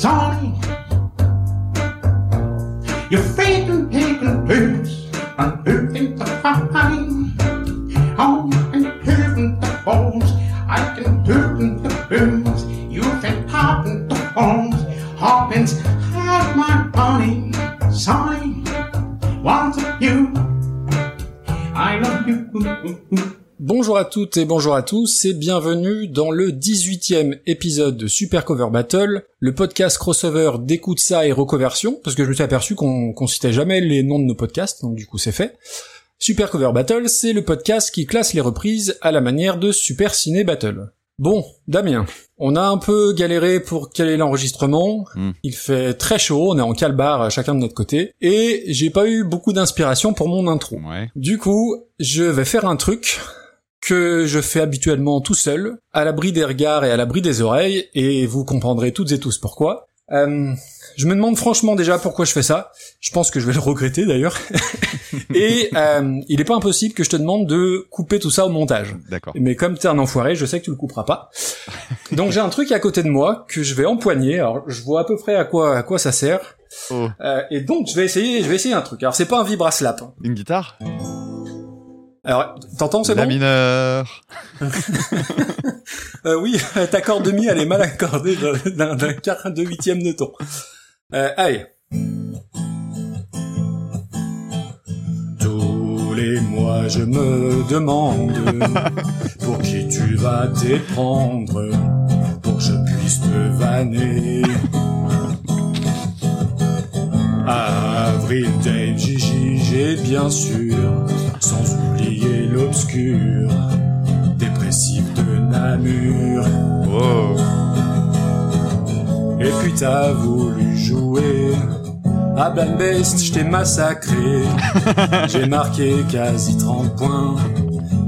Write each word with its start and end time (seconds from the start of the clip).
Sonny, 0.00 0.58
you've 3.10 3.36
faith 3.36 3.68
in 3.68 3.90
taking 3.90 4.46
boots 4.46 5.04
and 5.36 5.68
who 5.68 5.92
thinks 5.92 6.18
the 6.18 6.24
fight 6.42 6.72
à 24.00 24.06
toutes 24.06 24.38
et 24.38 24.46
bonjour 24.46 24.74
à 24.74 24.82
tous 24.82 25.26
et 25.26 25.34
bienvenue 25.34 26.08
dans 26.08 26.30
le 26.30 26.52
18e 26.52 27.38
épisode 27.44 27.98
de 27.98 28.06
Super 28.06 28.46
Cover 28.46 28.68
Battle, 28.72 29.26
le 29.40 29.54
podcast 29.54 29.98
crossover 29.98 30.52
d'écoute 30.58 31.00
ça 31.00 31.26
et 31.26 31.32
reconversion, 31.32 32.00
parce 32.02 32.16
que 32.16 32.24
je 32.24 32.30
me 32.30 32.32
suis 32.32 32.42
aperçu 32.42 32.74
qu'on 32.74 33.12
qu'on 33.12 33.26
citait 33.26 33.52
jamais 33.52 33.82
les 33.82 34.02
noms 34.02 34.18
de 34.18 34.24
nos 34.24 34.34
podcasts, 34.34 34.80
donc 34.80 34.94
du 34.94 35.04
coup 35.04 35.18
c'est 35.18 35.32
fait. 35.32 35.58
Super 36.18 36.48
Cover 36.48 36.70
Battle, 36.72 37.10
c'est 37.10 37.34
le 37.34 37.44
podcast 37.44 37.90
qui 37.90 38.06
classe 38.06 38.32
les 38.32 38.40
reprises 38.40 38.96
à 39.02 39.12
la 39.12 39.20
manière 39.20 39.58
de 39.58 39.70
Super 39.70 40.14
Ciné 40.14 40.44
Battle. 40.44 40.92
Bon, 41.18 41.44
Damien, 41.68 42.06
on 42.38 42.56
a 42.56 42.62
un 42.62 42.78
peu 42.78 43.12
galéré 43.12 43.60
pour 43.60 43.90
caler 43.90 44.16
l'enregistrement. 44.16 45.04
Mm. 45.14 45.32
Il 45.42 45.54
fait 45.54 45.92
très 45.92 46.18
chaud, 46.18 46.52
on 46.52 46.58
est 46.58 46.62
en 46.62 46.72
calbar 46.72 47.30
chacun 47.30 47.54
de 47.54 47.60
notre 47.60 47.74
côté, 47.74 48.14
et 48.22 48.64
j'ai 48.68 48.88
pas 48.88 49.06
eu 49.06 49.24
beaucoup 49.24 49.52
d'inspiration 49.52 50.14
pour 50.14 50.28
mon 50.28 50.46
intro. 50.46 50.76
Ouais. 50.76 51.10
Du 51.16 51.36
coup, 51.36 51.76
je 51.98 52.22
vais 52.22 52.46
faire 52.46 52.64
un 52.64 52.76
truc 52.76 53.20
que 53.90 54.24
je 54.24 54.40
fais 54.40 54.60
habituellement 54.60 55.20
tout 55.20 55.34
seul, 55.34 55.78
à 55.92 56.04
l'abri 56.04 56.30
des 56.30 56.44
regards 56.44 56.84
et 56.84 56.92
à 56.92 56.96
l'abri 56.96 57.22
des 57.22 57.42
oreilles, 57.42 57.88
et 57.94 58.24
vous 58.24 58.44
comprendrez 58.44 58.92
toutes 58.92 59.10
et 59.10 59.18
tous 59.18 59.36
pourquoi. 59.38 59.88
Euh, 60.12 60.52
je 60.96 61.06
me 61.08 61.14
demande 61.16 61.36
franchement 61.36 61.74
déjà 61.74 61.98
pourquoi 61.98 62.24
je 62.24 62.30
fais 62.32 62.42
ça. 62.42 62.70
Je 63.00 63.10
pense 63.10 63.32
que 63.32 63.40
je 63.40 63.46
vais 63.46 63.52
le 63.52 63.58
regretter 63.58 64.06
d'ailleurs. 64.06 64.36
et 65.34 65.70
euh, 65.74 66.20
il 66.28 66.40
est 66.40 66.44
pas 66.44 66.54
impossible 66.54 66.94
que 66.94 67.02
je 67.02 67.10
te 67.10 67.16
demande 67.16 67.48
de 67.48 67.84
couper 67.90 68.20
tout 68.20 68.30
ça 68.30 68.46
au 68.46 68.48
montage. 68.48 68.94
D'accord. 69.08 69.32
Mais 69.36 69.56
comme 69.56 69.76
t'es 69.76 69.88
un 69.88 69.98
enfoiré, 69.98 70.36
je 70.36 70.46
sais 70.46 70.60
que 70.60 70.64
tu 70.66 70.70
le 70.70 70.76
couperas 70.76 71.04
pas. 71.04 71.30
Donc 72.12 72.30
j'ai 72.30 72.40
un 72.40 72.48
truc 72.48 72.70
à 72.70 72.78
côté 72.78 73.02
de 73.02 73.08
moi 73.08 73.44
que 73.48 73.62
je 73.64 73.74
vais 73.74 73.86
empoigner. 73.86 74.38
Alors 74.38 74.62
je 74.68 74.82
vois 74.82 75.00
à 75.00 75.04
peu 75.04 75.16
près 75.16 75.34
à 75.34 75.44
quoi 75.44 75.76
à 75.76 75.82
quoi 75.82 75.98
ça 75.98 76.12
sert. 76.12 76.56
Oh, 76.92 77.08
Euh, 77.20 77.42
et 77.50 77.60
donc 77.60 77.88
je 77.88 77.96
vais 77.96 78.04
essayer 78.04 78.42
je 78.42 78.48
vais 78.48 78.54
essayer 78.54 78.74
un 78.74 78.82
truc. 78.82 79.02
Alors 79.02 79.14
c'est 79.16 79.26
pas 79.26 79.40
un 79.40 79.44
vibraslap. 79.44 80.00
hein. 80.02 80.12
une 80.22 80.34
guitare? 80.34 80.78
Alors 82.24 82.54
t'entends 82.78 83.02
c'est 83.04 83.14
La 83.14 83.24
bon 83.24 83.28
mineur. 83.28 84.22
Euh, 86.26 86.38
oui, 86.38 86.60
ta 86.90 87.00
corde 87.00 87.24
de 87.24 87.30
mi, 87.30 87.46
elle 87.46 87.58
est 87.58 87.66
mal 87.66 87.80
accordée 87.80 88.36
d'un 88.36 88.94
d'un 88.94 89.12
quart 89.14 89.50
de 89.50 89.62
huitième 89.62 90.02
de 90.02 90.12
ton. 90.12 90.30
Euh, 91.14 91.30
allez. 91.38 91.64
Tous 95.40 96.14
les 96.14 96.40
mois, 96.40 96.88
je 96.88 97.02
me 97.02 97.66
demande 97.70 98.34
pour 99.44 99.58
qui 99.60 99.88
tu 99.88 100.14
vas 100.16 100.48
t'éprendre, 100.48 101.70
pour 102.42 102.58
que 102.58 102.62
je 102.62 102.98
puisse 102.98 103.20
te 103.22 103.58
vanner. 103.58 104.42
Avril, 107.46 108.50
Dave, 108.62 108.98
Gigi, 108.98 109.29
j'ai 109.70 109.94
bien 109.94 110.28
sûr, 110.28 110.76
sans 111.38 111.76
oublier 111.76 112.46
l'obscur 112.46 113.48
dépressif 114.36 115.04
de 115.14 115.38
Namur. 115.38 116.44
Oh. 116.92 117.36
Et 119.40 119.50
puis 119.62 119.72
t'as 119.78 120.12
voulu 120.12 120.76
jouer 120.76 121.52
à 122.36 122.50
Blind 122.50 122.76
Best, 122.78 123.22
je 123.22 123.32
t'ai 123.32 123.44
massacré. 123.44 124.42
J'ai 125.28 125.46
marqué 125.46 125.94
quasi 126.10 126.56
30 126.58 126.96
points. 126.96 127.36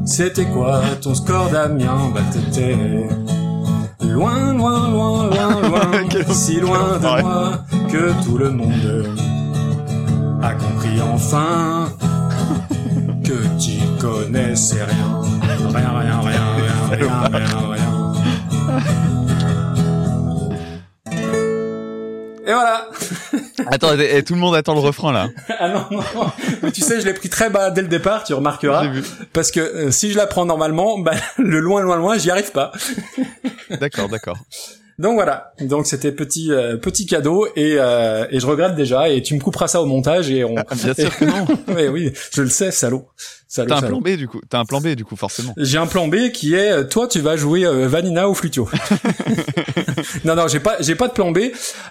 C'était 0.05 0.47
quoi 0.47 0.83
ton 1.01 1.15
score 1.15 1.49
Damien? 1.51 2.11
Bah 2.13 2.21
t'étais 2.33 2.77
loin, 4.01 4.53
loin, 4.53 4.91
loin, 4.91 5.31
loin, 5.31 5.61
loin, 5.61 5.91
si 6.33 6.61
loin 6.61 6.99
de 6.99 7.23
moi 7.23 7.53
que 7.89 8.25
tout 8.25 8.37
le 8.37 8.51
monde 8.51 9.32
a 10.43 10.55
compris 10.55 11.01
enfin 11.01 11.93
que 13.25 13.59
t'y 13.59 13.81
connaissais 14.01 14.83
rien. 14.83 15.21
Rien, 15.43 15.71
rien, 15.71 16.21
rien, 16.21 16.21
rien, 16.21 16.43
rien, 16.91 17.23
rien, 17.31 17.71
rien. 17.71 18.13
Et 22.45 22.53
voilà 22.53 22.89
Attends, 23.71 23.99
et, 23.99 24.17
et 24.17 24.23
tout 24.25 24.35
le 24.35 24.41
monde 24.41 24.55
attend 24.57 24.75
le 24.75 24.81
refrain 24.81 25.13
là. 25.13 25.29
Ah 25.59 25.69
non, 25.69 25.87
non, 25.91 26.03
non. 26.15 26.33
Mais 26.63 26.73
tu 26.73 26.81
sais, 26.81 27.01
je 27.01 27.07
l'ai 27.07 27.15
pris 27.15 27.29
très 27.29 27.49
bas 27.49 27.71
dès 27.71 27.83
le 27.83 27.89
départ, 27.89 28.25
tu 28.25 28.35
remarqueras. 28.35 28.89
Vu. 28.89 29.05
Parce 29.33 29.53
que 29.53 29.61
euh, 29.61 29.91
si 29.93 30.11
je 30.11 30.17
la 30.17 30.27
prends 30.27 30.45
normalement, 30.45 30.99
bah, 30.99 31.13
le 31.39 31.61
loin, 31.61 31.83
loin, 31.83 31.97
loin, 31.97 32.19
j'y 32.19 32.31
arrive 32.31 32.51
pas. 32.51 32.73
D'accord, 33.71 34.09
d'accord. 34.09 34.39
Donc 34.99 35.15
voilà. 35.15 35.53
Donc 35.61 35.87
c'était 35.87 36.13
petit 36.13 36.53
euh, 36.53 36.77
petit 36.77 37.07
cadeau 37.07 37.47
et, 37.57 37.77
euh, 37.79 38.27
et 38.31 38.41
je 38.41 38.47
regrette 38.47 38.75
déjà. 38.75 39.09
Et 39.09 39.23
tu 39.23 39.35
me 39.35 39.41
couperas 39.41 39.69
ça 39.69 39.83
au 39.83 39.87
montage 39.87 40.31
et 40.31 40.45
on. 40.45 40.55
Ah, 40.57 40.75
bien 40.75 40.95
sûr 40.95 41.17
que 41.17 41.25
non. 41.25 41.47
oui, 41.69 41.89
oui, 41.89 42.13
je 42.33 42.43
le 42.43 42.49
sais, 42.49 42.71
salaud. 42.71 43.09
T'as 43.55 43.77
un 43.77 43.83
plan 43.83 44.01
B 44.01 44.09
du 44.17 44.29
coup. 44.29 44.41
T'as 44.49 44.59
un 44.61 44.65
plan 44.65 44.81
B 44.81 44.89
du 44.89 45.05
coup 45.05 45.17
forcément. 45.17 45.53
J'ai 45.59 45.79
un 45.79 45.87
plan 45.87 46.09
B 46.09 46.31
qui 46.33 46.55
est 46.55 46.73
euh, 46.73 46.85
toi 46.85 47.07
tu 47.09 47.21
vas 47.21 47.37
jouer 47.37 47.65
euh, 47.67 47.87
Vanina 47.89 48.29
ou 48.29 48.35
Flutio. 48.35 48.69
non 50.25 50.35
non 50.35 50.49
j'ai 50.49 50.61
pas 50.61 50.77
j'ai 50.81 50.95
pas 50.95 51.09
de 51.09 51.13
plan 51.13 51.31
B 51.33 51.39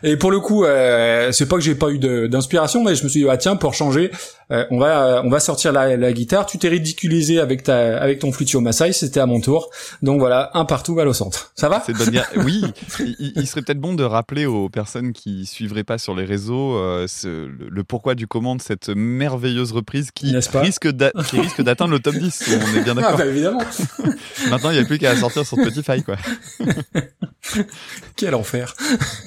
et 0.04 0.18
pour 0.18 0.32
le 0.32 0.40
coup 0.40 0.64
euh, 0.66 1.32
c'est 1.32 1.48
pas 1.48 1.56
que 1.56 1.62
j'ai 1.62 1.76
pas 1.76 1.90
eu 1.90 2.00
d'inspiration 2.00 2.84
mais 2.84 2.96
je 2.96 3.04
me 3.04 3.10
suis 3.10 3.22
dit 3.22 3.28
ah 3.30 3.38
tiens 3.38 3.56
pour 3.56 3.74
changer 3.74 4.12
euh, 4.52 4.66
on 4.72 4.80
va 4.80 5.06
euh, 5.18 5.22
on 5.24 5.30
va 5.30 5.40
sortir 5.40 5.72
la, 5.72 5.96
la 5.98 6.14
guitare 6.14 6.46
tu 6.46 6.58
t'es 6.58 6.68
ridiculisé 6.70 7.40
avec 7.40 7.64
ta 7.64 7.98
avec 8.02 8.20
ton 8.20 8.32
Flutio 8.32 8.60
Masai 8.62 8.92
c'était 8.94 9.20
à 9.20 9.26
mon 9.26 9.40
tour 9.42 9.70
donc 10.02 10.20
voilà 10.20 10.52
un 10.54 10.66
partout 10.66 10.96
balle 10.96 11.08
au 11.08 11.14
centre 11.14 11.52
ça 11.56 11.70
va? 11.70 11.84
C'est 11.86 11.94
bonne. 11.96 12.22
Oui, 12.38 12.64
il, 13.00 13.34
il- 13.36 13.48
serait 13.48 13.62
peut-être 13.62 13.80
bon 13.80 13.94
de 13.94 14.04
rappeler 14.04 14.46
aux 14.46 14.70
personnes 14.70 15.12
qui 15.14 15.46
suivraient 15.46 15.84
pas 15.84 15.98
sur 15.98 16.16
les 16.16 16.26
réseaux 16.26 16.76
euh, 16.76 17.06
ce- 17.08 17.28
le, 17.46 17.70
le 17.70 17.84
pourquoi 17.84 18.16
du 18.16 18.28
comment 18.28 18.56
de 18.56 18.62
cette 18.62 18.90
merveilleuse 18.90 19.72
reprise 19.72 20.10
qui 20.12 20.32
risque 20.62 20.88
risque 21.52 21.62
d'atteindre 21.64 21.92
le 21.92 22.00
top 22.00 22.16
10. 22.16 22.50
On 22.50 22.78
est 22.78 22.84
bien 22.84 22.94
ah 22.98 23.02
d'accord. 23.02 23.18
bah 23.18 23.26
évidemment 23.26 23.62
Maintenant, 24.50 24.70
il 24.72 24.74
n'y 24.78 24.80
a 24.80 24.86
plus 24.86 24.98
qu'à 24.98 25.16
sortir 25.16 25.46
sur 25.46 25.58
Spotify 25.58 26.04
quoi. 26.04 26.16
quel 28.16 28.36
enfer 28.36 28.74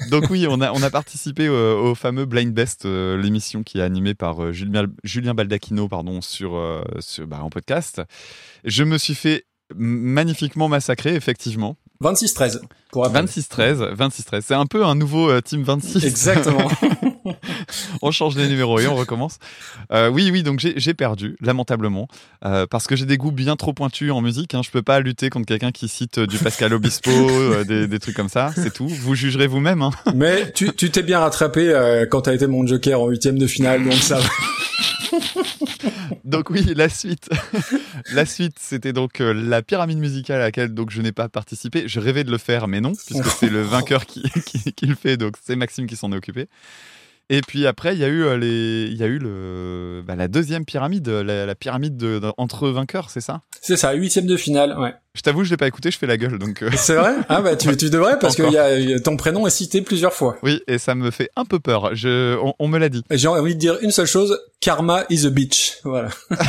Donc 0.09 0.29
oui, 0.29 0.47
on 0.49 0.61
a, 0.61 0.71
on 0.71 0.81
a 0.81 0.89
participé 0.89 1.47
euh, 1.47 1.75
au 1.75 1.95
fameux 1.95 2.25
Blind 2.25 2.53
Best, 2.53 2.85
euh, 2.85 3.17
l'émission 3.21 3.63
qui 3.63 3.79
est 3.79 3.83
animée 3.83 4.13
par 4.13 4.43
euh, 4.43 4.51
Julien, 4.51 4.85
Julien 5.03 5.33
Baldacchino 5.33 5.87
pardon, 5.87 6.21
sur, 6.21 6.55
euh, 6.55 6.81
sur, 6.99 7.27
bah, 7.27 7.39
en 7.41 7.49
podcast. 7.49 8.01
Je 8.63 8.83
me 8.83 8.97
suis 8.97 9.15
fait 9.15 9.45
magnifiquement 9.75 10.67
massacrer, 10.67 11.15
effectivement. 11.15 11.77
26-13 12.01 12.59
pour 12.91 13.03
rappel 13.03 13.25
26-13, 13.25 13.95
26-13. 13.95 14.41
C'est 14.41 14.53
un 14.53 14.65
peu 14.65 14.85
un 14.85 14.95
nouveau 14.95 15.29
euh, 15.29 15.41
Team 15.41 15.63
26. 15.63 16.03
exactement 16.05 16.69
on 18.01 18.11
change 18.11 18.35
les 18.35 18.47
numéros 18.47 18.79
et 18.79 18.87
on 18.87 18.95
recommence. 18.95 19.39
Euh, 19.91 20.09
oui, 20.09 20.29
oui, 20.31 20.43
donc 20.43 20.59
j'ai 20.59 20.93
perdu, 20.93 21.35
lamentablement, 21.41 22.07
euh, 22.45 22.65
parce 22.69 22.87
que 22.87 22.95
j'ai 22.95 23.05
des 23.05 23.17
goûts 23.17 23.31
bien 23.31 23.55
trop 23.55 23.73
pointus 23.73 24.11
en 24.11 24.21
musique. 24.21 24.53
Hein. 24.53 24.61
Je 24.63 24.71
peux 24.71 24.81
pas 24.81 24.99
lutter 24.99 25.29
contre 25.29 25.45
quelqu'un 25.45 25.71
qui 25.71 25.87
cite 25.87 26.19
euh, 26.19 26.27
du 26.27 26.37
Pascal 26.37 26.73
Obispo, 26.73 27.11
euh, 27.11 27.63
des, 27.63 27.87
des 27.87 27.99
trucs 27.99 28.15
comme 28.15 28.29
ça, 28.29 28.51
c'est 28.55 28.73
tout. 28.73 28.87
Vous 28.87 29.15
jugerez 29.15 29.47
vous-même. 29.47 29.81
Hein. 29.81 29.91
mais 30.15 30.51
tu 30.51 30.73
tu 30.73 30.89
t'es 30.89 31.03
bien 31.03 31.19
rattrapé 31.19 32.05
quand 32.09 32.21
t'as 32.21 32.33
été 32.33 32.47
mon 32.47 32.65
joker 32.65 32.99
en 32.99 33.07
huitième 33.07 33.37
de 33.37 33.47
finale 33.47 33.83
donc 33.83 33.93
ça 33.93 34.19
va 34.19 34.29
Donc 36.23 36.49
oui, 36.49 36.73
la 36.75 36.89
suite. 36.89 37.29
la 38.13 38.25
suite, 38.25 38.57
c'était 38.59 38.93
donc 38.93 39.21
euh, 39.21 39.33
la 39.33 39.61
pyramide 39.61 39.99
musicale 39.99 40.41
à 40.41 40.45
laquelle 40.45 40.73
donc 40.73 40.89
je 40.89 41.01
n'ai 41.01 41.11
pas 41.11 41.29
participé. 41.29 41.87
Je 41.87 41.99
rêvais 41.99 42.23
de 42.23 42.31
le 42.31 42.37
faire, 42.37 42.67
mais 42.67 42.81
non, 42.81 42.93
puisque 42.93 43.27
c'est 43.27 43.49
le 43.49 43.61
vainqueur 43.61 44.05
qui, 44.05 44.23
qui, 44.45 44.73
qui 44.73 44.85
le 44.85 44.95
fait, 44.95 45.17
donc 45.17 45.35
c'est 45.41 45.55
Maxime 45.55 45.87
qui 45.87 45.95
s'en 45.95 46.11
est 46.11 46.15
occupé. 46.15 46.47
Et 47.29 47.41
puis 47.41 47.65
après, 47.65 47.95
il 47.95 47.99
y 47.99 48.03
a 48.03 48.07
eu 48.07 48.23
euh, 48.23 48.37
les, 48.37 48.87
il 48.91 48.97
y 48.97 49.03
a 49.03 49.07
eu 49.07 49.17
le, 49.17 50.03
bah, 50.05 50.15
la 50.15 50.27
deuxième 50.27 50.63
pyramide, 50.63 51.07
la, 51.07 51.45
la 51.47 51.55
pyramide 51.55 51.97
de- 51.97 52.19
de- 52.19 52.31
entre 52.37 52.69
vainqueurs, 52.69 53.09
c'est 53.09 53.19
ça? 53.21 53.41
C'est 53.61 53.77
ça 53.77 53.93
huitième 53.93 54.27
de 54.27 54.37
finale 54.37 54.77
ouais 54.77 54.93
Je 55.15 55.21
t'avoue, 55.21 55.43
je 55.43 55.49
l'ai 55.49 55.57
pas 55.57 55.67
écouté, 55.67 55.89
je 55.89 55.97
fais 55.97 56.05
la 56.05 56.17
gueule, 56.17 56.37
donc 56.37 56.61
euh, 56.61 56.69
C'est 56.77 56.93
vrai? 56.95 57.15
Ah 57.29 57.41
bah 57.41 57.55
tu, 57.55 57.75
tu 57.77 57.89
devrais 57.89 58.19
parce 58.19 58.35
que 58.35 58.43
y 58.51 58.93
a, 58.93 58.99
ton 58.99 59.17
prénom 59.17 59.47
est 59.47 59.49
cité 59.49 59.81
plusieurs 59.81 60.13
fois. 60.13 60.37
oui, 60.43 60.61
et 60.67 60.77
ça 60.77 60.93
me 60.93 61.09
fait 61.09 61.29
un 61.35 61.45
peu 61.45 61.59
peur. 61.59 61.95
Je, 61.95 62.37
on, 62.37 62.53
on 62.59 62.67
me 62.67 62.77
l'a 62.77 62.89
dit. 62.89 63.01
J'ai 63.09 63.27
envie 63.27 63.55
de 63.55 63.59
dire 63.59 63.79
une 63.81 63.89
seule 63.91 64.05
chose, 64.05 64.37
karma 64.59 65.05
is 65.09 65.25
a 65.25 65.31
bitch. 65.31 65.79
Voilà. 65.83 66.09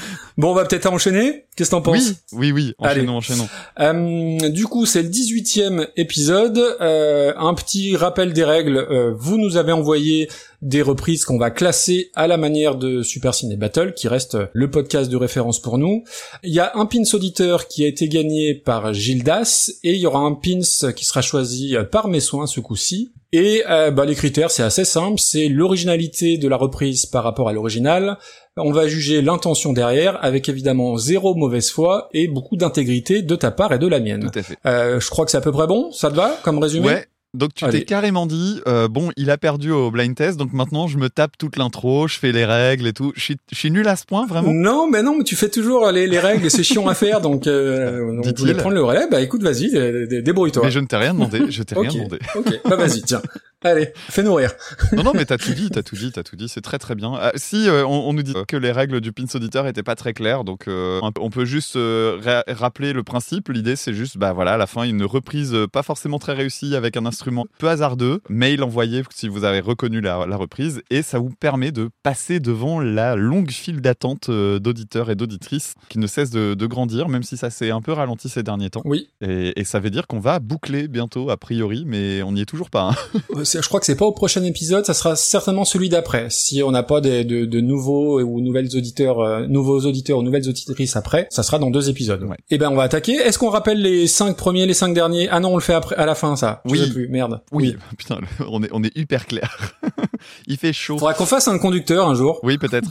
Bon, 0.38 0.50
on 0.50 0.54
va 0.54 0.66
peut-être 0.66 0.92
enchaîner. 0.92 1.46
Qu'est-ce 1.56 1.70
que 1.70 1.76
t'en 1.76 1.80
penses? 1.80 2.12
Oui, 2.32 2.52
oui, 2.52 2.52
oui. 2.52 2.74
Allez. 2.82 3.08
Enchaînons, 3.08 3.48
enchaînons. 3.48 3.48
Euh, 3.80 4.50
du 4.50 4.66
coup, 4.66 4.84
c'est 4.84 5.02
le 5.02 5.08
18e 5.08 5.88
épisode. 5.96 6.58
Euh, 6.82 7.32
un 7.38 7.54
petit 7.54 7.96
rappel 7.96 8.34
des 8.34 8.44
règles. 8.44 8.76
Euh, 8.76 9.14
vous 9.16 9.38
nous 9.38 9.56
avez 9.56 9.72
envoyé 9.72 10.28
des 10.60 10.82
reprises 10.82 11.24
qu'on 11.24 11.38
va 11.38 11.50
classer 11.50 12.10
à 12.14 12.26
la 12.26 12.36
manière 12.36 12.74
de 12.74 13.02
Super 13.02 13.32
Ciné 13.32 13.56
Battle, 13.56 13.94
qui 13.94 14.08
reste 14.08 14.36
le 14.52 14.70
podcast 14.70 15.10
de 15.10 15.16
référence 15.16 15.60
pour 15.62 15.78
nous. 15.78 16.04
Il 16.42 16.52
y 16.52 16.60
a 16.60 16.72
un 16.74 16.84
pins 16.84 17.02
auditeur 17.14 17.66
qui 17.66 17.84
a 17.84 17.86
été 17.86 18.06
gagné 18.08 18.54
par 18.54 18.92
Gildas, 18.92 19.70
et 19.84 19.94
il 19.94 20.00
y 20.00 20.06
aura 20.06 20.20
un 20.20 20.34
pins 20.34 20.92
qui 20.94 21.04
sera 21.06 21.22
choisi 21.22 21.76
par 21.90 22.08
mes 22.08 22.20
soins 22.20 22.46
ce 22.46 22.60
coup-ci. 22.60 23.12
Et 23.32 23.64
euh, 23.68 23.90
bah, 23.90 24.04
les 24.04 24.14
critères, 24.14 24.50
c'est 24.50 24.62
assez 24.62 24.84
simple. 24.84 25.18
C'est 25.18 25.48
l'originalité 25.48 26.38
de 26.38 26.48
la 26.48 26.56
reprise 26.56 27.06
par 27.06 27.24
rapport 27.24 27.48
à 27.48 27.52
l'original. 27.52 28.18
On 28.58 28.72
va 28.72 28.88
juger 28.88 29.20
l'intention 29.20 29.72
derrière, 29.74 30.18
avec 30.24 30.48
évidemment 30.48 30.96
zéro 30.96 31.34
mauvaise 31.34 31.70
foi 31.70 32.08
et 32.14 32.26
beaucoup 32.26 32.56
d'intégrité 32.56 33.20
de 33.22 33.36
ta 33.36 33.50
part 33.50 33.72
et 33.72 33.78
de 33.78 33.86
la 33.86 34.00
mienne. 34.00 34.30
Tout 34.32 34.38
à 34.38 34.42
fait. 34.42 34.56
Euh, 34.64 34.98
je 34.98 35.10
crois 35.10 35.26
que 35.26 35.30
c'est 35.30 35.36
à 35.36 35.42
peu 35.42 35.52
près 35.52 35.66
bon. 35.66 35.92
Ça 35.92 36.10
te 36.10 36.16
va 36.16 36.38
comme 36.42 36.58
résumé? 36.58 36.86
Ouais. 36.86 37.06
Donc 37.34 37.52
tu 37.52 37.66
t'es 37.68 37.82
carrément 37.84 38.24
dit, 38.24 38.62
euh, 38.66 38.88
bon, 38.88 39.10
il 39.18 39.28
a 39.30 39.36
perdu 39.36 39.70
au 39.70 39.90
blind 39.90 40.14
test, 40.14 40.38
donc 40.38 40.54
maintenant 40.54 40.86
je 40.86 40.96
me 40.96 41.10
tape 41.10 41.32
toute 41.36 41.58
l'intro, 41.58 42.08
je 42.08 42.18
fais 42.18 42.32
les 42.32 42.46
règles 42.46 42.86
et 42.86 42.94
tout. 42.94 43.12
Je 43.14 43.20
suis, 43.20 43.36
je 43.52 43.58
suis 43.58 43.70
nul 43.70 43.86
à 43.88 43.96
ce 43.96 44.06
point, 44.06 44.24
vraiment? 44.26 44.50
Non, 44.54 44.88
mais 44.90 45.02
non, 45.02 45.16
mais 45.18 45.24
tu 45.24 45.36
fais 45.36 45.50
toujours 45.50 45.90
les, 45.90 46.06
les 46.06 46.18
règles, 46.18 46.46
et 46.46 46.48
c'est 46.48 46.62
chiant 46.62 46.88
à 46.88 46.94
faire, 46.94 47.20
donc 47.20 47.46
euh, 47.46 48.22
Dit-il. 48.22 48.38
voulais 48.38 48.54
prendre 48.54 48.74
le 48.74 48.82
relais. 48.82 49.06
Bah 49.10 49.20
écoute, 49.20 49.42
vas-y, 49.42 49.70
dé- 49.70 50.06
dé- 50.06 50.22
débrouille-toi. 50.22 50.62
Mais 50.64 50.70
je 50.70 50.78
ne 50.80 50.86
t'ai 50.86 50.96
rien 50.96 51.12
demandé, 51.12 51.42
je 51.50 51.62
t'ai 51.62 51.74
rien 51.78 51.90
demandé. 51.92 52.18
Ok, 52.36 52.60
bah 52.64 52.76
vas-y, 52.76 53.02
tiens. 53.02 53.20
Allez, 53.64 53.92
fais-nous 53.96 54.34
rire. 54.34 54.52
Non, 54.92 55.02
non, 55.02 55.12
mais 55.14 55.24
t'as 55.24 55.38
tout 55.38 55.52
dit, 55.54 55.70
t'as 55.70 55.82
tout 55.82 55.96
dit, 55.96 56.12
t'as 56.12 56.22
tout 56.22 56.36
dit, 56.36 56.48
c'est 56.48 56.60
très 56.60 56.78
très 56.78 56.94
bien. 56.94 57.14
Ah, 57.18 57.32
si, 57.36 57.68
euh, 57.68 57.84
on, 57.86 58.08
on 58.08 58.12
nous 58.12 58.22
dit 58.22 58.34
que 58.46 58.56
les 58.56 58.70
règles 58.70 59.00
du 59.00 59.12
pins 59.12 59.24
auditeur 59.34 59.66
étaient 59.66 59.82
pas 59.82 59.94
très 59.94 60.12
claires, 60.12 60.44
donc 60.44 60.68
euh, 60.68 61.00
on 61.02 61.30
peut- 61.30 61.44
juste 61.46 61.76
euh, 61.76 62.20
ra- 62.22 62.44
rappeler 62.48 62.92
le 62.92 63.02
principe. 63.02 63.48
L'idée, 63.48 63.74
c'est 63.74 63.94
juste, 63.94 64.18
bah 64.18 64.32
voilà, 64.34 64.52
à 64.54 64.56
la 64.58 64.66
fin, 64.66 64.82
une 64.82 65.02
reprise 65.04 65.56
pas 65.72 65.82
forcément 65.82 66.18
très 66.18 66.34
réussie 66.34 66.76
avec 66.76 66.96
un 66.98 67.06
instrument 67.06 67.46
peu 67.58 67.68
hasardeux, 67.68 68.20
mail 68.28 68.62
envoyé 68.62 69.02
si 69.10 69.26
vous 69.26 69.44
avez 69.44 69.60
reconnu 69.60 70.00
la, 70.02 70.26
la 70.26 70.36
reprise, 70.36 70.82
et 70.90 71.02
ça 71.02 71.18
vous 71.18 71.30
permet 71.30 71.72
de 71.72 71.88
passer 72.02 72.40
devant 72.40 72.78
la 72.80 73.16
longue 73.16 73.50
file 73.50 73.80
d'attente 73.80 74.30
d'auditeurs 74.30 75.10
et 75.10 75.14
d'auditrices 75.14 75.74
qui 75.88 75.98
ne 75.98 76.06
cesse 76.06 76.30
de, 76.30 76.54
de 76.54 76.66
grandir, 76.66 77.08
même 77.08 77.22
si 77.22 77.36
ça 77.38 77.48
s'est 77.50 77.70
un 77.70 77.80
peu 77.80 77.92
ralenti 77.92 78.28
ces 78.28 78.42
derniers 78.42 78.70
temps. 78.70 78.82
Oui, 78.84 79.08
Et, 79.22 79.58
et 79.58 79.64
ça 79.64 79.80
veut 79.80 79.90
dire 79.90 80.06
qu'on 80.06 80.20
va 80.20 80.40
boucler 80.40 80.88
bientôt, 80.88 81.30
a 81.30 81.36
priori, 81.38 81.84
mais 81.86 82.22
on 82.22 82.32
n'y 82.32 82.42
est 82.42 82.46
toujours 82.46 82.68
pas. 82.70 82.90
hein. 82.90 83.20
Je 83.62 83.68
crois 83.68 83.80
que 83.80 83.86
c'est 83.86 83.96
pas 83.96 84.04
au 84.06 84.12
prochain 84.12 84.42
épisode, 84.44 84.84
ça 84.84 84.94
sera 84.94 85.16
certainement 85.16 85.64
celui 85.64 85.88
d'après. 85.88 86.26
Si 86.30 86.62
on 86.62 86.70
n'a 86.70 86.82
pas 86.82 87.00
des- 87.00 87.24
de, 87.24 87.44
de 87.44 87.60
nouveaux 87.60 88.20
ou 88.20 88.40
nouvelles 88.40 88.76
auditeurs, 88.76 89.20
euh, 89.20 89.46
nouveaux 89.46 89.80
auditeurs 89.80 90.18
ou 90.18 90.22
nouvelles 90.22 90.48
auditrices 90.48 90.96
après, 90.96 91.26
ça 91.30 91.42
sera 91.42 91.58
dans 91.58 91.70
deux 91.70 91.88
épisodes. 91.90 92.22
Ouais. 92.24 92.36
Et 92.50 92.58
ben 92.58 92.70
on 92.70 92.76
va 92.76 92.82
attaquer. 92.84 93.12
Est-ce 93.14 93.38
qu'on 93.38 93.50
rappelle 93.50 93.80
les 93.80 94.06
cinq 94.06 94.36
premiers, 94.36 94.66
les 94.66 94.74
cinq 94.74 94.94
derniers? 94.94 95.28
Ah 95.30 95.40
non, 95.40 95.50
on 95.52 95.56
le 95.56 95.62
fait 95.62 95.74
après, 95.74 95.96
à 95.96 96.06
la 96.06 96.14
fin, 96.14 96.36
ça. 96.36 96.62
Je 96.64 96.72
Oui. 96.72 96.78
sais 96.78 96.90
plus, 96.90 97.08
merde. 97.08 97.40
Oui, 97.52 97.76
putain, 97.98 98.18
on 98.48 98.62
est, 98.62 98.68
on 98.72 98.82
est 98.82 98.96
hyper 98.96 99.26
clair. 99.26 99.74
Il 100.46 100.56
fait 100.56 100.72
chaud. 100.72 100.98
Faudra 100.98 101.14
qu'on 101.14 101.26
fasse 101.26 101.46
un 101.48 101.58
conducteur 101.58 102.08
un 102.08 102.14
jour. 102.14 102.40
Oui, 102.42 102.58
peut-être. 102.58 102.90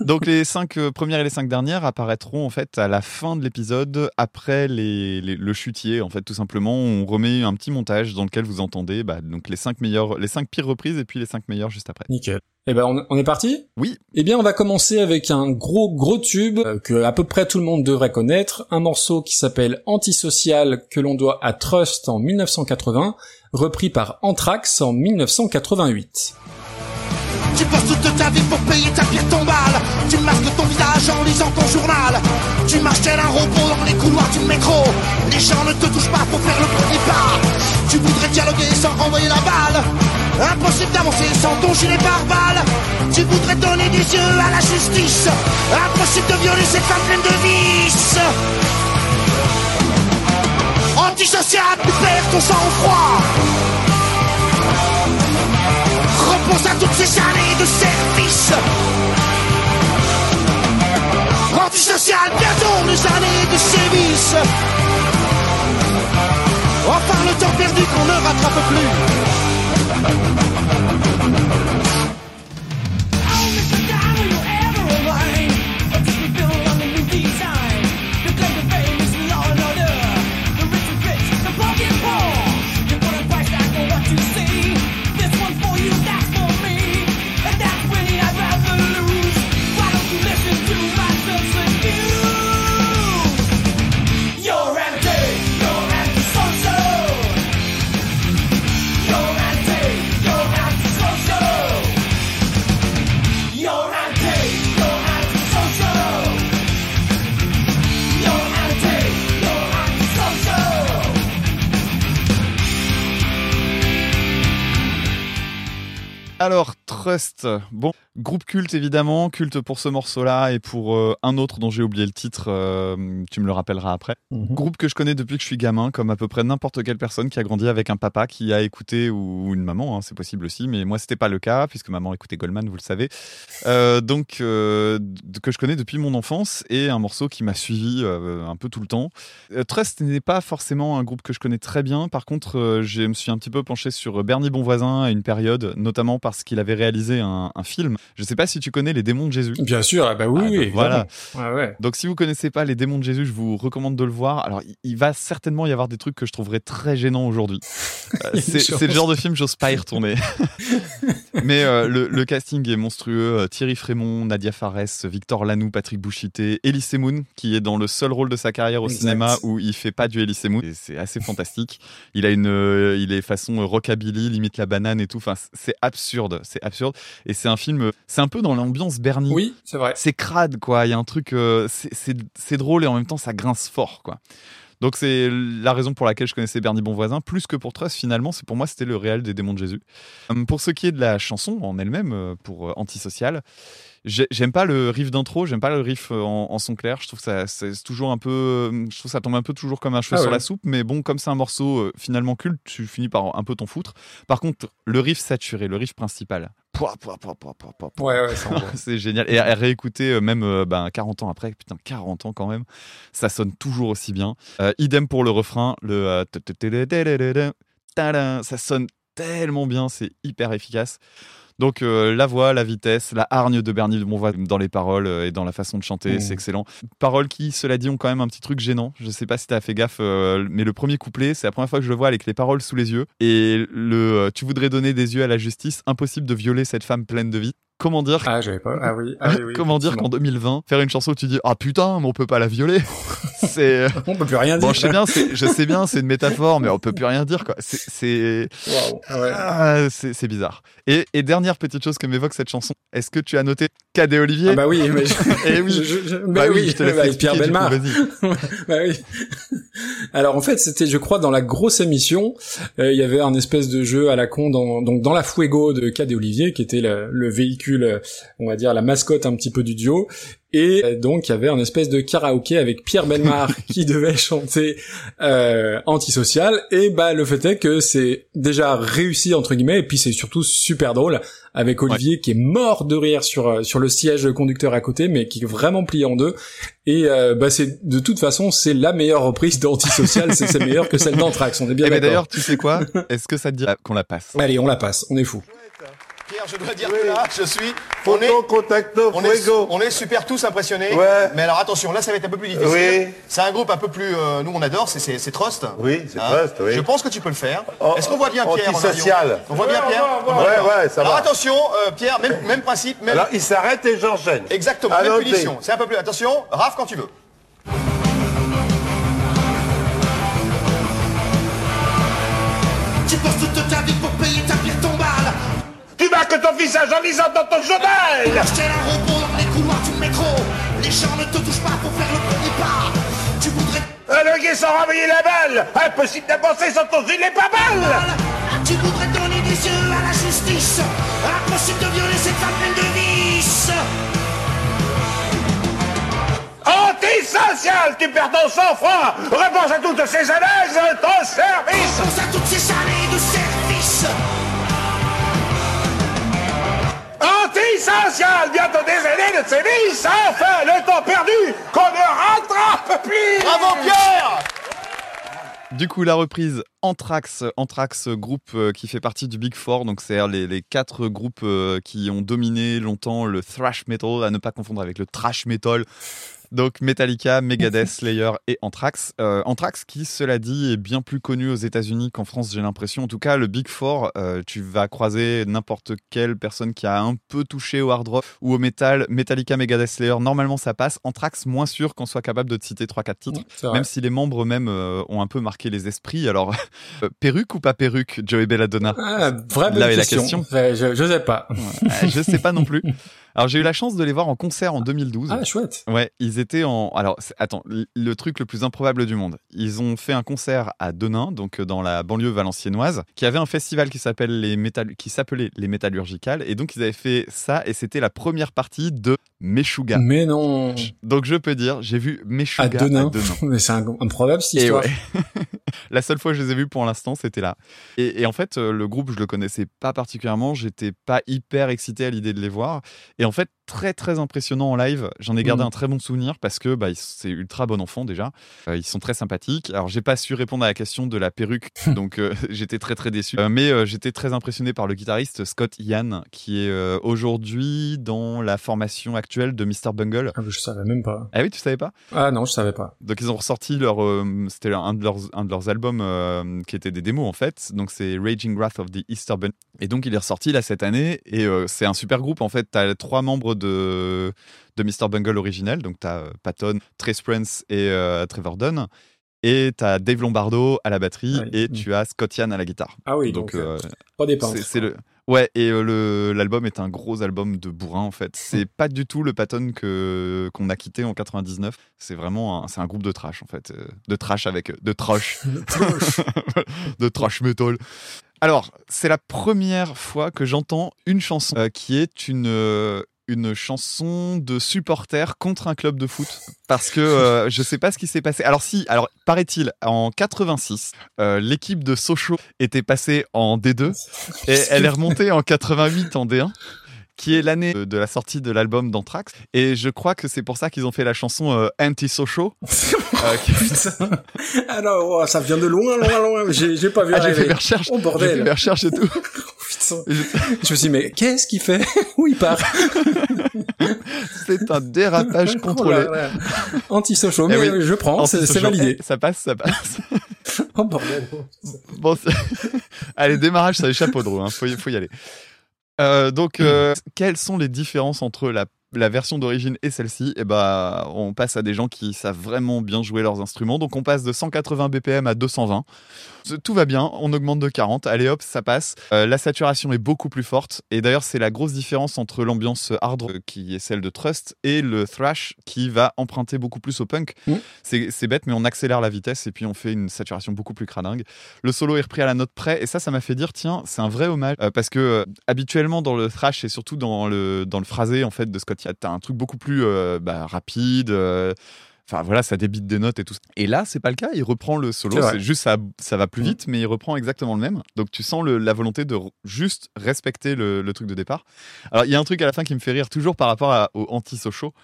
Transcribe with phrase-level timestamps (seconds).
[0.00, 3.36] Donc les cinq euh, premières et les cinq dernières apparaîtront en fait à la fin
[3.36, 6.00] de l'épisode, après les, les- le chutier.
[6.00, 9.48] En fait, tout simplement, on remet un petit montage dans lequel vous entendez bah, donc
[9.48, 12.04] les cinq meilleures, les cinq pires reprises et puis les cinq meilleures juste après.
[12.08, 12.40] Nickel.
[12.66, 13.66] Eh ben on, on est parti?
[13.76, 13.96] Oui.
[14.14, 17.46] Eh bien on va commencer avec un gros gros tube euh, que à peu près
[17.46, 22.08] tout le monde devrait connaître, un morceau qui s'appelle Antisocial que l'on doit à Trust
[22.08, 23.16] en 1980,
[23.52, 26.34] repris par Anthrax en 1988.
[27.60, 29.76] Tu passes toute ta vie pour payer ta pire tombale.
[30.08, 32.18] Tu masques ton visage en lisant ton journal.
[32.66, 34.82] Tu marches tel un robot dans les couloirs du métro.
[35.30, 37.36] Les gens ne te touchent pas pour faire le premier pas.
[37.90, 39.84] Tu voudrais dialoguer sans renvoyer la balle.
[40.40, 42.64] Impossible d'avancer sans ton gilet pare-balles.
[43.12, 45.28] Tu voudrais donner des yeux à la justice.
[45.84, 48.16] Impossible de violer cette femme pleine de vices.
[50.96, 53.89] Antisocial, tu perds ton sang-froid.
[56.50, 58.52] Repose à toutes ces années de service.
[61.64, 64.34] Antisocial, bientôt les années de sévices.
[66.88, 68.90] Enfin le temps perdu qu'on ne rattrape plus.
[116.42, 121.58] Alors Trust, bon groupe culte évidemment, culte pour ce morceau-là et pour euh, un autre
[121.60, 122.46] dont j'ai oublié le titre.
[122.48, 124.14] euh, tu me le rappelleras après.
[124.32, 126.98] Groupe que je connais depuis que je suis gamin, comme à peu près n'importe quelle
[126.98, 130.16] personne qui a grandi avec un papa qui a écouté ou une maman, hein, c'est
[130.16, 133.08] possible aussi, mais moi c'était pas le cas puisque maman écoutait Goldman, vous le savez.
[133.66, 135.00] Euh, donc que
[135.52, 138.86] je connais depuis mon enfance et un morceau qui m'a suivi un peu tout le
[138.86, 139.10] temps.
[139.68, 142.08] Trust n'est pas forcément un groupe que je connais très bien.
[142.08, 145.74] Par contre, je me suis un petit peu penché sur Bernie Bonvoisin à une période,
[145.76, 147.96] notamment parce qu'il avait réalisé un, un film.
[148.16, 149.54] Je sais pas si tu connais Les Démons de Jésus.
[149.60, 151.06] Bien sûr, ah bah oui, Ah, oui, voilà.
[151.34, 151.54] évidemment.
[151.54, 151.76] Ouais, ouais.
[151.80, 154.44] Donc si vous connaissez pas les démons de Jésus, je vous recommande de le voir.
[154.44, 157.60] Alors il- va certainement y avoir des trucs que je trouverais très gênants aujourd'hui.
[158.24, 160.14] Euh, c'est le genre de film j'ose pas y retourner.
[161.44, 163.38] Mais euh, le, le casting est monstrueux.
[163.38, 167.86] Euh, Thierry Frémont, Nadia Fares, Victor Lanoux, Patrick Bouchité, Elise Moon qui est dans le
[167.86, 169.00] seul rôle de sa carrière au Exact.
[169.00, 170.62] cinéma où il fait pas du Elise Moon.
[170.74, 171.80] C'est assez fantastique.
[172.14, 175.18] Il a une, euh, il est façon rockabilly, limite la banane et tout.
[175.18, 176.96] Enfin c'est absurde, c'est absurde.
[177.26, 179.92] Et c'est un film, c'est un peu dans l'ambiance Bernie Oui, c'est vrai.
[179.96, 183.16] c'est crade quoi il y a un truc euh, c'est drôle et en même temps
[183.16, 184.18] ça grince fort quoi
[184.80, 188.32] Donc c'est la raison pour laquelle je connaissais Bernie Bonvoisin, plus que pour Trust finalement,
[188.32, 189.82] c'est pour moi c'était le réel des démons de Jésus.
[190.30, 193.42] Hum, Pour ce qui est de la chanson en elle-même, euh, pour euh, Antisocial,
[194.04, 197.08] j'aime pas le riff d'intro, j'aime pas le riff euh, en, en son clair, je
[197.08, 200.02] trouve ça c'est toujours un peu, je trouve ça tombe un peu toujours comme un
[200.02, 202.86] cheveu Ah sur la soupe, mais bon comme c'est un morceau euh, finalement culte, tu
[202.86, 203.94] finis par un peu t'en foutre.
[204.26, 206.94] Par contre, le riff saturé, le riff principal, pouah,
[207.34, 208.34] pouah, pouah, Ouais,
[208.74, 209.28] c'est génial.
[209.28, 212.64] Et à réécouter, euh, même euh, ben, 40 ans après, putain, 40 ans quand même,
[213.12, 214.34] ça sonne toujours aussi bien.
[214.60, 216.24] Euh, idem pour le refrain, le.
[217.98, 220.98] euh, ça sonne tellement bien, c'est hyper efficace.
[221.60, 225.06] Donc euh, la voix, la vitesse, la hargne de Bernie de Bonvois dans les paroles
[225.06, 226.20] euh, et dans la façon de chanter, Mhm.
[226.20, 226.64] c'est excellent.
[226.98, 228.94] Paroles qui, cela dit, ont quand même un petit truc gênant.
[228.98, 231.68] Je sais pas si t'as fait gaffe, euh, mais le premier couplet, c'est la première
[231.68, 233.04] fois que je le vois avec les paroles sous les yeux.
[233.20, 236.82] Et le euh, tu voudrais donner des yeux à la justice, impossible de violer cette
[236.82, 237.52] femme pleine de vie.
[237.80, 238.76] Comment dire Ah, j'avais pas.
[238.80, 239.16] Ah oui.
[239.20, 240.18] Ah, oui, oui, Comment dire qu'en effectivement.
[240.18, 242.78] 2020, faire une chanson où tu dis ah putain, mais on peut pas la violer,
[243.48, 244.66] c'est On peut plus rien dire.
[244.68, 247.06] bon, je sais bien, c'est- je sais bien, c'est une métaphore, mais on peut plus
[247.06, 247.54] rien dire quoi.
[247.58, 249.00] C'est c'est Waouh.
[249.08, 249.30] Ah ouais.
[249.34, 250.62] ah, c'est bizarre.
[250.86, 254.18] Et, et dernière petite chose que m'évoque cette chanson, est-ce que tu as noté Cadet
[254.18, 255.14] Olivier Ah bah oui, mais je...
[255.46, 255.70] Eh oui.
[255.72, 257.70] je- je- je- Bah bah oui, je te laisse bah, expliquer, Pierre coup, Belmar.
[258.68, 258.92] bah oui.
[260.12, 262.34] Alors en fait, c'était, je crois, dans la grosse émission,
[262.78, 265.22] euh, il y avait un espèce de jeu à la con dans donc dans la
[265.22, 267.69] Fuego de Cad et Olivier, qui était le, le véhicule,
[268.38, 270.08] on va dire la mascotte un petit peu du duo.
[270.52, 274.16] Et euh, donc il y avait un espèce de karaoké avec Pierre Belmar qui devait
[274.16, 274.76] chanter
[275.20, 276.60] euh, antisocial.
[276.72, 280.42] Et bah le fait est que c'est déjà réussi entre guillemets, et puis c'est surtout
[280.42, 281.20] super drôle
[281.54, 285.08] avec Olivier qui est mort de rire sur euh, sur le siège conducteur à côté,
[285.08, 286.34] mais qui est vraiment plié en deux.
[286.86, 290.88] Et euh, bah c'est de toute façon c'est la meilleure reprise d'antisocial, c'est c'est meilleur
[290.88, 291.60] que celle d'Anthrax.
[291.60, 292.08] On est bien Eh ben d'accord.
[292.08, 292.80] d'ailleurs, tu sais quoi?
[293.08, 294.34] Est-ce que ça te dit qu'on la passe?
[294.38, 295.42] Allez, on la passe, on est fou.
[296.30, 297.74] Pierre, je dois dire que là, je suis.
[298.06, 300.94] On est, contacto, on est, on est super tous impressionnés.
[300.94, 301.30] Ouais.
[301.34, 302.68] Mais alors attention, là, ça va être un peu plus difficile.
[303.08, 303.14] Oui.
[303.26, 304.14] C'est un groupe un peu plus.
[304.14, 305.66] euh, nous, on adore, c'est- Trust.
[305.78, 306.72] Oui, c'est Hein Trust, oui.
[306.74, 307.64] Je pense que tu peux le faire.
[307.80, 309.16] Oh, Est-ce qu'on voit bien Pierre antisocial.
[309.16, 311.18] en avion On voit bien Pierre Ouais, ouais, ça Alors va.
[311.18, 311.54] attention,
[311.86, 313.10] euh, Pierre, même, même principe, même.
[313.18, 314.44] Alors, il s'arrête et j'enchaîne.
[314.50, 315.58] Exactement, même punition.
[315.60, 315.96] C'est un peu plus.
[315.96, 317.08] Attention, Raph quand tu veux.
[326.30, 328.38] Marques ton visage en lisant dans ton journal.
[328.40, 330.24] Acheter un robot dans les couloirs du métro.
[330.82, 332.92] Les gens ne te touchent pas pour faire le premier pas.
[333.40, 335.66] Tu voudrais Alloguer sans renvoyer la balle.
[335.74, 337.80] Impossible d'avancer sans ton gilet pas balle.
[337.80, 338.16] mal.
[338.64, 340.80] Tu voudrais donner des yeux à la justice.
[341.46, 343.72] Impossible de violer cette femme pleine de vices.
[346.66, 349.16] Antisocial, tu perds ton sang-froid.
[349.30, 351.98] Repense à toutes ces années de ton service.
[351.98, 353.18] Pense à toutes ces années de
[357.72, 360.06] Antisocial, bientôt des années de sévices.
[360.06, 363.42] Enfin, le temps perdu qu'on ne rattrape plus.
[363.42, 364.38] Bravo Pierre
[365.72, 370.00] Du coup, la reprise Anthrax, Anthrax, groupe euh, qui fait partie du Big Four, donc
[370.00, 374.38] c'est les, les quatre groupes euh, qui ont dominé longtemps le thrash metal, à ne
[374.38, 375.84] pas confondre avec le trash metal.
[376.52, 379.12] Donc Metallica, Megadeth, Slayer et Anthrax.
[379.20, 383.04] Euh, Anthrax qui, cela dit, est bien plus connu aux États-Unis qu'en France, j'ai l'impression.
[383.04, 387.00] En tout cas, le Big Four, euh, tu vas croiser n'importe quelle personne qui a
[387.00, 389.06] un peu touché au hard rock ou au metal.
[389.08, 390.98] Metallica, Megadeth, Slayer, normalement ça passe.
[391.04, 393.72] Anthrax, moins sûr qu'on soit capable de te citer 3-4 titres.
[393.72, 396.28] Même si les membres eux-mêmes euh, ont un peu marqué les esprits.
[396.28, 396.54] Alors,
[397.04, 398.94] euh, perruque ou pas perruque, Joey Belladonna?
[398.98, 400.44] Ah, vraie bonne Là est la question.
[400.50, 401.46] je, je sais pas.
[402.02, 402.82] Je sais pas non plus.
[403.34, 405.30] Alors, j'ai eu la chance de les voir en concert en 2012.
[405.30, 405.84] Ah, chouette.
[405.88, 406.88] Ouais, ils étaient en.
[406.90, 409.38] Alors, attends, le truc le plus improbable du monde.
[409.50, 413.38] Ils ont fait un concert à Denain, donc euh, dans la banlieue valenciennoise, qui avait
[413.38, 414.96] un festival qui s'appelle les métal...
[414.96, 418.92] qui s'appelait les Métallurgicales, et donc ils avaient fait ça, et c'était la première partie
[418.92, 419.98] de Meshuga.
[419.98, 420.74] Mais non.
[421.02, 423.08] Donc je peux dire, j'ai vu Meshuga À Denain.
[423.08, 423.24] Denain.
[423.42, 424.82] Mais c'est improbable cette Et histoire.
[424.84, 425.20] ouais.
[425.90, 427.56] La seule fois que je les ai vus pour l'instant, c'était là.
[427.96, 430.54] Et, et en fait, euh, le groupe, je le connaissais pas particulièrement.
[430.54, 432.82] J'étais pas hyper excité à l'idée de les voir.
[433.20, 435.08] Et en fait, très très impressionnant en live.
[435.20, 435.68] J'en ai gardé Mhm.
[435.68, 438.32] un très bon souvenir parce que bah, c'est ultra bon enfant déjà.
[438.66, 439.70] Euh, ils sont très sympathiques.
[439.70, 442.96] Alors, j'ai pas su répondre à la question de la perruque, donc euh, j'étais très
[442.96, 443.38] très déçu.
[443.38, 446.70] Euh, mais j'étais très impressionné par le guitariste Scott Ian, qui est
[447.02, 449.92] aujourd'hui dans la formation actuelle de Mr.
[449.94, 450.32] Bungle.
[450.34, 451.28] Ah, je savais même pas.
[451.32, 451.92] Ah oui, tu savais pas?
[452.12, 452.96] Ah non, je savais pas.
[453.00, 453.98] donc ils ont ressorti leur,
[454.48, 457.70] c'était un de leurs, un de leurs albums qui était des démos en fait.
[457.74, 459.54] Donc c'est Raging Wrath of the Easter Bunny.
[459.80, 462.66] Et donc il est ressorti là cette année et c'est un super groupe en fait.
[462.70, 464.32] T'as trois membres de de
[464.82, 465.82] Mr Bungle originel.
[465.82, 468.86] Donc t'as euh, Patton, Trace Prince et euh, Trevor Dunn.
[469.42, 471.48] Et t'as Dave Lombardo à la batterie oui.
[471.52, 472.96] et tu as Scott Ian à la guitare.
[473.06, 473.88] Ah oui, donc donc, euh, euh,
[474.18, 474.58] pas des peintres.
[474.62, 474.96] c'est le
[475.28, 478.34] Ouais, et euh, l'album est un gros album de bourrin en fait.
[478.34, 481.74] C'est pas du tout le Patton que qu'on a quitté en 99.
[481.96, 483.72] C'est vraiment un, c'est un groupe de trash en fait,
[484.08, 485.40] de trash avec de trash,
[486.98, 487.76] de trash metal.
[488.42, 493.54] Alors, c'est la première fois que j'entends une chanson euh, qui est une euh, une
[493.54, 496.26] chanson de supporter contre un club de foot
[496.68, 498.42] parce que euh, je sais pas ce qui s'est passé.
[498.42, 503.92] Alors si, alors paraît-il en 86, euh, l'équipe de Sochaux était passée en D2
[504.48, 506.50] et elle est remontée en 88 en D1
[507.16, 510.56] qui est l'année de la sortie de l'album d'Anthrax et je crois que c'est pour
[510.56, 512.46] ça qu'ils ont fait la chanson euh, Anti-Social.
[512.64, 514.08] euh, qui- Putain.
[514.68, 516.44] Alors, oh, ça vient de loin, loin, loin.
[516.50, 517.88] J'ai pas vu Ah, j'ai fait mes recherches.
[517.92, 519.06] Oh J'ai fait mes recherches et tout.
[520.06, 520.14] Je-
[520.62, 521.84] Je me suis dit, mais qu'est-ce qu'il fait?
[522.16, 522.58] Où il part?
[524.46, 526.04] C'est un dérapage Oh contrôlé.
[526.04, 526.30] là là.
[526.88, 527.78] Anti-social, Eh mais oui.
[527.82, 528.96] je prends, c'est validé.
[528.98, 529.98] Eh, Ça passe, ça passe.
[530.76, 531.26] Oh bordel.
[531.98, 532.16] Bon,
[533.16, 534.50] allez, démarrage, ça échappe au drôle, hein.
[534.50, 535.08] faut, y, faut y aller.
[536.00, 540.32] Euh, donc, euh, quelles sont les différences entre la, la version d'origine et celle-ci?
[540.36, 543.78] Eh ben, on passe à des gens qui savent vraiment bien jouer leurs instruments.
[543.78, 545.84] Donc, on passe de 180 BPM à 220.
[546.62, 548.06] Tout va bien, on augmente de 40.
[548.06, 548.94] Allez hop, ça passe.
[549.12, 550.82] Euh, la saturation est beaucoup plus forte.
[550.90, 554.56] Et d'ailleurs, c'est la grosse différence entre l'ambiance hard rock, qui est celle de Trust
[554.62, 557.34] et le thrash qui va emprunter beaucoup plus au punk.
[557.46, 557.54] Mm.
[557.82, 560.86] C'est bête, mais on accélère la vitesse et puis on fait une saturation beaucoup plus
[560.86, 561.22] cradingue.
[561.62, 563.82] Le solo est repris à la note près et ça, ça m'a fait dire tiens,
[563.86, 567.28] c'est un vrai hommage Euh, parce que euh, habituellement dans le thrash et surtout dans
[567.28, 570.46] le dans le phrasé en fait de Scott t'as un truc beaucoup plus euh, bah,
[570.46, 571.10] rapide.
[572.10, 573.34] Enfin voilà, ça débite des notes et tout.
[573.56, 574.30] Et là, c'est pas le cas.
[574.34, 575.22] Il reprend le solo.
[575.30, 576.46] C'est juste ça, ça va plus Mm.
[576.46, 577.82] vite, mais il reprend exactement le même.
[577.96, 581.44] Donc tu sens le- la volonté de juste respecter le, le truc de départ.
[581.92, 583.46] Alors il y a un truc à la fin qui me fait rire toujours par
[583.48, 584.74] rapport à- au anti-socho.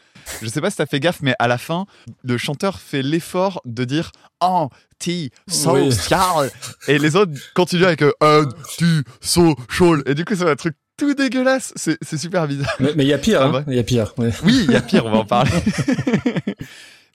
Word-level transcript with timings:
Je 0.40 0.46
sais 0.48 0.60
pas 0.60 0.70
si 0.70 0.76
t'as 0.76 0.86
fait 0.86 1.00
gaffe, 1.00 1.20
mais 1.22 1.34
à 1.40 1.48
la 1.48 1.58
fin, 1.58 1.86
le 2.22 2.38
chanteur 2.38 2.78
fait 2.78 3.02
l'effort 3.02 3.60
de 3.64 3.84
dire 3.84 4.12
anti-social 4.40 6.50
et 6.88 6.98
les 6.98 7.16
autres 7.16 7.32
continuent 7.54 7.84
avec 7.86 8.02
euh, 8.02 8.12
anti-social. 8.20 10.02
Et 10.06 10.14
du 10.14 10.24
coup, 10.24 10.34
c'est 10.36 10.48
un 10.48 10.56
truc 10.56 10.74
tout 10.96 11.12
dégueulasse. 11.14 11.72
C'est 11.76 11.98
super 12.16 12.46
bizarre. 12.48 12.74
Mais 12.80 13.04
il 13.04 13.08
y 13.08 13.12
a 13.12 13.18
pire, 13.18 13.40
Ah 13.42 13.46
hein. 13.46 13.52
ouais. 13.52 13.64
Il 13.68 13.74
y 13.74 13.78
a 13.78 13.82
pire. 13.84 14.12
ouais. 14.18 14.30
Oui, 14.44 14.64
il 14.68 14.72
y 14.72 14.76
a 14.76 14.80
pire, 14.80 15.04
on 15.06 15.10
va 15.10 15.18
en 15.18 15.24
parler. 15.26 15.50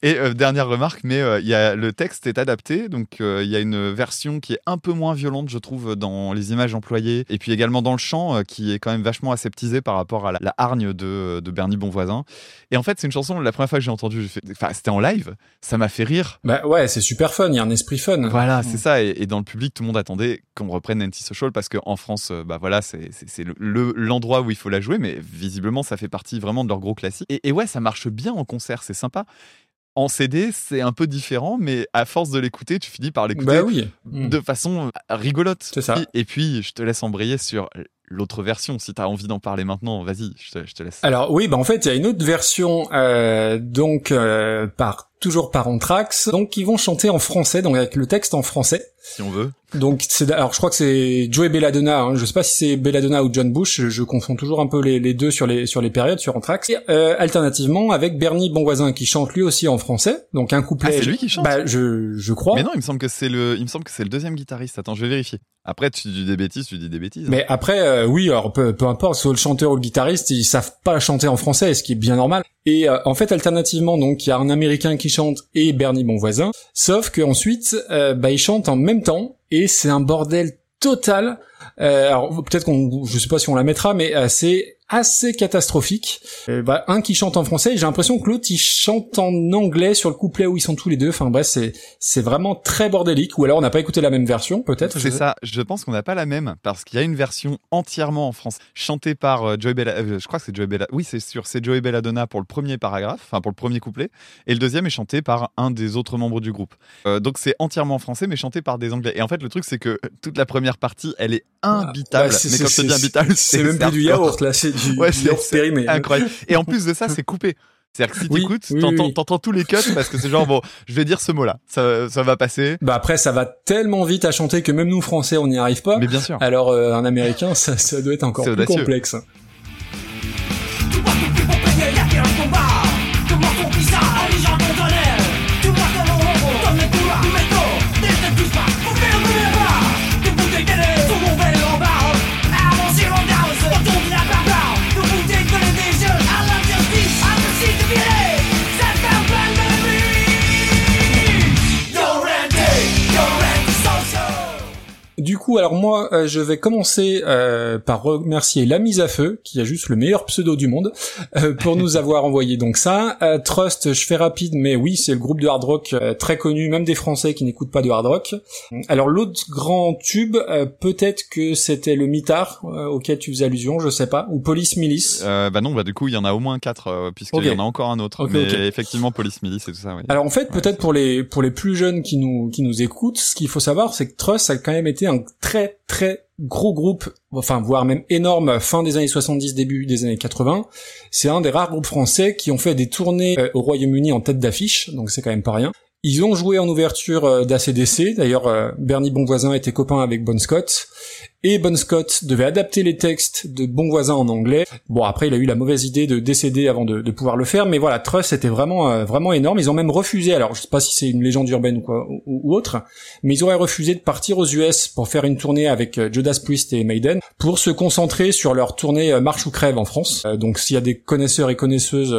Et 0.03 0.17
euh, 0.17 0.33
dernière 0.33 0.67
remarque, 0.67 1.01
mais 1.03 1.21
euh, 1.21 1.39
il 1.39 1.47
y 1.47 1.53
a, 1.53 1.75
le 1.75 1.93
texte 1.93 2.25
est 2.25 2.39
adapté, 2.39 2.89
donc 2.89 3.21
euh, 3.21 3.41
il 3.43 3.49
y 3.49 3.55
a 3.55 3.59
une 3.59 3.91
version 3.91 4.39
qui 4.39 4.53
est 4.53 4.59
un 4.65 4.77
peu 4.79 4.93
moins 4.93 5.13
violente, 5.13 5.49
je 5.49 5.59
trouve, 5.59 5.95
dans 5.95 6.33
les 6.33 6.51
images 6.51 6.73
employées, 6.73 7.23
et 7.29 7.37
puis 7.37 7.51
également 7.51 7.83
dans 7.83 7.91
le 7.91 7.99
chant, 7.99 8.35
euh, 8.37 8.41
qui 8.41 8.71
est 8.73 8.79
quand 8.79 8.91
même 8.91 9.03
vachement 9.03 9.31
aseptisé 9.31 9.81
par 9.81 9.95
rapport 9.95 10.25
à 10.27 10.31
la, 10.31 10.39
la 10.41 10.55
hargne 10.57 10.91
de, 10.93 11.39
de 11.43 11.51
Bernie 11.51 11.77
Bonvoisin. 11.77 12.23
Et 12.71 12.77
en 12.77 12.83
fait, 12.83 12.99
c'est 12.99 13.05
une 13.07 13.11
chanson, 13.13 13.39
la 13.39 13.51
première 13.51 13.69
fois 13.69 13.77
que 13.79 13.85
j'ai 13.85 13.91
entendu, 13.91 14.23
j'ai 14.23 14.27
fait, 14.27 14.41
enfin, 14.51 14.69
c'était 14.73 14.89
en 14.89 14.99
live, 14.99 15.35
ça 15.61 15.77
m'a 15.77 15.87
fait 15.89 16.03
rire. 16.03 16.39
Bah 16.43 16.65
ouais, 16.65 16.87
c'est 16.87 17.01
super 17.01 17.33
fun. 17.33 17.49
Il 17.49 17.55
y 17.55 17.59
a 17.59 17.63
un 17.63 17.69
esprit 17.69 17.99
fun. 17.99 18.27
Voilà, 18.29 18.63
c'est 18.63 18.77
ça. 18.77 19.03
Et, 19.03 19.13
et 19.17 19.27
dans 19.27 19.37
le 19.37 19.43
public, 19.43 19.73
tout 19.73 19.83
le 19.83 19.87
monde 19.87 19.97
attendait 19.97 20.41
qu'on 20.55 20.67
reprenne 20.69 21.03
Anti-Social 21.03 21.51
parce 21.51 21.69
qu'en 21.69 21.95
France, 21.95 22.31
bah 22.45 22.57
voilà, 22.59 22.81
c'est 22.81 23.09
c'est- 23.11 23.29
c'est 23.29 23.43
le- 23.43 23.55
le- 23.59 23.93
l'endroit 23.95 24.41
où 24.41 24.49
il 24.49 24.55
faut 24.57 24.69
la 24.69 24.81
jouer, 24.81 24.97
mais 24.97 25.19
visiblement, 25.21 25.83
ça 25.83 25.95
fait 25.97 26.07
partie 26.07 26.39
vraiment 26.39 26.63
de 26.63 26.69
leur 26.69 26.79
gros 26.79 26.95
classique. 26.95 27.27
Et, 27.29 27.47
et 27.47 27.51
ouais, 27.51 27.67
ça 27.67 27.79
marche 27.79 28.07
bien 28.07 28.31
en 28.33 28.45
concert, 28.45 28.81
c'est 28.83 28.93
sympa. 28.93 29.25
En 29.95 30.07
CD, 30.07 30.51
c'est 30.53 30.81
un 30.81 30.93
peu 30.93 31.05
différent, 31.05 31.57
mais 31.59 31.85
à 31.91 32.05
force 32.05 32.29
de 32.29 32.39
l'écouter, 32.39 32.79
tu 32.79 32.89
finis 32.89 33.11
par 33.11 33.27
l'écouter 33.27 33.57
Bah 33.57 33.63
oui. 33.63 33.89
Mm. 34.05 34.29
de 34.29 34.39
façon 34.39 34.87
euh, 34.87 35.15
rigolote. 35.15 35.63
C'est 35.63 35.81
ça. 35.81 35.97
Et, 36.13 36.21
et 36.21 36.25
puis, 36.25 36.63
je 36.63 36.71
te 36.71 36.81
laisse 36.81 37.03
embrayer 37.03 37.37
sur 37.37 37.69
l'autre 38.07 38.41
version. 38.43 38.79
Si 38.79 38.93
tu 38.93 39.01
as 39.01 39.09
envie 39.09 39.27
d'en 39.27 39.39
parler 39.39 39.63
maintenant, 39.65 40.03
vas-y, 40.03 40.31
je 40.37 40.51
te, 40.51 40.65
je 40.65 40.73
te 40.73 40.83
laisse. 40.83 40.99
Alors 41.03 41.31
oui, 41.31 41.47
bah 41.47 41.57
en 41.57 41.63
fait, 41.63 41.85
il 41.85 41.87
y 41.89 41.91
a 41.91 41.95
une 41.95 42.05
autre 42.05 42.23
version, 42.25 42.87
euh, 42.93 43.59
donc 43.61 44.11
euh, 44.11 44.67
par 44.67 45.10
toujours 45.21 45.51
par 45.51 45.67
Anthrax, 45.67 46.29
donc 46.29 46.49
qui 46.49 46.65
vont 46.65 46.75
chanter 46.75 47.09
en 47.09 47.19
français, 47.19 47.61
donc 47.61 47.77
avec 47.77 47.95
le 47.95 48.07
texte 48.07 48.33
en 48.33 48.41
français. 48.41 48.87
Si 49.03 49.21
on 49.21 49.29
veut. 49.29 49.51
Donc 49.73 50.03
c'est 50.07 50.29
alors 50.31 50.51
je 50.51 50.57
crois 50.57 50.69
que 50.69 50.75
c'est 50.75 51.31
Joey 51.31 51.49
Belladonna, 51.49 52.01
hein, 52.01 52.15
je 52.15 52.25
sais 52.25 52.33
pas 52.33 52.43
si 52.43 52.55
c'est 52.55 52.75
Belladonna 52.75 53.23
ou 53.23 53.29
John 53.31 53.51
Bush, 53.51 53.81
je, 53.81 53.89
je 53.89 54.03
confonds 54.03 54.35
toujours 54.35 54.59
un 54.59 54.67
peu 54.67 54.81
les, 54.81 54.99
les 54.99 55.13
deux 55.13 55.31
sur 55.31 55.47
les 55.47 55.65
sur 55.65 55.81
les 55.81 55.89
périodes 55.89 56.19
sur 56.19 56.35
Anthrax. 56.35 56.69
Et, 56.69 56.77
euh, 56.89 57.15
alternativement 57.17 57.91
avec 57.91 58.19
Bernie 58.19 58.49
Bonvoisin 58.49 58.91
qui 58.93 59.05
chante 59.05 59.33
lui 59.33 59.41
aussi 59.41 59.67
en 59.67 59.77
français, 59.77 60.27
donc 60.33 60.53
un 60.53 60.61
couplet. 60.61 60.91
Ah, 60.93 60.97
c'est 60.99 61.09
lui 61.09 61.17
qui 61.17 61.29
chante 61.29 61.45
Bah 61.45 61.65
je 61.65 62.13
je 62.15 62.33
crois. 62.33 62.55
Mais 62.55 62.63
non, 62.63 62.71
il 62.73 62.77
me 62.77 62.81
semble 62.81 62.99
que 62.99 63.07
c'est 63.07 63.29
le, 63.29 63.55
il 63.57 63.63
me 63.63 63.67
semble 63.67 63.85
que 63.85 63.91
c'est 63.91 64.03
le 64.03 64.09
deuxième 64.09 64.35
guitariste. 64.35 64.77
Attends, 64.77 64.95
je 64.95 65.01
vais 65.01 65.09
vérifier. 65.09 65.39
Après, 65.63 65.91
tu 65.91 66.07
dis 66.07 66.25
des 66.25 66.37
bêtises, 66.37 66.65
tu 66.65 66.79
dis 66.79 66.89
des 66.89 66.97
bêtises. 66.97 67.27
Mais 67.29 67.45
après, 67.47 67.79
euh, 67.79 68.07
oui, 68.07 68.29
alors 68.29 68.51
peu, 68.51 68.75
peu 68.75 68.87
importe, 68.87 69.15
soit 69.15 69.31
le 69.31 69.37
chanteur 69.37 69.71
ou 69.71 69.75
le 69.75 69.81
guitariste, 69.81 70.31
ils 70.31 70.43
savent 70.43 70.71
pas 70.83 70.99
chanter 70.99 71.27
en 71.27 71.37
français, 71.37 71.75
ce 71.75 71.83
qui 71.83 71.91
est 71.91 71.95
bien 71.95 72.15
normal. 72.15 72.43
Et 72.65 72.89
euh, 72.89 72.97
en 73.05 73.13
fait, 73.13 73.31
alternativement, 73.31 73.95
donc 73.95 74.25
il 74.25 74.29
y 74.29 74.31
a 74.31 74.37
un 74.37 74.49
Américain 74.49 74.97
qui 74.97 75.10
chante 75.11 75.39
et 75.53 75.73
Bernie 75.73 76.03
Bonvoisin, 76.03 76.51
sauf 76.73 77.09
que 77.09 77.21
ensuite, 77.21 77.75
euh, 77.89 78.13
bah 78.13 78.31
ils 78.31 78.37
chantent 78.37 78.69
en 78.69 78.75
même 78.75 79.03
temps 79.03 79.37
et 79.51 79.67
c'est 79.67 79.89
un 79.89 79.99
bordel 79.99 80.53
total. 80.79 81.37
Euh, 81.79 82.07
alors 82.07 82.43
peut-être 82.43 82.65
qu'on, 82.65 83.05
je 83.05 83.17
sais 83.19 83.27
pas 83.27 83.39
si 83.39 83.49
on 83.49 83.55
la 83.55 83.63
mettra, 83.63 83.93
mais 83.93 84.15
euh, 84.15 84.27
c'est 84.27 84.77
assez 84.91 85.33
catastrophique. 85.33 86.21
Euh, 86.49 86.61
bah, 86.61 86.83
un 86.87 87.01
qui 87.01 87.15
chante 87.15 87.37
en 87.37 87.45
français, 87.45 87.77
j'ai 87.77 87.85
l'impression 87.85 88.19
que 88.19 88.29
l'autre 88.29 88.47
il 88.49 88.57
chante 88.57 89.17
en 89.17 89.31
anglais 89.53 89.93
sur 89.93 90.09
le 90.09 90.15
couplet 90.15 90.45
où 90.45 90.57
ils 90.57 90.61
sont 90.61 90.75
tous 90.75 90.89
les 90.89 90.97
deux. 90.97 91.09
Enfin 91.09 91.29
bref, 91.29 91.47
c'est 91.47 91.71
c'est 91.99 92.21
vraiment 92.21 92.55
très 92.55 92.89
bordélique. 92.89 93.37
Ou 93.37 93.45
alors 93.45 93.57
on 93.57 93.61
n'a 93.61 93.69
pas 93.69 93.79
écouté 93.79 94.01
la 94.01 94.09
même 94.09 94.25
version, 94.25 94.61
peut-être. 94.61 94.99
C'est 94.99 95.11
ça. 95.11 95.35
Je 95.43 95.61
pense 95.61 95.85
qu'on 95.85 95.93
n'a 95.93 96.03
pas 96.03 96.13
la 96.13 96.25
même 96.25 96.55
parce 96.61 96.83
qu'il 96.83 96.99
y 96.99 97.01
a 97.01 97.05
une 97.05 97.15
version 97.15 97.57
entièrement 97.71 98.27
en 98.27 98.33
France 98.33 98.57
chantée 98.73 99.15
par 99.15 99.45
euh, 99.45 99.55
Joey 99.57 99.73
Bella. 99.73 99.93
euh, 99.93 100.19
je 100.19 100.27
crois 100.27 100.39
que 100.39 100.45
c'est 100.45 100.55
Joey 100.55 100.67
Bella. 100.67 100.87
Oui, 100.91 101.05
c'est 101.05 101.21
sûr, 101.21 101.47
c'est 101.47 101.63
Joey 101.63 101.79
Belladonna 101.79 102.27
pour 102.27 102.41
le 102.41 102.45
premier 102.45 102.77
paragraphe, 102.77 103.21
enfin 103.23 103.39
pour 103.39 103.51
le 103.51 103.55
premier 103.55 103.79
couplet, 103.79 104.09
et 104.45 104.53
le 104.53 104.59
deuxième 104.59 104.85
est 104.85 104.91
chanté 104.91 105.21
par 105.21 105.51
un 105.55 105.71
des 105.71 105.95
autres 105.95 106.17
membres 106.17 106.41
du 106.41 106.51
groupe. 106.51 106.75
Euh, 107.07 107.21
donc 107.21 107.37
c'est 107.37 107.55
entièrement 107.59 107.95
en 107.95 107.99
français, 107.99 108.27
mais 108.27 108.35
chanté 108.35 108.61
par 108.61 108.77
des 108.77 108.91
Anglais. 108.91 109.13
Et 109.15 109.21
en 109.21 109.29
fait, 109.29 109.41
le 109.41 109.47
truc 109.47 109.63
c'est 109.63 109.79
que 109.79 109.97
toute 110.21 110.37
la 110.37 110.45
première 110.45 110.77
partie, 110.77 111.15
elle 111.17 111.33
est 111.33 111.45
imbitable. 111.63 112.29
Ouais, 112.31 112.35
c'est- 112.37 112.49
mais 112.51 112.57
quand 112.59 112.69
je 112.69 112.75
te 112.75 112.81
dis 112.81 112.87
c'est- 112.89 112.93
imbitable, 112.95 113.33
c'est 113.35 113.63
même 113.63 113.77
plus 113.77 113.91
du 113.91 114.01
yaourt 114.03 114.39
là, 114.41 114.53
c'est 114.53 114.71
du, 114.71 114.97
Ouais, 114.97 115.09
yaourt 115.23 115.39
c'est 115.41 115.57
périmé. 115.57 115.87
Incroyable. 115.87 116.29
Et 116.47 116.55
en 116.55 116.63
plus 116.63 116.85
de 116.85 116.93
ça, 116.93 117.07
c'est 117.09 117.23
coupé. 117.23 117.55
C'est-à-dire 117.93 118.15
que 118.15 118.21
si 118.21 118.27
Oui, 118.31 118.39
t'écoutes, 118.41 118.63
oui, 118.71 118.79
t'entends, 118.79 119.05
oui. 119.07 119.13
t'entends 119.13 119.37
tous 119.37 119.51
les 119.51 119.65
cuts 119.65 119.75
parce 119.93 120.07
que 120.07 120.17
c'est 120.17 120.29
genre 120.29 120.47
bon, 120.47 120.61
je 120.87 120.93
vais 120.93 121.03
dire 121.03 121.19
ce 121.19 121.33
mot-là, 121.33 121.57
ça, 121.67 122.09
ça 122.09 122.23
va 122.23 122.37
passer. 122.37 122.77
Bah 122.81 122.95
après 122.95 123.17
ça 123.17 123.33
va 123.33 123.45
tellement 123.45 124.05
vite 124.05 124.23
à 124.23 124.31
chanter 124.31 124.61
que 124.61 124.71
même 124.71 124.87
nous 124.87 125.01
français 125.01 125.35
on 125.35 125.45
n'y 125.47 125.57
arrive 125.57 125.81
pas. 125.81 125.97
Mais 125.97 126.07
bien 126.07 126.21
sûr. 126.21 126.37
Alors 126.39 126.69
euh, 126.69 126.93
un 126.93 127.03
américain 127.03 127.53
ça, 127.53 127.77
ça 127.77 128.01
doit 128.01 128.13
être 128.13 128.23
encore 128.23 128.45
C'est 128.45 128.51
plus 128.53 128.63
audacieux. 128.63 128.79
complexe. 128.79 129.15
Coup 155.41 155.57
alors 155.57 155.73
moi, 155.73 156.09
euh, 156.11 156.27
je 156.27 156.39
vais 156.39 156.57
commencer 156.57 157.21
euh, 157.25 157.79
par 157.79 158.03
remercier 158.03 158.65
la 158.65 158.79
mise 158.79 158.99
à 158.99 159.07
feu, 159.07 159.39
qui 159.43 159.61
a 159.61 159.63
juste 159.63 159.89
le 159.89 159.95
meilleur 159.95 160.25
pseudo 160.25 160.55
du 160.55 160.67
monde, 160.67 160.91
euh, 161.37 161.53
pour 161.53 161.75
nous 161.75 161.95
avoir 162.01 162.25
envoyé 162.25 162.57
donc 162.57 162.77
ça. 162.77 163.17
Euh, 163.21 163.39
Trust, 163.39 163.93
je 163.93 164.05
fais 164.05 164.17
rapide, 164.17 164.53
mais 164.55 164.75
oui, 164.75 164.97
c'est 164.97 165.13
le 165.13 165.19
groupe 165.19 165.39
de 165.39 165.47
hard 165.47 165.63
rock 165.63 165.93
euh, 165.93 166.13
très 166.13 166.37
connu, 166.37 166.69
même 166.69 166.83
des 166.83 166.95
Français 166.95 167.33
qui 167.33 167.45
n'écoutent 167.45 167.71
pas 167.71 167.81
de 167.81 167.89
hard 167.89 168.05
rock. 168.05 168.35
Alors 168.89 169.07
l'autre 169.07 169.45
grand 169.49 169.95
tube, 169.95 170.35
euh, 170.35 170.65
peut-être 170.65 171.23
que 171.31 171.53
c'était 171.53 171.95
le 171.95 172.07
mitard 172.07 172.61
euh, 172.65 172.87
auquel 172.87 173.17
tu 173.17 173.31
faisais 173.31 173.45
allusion, 173.45 173.79
je 173.79 173.89
sais 173.89 174.07
pas, 174.07 174.27
ou 174.31 174.39
Police 174.39 174.75
Milice. 174.75 175.23
Euh, 175.25 175.49
bah 175.49 175.61
non, 175.61 175.73
bah 175.73 175.83
du 175.83 175.93
coup, 175.93 176.07
il 176.07 176.13
y 176.13 176.17
en 176.17 176.25
a 176.25 176.33
au 176.33 176.39
moins 176.39 176.59
quatre, 176.59 177.11
puisqu'il 177.15 177.45
y 177.45 177.49
en 177.49 177.59
a 177.59 177.63
encore 177.63 177.89
un 177.89 177.99
autre. 177.99 178.25
Ok, 178.25 178.31
mais 178.33 178.67
effectivement, 178.67 179.11
Police 179.11 179.41
Milice 179.41 179.67
et 179.69 179.71
tout 179.71 179.79
ça, 179.79 179.95
oui. 179.95 180.03
Alors 180.09 180.25
en 180.25 180.29
fait, 180.29 180.41
Ouais, 180.41 180.47
peut-être 180.47 180.77
pour 180.77 180.93
les 180.93 181.23
pour 181.23 181.41
les 181.41 181.51
plus 181.51 181.75
jeunes 181.75 182.01
qui 182.01 182.17
nous 182.17 182.49
qui 182.49 182.63
nous 182.63 182.81
écoutent, 182.81 183.17
ce 183.17 183.35
qu'il 183.35 183.47
faut 183.47 183.59
savoir, 183.59 183.93
c'est 183.93 184.07
que 184.09 184.15
Trust 184.15 184.49
a 184.49 184.57
quand 184.57 184.71
même 184.71 184.87
été 184.87 185.05
un 185.05 185.19
très 185.41 185.79
très 185.87 186.25
gros 186.39 186.73
groupe, 186.73 187.09
enfin 187.31 187.61
voire 187.61 187.85
même 187.85 188.03
énorme 188.09 188.59
fin 188.59 188.83
des 188.83 188.97
années 188.97 189.07
70, 189.07 189.53
début 189.53 189.85
des 189.85 190.05
années 190.05 190.17
80. 190.17 190.65
C'est 191.11 191.29
un 191.29 191.41
des 191.41 191.49
rares 191.49 191.69
groupes 191.69 191.85
français 191.85 192.35
qui 192.35 192.51
ont 192.51 192.57
fait 192.57 192.75
des 192.75 192.89
tournées 192.89 193.37
euh, 193.37 193.49
au 193.53 193.61
Royaume-Uni 193.61 194.11
en 194.11 194.21
tête 194.21 194.39
d'affiche, 194.39 194.89
donc 194.91 195.11
c'est 195.11 195.21
quand 195.21 195.29
même 195.29 195.43
pas 195.43 195.53
rien. 195.53 195.71
Ils 196.03 196.23
ont 196.23 196.33
joué 196.33 196.57
en 196.57 196.67
ouverture 196.67 197.25
euh, 197.25 197.45
d'ACDC. 197.45 198.15
D'ailleurs, 198.15 198.47
euh, 198.47 198.71
Bernie 198.79 199.11
Bonvoisin 199.11 199.53
était 199.53 199.71
copain 199.71 200.01
avec 200.01 200.23
Bon 200.23 200.39
Scott. 200.39 200.87
Et 201.43 201.59
Bon 201.59 201.75
Scott 201.75 202.23
devait 202.23 202.45
adapter 202.45 202.81
les 202.81 202.97
textes 202.97 203.47
de 203.47 203.67
Bon 203.67 203.87
Voisin 203.89 204.15
en 204.15 204.27
anglais. 204.27 204.65
Bon, 204.89 205.03
après, 205.03 205.27
il 205.27 205.33
a 205.33 205.37
eu 205.37 205.45
la 205.45 205.53
mauvaise 205.53 205.85
idée 205.85 206.07
de 206.07 206.17
décéder 206.17 206.67
avant 206.67 206.85
de, 206.85 207.09
pouvoir 207.11 207.35
le 207.35 207.45
faire. 207.45 207.67
Mais 207.67 207.77
voilà, 207.77 207.99
Trust, 207.99 208.31
c'était 208.31 208.47
vraiment 208.47 208.89
euh, 208.89 209.05
vraiment 209.05 209.31
énorme. 209.31 209.59
Ils 209.59 209.69
ont 209.69 209.75
même 209.75 209.91
refusé, 209.91 210.33
alors 210.33 210.55
je 210.55 210.61
sais 210.61 210.67
pas 210.67 210.79
si 210.79 210.95
c'est 210.95 211.09
une 211.09 211.21
légende 211.21 211.49
urbaine 211.49 211.77
ou 211.77 211.81
quoi 211.81 212.07
ou, 212.25 212.55
autre, 212.55 212.83
mais 213.21 213.35
ils 213.35 213.43
auraient 213.43 213.55
refusé 213.55 213.93
de 213.93 213.99
partir 213.99 214.39
aux 214.39 214.45
US 214.45 214.87
pour 214.87 215.07
faire 215.07 215.23
une 215.23 215.37
tournée 215.37 215.67
avec 215.67 215.99
Judas 216.11 216.39
Priest 216.43 216.73
et 216.73 216.83
Maiden 216.83 217.19
pour 217.37 217.59
se 217.59 217.69
concentrer 217.69 218.31
sur 218.31 218.53
leur 218.53 218.75
tournée 218.75 219.19
Marche 219.19 219.45
ou 219.45 219.51
Crève 219.51 219.77
en 219.77 219.85
France. 219.85 220.23
Donc 220.35 220.57
s'il 220.57 220.75
y 220.75 220.77
a 220.77 220.81
des 220.81 220.97
connaisseurs 220.97 221.49
et 221.49 221.55
connaisseuses 221.55 222.15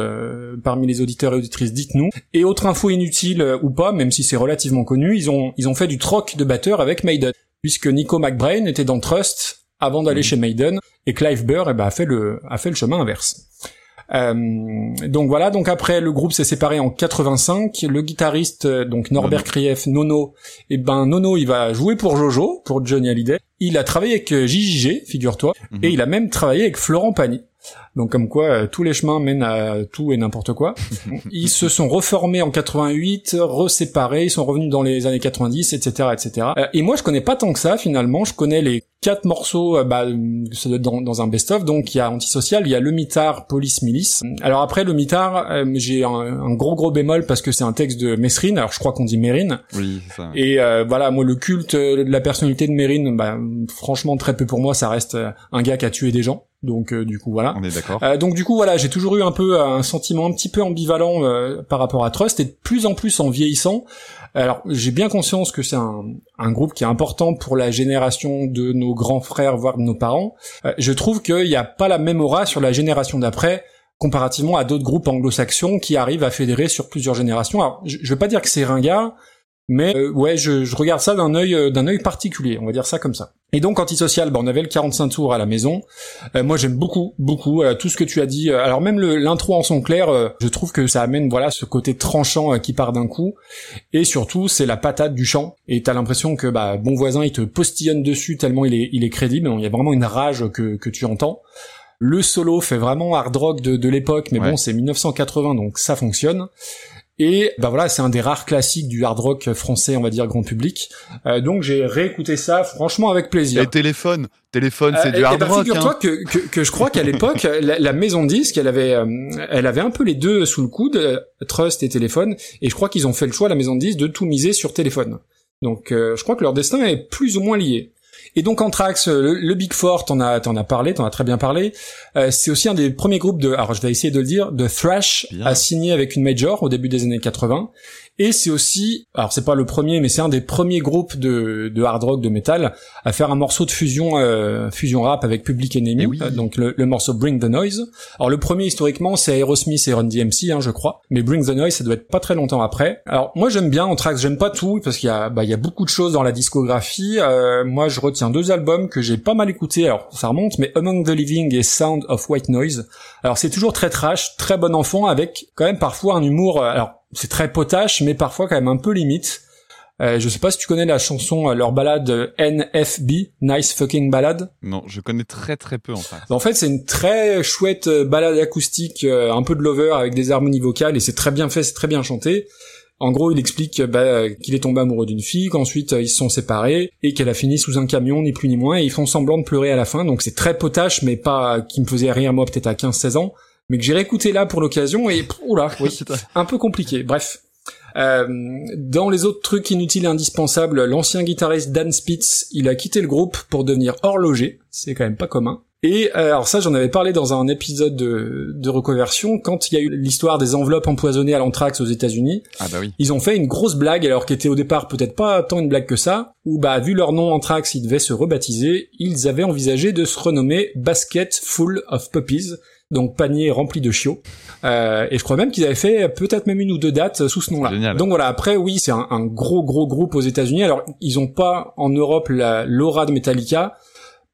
parmi 0.63 0.87
les 0.87 1.01
auditeurs 1.01 1.33
et 1.33 1.37
auditrices, 1.37 1.73
dites-nous. 1.73 2.09
Et 2.33 2.43
autre 2.43 2.65
info 2.65 2.89
inutile 2.89 3.57
ou 3.61 3.72
pas, 3.73 3.91
même 3.91 4.11
si 4.11 4.23
c'est 4.23 4.35
relativement 4.37 4.83
connu, 4.83 5.15
ils 5.15 5.29
ont 5.29 5.53
ils 5.57 5.67
ont 5.67 5.75
fait 5.75 5.87
du 5.87 5.97
troc 5.97 6.35
de 6.37 6.43
batteur 6.43 6.81
avec 6.81 7.03
Maiden, 7.03 7.33
puisque 7.61 7.87
Nico 7.87 8.19
McBrain 8.19 8.65
était 8.65 8.85
dans 8.85 8.99
Trust 8.99 9.65
avant 9.79 10.03
d'aller 10.03 10.23
chez 10.23 10.37
Maiden 10.37 10.79
et 11.05 11.13
Clive 11.13 11.45
Burr 11.45 11.69
eh 11.69 11.73
ben, 11.73 11.85
a 11.85 11.91
fait 11.91 12.05
le 12.05 12.39
a 12.49 12.57
fait 12.57 12.69
le 12.69 12.75
chemin 12.75 12.99
inverse. 13.01 13.47
Euh, 14.13 14.33
donc 15.07 15.29
voilà, 15.29 15.49
donc 15.49 15.67
après 15.69 16.01
le 16.01 16.11
groupe 16.11 16.33
s'est 16.33 16.43
séparé 16.43 16.79
en 16.79 16.89
85, 16.89 17.83
le 17.89 18.01
guitariste 18.01 18.65
euh, 18.65 18.85
donc 18.85 19.11
Norbert 19.11 19.39
Nono. 19.39 19.51
Krief, 19.51 19.87
Nono, 19.87 20.33
et 20.69 20.77
ben 20.77 21.05
Nono 21.05 21.37
il 21.37 21.45
va 21.45 21.73
jouer 21.73 21.95
pour 21.95 22.17
Jojo, 22.17 22.61
pour 22.65 22.85
Johnny 22.85 23.09
Hallyday. 23.09 23.39
Il 23.59 23.77
a 23.77 23.83
travaillé 23.83 24.13
avec 24.13 24.31
euh, 24.33 24.45
JJG, 24.45 25.03
figure-toi, 25.07 25.53
Mhm. 25.71 25.79
et 25.83 25.89
il 25.89 26.01
a 26.01 26.05
même 26.05 26.29
travaillé 26.29 26.63
avec 26.63 26.77
Florent 26.77 27.13
Pagny. 27.13 27.41
Donc 27.95 28.11
comme 28.11 28.27
quoi 28.27 28.45
euh, 28.45 28.67
tous 28.67 28.83
les 28.83 28.93
chemins 28.93 29.19
mènent 29.19 29.43
à 29.43 29.77
tout 29.91 30.11
et 30.11 30.17
n'importe 30.17 30.53
quoi. 30.53 30.75
ils 31.31 31.49
se 31.49 31.69
sont 31.69 31.87
reformés 31.87 32.41
en 32.41 32.51
88, 32.51 33.37
reséparés, 33.39 34.25
ils 34.25 34.29
sont 34.29 34.45
revenus 34.45 34.69
dans 34.69 34.83
les 34.83 35.05
années 35.05 35.19
90, 35.19 35.73
etc., 35.73 36.09
etc. 36.13 36.47
Euh, 36.57 36.65
et 36.73 36.81
moi 36.81 36.95
je 36.95 37.03
connais 37.03 37.21
pas 37.21 37.35
tant 37.35 37.53
que 37.53 37.59
ça 37.59 37.77
finalement. 37.77 38.25
Je 38.25 38.33
connais 38.33 38.61
les 38.61 38.83
quatre 39.01 39.25
morceaux, 39.25 39.77
euh, 39.77 39.83
bah 39.83 40.05
ça 40.53 40.69
doit 40.69 40.77
être 40.77 40.81
dans, 40.81 41.01
dans 41.01 41.21
un 41.21 41.27
best-of. 41.27 41.65
Donc 41.65 41.93
il 41.93 41.97
y 41.97 42.01
a 42.01 42.09
Antisocial, 42.09 42.63
il 42.65 42.71
y 42.71 42.75
a 42.75 42.79
Le 42.79 42.91
Mitard, 42.91 43.47
Police 43.47 43.81
Milice. 43.81 44.23
Alors 44.41 44.61
après 44.61 44.83
Le 44.83 44.93
Mitard, 44.93 45.51
euh, 45.51 45.65
j'ai 45.75 46.03
un, 46.03 46.09
un 46.09 46.53
gros 46.55 46.75
gros 46.75 46.91
bémol 46.91 47.25
parce 47.25 47.41
que 47.41 47.51
c'est 47.51 47.63
un 47.63 47.73
texte 47.73 47.99
de 47.99 48.15
Mesrine. 48.15 48.57
Alors 48.57 48.71
je 48.71 48.79
crois 48.79 48.93
qu'on 48.93 49.05
dit 49.05 49.17
Mérine. 49.17 49.59
Oui, 49.75 50.01
ça. 50.15 50.31
Et 50.35 50.59
euh, 50.59 50.85
voilà, 50.87 51.11
moi 51.11 51.23
le 51.23 51.35
culte 51.35 51.75
euh, 51.75 52.03
de 52.03 52.09
la 52.09 52.21
personnalité 52.21 52.67
de 52.67 52.71
Mérine, 52.73 53.15
bah, 53.15 53.37
franchement 53.67 54.17
très 54.17 54.35
peu 54.35 54.45
pour 54.45 54.59
moi. 54.59 54.73
Ça 54.73 54.89
reste 54.89 55.15
euh, 55.15 55.31
un 55.51 55.61
gars 55.61 55.77
qui 55.77 55.85
a 55.85 55.89
tué 55.89 56.11
des 56.11 56.23
gens. 56.23 56.45
Donc 56.63 56.93
euh, 56.93 57.03
du 57.03 57.19
coup 57.19 57.31
voilà. 57.31 57.53
On 57.57 57.63
est 57.63 57.75
d'accord. 57.75 58.01
Euh, 58.01 58.17
donc 58.17 58.35
du 58.35 58.45
coup 58.45 58.55
voilà, 58.55 58.77
j'ai 58.77 58.89
toujours 58.89 59.17
eu 59.17 59.23
un 59.23 59.31
peu 59.31 59.61
un 59.61 59.83
sentiment 59.83 60.25
un 60.25 60.31
petit 60.31 60.49
peu 60.49 60.63
ambivalent 60.63 61.23
euh, 61.23 61.61
par 61.61 61.77
rapport 61.79 62.05
à 62.05 62.09
Trust 62.09 62.39
et 62.39 62.45
de 62.45 62.55
plus 62.63 62.85
en 62.85 62.95
plus 62.95 63.19
en 63.19 63.29
vieillissant. 63.29 63.83
Alors 64.33 64.61
j'ai 64.65 64.91
bien 64.91 65.09
conscience 65.09 65.51
que 65.51 65.61
c'est 65.61 65.75
un, 65.75 66.05
un 66.39 66.51
groupe 66.51 66.73
qui 66.73 66.83
est 66.83 66.87
important 66.87 67.33
pour 67.33 67.57
la 67.57 67.69
génération 67.69 68.45
de 68.45 68.71
nos 68.71 68.95
grands 68.95 69.19
frères 69.19 69.57
voire 69.57 69.77
de 69.77 69.83
nos 69.83 69.95
parents. 69.95 70.35
Euh, 70.65 70.73
je 70.77 70.93
trouve 70.93 71.21
qu'il 71.21 71.47
n'y 71.47 71.55
a 71.55 71.65
pas 71.65 71.89
la 71.89 71.97
même 71.97 72.21
aura 72.21 72.45
sur 72.45 72.61
la 72.61 72.71
génération 72.71 73.19
d'après 73.19 73.65
comparativement 73.99 74.57
à 74.57 74.63
d'autres 74.63 74.83
groupes 74.83 75.07
anglo-saxons 75.07 75.79
qui 75.79 75.97
arrivent 75.97 76.23
à 76.23 76.31
fédérer 76.31 76.67
sur 76.67 76.89
plusieurs 76.89 77.15
générations. 77.15 77.61
Alors 77.61 77.81
je, 77.85 77.97
je 78.01 78.09
veux 78.13 78.19
pas 78.19 78.27
dire 78.27 78.41
que 78.41 78.49
c'est 78.49 78.63
ringard, 78.63 79.13
mais 79.69 79.95
euh, 79.95 80.11
ouais, 80.11 80.35
je, 80.37 80.65
je 80.65 80.75
regarde 80.75 80.99
ça 81.01 81.15
d'un 81.15 81.33
œil 81.35 81.55
euh, 81.55 81.69
d'un 81.69 81.87
œil 81.87 81.99
particulier, 81.99 82.57
on 82.61 82.65
va 82.65 82.71
dire 82.71 82.85
ça 82.85 82.99
comme 82.99 83.13
ça. 83.13 83.33
Et 83.55 83.59
donc 83.59 83.79
antisocial, 83.79 84.29
bah, 84.31 84.39
on 84.41 84.47
avait 84.47 84.61
le 84.63 84.67
45 84.67 85.09
tours 85.09 85.33
à 85.33 85.37
la 85.37 85.45
maison. 85.45 85.81
Euh, 86.35 86.43
moi 86.43 86.57
j'aime 86.57 86.75
beaucoup 86.75 87.13
beaucoup 87.19 87.61
euh, 87.63 87.73
tout 87.75 87.87
ce 87.87 87.95
que 87.95 88.03
tu 88.03 88.19
as 88.21 88.25
dit. 88.25 88.49
Alors 88.51 88.81
même 88.81 88.99
le- 88.99 89.17
l'intro 89.17 89.55
en 89.55 89.63
son 89.63 89.81
clair, 89.81 90.09
euh, 90.09 90.29
je 90.41 90.47
trouve 90.47 90.71
que 90.71 90.87
ça 90.87 91.01
amène 91.01 91.29
voilà 91.29 91.49
ce 91.51 91.63
côté 91.65 91.95
tranchant 91.95 92.57
qui 92.59 92.73
part 92.73 92.91
d'un 92.93 93.07
coup. 93.07 93.35
Et 93.93 94.03
surtout 94.05 94.47
c'est 94.47 94.65
la 94.65 94.75
patate 94.77 95.13
du 95.13 95.23
chant. 95.25 95.55
Et 95.67 95.81
t'as 95.83 95.93
l'impression 95.93 96.35
que 96.35 96.47
bah 96.47 96.77
bon 96.77 96.95
voisin 96.95 97.23
il 97.23 97.31
te 97.31 97.41
postillonne 97.41 98.03
dessus 98.03 98.37
tellement 98.37 98.65
il 98.65 98.73
est 98.73 98.89
il 98.91 99.03
est 99.03 99.09
crédible. 99.09 99.49
Il 99.57 99.61
y 99.63 99.65
a 99.65 99.69
vraiment 99.69 99.93
une 99.93 100.03
rage 100.05 100.45
que 100.51 100.75
que 100.77 100.89
tu 100.89 101.05
entends. 101.05 101.41
Le 101.99 102.21
solo 102.21 102.59
fait 102.59 102.77
vraiment 102.77 103.15
hard 103.15 103.35
rock 103.37 103.61
de, 103.61 103.77
de 103.77 103.87
l'époque, 103.89 104.29
mais 104.33 104.39
Ouais. 104.39 104.49
bon 104.51 104.57
c'est 104.57 104.73
1980 104.73 105.55
donc 105.55 105.77
ça 105.77 105.95
fonctionne. 105.95 106.47
Et 107.19 107.51
bah 107.59 107.69
voilà, 107.69 107.89
c'est 107.89 108.01
un 108.01 108.09
des 108.09 108.21
rares 108.21 108.45
classiques 108.45 108.87
du 108.87 109.05
hard 109.05 109.19
rock 109.19 109.53
français, 109.53 109.95
on 109.95 110.01
va 110.01 110.09
dire 110.09 110.25
grand 110.25 110.41
public. 110.41 110.89
Euh, 111.27 111.41
donc 111.41 111.61
j'ai 111.61 111.85
réécouté 111.85 112.37
ça, 112.37 112.63
franchement 112.63 113.11
avec 113.11 113.29
plaisir. 113.29 113.61
Et 113.61 113.67
téléphone, 113.67 114.27
téléphone, 114.51 114.95
c'est 115.01 115.09
Euh, 115.09 115.11
du 115.11 115.23
hard 115.23 115.39
ben, 115.39 115.45
rock. 115.45 115.65
Figure-toi 115.65 115.91
hein. 115.91 115.99
que, 116.01 116.23
que, 116.23 116.39
que 116.39 116.63
je 116.63 116.71
crois 116.71 116.89
qu'à 116.89 117.03
l'époque, 117.03 117.43
la, 117.61 117.77
la 117.77 117.93
maison 117.93 118.23
de 118.23 118.29
disque, 118.29 118.57
elle 118.57 118.67
avait, 118.67 118.95
euh, 118.95 119.05
elle 119.51 119.67
avait 119.67 119.81
un 119.81 119.91
peu 119.91 120.03
les 120.03 120.15
deux 120.15 120.45
sous 120.47 120.63
le 120.63 120.69
coude, 120.69 120.95
euh, 120.95 121.19
Trust 121.47 121.83
et 121.83 121.89
Téléphone, 121.89 122.35
et 122.61 122.69
je 122.69 122.73
crois 122.75 122.89
qu'ils 122.89 123.05
ont 123.05 123.13
fait 123.13 123.27
le 123.27 123.31
choix, 123.31 123.47
la 123.47 123.55
maison 123.55 123.75
de 123.75 123.79
disque, 123.79 123.99
de 123.99 124.07
tout 124.07 124.25
miser 124.25 124.51
sur 124.51 124.73
Téléphone. 124.73 125.19
Donc, 125.61 125.91
euh, 125.91 126.15
je 126.15 126.23
crois 126.23 126.35
que 126.35 126.43
leur 126.43 126.53
destin 126.53 126.83
est 126.83 126.97
plus 126.97 127.37
ou 127.37 127.41
moins 127.41 127.57
lié. 127.57 127.93
Et 128.35 128.41
donc 128.41 128.61
Anthrax, 128.61 129.07
euh, 129.07 129.21
le, 129.21 129.33
le 129.35 129.53
Big 129.53 129.73
Four, 129.73 130.05
t'en 130.05 130.19
as, 130.19 130.39
t'en 130.39 130.55
as 130.55 130.63
parlé, 130.63 130.93
t'en 130.93 131.05
as 131.05 131.09
très 131.09 131.23
bien 131.23 131.37
parlé. 131.37 131.73
Euh, 132.15 132.31
c'est 132.31 132.51
aussi 132.51 132.67
un 132.67 132.73
des 132.73 132.89
premiers 132.89 133.19
groupes 133.19 133.41
de, 133.41 133.53
alors 133.53 133.73
je 133.73 133.81
vais 133.81 133.91
essayer 133.91 134.11
de 134.11 134.19
le 134.19 134.25
dire, 134.25 134.51
de 134.51 134.67
thrash 134.67 135.27
à 135.43 135.55
signer 135.55 135.91
avec 135.91 136.15
une 136.15 136.23
major 136.23 136.63
au 136.63 136.69
début 136.69 136.89
des 136.89 137.03
années 137.03 137.19
80. 137.19 137.69
Et 138.19 138.31
c'est 138.31 138.51
aussi, 138.51 139.07
alors 139.15 139.33
c'est 139.33 139.43
pas 139.43 139.55
le 139.55 139.65
premier, 139.65 139.99
mais 139.99 140.07
c'est 140.07 140.21
un 140.21 140.29
des 140.29 140.41
premiers 140.41 140.79
groupes 140.79 141.17
de, 141.17 141.71
de 141.73 141.83
hard 141.83 142.03
rock, 142.03 142.21
de 142.21 142.29
métal, 142.29 142.73
à 143.05 143.11
faire 143.11 143.31
un 143.31 143.35
morceau 143.35 143.65
de 143.65 143.71
fusion, 143.71 144.17
euh, 144.19 144.69
fusion 144.69 145.01
rap 145.01 145.23
avec 145.23 145.43
Public 145.43 145.75
Enemy, 145.75 146.03
Eh 146.03 146.05
oui. 146.05 146.19
euh, 146.21 146.29
donc 146.29 146.55
le, 146.57 146.75
le 146.77 146.85
morceau 146.85 147.15
Bring 147.15 147.39
the 147.39 147.45
Noise. 147.45 147.89
Alors 148.19 148.29
le 148.29 148.37
premier 148.39 148.65
historiquement 148.65 149.15
c'est 149.15 149.39
Aerosmith 149.39 149.87
et 149.87 149.93
Run 149.93 150.03
DMC, 150.03 150.51
hein, 150.51 150.59
je 150.59 150.69
crois, 150.69 151.01
mais 151.09 151.23
Bring 151.23 151.43
the 151.43 151.55
Noise 151.55 151.73
ça 151.73 151.83
doit 151.83 151.95
être 151.95 152.07
pas 152.07 152.19
très 152.19 152.35
longtemps 152.35 152.61
après. 152.61 153.01
Alors 153.07 153.31
moi 153.35 153.49
j'aime 153.49 153.71
bien 153.71 153.85
Anthrax, 153.85 154.21
j'aime 154.21 154.37
pas 154.37 154.51
tout 154.51 154.79
parce 154.83 154.97
qu'il 154.97 155.07
y 155.07 155.11
a, 155.11 155.29
bah, 155.29 155.43
il 155.43 155.49
y 155.49 155.53
a 155.53 155.57
beaucoup 155.57 155.83
de 155.83 155.89
choses 155.89 156.13
dans 156.13 156.23
la 156.23 156.31
discographie. 156.31 157.17
Euh, 157.19 157.65
moi 157.65 157.87
je 157.89 157.99
retiens 157.99 158.29
deux 158.29 158.51
albums 158.51 158.89
que 158.89 159.01
j'ai 159.01 159.17
pas 159.17 159.33
mal 159.33 159.49
écoutés, 159.49 159.85
alors 159.87 160.07
ça 160.11 160.27
remonte, 160.27 160.59
mais 160.59 160.71
Among 160.75 161.03
the 161.03 161.09
Living 161.09 161.53
et 161.55 161.63
Sound 161.63 162.03
of 162.09 162.29
White 162.29 162.49
Noise. 162.49 162.87
Alors 163.23 163.39
c'est 163.39 163.49
toujours 163.49 163.73
très 163.73 163.89
trash, 163.89 164.35
très 164.37 164.57
bon 164.57 164.75
enfant, 164.75 165.07
avec 165.07 165.47
quand 165.55 165.65
même 165.65 165.79
parfois 165.79 166.15
un 166.15 166.21
humour. 166.21 166.61
euh, 166.61 166.69
alors 166.69 166.91
c'est 167.15 167.29
très 167.29 167.51
potache, 167.51 168.01
mais 168.01 168.13
parfois 168.13 168.47
quand 168.47 168.55
même 168.55 168.67
un 168.67 168.77
peu 168.77 168.91
limite. 168.91 169.41
Euh, 170.01 170.19
je 170.19 170.27
sais 170.27 170.39
pas 170.39 170.49
si 170.49 170.57
tu 170.57 170.67
connais 170.67 170.85
la 170.85 170.97
chanson, 170.97 171.49
euh, 171.49 171.53
leur 171.53 171.71
balade 171.71 172.09
euh, 172.09 172.27
NFB, 172.39 173.11
Nice 173.41 173.73
Fucking 173.73 174.09
Ballade. 174.09 174.51
Non, 174.63 174.83
je 174.87 175.01
connais 175.01 175.23
très 175.23 175.55
très 175.55 175.77
peu 175.77 175.93
en 175.93 175.97
fait. 175.97 176.15
En 176.29 176.39
fait, 176.39 176.55
c'est 176.55 176.65
une 176.65 176.83
très 176.83 177.43
chouette 177.43 177.87
euh, 177.87 178.03
balade 178.03 178.37
acoustique, 178.39 179.05
un 179.05 179.43
peu 179.43 179.55
de 179.55 179.61
lover 179.61 179.91
avec 179.91 180.15
des 180.15 180.31
harmonies 180.31 180.59
vocales, 180.59 180.97
et 180.97 180.99
c'est 180.99 181.13
très 181.13 181.31
bien 181.31 181.47
fait, 181.47 181.63
c'est 181.63 181.73
très 181.73 181.87
bien 181.87 182.01
chanté. 182.01 182.47
En 182.99 183.11
gros, 183.11 183.31
il 183.31 183.39
explique 183.39 183.81
bah, 183.81 184.29
qu'il 184.29 184.55
est 184.55 184.63
tombé 184.63 184.81
amoureux 184.81 185.05
d'une 185.05 185.21
fille, 185.21 185.49
qu'ensuite 185.49 185.91
ils 185.91 186.09
se 186.09 186.15
sont 186.15 186.29
séparés, 186.29 186.91
et 187.03 187.13
qu'elle 187.13 187.29
a 187.29 187.33
fini 187.33 187.57
sous 187.57 187.77
un 187.77 187.85
camion, 187.85 188.21
ni 188.21 188.31
plus 188.31 188.49
ni 188.49 188.57
moins, 188.57 188.79
et 188.79 188.83
ils 188.83 188.91
font 188.91 189.05
semblant 189.05 189.37
de 189.37 189.43
pleurer 189.43 189.71
à 189.71 189.75
la 189.75 189.85
fin, 189.85 190.05
donc 190.05 190.21
c'est 190.21 190.35
très 190.35 190.57
potache, 190.57 191.01
mais 191.03 191.17
pas 191.17 191.61
qui 191.61 191.81
me 191.81 191.85
faisait 191.85 192.11
rire 192.11 192.33
moi 192.33 192.45
peut-être 192.45 192.67
à 192.67 192.73
15-16 192.73 193.17
ans, 193.17 193.33
mais 193.69 193.77
que 193.77 193.83
j'ai 193.83 193.93
réécouté 193.93 194.31
là 194.31 194.45
pour 194.45 194.61
l'occasion, 194.61 195.09
et 195.09 195.27
oula, 195.45 195.69
oui, 195.79 195.99
un 196.35 196.45
peu 196.45 196.57
compliqué, 196.57 197.03
bref. 197.03 197.39
Euh, 197.95 198.27
dans 198.75 199.09
les 199.09 199.25
autres 199.25 199.41
trucs 199.41 199.69
inutiles 199.69 200.05
et 200.05 200.07
indispensables, 200.07 200.83
l'ancien 200.85 201.23
guitariste 201.23 201.71
Dan 201.71 201.91
Spitz, 201.91 202.47
il 202.51 202.67
a 202.67 202.75
quitté 202.75 203.01
le 203.01 203.07
groupe 203.07 203.37
pour 203.49 203.63
devenir 203.63 203.95
horloger, 204.01 204.59
c'est 204.71 204.95
quand 204.95 205.03
même 205.03 205.17
pas 205.17 205.27
commun. 205.27 205.61
Et 205.85 206.09
euh, 206.15 206.27
alors 206.27 206.47
ça, 206.47 206.61
j'en 206.61 206.73
avais 206.73 206.87
parlé 206.87 207.11
dans 207.11 207.33
un 207.33 207.45
épisode 207.49 207.97
de, 207.97 208.53
de 208.55 208.69
reconversion 208.69 209.37
quand 209.37 209.69
il 209.69 209.75
y 209.75 209.77
a 209.77 209.81
eu 209.81 209.89
l'histoire 209.89 210.37
des 210.37 210.55
enveloppes 210.55 210.87
empoisonnées 210.87 211.33
à 211.33 211.39
l'anthrax 211.39 211.81
aux 211.81 211.85
États-Unis. 211.85 212.43
Ah 212.59 212.67
bah 212.71 212.77
oui. 212.79 212.93
Ils 212.99 213.11
ont 213.11 213.19
fait 213.19 213.35
une 213.35 213.47
grosse 213.47 213.75
blague, 213.75 214.05
alors 214.05 214.25
qui 214.25 214.31
était 214.31 214.47
au 214.47 214.55
départ 214.55 214.87
peut-être 214.87 215.13
pas 215.13 215.43
tant 215.43 215.59
une 215.59 215.67
blague 215.67 215.85
que 215.85 215.97
ça, 215.97 216.35
où 216.45 216.57
bah 216.57 216.79
vu 216.79 216.93
leur 216.93 217.11
nom 217.11 217.33
Anthrax, 217.33 217.75
ils 217.75 217.81
devaient 217.81 217.99
se 217.99 218.13
rebaptiser. 218.13 218.89
Ils 218.97 219.27
avaient 219.27 219.43
envisagé 219.43 219.91
de 219.91 220.05
se 220.05 220.17
renommer 220.17 220.71
Basket 220.75 221.37
Full 221.43 221.83
of 221.89 222.11
Puppies, 222.11 222.53
donc 222.91 223.15
panier 223.15 223.49
rempli 223.51 223.81
de 223.81 223.91
chiots. 223.91 224.21
Euh, 224.63 225.07
et 225.11 225.17
je 225.17 225.23
crois 225.23 225.35
même 225.37 225.51
qu'ils 225.51 225.65
avaient 225.65 225.75
fait 225.75 226.09
peut-être 226.09 226.45
même 226.47 226.59
une 226.59 226.71
ou 226.71 226.77
deux 226.77 226.91
dates 226.91 227.27
sous 227.27 227.41
ce 227.41 227.53
nom-là. 227.53 227.69
Donc 227.95 228.09
voilà, 228.09 228.27
après 228.27 228.55
oui, 228.55 228.77
c'est 228.79 228.91
un, 228.91 229.07
un 229.09 229.25
gros 229.25 229.63
gros 229.63 229.87
groupe 229.87 230.15
aux 230.15 230.21
États-Unis. 230.21 230.63
Alors 230.63 230.83
ils 231.01 231.19
ont 231.19 231.27
pas 231.27 231.73
en 231.77 231.89
Europe 231.89 232.29
la- 232.29 232.65
l'aura 232.65 233.05
de 233.05 233.11
Metallica. 233.11 233.77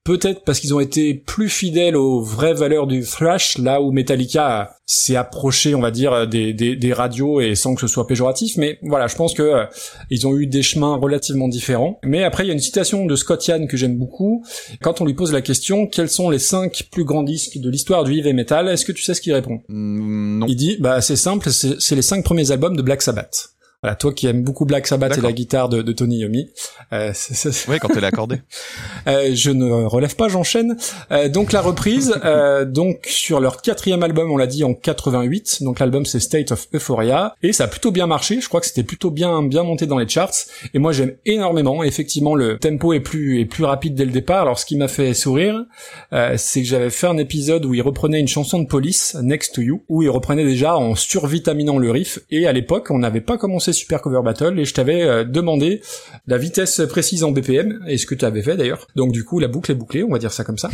Peut-être 0.09 0.43
parce 0.43 0.59
qu'ils 0.59 0.73
ont 0.73 0.79
été 0.79 1.13
plus 1.13 1.49
fidèles 1.49 1.95
aux 1.95 2.19
vraies 2.19 2.55
valeurs 2.55 2.87
du 2.87 3.03
thrash, 3.03 3.59
là 3.59 3.79
où 3.79 3.91
Metallica 3.91 4.75
s'est 4.87 5.15
approché, 5.15 5.75
on 5.75 5.81
va 5.81 5.91
dire, 5.91 6.27
des, 6.27 6.51
des, 6.51 6.75
des 6.75 6.93
radios 6.93 7.41
et 7.41 7.53
sans 7.53 7.75
que 7.75 7.81
ce 7.81 7.85
soit 7.85 8.07
péjoratif. 8.07 8.57
Mais 8.57 8.79
voilà, 8.81 9.05
je 9.05 9.15
pense 9.15 9.35
que 9.35 9.43
euh, 9.43 9.65
ils 10.09 10.25
ont 10.25 10.35
eu 10.35 10.47
des 10.47 10.63
chemins 10.63 10.95
relativement 10.95 11.47
différents. 11.47 11.99
Mais 12.03 12.23
après, 12.23 12.43
il 12.43 12.47
y 12.47 12.49
a 12.49 12.53
une 12.53 12.59
citation 12.59 13.05
de 13.05 13.15
Scott 13.15 13.45
Yann 13.45 13.67
que 13.67 13.77
j'aime 13.77 13.99
beaucoup. 13.99 14.43
Quand 14.81 14.99
on 14.99 15.05
lui 15.05 15.13
pose 15.13 15.31
la 15.31 15.43
question, 15.43 15.85
quels 15.85 16.09
sont 16.09 16.31
les 16.31 16.39
cinq 16.39 16.87
plus 16.91 17.03
grands 17.03 17.21
disques 17.21 17.59
de 17.59 17.69
l'histoire 17.69 18.03
du 18.03 18.17
heavy 18.17 18.33
metal 18.33 18.67
Est-ce 18.67 18.85
que 18.85 18.91
tu 18.91 19.03
sais 19.03 19.13
ce 19.13 19.21
qu'il 19.21 19.33
répond? 19.33 19.61
Mm, 19.67 20.39
non. 20.39 20.47
Il 20.47 20.55
dit, 20.55 20.77
bah 20.79 21.01
c'est 21.01 21.17
simple, 21.17 21.51
c'est 21.51 21.95
les 21.95 22.01
cinq 22.01 22.23
premiers 22.23 22.49
albums 22.49 22.75
de 22.75 22.81
Black 22.81 23.03
Sabbath. 23.03 23.51
Voilà, 23.81 23.95
toi 23.95 24.13
qui 24.13 24.27
aimes 24.27 24.43
beaucoup 24.43 24.65
Black 24.65 24.87
Sabbath 24.87 25.17
et 25.17 25.21
la 25.21 25.31
guitare 25.31 25.69
de, 25.69 25.81
de 25.81 25.91
Tony 25.93 26.17
Yomi, 26.17 26.49
euh, 26.91 27.13
Ouais, 27.69 27.79
quand 27.79 27.89
elle 27.95 28.03
est 28.03 28.07
accordée. 28.07 28.41
euh, 29.07 29.31
je 29.33 29.51
ne 29.51 29.85
relève 29.85 30.17
pas, 30.17 30.27
j'enchaîne. 30.27 30.75
Euh, 31.11 31.29
donc 31.29 31.53
la 31.53 31.61
reprise, 31.61 32.13
euh, 32.25 32.65
donc 32.65 33.05
sur 33.07 33.39
leur 33.39 33.61
quatrième 33.61 34.03
album, 34.03 34.29
on 34.31 34.35
l'a 34.35 34.47
dit 34.47 34.65
en 34.65 34.73
88. 34.73 35.63
Donc 35.63 35.79
l'album 35.79 36.05
c'est 36.05 36.19
State 36.19 36.51
of 36.51 36.67
Euphoria 36.73 37.35
et 37.41 37.53
ça 37.53 37.65
a 37.65 37.67
plutôt 37.67 37.91
bien 37.91 38.05
marché. 38.05 38.41
Je 38.41 38.49
crois 38.49 38.59
que 38.59 38.65
c'était 38.67 38.83
plutôt 38.83 39.11
bien 39.11 39.43
bien 39.43 39.63
monté 39.63 39.85
dans 39.85 39.97
les 39.97 40.09
charts. 40.09 40.33
Et 40.73 40.79
moi 40.79 40.91
j'aime 40.91 41.13
énormément. 41.25 41.81
Effectivement, 41.81 42.35
le 42.35 42.57
tempo 42.57 42.91
est 42.91 42.99
plus 42.99 43.39
est 43.39 43.45
plus 43.45 43.63
rapide 43.63 43.95
dès 43.95 44.03
le 44.03 44.11
départ. 44.11 44.41
Alors 44.41 44.59
ce 44.59 44.65
qui 44.65 44.75
m'a 44.75 44.89
fait 44.89 45.13
sourire, 45.13 45.63
euh, 46.11 46.33
c'est 46.37 46.61
que 46.63 46.67
j'avais 46.67 46.89
fait 46.89 47.07
un 47.07 47.17
épisode 47.17 47.63
où 47.63 47.73
il 47.73 47.81
reprenait 47.81 48.19
une 48.19 48.27
chanson 48.27 48.59
de 48.59 48.67
Police, 48.67 49.15
Next 49.21 49.55
to 49.55 49.61
You, 49.61 49.83
où 49.87 50.03
il 50.03 50.09
reprenait 50.09 50.43
déjà 50.43 50.75
en 50.75 50.95
survitaminant 50.95 51.77
le 51.77 51.91
riff. 51.91 52.19
Et 52.29 52.45
à 52.45 52.51
l'époque, 52.51 52.87
on 52.89 52.99
n'avait 52.99 53.21
pas 53.21 53.37
commencé 53.37 53.68
Super 53.73 54.01
Cover 54.01 54.21
Battle 54.23 54.60
et 54.60 54.65
je 54.65 54.73
t'avais 54.73 55.03
euh, 55.03 55.23
demandé 55.23 55.82
la 56.27 56.38
vitesse 56.38 56.82
précise 56.89 57.23
en 57.23 57.32
BPM 57.32 57.84
et 57.88 57.97
ce 57.97 58.05
que 58.05 58.15
tu 58.15 58.25
avais 58.25 58.41
fait 58.41 58.58
d'ailleurs. 58.58 58.88
Donc 58.95 59.12
du 59.12 59.23
coup, 59.23 59.39
la 59.39 59.47
boucle 59.47 59.71
est 59.71 59.75
bouclée, 59.75 60.03
on 60.03 60.10
va 60.10 60.19
dire 60.19 60.32
ça 60.32 60.43
comme 60.43 60.58
ça. 60.58 60.69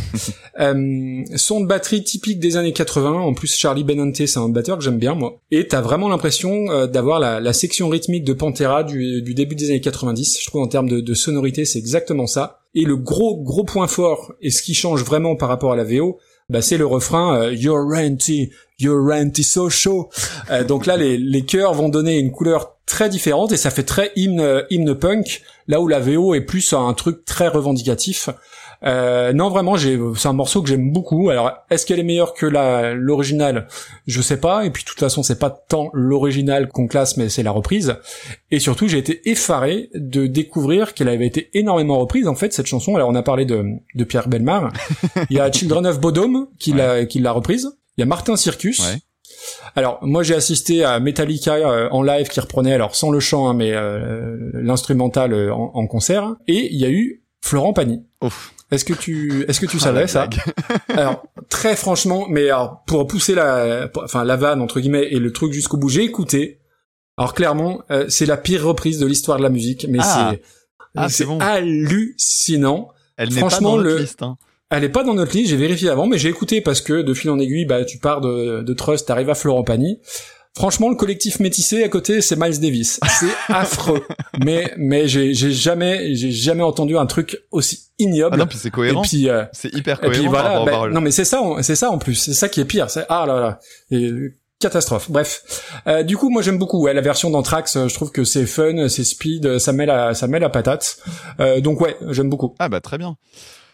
euh, 0.60 1.22
son 1.36 1.60
de 1.60 1.66
batterie 1.66 2.02
typique 2.02 2.40
des 2.40 2.56
années 2.56 2.72
80. 2.72 3.12
En 3.12 3.34
plus, 3.34 3.54
Charlie 3.54 3.84
Benante, 3.84 4.16
c'est 4.16 4.38
un 4.38 4.48
batteur 4.48 4.78
que 4.78 4.84
j'aime 4.84 4.98
bien 4.98 5.14
moi. 5.14 5.40
Et 5.50 5.66
t'as 5.66 5.80
vraiment 5.80 6.08
l'impression 6.08 6.70
euh, 6.70 6.86
d'avoir 6.86 7.20
la, 7.20 7.40
la 7.40 7.52
section 7.52 7.88
rythmique 7.88 8.24
de 8.24 8.32
Pantera 8.32 8.84
du, 8.84 9.22
du 9.22 9.34
début 9.34 9.54
des 9.54 9.70
années 9.70 9.80
90. 9.80 10.38
Je 10.40 10.46
trouve 10.46 10.62
en 10.62 10.68
termes 10.68 10.88
de, 10.88 11.00
de 11.00 11.14
sonorité, 11.14 11.64
c'est 11.64 11.78
exactement 11.78 12.26
ça. 12.26 12.60
Et 12.74 12.84
le 12.84 12.96
gros 12.96 13.42
gros 13.42 13.64
point 13.64 13.88
fort 13.88 14.34
et 14.42 14.50
ce 14.50 14.62
qui 14.62 14.74
change 14.74 15.02
vraiment 15.02 15.36
par 15.36 15.48
rapport 15.48 15.72
à 15.72 15.76
la 15.76 15.84
VO, 15.84 16.18
bah 16.48 16.62
c'est 16.62 16.76
le 16.76 16.86
refrain 16.86 17.42
euh, 17.42 17.52
You're 17.54 17.88
renty, 17.90 18.50
you're 18.78 19.70
show. 19.70 20.10
Euh, 20.50 20.64
donc 20.64 20.86
là, 20.86 20.96
les, 20.96 21.16
les 21.16 21.44
chœurs 21.44 21.74
vont 21.74 21.88
donner 21.88 22.18
une 22.18 22.30
couleur 22.30 22.76
très 22.86 23.08
différente 23.08 23.52
et 23.52 23.56
ça 23.56 23.70
fait 23.70 23.82
très 23.82 24.12
hymne 24.16 24.64
hymne 24.70 24.94
punk. 24.94 25.42
Là 25.68 25.80
où 25.80 25.88
la 25.88 25.98
VO 25.98 26.34
est 26.34 26.42
plus 26.42 26.72
un 26.72 26.92
truc 26.94 27.24
très 27.24 27.48
revendicatif. 27.48 28.30
Euh, 28.82 29.32
non, 29.32 29.48
vraiment, 29.48 29.76
j'ai, 29.76 29.98
c'est 30.16 30.28
un 30.28 30.32
morceau 30.32 30.62
que 30.62 30.68
j'aime 30.68 30.92
beaucoup. 30.92 31.30
Alors, 31.30 31.52
est-ce 31.70 31.86
qu'elle 31.86 31.98
est 31.98 32.04
meilleure 32.04 32.34
que 32.34 32.46
la 32.46 32.94
l'original 32.94 33.68
Je 34.06 34.20
sais 34.20 34.38
pas. 34.38 34.64
Et 34.64 34.70
puis, 34.70 34.84
de 34.84 34.88
toute 34.88 35.00
façon, 35.00 35.22
c'est 35.22 35.38
pas 35.38 35.50
tant 35.50 35.90
l'original 35.92 36.68
qu'on 36.68 36.86
classe, 36.86 37.16
mais 37.16 37.28
c'est 37.28 37.42
la 37.42 37.50
reprise. 37.50 37.96
Et 38.50 38.60
surtout, 38.60 38.88
j'ai 38.88 38.98
été 38.98 39.28
effaré 39.28 39.90
de 39.94 40.26
découvrir 40.26 40.94
qu'elle 40.94 41.08
avait 41.08 41.26
été 41.26 41.50
énormément 41.54 41.98
reprise. 41.98 42.28
En 42.28 42.34
fait, 42.34 42.52
cette 42.52 42.66
chanson. 42.66 42.96
Alors, 42.96 43.08
on 43.08 43.14
a 43.14 43.22
parlé 43.22 43.44
de, 43.44 43.64
de 43.94 44.04
Pierre 44.04 44.28
Belmar. 44.28 44.72
Il 45.30 45.36
y 45.36 45.40
a 45.40 45.50
Children 45.50 45.86
of 45.86 46.00
Bodom 46.00 46.48
qui 46.58 46.72
l'a 46.72 47.06
qui 47.06 47.18
l'a 47.18 47.32
reprise. 47.32 47.70
Il 47.96 48.00
y 48.00 48.02
a 48.02 48.06
Martin 48.06 48.36
Circus. 48.36 48.78
Ouais. 48.80 48.98
Alors 49.74 49.98
moi 50.02 50.22
j'ai 50.22 50.34
assisté 50.34 50.84
à 50.84 50.98
Metallica 51.00 51.54
euh, 51.54 51.88
en 51.90 52.02
live 52.02 52.28
qui 52.28 52.40
reprenait 52.40 52.72
alors 52.72 52.94
sans 52.96 53.10
le 53.10 53.20
chant 53.20 53.48
hein, 53.48 53.54
mais 53.54 53.72
euh, 53.72 54.36
l'instrumental 54.54 55.32
euh, 55.32 55.52
en, 55.52 55.72
en 55.74 55.86
concert 55.86 56.36
et 56.46 56.72
il 56.72 56.78
y 56.80 56.84
a 56.84 56.90
eu 56.90 57.22
Florent 57.44 57.72
Pagny. 57.72 58.02
Est-ce 58.70 58.84
que 58.84 58.92
tu 58.94 59.44
est-ce 59.48 59.60
que 59.60 59.66
tu 59.66 59.76
Ah, 59.80 59.84
savais 59.84 60.06
ça. 60.06 60.28
Alors 60.88 61.24
très 61.48 61.76
franchement 61.76 62.26
mais 62.28 62.46
alors 62.50 62.82
pour 62.86 63.06
pousser 63.06 63.34
la 63.34 63.88
pour- 63.88 64.04
enfin 64.04 64.24
la 64.24 64.36
vanne 64.36 64.60
entre 64.60 64.80
guillemets 64.80 65.08
et 65.10 65.18
le 65.18 65.32
truc 65.32 65.52
jusqu'au 65.52 65.76
bout 65.76 65.88
j'ai 65.88 66.02
écouté. 66.04 66.60
Alors 67.18 67.34
clairement 67.34 67.82
euh, 67.90 68.06
c'est 68.08 68.26
la 68.26 68.36
pire 68.36 68.64
reprise 68.64 68.98
de 68.98 69.06
l'histoire 69.06 69.38
de 69.38 69.42
la 69.42 69.50
musique 69.50 69.86
mais 69.88 69.98
Ah. 70.00 70.32
c'est 71.08 71.24
Ah, 71.24 71.26
bon. 71.26 71.38
hallucinant. 71.40 72.88
Elle 73.16 73.32
n'est 73.32 73.40
pas 73.40 73.60
dans 73.60 73.76
le- 73.76 73.98
liste. 73.98 74.22
Hein. 74.22 74.36
Elle 74.70 74.82
est 74.84 74.88
pas 74.88 75.04
dans 75.04 75.14
notre 75.14 75.36
liste, 75.36 75.50
j'ai 75.50 75.56
vérifié 75.56 75.88
avant, 75.90 76.06
mais 76.06 76.18
j'ai 76.18 76.28
écouté 76.28 76.60
parce 76.60 76.80
que 76.80 77.02
de 77.02 77.14
fil 77.14 77.30
en 77.30 77.38
aiguille, 77.38 77.66
bah 77.66 77.84
tu 77.84 77.98
pars 77.98 78.20
de, 78.20 78.62
de 78.62 78.74
Trust, 78.74 79.06
t'arrives 79.06 79.30
à 79.30 79.34
Florent 79.34 79.62
Pagny. 79.62 80.00
Franchement, 80.56 80.88
le 80.88 80.96
collectif 80.96 81.38
métissé 81.38 81.84
à 81.84 81.88
côté, 81.88 82.20
c'est 82.22 82.34
Miles 82.36 82.58
Davis. 82.60 82.98
C'est 83.20 83.26
affreux. 83.54 84.02
Mais 84.42 84.72
mais 84.78 85.06
j'ai 85.06 85.34
j'ai 85.34 85.52
jamais 85.52 86.14
j'ai 86.14 86.30
jamais 86.32 86.62
entendu 86.62 86.96
un 86.96 87.06
truc 87.06 87.38
aussi 87.52 87.90
ignoble. 87.98 88.34
Ah 88.34 88.38
non, 88.38 88.46
puis 88.46 88.56
c'est 88.58 88.70
cohérent. 88.70 89.02
et 89.04 89.06
puis 89.06 89.28
euh, 89.28 89.44
C'est 89.52 89.72
hyper 89.74 89.98
et 90.02 90.06
cohérent 90.06 90.22
puis 90.24 90.32
par 90.32 90.42
voilà. 90.50 90.64
bah, 90.64 90.70
paroles. 90.72 90.92
non 90.92 91.00
mais 91.02 91.10
c'est 91.10 91.26
ça, 91.26 91.42
c'est 91.60 91.76
ça 91.76 91.90
en 91.90 91.98
plus. 91.98 92.14
C'est 92.14 92.32
ça 92.34 92.48
qui 92.48 92.60
est 92.60 92.64
pire. 92.64 92.88
C'est 92.90 93.04
ah 93.08 93.24
là 93.26 93.38
là. 93.38 93.58
Et, 93.90 94.10
catastrophe. 94.58 95.10
Bref. 95.10 95.42
Euh, 95.86 96.02
du 96.02 96.16
coup, 96.16 96.30
moi 96.30 96.40
j'aime 96.40 96.56
beaucoup 96.58 96.80
ouais, 96.82 96.94
la 96.94 97.02
version 97.02 97.28
d'Anthrax. 97.30 97.76
euh, 97.76 97.88
Je 97.88 97.94
trouve 97.94 98.10
que 98.10 98.24
c'est 98.24 98.46
fun, 98.46 98.88
c'est 98.88 99.04
speed, 99.04 99.58
ça 99.58 99.72
met 99.74 99.84
la 99.86 100.14
ça 100.14 100.26
met 100.26 100.40
la 100.40 100.48
patate. 100.48 100.96
Euh, 101.38 101.60
donc 101.60 101.80
ouais, 101.82 101.96
j'aime 102.08 102.30
beaucoup. 102.30 102.54
Ah 102.58 102.70
bah 102.70 102.80
très 102.80 102.96
bien. 102.96 103.16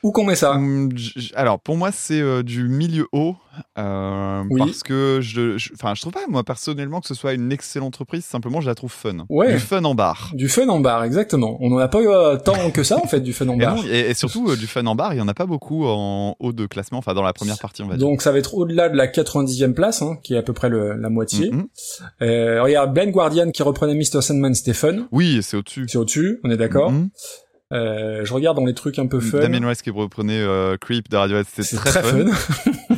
Où 0.02 0.10
qu'on 0.12 0.24
met 0.24 0.34
ça? 0.36 0.58
J- 0.94 1.32
Alors 1.36 1.60
pour 1.60 1.76
moi 1.76 1.90
c'est 1.92 2.20
euh, 2.20 2.42
du 2.42 2.64
milieu 2.68 3.06
haut 3.12 3.36
euh, 3.78 4.42
Oui. 4.50 4.58
parce 4.58 4.82
que 4.82 5.20
je, 5.22 5.56
enfin 5.74 5.94
je 5.94 6.00
trouve 6.00 6.12
pas 6.12 6.26
moi 6.28 6.42
personnellement 6.42 7.00
que 7.00 7.06
ce 7.06 7.14
soit 7.14 7.34
une 7.34 7.52
excellente 7.52 7.94
reprise. 7.96 8.24
Simplement 8.24 8.60
je 8.60 8.66
la 8.68 8.74
trouve 8.74 8.90
fun. 8.92 9.26
Ouais. 9.28 9.52
Du 9.52 9.58
fun 9.60 9.84
en 9.84 9.94
bar. 9.94 10.30
Du 10.34 10.48
fun 10.48 10.68
en 10.68 10.80
bar, 10.80 11.04
exactement. 11.04 11.56
On 11.60 11.70
n'en 11.70 11.78
a 11.78 11.88
pas 11.88 12.00
eu 12.02 12.08
euh, 12.08 12.36
tant 12.36 12.70
que 12.70 12.82
ça, 12.82 12.96
en 12.98 13.06
fait, 13.06 13.20
du 13.20 13.32
fun 13.32 13.46
en 13.48 13.56
bar. 13.56 13.78
et- 13.86 14.10
et 14.10 14.14
surtout 14.14 14.48
euh, 14.50 14.56
du 14.56 14.66
fun 14.66 14.84
en 14.86 14.94
bar, 14.94 15.14
il 15.14 15.18
y 15.18 15.20
en 15.20 15.28
a 15.28 15.34
pas 15.34 15.46
beaucoup 15.46 15.84
en 15.86 16.34
haut 16.40 16.52
de 16.52 16.66
classement. 16.66 16.98
Enfin 16.98 17.14
dans 17.14 17.22
la 17.22 17.32
première 17.32 17.58
partie 17.58 17.82
on 17.82 17.86
va 17.88 17.96
dire. 17.96 18.06
Donc 18.06 18.22
ça 18.22 18.32
va 18.32 18.38
être 18.38 18.54
au-delà 18.54 18.88
de 18.88 18.96
la 18.96 19.06
90e 19.06 19.72
place, 19.74 20.02
hein, 20.02 20.16
qui 20.22 20.34
est 20.34 20.38
à 20.38 20.42
peu 20.42 20.52
près 20.52 20.68
le- 20.68 20.94
la 20.94 21.10
moitié. 21.10 21.50
Mhm. 21.50 21.66
Euh, 22.22 22.62
regarde, 22.62 22.92
Ben 22.94 23.10
Guardian 23.10 23.50
qui 23.50 23.62
reprenait 23.62 23.94
Mr. 23.94 24.20
Sandman, 24.22 24.54
fun. 24.74 25.06
Oui 25.12 25.38
c'est 25.42 25.56
au-dessus. 25.56 25.86
C'est 25.88 25.98
au-dessus, 25.98 26.40
on 26.44 26.50
est 26.50 26.56
d'accord. 26.56 26.90
Mhm. 26.90 27.10
Euh, 27.72 28.24
je 28.24 28.32
regarde 28.34 28.56
dans 28.56 28.64
les 28.66 28.74
trucs 28.74 28.98
un 28.98 29.06
peu 29.06 29.20
fun. 29.20 29.38
Damien 29.40 29.66
Rice 29.66 29.82
qui 29.82 29.90
reprenait 29.90 30.40
euh, 30.40 30.76
Creep 30.76 31.08
de 31.08 31.16
Radiohead, 31.16 31.46
c'était 31.46 31.62
C'est 31.62 31.76
très, 31.76 31.90
très, 31.90 32.02
fun. 32.02 32.30
fun. 32.32 32.70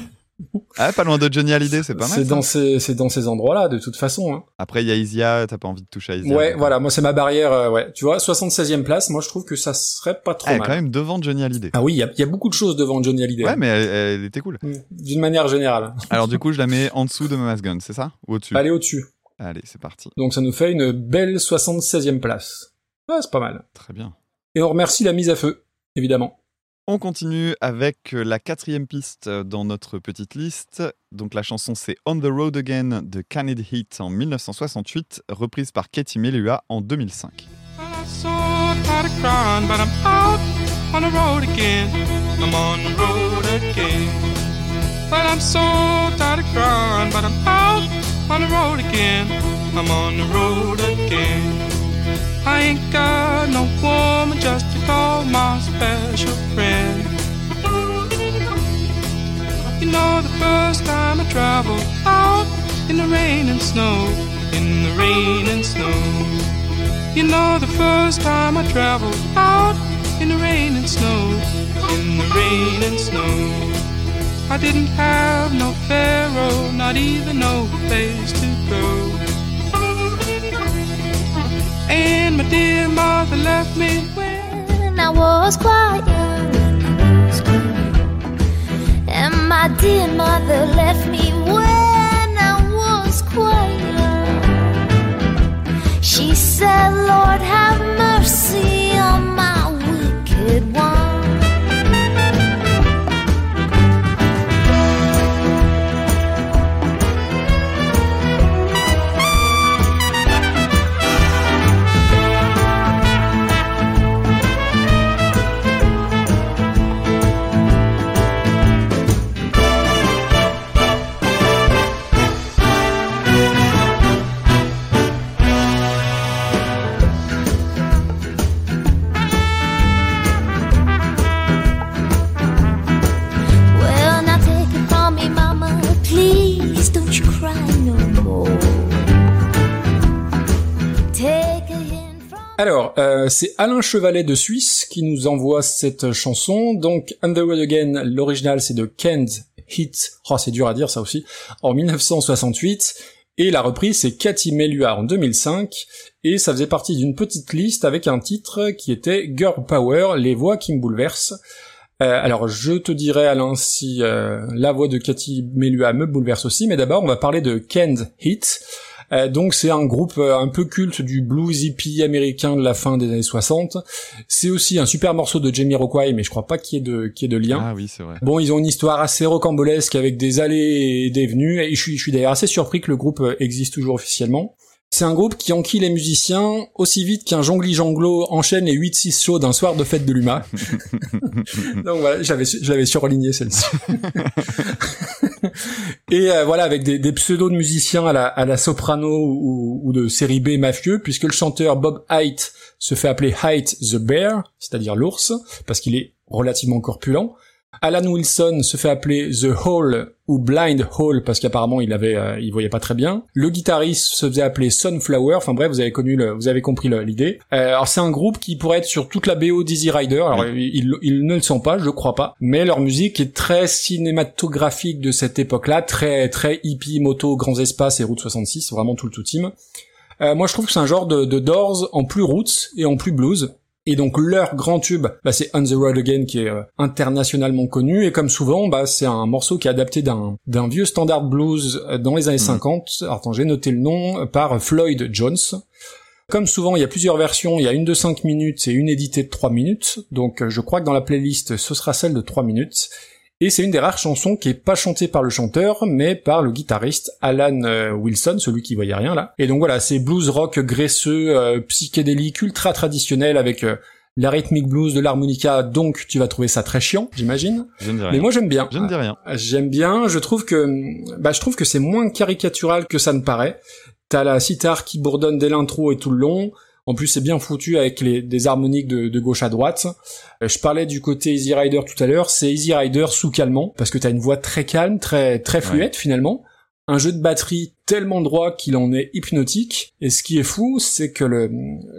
Ah 0.76 0.92
pas 0.92 1.04
loin 1.04 1.18
de 1.18 1.32
Johnny 1.32 1.52
Hallyday, 1.52 1.84
c'est 1.84 1.94
pas 1.94 2.08
mal. 2.08 2.18
C'est 2.18 2.24
dans 2.24 2.42
ces, 2.42 2.80
c'est 2.80 2.96
dans 2.96 3.08
ces 3.08 3.28
endroits-là, 3.28 3.68
de 3.68 3.78
toute 3.78 3.96
façon. 3.96 4.34
Hein. 4.34 4.42
Après 4.58 4.82
il 4.82 4.88
y 4.88 4.90
a 4.90 4.96
Isia, 4.96 5.46
t'as 5.48 5.56
pas 5.58 5.68
envie 5.68 5.82
de 5.82 5.86
toucher 5.86 6.14
à 6.14 6.16
Isia. 6.16 6.36
Ouais, 6.36 6.54
voilà, 6.54 6.80
moi 6.80 6.90
c'est 6.90 7.00
ma 7.00 7.12
barrière. 7.12 7.52
euh, 7.52 7.70
ouais, 7.70 7.92
tu 7.92 8.04
vois, 8.04 8.16
76e 8.16 8.82
place. 8.82 9.08
Moi 9.10 9.20
je 9.20 9.28
trouve 9.28 9.44
que 9.44 9.54
ça 9.54 9.72
serait 9.72 10.20
pas 10.20 10.34
trop 10.34 10.48
Elle 10.50 10.56
est 10.56 10.58
mal. 10.58 10.66
quand 10.68 10.74
même 10.74 10.90
devant 10.90 11.22
Johnny 11.22 11.44
Hallyday. 11.44 11.70
Ah 11.74 11.82
oui, 11.82 11.92
il 11.92 11.96
y 11.98 12.02
a, 12.02 12.10
il 12.12 12.18
y 12.18 12.24
a 12.24 12.26
beaucoup 12.26 12.48
de 12.48 12.54
choses 12.54 12.74
devant 12.74 13.00
Johnny 13.00 13.22
Hallyday. 13.22 13.44
Ouais 13.44 13.54
mais 13.56 13.68
elle, 13.68 13.88
elle 14.20 14.24
était 14.24 14.40
cool. 14.40 14.58
Mm. 14.62 14.72
D'une 14.90 15.20
manière 15.20 15.46
générale. 15.46 15.94
Alors 16.10 16.26
du 16.26 16.40
coup 16.40 16.52
je 16.52 16.58
la 16.58 16.66
mets 16.66 16.90
en 16.92 17.04
dessous 17.04 17.28
de 17.28 17.36
Mama's 17.36 17.62
Gun, 17.62 17.78
c'est 17.80 17.92
ça? 17.92 18.10
Ou 18.26 18.34
au-dessus? 18.34 18.56
Allez 18.56 18.70
au-dessus. 18.70 19.04
Allez 19.38 19.62
c'est 19.64 19.80
parti. 19.80 20.10
Donc 20.16 20.34
ça 20.34 20.40
nous 20.40 20.52
fait 20.52 20.72
une 20.72 20.90
belle 20.90 21.36
76e 21.36 22.18
place. 22.18 22.72
Ouais, 23.08 23.16
c'est 23.20 23.30
pas 23.30 23.40
mal. 23.40 23.62
Très 23.74 23.92
bien. 23.92 24.12
Et 24.54 24.62
on 24.62 24.68
remercie 24.68 25.04
la 25.04 25.12
mise 25.12 25.30
à 25.30 25.36
feu, 25.36 25.64
évidemment. 25.96 26.38
On 26.86 26.98
continue 26.98 27.54
avec 27.62 28.12
euh, 28.12 28.22
la 28.22 28.38
quatrième 28.38 28.86
piste 28.86 29.26
euh, 29.26 29.42
dans 29.42 29.64
notre 29.64 29.98
petite 29.98 30.34
liste. 30.34 30.82
Donc 31.12 31.32
la 31.32 31.42
chanson 31.42 31.74
c'est 31.74 31.96
On 32.04 32.20
the 32.20 32.26
Road 32.26 32.58
Again 32.58 33.00
de 33.02 33.22
Canid 33.22 33.64
Heat 33.72 33.96
en 34.00 34.10
1968, 34.10 35.22
reprise 35.30 35.72
par 35.72 35.90
Katie 35.90 36.18
Melua 36.18 36.62
en 36.68 36.82
2005. 36.82 37.46
I'm 45.36 45.40
I 52.46 52.60
ain't 52.60 52.92
got 52.92 53.48
no 53.48 53.62
woman 53.82 54.38
just 54.38 54.70
to 54.72 54.86
call 54.86 55.24
my 55.24 55.58
special 55.60 56.32
friend. 56.54 57.02
You 59.80 59.90
know, 59.90 60.20
the 60.20 60.34
first 60.38 60.84
time 60.84 61.20
I 61.20 61.26
traveled 61.30 61.86
out 62.04 62.46
in 62.90 62.98
the 62.98 63.06
rain 63.06 63.48
and 63.48 63.62
snow, 63.62 64.08
in 64.52 64.82
the 64.82 64.94
rain 64.98 65.48
and 65.48 65.64
snow. 65.64 65.94
You 67.14 67.22
know 67.22 67.58
the 67.58 67.66
first 67.66 68.20
time 68.20 68.56
I 68.58 68.66
traveled 68.72 69.16
out 69.36 69.76
in 70.20 70.28
the 70.28 70.36
rain 70.36 70.76
and 70.76 70.88
snow, 70.88 71.30
in 71.94 72.18
the 72.18 72.28
rain 72.34 72.82
and 72.82 73.00
snow. 73.00 73.72
I 74.50 74.58
didn't 74.58 74.88
have 74.88 75.54
no 75.54 75.72
pharaoh, 75.88 76.70
not 76.72 76.96
even 76.96 77.38
no 77.38 77.68
place 77.86 78.32
to 78.32 78.46
go. 78.68 79.13
And 81.96 82.36
my 82.38 82.44
dear 82.48 82.88
mother 82.88 83.36
left 83.36 83.76
me 83.76 83.92
when 84.16 84.98
I 84.98 85.10
was 85.10 85.56
quite 85.56 86.02
young. 86.14 86.54
And 89.20 89.34
my 89.48 89.68
dear 89.80 90.08
mother 90.08 90.66
left 90.80 91.06
me 91.14 91.24
when 91.50 92.28
I 92.50 92.54
was 92.78 93.22
quite 93.22 93.78
young. 93.98 94.42
She 96.02 96.34
said, 96.34 96.90
Lord, 97.10 97.40
have 97.54 97.80
mercy 98.04 98.73
euh, 143.24 143.28
c'est 143.28 143.54
Alain 143.58 143.80
Chevalet 143.80 144.24
de 144.24 144.34
Suisse 144.34 144.86
qui 144.88 145.02
nous 145.02 145.26
envoie 145.26 145.62
cette 145.62 146.12
chanson. 146.12 146.74
Donc, 146.74 147.14
Road 147.22 147.58
Again, 147.58 148.02
l'original 148.04 148.60
c'est 148.60 148.74
de 148.74 148.84
Kent 148.84 149.44
Hit, 149.68 150.12
oh 150.28 150.36
c'est 150.36 150.50
dur 150.50 150.68
à 150.68 150.74
dire 150.74 150.90
ça 150.90 151.00
aussi, 151.00 151.24
en 151.62 151.74
1968. 151.74 152.94
Et 153.36 153.50
la 153.50 153.62
reprise 153.62 154.00
c'est 154.00 154.16
Cathy 154.16 154.52
Melua 154.52 154.96
en 154.96 155.04
2005. 155.04 155.74
Et 156.22 156.38
ça 156.38 156.52
faisait 156.52 156.66
partie 156.66 156.96
d'une 156.96 157.14
petite 157.14 157.52
liste 157.52 157.84
avec 157.84 158.06
un 158.06 158.18
titre 158.18 158.70
qui 158.70 158.92
était 158.92 159.32
Girl 159.34 159.64
Power, 159.66 160.18
les 160.18 160.34
voix 160.34 160.56
qui 160.56 160.74
me 160.74 160.80
bouleversent. 160.80 161.34
Euh, 162.02 162.20
alors 162.22 162.48
je 162.48 162.72
te 162.72 162.92
dirai 162.92 163.26
Alain 163.26 163.54
si 163.54 164.02
euh, 164.02 164.46
la 164.52 164.72
voix 164.72 164.88
de 164.88 164.98
Cathy 164.98 165.48
Melua 165.54 165.92
me 165.92 166.06
bouleverse 166.06 166.44
aussi, 166.44 166.66
mais 166.66 166.76
d'abord 166.76 167.02
on 167.02 167.06
va 167.06 167.16
parler 167.16 167.40
de 167.40 167.58
Kent 167.58 168.12
Hit. 168.20 168.60
Euh, 169.12 169.28
donc 169.28 169.54
c'est 169.54 169.70
un 169.70 169.84
groupe 169.84 170.14
euh, 170.18 170.38
un 170.38 170.48
peu 170.48 170.64
culte 170.64 171.02
du 171.02 171.20
blues 171.20 171.62
hippie 171.62 172.02
américain 172.02 172.56
de 172.56 172.62
la 172.62 172.74
fin 172.74 172.96
des 172.96 173.06
années 173.06 173.22
60. 173.22 173.76
C'est 174.28 174.50
aussi 174.50 174.78
un 174.78 174.86
super 174.86 175.14
morceau 175.14 175.40
de 175.40 175.54
Jamie 175.54 175.74
Rockway, 175.74 176.12
mais 176.12 176.22
je 176.22 176.30
crois 176.30 176.46
pas 176.46 176.58
qu'il 176.58 176.78
y 176.78 176.80
ait 176.80 176.84
de 176.84 177.08
qu'il 177.08 177.30
y 177.30 177.34
ait 177.34 177.38
de 177.38 177.44
lien. 177.46 177.60
Ah 177.62 177.74
oui, 177.74 177.88
c'est 177.88 178.02
vrai. 178.02 178.16
Bon, 178.22 178.38
ils 178.38 178.52
ont 178.52 178.58
une 178.58 178.66
histoire 178.66 179.00
assez 179.00 179.26
rocambolesque 179.26 179.94
avec 179.94 180.16
des 180.16 180.40
allées 180.40 181.04
et 181.06 181.10
des 181.10 181.26
venues, 181.26 181.60
et 181.60 181.74
je 181.74 181.80
suis, 181.80 181.96
je 181.96 182.02
suis 182.02 182.12
d'ailleurs 182.12 182.32
assez 182.32 182.46
surpris 182.46 182.80
que 182.80 182.90
le 182.90 182.96
groupe 182.96 183.20
euh, 183.20 183.36
existe 183.40 183.74
toujours 183.74 183.94
officiellement. 183.94 184.54
C'est 184.94 185.04
un 185.04 185.12
groupe 185.12 185.36
qui 185.36 185.52
enquille 185.52 185.80
les 185.80 185.90
musiciens 185.90 186.68
aussi 186.76 187.04
vite 187.04 187.24
qu'un 187.24 187.42
jongli 187.42 187.74
janglo 187.74 188.28
enchaîne 188.30 188.66
les 188.66 188.78
8-6 188.78 189.24
shows 189.24 189.38
d'un 189.40 189.52
soir 189.52 189.74
de 189.74 189.82
fête 189.82 190.06
de 190.06 190.12
l'UMA. 190.12 190.46
Donc 191.84 191.98
voilà, 191.98 192.22
j'avais, 192.22 192.44
je 192.44 192.70
l'avais 192.70 192.86
surligné 192.86 193.32
celle-ci. 193.32 193.64
Et 196.12 196.30
euh, 196.30 196.44
voilà, 196.44 196.62
avec 196.62 196.84
des, 196.84 197.00
des 197.00 197.10
pseudos 197.10 197.50
de 197.50 197.56
musiciens 197.56 198.06
à 198.06 198.12
la, 198.12 198.24
à 198.24 198.44
la 198.44 198.56
soprano 198.56 199.10
ou, 199.10 199.80
ou 199.82 199.92
de 199.92 200.06
série 200.06 200.38
B 200.38 200.60
mafieux, 200.60 201.00
puisque 201.00 201.24
le 201.24 201.32
chanteur 201.32 201.76
Bob 201.76 202.04
Height 202.08 202.52
se 202.78 202.94
fait 202.94 203.08
appeler 203.08 203.34
Height 203.42 203.76
the 203.80 203.96
Bear, 203.96 204.52
c'est-à-dire 204.60 204.94
l'ours, 204.94 205.32
parce 205.66 205.80
qu'il 205.80 205.96
est 205.96 206.12
relativement 206.28 206.80
corpulent. 206.80 207.34
Alan 207.82 208.04
Wilson 208.04 208.60
se 208.62 208.76
fait 208.76 208.90
appeler 208.90 209.30
The 209.30 209.48
Hole 209.64 210.14
ou 210.26 210.38
Blind 210.38 210.86
Hole 210.98 211.22
parce 211.22 211.38
qu'apparemment 211.38 211.80
il 211.80 211.92
avait, 211.92 212.16
euh, 212.16 212.40
il 212.40 212.52
voyait 212.52 212.68
pas 212.68 212.80
très 212.80 212.94
bien. 212.94 213.24
Le 213.34 213.50
guitariste 213.50 214.14
se 214.14 214.26
faisait 214.26 214.42
appeler 214.42 214.70
Sunflower. 214.70 215.34
Enfin 215.34 215.54
bref, 215.54 215.68
vous 215.68 215.80
avez 215.80 215.92
connu, 215.92 216.16
le, 216.16 216.32
vous 216.32 216.48
avez 216.48 216.62
compris 216.62 216.88
l'idée. 217.04 217.38
Euh, 217.52 217.68
alors 217.68 217.88
c'est 217.88 218.00
un 218.00 218.10
groupe 218.10 218.38
qui 218.38 218.56
pourrait 218.56 218.78
être 218.78 218.86
sur 218.86 219.08
toute 219.08 219.26
la 219.26 219.34
BO 219.34 219.62
d'Easy 219.64 219.90
Rider. 219.90 220.20
Alors 220.20 220.46
ils, 220.46 220.96
ils 221.02 221.24
ne 221.24 221.34
le 221.34 221.40
sont 221.40 221.60
pas, 221.60 221.78
je 221.78 221.90
crois 221.90 222.14
pas. 222.14 222.34
Mais 222.40 222.64
leur 222.64 222.80
musique 222.80 223.20
est 223.20 223.34
très 223.34 223.66
cinématographique 223.66 225.00
de 225.00 225.12
cette 225.12 225.38
époque-là, 225.38 225.82
très 225.82 226.28
très 226.28 226.60
hippie, 226.62 227.00
moto, 227.00 227.36
grands 227.36 227.58
espaces 227.58 228.00
et 228.00 228.04
Route 228.04 228.20
66, 228.20 228.72
vraiment 228.72 228.94
tout 228.94 229.06
le 229.06 229.12
tout 229.12 229.22
team. 229.22 229.52
Euh, 230.20 230.34
moi 230.34 230.46
je 230.46 230.52
trouve 230.52 230.66
que 230.66 230.72
c'est 230.72 230.80
un 230.80 230.86
genre 230.86 231.06
de, 231.06 231.24
de 231.24 231.38
Doors 231.38 231.88
en 231.92 232.04
plus 232.04 232.22
roots 232.22 232.70
et 232.76 232.84
en 232.84 232.96
plus 232.96 233.12
blues. 233.12 233.54
Et 233.86 233.96
donc 233.96 234.16
leur 234.16 234.54
grand 234.56 234.80
tube, 234.80 235.06
bah, 235.24 235.32
c'est 235.32 235.50
On 235.52 235.62
the 235.62 235.74
Road 235.74 235.98
Again 235.98 236.24
qui 236.24 236.40
est 236.40 236.48
euh, 236.48 236.62
internationalement 236.78 237.66
connu 237.66 238.06
et 238.06 238.12
comme 238.12 238.30
souvent, 238.30 238.68
bah, 238.68 238.86
c'est 238.86 239.04
un 239.04 239.26
morceau 239.26 239.58
qui 239.58 239.68
est 239.68 239.70
adapté 239.70 240.00
d'un 240.00 240.38
d'un 240.46 240.68
vieux 240.68 240.86
standard 240.86 241.24
blues 241.24 241.84
euh, 241.88 241.98
dans 241.98 242.16
les 242.16 242.28
années 242.28 242.38
50. 242.38 242.98
Alors, 243.02 243.16
attends, 243.16 243.32
j'ai 243.32 243.44
noté 243.44 243.70
le 243.70 243.78
nom 243.78 244.22
euh, 244.22 244.26
par 244.26 244.62
Floyd 244.62 245.10
Jones. 245.12 245.36
Comme 246.30 246.46
souvent, 246.46 246.76
il 246.76 246.80
y 246.80 246.84
a 246.84 246.88
plusieurs 246.88 247.18
versions. 247.18 247.58
Il 247.58 247.64
y 247.64 247.68
a 247.68 247.72
une 247.72 247.84
de 247.84 247.92
5 247.92 248.24
minutes 248.24 248.66
et 248.68 248.72
une 248.72 248.88
éditée 248.88 249.22
de 249.22 249.28
3 249.28 249.50
minutes. 249.50 249.98
Donc 250.10 250.48
je 250.48 250.60
crois 250.62 250.80
que 250.80 250.86
dans 250.86 250.94
la 250.94 251.02
playlist, 251.02 251.58
ce 251.58 251.74
sera 251.74 251.92
celle 251.92 252.14
de 252.14 252.22
3 252.22 252.42
minutes. 252.42 252.88
Et 253.40 253.50
c'est 253.50 253.64
une 253.64 253.72
des 253.72 253.80
rares 253.80 253.98
chansons 253.98 254.36
qui 254.36 254.48
est 254.50 254.54
pas 254.54 254.76
chantée 254.76 255.08
par 255.08 255.22
le 255.22 255.30
chanteur, 255.30 255.84
mais 255.86 256.14
par 256.14 256.40
le 256.40 256.52
guitariste 256.52 257.12
Alan 257.20 257.62
euh, 257.64 257.90
Wilson, 257.90 258.36
celui 258.38 258.62
qui 258.62 258.74
voyait 258.74 258.94
rien 258.94 259.14
là. 259.14 259.34
Et 259.38 259.46
donc 259.46 259.58
voilà, 259.58 259.80
c'est 259.80 259.98
blues 259.98 260.28
rock 260.28 260.60
graisseux, 260.60 261.36
euh, 261.36 261.60
psychédélique, 261.60 262.42
ultra 262.42 262.72
traditionnel 262.72 263.36
avec 263.36 263.64
euh, 263.64 263.76
la 264.16 264.30
rythmique 264.30 264.68
blues 264.68 264.94
de 264.94 265.00
l'harmonica. 265.00 265.64
Donc 265.64 266.06
tu 266.08 266.20
vas 266.20 266.28
trouver 266.28 266.46
ça 266.46 266.62
très 266.62 266.80
chiant, 266.80 267.10
j'imagine. 267.16 267.66
Je 267.80 267.90
ne 267.90 267.96
dis 267.96 268.02
rien. 268.02 268.12
Mais 268.12 268.20
moi 268.20 268.30
j'aime 268.30 268.48
bien. 268.48 268.68
je 268.70 268.78
ne 268.78 268.86
dis 268.86 268.94
rien. 268.94 269.16
J'aime 269.32 269.68
bien. 269.68 270.06
Je 270.06 270.18
trouve 270.20 270.44
que, 270.44 270.66
bah, 271.18 271.32
je 271.32 271.40
trouve 271.40 271.56
que 271.56 271.64
c'est 271.64 271.80
moins 271.80 272.08
caricatural 272.10 272.86
que 272.86 272.98
ça 272.98 273.12
ne 273.12 273.20
paraît. 273.20 273.60
T'as 274.08 274.22
la 274.22 274.38
sitar 274.38 274.84
qui 274.84 275.00
bourdonne 275.00 275.38
dès 275.38 275.48
l'intro 275.48 275.90
et 275.90 275.96
tout 275.96 276.10
le 276.10 276.18
long. 276.18 276.52
En 276.86 276.94
plus, 276.94 277.06
c'est 277.06 277.22
bien 277.22 277.38
foutu 277.38 277.78
avec 277.78 278.00
les, 278.00 278.20
des 278.20 278.46
harmoniques 278.46 278.88
de, 278.88 279.08
de 279.08 279.20
gauche 279.20 279.42
à 279.42 279.48
droite. 279.48 279.86
Euh, 280.42 280.48
Je 280.48 280.58
parlais 280.58 280.86
du 280.86 281.00
côté 281.00 281.32
Easy 281.32 281.54
Rider 281.54 281.80
tout 281.86 282.02
à 282.02 282.06
l'heure. 282.06 282.28
C'est 282.30 282.52
Easy 282.52 282.74
Rider 282.74 283.06
sous 283.08 283.30
calmant 283.30 283.72
parce 283.76 283.90
que 283.90 283.98
t'as 283.98 284.10
une 284.10 284.18
voix 284.18 284.36
très 284.36 284.64
calme, 284.64 284.98
très 284.98 285.38
très 285.38 285.60
fluette 285.60 285.96
finalement. 285.96 286.42
Un 286.86 286.98
jeu 286.98 287.12
de 287.12 287.20
batterie 287.20 287.72
tellement 287.86 288.20
droit 288.20 288.54
qu'il 288.54 288.76
en 288.76 288.92
est 288.92 289.10
hypnotique. 289.14 289.94
Et 290.02 290.10
ce 290.10 290.22
qui 290.22 290.38
est 290.38 290.42
fou, 290.42 290.78
c'est 290.78 291.12
que 291.12 291.24
le, 291.24 291.50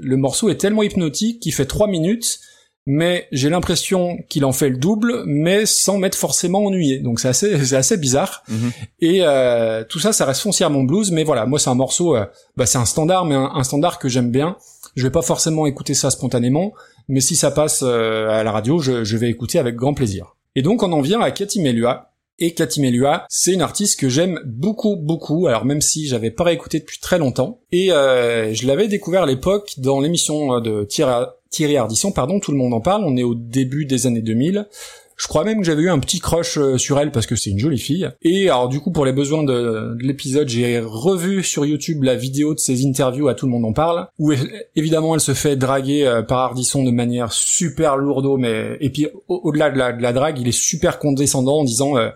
le 0.01 0.17
morceau 0.17 0.49
est 0.49 0.57
tellement 0.57 0.83
hypnotique 0.83 1.39
qu'il 1.39 1.53
fait 1.53 1.65
trois 1.65 1.87
minutes 1.87 2.39
mais 2.87 3.27
j'ai 3.31 3.49
l'impression 3.49 4.17
qu'il 4.29 4.45
en 4.45 4.51
fait 4.51 4.69
le 4.69 4.77
double, 4.77 5.23
mais 5.25 5.65
sans 5.65 5.97
m'être 5.97 6.15
forcément 6.15 6.63
ennuyé. 6.65 6.99
Donc 6.99 7.19
c'est 7.19 7.27
assez, 7.27 7.65
c'est 7.65 7.75
assez 7.75 7.97
bizarre. 7.97 8.43
Mhm. 8.47 8.71
Et 9.01 9.19
euh, 9.23 9.83
tout 9.83 9.99
ça, 9.99 10.13
ça 10.13 10.25
reste 10.25 10.41
foncièrement 10.41 10.83
blues, 10.83 11.11
mais 11.11 11.23
voilà, 11.23 11.45
moi 11.45 11.57
c'est 11.57 11.69
un 11.69 11.75
morceau, 11.75 12.15
euh, 12.15 12.25
bah, 12.55 12.65
c'est 12.65 12.77
un 12.77 12.85
standard, 12.85 13.25
mais 13.25 13.35
un, 13.35 13.51
un 13.55 13.63
standard 13.63 13.97
que 13.97 14.07
j'aime 14.07 14.29
bien. 14.29 14.55
Je 14.95 15.03
vais 15.03 15.11
pas 15.11 15.21
forcément 15.21 15.65
écouter 15.65 15.93
ça 15.93 16.09
spontanément, 16.09 16.73
mais 17.07 17.21
si 17.21 17.35
ça 17.35 17.51
passe 17.51 17.83
euh, 17.83 18.29
à 18.29 18.43
la 18.43 18.51
radio, 18.51 18.79
je, 18.79 19.17
vais 19.17 19.29
écouter 19.29 19.59
avec 19.59 19.75
grand 19.75 19.93
plaisir. 19.93 20.35
Et 20.55 20.61
donc 20.61 20.83
on 20.83 20.91
en 20.91 21.01
vient 21.01 21.21
à 21.21 21.31
Cathy 21.31 21.61
Melua. 21.61 22.11
Et 22.37 22.53
Cathy 22.53 22.81
Melua, 22.81 23.25
c'est 23.29 23.53
une 23.53 23.61
artiste 23.61 23.97
que 23.99 24.09
j'aime 24.09 24.41
beaucoup, 24.45 24.97
beaucoup. 24.97 25.47
Alors 25.47 25.63
même 25.63 25.81
si 25.81 26.07
j'avais 26.07 26.31
pas 26.31 26.43
réécouté 26.43 26.79
depuis 26.79 26.99
très 26.99 27.17
longtemps, 27.17 27.59
et 27.71 27.91
euh, 27.91 28.53
je 28.53 28.67
l'avais 28.67 28.87
découvert 28.87 29.23
à 29.23 29.25
l'époque 29.25 29.73
dans 29.77 30.01
l'émission 30.01 30.59
de 30.59 30.83
Thierry, 30.83 31.25
Thierry 31.49 31.77
Ardisson, 31.77 32.11
pardon, 32.11 32.39
tout 32.39 32.51
le 32.51 32.57
monde 32.57 32.73
en 32.73 32.81
parle. 32.81 33.03
On 33.05 33.15
est 33.15 33.23
au 33.23 33.35
début 33.35 33.85
des 33.85 34.07
années 34.07 34.21
2000. 34.21 34.67
Je 35.17 35.27
crois 35.27 35.43
même 35.45 35.59
que 35.59 35.63
j'avais 35.65 35.83
eu 35.83 35.89
un 35.89 35.99
petit 35.99 36.19
crush 36.19 36.57
euh, 36.57 36.77
sur 36.77 36.99
elle 36.99 37.11
parce 37.11 37.25
que 37.25 37.35
c'est 37.35 37.49
une 37.49 37.59
jolie 37.59 37.77
fille. 37.79 38.09
Et 38.21 38.49
alors 38.49 38.67
du 38.67 38.79
coup 38.81 38.91
pour 38.91 39.05
les 39.05 39.13
besoins 39.13 39.43
de, 39.43 39.95
de 39.97 40.03
l'épisode, 40.03 40.49
j'ai 40.49 40.79
revu 40.79 41.41
sur 41.43 41.65
YouTube 41.65 42.03
la 42.03 42.15
vidéo 42.15 42.53
de 42.53 42.59
ses 42.59 42.85
interviews 42.85 43.27
à 43.29 43.33
tout 43.33 43.45
le 43.45 43.51
monde 43.53 43.65
en 43.65 43.73
parle, 43.73 44.07
où 44.19 44.33
évidemment 44.75 45.13
elle 45.15 45.21
se 45.21 45.33
fait 45.33 45.55
draguer 45.55 46.05
euh, 46.05 46.21
par 46.21 46.39
Ardisson 46.39 46.83
de 46.83 46.91
manière 46.91 47.31
super 47.31 47.95
lourdeau, 47.97 48.37
mais 48.37 48.77
et 48.81 48.89
puis 48.89 49.07
au- 49.27 49.41
au-delà 49.45 49.69
de 49.71 49.77
la, 49.77 49.93
de 49.93 50.01
la 50.01 50.11
drague, 50.11 50.39
il 50.39 50.47
est 50.47 50.51
super 50.51 50.99
condescendant 50.99 51.59
en 51.59 51.63
disant 51.63 51.97
euh, 51.97 52.09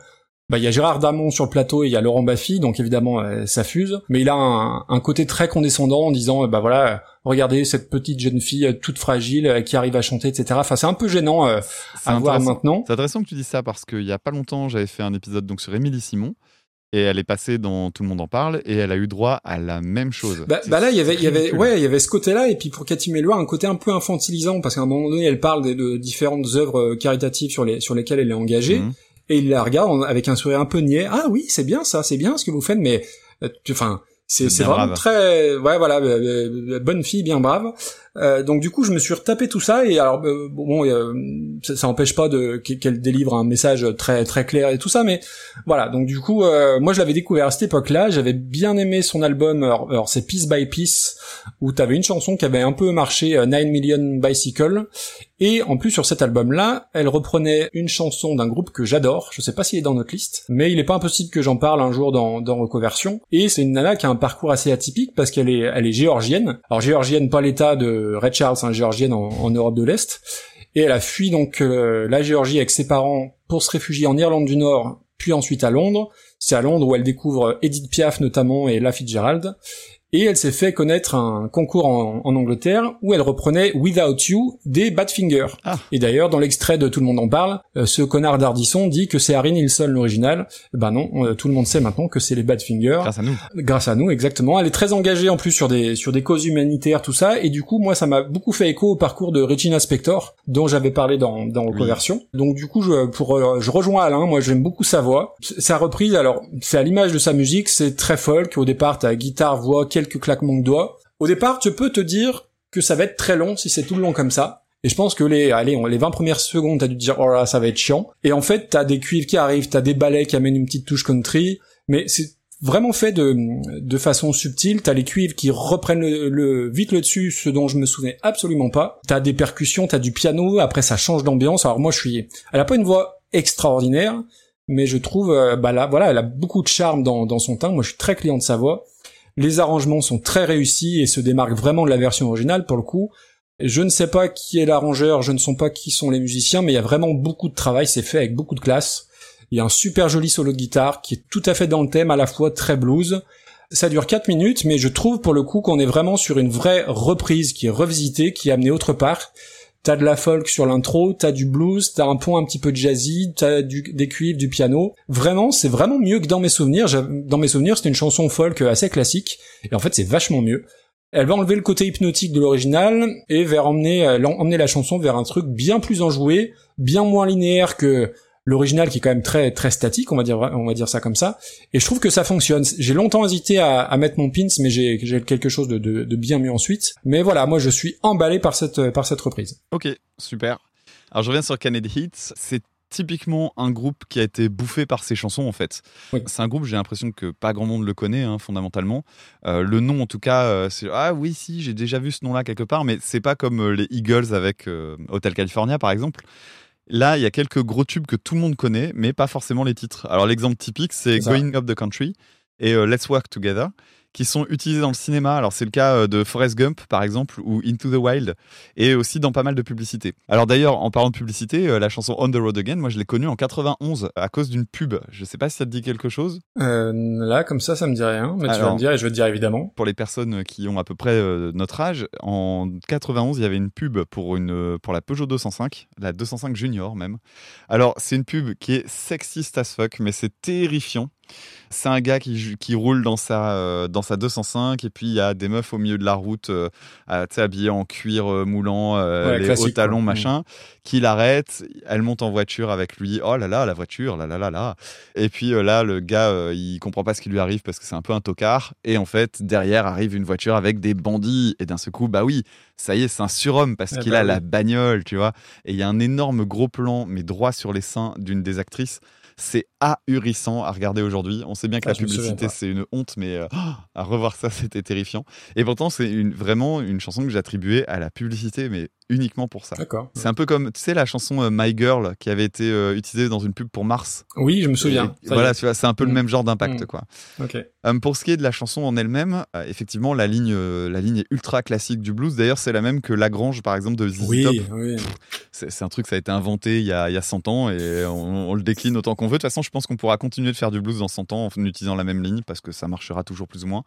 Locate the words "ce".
21.99-22.07, 32.37-32.45, 87.85-88.01, 127.31-127.49, 202.11-202.25, 257.13-257.21, 288.17-288.25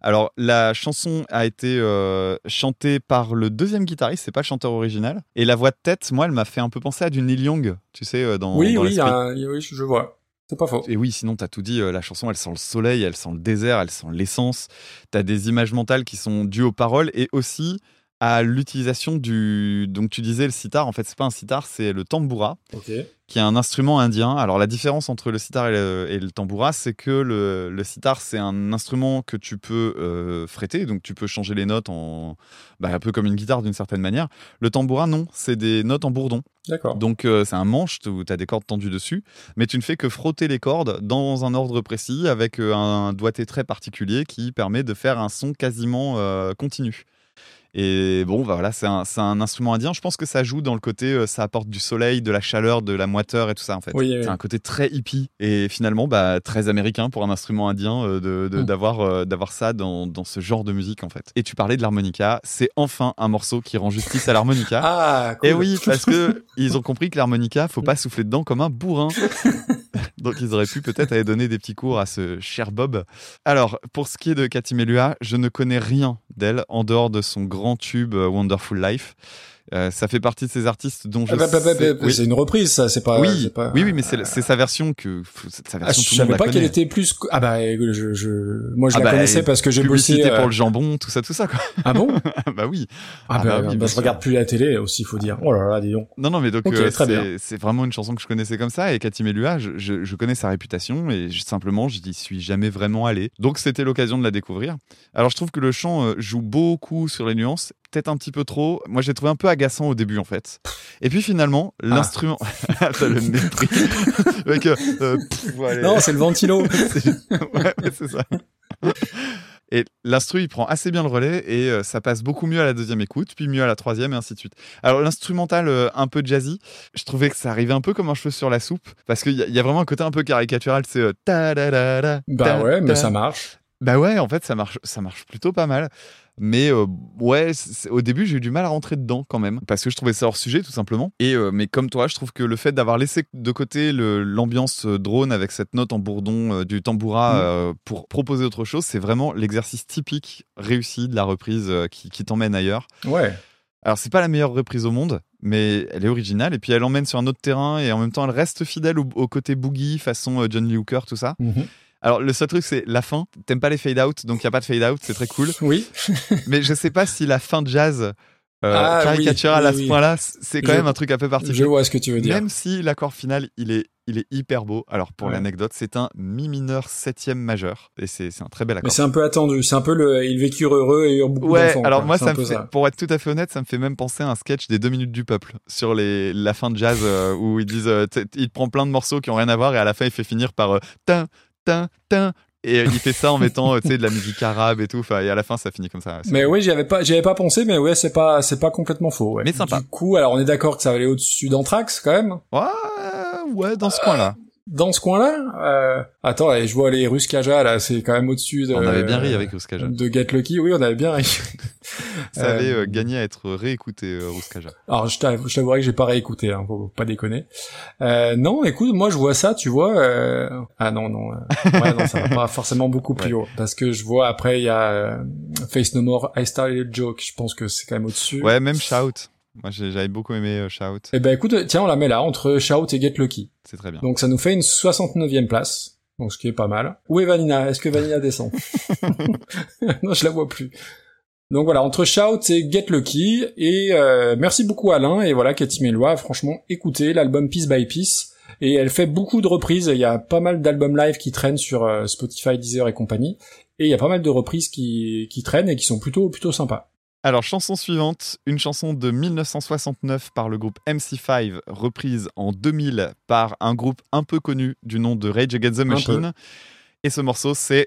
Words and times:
Alors, 0.00 0.32
la 0.36 0.74
chanson 0.74 1.24
a 1.30 1.46
été 1.46 1.78
euh, 1.78 2.36
chantée 2.46 2.98
par 2.98 3.36
le 3.36 3.50
deuxième 3.50 3.84
guitariste, 3.84 4.24
c'est 4.24 4.32
pas 4.32 4.40
le 4.40 4.46
chanteur 4.46 4.72
original. 4.72 5.22
Et 5.36 5.44
la 5.44 5.54
voix 5.54 5.70
de 5.70 5.76
tête, 5.80 6.10
moi, 6.10 6.26
elle 6.26 6.32
m'a 6.32 6.44
fait 6.44 6.60
un 6.60 6.70
peu 6.70 6.80
penser 6.80 7.04
à 7.04 7.10
du 7.10 7.22
Neil 7.22 7.40
Young, 7.40 7.76
tu 7.92 8.04
sais, 8.04 8.36
dans, 8.38 8.58
oui, 8.58 8.74
dans 8.74 8.82
oui, 8.82 8.98
a 8.98 9.28
oui, 9.28 9.60
je 9.60 9.84
vois. 9.84 10.18
C'est 10.52 10.58
pas 10.58 10.66
faux. 10.66 10.84
Et 10.86 10.98
oui, 10.98 11.10
sinon, 11.12 11.34
t'as 11.34 11.48
tout 11.48 11.62
dit. 11.62 11.80
euh, 11.80 11.92
la 11.92 12.02
chanson, 12.02 12.28
elle 12.28 12.36
sent 12.36 12.50
le 12.50 12.56
soleil, 12.56 13.02
elle 13.04 13.16
sent 13.16 13.30
le 13.32 13.38
désert, 13.38 13.80
elle 13.80 13.90
sent 13.90 14.08
l'essence. 14.12 14.68
T'as 15.10 15.22
des 15.22 15.48
images 15.48 15.72
mentales 15.72 16.04
qui 16.04 16.18
sont 16.18 16.44
dues 16.44 16.60
aux 16.60 16.72
paroles 16.72 17.10
et 17.14 17.30
aussi 17.32 17.80
à 18.24 18.44
l'utilisation 18.44 19.16
du. 19.16 19.86
Donc 19.88 20.10
tu 20.10 20.20
disais 20.20 20.44
le 20.44 20.52
sitar, 20.52 20.86
en 20.86 20.92
fait 20.92 21.04
c'est 21.08 21.18
pas 21.18 21.24
un 21.24 21.30
sitar, 21.30 21.66
c'est 21.66 21.92
le 21.92 22.04
tambura, 22.04 22.56
Ok. 22.72 22.88
qui 23.26 23.38
est 23.40 23.42
un 23.42 23.56
instrument 23.56 23.98
indien. 23.98 24.36
Alors 24.36 24.58
la 24.60 24.68
différence 24.68 25.08
entre 25.08 25.32
le 25.32 25.38
sitar 25.38 25.66
et 25.66 25.72
le, 25.72 26.06
et 26.08 26.20
le 26.20 26.30
tambura, 26.30 26.72
c'est 26.72 26.94
que 26.94 27.10
le, 27.10 27.68
le 27.68 27.82
sitar 27.82 28.20
c'est 28.20 28.38
un 28.38 28.72
instrument 28.72 29.22
que 29.22 29.36
tu 29.36 29.58
peux 29.58 29.96
euh, 29.98 30.46
fréter, 30.46 30.86
donc 30.86 31.02
tu 31.02 31.14
peux 31.14 31.26
changer 31.26 31.56
les 31.56 31.66
notes 31.66 31.88
en 31.88 32.36
bah, 32.78 32.90
un 32.94 33.00
peu 33.00 33.10
comme 33.10 33.26
une 33.26 33.34
guitare 33.34 33.60
d'une 33.60 33.72
certaine 33.72 34.00
manière. 34.00 34.28
Le 34.60 34.70
tambura 34.70 35.08
non, 35.08 35.26
c'est 35.32 35.56
des 35.56 35.82
notes 35.82 36.04
en 36.04 36.12
bourdon. 36.12 36.42
D'accord. 36.68 36.94
Donc 36.94 37.24
euh, 37.24 37.44
c'est 37.44 37.56
un 37.56 37.64
manche 37.64 37.98
où 38.06 38.22
tu 38.22 38.32
as 38.32 38.36
des 38.36 38.46
cordes 38.46 38.64
tendues 38.64 38.88
dessus, 38.90 39.24
mais 39.56 39.66
tu 39.66 39.76
ne 39.78 39.82
fais 39.82 39.96
que 39.96 40.08
frotter 40.08 40.46
les 40.46 40.60
cordes 40.60 41.00
dans 41.02 41.44
un 41.44 41.54
ordre 41.54 41.80
précis 41.80 42.28
avec 42.28 42.60
euh, 42.60 42.72
un 42.72 43.14
doigté 43.14 43.46
très 43.46 43.64
particulier 43.64 44.24
qui 44.26 44.52
permet 44.52 44.84
de 44.84 44.94
faire 44.94 45.18
un 45.18 45.28
son 45.28 45.54
quasiment 45.54 46.18
euh, 46.18 46.52
continu. 46.54 47.02
Et 47.74 48.24
bon, 48.26 48.44
bah 48.44 48.54
voilà, 48.54 48.70
c'est 48.72 48.86
un, 48.86 49.02
un 49.16 49.40
instrument 49.40 49.72
indien. 49.74 49.92
Je 49.94 50.00
pense 50.00 50.16
que 50.18 50.26
ça 50.26 50.44
joue 50.44 50.60
dans 50.60 50.74
le 50.74 50.80
côté, 50.80 51.06
euh, 51.12 51.26
ça 51.26 51.42
apporte 51.42 51.68
du 51.68 51.78
soleil, 51.80 52.20
de 52.20 52.30
la 52.30 52.40
chaleur, 52.42 52.82
de 52.82 52.92
la 52.92 53.06
moiteur 53.06 53.48
et 53.48 53.54
tout 53.54 53.62
ça 53.64 53.76
en 53.76 53.80
fait. 53.80 53.92
Oui, 53.94 54.10
oui. 54.14 54.22
C'est 54.22 54.28
un 54.28 54.36
côté 54.36 54.58
très 54.58 54.88
hippie 54.92 55.30
et 55.40 55.68
finalement 55.70 56.06
bah, 56.06 56.40
très 56.40 56.68
américain 56.68 57.08
pour 57.08 57.24
un 57.24 57.30
instrument 57.30 57.68
indien 57.70 58.04
euh, 58.04 58.20
de, 58.20 58.48
de- 58.48 58.62
Mm. 58.62 58.64
d'avoir, 58.66 59.00
euh, 59.00 59.24
d'avoir 59.24 59.52
ça 59.52 59.72
dans, 59.72 60.06
dans 60.06 60.24
ce 60.24 60.40
genre 60.40 60.64
de 60.64 60.72
musique 60.72 61.02
en 61.02 61.08
fait. 61.08 61.30
Et 61.36 61.42
tu 61.42 61.54
parlais 61.54 61.76
de 61.78 61.82
l'harmonica, 61.82 62.40
c'est 62.44 62.68
enfin 62.76 63.14
un 63.16 63.28
morceau 63.28 63.60
qui 63.62 63.76
rend 63.78 63.88
justice 63.90 64.28
à 64.28 64.32
l'harmonica. 64.32 64.80
Ah, 64.84 65.34
cool. 65.40 65.48
Et 65.48 65.52
oui, 65.54 65.78
parce 65.84 66.04
que 66.04 66.44
ils 66.56 66.76
ont 66.76 66.82
compris 66.82 67.08
que 67.08 67.16
l'harmonica, 67.16 67.66
faut 67.68 67.82
pas 67.82 67.96
souffler 67.96 68.24
dedans 68.24 68.44
comme 68.44 68.60
un 68.60 68.68
bourrin. 68.70 69.08
Donc 70.18 70.40
ils 70.40 70.54
auraient 70.54 70.66
pu 70.66 70.82
peut-être 70.82 71.12
aller 71.12 71.24
donner 71.24 71.48
des 71.48 71.58
petits 71.58 71.74
cours 71.74 71.98
à 71.98 72.06
ce 72.06 72.40
cher 72.40 72.72
Bob. 72.72 73.04
Alors, 73.44 73.78
pour 73.92 74.08
ce 74.08 74.18
qui 74.18 74.30
est 74.30 74.34
de 74.34 74.46
Cathy 74.46 74.74
je 75.20 75.36
ne 75.36 75.48
connais 75.48 75.78
rien 75.78 76.18
d'elle 76.36 76.64
en 76.68 76.84
dehors 76.84 77.10
de 77.10 77.22
son 77.22 77.44
grand 77.44 77.76
tube 77.76 78.14
euh, 78.14 78.26
Wonderful 78.26 78.80
Life. 78.80 79.14
Euh, 79.72 79.90
ça 79.90 80.08
fait 80.08 80.20
partie 80.20 80.46
de 80.46 80.50
ces 80.50 80.66
artistes 80.66 81.06
dont 81.06 81.24
je 81.24 81.32
Ah, 81.34 81.36
bah, 81.36 81.46
bah, 81.50 81.60
bah, 81.64 81.72
bah, 81.78 81.86
oui. 82.02 82.12
C'est 82.12 82.24
une 82.24 82.32
reprise, 82.32 82.70
ça. 82.72 82.88
C'est 82.88 83.02
pas. 83.02 83.20
oui, 83.20 83.48
pas- 83.54 83.70
oui, 83.74 83.84
oui, 83.84 83.92
mais 83.92 84.02
c'est 84.02 84.42
sa 84.42 84.56
version 84.56 84.92
que 84.92 85.22
Ah, 85.80 85.92
je 85.92 86.08
tout 86.08 86.14
savais 86.14 86.36
pas 86.36 86.48
qu'elle 86.48 86.64
était 86.64 86.84
plus. 86.86 87.14
Ah 87.30 87.40
bah, 87.40 87.58
je, 87.60 88.12
je... 88.12 88.74
moi 88.76 88.90
je 88.90 88.96
Ah 88.96 88.98
la 88.98 89.04
bah, 89.04 89.10
connaissais 89.12 89.42
parce 89.42 89.62
que 89.62 89.70
j'ai 89.70 89.82
bossé. 89.82 90.12
Publicité 90.14 90.30
euh, 90.32 90.36
pour 90.36 90.46
le 90.46 90.52
jambon, 90.52 90.98
tout 90.98 91.10
ça, 91.10 91.22
tout 91.22 91.32
ça 91.32 91.46
quoi. 91.46 91.60
Ah 91.84 91.92
bon? 91.92 92.08
Bah 92.56 92.66
oui. 92.66 92.86
Ah, 93.28 93.38
Ah 93.38 93.38
bah, 93.38 93.44
bah 93.44 93.56
oui, 93.60 93.66
bah, 93.68 93.74
bien 93.76 93.86
je 93.86 93.96
regarde 93.96 94.20
plus 94.20 94.32
la 94.32 94.44
télé 94.44 94.76
aussi, 94.76 95.02
il 95.02 95.04
faut 95.06 95.18
dire. 95.18 95.38
Oh 95.42 95.52
là 95.52 95.68
là, 95.70 95.80
dis 95.80 95.92
donc. 95.92 96.08
Non, 96.18 96.30
non, 96.30 96.40
mais 96.40 96.50
donc 96.50 96.66
euh, 96.66 96.90
c'est- 97.38 97.56
vraiment 97.56 97.84
une 97.84 97.92
chanson 97.92 98.14
que 98.14 98.20
je 98.22 98.26
connaissais 98.26 98.58
comme 98.58 98.70
ça. 98.70 98.92
Et 98.92 98.98
Cathy 98.98 99.22
Melua, 99.22 99.58
je, 99.58 99.70
je- 99.76 100.04
je 100.04 100.16
connais 100.16 100.34
sa 100.34 100.48
réputation 100.48 101.08
et 101.10 101.28
simplement, 101.44 101.88
je 101.88 102.00
n'y 102.04 102.14
suis 102.14 102.40
jamais 102.40 102.68
vraiment 102.68 103.06
allé. 103.06 103.30
Donc 103.38 103.58
c'était 103.58 103.84
l'occasion 103.84 104.18
de 104.18 104.24
la 104.24 104.30
découvrir. 104.30 104.76
Alors 105.14 105.30
je 105.30 105.36
trouve 105.36 105.50
que 105.50 105.60
le 105.60 105.72
chant 105.72 106.04
euh, 106.04 106.14
joue 106.18 106.42
beaucoup 106.42 107.08
sur 107.08 107.26
les 107.26 107.34
nuances, 107.34 107.72
peut-être 107.92 108.08
un 108.08 108.16
petit 108.16 108.32
peu 108.32 108.44
trop. 108.44 108.82
Moi, 108.88 109.02
j'ai 109.02 109.14
trouvé 109.14 109.30
un 109.30 109.36
peu 109.36 109.48
agaçant 109.48 109.86
au 109.88 109.94
début 109.94 110.18
en 110.18 110.24
fait. 110.24 110.60
Et 111.00 111.08
puis 111.10 111.22
finalement, 111.22 111.74
Ah. 111.82 111.86
l'instrument. 111.86 112.38
T'as 112.80 113.08
le 113.08 113.20
mépris. 113.20 113.68
Avec, 114.46 114.66
euh, 114.66 114.76
euh, 115.00 115.16
pff, 115.30 115.56
ouais. 115.58 115.80
Non, 115.82 116.00
c'est 116.00 116.12
le 116.12 116.18
ventilo. 116.18 116.64
C'est- 116.70 117.06
ouais, 117.30 117.74
ouais, 117.82 117.90
c'est 117.96 118.08
ça. 118.10 118.24
Et 119.74 119.86
l'instru, 120.04 120.42
il 120.42 120.48
prend 120.48 120.66
assez 120.66 120.90
bien 120.90 121.02
le 121.02 121.08
relais 121.08 121.44
et 121.46 121.70
euh, 121.70 121.82
ça 121.82 122.02
passe 122.02 122.22
beaucoup 122.22 122.46
mieux 122.46 122.60
à 122.60 122.64
la 122.64 122.74
deuxième 122.74 123.00
écoute, 123.00 123.32
puis 123.34 123.48
mieux 123.48 123.62
à 123.62 123.66
la 123.66 123.74
troisième 123.74 124.12
et 124.12 124.16
ainsi 124.16 124.34
de 124.34 124.38
suite. 124.38 124.52
Alors 124.82 125.00
l'instrumental 125.00 125.66
euh, 125.68 125.88
un 125.94 126.08
peu 126.08 126.20
jazzy, 126.22 126.58
je 126.94 127.04
trouvais 127.04 127.30
que 127.30 127.36
ça 127.36 127.50
arrivait 127.50 127.72
un 127.72 127.80
peu 127.80 127.94
comme 127.94 128.10
un 128.10 128.14
cheveu 128.14 128.30
sur 128.30 128.50
la 128.50 128.60
soupe 128.60 128.86
parce 129.06 129.22
qu'il 129.22 129.32
y, 129.32 129.50
y 129.50 129.58
a 129.58 129.62
vraiment 129.62 129.80
un 129.80 129.84
côté 129.86 130.02
un 130.04 130.10
peu 130.10 130.24
caricatural, 130.24 130.82
c'est 130.86 130.98
euh, 131.00 131.12
ta 131.24 131.54
da 131.54 131.70
da 131.70 132.02
da. 132.02 132.20
bah 132.28 132.60
ouais, 132.62 132.82
mais 132.82 132.94
ça 132.96 133.08
marche. 133.08 133.58
Bah 133.80 133.98
ouais, 133.98 134.18
en 134.18 134.28
fait 134.28 134.44
ça 134.44 134.54
marche, 134.54 134.78
ça 134.84 135.00
marche 135.00 135.24
plutôt 135.24 135.52
pas 135.52 135.66
mal. 135.66 135.88
Mais 136.38 136.70
euh, 136.70 136.86
ouais, 137.20 137.52
au 137.90 138.00
début 138.00 138.26
j'ai 138.26 138.38
eu 138.38 138.40
du 138.40 138.50
mal 138.50 138.64
à 138.64 138.68
rentrer 138.68 138.96
dedans 138.96 139.24
quand 139.28 139.38
même 139.38 139.60
parce 139.66 139.84
que 139.84 139.90
je 139.90 139.96
trouvais 139.96 140.14
ça 140.14 140.26
hors 140.26 140.36
sujet 140.36 140.62
tout 140.62 140.72
simplement. 140.72 141.12
Et 141.20 141.34
euh, 141.34 141.50
mais 141.52 141.66
comme 141.66 141.90
toi, 141.90 142.08
je 142.08 142.14
trouve 142.14 142.32
que 142.32 142.42
le 142.42 142.56
fait 142.56 142.72
d'avoir 142.72 142.96
laissé 142.98 143.24
de 143.34 143.52
côté 143.52 143.92
l'ambiance 143.92 144.86
euh, 144.86 144.98
drone 144.98 145.30
avec 145.30 145.52
cette 145.52 145.74
note 145.74 145.92
en 145.92 145.98
bourdon 145.98 146.52
euh, 146.52 146.64
du 146.64 146.82
tamboura 146.82 147.12
Mm. 147.32 147.74
pour 147.84 148.08
proposer 148.08 148.44
autre 148.44 148.64
chose, 148.64 148.84
c'est 148.84 148.98
vraiment 148.98 149.32
l'exercice 149.32 149.86
typique 149.86 150.46
réussi 150.56 151.08
de 151.08 151.14
la 151.14 151.24
reprise 151.24 151.70
qui, 151.90 152.08
qui 152.10 152.24
t'emmène 152.24 152.54
ailleurs. 152.54 152.86
Ouais. 153.04 153.32
Alors 153.82 153.98
c'est 153.98 154.10
pas 154.10 154.20
la 154.20 154.28
meilleure 154.28 154.52
reprise 154.52 154.86
au 154.86 154.92
monde, 154.92 155.20
mais 155.42 155.86
elle 155.90 156.04
est 156.04 156.08
originale 156.08 156.54
et 156.54 156.58
puis 156.58 156.72
elle 156.72 156.84
emmène 156.84 157.04
sur 157.04 157.18
un 157.18 157.26
autre 157.26 157.40
terrain 157.40 157.78
et 157.78 157.90
en 157.92 157.98
même 157.98 158.12
temps 158.12 158.24
elle 158.24 158.30
reste 158.30 158.64
fidèle 158.64 158.98
au, 158.98 159.08
au 159.14 159.28
côté 159.28 159.54
boogie 159.54 159.98
façon 159.98 160.46
John 160.48 160.66
Lee 160.68 160.76
Hooker 160.76 161.00
tout 161.06 161.16
ça. 161.16 161.34
Mhm. 161.38 161.66
Alors 162.02 162.20
le 162.20 162.32
seul 162.32 162.48
truc 162.48 162.64
c'est 162.64 162.82
la 162.86 163.00
fin. 163.02 163.24
T'aimes 163.46 163.60
pas 163.60 163.70
les 163.70 163.78
fade 163.78 163.98
out 163.98 164.26
donc 164.26 164.42
il 164.42 164.44
y 164.44 164.46
a 164.48 164.50
pas 164.50 164.60
de 164.60 164.64
fade 164.64 164.82
out, 164.82 164.98
c'est 165.02 165.14
très 165.14 165.26
cool. 165.28 165.48
Oui. 165.60 165.86
Mais 166.46 166.62
je 166.62 166.74
sais 166.74 166.90
pas 166.90 167.06
si 167.06 167.26
la 167.26 167.38
fin 167.38 167.62
de 167.62 167.68
jazz 167.68 168.12
euh, 168.64 168.74
Ah, 168.76 169.00
caricaturale 169.02 169.62
oui, 169.64 169.68
à 169.68 169.72
ce 169.72 169.78
oui. 169.78 169.86
point-là, 169.88 170.16
c'est 170.18 170.62
quand 170.62 170.72
Je- 170.72 170.76
même 170.76 170.86
un 170.86 170.92
truc 170.92 171.10
un 171.10 171.18
peu 171.18 171.26
Je 171.26 171.30
particulier. 171.30 171.64
vois 171.64 171.82
ce 171.82 171.90
que 171.90 171.98
tu 171.98 172.12
veux 172.12 172.20
dire. 172.20 172.34
Même 172.34 172.48
si 172.48 172.80
l'accord 172.80 173.12
final, 173.12 173.48
il 173.56 173.72
est, 173.72 173.86
il 174.06 174.18
est 174.18 174.26
hyper 174.30 174.64
beau. 174.64 174.84
Alors 174.88 175.12
pour 175.12 175.26
Ouais. 175.28 175.32
l'anecdote, 175.34 175.72
c'est 175.74 175.96
un 175.96 176.08
mi 176.14 176.48
mineur 176.48 176.88
septième 176.88 177.38
majeur 177.38 177.90
et 178.00 178.06
c'est 178.06 178.28
un 178.40 178.46
très 178.46 178.64
bel 178.64 178.76
Mais 178.76 178.78
accord. 178.78 178.92
c'est 178.92 179.02
un 179.02 179.10
peu 179.10 179.24
attendu. 179.24 179.64
C'est 179.64 179.74
un 179.74 179.80
peu 179.80 179.94
le. 179.94 180.24
Ils 180.24 180.38
vécurent 180.38 180.76
heureux 180.76 181.06
et 181.06 181.16
eurent 181.16 181.28
beaucoup 181.30 181.48
Ouais, 181.52 181.72
alors 181.84 182.00
quoi. 182.00 182.06
moi, 182.06 182.18
ça 182.18 182.34
me 182.34 182.44
fait, 182.44 182.56
pour 182.70 182.86
être 182.86 182.94
tout 182.96 183.08
à 183.10 183.18
fait 183.18 183.30
honnête, 183.30 183.50
ça 183.52 183.60
me 183.60 183.64
fait 183.66 183.78
même 183.78 183.96
penser 183.96 184.22
à 184.22 184.28
un 184.30 184.36
sketch 184.36 184.68
des 184.68 184.78
deux 184.78 184.90
minutes 184.90 185.10
du 185.12 185.24
peuple 185.24 185.54
sur 185.66 185.92
les, 185.94 186.32
la 186.32 186.54
fin 186.54 186.70
de 186.70 186.76
jazz 186.76 186.98
euh, 187.02 187.34
où 187.34 187.58
ils 187.58 187.66
disent, 187.66 187.88
euh, 187.88 188.06
il 188.36 188.48
prend 188.50 188.68
plein 188.68 188.86
de 188.86 188.92
morceaux 188.92 189.20
qui 189.20 189.30
ont 189.30 189.34
rien 189.36 189.48
à 189.48 189.56
voir 189.56 189.74
et 189.74 189.78
à 189.78 189.84
la 189.84 189.92
fin 189.94 190.04
il 190.04 190.10
fait 190.12 190.22
finir 190.24 190.52
par 190.52 190.70
euh, 190.72 190.78
tin, 191.04 191.26
tin, 191.64 191.88
tin. 192.08 192.32
Et 192.64 192.78
euh, 192.78 192.84
il 192.84 192.98
fait 193.00 193.12
ça 193.12 193.32
en 193.32 193.38
mettant, 193.38 193.74
euh, 193.74 193.80
tu 193.80 193.88
sais, 193.88 193.98
de 193.98 194.02
la 194.02 194.10
musique 194.10 194.40
arabe 194.40 194.80
et 194.80 194.86
tout. 194.86 194.98
Enfin, 194.98 195.20
et 195.20 195.28
à 195.28 195.34
la 195.34 195.42
fin, 195.42 195.56
ça 195.56 195.72
finit 195.72 195.88
comme 195.88 196.00
ça. 196.00 196.22
Mais 196.26 196.44
oui, 196.44 196.62
j'y 196.62 196.70
avais 196.70 196.84
pas, 196.84 197.02
j'y 197.02 197.12
avais 197.12 197.22
pas 197.22 197.34
pensé, 197.34 197.64
mais 197.64 197.76
ouais, 197.76 197.96
c'est 197.96 198.12
pas, 198.12 198.40
c'est 198.40 198.60
pas 198.60 198.70
complètement 198.70 199.10
faux. 199.10 199.32
Ouais. 199.32 199.42
Mais 199.44 199.52
sympa. 199.52 199.80
Du 199.80 199.86
coup, 199.86 200.16
alors 200.16 200.32
on 200.32 200.38
est 200.38 200.44
d'accord 200.44 200.76
que 200.76 200.82
ça 200.82 200.90
va 200.90 200.96
aller 200.96 201.06
au-dessus 201.06 201.48
d'Anthrax 201.48 201.98
quand 201.98 202.12
même? 202.12 202.38
Ouais, 202.52 203.52
ouais, 203.52 203.76
dans 203.76 203.90
ce 203.90 204.00
coin-là. 204.00 204.36
Dans 204.68 204.92
ce 204.92 205.00
coin-là, 205.00 205.98
euh... 205.98 206.02
attends, 206.22 206.54
et 206.54 206.68
je 206.68 206.74
vois 206.74 206.90
les 206.92 207.08
Ruskaja 207.08 207.64
là, 207.64 207.80
c'est 207.80 208.00
quand 208.02 208.12
même 208.12 208.28
au-dessus 208.28 208.66
de. 208.68 208.74
On 208.74 208.86
avait 208.86 209.02
bien 209.02 209.18
ri 209.18 209.34
avec 209.34 209.50
Ruskaja. 209.50 209.88
De 209.88 210.06
Get 210.12 210.28
Lucky, 210.32 210.60
oui, 210.60 210.70
on 210.72 210.80
avait 210.80 210.94
bien 210.94 211.12
ri. 211.12 211.24
Ça 212.32 212.50
avait 212.52 212.70
Euh, 212.70 212.82
euh, 212.82 212.86
gagné 212.88 213.18
à 213.18 213.22
être 213.22 213.50
réécouté, 213.50 214.06
euh, 214.06 214.28
Ruskaja. 214.30 214.70
Alors 214.88 215.08
je 215.08 215.18
t'avoue- 215.18 215.48
je 215.48 215.54
t'avouerai 215.56 215.80
que 215.80 215.84
j'ai 215.86 215.92
pas 215.92 216.04
réécouté, 216.04 216.52
hein, 216.52 216.64
faut 216.66 216.92
pas 216.94 217.04
déconner. 217.04 217.44
Euh, 218.00 218.36
non, 218.36 218.62
écoute, 218.64 218.94
moi 218.94 219.10
je 219.10 219.16
vois 219.16 219.34
ça, 219.34 219.52
tu 219.54 219.68
vois. 219.68 219.96
euh, 219.98 220.48
Ah 220.78 220.92
non, 220.92 221.08
non, 221.08 221.32
euh, 221.32 221.80
ouais, 221.80 221.92
non, 221.92 222.06
ça 222.06 222.20
va 222.20 222.28
pas 222.28 222.46
forcément 222.46 222.88
beaucoup 222.88 223.14
plus 223.14 223.32
haut, 223.34 223.48
parce 223.56 223.74
que 223.74 223.90
je 223.92 224.04
vois 224.04 224.28
après 224.28 224.60
il 224.60 224.64
y 224.64 224.68
a 224.68 224.90
euh, 224.92 225.16
Face 225.70 225.92
No 225.94 226.02
More, 226.02 226.32
I 226.36 226.46
Started 226.46 226.86
a 226.86 226.90
Joke. 226.92 227.20
Je 227.22 227.34
pense 227.34 227.54
que 227.54 227.66
c'est 227.66 227.84
quand 227.86 227.96
même 227.96 228.06
au-dessus. 228.06 228.40
Ouais, 228.42 228.60
même 228.60 228.76
Shout. 228.76 229.28
Moi, 229.54 229.70
j'ai- 229.70 229.92
j'avais 229.92 230.08
beaucoup 230.08 230.32
aimé 230.34 230.58
euh, 230.58 230.68
Shout. 230.68 231.00
Eh 231.12 231.20
ben 231.20 231.32
écoute, 231.32 231.54
tiens, 231.66 231.82
on 231.82 231.86
la 231.86 231.96
met 231.96 232.08
là 232.08 232.22
entre 232.22 232.58
Shout 232.58 232.86
et 232.92 233.00
Get 233.00 233.14
Lucky. 233.18 233.50
C'est 233.64 233.76
très 233.76 233.90
bien. 233.90 234.00
Donc 234.02 234.18
ça 234.18 234.28
nous 234.28 234.38
fait 234.38 234.52
une 234.54 234.62
69e 234.62 235.46
place. 235.46 235.98
Donc 236.18 236.32
ce 236.32 236.38
qui 236.38 236.48
est 236.48 236.52
pas 236.52 236.68
mal. 236.68 236.96
Où 237.08 237.20
est 237.20 237.24
Vanina? 237.24 237.68
Est-ce 237.68 237.80
que 237.80 237.88
Vanina 237.88 238.18
descend? 238.18 238.50
Non, 240.02 240.14
je 240.14 240.24
la 240.24 240.30
vois 240.30 240.48
plus. 240.48 240.70
Donc 241.50 241.64
voilà, 241.66 241.82
entre 241.82 242.04
Shout 242.04 242.50
et 242.50 242.70
Get 242.70 242.86
Lucky. 242.88 243.44
Et 243.56 243.88
euh, 243.92 244.36
merci 244.38 244.64
beaucoup 244.64 244.92
Alain. 244.92 245.20
Et 245.22 245.32
voilà, 245.32 245.52
Cathy 245.54 245.82
Melua, 245.82 246.16
franchement, 246.16 246.62
écoutez 246.68 247.12
l'album 247.12 247.48
Piece 247.48 247.68
by 247.68 247.84
Piece. 247.86 248.32
Et 248.60 248.74
elle 248.74 248.90
fait 248.90 249.06
beaucoup 249.06 249.40
de 249.40 249.48
reprises. 249.48 249.88
Il 249.92 249.98
y 249.98 250.04
a 250.04 250.18
pas 250.18 250.40
mal 250.40 250.62
d'albums 250.62 250.96
live 250.96 251.16
qui 251.18 251.32
traînent 251.32 251.56
sur 251.58 251.84
euh, 251.84 252.06
Spotify, 252.06 252.56
Deezer 252.58 252.88
et 252.88 252.94
compagnie. 252.94 253.36
Et 253.78 253.86
il 253.86 253.90
y 253.90 253.94
a 253.94 253.98
pas 253.98 254.08
mal 254.08 254.22
de 254.22 254.30
reprises 254.30 254.68
qui, 254.68 255.26
qui 255.30 255.42
traînent 255.42 255.68
et 255.68 255.76
qui 255.76 255.84
sont 255.84 255.98
plutôt 255.98 256.28
plutôt 256.30 256.52
sympas. 256.52 256.91
Alors, 257.24 257.44
chanson 257.44 257.76
suivante, 257.76 258.38
une 258.46 258.58
chanson 258.58 258.94
de 258.94 259.12
1969 259.12 260.30
par 260.34 260.48
le 260.48 260.58
groupe 260.58 260.80
MC5, 260.88 261.60
reprise 261.68 262.28
en 262.34 262.50
2000 262.50 263.12
par 263.28 263.56
un 263.60 263.76
groupe 263.76 264.02
un 264.10 264.24
peu 264.24 264.40
connu 264.40 264.74
du 264.82 264.98
nom 264.98 265.14
de 265.14 265.30
Rage 265.30 265.54
Against 265.54 265.80
the 265.80 265.86
Machine. 265.86 266.32
Et 267.04 267.10
ce 267.10 267.20
morceau, 267.20 267.54
c'est 267.54 267.86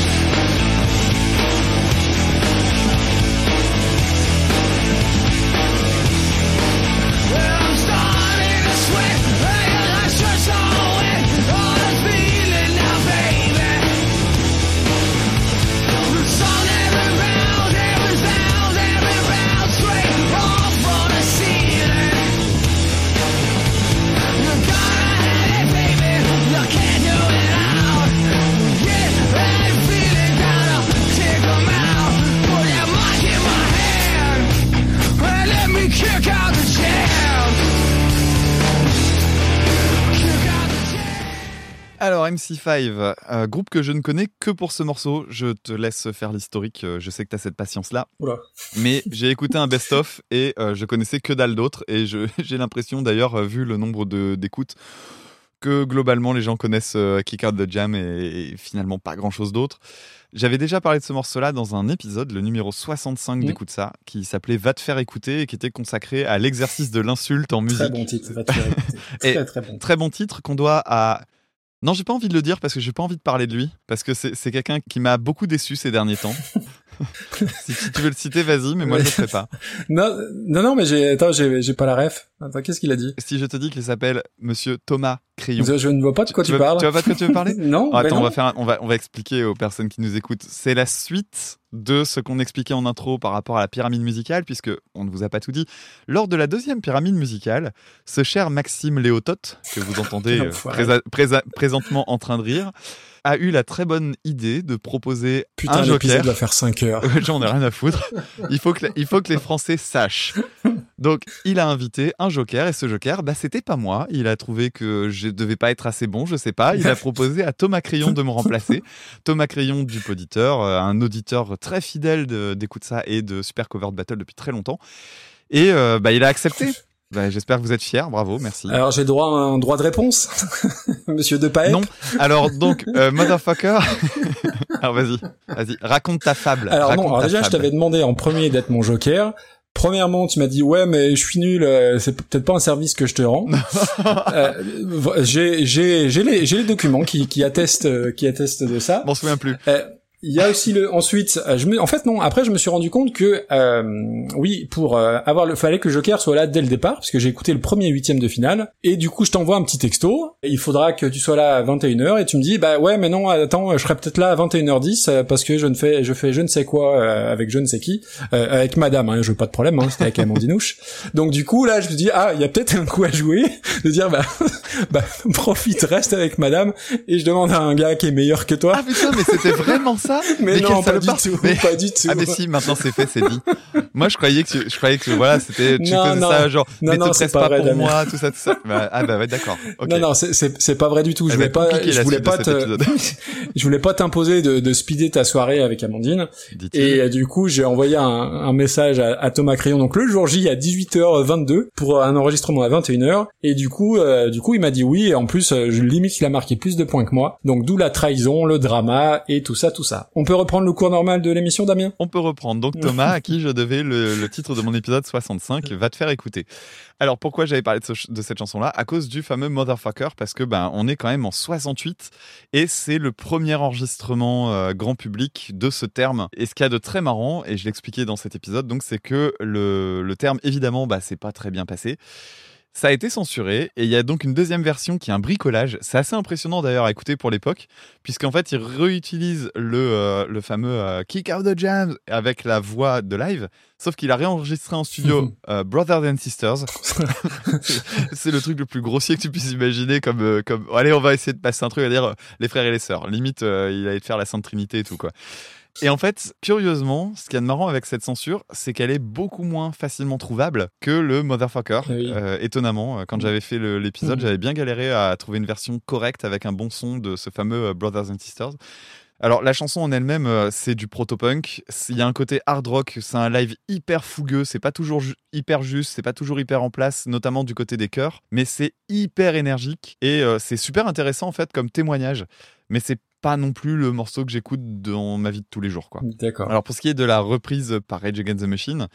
Alors 42.03 42.25
MC5, 42.27 43.13
euh, 43.29 43.45
groupe 43.47 43.69
que 43.69 43.83
je 43.83 43.91
ne 43.91 44.01
connais 44.01 44.27
que 44.39 44.49
pour 44.49 44.71
ce 44.71 44.81
morceau. 44.81 45.25
Je 45.29 45.53
te 45.53 45.71
laisse 45.71 46.11
faire 46.11 46.33
l'historique. 46.33 46.83
euh, 46.83 46.99
Je 46.99 47.11
sais 47.11 47.23
que 47.25 47.29
tu 47.29 47.35
as 47.35 47.39
cette 47.39 47.55
patience-là. 47.55 48.07
Mais 48.77 49.03
j'ai 49.11 49.29
écouté 49.29 49.59
un 49.59 49.67
best-of 49.67 50.19
et 50.31 50.55
euh, 50.57 50.73
je 50.73 50.85
connaissais 50.85 51.19
que 51.19 51.31
dalle 51.31 51.53
d'autres. 51.53 51.83
Et 51.87 52.05
j'ai 52.39 52.57
l'impression 52.57 53.03
d'ailleurs, 53.03 53.43
vu 53.43 53.65
le 53.65 53.77
nombre 53.77 54.05
de- 54.05 54.33
d'écoutes, 54.35 54.73
que 55.59 55.83
globalement 55.83 56.33
les 56.33 56.41
gens 56.41 56.57
connaissent 56.57 56.93
euh, 56.95 57.21
Kick 57.21 57.43
Out 57.43 57.55
the 57.55 57.69
Jam 57.71 57.93
et, 57.93 57.99
et 58.53 58.57
finalement 58.57 58.97
pas 58.97 59.15
grand-chose 59.15 59.51
d'autre. 59.51 59.77
J'avais 60.33 60.57
déjà 60.57 60.81
parlé 60.81 60.97
de 60.97 61.03
ce 61.03 61.13
morceau-là 61.13 61.51
dans 61.51 61.75
un 61.75 61.87
épisode, 61.87 62.31
le 62.31 62.41
numéro 62.41 62.71
65 62.71 63.35
Mhm. 63.35 63.45
d'Écoute 63.45 63.69
ça, 63.69 63.93
qui 64.07 64.23
s'appelait 64.23 64.57
Va 64.57 64.73
te 64.73 64.81
faire 64.81 64.97
écouter 64.97 65.41
et 65.41 65.45
qui 65.45 65.53
était 65.55 65.69
consacré 65.69 66.25
à 66.25 66.39
l'exercice 66.39 66.89
de 66.89 66.99
l'insulte 67.01 67.53
en 67.53 67.61
musique. 67.61 67.77
Très 67.77 67.89
bon 67.91 68.05
titre, 68.05 68.33
va 68.33 68.43
te 68.43 68.51
faire 68.53 68.65
écouter. 68.71 68.97
Et- 69.23 69.33
Très 69.35 69.45
très 69.45 69.61
bon. 69.61 69.77
Très 69.77 69.95
bon 69.97 70.09
titre 70.09 70.41
qu'on 70.41 70.55
doit 70.55 70.81
à. 70.83 71.21
Non, 71.83 71.93
j'ai 71.93 72.03
pas 72.03 72.13
envie 72.13 72.29
de 72.29 72.33
le 72.33 72.43
dire 72.43 72.59
parce 72.59 72.75
que 72.75 72.79
j'ai 72.79 72.91
pas 72.91 73.01
envie 73.01 73.15
de 73.15 73.21
parler 73.21 73.47
de 73.47 73.55
lui. 73.55 73.69
Parce 73.87 74.03
que 74.03 74.13
c'est 74.13 74.51
quelqu'un 74.51 74.79
qui 74.89 74.99
m'a 74.99 75.17
beaucoup 75.17 75.47
déçu 75.47 75.75
ces 75.75 75.91
derniers 75.91 76.17
temps. 76.17 76.35
si, 77.65 77.91
tu 77.91 78.01
veux 78.01 78.09
le 78.09 78.15
citer, 78.15 78.43
vas-y, 78.43 78.75
mais 78.75 78.85
moi 78.85 78.99
je 78.99 79.03
le 79.05 79.09
ferai 79.09 79.27
pas. 79.27 79.47
Non, 79.89 80.15
non, 80.47 80.61
non, 80.63 80.75
mais 80.75 80.85
j'ai, 80.85 81.09
attends, 81.09 81.31
j'ai, 81.31 81.61
j'ai 81.61 81.73
pas 81.73 81.85
la 81.85 81.95
ref. 81.95 82.29
Attends, 82.41 82.61
qu'est-ce 82.61 82.79
qu'il 82.79 82.91
a 82.91 82.95
dit? 82.95 83.13
Si 83.17 83.37
je 83.39 83.45
te 83.45 83.57
dis 83.57 83.69
qu'il 83.69 83.83
s'appelle 83.83 84.23
Monsieur 84.39 84.77
Thomas 84.85 85.19
Crayon. 85.37 85.63
je, 85.65 85.77
je 85.77 85.89
ne 85.89 86.01
vois 86.01 86.13
pas 86.13 86.25
de 86.25 86.31
quoi 86.31 86.43
tu, 86.43 86.51
vas, 86.51 86.57
parles. 86.59 86.77
tu 86.79 86.85
vas 86.85 86.91
pas 86.91 87.01
de 87.01 87.05
quoi 87.05 87.15
tu 87.15 87.25
veux 87.25 87.33
parler? 87.33 87.53
Non, 87.57 87.89
Oh, 87.89 87.91
ben 87.93 87.99
Attends, 87.99 88.15
non. 88.15 88.21
on 88.21 88.23
va 88.25 88.31
faire, 88.31 88.45
un- 88.45 88.53
on 88.57 88.65
va, 88.65 88.77
on 88.81 88.87
va 88.87 88.95
expliquer 88.95 89.43
aux 89.43 89.53
personnes 89.53 89.89
qui 89.89 90.01
nous 90.01 90.15
écoutent. 90.15 90.43
C'est 90.47 90.73
la 90.73 90.85
suite 90.85 91.57
de 91.73 92.03
ce 92.03 92.19
qu'on 92.19 92.39
expliquait 92.39 92.73
en 92.73 92.85
intro 92.85 93.17
par 93.17 93.31
rapport 93.31 93.57
à 93.57 93.61
la 93.61 93.67
pyramide 93.67 94.01
musicale, 94.01 94.43
puisque 94.43 94.71
on 94.95 95.05
ne 95.05 95.09
vous 95.09 95.23
a 95.23 95.29
pas 95.29 95.39
tout 95.39 95.51
dit. 95.51 95.65
Lors 96.07 96.27
de 96.27 96.35
la 96.35 96.47
deuxième 96.47 96.81
pyramide 96.81 97.15
musicale, 97.15 97.71
ce 98.05 98.23
cher 98.23 98.49
Maxime 98.49 98.99
Léotote, 98.99 99.59
que 99.73 99.79
vous 99.79 99.99
entendez 99.99 100.39
euh, 100.39 100.99
présentement 101.55 102.09
en 102.11 102.17
train 102.17 102.37
de 102.37 102.43
rire, 102.43 102.71
a 103.23 103.37
eu 103.37 103.51
la 103.51 103.63
très 103.63 103.85
bonne 103.85 104.15
idée 104.23 104.61
de 104.63 104.75
proposer 104.75 105.45
Putain, 105.55 105.79
un 105.79 105.83
joker. 105.83 106.23
va 106.23 106.33
faire 106.33 106.53
5 106.53 106.83
heures. 106.83 107.03
J'en 107.21 107.41
ai 107.41 107.45
rien 107.47 107.61
à 107.61 107.71
foutre. 107.71 108.11
Il 108.49 108.59
faut 108.59 108.73
que, 108.73 108.87
il 108.95 109.05
faut 109.05 109.21
que 109.21 109.31
les 109.31 109.39
Français 109.39 109.77
sachent. 109.77 110.33
Donc, 110.97 111.23
il 111.45 111.59
a 111.59 111.67
invité 111.67 112.13
un 112.19 112.29
joker 112.29 112.67
et 112.67 112.73
ce 112.73 112.87
joker, 112.87 113.23
bah, 113.23 113.33
c'était 113.33 113.61
pas 113.61 113.75
moi. 113.75 114.07
Il 114.11 114.27
a 114.27 114.35
trouvé 114.35 114.69
que 114.69 115.09
je 115.09 115.29
devais 115.29 115.55
pas 115.55 115.71
être 115.71 115.87
assez 115.87 116.05
bon, 116.07 116.25
je 116.25 116.35
sais 116.35 116.51
pas. 116.51 116.75
Il 116.75 116.87
a 116.87 116.95
proposé 116.95 117.43
à 117.43 117.53
Thomas 117.53 117.81
Crayon 117.81 118.11
de 118.11 118.21
me 118.21 118.29
remplacer. 118.29 118.83
Thomas 119.23 119.47
Crayon 119.47 119.83
du 119.83 119.99
Poditeur, 119.99 120.61
euh, 120.61 120.79
un 120.79 121.01
auditeur 121.01 121.57
très 121.57 121.81
fidèle 121.81 122.27
d'écoute 122.55 122.83
ça 122.83 123.01
et 123.07 123.21
de 123.21 123.41
Super 123.41 123.67
Covered 123.67 123.95
Battle 123.95 124.17
depuis 124.17 124.35
très 124.35 124.51
longtemps. 124.51 124.79
Et 125.49 125.71
euh, 125.71 125.99
bah, 125.99 126.11
il 126.11 126.23
a 126.23 126.27
accepté. 126.27 126.71
Bah, 127.11 127.29
J'espère 127.29 127.57
que 127.57 127.63
vous 127.63 127.73
êtes 127.73 127.81
fiers, 127.81 128.03
bravo, 128.09 128.39
merci. 128.39 128.69
Alors 128.71 128.91
j'ai 128.91 129.03
droit 129.03 129.25
à 129.27 129.29
un 129.41 129.57
droit 129.57 129.77
de 129.77 129.83
réponse, 129.83 130.29
Monsieur 131.07 131.37
Depaep. 131.37 131.71
Non. 131.71 131.81
Alors 132.19 132.49
donc, 132.51 132.85
euh, 132.95 133.11
motherfucker. 133.11 133.79
alors 134.81 134.95
vas-y, 134.95 135.17
vas-y, 135.47 135.77
raconte 135.81 136.21
ta 136.21 136.33
fable. 136.33 136.69
Alors 136.69 136.89
raconte 136.89 137.05
non, 137.05 137.15
alors 137.15 137.23
déjà 137.23 137.41
je 137.43 137.49
t'avais 137.49 137.71
demandé 137.71 138.01
en 138.03 138.13
premier 138.13 138.49
d'être 138.49 138.69
mon 138.69 138.81
joker. 138.81 139.33
Premièrement, 139.73 140.27
tu 140.27 140.39
m'as 140.39 140.47
dit 140.47 140.61
ouais, 140.61 140.85
mais 140.85 141.15
je 141.15 141.25
suis 141.25 141.39
nul. 141.39 141.63
euh, 141.63 141.97
C'est 141.97 142.11
peut-être 142.13 142.43
pas 142.43 142.53
un 142.53 142.59
service 142.59 142.93
que 142.93 143.05
je 143.07 143.15
te 143.15 143.21
rends. 143.21 143.45
Euh, 144.33 144.53
j'ai 145.23 145.65
j'ai 145.65 146.09
j'ai 146.09 146.23
les 146.23 146.45
j'ai 146.45 146.57
les 146.57 146.63
documents 146.63 147.03
qui 147.03 147.27
qui 147.27 147.43
attestent 147.43 148.13
qui 148.15 148.27
attestent 148.27 148.63
de 148.63 148.79
ça. 148.79 149.01
Je 149.03 149.07
m'en 149.07 149.15
souviens 149.15 149.37
plus. 149.37 149.55
Il 150.23 150.33
y 150.33 150.39
a 150.39 150.49
aussi 150.49 150.71
le 150.71 150.93
ensuite 150.93 151.39
euh, 151.47 151.57
je 151.57 151.67
me 151.67 151.81
en 151.81 151.87
fait 151.87 152.05
non 152.05 152.21
après 152.21 152.45
je 152.45 152.51
me 152.51 152.57
suis 152.57 152.69
rendu 152.69 152.89
compte 152.89 153.13
que 153.13 153.43
euh, 153.51 153.83
oui 154.35 154.67
pour 154.69 154.97
euh, 154.97 155.17
avoir 155.25 155.45
le 155.45 155.55
fallait 155.55 155.79
que 155.79 155.87
le 155.87 155.93
Joker 155.93 156.21
soit 156.21 156.35
là 156.35 156.47
dès 156.47 156.61
le 156.61 156.67
départ 156.67 156.95
parce 156.95 157.09
que 157.09 157.17
j'ai 157.17 157.29
écouté 157.29 157.53
le 157.53 157.59
premier 157.59 157.87
huitième 157.87 158.19
de 158.19 158.27
finale. 158.27 158.71
Et 158.83 158.97
du 158.97 159.09
coup 159.09 159.25
je 159.25 159.31
t'envoie 159.31 159.55
un 159.55 159.63
petit 159.63 159.79
texto. 159.79 160.35
Il 160.43 160.57
faudra 160.59 160.93
que 160.93 161.05
tu 161.05 161.19
sois 161.19 161.35
là 161.35 161.55
à 161.55 161.63
21h 161.63 162.21
et 162.21 162.25
tu 162.25 162.37
me 162.37 162.43
dis 162.43 162.57
bah 162.57 162.79
ouais 162.79 162.97
mais 162.97 163.09
non 163.09 163.29
attends 163.29 163.75
je 163.77 163.83
serai 163.83 163.95
peut-être 163.95 164.17
là 164.17 164.31
à 164.31 164.35
21h10 164.35 165.09
euh, 165.09 165.23
parce 165.23 165.43
que 165.43 165.57
je 165.57 165.67
ne 165.67 165.73
fais 165.73 166.03
je 166.03 166.13
fais 166.13 166.33
je 166.33 166.41
ne 166.41 166.47
sais 166.47 166.65
quoi 166.65 166.99
euh, 166.99 167.31
avec 167.31 167.49
je 167.49 167.59
ne 167.59 167.65
sais 167.65 167.79
qui 167.79 168.01
euh, 168.33 168.47
avec 168.51 168.77
madame 168.77 169.09
hein, 169.09 169.21
je 169.21 169.29
veux 169.31 169.37
pas 169.37 169.47
de 169.47 169.51
problème 169.51 169.79
hein, 169.79 169.87
c'était 169.89 170.03
avec 170.03 170.19
Amandinouche 170.19 170.77
donc 171.13 171.31
du 171.31 171.45
coup 171.45 171.65
là 171.65 171.81
je 171.81 171.89
me 171.89 171.95
dis 171.95 172.09
ah 172.13 172.31
il 172.35 172.41
y 172.41 172.43
a 172.43 172.47
peut-être 172.47 172.75
un 172.75 172.85
coup 172.85 173.03
à 173.03 173.11
jouer 173.11 173.43
de 173.83 173.89
dire 173.89 174.09
bah 174.09 174.21
bah 174.91 175.03
profite 175.33 175.81
reste 175.83 176.13
avec 176.13 176.37
madame 176.37 176.73
et 177.07 177.17
je 177.17 177.25
demande 177.25 177.51
à 177.51 177.59
un 177.59 177.73
gars 177.73 177.95
qui 177.95 178.07
est 178.07 178.11
meilleur 178.11 178.45
que 178.45 178.55
toi. 178.55 178.73
Ah 178.75 178.83
putain, 178.83 179.11
mais 179.15 179.23
c'était 179.23 179.51
vraiment 179.51 179.97
ça 179.97 180.10
mais, 180.39 180.59
non, 180.59 180.81
quel 180.81 180.93
pas 180.93 180.99
du 180.99 181.07
tout, 181.07 181.39
Mais- 181.43 181.55
pas 181.55 181.75
du 181.75 181.91
tout. 181.91 182.07
Ah 182.09 182.15
mais 182.15 182.25
si, 182.25 182.47
maintenant 182.47 182.75
c'est 182.75 182.91
fait, 182.91 183.07
c'est 183.11 183.21
dit. 183.27 183.39
Moi 183.93 184.09
je 184.09 184.17
croyais 184.17 184.43
que 184.43 184.49
tu, 184.49 184.69
je 184.69 184.77
croyais 184.77 184.97
que 184.97 185.11
voilà, 185.11 185.39
c'était 185.39 185.77
tu 185.77 185.91
Non, 185.91 186.05
faisais 186.05 186.19
non. 186.19 186.29
ça 186.29 186.49
genre 186.49 186.65
Non, 186.81 186.91
mais 186.93 186.97
non, 186.97 187.09
te 187.09 187.13
c'est 187.13 187.25
presse 187.25 187.31
pas 187.33 187.41
pas, 187.41 187.47
vrai, 187.59 187.61
pour 187.69 187.75
moi, 187.75 188.05
tout 188.09 188.17
ça 188.17 188.31
tout 188.31 188.37
ça. 188.37 188.57
Bah, 188.65 188.89
ah 188.91 189.03
bah 189.03 189.17
ouais, 189.17 189.27
d'accord. 189.27 189.57
Non, 189.89 189.99
non, 189.99 190.13
c'est- 190.13 190.33
c'est 190.33 190.75
pas 190.75 190.87
vrai 190.89 191.03
du 191.03 191.13
tout. 191.13 191.27
Je 191.29 191.33
Elle 191.33 191.37
voulais 191.37 191.49
va 191.49 191.65
être 191.65 191.81
pas, 191.81 191.81
je 191.91 191.97
la 191.97 192.03
voulais 192.03 192.19
pas 192.21 192.37
te, 192.37 192.77
je 193.55 193.63
voulais 193.63 193.79
pas 193.79 193.93
t'imposer 193.93 194.41
de, 194.41 194.59
de 194.59 194.73
speeder 194.73 195.11
ta 195.11 195.23
soirée 195.23 195.61
avec 195.61 195.83
Amandine. 195.83 196.27
Et 196.73 196.99
euh, 197.01 197.09
du 197.09 197.27
coup, 197.27 197.47
j'ai 197.47 197.65
envoyé 197.65 197.95
un, 197.97 198.03
un 198.03 198.53
message 198.53 198.99
à, 198.99 199.13
à 199.19 199.31
Thomas 199.31 199.55
Crayon, 199.55 199.77
donc 199.77 199.95
le 199.95 200.07
jour 200.07 200.27
J 200.27 200.47
à 200.49 200.55
18h22 200.55 201.67
pour 201.75 202.01
un 202.01 202.15
enregistrement 202.15 202.61
à 202.63 202.69
21h. 202.69 203.25
Et 203.43 203.55
du 203.55 203.69
coup, 203.69 203.97
euh, 203.97 204.29
du 204.29 204.41
coup, 204.41 204.53
il 204.55 204.61
m'a 204.61 204.71
dit 204.71 204.83
oui. 204.83 205.09
Et 205.09 205.15
en 205.15 205.25
plus, 205.25 205.51
euh, 205.51 205.67
je 205.69 205.81
limite, 205.81 206.19
il 206.19 206.25
a 206.25 206.29
marqué 206.29 206.55
plus 206.55 206.75
de 206.75 206.83
points 206.83 207.05
que 207.05 207.13
moi. 207.13 207.39
Donc 207.45 207.65
d'où 207.65 207.77
la 207.77 207.89
trahison, 207.89 208.45
le 208.45 208.59
drama 208.59 209.23
et 209.27 209.41
tout 209.43 209.55
ça, 209.55 209.71
tout 209.71 209.83
ça. 209.83 210.00
On 210.15 210.23
peut 210.23 210.35
reprendre 210.35 210.65
le 210.65 210.73
cours 210.73 210.89
normal 210.89 211.21
de 211.21 211.31
l'émission, 211.31 211.65
Damien? 211.65 211.91
On 211.99 212.07
peut 212.07 212.19
reprendre. 212.19 212.61
Donc 212.61 212.79
Thomas, 212.79 213.11
à 213.11 213.21
qui 213.21 213.39
je 213.39 213.49
devais 213.49 213.83
le, 213.83 214.27
titre 214.27 214.55
de 214.55 214.61
mon 214.61 214.73
épisode 214.73 215.05
65, 215.05 215.71
va 215.71 215.89
te 215.89 215.95
faire 215.95 216.09
écouter. 216.09 216.45
Alors 216.99 217.17
pourquoi 217.17 217.45
j'avais 217.45 217.61
parlé 217.61 217.79
de, 217.79 218.21
cette 218.21 218.37
chanson-là? 218.37 218.71
À 218.75 218.85
cause 218.85 219.09
du 219.09 219.23
fameux 219.23 219.49
Motherfucker, 219.49 220.09
parce 220.15 220.33
que 220.33 220.43
ben 220.43 220.69
on 220.73 220.87
est 220.87 220.95
quand 220.95 221.09
même 221.09 221.25
en 221.25 221.31
68 221.31 222.11
et 222.53 222.67
c'est 222.67 222.97
le 222.97 223.11
premier 223.11 223.55
enregistrement 223.55 224.53
euh, 224.53 224.73
grand 224.73 224.95
public 224.95 225.51
de 225.53 225.69
ce 225.69 225.85
terme. 225.85 226.27
Et 226.35 226.45
ce 226.45 226.53
qu'il 226.53 226.63
y 226.63 226.67
a 226.67 226.69
de 226.69 226.77
très 226.77 227.01
marrant, 227.01 227.43
et 227.45 227.57
je 227.57 227.65
l'expliquais 227.65 228.05
dans 228.05 228.15
cet 228.15 228.35
épisode, 228.35 228.67
donc 228.67 228.83
c'est 228.83 228.99
que 228.99 229.33
le, 229.39 230.03
le 230.03 230.15
terme 230.15 230.39
évidemment, 230.43 230.87
bah 230.87 230.99
c'est 231.01 231.17
pas 231.17 231.31
très 231.31 231.51
bien 231.51 231.65
passé. 231.65 231.97
Ça 232.73 232.87
a 232.87 232.91
été 232.91 233.09
censuré 233.09 233.69
et 233.75 233.83
il 233.83 233.89
y 233.89 233.97
a 233.97 234.01
donc 234.03 234.23
une 234.23 234.33
deuxième 234.33 234.63
version 234.63 234.97
qui 234.97 235.09
est 235.09 235.13
un 235.13 235.19
bricolage. 235.19 235.77
C'est 235.81 235.97
assez 235.97 236.15
impressionnant 236.15 236.61
d'ailleurs 236.61 236.85
à 236.85 236.91
écouter 236.91 237.17
pour 237.17 237.29
l'époque, 237.29 237.67
puisqu'en 238.01 238.31
fait 238.31 238.53
ils 238.53 238.57
réutilisent 238.57 239.51
le, 239.55 239.77
euh, 239.77 240.25
le 240.27 240.39
fameux 240.39 240.69
euh, 240.79 241.03
Kick 241.05 241.29
Out 241.35 241.45
the 241.45 241.59
Jam 241.59 241.97
avec 242.07 242.45
la 242.45 242.61
voix 242.61 243.01
de 243.01 243.13
live, 243.17 243.49
sauf 243.77 243.97
qu'il 243.97 244.09
a 244.09 244.15
réenregistré 244.15 244.73
en 244.77 244.85
studio 244.85 245.33
euh, 245.49 245.65
Brothers 245.65 246.03
and 246.03 246.15
Sisters. 246.17 246.59
C'est- 248.13 248.31
le 248.31 248.39
truc 248.39 248.57
le 248.57 248.65
plus 248.65 248.81
grossier 248.81 249.17
que 249.17 249.21
tu 249.21 249.29
puisses 249.29 249.51
imaginer 249.51 249.99
comme, 249.99 250.21
euh, 250.21 250.41
comme 250.45 250.65
allez 250.73 250.93
on 250.93 251.01
va 251.01 251.13
essayer 251.13 251.33
de 251.33 251.39
passer 251.41 251.65
un 251.65 251.69
truc 251.69 251.83
à 251.83 251.89
dire 251.89 252.15
les 252.39 252.47
frères 252.47 252.63
et 252.63 252.71
les 252.71 252.79
sœurs. 252.79 253.07
Limite 253.07 253.41
il 253.41 253.85
allait 253.87 253.99
te 253.99 254.05
faire 254.05 254.17
la 254.17 254.25
Sainte 254.25 254.43
Trinité 254.45 254.79
et 254.79 254.83
tout 254.83 254.95
quoi. 254.97 255.11
Et 255.81 255.89
en 255.89 255.97
fait, 255.97 256.33
curieusement, 256.41 257.13
ce 257.15 257.25
qu'il 257.25 257.35
y 257.35 257.37
a 257.37 257.41
de 257.41 257.45
marrant 257.45 257.67
avec 257.67 257.85
cette 257.85 258.03
censure, 258.03 258.43
c'est 258.51 258.73
qu'elle 258.73 258.91
est 258.91 258.99
beaucoup 258.99 259.43
moins 259.43 259.71
facilement 259.71 260.17
trouvable 260.17 260.67
que 260.81 260.91
le 260.91 261.23
Motherfucker. 261.23 261.81
Oui. 261.89 262.11
Euh, 262.13 262.37
étonnamment, 262.41 262.99
euh, 262.99 263.05
quand 263.07 263.19
j'avais 263.21 263.41
fait 263.41 263.57
l'épisode, 263.57 264.17
Mhm. 264.19 264.21
j'avais 264.21 264.37
bien 264.37 264.53
galéré 264.53 264.91
à 264.91 265.15
trouver 265.17 265.37
une 265.37 265.45
version 265.45 265.79
correcte 265.85 266.25
avec 266.25 266.45
un 266.45 266.51
bon 266.51 266.69
son 266.69 266.97
de 266.97 267.15
ce 267.15 267.29
fameux 267.29 267.67
euh, 267.69 267.73
Brothers 267.73 268.11
and 268.11 268.19
Sisters. 268.19 268.51
Alors 269.23 269.43
la 269.43 269.53
chanson 269.53 269.81
en 269.81 269.91
elle-même, 269.91 270.27
c'est 270.49 270.73
du 270.73 270.87
proto-punk. 270.87 271.61
Il 271.89 271.95
y 271.97 272.01
a 272.01 272.07
un 272.07 272.11
côté 272.13 272.41
hard 272.47 272.65
rock, 272.65 272.97
c'est 273.01 273.17
un 273.17 273.29
live 273.29 273.55
hyper 273.67 274.03
fougueux, 274.03 274.45
c'est 274.45 274.57
pas 274.59 274.71
toujours 274.71 274.99
ju- 274.99 275.13
hyper 275.31 275.61
juste, 275.61 275.91
c'est 275.93 276.01
pas 276.01 276.11
toujours 276.13 276.39
hyper 276.39 276.63
en 276.63 276.71
place, 276.71 277.05
notamment 277.05 277.43
du 277.43 277.53
côté 277.53 277.77
des 277.77 277.87
chœurs, 277.87 278.23
mais 278.31 278.45
c'est 278.45 278.73
hyper 278.89 279.35
énergique 279.35 279.95
et 280.01 280.23
euh, 280.23 280.39
c'est 280.39 280.57
super 280.57 280.87
intéressant 280.87 281.27
en 281.27 281.31
fait 281.31 281.51
comme 281.53 281.69
témoignage. 281.69 282.25
Mais 282.69 282.79
c'est 282.79 282.97
pas 283.21 283.37
non 283.37 283.53
plus 283.53 283.77
le 283.77 283.91
morceau 283.91 284.25
que 284.25 284.31
j'écoute 284.31 284.59
dans 284.81 285.17
ma 285.17 285.31
vie 285.31 285.41
de 285.41 285.45
tous 285.49 285.61
les 285.61 285.69
jours, 285.69 285.89
quoi. 285.89 286.01
D'accord. 286.19 286.49
Alors 286.49 286.63
pour 286.63 286.75
ce 286.75 286.81
qui 286.81 286.89
est 286.89 286.93
de 286.93 287.03
la 287.03 287.19
reprise 287.19 287.79
par 287.87 288.01
Rage 288.01 288.19
Against 288.19 288.43
the 288.43 288.47
Machine, 288.47 288.87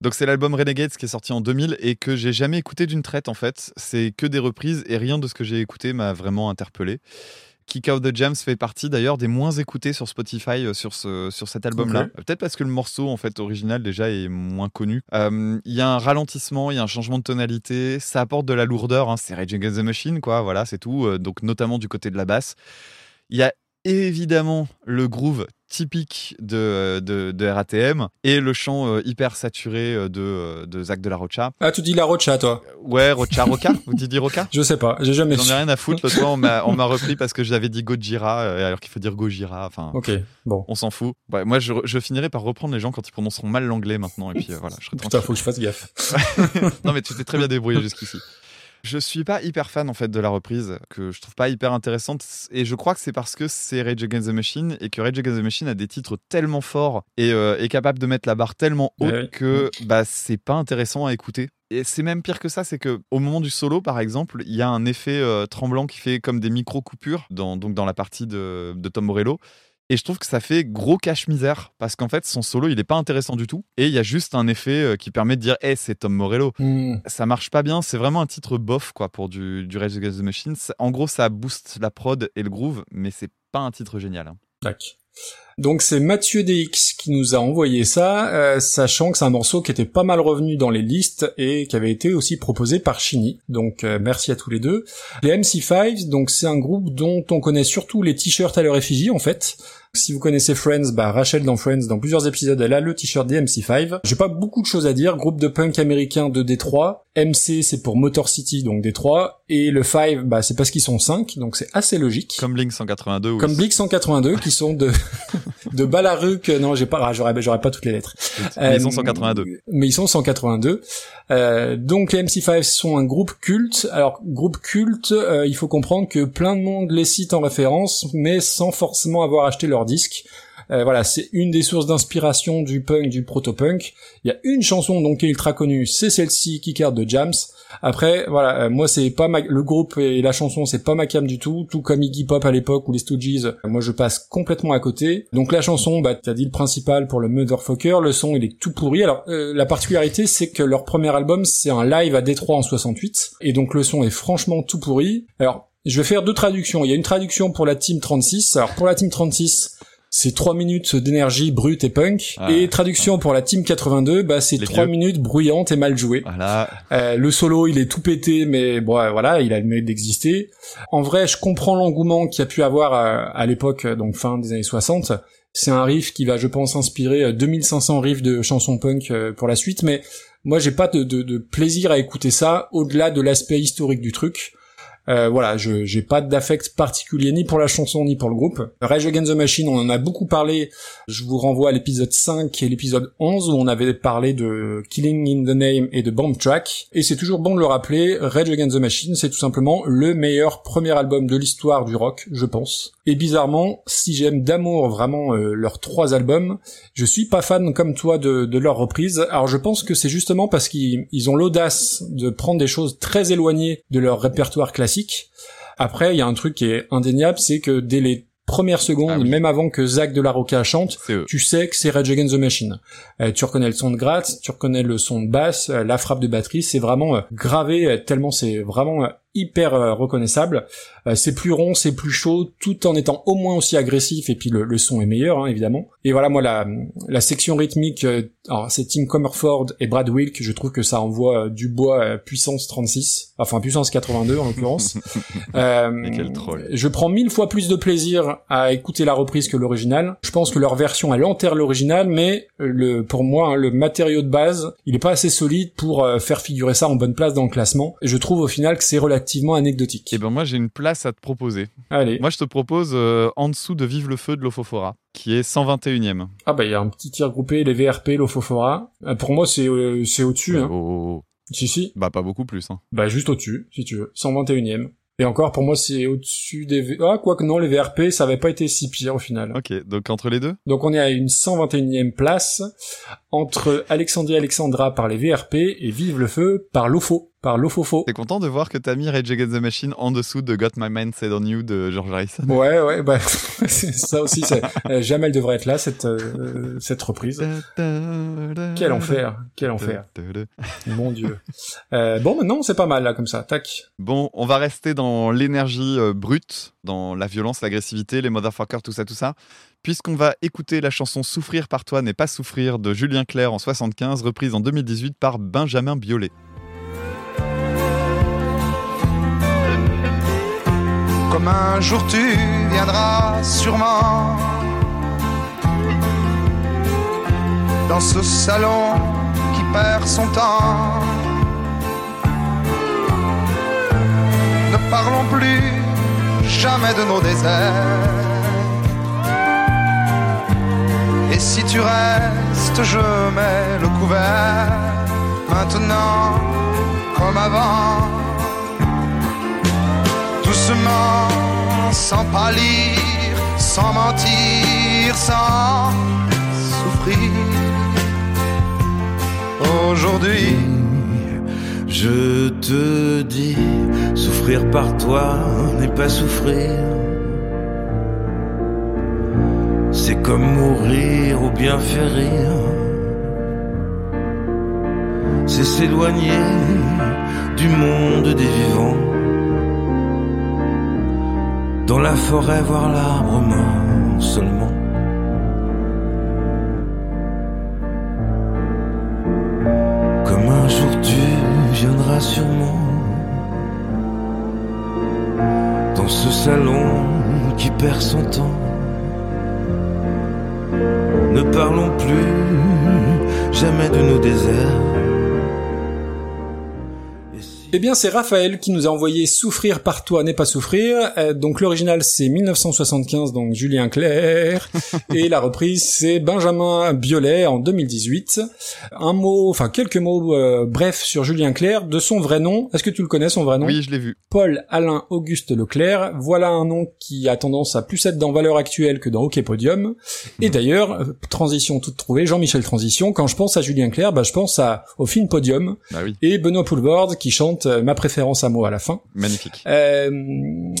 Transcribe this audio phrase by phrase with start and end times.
[0.00, 3.02] donc c'est l'album Renegades qui est sorti en 2000 et que j'ai jamais écouté d'une
[3.02, 3.72] traite en fait.
[3.76, 6.98] C'est que des reprises et rien de ce que j'ai écouté m'a vraiment interpellé.
[7.66, 11.28] Kick Out the Jams fait partie d'ailleurs des moins écoutés sur Spotify euh, sur, ce,
[11.30, 12.06] sur cet album-là.
[12.16, 15.02] Peut-être parce que le morceau en fait original déjà est moins connu.
[15.12, 18.46] Euh, Il y a un ralentissement, il y a un changement de tonalité, ça apporte
[18.46, 19.10] de la lourdeur.
[19.10, 19.16] hein.
[19.18, 20.40] C'est Rage Against the Machine, quoi.
[20.40, 21.04] Voilà, c'est tout.
[21.06, 22.54] Euh, Donc notamment du côté de la basse.
[23.30, 23.52] Il y a
[23.84, 30.08] évidemment le groove typique de, de, de RATM et le chant euh, hyper saturé euh,
[30.08, 31.50] de, euh, de Zach de la Rocha.
[31.60, 34.78] Ah, tu dis la Rocha, toi Ouais, Rocha, Roca Vous dites dit Roca Je sais
[34.78, 36.00] pas, j'ai jamais J'en ai rien à foutre.
[36.02, 39.14] L'autre fois, on m'a repris parce que j'avais dit Gojira euh, alors qu'il faut dire
[39.14, 39.66] Gojira.
[39.66, 40.10] Enfin, Ok,
[40.46, 40.64] bon.
[40.68, 41.12] on s'en fout.
[41.30, 44.30] Ouais, moi, je, je finirai par reprendre les gens quand ils prononceront mal l'anglais maintenant.
[44.32, 45.92] Et puis euh, voilà, je serai Putain, faut que je fasse gaffe.
[46.84, 48.16] non, mais tu t'es très bien débrouillé jusqu'ici.
[48.84, 51.72] Je suis pas hyper fan en fait de la reprise, que je trouve pas hyper
[51.72, 52.24] intéressante.
[52.50, 55.18] Et je crois que c'est parce que c'est Rage Against the Machine et que Rage
[55.18, 58.34] Against the Machine a des titres tellement forts et euh, est capable de mettre la
[58.34, 59.28] barre tellement haute Ouais.
[59.32, 61.48] que bah c'est pas intéressant à écouter.
[61.70, 64.54] Et c'est même pire que ça, c'est que au moment du solo, par exemple, il
[64.56, 67.84] y a un effet euh, tremblant qui fait comme des micro coupures dans donc dans
[67.84, 69.38] la partie de, de Tom Morello.
[69.90, 72.84] Et je trouve que ça fait gros cache-misère parce qu'en fait, son solo, il est
[72.84, 73.64] pas intéressant du tout.
[73.78, 76.12] Et il y a juste un effet euh, qui permet de dire, hey, c'est Tom
[76.14, 76.52] Morello.
[76.58, 76.96] Hmm.
[77.06, 77.80] Ça marche pas bien.
[77.80, 80.54] C'est vraiment un titre bof, quoi, pour du, du Rage Against the Machine.
[80.78, 84.28] En gros, ça booste la prod et le groove, mais c'est pas un titre génial.
[84.28, 84.36] hein.
[84.60, 84.98] Tac.
[85.58, 89.60] Donc c'est Mathieu DX qui nous a envoyé ça, euh, sachant que c'est un morceau
[89.60, 93.00] qui était pas mal revenu dans les listes et qui avait été aussi proposé par
[93.00, 93.40] Chini.
[93.48, 94.84] Donc euh, merci à tous les deux.
[95.24, 99.10] Les MC5, donc c'est un groupe dont on connaît surtout les t-shirts à leur effigie
[99.10, 99.56] en fait.
[99.94, 103.26] Si vous connaissez Friends, bah Rachel dans Friends, dans plusieurs épisodes, elle a le t-shirt
[103.26, 104.00] des MC5.
[104.04, 105.16] J'ai pas beaucoup de choses à dire.
[105.16, 107.06] Groupe de punk américain de Détroit.
[107.16, 109.42] MC c'est pour Motor City, donc Détroit.
[109.48, 112.36] Et le 5, bah c'est parce qu'ils sont 5, donc c'est assez logique.
[112.38, 113.30] Comme Blink 182.
[113.32, 114.90] ou- Comme Blink 182 qui sont de
[115.72, 116.48] de Balaruc.
[116.48, 118.14] Non, j'ai pas, ah, j'aurais, j'aurais pas toutes les lettres.
[118.60, 119.44] Mais ils sont Euh, 182.
[119.72, 120.82] Mais ils sont 182.
[121.30, 123.88] Euh, donc les MC5 sont un groupe culte.
[123.90, 128.06] Alors groupe culte, euh, il faut comprendre que plein de monde les cite en référence,
[128.14, 129.84] mais sans forcément avoir acheté leur
[130.70, 133.94] Euh, voilà, c'est une des sources d'inspiration du punk, du proto-punk.
[134.24, 137.32] Il y a une chanson donc qui est ultra connue, c'est celle-ci, Kickard de Jams.
[137.82, 139.40] Après, voilà, euh, moi c'est pas ma...
[139.40, 142.44] le groupe et la chanson, c'est pas ma cam du tout, tout comme Iggy Pop
[142.44, 143.44] à l'époque ou les Stooges.
[143.46, 145.26] euh, Moi je passe complètement à côté.
[145.32, 148.58] Donc la chanson, bah t'as dit le principal pour le Motherfucker, le son il est
[148.58, 149.02] tout pourri.
[149.02, 152.62] Alors euh, la particularité c'est que leur premier album c'est un live à Détroit en
[152.62, 155.26] 68 et donc le son est franchement tout pourri.
[155.38, 156.84] Alors je vais faire deux traductions.
[156.84, 158.56] Il y a une traduction pour la Team 36.
[158.56, 159.76] Alors pour la Team 36,
[160.10, 162.34] c'est 3 minutes d'énergie brute et punk.
[162.38, 162.50] Ah.
[162.50, 164.90] et traduction pour la Team 82, bah c'est Les 3 vieux.
[164.90, 166.22] minutes bruyantes et mal jouées.
[166.24, 166.70] Voilà.
[166.92, 170.50] Euh, le solo, il est tout pété, mais bon, voilà, il a le mérite d'exister.
[170.92, 174.16] En vrai, je comprends l'engouement qu'il y a pu avoir euh, à l'époque, euh, donc
[174.16, 175.12] fin des années 60.
[175.52, 179.46] C'est un riff qui va, je pense, inspirer euh, 2500 riffs de chansons punk pour
[179.48, 180.02] la suite, mais
[180.44, 184.12] moi, j'ai pas de, de- de plaisir à écouter ça au-delà de l'aspect historique du
[184.12, 184.52] truc.
[185.08, 188.62] Euh, voilà, je j'ai pas d'affect particulier ni pour la chanson ni pour le groupe.
[188.80, 190.70] Rage Against the Machine, on en a beaucoup parlé.
[191.06, 195.28] Je vous renvoie à l'épisode 5 et l'épisode 11 où on avait parlé de Killing
[195.28, 196.88] in the Name et de Bomb Track.
[196.92, 200.14] Et c'est toujours bon de le rappeler, Rage Against the Machine, c'est tout simplement le
[200.14, 202.92] meilleur premier album de l'histoire du rock, je pense.
[203.06, 206.58] Et bizarrement, si j'aime d'amour vraiment euh, leurs trois albums,
[206.92, 209.26] je suis pas fan comme toi de, de leur reprise.
[209.30, 212.98] Alors je pense que c'est justement parce qu'ils ils ont l'audace de prendre des choses
[212.98, 214.97] très éloignées de leur répertoire classique.
[215.78, 219.10] Après, il y a un truc qui est indéniable, c'est que dès les premières secondes,
[219.14, 219.28] Ah oui.
[219.28, 222.38] même avant que Zach de la Rocca chante, tu sais que c'est Rage Against the
[222.38, 222.80] Machine.
[223.20, 225.98] Euh, tu reconnais le son de gratte, tu reconnais le son de basse, euh, la
[225.98, 229.06] frappe de batterie, c'est vraiment euh, gravé tellement c'est vraiment
[229.38, 230.66] hyper euh, reconnaissable.
[231.06, 234.34] Euh, c'est plus rond, c'est plus chaud, tout en étant au moins aussi agressif et
[234.34, 235.88] puis le, le son est meilleur hein, évidemment.
[236.04, 236.66] Et voilà moi la
[237.08, 241.00] la section rythmique, euh, alors c'est Tim Comerford et Brad Wilk, je trouve que ça
[241.00, 244.98] envoie du bois puissance 36, enfin puissance 82 en l'occurrence.
[245.54, 246.66] Quel troll.
[246.70, 250.16] je prends mille fois plus de plaisir à écouter la reprise que l'original.
[250.22, 254.22] Je pense que leur version elle enterre l'original, mais le pour moi hein, le matériau
[254.22, 257.44] de base il est pas assez solide pour faire figurer ça en bonne place dans
[257.44, 257.96] le classement.
[258.02, 260.12] Et je trouve au final que c'est relativement anecdotique.
[260.12, 261.66] Et ben moi j'ai une place à te proposer.
[261.90, 265.34] Allez, Moi je te propose euh, en dessous de Vive le feu de l'Ofofora, qui
[265.34, 266.26] est 121ème.
[266.46, 268.90] ah bah il y a un petit tir groupé, les VRP, l'Ofofora.
[269.04, 270.56] Euh, pour moi c'est euh, c'est au-dessus.
[270.58, 270.68] Hein.
[270.70, 271.24] Oh, oh, oh.
[271.50, 272.70] Si si, Bah pas beaucoup plus.
[272.70, 272.80] Hein.
[272.92, 274.90] bah juste au-dessus si tu veux, 121ème.
[275.20, 276.96] Et encore pour moi c'est au-dessus des V...
[277.00, 279.52] ah quoi que non les VRP ça avait pas été si pire au final.
[279.56, 280.54] Ok, donc entre les deux?
[280.66, 282.62] Donc on est à une 121e place
[283.32, 288.04] entre Alexandrie Alexandra par les VRP et Vive le Feu par l'OFO, par l'OFOFO.
[288.06, 290.70] T'es content de voir que t'as mis Rage Against the Machine en dessous de Got
[290.76, 292.42] My Mind Set on You de George Harrison?
[292.48, 293.18] Ouais, ouais, bah,
[293.68, 294.42] ça aussi,
[294.88, 297.42] euh, jamais elle devrait être là, cette, euh, cette reprise.
[297.76, 300.04] Quel enfer, quel enfer,
[300.86, 301.38] mon dieu.
[301.92, 303.84] Euh, bon, maintenant, c'est pas mal, là, comme ça, tac.
[303.98, 308.92] Bon, on va rester dans l'énergie euh, brute, dans la violence, l'agressivité, les motherfuckers, tout
[308.92, 309.34] ça, tout ça.
[309.82, 313.58] Puisqu'on va écouter la chanson Souffrir par toi n'est pas souffrir de Julien Clerc en
[313.58, 316.30] 75, reprise en 2018 par Benjamin Biolay.
[321.38, 322.36] Comme un jour tu
[322.68, 324.36] viendras sûrement
[327.88, 328.94] dans ce salon
[329.54, 330.98] qui perd son temps.
[334.72, 335.62] Ne parlons plus
[336.42, 337.84] jamais de nos déserts.
[341.30, 342.98] Et si tu restes, je
[343.36, 344.72] mets le couvert
[345.48, 346.40] maintenant
[347.16, 348.27] comme avant.
[351.92, 352.98] Sans pâlir,
[353.56, 355.92] sans mentir, sans
[356.70, 357.30] souffrir.
[359.90, 360.56] Aujourd'hui,
[361.90, 363.56] Je te dis,
[364.14, 365.38] souffrir par toi
[365.80, 366.70] n'est pas souffrir.
[369.90, 372.58] C'est comme mourir ou bien faire rire.
[375.46, 376.44] C'est s'éloigner
[377.56, 379.07] du monde des vivants.
[381.88, 384.72] Dans la forêt voir l'arbre mort seulement.
[390.26, 391.22] Comme un jour tu
[391.72, 392.78] viendras sûrement
[395.96, 397.06] dans ce salon
[397.56, 398.58] qui perd son temps.
[401.32, 404.87] Ne parlons plus jamais de nos déserts.
[407.70, 411.12] Eh bien, c'est Raphaël qui nous a envoyé Souffrir par toi n'est pas souffrir.
[411.18, 414.70] Euh, donc l'original c'est 1975, donc Julien Clerc,
[415.14, 418.40] et la reprise c'est Benjamin Biolay en 2018.
[418.92, 422.70] Un mot, enfin quelques mots euh, brefs sur Julien Clerc, de son vrai nom.
[422.72, 423.66] Est-ce que tu le connais son vrai nom?
[423.66, 424.16] Oui, je l'ai vu.
[424.30, 426.12] Paul Alain Auguste Leclerc.
[426.18, 429.42] Voilà un nom qui a tendance à plus être dans Valeur Actuelle que dans Hockey
[429.42, 429.94] Podium.
[430.40, 433.12] Et d'ailleurs, euh, transition toute trouvée, Jean-Michel Transition.
[433.12, 436.16] Quand je pense à Julien Clerc, bah, je pense à au film Podium Bah oui,
[436.22, 439.00] et Benoît Poulvord qui chante euh, ma préférence à moi à la fin.
[439.14, 439.62] magnifique.
[439.66, 440.10] Euh,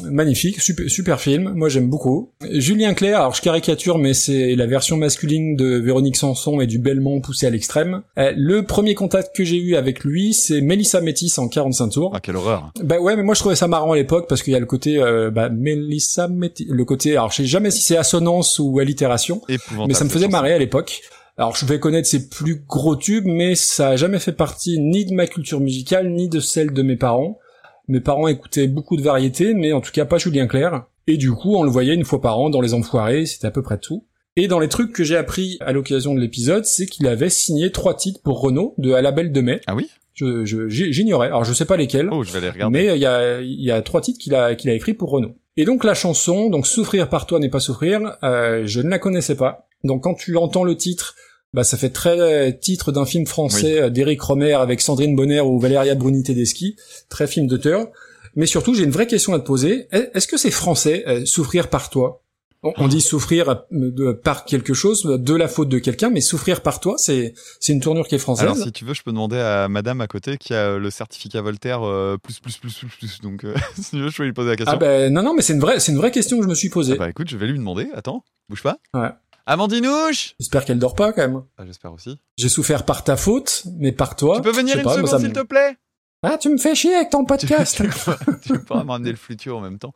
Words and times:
magnifique, 0.04 0.60
super, 0.60 0.88
super 0.88 1.20
film. 1.20 1.52
Moi, 1.54 1.68
j'aime 1.68 1.88
beaucoup. 1.88 2.30
Julien 2.50 2.94
Clerc, 2.94 3.18
alors 3.18 3.34
je 3.34 3.42
caricature, 3.42 3.98
mais 3.98 4.14
c'est 4.14 4.54
la 4.54 4.66
version 4.66 4.96
masculine 4.96 5.56
de 5.56 5.78
Véronique 5.78 6.16
Sanson 6.16 6.60
et 6.60 6.66
du 6.66 6.78
Belmont 6.78 7.20
poussé 7.20 7.46
à 7.46 7.50
l'extrême. 7.50 8.02
Euh, 8.18 8.32
le 8.36 8.64
premier 8.64 8.94
contact 8.94 9.34
que 9.34 9.44
j'ai 9.44 9.56
eu 9.56 9.76
avec 9.76 10.04
lui, 10.04 10.34
c'est 10.34 10.60
Mélissa 10.60 11.00
Métis 11.00 11.38
en 11.38 11.48
45 11.48 11.88
tours. 11.88 12.12
Ah, 12.14 12.20
quelle 12.20 12.36
horreur. 12.36 12.72
Bah 12.82 12.98
ouais, 12.98 13.16
mais 13.16 13.22
moi 13.22 13.34
je 13.34 13.40
trouvais 13.40 13.56
ça 13.56 13.68
marrant 13.68 13.92
à 13.92 13.96
l'époque 13.96 14.26
parce 14.28 14.42
qu'il 14.42 14.52
y 14.52 14.56
a 14.56 14.60
le 14.60 14.66
côté 14.66 14.98
euh, 14.98 15.30
bah, 15.30 15.48
Mélissa 15.48 16.28
Métis, 16.28 16.66
le 16.68 16.84
côté, 16.84 17.12
alors 17.12 17.30
je 17.30 17.36
sais 17.36 17.46
jamais 17.46 17.70
si 17.70 17.82
c'est 17.82 17.96
assonance 17.96 18.58
ou 18.58 18.78
allitération, 18.78 19.40
mais 19.86 19.94
ça 19.94 20.04
me 20.04 20.10
faisait 20.10 20.28
marrer 20.28 20.52
à 20.52 20.58
l'époque. 20.58 21.02
Alors 21.38 21.54
je 21.56 21.64
vais 21.66 21.78
connaître 21.78 22.08
ses 22.08 22.28
plus 22.28 22.64
gros 22.66 22.96
tubes, 22.96 23.26
mais 23.26 23.54
ça 23.54 23.90
a 23.90 23.96
jamais 23.96 24.18
fait 24.18 24.32
partie 24.32 24.78
ni 24.80 25.04
de 25.04 25.14
ma 25.14 25.26
culture 25.26 25.60
musicale, 25.60 26.10
ni 26.10 26.28
de 26.28 26.40
celle 26.40 26.72
de 26.72 26.82
mes 26.82 26.96
parents. 26.96 27.38
Mes 27.86 28.00
parents 28.00 28.26
écoutaient 28.28 28.66
beaucoup 28.66 28.96
de 28.96 29.02
variétés, 29.02 29.54
mais 29.54 29.72
en 29.72 29.80
tout 29.80 29.92
cas 29.92 30.04
pas 30.04 30.18
Julien 30.18 30.46
Clerc. 30.48 30.84
Et 31.06 31.16
du 31.16 31.30
coup, 31.32 31.54
on 31.56 31.62
le 31.62 31.70
voyait 31.70 31.94
une 31.94 32.04
fois 32.04 32.20
par 32.20 32.38
an 32.38 32.50
dans 32.50 32.60
Les 32.60 32.74
Enfoirés, 32.74 33.24
c'était 33.24 33.46
à 33.46 33.50
peu 33.50 33.62
près 33.62 33.78
tout. 33.78 34.04
Et 34.36 34.46
dans 34.46 34.58
les 34.58 34.68
trucs 34.68 34.92
que 34.92 35.04
j'ai 35.04 35.16
appris 35.16 35.56
à 35.60 35.72
l'occasion 35.72 36.14
de 36.14 36.20
l'épisode, 36.20 36.64
c'est 36.64 36.86
qu'il 36.86 37.06
avait 37.06 37.30
signé 37.30 37.70
trois 37.72 37.94
titres 37.94 38.20
pour 38.22 38.40
Renault 38.40 38.74
de 38.78 38.92
À 38.92 39.00
la 39.00 39.10
Belle 39.10 39.32
de 39.32 39.40
Mai. 39.40 39.60
Ah 39.66 39.74
oui? 39.74 39.88
Je, 40.14 40.44
je- 40.44 40.68
j'ai- 40.68 40.92
j'ignorais. 40.92 41.28
Alors 41.28 41.44
je 41.44 41.52
sais 41.52 41.64
pas 41.64 41.76
lesquels. 41.76 42.08
Oh, 42.12 42.24
je 42.24 42.32
vais 42.32 42.40
les 42.40 42.50
regarder. 42.50 42.72
Mais 42.78 42.94
il 42.96 43.00
y 43.00 43.06
a, 43.06 43.40
il 43.40 43.62
y 43.64 43.70
a 43.70 43.80
trois 43.82 44.00
titres 44.00 44.18
qu'il 44.18 44.34
a, 44.34 44.54
qu'il 44.56 44.68
a 44.70 44.74
écrit 44.74 44.92
pour 44.94 45.10
Renault. 45.10 45.36
Et 45.56 45.64
donc 45.64 45.84
la 45.84 45.94
chanson, 45.94 46.50
donc 46.50 46.66
Souffrir 46.66 47.08
par 47.08 47.26
toi 47.26 47.38
n'est 47.38 47.48
pas 47.48 47.60
souffrir, 47.60 48.16
euh, 48.24 48.62
je 48.66 48.80
ne 48.80 48.90
la 48.90 48.98
connaissais 48.98 49.36
pas. 49.36 49.68
Donc 49.84 50.02
quand 50.02 50.14
tu 50.14 50.36
entends 50.36 50.64
le 50.64 50.76
titre, 50.76 51.14
bah 51.54 51.64
ça 51.64 51.76
fait 51.76 51.90
très 51.90 52.18
euh, 52.20 52.52
titre 52.52 52.92
d'un 52.92 53.06
film 53.06 53.26
français 53.26 53.80
euh, 53.82 53.90
d'Éric 53.90 54.20
Romer 54.20 54.52
avec 54.54 54.80
Sandrine 54.80 55.16
Bonner 55.16 55.40
ou 55.40 55.58
Valéria 55.58 55.94
Bruni 55.94 56.22
Tedeschi, 56.22 56.76
très 57.08 57.26
film 57.26 57.46
d'auteur. 57.46 57.86
Mais 58.36 58.46
surtout, 58.46 58.74
j'ai 58.74 58.84
une 58.84 58.90
vraie 58.90 59.06
question 59.06 59.32
à 59.34 59.40
te 59.40 59.44
poser. 59.46 59.88
Est- 59.90 60.10
Est-ce 60.14 60.28
que 60.28 60.36
c'est 60.36 60.50
français, 60.50 61.04
euh, 61.08 61.24
Souffrir 61.24 61.68
par 61.70 61.90
toi 61.90 62.22
on, 62.64 62.72
on 62.78 62.88
dit 62.88 63.00
souffrir 63.00 63.62
de, 63.70 64.10
par 64.10 64.44
quelque 64.44 64.74
chose, 64.74 65.04
de 65.04 65.34
la 65.34 65.46
faute 65.46 65.68
de 65.68 65.78
quelqu'un, 65.78 66.10
mais 66.10 66.20
souffrir 66.20 66.60
par 66.60 66.80
toi, 66.80 66.96
c'est 66.98 67.32
c'est 67.60 67.72
une 67.72 67.78
tournure 67.80 68.08
qui 68.08 68.16
est 68.16 68.18
française. 68.18 68.46
Alors, 68.46 68.56
si 68.56 68.72
tu 68.72 68.84
veux, 68.84 68.94
je 68.94 69.02
peux 69.04 69.12
demander 69.12 69.36
à 69.38 69.68
madame 69.68 70.00
à 70.00 70.08
côté 70.08 70.38
qui 70.38 70.54
a 70.54 70.76
le 70.76 70.90
certificat 70.90 71.40
Voltaire 71.40 71.84
euh, 71.86 72.16
plus, 72.20 72.40
plus, 72.40 72.56
plus, 72.56 72.74
plus, 72.74 72.88
plus. 72.98 73.20
Donc, 73.20 73.44
euh, 73.44 73.54
si 73.80 73.90
tu 73.90 74.00
veux, 74.00 74.10
je 74.10 74.16
peux 74.16 74.24
lui 74.24 74.32
poser 74.32 74.50
la 74.50 74.56
question. 74.56 74.72
ah 74.74 74.76
ben 74.76 75.12
non 75.12 75.22
non, 75.22 75.34
mais 75.34 75.42
c'est 75.42 75.52
une 75.52 75.60
vraie 75.60 75.78
c'est 75.78 75.92
une 75.92 75.98
vraie 75.98 76.10
question 76.10 76.36
que 76.36 76.42
je 76.42 76.48
me 76.48 76.56
suis 76.56 76.68
posée. 76.68 76.94
Ah 76.96 76.98
bah, 76.98 77.08
écoute, 77.10 77.30
je 77.30 77.36
vais 77.36 77.46
lui 77.46 77.58
demander. 77.58 77.86
Attends, 77.94 78.24
bouge 78.48 78.64
pas. 78.64 78.78
Ouais. 78.92 79.10
Amandinouche 79.48 80.34
J'espère 80.38 80.64
qu'elle 80.66 80.78
dort 80.78 80.94
pas 80.94 81.12
quand 81.12 81.22
même. 81.26 81.42
ah, 81.56 81.64
J'espère 81.66 81.92
aussi. 81.92 82.18
J'ai 82.36 82.48
souffert 82.50 82.84
par 82.84 83.02
ta 83.02 83.16
faute, 83.16 83.64
mais 83.78 83.92
par 83.92 84.14
toi. 84.14 84.36
tu 84.36 84.42
peux 84.42 84.52
venir 84.52 84.76
une 84.76 84.84
pas, 84.84 84.94
seconde, 84.94 85.12
me- 85.12 85.18
s'il 85.26 85.32
te 85.32 85.40
plaît? 85.42 85.76
Ah, 86.22 86.36
tu 86.36 86.48
me 86.50 86.58
fais 86.58 86.74
chier 86.74 86.94
avec 86.94 87.10
ton 87.10 87.24
podcast. 87.24 87.80
Tu 88.42 88.52
peux 88.52 88.62
pas 88.64 88.84
m'amener 88.84 89.10
le 89.10 89.16
flutio 89.16 89.56
en 89.56 89.60
même 89.60 89.78
temps. 89.78 89.94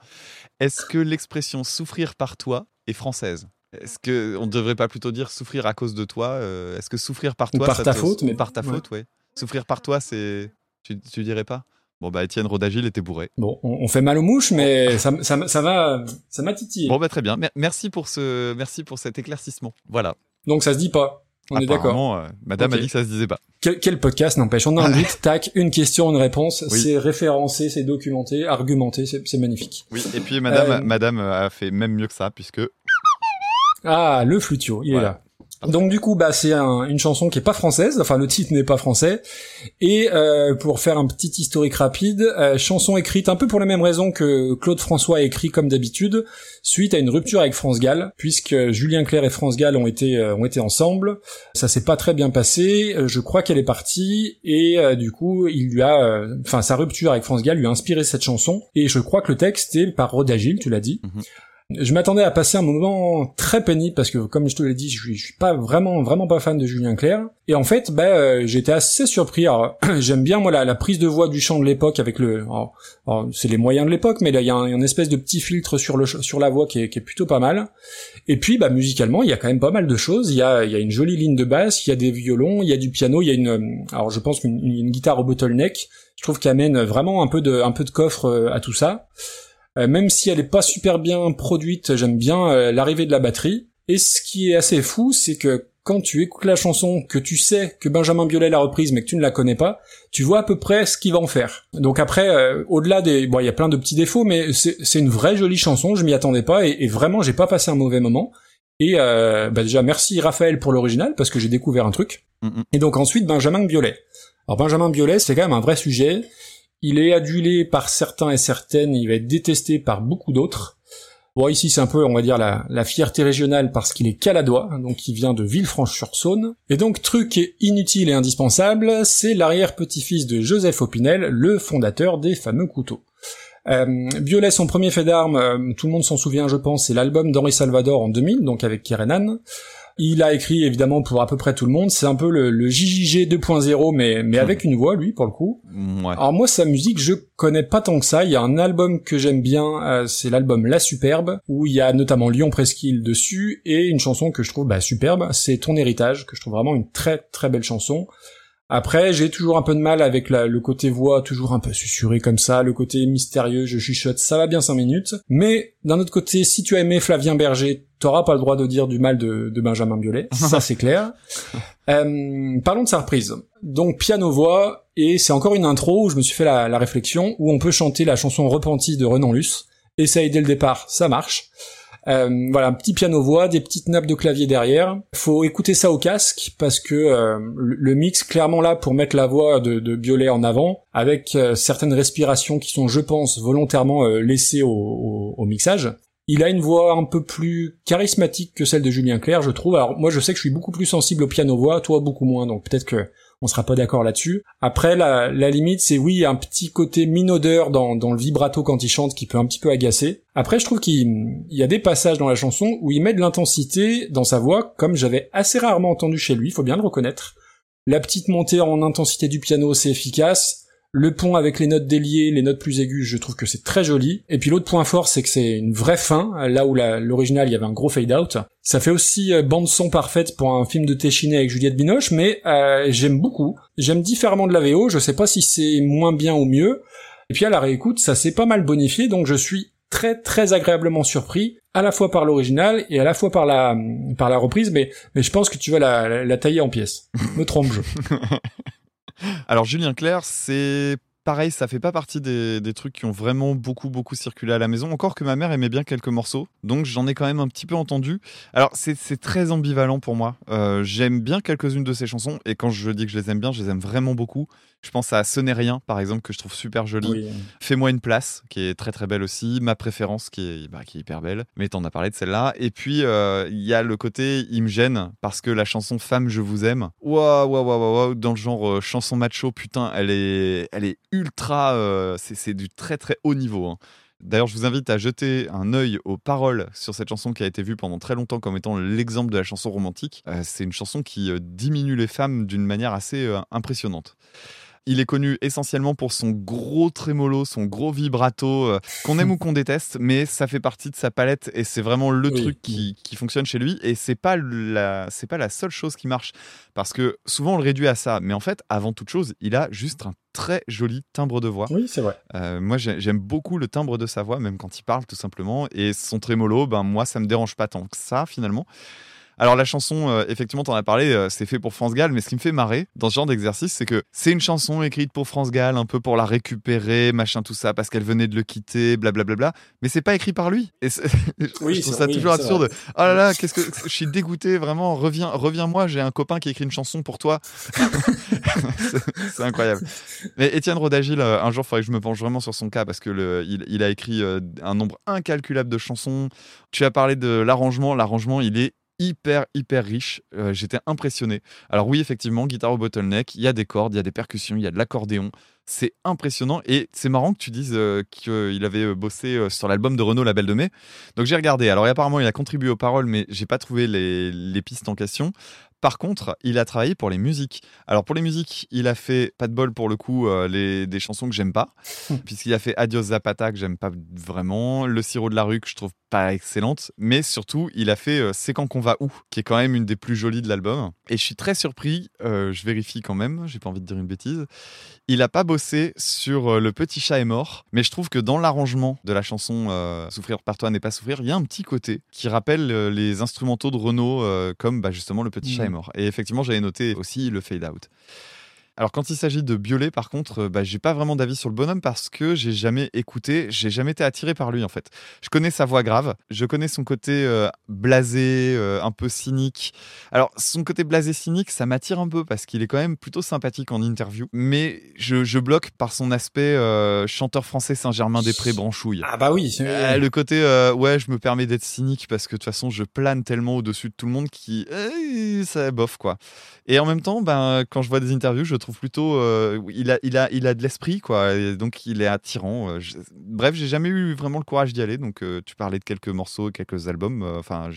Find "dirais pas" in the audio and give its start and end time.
11.24-11.64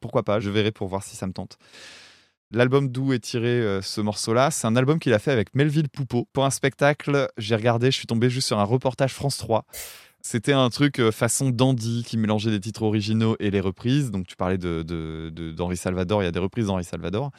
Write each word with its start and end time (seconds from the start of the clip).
pourquoi 0.00 0.22
pas 0.22 0.40
je 0.40 0.50
verrai 0.50 0.72
pour 0.72 0.88
voir 0.88 1.02
si 1.02 1.16
ça 1.16 1.26
me 1.26 1.32
tente 1.32 1.58
L'album 2.52 2.88
d'où 2.88 3.12
est 3.12 3.18
tiré 3.18 3.80
ce 3.82 4.00
morceau-là, 4.00 4.52
c'est 4.52 4.68
un 4.68 4.76
album 4.76 5.00
qu'il 5.00 5.12
a 5.12 5.18
fait 5.18 5.32
avec 5.32 5.52
Melville 5.56 5.88
Poupeau. 5.88 6.28
Pour 6.32 6.44
un 6.44 6.50
spectacle, 6.50 7.28
j'ai 7.38 7.56
regardé, 7.56 7.90
je 7.90 7.96
suis 7.96 8.06
tombé 8.06 8.30
juste 8.30 8.46
sur 8.46 8.60
un 8.60 8.64
reportage 8.64 9.12
France 9.12 9.36
3. 9.38 9.64
C'était 10.28 10.54
un 10.54 10.70
truc 10.70 10.98
euh, 10.98 11.12
façon 11.12 11.50
dandy 11.50 12.02
qui 12.04 12.18
mélangeait 12.18 12.50
des 12.50 12.58
titres 12.58 12.82
originaux 12.82 13.36
et 13.38 13.52
les 13.52 13.60
reprises. 13.60 14.10
Donc 14.10 14.26
tu 14.26 14.34
parlais 14.34 14.58
d'Henri 14.58 15.76
Salvador, 15.76 16.20
il 16.20 16.24
y 16.24 16.28
a 16.28 16.32
des 16.32 16.40
reprises 16.40 16.66
d'Henri 16.66 16.82
Salvador. 16.82 17.30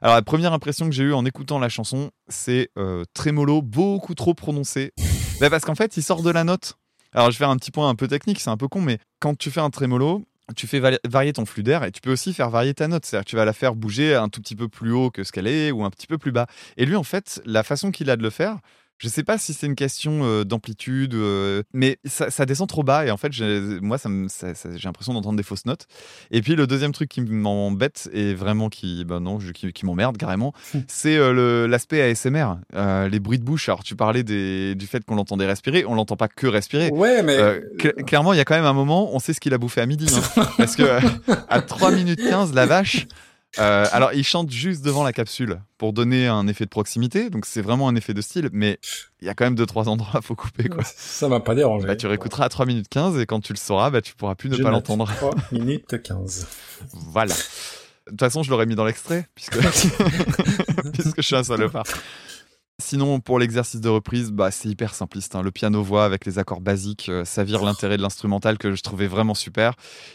Alors 0.00 0.16
la 0.16 0.22
première 0.22 0.52
impression 0.52 0.86
que 0.86 0.92
j'ai 0.92 1.04
eue 1.04 1.12
en 1.12 1.24
écoutant 1.24 1.60
la 1.60 1.68
chanson, 1.68 2.10
c'est 2.26 2.70
euh, 2.78 3.04
trémolo 3.14 3.62
beaucoup 3.62 4.16
trop 4.16 4.34
prononcé. 4.34 4.90
Bah, 5.38 5.50
parce 5.50 5.64
qu'en 5.64 5.76
fait, 5.76 5.96
il 5.96 6.02
sort 6.02 6.24
de 6.24 6.30
la 6.30 6.42
note. 6.42 6.74
Alors 7.12 7.30
je 7.30 7.36
vais 7.36 7.44
faire 7.44 7.50
un 7.50 7.56
petit 7.56 7.70
point 7.70 7.88
un 7.88 7.94
peu 7.94 8.08
technique, 8.08 8.40
c'est 8.40 8.50
un 8.50 8.56
peu 8.56 8.66
con, 8.66 8.80
mais 8.80 8.98
quand 9.20 9.38
tu 9.38 9.52
fais 9.52 9.60
un 9.60 9.70
trémolo, 9.70 10.24
tu 10.56 10.66
fais 10.66 10.80
vari- 10.80 10.98
varier 11.08 11.32
ton 11.32 11.46
flux 11.46 11.62
d'air 11.62 11.84
et 11.84 11.92
tu 11.92 12.00
peux 12.00 12.10
aussi 12.10 12.32
faire 12.32 12.50
varier 12.50 12.74
ta 12.74 12.88
note. 12.88 13.06
C'est-à-dire 13.06 13.24
que 13.24 13.30
tu 13.30 13.36
vas 13.36 13.44
la 13.44 13.52
faire 13.52 13.76
bouger 13.76 14.16
un 14.16 14.28
tout 14.28 14.40
petit 14.40 14.56
peu 14.56 14.68
plus 14.68 14.90
haut 14.90 15.10
que 15.10 15.22
ce 15.22 15.30
qu'elle 15.30 15.46
est 15.46 15.70
ou 15.70 15.84
un 15.84 15.90
petit 15.90 16.08
peu 16.08 16.18
plus 16.18 16.32
bas. 16.32 16.48
Et 16.76 16.86
lui, 16.86 16.96
en 16.96 17.04
fait, 17.04 17.40
la 17.44 17.62
façon 17.62 17.92
qu'il 17.92 18.10
a 18.10 18.16
de 18.16 18.22
le 18.24 18.30
faire, 18.30 18.58
je 19.02 19.08
sais 19.08 19.24
pas 19.24 19.36
si 19.36 19.52
c'est 19.52 19.66
une 19.66 19.74
question 19.74 20.20
euh, 20.22 20.44
d'amplitude, 20.44 21.14
euh, 21.14 21.64
mais 21.72 21.98
ça, 22.04 22.30
ça 22.30 22.46
descend 22.46 22.68
trop 22.68 22.84
bas 22.84 23.04
et 23.04 23.10
en 23.10 23.16
fait, 23.16 23.32
moi, 23.80 23.98
ça 23.98 24.08
ça- 24.28 24.52
j'ai 24.76 24.88
l'impression 24.88 25.12
d'entendre 25.12 25.36
des 25.36 25.42
fausses 25.42 25.66
notes. 25.66 25.86
Et 26.30 26.40
puis 26.40 26.54
le 26.54 26.68
deuxième 26.68 26.92
truc 26.92 27.08
qui 27.08 27.20
m'embête 27.20 28.08
et 28.12 28.32
vraiment 28.34 28.68
qui, 28.68 29.04
ben 29.04 29.18
non, 29.18 29.40
je- 29.40 29.50
qui, 29.50 29.72
qui 29.72 29.84
m'emmerde 29.86 30.16
carrément, 30.18 30.52
c'est 30.88 31.16
euh, 31.16 31.32
le- 31.32 31.66
l'aspect 31.66 32.00
ASMR, 32.00 32.54
les 33.10 33.18
bruits 33.20 33.38
de 33.40 33.44
bouche. 33.44 33.68
Alors 33.68 33.82
tu 33.82 33.96
parlais 33.96 34.22
des- 34.22 34.74
du 34.76 34.86
fait 34.86 35.04
qu'on 35.04 35.16
l'entendait 35.16 35.46
respirer, 35.46 35.84
on 35.84 35.94
l'entend 35.94 36.16
pas 36.16 36.28
que 36.28 36.46
respirer. 36.46 36.90
Ouais, 36.92 37.22
mais 37.24 37.36
cl- 37.78 38.04
clairement, 38.04 38.32
il 38.32 38.36
y 38.36 38.40
a 38.40 38.44
quand 38.44 38.54
même 38.54 38.64
un 38.64 38.72
moment, 38.72 39.14
on 39.14 39.18
sait 39.18 39.32
ce 39.32 39.40
qu'il 39.40 39.52
a 39.54 39.58
bouffé 39.58 39.80
à 39.80 39.86
midi. 39.86 40.06
hein. 40.36 40.46
parce 40.58 40.76
que 40.76 40.84
à 41.48 41.60
3 41.62 41.90
minutes 41.90 42.20
15, 42.22 42.54
la 42.54 42.66
vache. 42.66 43.06
Euh, 43.58 43.86
alors, 43.92 44.12
il 44.14 44.24
chante 44.24 44.50
juste 44.50 44.82
devant 44.82 45.04
la 45.04 45.12
capsule 45.12 45.60
pour 45.76 45.92
donner 45.92 46.26
un 46.26 46.46
effet 46.48 46.64
de 46.64 46.70
proximité, 46.70 47.28
donc 47.28 47.44
c'est 47.44 47.60
vraiment 47.60 47.88
un 47.88 47.96
effet 47.96 48.14
de 48.14 48.22
style, 48.22 48.48
mais 48.52 48.78
il 49.20 49.26
y 49.26 49.30
a 49.30 49.34
quand 49.34 49.44
même 49.44 49.54
deux 49.54 49.66
trois 49.66 49.88
endroits, 49.88 50.20
faut 50.22 50.34
couper 50.34 50.68
quoi. 50.68 50.82
ça 50.84 51.28
m'a 51.28 51.40
pas 51.40 51.54
dérangé. 51.54 51.86
Bah, 51.86 51.96
tu 51.96 52.06
réécouteras 52.06 52.46
à 52.46 52.48
3 52.48 52.66
minutes 52.66 52.88
15 52.88 53.18
et 53.18 53.26
quand 53.26 53.40
tu 53.40 53.52
le 53.52 53.58
sauras, 53.58 53.90
bah, 53.90 54.00
tu 54.00 54.14
pourras 54.14 54.34
plus 54.34 54.48
ne 54.48 54.56
Je 54.56 54.62
pas 54.62 54.70
l'entendre. 54.70 55.06
3 55.06 55.34
minutes 55.52 56.02
15. 56.02 56.46
Voilà. 56.92 57.34
De 57.34 58.10
toute 58.10 58.20
façon, 58.20 58.42
je 58.42 58.50
l'aurais 58.50 58.66
mis 58.66 58.74
dans 58.74 58.84
l'extrait, 58.84 59.28
puisque... 59.34 59.58
puisque 60.92 61.16
je 61.18 61.22
suis 61.22 61.36
un 61.36 61.44
salopard. 61.44 61.84
Sinon, 62.80 63.20
pour 63.20 63.38
l'exercice 63.38 63.80
de 63.80 63.88
reprise, 63.88 64.32
bah, 64.32 64.50
c'est 64.50 64.68
hyper 64.68 64.94
simpliste. 64.94 65.36
hein. 65.36 65.42
Le 65.42 65.52
piano-voix 65.52 66.04
avec 66.04 66.26
les 66.26 66.38
accords 66.40 66.60
basiques, 66.60 67.08
euh, 67.10 67.24
ça 67.24 67.44
vire 67.44 67.62
l'intérêt 67.62 67.96
de 67.96 68.02
l'instrumental 68.02 68.58
que 68.58 68.74
je 68.74 68.82
trouvais 68.82 69.06
vraiment 69.06 69.34
super. 69.34 69.74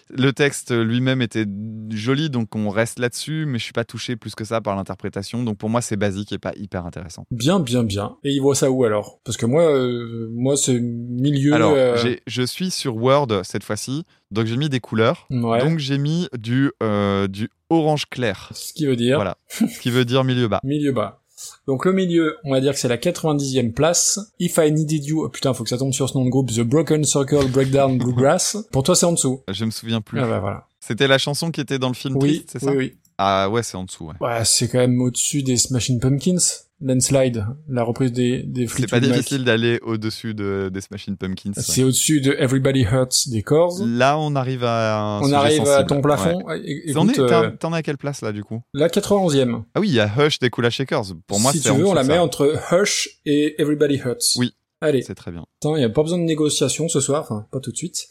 Le 0.10 0.34
texte 0.34 0.72
lui-même 0.74 1.22
était 1.22 1.46
joli, 1.92 2.30
donc 2.30 2.56
on 2.56 2.70
reste 2.70 3.00
là-dessus, 3.00 3.46
mais 3.48 3.58
je 3.58 3.64
suis 3.64 3.74
pas 3.74 3.86
touché 3.86 4.18
plus 4.18 4.36
que 4.36 4.44
ça 4.44 4.60
par 4.60 4.76
l'interprétation. 4.76 5.44
Donc 5.44 5.58
pour 5.58 5.70
moi, 5.70 5.82
c'est 5.82 5.96
basique 5.96 6.34
et 6.34 6.40
pas 6.40 6.52
hyper 6.58 6.86
intéressant. 6.86 7.26
Bien, 7.32 7.60
bien, 7.62 7.84
bien. 7.84 8.18
Et 8.26 8.32
il 8.34 8.42
voit 8.42 8.56
ça 8.56 8.70
où 8.70 8.84
alors? 8.84 9.20
Parce 9.24 9.38
que 9.38 9.46
moi, 9.46 9.64
euh, 9.64 10.28
moi, 10.34 10.58
c'est 10.58 10.80
milieu. 10.80 11.54
Alors, 11.54 11.72
euh, 11.74 11.96
je 12.26 12.42
suis 12.44 12.70
sur 12.72 12.98
Word 12.98 13.28
cette 13.44 13.64
fois-ci, 13.64 14.04
donc 14.32 14.46
j'ai 14.48 14.58
mis 14.58 14.68
des 14.68 14.80
couleurs. 14.82 15.28
Ouais. 15.30 15.60
Donc 15.60 15.80
j'ai 15.80 15.98
mis 15.98 16.28
du, 16.38 16.72
euh, 16.84 17.28
du 17.28 17.50
orange 17.70 18.08
clair. 18.10 18.50
Ce 18.54 18.74
qui 18.74 18.86
veut 18.86 18.96
dire 18.98 19.18
Voilà. 19.18 19.38
Ce 19.50 19.80
qui 19.80 19.90
veut 19.92 20.04
dire 20.06 20.24
milieu 20.26 20.48
bas. 20.50 20.60
milieu 20.64 20.92
bas. 20.92 21.22
Donc 21.68 21.86
le 21.86 21.94
milieu, 21.94 22.38
on 22.44 22.52
va 22.52 22.62
dire 22.62 22.74
que 22.74 22.80
c'est 22.80 22.88
la 22.88 22.98
90e 22.98 23.74
place. 23.74 24.20
If 24.40 24.58
I 24.58 24.72
Needed 24.72 25.06
You, 25.06 25.24
oh, 25.24 25.30
putain, 25.30 25.54
faut 25.54 25.64
que 25.64 25.70
ça 25.70 25.78
tombe 25.78 25.94
sur 25.94 26.10
ce 26.10 26.18
nom 26.18 26.26
de 26.26 26.30
groupe, 26.30 26.52
The 26.52 26.62
Broken 26.62 27.04
Circle 27.04 27.48
Breakdown 27.50 27.98
Bluegrass. 27.98 28.58
Pour 28.72 28.84
toi, 28.84 28.96
c'est 28.96 29.06
en 29.06 29.14
dessous. 29.14 29.42
Je 29.48 29.66
me 29.66 29.72
souviens 29.72 30.02
plus. 30.02 30.20
Ah 30.20 30.28
bah 30.28 30.40
voilà. 30.40 30.68
C'était 30.80 31.08
la 31.08 31.18
chanson 31.18 31.52
qui 31.52 31.62
était 31.62 31.80
dans 31.80 31.90
le 31.90 31.94
film 31.94 32.16
Oui, 32.18 32.46
c'est 32.48 32.60
ça 32.60 32.72
oui, 32.72 32.78
oui. 32.78 32.98
Ah 33.18 33.50
ouais, 33.50 33.64
c'est 33.64 33.78
en 33.78 33.84
dessous. 33.84 34.06
Ouais. 34.06 34.14
Ouais, 34.22 34.46
c'est 34.46 34.68
quand 34.68 34.78
même 34.78 35.02
au-dessus 35.02 35.44
des 35.44 35.58
Smashing 35.58 36.00
Pumpkins. 36.00 36.38
Landslide, 36.80 37.46
la 37.68 37.84
reprise 37.84 38.12
des, 38.12 38.44
des 38.44 38.68
C'est 38.68 38.88
pas 38.88 39.00
difficile 39.00 39.44
d'aller 39.44 39.80
au-dessus 39.82 40.36
de, 40.36 40.70
des 40.72 40.82
Smashing 40.82 41.18
Pumpkins. 41.18 41.54
C'est 41.56 41.84
au-dessus 41.84 42.22
de 42.22 42.34
Everybody 42.34 42.82
Hurts 42.82 43.30
des 43.30 43.42
Corrs. 43.42 43.80
Là, 43.86 44.20
on 44.20 44.36
arrive 44.36 44.64
à 44.64 45.00
un 45.00 45.20
On 45.20 45.24
sujet 45.24 45.36
arrive 45.36 45.68
à 45.68 45.84
ton 45.84 46.02
plafond. 46.02 46.44
Ouais. 46.46 46.62
T'en 46.94 47.08
euh, 47.08 47.50
t'en 47.60 47.74
es 47.74 47.78
à 47.78 47.84
quelle 47.84 47.98
place 47.98 48.22
là 48.22 48.32
du 48.32 48.44
coup? 48.44 48.62
La 48.74 48.90
91e. 48.90 49.64
Ah 49.74 49.80
oui, 49.80 49.90
il 49.90 49.96
y 49.96 50.00
a 50.00 50.08
Hush 50.18 50.38
des 50.38 50.52
Kula 50.52 50.70
Shakers. 50.70 51.16
Pour 51.26 51.40
moi, 51.40 51.52
si 51.52 51.62
tu 51.62 51.70
veux, 51.72 51.86
on 51.86 51.94
la 51.94 52.04
met 52.04 52.16
ça. 52.16 52.24
entre 52.24 52.60
Hush 52.72 53.10
et 53.26 53.60
Everybody 53.60 53.96
Hurts. 53.96 54.38
Oui. 54.38 54.54
Allez. 54.80 55.02
C'est 55.02 55.16
très 55.16 55.32
bien. 55.32 55.44
Attends, 55.60 55.76
il 55.76 55.80
n'y 55.80 55.86
a 55.86 55.90
pas 55.90 56.04
besoin 56.04 56.20
de 56.20 56.24
négociation 56.24 56.88
ce 56.88 57.00
soir, 57.00 57.24
enfin, 57.24 57.48
pas 57.52 57.60
tout 57.60 57.72
de 57.72 57.78
suite. 57.78 58.08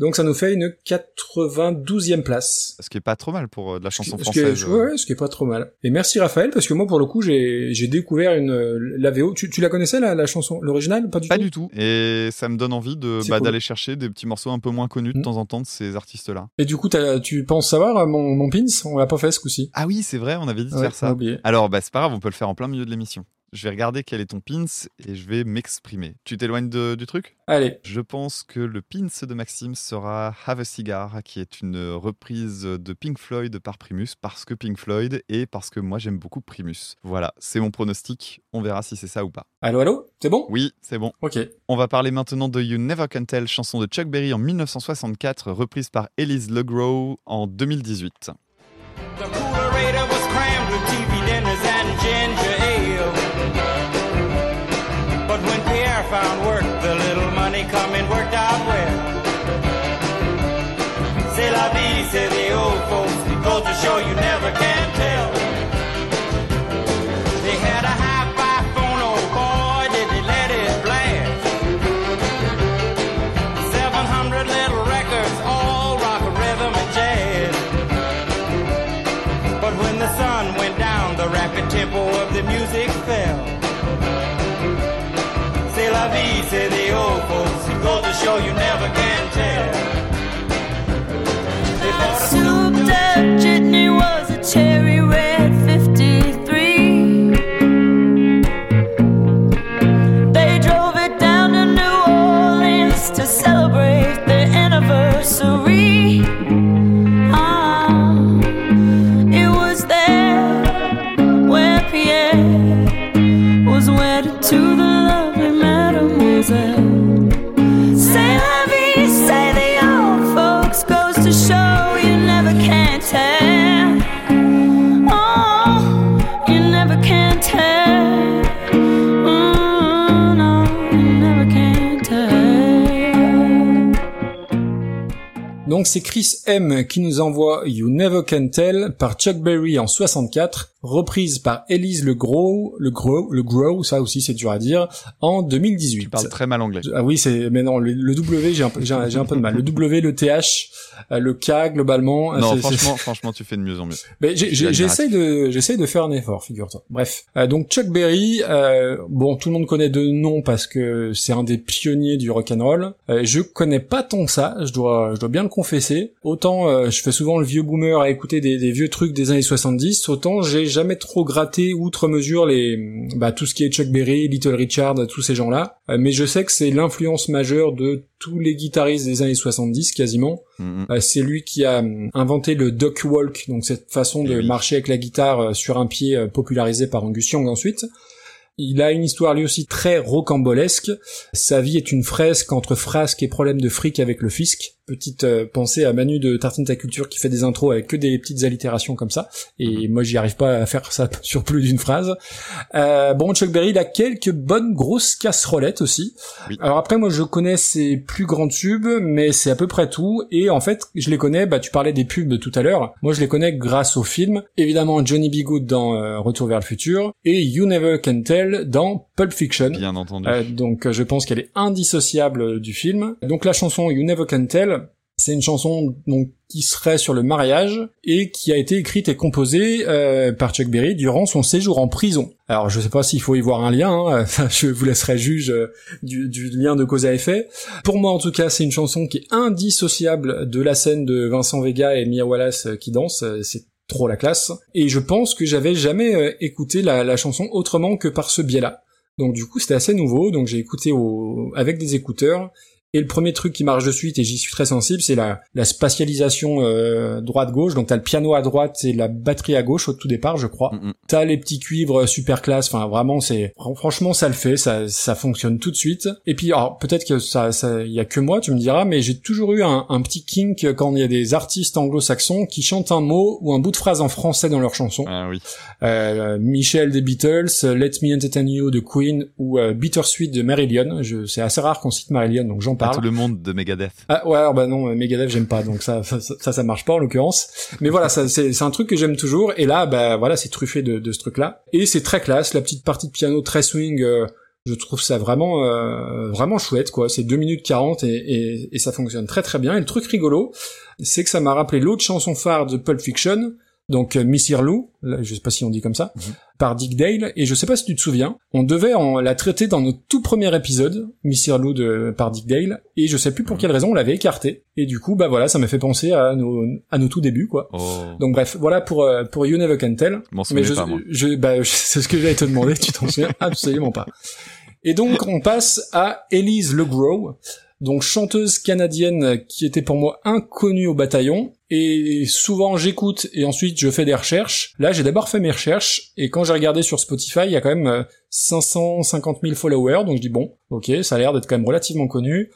Donc 0.00 0.16
ça 0.16 0.22
nous 0.24 0.34
fait 0.34 0.52
une 0.54 0.74
92e 0.86 2.22
place. 2.22 2.76
Ce 2.80 2.90
qui 2.90 2.98
est 2.98 3.00
pas 3.00 3.16
trop 3.16 3.30
mal 3.32 3.48
pour 3.48 3.74
euh, 3.74 3.78
de 3.78 3.84
la 3.84 3.90
Ce 3.90 3.98
qui- 4.02 4.10
chanson 4.10 4.22
ce 4.24 4.30
qui 4.30 4.40
est- 4.40 4.42
française. 4.56 4.64
ouais, 4.68 4.96
ce 4.96 5.06
qui 5.06 5.12
est 5.12 5.16
pas 5.16 5.28
trop 5.28 5.44
mal. 5.44 5.72
Et 5.82 5.90
merci 5.90 6.18
Raphaël, 6.18 6.50
parce 6.50 6.66
que 6.66 6.74
moi, 6.74 6.86
pour 6.86 6.98
le 6.98 7.06
coup, 7.06 7.22
j'ai 7.22 7.72
j'ai 7.74 7.86
découvert 7.88 8.34
une 8.34 8.50
euh, 8.50 8.78
la 8.98 9.10
VO. 9.10 9.32
Tu, 9.34 9.50
tu 9.50 9.60
la 9.60 9.68
connaissais, 9.68 10.00
la, 10.00 10.14
la 10.14 10.26
chanson, 10.26 10.60
l'original? 10.62 11.08
Pas 11.10 11.20
du 11.20 11.28
Pas 11.28 11.36
tout? 11.36 11.42
du 11.42 11.50
tout. 11.50 11.70
Et 11.76 12.28
ça 12.32 12.48
me 12.48 12.56
donne 12.56 12.72
envie 12.72 12.96
de 12.96 13.20
bah, 13.28 13.38
cool. 13.38 13.44
d'aller 13.46 13.60
chercher 13.60 13.96
des 13.96 14.08
petits 14.10 14.26
morceaux 14.26 14.50
un 14.50 14.58
peu 14.58 14.70
moins 14.70 14.88
connus 14.88 15.12
de 15.12 15.18
Mm. 15.18 15.22
temps 15.22 15.36
en 15.36 15.46
temps 15.46 15.60
de 15.60 15.66
ces 15.66 15.94
artistes-là. 15.96 16.48
Et 16.58 16.64
du 16.64 16.76
coup, 16.76 16.88
tu 17.22 17.44
penses 17.44 17.70
savoir 17.70 17.96
euh, 17.98 18.06
mon, 18.06 18.34
mon 18.34 18.50
pins? 18.50 18.64
On 18.84 18.98
l'a 18.98 19.06
pas 19.06 19.18
fait 19.18 19.30
ce 19.32 19.40
coup-ci. 19.40 19.70
Ah 19.74 19.86
oui, 19.86 20.02
c'est 20.02 20.18
vrai, 20.18 20.36
on 20.40 20.48
avait 20.48 20.64
dit 20.64 20.70
de 20.70 20.74
Ouais, 20.76 20.82
faire 20.82 20.94
ça. 20.94 21.12
oublié. 21.12 21.38
Alors, 21.44 21.68
bah, 21.68 21.80
c'est 21.80 21.92
pas 21.92 22.00
grave, 22.00 22.12
on 22.14 22.20
peut 22.20 22.28
le 22.28 22.34
faire 22.34 22.48
en 22.48 22.54
plein 22.54 22.68
milieu 22.68 22.84
de 22.84 22.90
l'émission. 22.90 23.24
Je 23.54 23.62
vais 23.62 23.70
regarder 23.70 24.02
quel 24.02 24.20
est 24.20 24.26
ton 24.26 24.40
pins 24.40 24.64
et 25.06 25.14
je 25.14 25.28
vais 25.28 25.44
m'exprimer. 25.44 26.16
Tu 26.24 26.36
t'éloignes 26.36 26.68
de- 26.68 26.96
du 26.96 27.06
truc? 27.06 27.36
Allez. 27.46 27.78
Je 27.84 28.00
pense 28.00 28.42
que 28.42 28.58
le 28.58 28.82
pins 28.82 29.06
de 29.22 29.34
Maxime 29.34 29.76
sera 29.76 30.34
Have 30.44 30.58
a 30.58 30.64
Cigar, 30.64 31.22
qui 31.24 31.38
est 31.38 31.60
une 31.60 31.92
reprise 31.92 32.62
de 32.62 32.92
Pink 32.92 33.16
Floyd 33.16 33.56
par 33.60 33.78
Primus, 33.78 34.08
parce 34.20 34.44
que 34.44 34.54
Pink 34.54 34.76
Floyd 34.76 35.22
et 35.28 35.46
parce 35.46 35.70
que 35.70 35.78
moi 35.78 36.00
j'aime 36.00 36.18
beaucoup 36.18 36.40
Primus. 36.40 36.96
Voilà, 37.04 37.32
c'est 37.38 37.60
mon 37.60 37.70
pronostic. 37.70 38.40
On 38.52 38.60
verra 38.60 38.82
si 38.82 38.96
c'est 38.96 39.06
ça 39.06 39.24
ou 39.24 39.30
pas. 39.30 39.46
Allô, 39.62 39.78
allô? 39.78 40.04
C'est 40.20 40.30
bon? 40.30 40.46
Oui, 40.50 40.72
c'est 40.82 40.98
bon. 40.98 41.12
Ok. 41.22 41.38
On 41.68 41.76
va 41.76 41.86
parler 41.86 42.10
maintenant 42.10 42.48
de 42.48 42.60
You 42.60 42.78
Never 42.78 43.06
Can 43.08 43.24
Tell, 43.24 43.46
chanson 43.46 43.78
de 43.78 43.86
Chuck 43.86 44.08
Berry 44.08 44.32
en 44.32 44.38
1964, 44.38 45.52
reprise 45.52 45.90
par 45.90 46.08
Elise 46.16 46.50
Legros 46.50 47.20
en 47.24 47.46
2018. 47.46 48.32
The 49.16 49.22
coming 57.74 58.06
worked 58.08 58.36
out 58.46 58.60
well. 58.70 58.96
C'est 61.34 61.50
la 61.58 61.66
vie, 61.74 62.04
say 62.12 62.26
the 62.36 62.46
old 62.62 62.80
folks. 62.90 63.20
Goes 63.44 63.64
to 63.68 63.74
show 63.82 63.96
you 64.08 64.14
never 64.30 64.50
can 64.62 64.86
tell. 65.02 65.28
They 67.44 67.56
had 67.68 67.82
a 67.92 67.94
hi-fi 68.04 68.56
phone, 68.74 69.00
oh 69.10 69.20
boy, 69.38 69.82
did 69.94 70.06
they 70.12 70.22
let 70.34 70.48
it 70.60 70.74
blast. 70.86 71.42
700 73.72 74.46
little 74.56 74.84
records, 74.96 75.36
all 75.52 75.98
rock, 76.06 76.22
rhythm, 76.42 76.72
and 76.80 76.90
jazz. 76.96 77.54
But 79.62 79.74
when 79.82 79.96
the 80.04 80.10
sun 80.20 80.44
went 80.60 80.76
down, 80.78 81.16
the 81.22 81.28
rapid 81.28 81.68
tempo 81.70 82.02
of 82.22 82.28
the 82.36 82.42
music 82.52 82.88
fell. 83.08 83.38
C'est 85.74 85.90
la 85.90 86.06
vie, 86.08 86.42
say 86.50 86.68
the 86.68 86.84
old 86.96 87.22
folks. 87.24 87.63
Goes 87.84 88.02
to 88.02 88.12
show 88.14 88.36
you 88.38 88.52
never 88.54 88.88
can 88.94 89.30
tell. 89.32 89.74
Souped 92.16 92.88
up 92.88 93.24
jitney 93.42 93.90
was 93.94 94.30
a 94.30 94.42
cherry 94.42 95.00
red 95.00 95.52
53. 95.66 97.30
They 100.32 100.58
drove 100.60 100.96
it 100.96 101.18
down 101.20 101.52
to 101.52 101.66
New 101.66 101.96
Orleans 102.10 103.10
to 103.10 103.26
celebrate 103.26 103.63
Donc 135.66 135.86
c'est 135.86 136.02
Chris 136.02 136.30
M 136.46 136.86
qui 136.86 137.00
nous 137.00 137.20
envoie 137.20 137.62
You 137.64 137.88
Never 137.88 138.20
Can 138.28 138.48
Tell 138.48 138.94
par 138.98 139.14
Chuck 139.14 139.38
Berry 139.38 139.78
en 139.78 139.86
64, 139.86 140.72
reprise 140.82 141.38
par 141.38 141.64
Elise 141.70 142.04
Le 142.04 142.14
Gros, 142.14 142.74
Le 142.78 142.90
Gros, 142.90 143.32
Le 143.32 143.42
Gros, 143.42 143.82
ça 143.82 144.02
aussi 144.02 144.20
c'est 144.20 144.34
dur 144.34 144.50
à 144.50 144.58
dire, 144.58 144.88
en 145.22 145.40
2018. 145.40 146.00
Tu 146.02 146.08
parles 146.10 146.28
très 146.28 146.46
mal 146.46 146.60
anglais. 146.60 146.82
Ah 146.94 147.02
oui, 147.02 147.16
c'est 147.16 147.48
mais 147.48 147.62
non, 147.62 147.78
le, 147.78 147.92
le 147.94 148.14
W, 148.14 148.52
j'ai 148.52 148.62
un, 148.62 148.68
peu- 148.68 148.84
j'ai 148.84 148.92
un, 148.92 149.24
peu 149.24 149.36
de 149.36 149.40
mal. 149.40 149.54
Le 149.54 149.62
W, 149.62 150.02
le 150.02 150.14
TH, 150.14 150.68
euh, 151.12 151.18
le 151.18 151.32
K 151.32 151.72
globalement. 151.72 152.34
euh, 152.34 152.40
Non, 152.40 152.56
franchement, 152.58 152.96
franchement, 152.96 153.32
tu 153.32 153.44
fais 153.44 153.56
de 153.56 153.62
mieux 153.62 153.80
en 153.80 153.86
mieux. 153.86 153.94
mais 154.20 154.36
j'essaie 154.36 155.08
de 155.08 155.48
j'essaie 155.50 155.78
de 155.78 155.86
faire 155.86 156.04
un 156.04 156.10
effort, 156.12 156.44
figure-toi. 156.44 156.82
Bref, 156.90 157.24
Euh, 157.38 157.46
donc 157.46 157.68
Chuck 157.70 157.86
Berry, 157.86 158.42
euh, 158.46 158.98
bon, 159.08 159.36
tout 159.36 159.48
le 159.48 159.54
monde 159.54 159.66
connaît 159.66 159.88
de 159.88 160.04
nom 160.08 160.42
parce 160.42 160.66
que 160.66 161.14
c'est 161.14 161.32
un 161.32 161.42
des 161.42 161.56
pionniers 161.56 162.18
du 162.18 162.30
rock 162.30 162.50
and 162.50 162.62
roll. 162.62 162.92
Euh, 163.08 163.20
je 163.24 163.40
connais 163.40 163.80
pas 163.80 164.02
tant 164.02 164.26
que 164.26 164.30
ça, 164.30 164.56
je 164.62 164.70
dois 164.74 165.12
je 165.14 165.20
dois 165.20 165.30
bien 165.30 165.42
le 165.42 165.48
confesser. 165.54 166.12
Autant 166.24 166.68
euh, 166.68 166.90
je 166.90 167.00
fais 167.00 167.12
souvent 167.12 167.38
le 167.38 167.46
vieux 167.46 167.62
boomer 167.62 168.00
à 168.00 168.10
écouter 168.10 168.40
des, 168.40 168.58
des 168.58 168.72
vieux 168.72 168.88
trucs 168.88 169.12
des 169.12 169.30
années 169.30 169.40
70, 169.40 170.08
autant 170.08 170.42
j'ai 170.42 170.66
jamais 170.66 170.96
trop 170.96 171.24
gratté 171.24 171.72
outre 171.74 172.08
mesure 172.08 172.44
les 172.44 172.76
bah 173.16 173.30
tout 173.30 173.46
ce 173.46 173.54
qui 173.54 173.64
est 173.64 173.70
Chuck 173.70 173.86
Berry, 173.88 174.26
Little 174.26 174.54
Richard, 174.54 174.94
tous 175.06 175.22
ces 175.22 175.34
gens-là. 175.34 175.78
Euh, 175.88 175.96
mais 175.98 176.10
je 176.12 176.24
sais 176.24 176.44
que 176.44 176.50
c'est 176.52 176.70
l'influence 176.70 177.28
majeure 177.28 177.72
de 177.72 178.04
tous 178.24 178.38
les 178.38 178.56
guitaristes 178.56 179.04
des 179.04 179.20
années 179.20 179.34
70 179.34 179.92
quasiment. 179.92 180.40
Mhm. 180.58 180.86
Euh, 180.90 181.00
c'est 181.00 181.20
lui 181.20 181.44
qui 181.44 181.64
a 181.64 181.80
hum, 181.80 182.08
inventé 182.14 182.54
le 182.54 182.72
duck 182.72 183.02
walk, 183.04 183.44
donc 183.48 183.64
cette 183.64 183.90
façon 183.90 184.24
de 184.24 184.32
Eh 184.32 184.36
oui. 184.36 184.46
marcher 184.46 184.76
avec 184.76 184.88
la 184.88 184.96
guitare 184.96 185.40
euh, 185.40 185.52
sur 185.52 185.78
un 185.78 185.86
pied 185.86 186.16
euh, 186.16 186.26
popularisé 186.26 186.86
par 186.86 187.04
Angus 187.04 187.30
Young 187.30 187.48
ensuite. 187.48 187.84
Il 188.56 188.80
a 188.82 188.92
une 188.92 189.02
histoire 189.02 189.34
lui 189.34 189.44
aussi 189.44 189.66
très 189.66 189.98
rocambolesque. 189.98 190.90
Sa 191.32 191.60
vie 191.60 191.76
est 191.76 191.90
une 191.92 192.04
fresque 192.04 192.52
entre 192.52 192.76
frasques 192.76 193.22
et 193.22 193.28
problèmes 193.28 193.60
de 193.60 193.68
fric 193.68 193.98
avec 193.98 194.22
le 194.22 194.28
fisc. 194.28 194.73
Petite 194.86 195.24
euh, 195.24 195.46
pensée 195.50 195.84
à 195.84 195.92
Manu 195.92 196.18
de 196.18 196.36
Tartine 196.36 196.64
ta 196.64 196.76
culture 196.76 197.08
qui 197.08 197.18
fait 197.18 197.28
des 197.28 197.42
intros 197.42 197.72
avec 197.72 197.86
que 197.86 197.96
des 197.96 198.18
petites 198.18 198.44
allitérations 198.44 198.94
comme 198.94 199.10
ça. 199.10 199.28
Et 199.58 199.88
moi 199.88 200.02
j'y 200.02 200.18
arrive 200.18 200.36
pas 200.36 200.56
à 200.56 200.66
faire 200.66 200.92
ça 200.92 201.08
sur 201.22 201.42
plus 201.42 201.62
d'une 201.62 201.78
phrase. 201.78 202.14
Euh, 202.74 203.14
bon, 203.14 203.32
Chuck 203.34 203.50
Berry, 203.50 203.70
il 203.70 203.78
a 203.78 203.84
quelques 203.84 204.30
bonnes 204.30 204.74
grosses 204.74 205.16
casserolettes 205.16 205.80
aussi. 205.80 206.14
Oui. 206.50 206.58
Alors 206.60 206.78
après, 206.78 206.98
moi 206.98 207.08
je 207.08 207.22
connais 207.22 207.56
ses 207.56 207.96
plus 207.96 208.26
grands 208.26 208.48
tubes, 208.48 208.86
mais 209.00 209.32
c'est 209.32 209.50
à 209.50 209.56
peu 209.56 209.66
près 209.66 209.88
tout. 209.88 210.22
Et 210.30 210.50
en 210.50 210.60
fait, 210.60 210.82
je 210.94 211.08
les 211.10 211.18
connais, 211.18 211.46
bah 211.46 211.60
tu 211.60 211.70
parlais 211.70 211.92
des 211.92 212.04
pubs 212.04 212.38
tout 212.38 212.52
à 212.54 212.62
l'heure. 212.62 212.94
Moi 213.02 213.14
je 213.14 213.20
les 213.20 213.28
connais 213.28 213.54
grâce 213.54 213.96
au 213.96 214.02
film. 214.02 214.42
Évidemment 214.56 215.04
Johnny 215.04 215.30
B. 215.30 215.44
Good 215.44 215.66
dans 215.66 215.94
euh, 215.94 216.18
Retour 216.18 216.46
vers 216.46 216.60
le 216.60 216.64
futur 216.64 217.14
et 217.24 217.42
You 217.42 217.66
Never 217.66 217.98
Can 218.02 218.22
Tell 218.22 218.68
dans 218.68 219.06
Pulp 219.16 219.32
Fiction. 219.32 219.70
Bien 219.70 219.96
entendu. 219.96 220.28
Euh, 220.28 220.42
donc 220.42 220.86
euh, 220.86 220.92
je 220.92 221.02
pense 221.02 221.26
qu'elle 221.26 221.38
est 221.38 221.50
indissociable 221.54 222.60
du 222.60 222.72
film. 222.72 223.16
Donc 223.22 223.44
la 223.44 223.52
chanson 223.52 223.90
You 223.90 224.02
Never 224.04 224.24
Can 224.28 224.46
Tell, 224.46 224.88
c'est 225.16 225.32
une 225.32 225.42
chanson 225.42 225.94
donc 226.08 226.30
qui 226.48 226.62
serait 226.62 226.98
sur 226.98 227.14
le 227.14 227.22
mariage 227.22 227.88
et 228.02 228.30
qui 228.30 228.52
a 228.52 228.56
été 228.56 228.76
écrite 228.76 229.08
et 229.08 229.16
composée 229.16 229.84
euh, 229.86 230.32
par 230.32 230.52
Chuck 230.52 230.68
Berry 230.68 230.96
durant 230.96 231.26
son 231.26 231.44
séjour 231.44 231.78
en 231.78 231.86
prison. 231.86 232.32
Alors 232.48 232.68
je 232.68 232.80
sais 232.80 232.88
pas 232.88 233.04
s'il 233.04 233.20
faut 233.22 233.36
y 233.36 233.40
voir 233.40 233.64
un 233.64 233.70
lien, 233.70 233.92
hein, 233.92 234.24
je 234.50 234.66
vous 234.66 234.84
laisserai 234.84 235.16
juge 235.16 235.50
euh, 235.50 235.72
du, 236.02 236.28
du 236.28 236.50
lien 236.50 236.74
de 236.74 236.84
cause 236.84 237.06
à 237.06 237.14
effet. 237.14 237.48
Pour 237.84 237.98
moi 237.98 238.10
en 238.10 238.18
tout 238.18 238.32
cas 238.32 238.50
c'est 238.50 238.64
une 238.64 238.72
chanson 238.72 239.06
qui 239.06 239.18
est 239.18 239.26
indissociable 239.30 240.50
de 240.50 240.60
la 240.60 240.74
scène 240.74 241.04
de 241.04 241.28
Vincent 241.28 241.60
Vega 241.60 241.94
et 241.94 242.06
Mia 242.06 242.26
Wallace 242.26 242.66
qui 242.80 242.90
dansent, 242.90 243.24
c'est 243.42 243.66
trop 243.86 244.08
la 244.08 244.16
classe. 244.16 244.50
Et 244.74 244.88
je 244.88 244.98
pense 244.98 245.34
que 245.34 245.44
j'avais 245.44 245.76
jamais 245.76 246.36
écouté 246.40 246.82
la, 246.82 247.04
la 247.04 247.16
chanson 247.16 247.48
autrement 247.52 247.96
que 247.96 248.08
par 248.08 248.30
ce 248.30 248.42
biais-là. 248.42 248.82
Donc 249.18 249.32
du 249.34 249.46
coup 249.46 249.58
c'était 249.60 249.74
assez 249.74 249.94
nouveau, 249.94 250.30
donc 250.30 250.46
j'ai 250.46 250.58
écouté 250.58 250.92
au... 250.92 251.52
avec 251.54 251.78
des 251.78 251.94
écouteurs. 251.94 252.50
Et 252.94 253.00
le 253.00 253.06
premier 253.06 253.34
truc 253.34 253.52
qui 253.52 253.64
marche 253.64 253.84
de 253.84 253.92
suite, 253.92 254.18
et 254.18 254.24
j'y 254.24 254.38
suis 254.38 254.50
très 254.52 254.64
sensible, 254.64 255.02
c'est 255.02 255.14
la, 255.16 255.40
la 255.54 255.64
spatialisation 255.64 256.62
euh, 256.62 257.20
droite-gauche. 257.20 257.74
Donc 257.74 257.88
t'as 257.88 257.96
le 257.96 258.02
piano 258.02 258.34
à 258.34 258.40
droite 258.40 258.78
et 258.84 258.92
la 258.92 259.08
batterie 259.08 259.56
à 259.56 259.62
gauche 259.62 259.88
au 259.88 259.92
tout 259.92 260.08
départ, 260.08 260.36
je 260.36 260.46
crois. 260.46 260.70
Mhm. 260.72 260.92
T'as 261.08 261.24
les 261.24 261.36
petits 261.36 261.58
cuivres 261.58 262.08
super 262.08 262.40
classe. 262.40 262.72
Enfin 262.72 262.86
vraiment, 262.86 263.20
c'est 263.20 263.52
fran- 263.56 263.74
franchement 263.74 264.12
ça 264.14 264.28
le 264.28 264.34
fait, 264.34 264.56
ça, 264.56 264.88
ça 264.88 265.14
fonctionne 265.14 265.58
tout 265.58 265.70
de 265.70 265.76
suite. 265.76 266.08
Et 266.26 266.34
puis 266.34 266.52
alors 266.52 266.78
peut-être 266.78 267.04
que 267.06 267.18
ça, 267.18 267.52
ça, 267.52 267.82
y 267.82 268.00
a 268.00 268.04
que 268.04 268.20
moi, 268.20 268.40
tu 268.40 268.52
me 268.52 268.58
diras, 268.58 268.84
mais 268.84 269.02
j'ai 269.02 269.18
toujours 269.18 269.52
eu 269.52 269.62
un, 269.62 269.86
un 269.88 270.00
petit 270.00 270.24
kink 270.24 270.64
quand 270.74 270.94
il 270.94 271.00
y 271.00 271.04
a 271.04 271.08
des 271.08 271.34
artistes 271.34 271.76
anglo-saxons 271.76 272.46
qui 272.46 272.62
chantent 272.62 272.92
un 272.92 273.00
mot 273.00 273.38
ou 273.42 273.52
un 273.52 273.58
bout 273.58 273.72
de 273.72 273.76
phrase 273.76 274.00
en 274.00 274.08
français 274.08 274.48
dans 274.48 274.60
leur 274.60 274.74
chanson. 274.74 275.04
Ah 275.08 275.26
oui. 275.28 275.40
Euh, 275.82 276.38
Michel 276.40 276.92
des 276.92 277.00
Beatles, 277.00 277.48
euh, 277.64 277.74
Let 277.74 277.90
Me 278.02 278.14
Entertain 278.14 278.46
You 278.46 278.70
de 278.70 278.80
Queen 278.80 279.26
ou 279.38 279.58
euh, 279.58 279.72
Bittersweet 279.74 280.32
de 280.32 280.42
Marillion. 280.42 281.02
Je, 281.02 281.26
c'est 281.26 281.40
assez 281.42 281.60
rare 281.60 281.80
qu'on 281.80 281.90
cite 281.90 282.10
Marillion, 282.10 282.44
donc 282.44 282.62
j'en 282.62 282.76
Pas 282.76 282.83
parle. 282.84 282.96
tout 282.96 283.00
le 283.02 283.10
monde 283.10 283.42
de 283.42 283.52
Megadeth. 283.52 283.92
Ah 284.08 284.26
ouais, 284.28 284.38
bah 284.54 284.66
non, 284.66 284.88
euh, 284.88 284.94
Megadeth 284.94 285.30
j'aime 285.30 285.46
pas, 285.46 285.62
donc 285.62 285.82
ça, 285.82 286.02
ça, 286.02 286.20
ça, 286.20 286.52
ça 286.52 286.62
marche 286.62 286.84
pas 286.84 286.94
en 286.94 286.98
l'occurrence. 286.98 287.48
Mais 287.80 287.88
voilà, 287.90 288.08
ça, 288.08 288.28
c'est, 288.28 288.52
c'est 288.52 288.64
un 288.64 288.70
truc 288.70 288.88
que 288.88 288.96
j'aime 288.96 289.16
toujours. 289.16 289.52
Et 289.56 289.66
là, 289.66 289.86
bah 289.86 290.16
voilà, 290.16 290.36
c'est 290.36 290.48
truffé 290.48 290.82
de, 290.82 290.98
de 290.98 291.12
ce 291.12 291.18
truc-là. 291.18 291.62
Et 291.72 291.86
c'est 291.86 292.02
très 292.02 292.20
classe, 292.20 292.54
la 292.54 292.60
petite 292.60 292.84
partie 292.84 293.06
de 293.08 293.12
piano 293.12 293.40
très 293.42 293.62
swing. 293.62 294.02
euh, 294.02 294.26
je 294.66 294.72
trouve 294.72 295.02
ça 295.02 295.18
vraiment 295.18 295.62
euh, 295.66 296.30
vraiment 296.30 296.56
chouette 296.56 296.90
quoi. 296.90 297.10
C'est 297.10 297.22
2 297.22 297.36
minutes 297.36 297.62
40 297.66 298.02
et, 298.04 298.08
et, 298.14 298.68
et 298.74 298.78
ça 298.78 298.92
fonctionne 298.92 299.26
très 299.26 299.42
très 299.42 299.58
bien. 299.58 299.76
Et 299.76 299.78
le 299.78 299.84
truc 299.84 300.06
rigolo, 300.06 300.52
c'est 301.00 301.22
que 301.22 301.28
ça 301.28 301.40
m'a 301.40 301.52
rappelé 301.52 301.80
l'autre 301.82 302.02
chanson 302.02 302.34
phare 302.34 302.64
de 302.64 302.78
Pulp 302.78 302.98
Fiction, 303.00 303.52
donc 303.88 304.16
euh, 304.16 304.24
Miss 304.24 304.48
Irlou, 304.48 304.90
là, 305.02 305.18
je 305.22 305.34
sais 305.34 305.40
pas 305.40 305.50
si 305.50 305.64
on 305.64 305.70
dit 305.70 305.80
comme 305.80 305.94
ça, 305.94 306.14
par 306.58 306.74
Dick 306.74 306.96
Dale. 306.96 307.32
Et 307.36 307.44
je 307.44 307.54
sais 307.54 307.66
pas 307.66 307.76
si 307.76 307.84
tu 307.84 307.94
te 307.94 308.00
souviens, 308.00 308.38
on 308.52 308.62
devait 308.62 308.94
en 308.94 309.20
la 309.20 309.34
traiter 309.34 309.66
dans 309.66 309.80
notre 309.80 309.98
tout 310.08 310.22
premier 310.22 310.54
épisode, 310.56 311.08
Miss 311.22 311.46
Irlou 311.46 311.74
de 311.74 312.14
par 312.16 312.30
Dick 312.30 312.46
Dale, 312.46 312.82
et 312.96 313.06
je 313.06 313.16
sais 313.16 313.34
plus 313.34 313.44
pour 313.44 313.58
quelle 313.58 313.72
raison 313.72 313.90
on 313.90 313.94
l'avait 313.94 314.14
écarté. 314.14 314.64
Et 314.76 314.86
du 314.86 315.00
coup, 315.00 315.16
bah 315.16 315.28
voilà, 315.28 315.48
ça 315.48 315.58
m'a 315.58 315.66
fait 315.66 315.78
penser 315.78 316.12
à 316.12 316.34
nos 316.34 316.64
à 316.90 316.98
nos 316.98 317.08
tout 317.08 317.20
débuts 317.20 317.48
quoi. 317.48 317.68
Oh. 317.72 317.78
Donc 318.20 318.32
bref, 318.32 318.56
voilà 318.58 318.80
pour 318.80 319.04
euh, 319.04 319.24
pour 319.24 319.46
You 319.46 319.58
Never 319.58 319.76
Can 319.76 319.94
Tell. 319.96 320.22
Mais 320.52 320.64
je, 320.64 320.74
pas, 320.74 320.86
moi. 320.86 321.00
je, 321.08 321.34
bah, 321.34 321.56
c'est 321.64 322.00
ce 322.00 322.08
que 322.08 322.18
j'allais 322.18 322.34
te 322.34 322.44
demander, 322.44 322.74
tu 322.74 322.92
t'en 322.92 323.08
souviens 323.08 323.30
absolument 323.40 323.92
pas. 323.92 324.06
Et 324.84 324.92
donc, 324.92 325.26
on 325.26 325.40
passe 325.40 325.88
à 325.92 326.26
Elise 326.30 326.74
LeGros, 326.74 327.38
donc 327.80 328.02
chanteuse 328.02 328.58
canadienne 328.58 329.44
qui 329.46 329.66
était 329.66 329.82
pour 329.82 329.96
moi 329.96 330.20
inconnue 330.24 330.86
au 330.86 330.94
bataillon. 330.94 331.52
Et 331.70 332.24
souvent, 332.26 332.76
j'écoute 332.76 333.26
et 333.32 333.44
ensuite 333.44 333.78
je 333.78 333.90
fais 333.90 334.04
des 334.04 334.14
recherches. 334.14 334.74
Là, 334.78 334.92
j'ai 334.92 335.02
d'abord 335.02 335.28
fait 335.28 335.40
mes 335.40 335.50
recherches 335.50 336.12
et 336.16 336.30
quand 336.30 336.44
j'ai 336.44 336.52
regardé 336.52 336.82
sur 336.82 337.00
Spotify, 337.00 337.40
il 337.44 337.52
y 337.52 337.56
a 337.56 337.60
quand 337.60 337.74
même 337.74 337.86
euh, 337.86 338.02
550 338.30 339.38
000 339.42 339.54
followers. 339.54 340.04
Donc 340.04 340.16
je 340.16 340.22
dis 340.22 340.28
bon, 340.28 340.52
ok, 340.70 340.90
ça 341.02 341.16
a 341.16 341.18
l'air 341.18 341.32
d'être 341.32 341.46
quand 341.46 341.58
même 341.58 341.66
relativement 341.66 342.06
connu. 342.06 342.50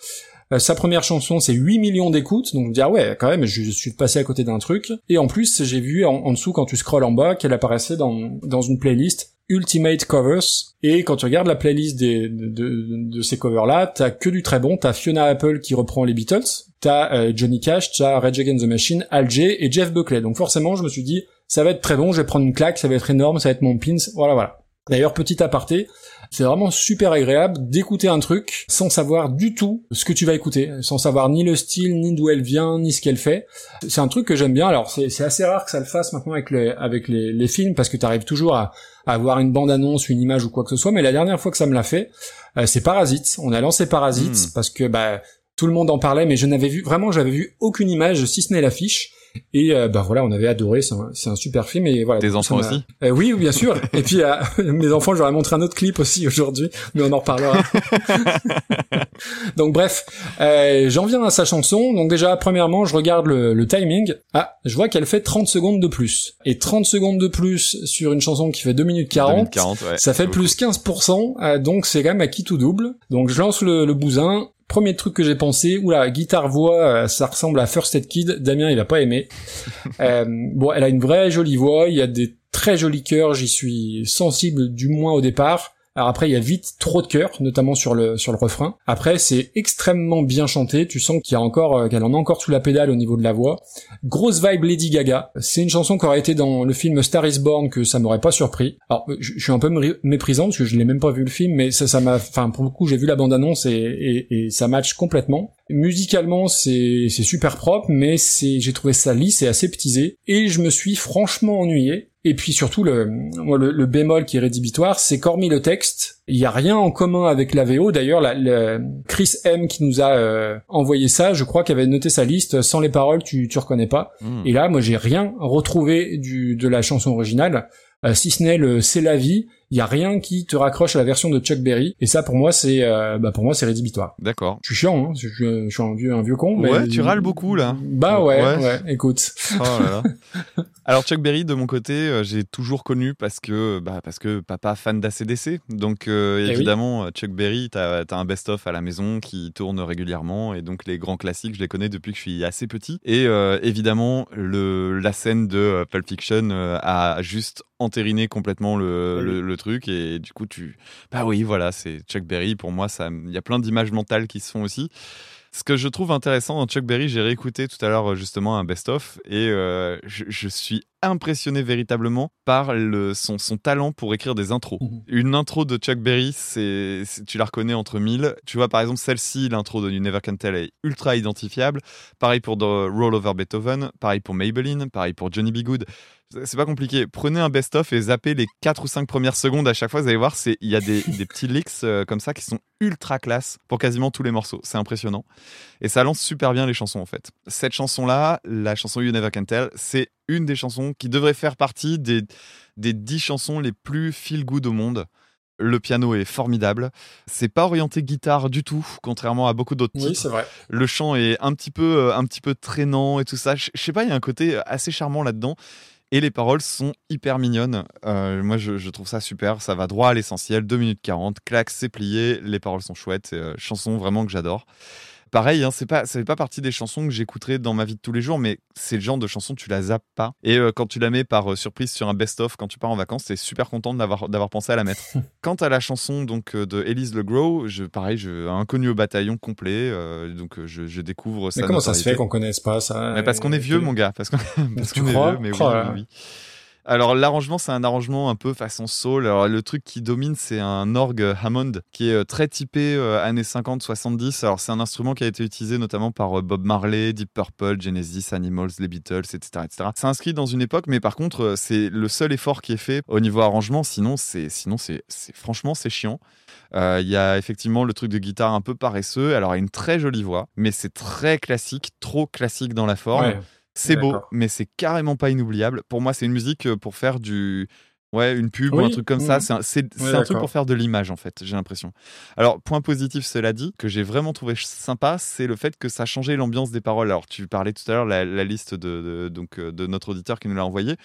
Euh, 0.52 0.58
sa 0.58 0.74
première 0.74 1.02
chanson, 1.02 1.40
c'est 1.40 1.52
8 1.52 1.78
millions 1.78 2.10
d'écoutes, 2.10 2.54
donc 2.54 2.72
dis 2.72 2.80
ah 2.80 2.88
ouais, 2.88 3.16
quand 3.18 3.28
même, 3.28 3.44
je 3.44 3.70
suis 3.70 3.92
passé 3.92 4.18
à 4.18 4.24
côté 4.24 4.44
d'un 4.44 4.58
truc. 4.58 4.90
Et 5.08 5.18
en 5.18 5.26
plus, 5.26 5.62
j'ai 5.62 5.80
vu 5.80 6.06
en, 6.06 6.14
en 6.14 6.32
dessous, 6.32 6.52
quand 6.52 6.64
tu 6.64 6.76
scrolles 6.76 7.04
en 7.04 7.12
bas, 7.12 7.34
qu'elle 7.34 7.52
apparaissait 7.52 7.96
dans, 7.96 8.38
dans 8.42 8.62
une 8.62 8.78
playlist 8.78 9.37
Ultimate 9.48 10.04
Covers. 10.04 10.42
Et 10.82 11.02
quand 11.04 11.16
tu 11.16 11.24
regardes 11.24 11.46
la 11.46 11.56
playlist 11.56 11.98
des, 11.98 12.28
de, 12.28 12.48
de, 12.48 12.86
de 13.16 13.22
ces 13.22 13.38
covers-là, 13.38 13.92
t'as 13.92 14.10
que 14.10 14.30
du 14.30 14.42
très 14.42 14.60
bon. 14.60 14.76
T'as 14.76 14.92
Fiona 14.92 15.24
Apple 15.24 15.60
qui 15.60 15.74
reprend 15.74 16.04
les 16.04 16.14
Beatles, 16.14 16.44
t'as 16.80 17.12
euh, 17.14 17.32
Johnny 17.34 17.60
Cash, 17.60 17.92
t'as 17.92 18.18
Rage 18.20 18.38
Against 18.38 18.64
the 18.64 18.68
Machine, 18.68 19.06
Al 19.10 19.28
J 19.28 19.56
et 19.58 19.72
Jeff 19.72 19.92
Buckley. 19.92 20.20
Donc 20.20 20.36
forcément, 20.36 20.76
je 20.76 20.82
me 20.82 20.88
suis 20.88 21.02
dit, 21.02 21.24
ça 21.48 21.64
va 21.64 21.70
être 21.70 21.80
très 21.80 21.96
bon, 21.96 22.12
je 22.12 22.20
vais 22.20 22.26
prendre 22.26 22.44
une 22.44 22.54
claque, 22.54 22.78
ça 22.78 22.88
va 22.88 22.94
être 22.94 23.10
énorme, 23.10 23.38
ça 23.38 23.48
va 23.48 23.52
être 23.52 23.62
mon 23.62 23.78
pins, 23.78 23.96
voilà, 24.14 24.34
voilà. 24.34 24.58
D'ailleurs, 24.90 25.12
petit 25.12 25.42
aparté, 25.42 25.86
c'est 26.30 26.44
vraiment 26.44 26.70
super 26.70 27.12
agréable 27.12 27.58
d'écouter 27.68 28.08
un 28.08 28.20
truc 28.20 28.64
sans 28.68 28.88
savoir 28.88 29.28
du 29.28 29.54
tout 29.54 29.84
ce 29.90 30.06
que 30.06 30.14
tu 30.14 30.24
vas 30.24 30.32
écouter, 30.32 30.70
sans 30.80 30.96
savoir 30.96 31.28
ni 31.28 31.44
le 31.44 31.56
style, 31.56 32.00
ni 32.00 32.14
d'où 32.14 32.30
elle 32.30 32.40
vient, 32.40 32.78
ni 32.78 32.90
ce 32.90 33.02
qu'elle 33.02 33.18
fait. 33.18 33.46
C'est 33.86 34.00
un 34.00 34.08
truc 34.08 34.26
que 34.26 34.34
j'aime 34.34 34.54
bien. 34.54 34.66
Alors 34.66 34.90
c'est 34.90 35.20
assez 35.20 35.44
rare 35.44 35.66
que 35.66 35.70
ça 35.70 35.78
le 35.78 35.84
fasse 35.84 36.14
maintenant 36.14 36.32
avec 36.32 36.50
les 36.50 36.70
avec 36.70 37.08
les, 37.08 37.34
les 37.34 37.48
films 37.48 37.74
parce 37.74 37.90
que 37.90 37.98
tu 37.98 38.06
arrives 38.06 38.24
toujours 38.24 38.54
à 38.54 38.72
avoir 39.14 39.38
une 39.38 39.52
bande 39.52 39.70
annonce, 39.70 40.08
une 40.08 40.20
image 40.20 40.44
ou 40.44 40.50
quoi 40.50 40.64
que 40.64 40.70
ce 40.70 40.76
soit. 40.76 40.92
Mais 40.92 41.02
la 41.02 41.12
dernière 41.12 41.40
fois 41.40 41.50
que 41.50 41.56
ça 41.56 41.66
me 41.66 41.74
l'a 41.74 41.82
fait, 41.82 42.10
euh, 42.56 42.66
c'est 42.66 42.82
Parasite. 42.82 43.36
On 43.42 43.52
a 43.52 43.60
lancé 43.60 43.88
Parasite 43.88 44.32
Mm. 44.48 44.52
parce 44.54 44.70
que 44.70 44.86
bah 44.86 45.22
tout 45.56 45.66
le 45.66 45.72
monde 45.72 45.90
en 45.90 45.98
parlait, 45.98 46.24
mais 46.26 46.36
je 46.36 46.46
n'avais 46.46 46.68
vu 46.68 46.82
vraiment, 46.82 47.10
j'avais 47.10 47.30
vu 47.30 47.56
aucune 47.60 47.90
image 47.90 48.24
si 48.26 48.42
ce 48.42 48.52
n'est 48.52 48.60
l'affiche. 48.60 49.12
Et 49.54 49.72
euh, 49.74 49.88
bah 49.88 50.02
voilà, 50.06 50.24
on 50.24 50.30
avait 50.32 50.48
adoré. 50.48 50.82
C'est 50.82 50.94
un, 50.94 51.10
un 51.32 51.36
super 51.36 51.68
film. 51.68 51.86
Et 51.86 52.04
voilà. 52.04 52.20
Tes 52.20 52.28
coup, 52.30 52.36
enfants 52.36 52.56
aussi 52.56 52.82
euh, 53.02 53.10
oui, 53.10 53.32
bien 53.34 53.52
sûr. 53.52 53.76
Et 53.92 54.02
puis 54.02 54.22
euh, 54.22 54.34
mes 54.58 54.92
enfants, 54.92 55.14
je 55.14 55.18
leur 55.20 55.28
ai 55.28 55.32
montré 55.32 55.56
un 55.56 55.60
autre 55.62 55.74
clip 55.74 55.98
aussi 55.98 56.26
aujourd'hui, 56.26 56.68
mais 56.94 57.02
on 57.02 57.12
en 57.12 57.18
reparlera. 57.18 57.58
Donc 59.56 59.72
bref, 59.72 60.04
euh, 60.40 60.88
j'en 60.90 61.06
viens 61.06 61.22
à 61.24 61.30
sa 61.30 61.44
chanson. 61.44 61.92
Donc 61.92 62.10
déjà, 62.10 62.36
premièrement, 62.36 62.84
je 62.84 62.94
regarde 62.94 63.26
le, 63.26 63.54
le 63.54 63.66
timing. 63.66 64.14
Ah, 64.32 64.54
je 64.64 64.74
vois 64.74 64.88
qu'elle 64.88 65.06
fait 65.06 65.20
30 65.20 65.48
secondes 65.48 65.80
de 65.80 65.86
plus. 65.88 66.34
Et 66.44 66.58
30 66.58 66.84
secondes 66.86 67.18
de 67.18 67.28
plus 67.28 67.84
sur 67.84 68.12
une 68.12 68.20
chanson 68.20 68.50
qui 68.50 68.62
fait 68.62 68.74
2 68.74 68.84
minutes 68.84 69.10
40, 69.10 69.30
2 69.30 69.36
minutes 69.36 69.52
40, 69.52 69.80
ouais. 69.82 69.98
ça 69.98 70.14
fait 70.14 70.28
plus 70.28 70.56
15%. 70.56 71.34
euh, 71.42 71.58
donc 71.58 71.86
c'est 71.86 72.02
quand 72.02 72.10
même 72.10 72.20
à 72.20 72.28
qui 72.28 72.44
tout 72.44 72.56
double. 72.56 72.94
Donc 73.10 73.28
je 73.30 73.38
lance 73.38 73.62
le, 73.62 73.84
le 73.84 73.94
bousin. 73.94 74.48
Premier 74.68 74.94
truc 74.94 75.14
que 75.14 75.22
j'ai 75.22 75.34
pensé, 75.34 75.78
oula, 75.78 76.10
guitare-voix, 76.10 76.76
euh, 76.76 77.08
ça 77.08 77.26
ressemble 77.26 77.58
à 77.58 77.66
First 77.66 77.94
Aid 77.94 78.06
Kid. 78.06 78.42
Damien, 78.42 78.70
il 78.70 78.78
a 78.78 78.84
pas 78.84 79.00
aimé. 79.00 79.28
Euh, 80.00 80.24
bon, 80.28 80.70
elle 80.72 80.84
a 80.84 80.88
une 80.88 81.00
vraie 81.00 81.30
jolie 81.30 81.56
voix, 81.56 81.88
il 81.88 81.96
y 81.96 82.02
a 82.02 82.06
des 82.06 82.36
très 82.52 82.76
jolis 82.76 83.02
chœurs, 83.02 83.34
j'y 83.34 83.48
suis 83.48 84.02
sensible 84.06 84.72
du 84.72 84.88
moins 84.88 85.12
au 85.12 85.20
départ. 85.20 85.74
Alors 85.98 86.10
après, 86.10 86.28
il 86.28 86.32
y 86.32 86.36
a 86.36 86.40
vite 86.40 86.74
trop 86.78 87.02
de 87.02 87.08
cœur, 87.08 87.32
notamment 87.40 87.74
sur 87.74 87.92
le 87.92 88.16
sur 88.16 88.30
le 88.30 88.38
refrain. 88.38 88.76
Après, 88.86 89.18
c'est 89.18 89.50
extrêmement 89.56 90.22
bien 90.22 90.46
chanté. 90.46 90.86
Tu 90.86 91.00
sens 91.00 91.20
qu'il 91.24 91.32
y 91.32 91.34
a 91.34 91.40
encore 91.40 91.76
euh, 91.76 91.88
qu'elle 91.88 92.04
en 92.04 92.14
a 92.14 92.16
encore 92.16 92.40
sous 92.40 92.52
la 92.52 92.60
pédale 92.60 92.88
au 92.88 92.94
niveau 92.94 93.16
de 93.16 93.24
la 93.24 93.32
voix. 93.32 93.56
Grosse 94.04 94.40
vibe 94.40 94.62
Lady 94.62 94.90
Gaga. 94.90 95.32
C'est 95.40 95.60
une 95.60 95.70
chanson 95.70 95.98
qui 95.98 96.06
aurait 96.06 96.20
été 96.20 96.36
dans 96.36 96.62
le 96.62 96.72
film 96.72 97.02
Star 97.02 97.26
Is 97.26 97.40
Born 97.40 97.68
que 97.68 97.82
ça 97.82 97.98
m'aurait 97.98 98.20
pas 98.20 98.30
surpris. 98.30 98.78
Alors, 98.88 99.06
je, 99.18 99.32
je 99.36 99.42
suis 99.42 99.50
un 99.50 99.58
peu 99.58 99.70
méprisant 100.04 100.44
parce 100.44 100.58
que 100.58 100.64
je 100.64 100.76
l'ai 100.76 100.84
même 100.84 101.00
pas 101.00 101.10
vu 101.10 101.24
le 101.24 101.30
film, 101.30 101.56
mais 101.56 101.72
ça, 101.72 101.88
ça 101.88 102.00
m'a, 102.00 102.14
enfin 102.14 102.50
pour 102.50 102.62
le 102.62 102.70
coup, 102.70 102.86
j'ai 102.86 102.96
vu 102.96 103.06
la 103.06 103.16
bande 103.16 103.32
annonce 103.32 103.66
et, 103.66 103.72
et, 103.72 104.44
et 104.44 104.50
ça 104.50 104.68
match 104.68 104.92
complètement. 104.92 105.50
Musicalement, 105.68 106.46
c'est 106.46 107.08
c'est 107.10 107.24
super 107.24 107.56
propre, 107.56 107.86
mais 107.88 108.18
c'est 108.18 108.60
j'ai 108.60 108.72
trouvé 108.72 108.92
ça 108.92 109.14
lisse 109.14 109.42
et 109.42 109.48
aseptisé 109.48 110.16
et 110.28 110.46
je 110.46 110.60
me 110.60 110.70
suis 110.70 110.94
franchement 110.94 111.58
ennuyé. 111.58 112.07
Et 112.24 112.34
puis 112.34 112.52
surtout 112.52 112.82
le 112.82 113.04
le, 113.04 113.70
le 113.70 113.86
bémol 113.86 114.24
qui 114.24 114.36
est 114.36 114.40
rédhibitoire, 114.40 114.98
c'est 114.98 115.20
qu'hormis 115.20 115.48
le 115.48 115.62
texte, 115.62 116.22
il 116.26 116.36
y 116.36 116.44
a 116.44 116.50
rien 116.50 116.76
en 116.76 116.90
commun 116.90 117.26
avec 117.26 117.54
la 117.54 117.64
VO. 117.64 117.92
D'ailleurs, 117.92 118.20
la, 118.20 118.78
Chris 119.06 119.34
M 119.44 119.68
qui 119.68 119.84
nous 119.84 120.00
a 120.00 120.10
euh, 120.10 120.58
envoyé 120.68 121.08
ça, 121.08 121.32
je 121.32 121.44
crois 121.44 121.62
qu'il 121.62 121.74
avait 121.74 121.86
noté 121.86 122.10
sa 122.10 122.24
liste 122.24 122.60
sans 122.60 122.80
les 122.80 122.88
paroles, 122.88 123.22
tu 123.22 123.48
tu 123.48 123.58
reconnais 123.58 123.86
pas. 123.86 124.12
Hmm. 124.20 124.42
Et 124.44 124.52
là, 124.52 124.68
moi, 124.68 124.80
j'ai 124.80 124.96
rien 124.96 125.32
retrouvé 125.38 126.18
du 126.18 126.56
de 126.56 126.68
la 126.68 126.82
chanson 126.82 127.12
originale, 127.12 127.68
euh, 128.04 128.14
si 128.14 128.30
ce 128.30 128.42
n'est 128.42 128.58
le 128.58 128.80
c'est 128.80 129.00
la 129.00 129.16
vie. 129.16 129.46
Il 129.70 129.76
y 129.76 129.80
a 129.80 129.86
rien 129.86 130.18
qui 130.20 130.46
te 130.46 130.56
raccroche 130.56 130.96
à 130.96 130.98
la 130.98 131.04
version 131.04 131.28
de 131.30 131.38
Chuck 131.40 131.58
Berry. 131.58 131.94
Et 132.00 132.06
ça, 132.06 132.22
pour 132.22 132.34
moi, 132.36 132.52
c'est 132.52 132.82
euh, 132.82 133.18
bah 133.18 133.32
pour 133.32 133.44
moi, 133.44 133.54
c'est 133.54 133.66
rédhibitoire. 133.66 134.14
D'accord. 134.18 134.58
Je 134.62 134.68
suis 134.68 134.76
chiant, 134.76 135.10
hein, 135.10 135.12
je, 135.14 135.28
je- 135.28 135.64
je 135.68 135.74
suis 135.74 135.82
un 135.82 135.94
vieux 135.94 136.14
un 136.14 136.22
vieux 136.22 136.36
con. 136.36 136.56
mais- 136.56 136.70
Ouais, 136.70 136.88
tu 136.88 137.00
râles 137.02 137.20
beaucoup 137.20 137.54
là. 137.54 137.76
Bah 137.82 138.22
ouais, 138.22 138.40
Ouais. 138.42 138.56
ouais. 138.64 138.80
Écoute. 138.92 139.32
Oh 139.60 139.62
là 139.62 140.02
là. 140.02 140.62
Alors 140.86 141.02
Chuck 141.02 141.20
Berry 141.20 141.44
de 141.44 141.52
mon 141.52 141.66
côté, 141.66 141.92
euh, 141.92 142.22
j'ai 142.22 142.44
toujours 142.44 142.82
connu 142.82 143.12
parce 143.14 143.40
que 143.40 143.78
bah 143.78 144.00
parce 144.02 144.18
que 144.18 144.40
papa 144.40 144.74
fan 144.74 145.00
d'ACDC. 145.00 145.60
Donc 145.68 146.08
euh, 146.08 146.38
Eh 146.40 146.44
oui. 146.48 146.50
évidemment 146.54 147.04
euh, 147.04 147.10
Chuck 147.10 147.30
Berry, 147.32 147.68
t'as 147.70 148.04
as 148.08 148.14
un 148.16 148.24
best-of 148.24 148.66
à 148.66 148.72
la 148.72 148.80
maison 148.80 149.20
qui 149.20 149.52
tourne 149.54 149.80
régulièrement 149.80 150.54
et 150.54 150.62
donc 150.62 150.86
les 150.86 150.96
grands 150.98 151.18
classiques, 151.18 151.54
je 151.56 151.60
les 151.60 151.68
connais 151.68 151.90
depuis 151.90 152.12
que 152.12 152.16
je 152.16 152.22
suis 152.22 152.44
assez 152.44 152.66
petit. 152.66 153.00
Et 153.04 153.26
évidemment 153.62 154.26
le 154.34 154.98
la 154.98 155.12
scène 155.12 155.46
de 155.46 155.84
Pulp 155.90 156.08
Fiction 156.08 156.48
a 156.50 157.18
juste 157.20 157.62
entériné 157.78 158.28
complètement 158.28 158.76
le, 158.76 159.16
oui. 159.18 159.24
le, 159.24 159.40
le 159.40 159.56
truc 159.56 159.88
et 159.88 160.18
du 160.18 160.32
coup 160.32 160.46
tu 160.46 160.76
bah 161.12 161.24
oui 161.24 161.42
voilà 161.42 161.70
c'est 161.72 162.00
Chuck 162.08 162.24
Berry 162.24 162.56
pour 162.56 162.72
moi 162.72 162.88
ça 162.88 163.08
il 163.26 163.30
y 163.30 163.36
a 163.36 163.42
plein 163.42 163.58
d'images 163.58 163.92
mentales 163.92 164.26
qui 164.26 164.40
se 164.40 164.50
font 164.50 164.62
aussi. 164.62 164.88
Ce 165.50 165.64
que 165.64 165.78
je 165.78 165.88
trouve 165.88 166.12
intéressant 166.12 166.58
dans 166.58 166.66
Chuck 166.66 166.84
Berry, 166.84 167.08
j'ai 167.08 167.22
réécouté 167.22 167.68
tout 167.68 167.82
à 167.84 167.88
l'heure 167.88 168.14
justement 168.14 168.58
un 168.58 168.64
best-of 168.64 169.18
et 169.24 169.48
euh, 169.48 169.98
je, 170.04 170.24
je 170.28 170.46
suis 170.46 170.82
impressionné 171.00 171.62
véritablement 171.62 172.30
par 172.44 172.74
le, 172.74 173.14
son, 173.14 173.38
son 173.38 173.56
talent 173.56 173.92
pour 173.92 174.12
écrire 174.12 174.34
des 174.34 174.52
intros. 174.52 174.78
Mhm. 174.82 175.02
Une 175.06 175.34
intro 175.34 175.64
de 175.64 175.78
Chuck 175.78 175.98
Berry, 176.00 176.32
c'est- 176.34 177.02
tu 177.26 177.38
la 177.38 177.46
reconnais 177.46 177.72
entre 177.72 177.98
mille. 177.98 178.34
Tu 178.44 178.58
vois 178.58 178.68
par 178.68 178.82
exemple 178.82 178.98
celle-ci, 179.00 179.48
l'intro 179.48 179.80
de 179.82 179.90
You 179.90 180.00
Never 180.00 180.20
Can 180.22 180.36
Tell 180.36 180.54
est 180.54 180.70
ultra 180.84 181.16
identifiable. 181.16 181.80
Pareil 182.18 182.40
pour 182.40 182.58
The 182.58 182.62
Roll 182.92 183.14
Over 183.14 183.32
Beethoven, 183.32 183.90
pareil 184.00 184.20
pour 184.20 184.34
Maybelline, 184.34 184.90
pareil 184.90 185.14
pour 185.14 185.32
Johnny 185.32 185.50
B. 185.50 185.62
Good. 185.62 185.86
C'est 186.44 186.58
pas 186.58 186.66
compliqué. 186.66 187.06
Prenez 187.06 187.40
un 187.40 187.48
best-of 187.48 187.90
et 187.94 188.02
zappez 188.02 188.34
les 188.34 188.46
4 188.60 188.82
ou 188.84 188.86
5 188.86 189.08
premières 189.08 189.34
secondes 189.34 189.66
à 189.66 189.72
chaque 189.72 189.90
fois. 189.90 190.02
Vous 190.02 190.08
allez 190.08 190.16
voir, 190.18 190.36
il 190.46 190.68
y 190.68 190.76
a 190.76 190.80
des, 190.80 191.02
des 191.02 191.24
petits 191.24 191.46
licks 191.48 191.70
euh, 191.84 192.04
comme 192.04 192.20
ça 192.20 192.34
qui 192.34 192.44
sont 192.44 192.58
ultra 192.80 193.18
classe 193.18 193.56
pour 193.66 193.78
quasiment 193.78 194.10
tous 194.10 194.22
les 194.22 194.30
morceaux. 194.30 194.60
C'est 194.62 194.76
impressionnant. 194.76 195.24
Et 195.80 195.88
ça 195.88 196.04
lance 196.04 196.20
super 196.20 196.52
bien 196.52 196.66
les 196.66 196.74
chansons 196.74 197.00
en 197.00 197.06
fait. 197.06 197.30
Cette 197.46 197.72
chanson-là, 197.72 198.40
la 198.44 198.74
chanson 198.74 199.00
You 199.00 199.10
Never 199.10 199.30
Can 199.30 199.44
Tell, 199.46 199.70
c'est 199.74 200.08
une 200.28 200.44
des 200.44 200.54
chansons 200.54 200.92
qui 200.98 201.08
devrait 201.08 201.32
faire 201.32 201.56
partie 201.56 201.98
des, 201.98 202.20
des 202.76 202.92
10 202.92 203.18
chansons 203.18 203.58
les 203.58 203.72
plus 203.72 204.12
feel 204.12 204.44
good 204.44 204.66
au 204.66 204.72
monde. 204.72 205.06
Le 205.58 205.80
piano 205.80 206.14
est 206.14 206.26
formidable. 206.26 206.90
C'est 207.26 207.48
pas 207.48 207.64
orienté 207.64 208.02
guitare 208.02 208.48
du 208.50 208.62
tout, 208.62 208.86
contrairement 209.02 209.48
à 209.48 209.54
beaucoup 209.54 209.74
d'autres 209.74 209.94
Oui, 209.96 210.08
titres. 210.08 210.20
c'est 210.20 210.28
vrai. 210.28 210.46
Le 210.68 210.86
chant 210.86 211.16
est 211.16 211.36
un 211.40 211.52
petit 211.54 211.70
peu, 211.72 211.96
euh, 212.10 212.16
un 212.16 212.24
petit 212.26 212.40
peu 212.42 212.54
traînant 212.54 213.18
et 213.18 213.24
tout 213.24 213.36
ça. 213.38 213.56
Je 213.56 213.70
sais 213.74 213.92
pas, 213.92 214.04
il 214.04 214.10
y 214.10 214.12
a 214.12 214.14
un 214.14 214.20
côté 214.20 214.60
assez 214.66 214.92
charmant 214.92 215.22
là-dedans. 215.24 215.56
Et 216.10 216.20
les 216.20 216.30
paroles 216.30 216.62
sont 216.62 216.94
hyper 217.10 217.38
mignonnes. 217.38 217.84
Euh, 218.06 218.42
moi, 218.42 218.56
je, 218.56 218.88
trouve 218.88 219.06
ça 219.06 219.20
super. 219.20 219.60
Ça 219.60 219.74
va 219.74 219.86
droit 219.86 220.08
à 220.08 220.14
l'essentiel. 220.14 220.66
2 220.66 220.76
minutes 220.78 221.00
40, 221.02 221.38
claque, 221.44 221.68
c'est 221.68 221.90
plié. 221.90 222.40
Les 222.42 222.60
paroles 222.60 222.80
sont 222.80 222.94
chouettes. 222.94 223.30
Euh, 223.34 223.54
chanson 223.58 223.98
vraiment 223.98 224.24
que 224.24 224.32
j'adore. 224.32 224.66
Pareil, 225.30 225.64
hein, 225.64 225.70
c'est 225.70 225.86
pas, 225.86 226.06
ça 226.06 226.18
fait 226.18 226.24
pas 226.24 226.36
partie 226.36 226.60
des 226.60 226.72
chansons 226.72 227.06
que 227.06 227.12
j'écouterai 227.12 227.58
dans 227.58 227.74
ma 227.74 227.84
vie 227.84 227.94
de 227.94 228.00
tous 228.00 228.12
les 228.12 228.22
jours, 228.22 228.38
mais 228.38 228.58
c'est 228.74 228.96
le 228.96 229.02
genre 229.02 229.18
de 229.18 229.26
chanson 229.26 229.54
tu 229.54 229.68
la 229.68 229.82
zappes 229.82 230.04
pas. 230.14 230.32
Et 230.42 230.56
euh, 230.56 230.72
quand 230.74 230.86
tu 230.86 230.98
la 230.98 231.10
mets 231.10 231.24
par 231.24 231.52
euh, 231.52 231.56
surprise 231.56 231.90
sur 231.92 232.08
un 232.08 232.14
best-of 232.14 232.56
quand 232.56 232.68
tu 232.68 232.78
pars 232.78 232.90
en 232.90 232.96
vacances, 232.96 233.24
t'es 233.24 233.36
super 233.36 233.68
content 233.70 233.94
d'avoir 233.94 234.28
d'avoir 234.28 234.50
pensé 234.50 234.72
à 234.72 234.76
la 234.76 234.84
mettre. 234.84 235.02
Quant 235.42 235.54
à 235.54 235.68
la 235.68 235.80
chanson 235.80 236.24
donc 236.24 236.54
euh, 236.54 236.66
de 236.66 236.82
Elise 236.84 237.14
LeGros, 237.14 237.68
je 237.68 237.84
pareil, 237.84 238.18
je 238.18 238.48
inconnu 238.48 238.88
au 238.88 238.94
bataillon 238.94 239.36
complet, 239.36 239.92
donc 240.34 240.64
je, 240.66 240.86
je 240.86 241.00
découvre 241.00 241.50
sa 241.50 241.60
Mais 241.60 241.66
comment 241.66 241.80
ça 241.80 241.94
se 241.94 242.02
fait 242.02 242.14
qu'on 242.14 242.28
connaisse 242.28 242.60
pas 242.60 242.80
ça 242.80 243.12
Mais 243.14 243.22
parce 243.22 243.40
qu'on 243.40 243.52
est 243.52 243.58
vieux, 243.58 243.80
mon 243.80 243.92
gars. 243.92 244.12
Parce 244.16 244.30
qu'on 244.30 244.38
parce 244.76 244.92
Tu 244.92 245.00
qu'on 245.00 245.08
est 245.08 245.12
vieux, 245.12 245.38
mais 245.40 245.50
Oh 245.58 245.70
oui, 245.72 245.90
oui. 245.94 246.06
Alors 246.90 247.14
l'arrangement, 247.14 247.58
c'est 247.58 247.70
un 247.70 247.84
arrangement 247.84 248.30
un 248.30 248.34
peu 248.34 248.54
façon 248.54 248.86
soul. 248.86 249.26
Alors 249.26 249.46
le 249.46 249.62
truc 249.62 249.84
qui 249.84 250.00
domine, 250.00 250.34
c'est 250.34 250.58
un 250.58 250.96
orgue 250.96 251.34
Hammond 251.42 251.72
qui 251.92 252.08
est 252.08 252.14
euh, 252.14 252.24
très 252.24 252.48
typé 252.48 252.94
euh, 252.94 253.22
années 253.22 253.42
50-70. 253.42 254.42
Alors 254.42 254.58
c'est 254.58 254.72
un 254.72 254.80
instrument 254.80 255.12
qui 255.12 255.22
a 255.22 255.26
été 255.26 255.44
utilisé 255.44 255.76
notamment 255.76 256.12
par 256.12 256.38
euh, 256.38 256.40
Bob 256.40 256.64
Marley, 256.64 257.12
Deep 257.12 257.28
Purple, 257.34 257.78
Genesis, 257.78 258.32
Animals, 258.32 258.70
les 258.78 258.88
Beatles, 258.88 259.18
etc., 259.34 259.66
etc. 259.66 259.90
C'est 259.96 260.06
inscrit 260.06 260.32
dans 260.32 260.46
une 260.46 260.62
époque, 260.62 260.86
mais 260.86 260.98
par 260.98 261.14
contre, 261.14 261.56
c'est 261.58 261.90
le 261.90 262.08
seul 262.08 262.32
effort 262.32 262.62
qui 262.62 262.72
est 262.72 262.78
fait 262.78 263.02
au 263.06 263.20
niveau 263.20 263.42
arrangement. 263.42 263.82
Sinon, 263.82 264.16
c'est 264.16 264.48
sinon 264.48 264.78
c'est 264.78 265.04
franchement 265.34 265.74
c'est 265.74 265.90
chiant. 265.90 266.18
Il 266.74 267.06
y 267.06 267.16
a 267.16 267.36
effectivement 267.36 267.84
le 267.84 267.92
truc 267.92 268.10
de 268.10 268.18
guitare 268.18 268.54
un 268.54 268.62
peu 268.62 268.74
paresseux. 268.74 269.36
Alors, 269.36 269.52
une 269.54 269.68
très 269.68 269.98
jolie 269.98 270.22
voix, 270.22 270.48
mais 270.56 270.70
c'est 270.70 270.92
très 270.92 271.38
classique, 271.38 271.90
trop 272.00 272.26
classique 272.26 272.72
dans 272.72 272.86
la 272.86 272.96
forme. 272.96 273.34
C'est 273.78 273.96
beau, 273.96 274.12
mais 274.32 274.48
c'est 274.48 274.66
carrément 274.76 275.16
pas 275.16 275.30
inoubliable. 275.30 275.82
Pour 275.88 276.00
moi, 276.00 276.12
c'est 276.12 276.26
une 276.26 276.32
musique 276.32 276.66
euh, 276.66 276.76
pour 276.76 276.96
faire 276.96 277.20
du. 277.20 277.68
Ouais, 278.14 278.34
une 278.34 278.50
pub 278.50 278.72
ou 278.72 278.78
un 278.86 278.88
truc 278.88 279.04
comme 279.04 279.20
ça. 279.20 279.38
C'est 279.38 279.52
un, 279.52 279.60
c'est- 279.60 279.92
c'est 279.94 280.02
Ouais, 280.02 280.14
un 280.14 280.22
truc 280.22 280.38
pour 280.38 280.50
faire 280.50 280.64
de 280.64 280.72
l'image, 280.72 281.10
en 281.10 281.16
fait, 281.16 281.42
j'ai 281.44 281.54
l'impression. 281.54 281.92
Alors, 282.38 282.58
point 282.62 282.80
positif, 282.80 283.26
cela 283.26 283.52
dit, 283.52 283.74
que 283.78 283.86
j'ai 283.86 284.02
vraiment 284.02 284.32
trouvé 284.32 284.54
sympa, 284.56 285.18
c'est 285.18 285.46
le 285.46 285.56
fait 285.56 285.76
que 285.76 285.90
ça 285.90 286.04
a 286.04 286.06
changé 286.06 286.34
l'ambiance 286.34 286.70
des 286.70 286.80
paroles. 286.80 287.08
Alors, 287.10 287.26
tu 287.26 287.46
parlais 287.48 287.74
tout 287.74 287.82
à 287.90 287.92
l'heure, 287.94 288.06
la, 288.06 288.24
la 288.24 288.44
liste 288.44 288.72
de, 288.74 289.02
de- 289.02 289.28
donc, 289.28 289.58
euh, 289.58 289.72
de 289.72 289.86
notre 289.86 290.12
auditeur 290.12 290.38
qui 290.40 290.48
nous 290.48 290.54
l'a 290.54 290.64
envoyé. 290.64 290.96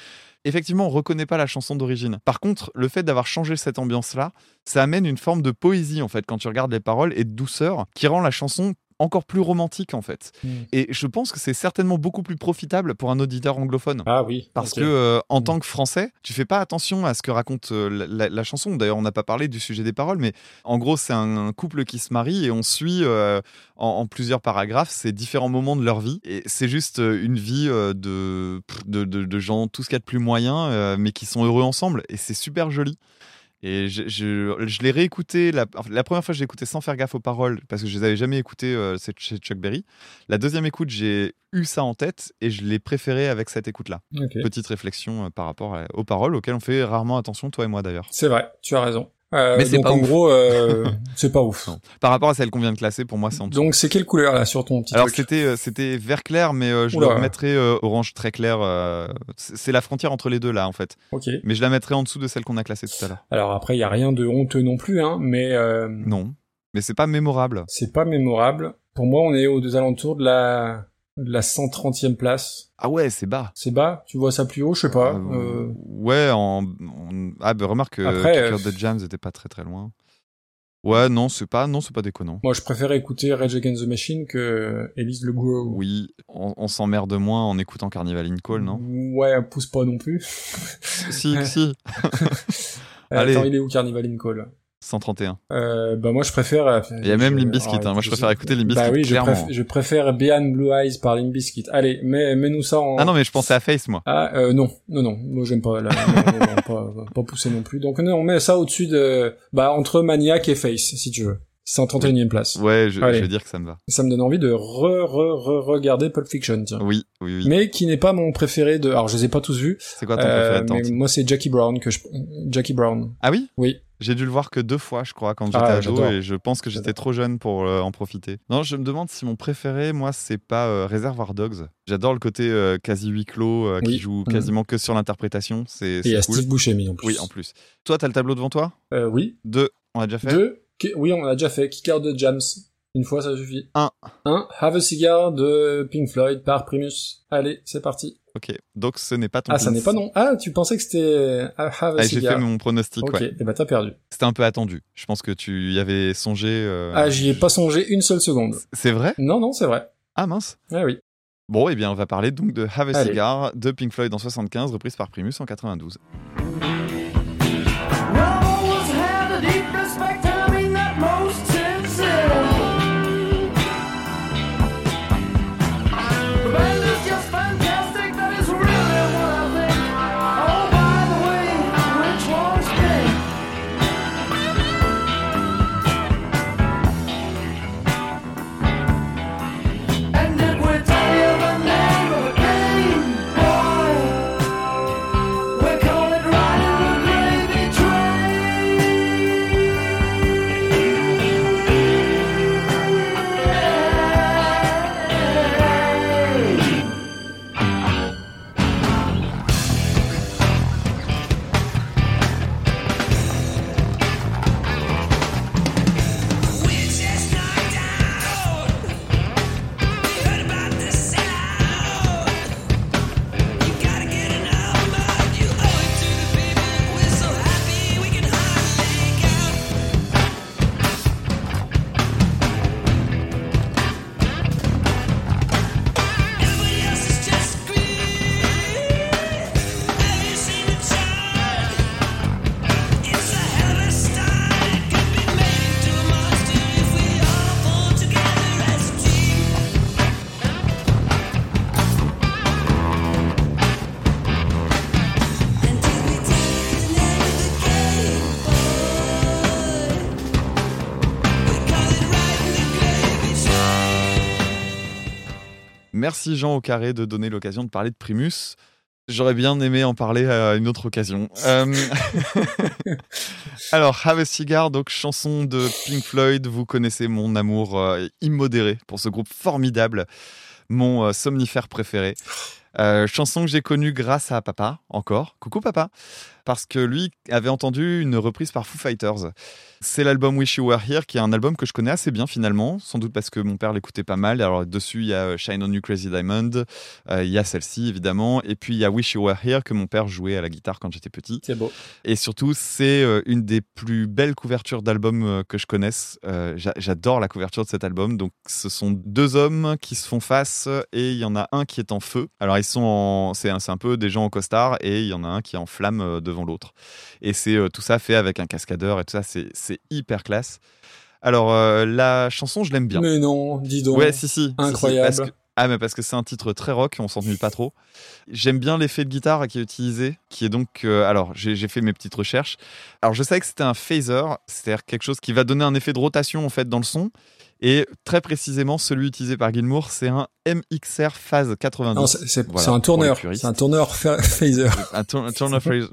Effectivement, 0.45 0.85
on 0.87 0.89
reconnaît 0.89 1.25
pas 1.25 1.35
la 1.37 1.45
chanson 1.45 1.75
d'origine. 1.75 2.19
Par 2.23 2.39
contre, 2.39 2.71
le 2.73 2.87
fait 2.87 3.03
d'avoir 3.03 3.27
changé 3.27 3.57
cette 3.57 3.79
ambiance-là, 3.79 4.31
ça 4.63 4.81
amène 4.81 5.05
une 5.05 5.17
forme 5.17 5.41
de 5.41 5.51
poésie, 5.51 6.01
en 6.01 6.07
fait, 6.07 6.25
quand 6.25 6.37
tu 6.37 6.47
regardes 6.47 6.71
les 6.71 6.79
paroles, 6.79 7.13
et 7.17 7.25
de 7.25 7.31
douceur, 7.31 7.85
qui 7.95 8.07
rend 8.07 8.21
la 8.21 8.31
chanson 8.31 8.75
encore 9.03 9.25
plus 9.25 9.39
romantique, 9.41 9.93
en 9.93 10.01
fait. 10.01 10.31
Mm. 10.43 10.47
Et 10.71 10.87
je 10.89 11.07
pense 11.07 11.31
que 11.31 11.39
c'est 11.39 11.53
certainement 11.53 11.97
beaucoup 11.97 12.23
plus 12.23 12.35
profitable 12.37 12.95
pour 12.95 13.11
un 13.11 13.19
auditeur 13.19 13.57
anglophone. 13.57 14.01
Ah 14.05 14.23
oui. 14.23 14.49
Parce 14.53 14.71
ok. 14.73 14.79
que 14.79 14.83
euh, 14.83 15.19
en 15.29 15.41
Mm. 15.41 15.43
tant 15.43 15.59
que 15.59 15.65
Français, 15.65 16.11
tu 16.23 16.33
fais 16.33 16.45
pas 16.45 16.59
attention 16.59 17.05
à 17.05 17.13
ce 17.13 17.21
que 17.21 17.31
raconte 17.31 17.71
euh, 17.71 17.89
la, 17.89 18.07
la- 18.07 18.29
la 18.29 18.43
chanson. 18.43 18.75
D'ailleurs, 18.75 18.97
on 18.97 19.01
n'a 19.01 19.11
pas 19.11 19.23
parlé 19.23 19.47
du 19.47 19.59
sujet 19.59 19.83
des 19.83 19.93
paroles, 19.93 20.17
mais 20.17 20.33
en 20.63 20.77
gros, 20.77 20.97
c'est 20.97 21.13
un, 21.13 21.37
un 21.47 21.51
couple 21.53 21.83
qui 21.85 21.99
se 21.99 22.13
marie 22.13 22.45
et 22.45 22.51
on 22.51 22.63
suit 22.63 23.03
euh, 23.03 23.41
en, 23.75 23.87
en 23.89 24.07
plusieurs 24.07 24.41
paragraphes 24.41 24.89
ces 24.89 25.11
différents 25.11 25.49
moments 25.49 25.75
de 25.75 25.83
leur 25.83 25.99
vie. 25.99 26.19
Et 26.23 26.43
c'est 26.45 26.67
juste 26.69 26.99
euh, 26.99 27.23
une 27.23 27.37
vie 27.37 27.67
euh, 27.69 27.93
de, 27.93 28.61
de, 28.85 29.03
de- 29.03 29.25
de 29.25 29.39
gens, 29.39 29.67
tout 29.67 29.83
ce 29.83 29.89
qu'il 29.89 29.95
y 29.95 29.97
a 29.97 29.99
de 29.99 30.03
plus 30.05 30.19
moyen, 30.19 30.67
euh, 30.67 30.95
mais 30.97 31.11
qui 31.11 31.25
sont 31.25 31.43
heureux 31.43 31.63
ensemble. 31.63 32.03
Et 32.09 32.17
c'est 32.17 32.33
super 32.33 32.71
joli. 32.71 32.97
Et 33.65 33.87
je, 33.87 34.03
je, 34.07 34.55
je 34.67 34.81
l'ai 34.81 34.91
réécouté, 34.91 35.53
la, 35.53 35.65
première 35.65 36.23
fois, 36.23 36.33
j'ai 36.33 36.43
écouté 36.43 36.65
sans 36.65 36.81
faire 36.81 36.97
gaffe 36.97 37.15
aux 37.15 37.21
paroles, 37.21 37.61
parce 37.69 37.81
que 37.81 37.87
je 37.87 37.97
les 37.97 38.03
avais 38.03 38.17
jamais 38.17 38.37
écoutées 38.37 38.75
euh, 38.75 38.97
chez 39.17 39.37
Chuck 39.37 39.57
Berry. 39.57 39.85
La 40.27 40.37
deuxième 40.37 40.65
écoute, 40.65 40.89
j'ai 40.89 41.33
eu 41.53 41.63
ça 41.63 41.83
en 41.83 41.93
tête 41.93 42.33
et 42.41 42.49
je 42.51 42.63
l'ai 42.63 42.79
préféré 42.79 43.29
avec 43.29 43.49
cette 43.49 43.69
écoute-là. 43.69 44.01
Petite 44.43 44.67
réflexion 44.67 45.25
euh, 45.25 45.29
par 45.29 45.45
rapport 45.45 45.75
à- 45.75 45.85
aux 45.93 46.03
paroles 46.03 46.35
auxquelles 46.35 46.55
on 46.55 46.59
fait 46.59 46.83
rarement 46.83 47.17
attention, 47.17 47.49
toi 47.51 47.63
et 47.63 47.67
moi 47.69 47.81
d'ailleurs. 47.81 48.07
C'est 48.11 48.27
vrai, 48.27 48.51
tu 48.61 48.75
as 48.75 48.81
raison. 48.81 49.09
Euh, 49.33 49.55
Mais 49.57 49.65
c'est 49.65 49.79
pas 49.81 49.91
en 49.91 49.97
ouf. 49.99 50.07
gros, 50.07 50.29
euh, 50.29 50.85
c'est 51.15 51.31
pas 51.31 51.41
ouf. 51.41 51.67
Non. 51.67 51.79
Par 51.99 52.11
rapport 52.11 52.29
à 52.29 52.33
celle 52.33 52.49
qu'on 52.51 52.59
vient 52.59 52.71
de 52.71 52.77
classer, 52.77 53.03
pour 53.05 53.17
moi, 53.17 53.31
c'est 53.31 53.41
en 53.41 53.47
dessous. 53.47 53.59
Donc 53.61 53.75
c'est 53.75 53.89
quelle 53.89 54.05
couleur 54.05 54.33
là 54.33 54.45
sur 54.45 54.63
ton 54.63 54.81
petit 54.83 54.93
Alors 54.95 55.09
c'était 55.09 55.43
euh, 55.43 55.55
c'était 55.57 55.97
vert 55.97 56.23
clair, 56.23 56.53
mais 56.53 56.69
euh, 56.71 56.87
je 56.87 56.97
Oula. 56.97 57.07
le 57.07 57.13
remettrais 57.15 57.55
euh, 57.55 57.75
orange 57.81 58.13
très 58.13 58.31
clair. 58.31 58.59
euh, 58.61 59.07
c'est 59.37 59.71
la 59.71 59.81
frontière 59.81 60.11
entre 60.11 60.29
les 60.29 60.39
deux 60.39 60.51
là 60.51 60.67
en 60.67 60.71
fait. 60.71 60.97
Ok. 61.11 61.23
Mais 61.43 61.55
je 61.55 61.61
la 61.61 61.69
mettrais 61.69 61.95
en 61.95 62.03
dessous 62.03 62.19
de 62.19 62.27
celle 62.27 62.43
qu'on 62.45 62.57
a 62.57 62.63
classée 62.63 62.87
tout 62.87 63.03
à 63.03 63.07
l'heure. 63.07 63.25
Alors 63.31 63.51
après, 63.53 63.75
il 63.75 63.79
y 63.79 63.83
a 63.83 63.89
rien 63.89 64.11
de 64.11 64.25
honteux 64.27 64.61
non 64.61 64.77
plus, 64.77 65.01
hein, 65.01 65.17
mais 65.19 65.51
euh, 65.53 65.87
Non, 65.89 66.33
mais 66.73 66.81
c'est 66.81 66.93
pas 66.93 67.07
mémorable. 67.07 67.63
c'est 67.67 67.91
pas 67.91 68.05
mémorable. 68.05 68.73
Pour 68.95 69.05
moi, 69.07 69.21
on 69.23 69.33
est 69.33 69.47
aux 69.47 69.59
deux 69.59 69.75
alentours 69.75 70.15
de 70.15 70.23
la 70.25 70.85
la 71.17 71.41
130e 71.41 72.15
place. 72.15 72.71
Ah 72.77 72.89
ouais, 72.89 73.09
c'est 73.09 73.25
bas. 73.27 73.51
C'est 73.55 73.71
bas? 73.71 74.03
Tu 74.07 74.17
vois 74.17 74.31
ça 74.31 74.45
plus 74.45 74.61
haut, 74.63 74.73
je 74.73 74.81
sais 74.81 74.91
pas. 74.91 75.13
Euh, 75.15 75.19
Euh, 75.31 75.73
Ouais, 75.85 76.29
en, 76.31 76.63
en- 76.65 77.31
ah 77.39 77.53
bah 77.53 77.65
remarque 77.67 77.95
que 77.97 78.01
Après, 78.01 78.33
Kicker 78.33 78.67
euh, 78.67 78.71
the 78.71 78.77
Jams 78.77 78.99
était 79.03 79.17
pas 79.17 79.31
très 79.31 79.47
très 79.49 79.63
loin. 79.63 79.91
Ouais, 80.83 81.07
non, 81.07 81.29
c'est 81.29 81.45
pas 81.47 81.65
non, 81.65 81.79
c'est 81.79 81.93
pas 81.93 82.01
déconnant. 82.01 82.41
Moi, 82.43 82.53
je 82.53 82.61
préfère 82.61 82.91
écouter 82.91 83.33
Rage 83.33 83.55
Against 83.55 83.83
the 83.83 83.87
Machine 83.87 84.25
que 84.25 84.91
Elise 84.97 85.23
Le 85.23 85.31
Grow. 85.31 85.71
Oui, 85.75 86.09
on, 86.27 86.53
on 86.57 86.67
s'emmerde 86.67 87.13
moins 87.13 87.43
en 87.45 87.57
écoutant 87.57 87.89
Carnival 87.89 88.25
in 88.25 88.35
Call, 88.43 88.63
non? 88.63 88.81
Ouais, 89.15 89.41
pousse 89.43 89.67
pas 89.67 89.85
non 89.85 89.97
plus. 89.97 90.19
Si, 91.09 91.37
si. 91.45 91.59
Euh, 91.59 91.73
Allez. 93.11 93.35
Attends, 93.37 93.45
il 93.45 93.55
est 93.55 93.59
où 93.59 93.67
Carnival 93.69 94.05
in 94.07 94.17
Call? 94.17 94.51
131. 94.83 95.37
Euh, 95.51 95.95
bah 95.95 96.11
moi 96.11 96.23
je 96.23 96.31
préfère. 96.31 96.67
euh, 96.67 96.81
Il 97.01 97.07
y 97.07 97.11
a 97.11 97.17
même 97.17 97.35
Bizkit, 97.45 97.75
alors, 97.75 97.87
hein. 97.87 97.93
Moi, 97.93 98.01
je 98.01 98.09
préfère 98.09 98.29
écouter 98.31 98.55
Limp 98.55 98.73
Bah 98.73 98.89
oui, 98.91 99.03
je, 99.03 99.15
préfère, 99.15 99.45
je 99.49 99.63
préfère 99.63 100.13
Beyond 100.13 100.49
Blue 100.51 100.71
Eyes 100.71 100.99
par 101.01 101.15
Limp 101.15 101.31
Bizkit. 101.31 101.65
Allez, 101.71 101.99
mets, 102.03 102.35
mets-nous 102.35 102.61
ça 102.63 102.79
en. 102.79 102.97
Ah 102.97 103.05
non, 103.05 103.13
mais 103.13 103.23
je 103.23 103.31
pensais 103.31 103.53
à 103.53 103.59
Face, 103.59 103.87
moi. 103.87 104.01
Ah 104.05 104.35
euh, 104.35 104.53
non, 104.53 104.69
non, 104.89 105.01
non, 105.03 105.17
moi 105.21 105.45
j'aime 105.45 105.61
pas, 105.61 105.81
non, 105.81 105.89
pas, 106.67 106.93
pas 107.13 107.23
pousser 107.23 107.49
non 107.49 107.61
plus. 107.61 107.79
Donc 107.79 107.99
non, 107.99 108.15
on 108.15 108.23
met 108.23 108.39
ça 108.39 108.57
au-dessus 108.57 108.87
de, 108.87 109.33
bah 109.53 109.71
entre 109.71 110.01
Maniac 110.01 110.47
et 110.49 110.55
Face, 110.55 110.81
si 110.95 111.11
tu 111.11 111.23
veux. 111.23 111.39
131e 111.65 112.27
place. 112.27 112.57
Ouais, 112.57 112.87
je, 112.89 112.99
je 112.99 113.05
vais 113.21 113.27
dire 113.29 113.41
que 113.41 113.47
ça 113.49 113.57
me 113.57 113.65
va. 113.65 113.77
Ça 113.87 114.03
me 114.03 114.09
donne 114.09 114.19
envie 114.19 114.37
de 114.37 114.51
re, 114.51 115.07
re, 115.09 115.39
re 115.45 115.63
regarder 115.65 116.09
Pulp 116.09 116.27
Fiction, 116.27 116.61
tiens. 116.65 116.79
Oui, 116.81 117.03
oui, 117.21 117.37
oui. 117.37 117.45
Mais 117.47 117.69
qui 117.69 117.85
n'est 117.85 117.95
pas 117.95 118.11
mon 118.11 118.33
préféré 118.33 118.79
de. 118.79 118.89
Alors 118.89 119.07
je 119.07 119.15
les 119.15 119.23
ai 119.25 119.27
pas 119.29 119.39
tous 119.39 119.57
vus. 119.57 119.77
C'est 119.79 120.05
quoi 120.05 120.17
ton 120.17 120.23
Euh, 120.27 120.59
préféré 120.61 120.81
mais 120.83 120.89
moi 120.91 121.07
c'est 121.07 121.25
Jackie 121.25 121.49
Brown 121.49 121.79
que 121.79 121.89
je. 121.89 121.99
Jackie 122.49 122.73
Brown. 122.73 123.13
Ah 123.21 123.31
oui? 123.31 123.47
Oui. 123.55 123.77
J'ai 124.03 124.15
dû 124.15 124.25
le 124.25 124.31
voir 124.31 124.49
que 124.49 124.59
deux 124.59 124.77
fois, 124.77 125.03
je 125.03 125.13
crois, 125.13 125.33
quand 125.33 125.45
j'étais 125.45 125.57
Ah, 125.59 125.75
ado, 125.77 126.03
et 126.05 126.21
je 126.21 126.35
pense 126.35 126.61
que 126.61 126.69
j'étais 126.69 126.93
trop 126.93 127.13
jeune 127.13 127.39
pour 127.39 127.63
euh, 127.65 127.79
en 127.79 127.91
profiter. 127.91 128.37
Non, 128.49 128.61
je 128.63 128.75
me 128.75 128.83
demande 128.83 129.09
si 129.09 129.23
mon 129.25 129.35
préféré, 129.35 129.93
moi, 129.93 130.11
c'est 130.11 130.37
pas 130.37 130.67
euh, 130.67 130.85
Reservoir 130.87 131.33
Dogs. 131.33 131.67
J'adore 131.87 132.13
le 132.13 132.19
côté 132.19 132.49
euh, 132.49 132.77
quasi 132.77 133.09
huis 133.09 133.25
clos, 133.25 133.65
euh, 133.67 133.79
qui 133.81 133.91
Oui. 133.91 133.97
joue 133.99 134.23
Mhm. 134.27 134.33
quasiment 134.33 134.63
que 134.63 134.77
sur 134.77 134.93
l'interprétation. 134.93 135.63
C'est 135.67 135.85
Et 135.87 135.99
il 136.03 136.07
y 136.07 136.09
c'est 136.11 136.17
a 136.17 136.21
cool. 136.21 136.35
Steve 136.35 136.49
Buscemi 136.49 136.89
en 136.89 136.95
plus. 136.95 137.07
Oui, 137.07 137.19
en 137.19 137.27
plus. 137.27 137.53
Toi, 137.85 137.97
t'as 137.97 138.07
le 138.07 138.13
tableau 138.13 138.35
devant 138.35 138.49
toi? 138.49 138.73
Oui. 138.91 139.37
Deux, 139.45 139.69
on 139.95 140.01
a 140.01 140.05
déjà 140.07 140.19
fait? 140.19 140.33
Deux. 140.33 140.59
Oui, 140.97 141.13
on 141.13 141.21
l'a 141.23 141.35
déjà 141.35 141.49
fait. 141.49 141.69
Kick 141.69 141.89
Out 141.95 142.03
de 142.03 142.17
Jams. 142.17 142.41
Une 142.95 143.05
fois, 143.05 143.21
ça 143.21 143.35
suffit. 143.37 143.69
Un. 143.73 143.89
Un. 144.25 144.47
Have 144.59 144.75
a 144.75 144.79
Cigar 144.81 145.31
de 145.31 145.87
Pink 145.89 146.09
Floyd 146.09 146.43
par 146.43 146.65
Primus. 146.65 147.23
Allez, 147.31 147.61
c'est 147.65 147.81
parti. 147.81 148.19
Ok, 148.35 148.51
donc 148.75 148.97
ce 148.97 149.13
n'est 149.13 149.29
pas 149.29 149.43
ton 149.43 149.53
Ah, 149.53 149.59
ça 149.59 149.69
n'est 149.69 149.81
pas 149.81 149.93
non. 149.93 150.11
Ah, 150.15 150.35
tu 150.41 150.51
pensais 150.51 150.75
que 150.75 150.81
c'était 150.81 151.43
Have 151.57 151.97
a 151.97 151.97
Ah, 151.99 152.03
J'ai 152.03 152.19
fait 152.19 152.37
mon 152.37 152.57
pronostic, 152.57 153.03
Ok, 153.03 153.13
ouais. 153.19 153.35
et 153.39 153.43
bah 153.43 153.53
t'as 153.53 153.65
perdu. 153.65 153.91
C'était 154.09 154.25
un 154.25 154.33
peu 154.33 154.43
attendu. 154.43 154.81
Je 154.95 155.05
pense 155.05 155.21
que 155.21 155.31
tu 155.31 155.71
y 155.73 155.79
avais 155.79 156.15
songé. 156.15 156.47
euh, 156.49 156.91
Ah, 156.95 157.09
j'y 157.11 157.29
ai 157.29 157.33
pas 157.35 157.49
songé 157.49 157.87
une 157.89 158.01
seule 158.01 158.21
seconde. 158.21 158.55
C'est 158.73 158.91
vrai? 158.91 159.13
Non, 159.19 159.39
non, 159.39 159.53
c'est 159.53 159.65
vrai. 159.67 159.87
Ah 160.15 160.25
mince. 160.25 160.57
Ah 160.71 160.83
oui. 160.83 160.97
Bon, 161.47 161.69
eh 161.69 161.75
bien, 161.75 161.91
on 161.91 161.95
va 161.95 162.07
parler 162.07 162.31
donc 162.31 162.53
de 162.53 162.63
Have 162.75 162.89
a 162.95 162.97
Allez. 162.97 163.09
Cigar 163.11 163.51
de 163.55 163.71
Pink 163.71 163.91
Floyd 163.93 164.11
en 164.13 164.17
75, 164.17 164.71
reprise 164.71 164.95
par 164.95 165.09
Primus 165.09 165.33
en 165.39 165.45
92. 165.45 165.97
Merci 266.03 266.35
Jean 266.35 266.55
au 266.55 266.59
carré 266.59 266.91
de 266.91 267.05
donner 267.05 267.29
l'occasion 267.29 267.63
de 267.63 267.69
parler 267.69 267.89
de 267.89 267.95
Primus. 267.95 268.57
J'aurais 269.07 269.33
bien 269.33 269.57
aimé 269.61 269.85
en 269.85 269.93
parler 269.93 270.25
à 270.25 270.55
une 270.55 270.67
autre 270.67 270.87
occasion. 270.87 271.29
Euh, 271.45 271.73
Alors, 273.71 273.97
Have 274.05 274.19
a 274.19 274.25
Cigar, 274.25 274.69
donc 274.69 274.89
chanson 274.89 275.45
de 275.45 275.65
Pink 275.85 276.03
Floyd. 276.03 276.45
Vous 276.45 276.65
connaissez 276.65 277.07
mon 277.07 277.37
amour 277.37 277.79
euh, 277.79 278.05
immodéré 278.19 278.77
pour 278.85 278.99
ce 278.99 279.07
groupe 279.07 279.29
formidable, 279.33 280.05
mon 280.67 281.05
euh, 281.05 281.13
somnifère 281.13 281.69
préféré. 281.69 282.15
Chanson 283.07 283.45
que 283.45 283.47
j'ai 283.49 283.61
connue 283.61 283.93
grâce 283.93 284.33
à 284.33 284.41
papa, 284.41 284.79
encore. 284.89 285.37
Coucou 285.39 285.61
papa. 285.61 285.87
Parce 286.43 286.65
que 286.65 286.79
lui 286.79 287.11
avait 287.29 287.47
entendu 287.47 288.01
une 288.01 288.17
reprise 288.17 288.51
par 288.51 288.67
Foo 288.67 288.77
Fighters. 288.77 289.31
C'est 289.83 290.05
l'album 290.05 290.37
Wish 290.37 290.55
You 290.55 290.65
Were 290.69 290.79
Here, 290.89 291.05
qui 291.05 291.17
est 291.17 291.19
un 291.19 291.33
album 291.33 291.57
que 291.57 291.65
je 291.65 291.73
connais 291.73 291.91
assez 291.91 292.09
bien 292.09 292.25
finalement, 292.25 292.79
sans 292.79 292.99
doute 292.99 293.11
parce 293.11 293.29
que 293.29 293.41
mon 293.41 293.57
père 293.57 293.73
l'écoutait 293.73 294.05
pas 294.05 294.15
mal. 294.15 294.41
Alors 294.41 294.65
dessus, 294.65 295.01
il 295.01 295.07
y 295.07 295.13
a 295.13 295.25
euh, 295.25 295.37
Shine 295.37 295.61
on 295.61 295.71
You 295.71 295.81
Crazy 295.81 296.09
Diamond, 296.09 296.51
euh, 297.11 297.23
il 297.23 297.29
y 297.29 297.37
a 297.37 297.43
celle-ci 297.43 297.89
évidemment, 297.89 298.41
et 298.43 298.55
puis 298.55 298.75
il 298.75 298.79
y 298.79 298.85
a 298.85 298.91
Wish 298.91 299.13
You 299.13 299.23
Were 299.25 299.35
Here 299.43 299.61
que 299.61 299.73
mon 299.73 299.85
père 299.87 300.07
jouait 300.07 300.37
à 300.37 300.41
la 300.41 300.47
guitare 300.47 300.79
quand 300.79 300.91
j'étais 300.93 301.09
petit. 301.09 301.41
C'est 301.43 301.55
beau. 301.57 301.69
Et 302.05 302.15
surtout, 302.15 302.53
c'est 302.55 303.03
euh, 303.03 303.21
une 303.25 303.43
des 303.43 303.59
plus 303.59 304.07
belles 304.07 304.35
couvertures 304.35 304.83
d'album 304.83 305.23
euh, 305.23 305.43
que 305.45 305.57
je 305.57 305.65
connaisse. 305.65 306.17
Euh, 306.25 306.53
j'a- 306.55 306.73
J'adore 306.77 307.19
la 307.19 307.27
couverture 307.27 307.65
de 307.65 307.69
cet 307.69 307.83
album. 307.83 308.15
Donc, 308.15 308.31
ce 308.47 308.69
sont 308.69 308.91
deux 308.91 309.35
hommes 309.35 309.75
qui 309.81 309.95
se 309.95 310.07
font 310.07 310.21
face 310.21 310.69
et 310.93 311.11
il 311.11 311.17
y 311.17 311.25
en 311.25 311.35
a 311.35 311.49
un 311.51 311.65
qui 311.65 311.81
est 311.81 311.91
en 311.91 311.99
feu. 311.99 312.29
Alors, 312.39 312.57
ils 312.57 312.63
sont 312.63 312.81
en, 312.81 313.33
c'est 313.33 313.49
un, 313.49 313.77
peu 313.77 313.97
des 313.97 314.09
gens 314.09 314.23
en 314.23 314.29
costard 314.29 314.77
et 314.79 315.01
il 315.01 315.07
y 315.07 315.13
en 315.13 315.25
a 315.25 315.27
un 315.27 315.41
qui 315.41 315.57
est 315.57 315.59
en 315.59 315.65
flamme 315.65 316.21
devant 316.21 316.45
l'autre. 316.45 316.73
Et 317.21 317.33
c'est 317.33 317.57
tout 317.73 317.81
ça 317.81 317.99
fait 317.99 318.15
avec 318.15 318.39
un 318.39 318.45
cascadeur 318.45 318.99
et 318.99 319.03
tout 319.03 319.11
ça. 319.11 319.23
C'est 319.23 319.72
c'est 319.73 319.95
hyper 319.95 320.23
classe. 320.23 320.59
Alors, 321.21 321.51
euh, 321.53 321.85
la 321.85 322.29
chanson, 322.29 322.63
je 322.63 322.73
l'aime 322.73 322.87
bien. 322.87 322.99
Mais 323.01 323.17
non, 323.17 323.57
dis 323.59 323.81
donc. 323.83 323.97
Ouais, 323.97 324.11
si, 324.11 324.27
si. 324.27 324.27
si, 324.27 324.47
si, 324.47 324.53
Incroyable. 324.57 325.15
parce 325.15 325.29
que- 325.29 325.35
ah, 325.55 325.67
mais 325.67 325.77
parce 325.77 325.93
que 325.93 326.01
c'est 326.01 326.15
un 326.15 326.23
titre 326.23 326.51
très 326.51 326.71
rock, 326.71 326.95
on 326.99 327.07
s'ennuie 327.07 327.37
pas 327.37 327.49
trop. 327.51 327.73
J'aime 328.27 328.57
bien 328.59 328.77
l'effet 328.77 329.05
de 329.05 329.09
guitare 329.09 329.47
qui 329.47 329.59
est 329.59 329.61
utilisé, 329.61 330.17
qui 330.29 330.45
est 330.45 330.49
donc. 330.49 330.81
euh, 330.83 331.05
alors, 331.07 331.31
j'ai 331.35 331.55
j'ai 331.55 331.67
fait 331.67 331.79
mes 331.81 331.93
petites 331.93 332.15
recherches. 332.15 332.57
Alors, 333.01 333.13
je 333.13 333.21
savais 333.23 333.39
que 333.39 333.45
c'était 333.45 333.63
un 333.63 333.73
phaser, 333.75 334.23
c'est-à-dire 334.47 334.83
quelque 334.83 335.03
chose 335.03 335.19
qui 335.19 335.31
va 335.31 335.43
donner 335.43 335.63
un 335.63 335.75
effet 335.75 335.93
de 335.93 335.99
rotation 335.99 336.45
en 336.45 336.49
fait 336.49 336.67
dans 336.67 336.79
le 336.79 336.83
son. 336.83 337.11
Et 337.65 337.87
très 338.03 338.19
précisément, 338.19 338.77
celui 338.77 339.07
utilisé 339.07 339.37
par 339.37 339.53
Gilmour, 339.53 339.89
c'est 339.89 340.09
un 340.09 340.27
MXR 340.45 341.11
Phase 341.13 341.55
90. 341.57 341.95
Non, 341.95 342.05
c'est 342.07 342.45
Voilà, 342.49 342.71
un 342.71 342.79
tourneur. 342.81 343.17
C'est 343.33 343.45
un 343.45 343.53
tourneur 343.53 343.95
phaser. 343.95 344.67
Un 344.93 345.03
tour- 345.05 345.25
un 345.25 345.31
tourner 345.31 345.61
phrase. 345.61 345.85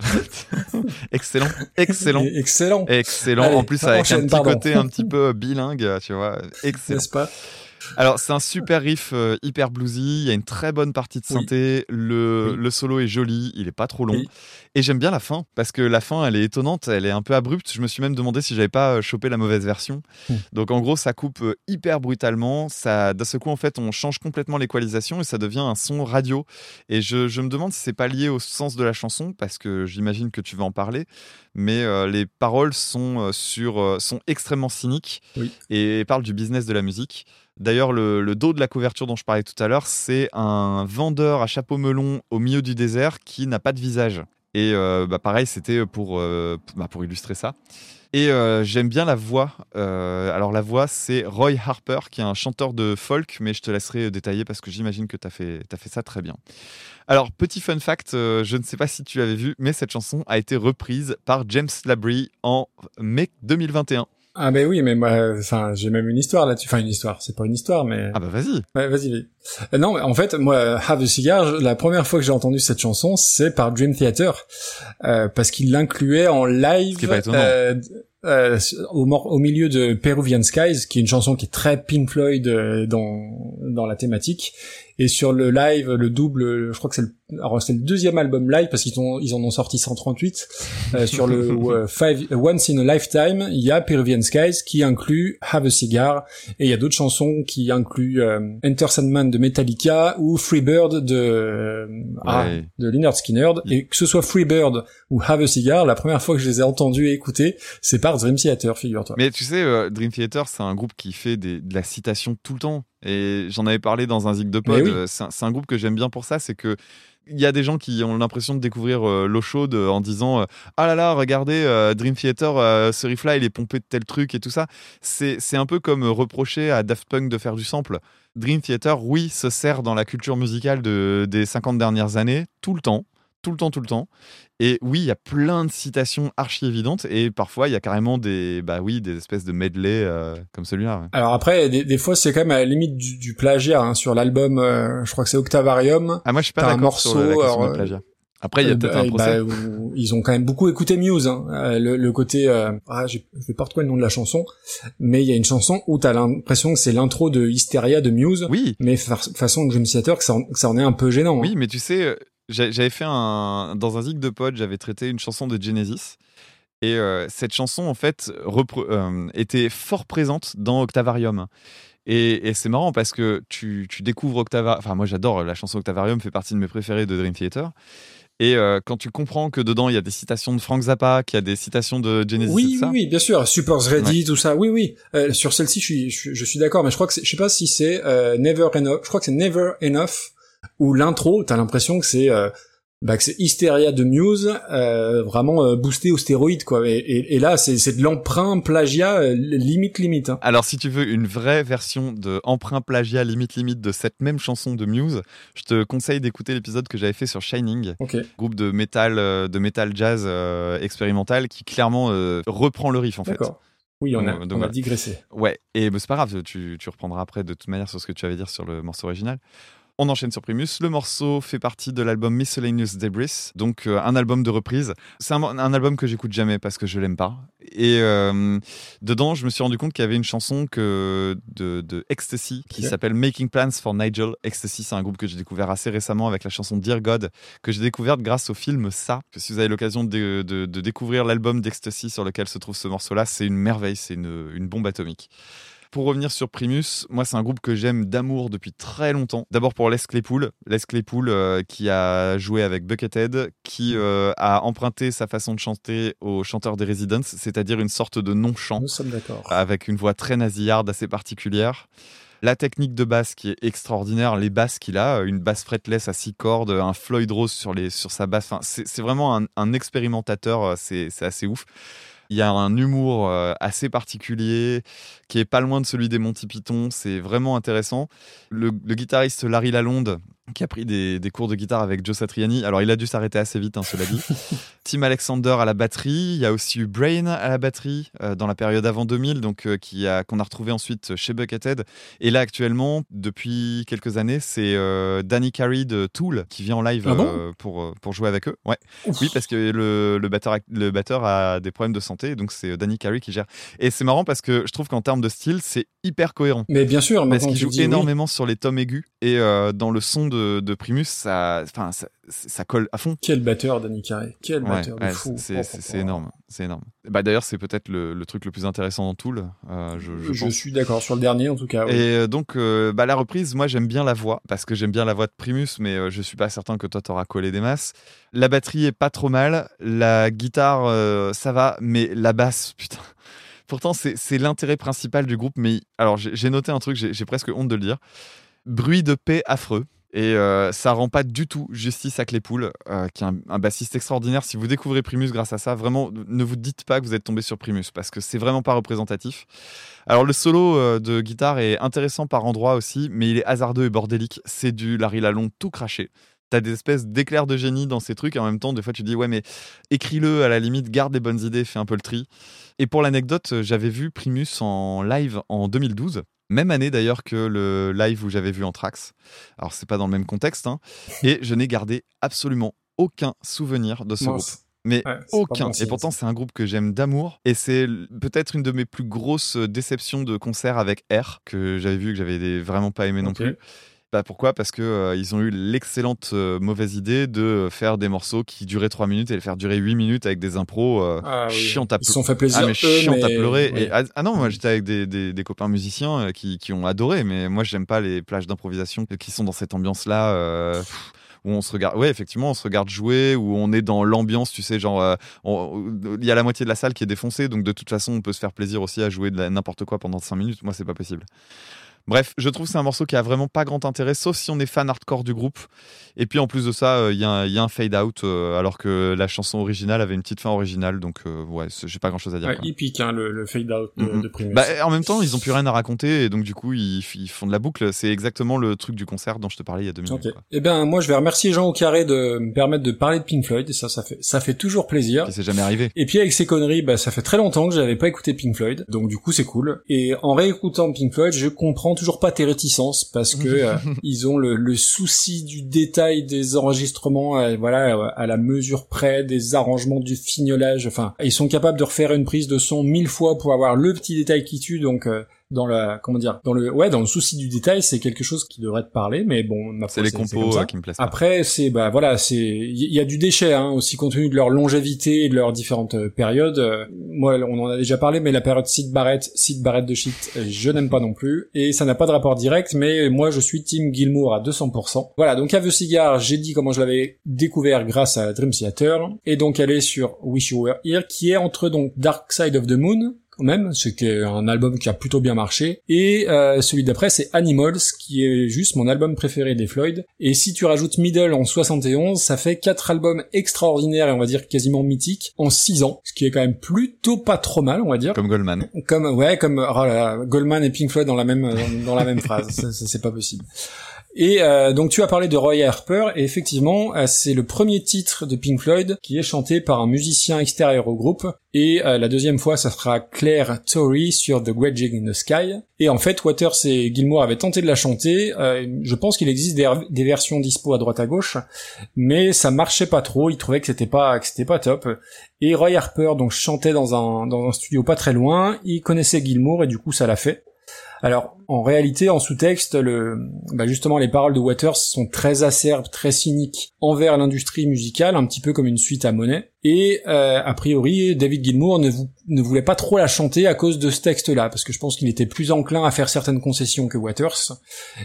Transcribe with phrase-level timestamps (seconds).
[1.13, 2.25] excellent, excellent.
[2.25, 2.85] Excellent.
[2.89, 3.43] Excellent.
[3.45, 4.53] Allez, en plus, avec un petit pardon.
[4.55, 6.43] côté un petit peu bilingue, tu vois.
[6.65, 6.97] Excellent.
[6.99, 7.31] N'est-ce pas?
[7.97, 10.23] Alors, c'est un super riff euh, hyper bluesy.
[10.23, 11.35] Il y a une très bonne partie de Oui.
[11.37, 11.85] synthé.
[11.89, 12.57] Le, Oui.
[12.63, 13.53] le solo est joli.
[13.55, 14.15] Il est pas trop long.
[14.15, 14.29] Oui.
[14.75, 16.89] Et j'aime bien la fin parce que la fin, elle est étonnante.
[16.89, 17.73] Elle est un peu abrupte.
[17.73, 20.03] Je me suis même demandé si j'avais pas euh, chopé la mauvaise version.
[20.29, 20.35] Hmm.
[20.53, 22.69] Donc, en gros, ça coupe euh, hyper brutalement.
[22.69, 26.05] Ça, d'un seul coup, en fait, on change complètement l'équalisation et ça devient un son
[26.05, 26.47] radio.
[26.89, 29.59] Et je, je me demande si c'est pas lié au sens de la chanson parce
[29.59, 31.07] que j'imagine que tu vas en parler.
[31.55, 35.21] Mais euh, les paroles sont, sur, sont extrêmement cyniques
[35.69, 37.27] et parlent du business de la musique.
[37.59, 41.43] D'ailleurs, le, dos de la couverture dont je parlais tout à l'heure, c'est un vendeur
[41.43, 44.23] à chapeau melon au milieu du désert qui n'a pas de visage.
[44.55, 47.55] Et euh, bah, pareil, c'était pour, euh, bah, pour illustrer ça.
[48.13, 49.53] Et euh, j'aime bien la voix.
[49.75, 53.71] Alors la voix, c'est Roy Harper, qui est un chanteur de folk, mais je te
[53.71, 56.35] laisserai détailler parce que j'imagine que tu as fait, fait ça très bien.
[57.07, 60.25] Alors, petit fun fact, je ne sais pas si tu l'avais vu, mais cette chanson
[60.27, 62.69] a été reprise par James Labrie en
[62.99, 64.07] mai 2021.
[64.35, 66.69] Ah ben oui, mais moi, enfin, j'ai même une histoire là-dessus.
[66.69, 68.11] Enfin, une histoire, c'est pas une histoire, mais...
[68.15, 68.63] Ah bah vas-y.
[68.77, 69.27] Ouais, vas-y, vas-y.
[69.75, 72.61] Euh, non, mais en fait, moi, Have a Cigar, la première fois que j'ai entendu
[72.61, 74.47] cette chanson, c'est par Dream Theater,
[75.05, 77.39] euh, parce qu'il l'incluait en live Ce qui est pas étonnant.
[77.41, 77.75] euh,
[78.27, 78.59] euh,
[78.91, 82.87] au, milieu de Peruvian Skies, qui est une chanson qui est très Pink Floyd euh,
[82.87, 84.53] dans dans la thématique.
[84.99, 88.19] Et sur le live, le double, je crois que c'est le, alors c'est le deuxième
[88.19, 90.49] album live parce qu'ils ont ils en ont sorti 138.
[90.95, 94.83] Euh, sur le euh, Five, Once in a Lifetime, il y a Peruvian Skies qui
[94.83, 96.25] inclut Have a Cigar
[96.59, 101.05] et il y a d'autres chansons qui incluent euh, Enter Sandman de Metallica ou Freebird
[101.05, 101.87] de euh,
[102.27, 102.65] ah, Ouais.
[102.79, 106.35] de Leonard Skinner et que ce soit Freebird ou Have a Cigar, la première fois
[106.37, 109.17] que je les ai entendus et écoutés, c'est par Dream Theater, figure-toi.
[109.19, 112.37] Mais tu sais, euh, Dream Theater, c'est un groupe qui fait des- de la citation
[112.43, 112.85] tout le temps.
[113.05, 114.83] Et j'en avais parlé dans un zig de pod.
[114.83, 114.91] Oui.
[114.91, 116.39] euh, C'est un, c'est un groupe que j'aime bien pour ça.
[116.39, 116.77] C'est que
[117.31, 120.01] il y a des gens qui ont l'impression de découvrir euh, l'eau chaude euh, en
[120.01, 120.45] disant euh,
[120.77, 121.65] ah là là regardez
[121.97, 124.67] Dream Theater ce riff là il est pompé de tel truc et tout ça
[125.01, 127.99] c'est un peu comme reprocher à Daft Punk de faire du sample.
[128.37, 132.75] Dream Theater oui se sert dans la culture musicale de, des 50 dernières années tout
[132.75, 133.05] le temps
[133.43, 134.09] tout le temps tout le temps
[134.59, 137.81] et oui il y a plein de citations archi évidentes et parfois il y a
[137.81, 141.07] carrément des bah oui des espèces de medley euh, comme celui-là ouais.
[141.13, 143.95] Alors après, des, des fois, c'est quand même à la limite du, du plagiat hein,
[143.95, 144.59] sur l'album.
[144.59, 146.21] euh, je crois que c'est Octavarium.
[146.25, 148.01] ah moi je suis pas d'accord sur morceau, la question alors, de plagiat
[148.43, 150.45] après il y a Euh, peut-être bah, un procès bah, où ils ont quand même
[150.47, 151.27] beaucoup écouté Muse.
[151.27, 151.45] Hein.
[151.53, 154.47] Euh, le, le côté, euh, ah, je vais pas retrouver le nom de la chanson,
[154.99, 158.09] mais il y a une chanson où t'as l'impression que c'est l'intro de Hysteria de
[158.11, 160.93] Muse, oui mais fa façon Dream Theater que ça, en, que ça en est un
[160.93, 161.37] peu gênant.
[161.37, 161.43] hein.
[161.43, 162.17] Oui, mais tu sais, euh,
[162.51, 163.75] j'avais fait un.
[163.77, 166.17] Dans un zig de pod, j'avais traité une chanson de Genesis.
[166.83, 168.33] Et euh, cette chanson, en fait,
[168.79, 171.47] euh, était fort présente dans Octavarium.
[172.07, 174.79] Et, et c'est marrant parce que tu, tu découvres Octavarium.
[174.79, 177.71] Enfin, moi, j'adore la chanson Octavarium, fait partie de mes préférés de Dream Theater.
[178.43, 181.23] Et euh, quand tu comprends que dedans, il y a des citations de Frank Zappa,
[181.23, 182.89] qu'il y a des citations de Genesis et Oui, tout oui, ça.
[182.89, 183.47] oui, bien sûr.
[183.47, 184.57] Supers Ready, tout ça.
[184.57, 184.95] Oui, oui.
[185.15, 187.29] Euh, sur celle-ci, je suis, je, suis- je suis d'accord, mais je crois que je
[187.29, 189.01] sais pas si c'est euh, Never Enough.
[189.03, 190.33] Je crois que c'est Never Enough
[190.79, 192.51] où l'intro, t'as l'impression que c'est euh,
[193.03, 196.87] bah, que c'est Hysteria de Muse, euh, vraiment euh, boosté aux stéroïdes, quoi.
[196.87, 200.29] Et, et, et là, c'est c'est de l'emprunt plagiat euh, limite limite.
[200.29, 200.39] Hein.
[200.43, 204.39] Alors, si tu veux une vraie version de emprunt plagiat limite limite de cette même
[204.39, 205.23] chanson de Muse,
[205.55, 207.95] je te conseille d'écouter l'épisode que j'avais fait sur Shining.
[208.01, 208.19] Ok.
[208.37, 210.29] groupe de métal, euh, de métal jazz
[210.83, 212.07] expérimental qui clairement
[212.47, 213.33] reprend le riff en fait.
[213.33, 213.61] D'accord.
[214.03, 215.19] Oui, on a, Donc, a digressé.
[215.31, 218.07] Ouais, et bah, c'est pas grave, tu, tu reprendras après de toute manière sur ce
[218.07, 219.39] que tu avais dire sur le morceau original.
[220.03, 220.79] On enchaîne sur Primus.
[220.81, 224.95] Le morceau fait partie de l'album Miscellaneous Debris, donc euh, un album de reprise.
[225.19, 227.37] C'est un, un album que j'écoute jamais parce que je l'aime pas.
[227.73, 228.59] Et euh,
[229.03, 232.65] dedans, je me suis rendu compte qu'il y avait une chanson que de, de Ecstasy
[232.71, 234.33] qui s'appelle Making Plans for Nigel.
[234.43, 237.29] Ecstasy, c'est un groupe que j'ai découvert assez récemment avec la chanson Dear God,
[237.63, 239.21] que j'ai découverte grâce au film Ça.
[239.37, 242.89] Si vous avez l'occasion de, de- de découvrir l'album d'Ecstasy sur lequel se trouve ce
[242.89, 245.29] morceau-là, c'est une merveille, c'est une, une bombe atomique.
[245.91, 249.49] Pour revenir sur Primus, moi c'est un groupe que j'aime d'amour depuis très longtemps.
[249.51, 254.63] D'abord pour Les Claypool, Les Claypool euh, qui a joué avec Buckethead, qui euh, a
[254.63, 258.87] emprunté sa façon de chanter au chanteur des Residents, c'est-à-dire une sorte de non-chant Nous
[258.87, 259.43] sommes d'accord.
[259.51, 261.89] avec une voix très nasillarde, assez particulière.
[262.43, 266.13] La technique de basse qui est extraordinaire, les basses qu'il a, une basse fretless à
[266.13, 269.73] six cordes, un Floyd Rose sur, les, sur sa basse, Enfin, c'est vraiment un, un
[269.73, 271.67] expérimentateur, euh, c'est assez ouf.
[272.31, 274.83] Il y a un humour euh, assez particulier
[275.29, 278.09] qui est pas loin de celui des Monty Python, c'est vraiment intéressant.
[278.51, 280.21] Le, le guitariste Larry Lalonde,
[280.55, 283.07] qui a pris des, des cours de guitare avec Joe Satriani, alors il a dû
[283.07, 284.21] s'arrêter assez vite, hein, cela dit.
[284.85, 288.35] Tim Alexander à la batterie, il y a aussi eu Brain à la batterie euh,
[288.35, 291.85] dans la période avant 2000, donc euh, qui a qu'on a retrouvé ensuite chez Buckethead.
[292.21, 296.83] Et là actuellement, depuis quelques années, c'est euh, Danny Carey de Tool qui vient en
[296.83, 298.57] live Ah bon pour pour jouer avec eux.
[298.65, 298.77] Ouais.
[299.21, 302.51] Oui, parce que le, le batteur a- le batteur a des problèmes de santé, donc
[302.53, 303.47] c'est Danny Carey qui gère.
[303.79, 306.65] Et c'est marrant parce que je trouve qu'en termes de style, c'est hyper cohérent.
[306.69, 307.83] Mais bien sûr, Parce qu'il joue oui.
[307.83, 309.37] énormément sur les tomes aigus et
[309.75, 313.17] dans le son de, de Primus, ça, enfin, ça, ça colle à fond.
[313.21, 314.37] Quel batteur, Danny Carey.
[314.43, 315.35] Quel Ouais, batteur de ouais, fou.
[315.39, 316.83] c'est- Oh, c'est énorme, c'est énorme.
[317.09, 320.33] Bah d'ailleurs, c'est peut-être le, le truc le plus intéressant dans Tool, euh, je, je
[320.33, 320.53] Je, pense.
[320.55, 321.87] suis d'accord sur le dernier en tout cas.
[321.87, 324.91] Et euh, donc, euh, bah, la reprise, moi j'aime bien la voix, parce que j'aime
[324.93, 327.61] bien la voix de Primus, mais je suis pas certain que toi t'auras collé des
[327.61, 327.93] masses.
[328.33, 332.99] La batterie est pas trop mal, la guitare euh, ça va, mais la basse, putain.
[333.67, 337.69] Pourtant, c'est l'intérêt principal du groupe, mais alors j'ai noté un truc, j'ai presque honte
[337.69, 337.99] de le dire.
[338.67, 339.85] Bruit de paix affreux.
[340.13, 343.95] Et euh, ça rend pas du tout justice à Claypool, euh, qui est un, bassiste
[343.95, 344.43] extraordinaire.
[344.43, 347.25] Si vous découvrez Primus grâce à ça, vraiment, ne vous dites pas que vous êtes
[347.25, 349.47] tombé sur Primus, parce que c'est vraiment pas représentatif.
[350.07, 353.85] Alors le solo euh, de guitare est intéressant par endroits aussi, mais il est hasardeux
[353.85, 354.41] et bordélique.
[354.45, 356.11] C'est du Larry Lalonde tout craché.
[356.51, 358.93] T'as des espèces d'éclairs de génie dans ces trucs, et en même temps, des fois,
[358.93, 359.43] tu dis, ouais, mais
[359.91, 362.27] écris-le à la limite, garde les bonnes idées, fais un peu le tri.
[362.81, 366.25] Et pour l'anecdote, euh, j'avais vu Primus en live en 2012.
[366.51, 369.13] Même année d'ailleurs que le live où j'avais vu Anthrax.
[369.57, 370.79] Alors c'est pas dans le même contexte, hein.
[371.23, 374.45] et je n'ai gardé absolument aucun souvenir de ce Mince.
[374.45, 374.61] groupe.
[374.85, 375.67] Mais Ouais, aucun.
[375.67, 377.41] bon Et pourtant, c'est un groupe que j'aime d'amour.
[377.45, 377.87] Et c'est
[378.21, 382.13] peut-être une de mes plus grosses euh, déceptions de concert avec R, que j'avais vu,
[382.13, 383.57] que j'avais vraiment pas aimé non plus.
[384.13, 384.53] Bah pourquoi?
[384.55, 388.67] Parce que euh, ils ont eu l'excellente euh, mauvaise idée de faire des morceaux qui
[388.67, 391.55] duraient 3 minutes et les faire durer 8 minutes avec des impros euh, Ah oui.
[391.55, 392.15] chiantes à Ils se pleurer.
[392.15, 393.71] sont fait plaisir, Ah mais eux, chiantes à pleurer.
[393.73, 393.83] oui.
[393.83, 396.73] Et, ah, ah non, moi j'étais avec des, des- des copains musiciens euh, qui, qui
[396.73, 400.33] ont adoré, mais moi j'aime pas les plages d'improvisation qui sont dans cette ambiance-là.
[400.33, 400.83] euh,
[401.47, 404.53] où on se regarde, ouais, effectivement, on se regarde jouer, où on est dans l'ambiance,
[404.53, 405.15] tu sais, genre, euh,
[406.21, 408.13] il y a la moitié de la salle qui est défoncée, donc de toute façon,
[408.13, 410.63] on peut se faire plaisir aussi à jouer de n'importe quoi pendant 5 minutes.
[410.63, 411.25] Moi, c'est pas possible.
[412.07, 414.51] Bref, je trouve que c'est un morceau qui a vraiment pas grand intérêt, sauf si
[414.51, 415.59] on est fan hardcore du groupe.
[416.17, 417.69] Et puis en plus de ça, euh, il y, a un- il y a un
[417.69, 421.45] fade out, euh, alors que la chanson originale avait une petite fin originale, donc euh,
[421.45, 422.49] ouais, c'est- j'ai pas grand chose à dire.
[422.49, 422.65] Ouais, quoi.
[422.67, 424.53] il pique hein, le, le fade out de, de Primus.
[424.55, 427.05] Bah, en même temps, ils ont plus rien à raconter, et donc du coup, ils,
[427.15, 427.93] ils font de la boucle.
[427.93, 430.27] C'est exactement le truc du concert dont je te parlais il y a deux minutes.
[430.27, 430.33] Ok.
[430.33, 430.43] quoi.
[430.51, 433.25] Eh bien, moi, je vais remercier Jean au carré de me permettre de parler de
[433.25, 433.71] Pink Floyd.
[433.71, 435.31] Et ça, ça fait, ça fait toujours plaisir.
[435.31, 435.91] S'est jamais arrivé.
[435.95, 438.57] Et puis avec ces conneries, bah, ça fait très longtemps que j'avais pas écouté Pink
[438.57, 439.83] Floyd, donc du coup c'est cool.
[439.89, 444.29] Et en réécoutant Pink Floyd, je comprends toujours pas tes réticences parce que euh, ils
[444.29, 449.25] ont le, le souci du détail des enregistrements, euh, voilà, euh, à la mesure près,
[449.25, 450.87] des arrangements, du fignolage.
[450.87, 453.93] Enfin, ils sont capables de refaire une prise de son mille fois pour avoir le
[453.95, 454.81] petit détail qui tue.
[454.81, 457.99] Donc euh, dans la, comment dire, dans le, ouais, dans le souci du détail, c'est
[457.99, 460.97] quelque chose qui devrait te parler, mais bon, C'est les compos euh, qui me plaisent.
[460.99, 464.37] Après, c'est bah voilà, c'est il y a du déchet hein, aussi compte tenu de
[464.37, 466.59] leur longévité et de leurs différentes euh, périodes.
[466.59, 469.95] Euh, moi, on en a déjà parlé, mais la période Sid Barrett, Sid Barrett de
[469.95, 472.75] shit, je n'aime pas non plus et ça n'a pas de rapport direct.
[472.75, 475.13] Mais moi, je suis Team Gilmour à 200%.
[475.17, 479.09] Voilà, donc Have a Cigar, j'ai dit comment je l'avais découvert grâce à Dream Theater
[479.27, 482.57] et donc elle est sur Wish You Were Here, qui est entre donc Dark Side
[482.57, 485.81] of the Moon même, c'est qui est un album qui a plutôt bien marché.
[485.89, 490.05] Et euh, celui d'après, c'est Animals, qui est juste mon album préféré des Floyd.
[490.19, 494.27] Et si tu rajoutes Middle en 71, ça fait quatre albums extraordinaires et on va
[494.27, 497.83] dire quasiment mythiques en six ans, ce qui est quand même plutôt pas trop mal,
[497.83, 498.15] on va dire.
[498.15, 498.69] Comme Goldman.
[498.87, 501.95] Comme ouais, comme oh là là, Goldman et Pink Floyd dans la même dans, dans
[501.95, 502.49] la même phrase,
[502.87, 503.45] c'est pas possible.
[504.15, 507.81] Et euh, donc tu as parlé de Roy Harper et effectivement euh, c'est le premier
[507.83, 511.27] titre de Pink Floyd qui est chanté par un musicien extérieur au groupe.
[511.55, 515.55] Et euh, la deuxième fois ça sera Claire Torrey sur The Wedging in the Sky.
[515.79, 518.33] Et en fait Waters et Gilmour avaient tenté de la chanter.
[518.83, 521.37] Je pense qu'il existe des, versions dispo à droite à gauche
[521.95, 523.31] mais ça marchait pas trop.
[523.31, 524.89] Ils trouvaient que c'était pas que c'était pas top.
[525.41, 528.59] Et Roy Harper donc chantait dans un dans un studio pas très loin.
[528.65, 530.43] Il connaissait Gilmour et du coup ça l'a fait
[531.03, 533.17] alors, en réalité, en sous-texte, le,
[533.53, 538.27] bah justement, les paroles de Waters sont très acerbes, très cyniques envers l'industrie musicale, un
[538.27, 539.51] petit peu comme une suite à Monet.
[539.65, 543.55] Et euh, a priori, David Gilmour ne, vou- ne voulait pas trop la chanter à
[543.55, 546.41] cause de ce texte-là, parce que je pense qu'il était plus enclin à faire certaines
[546.41, 547.53] concessions que Waters.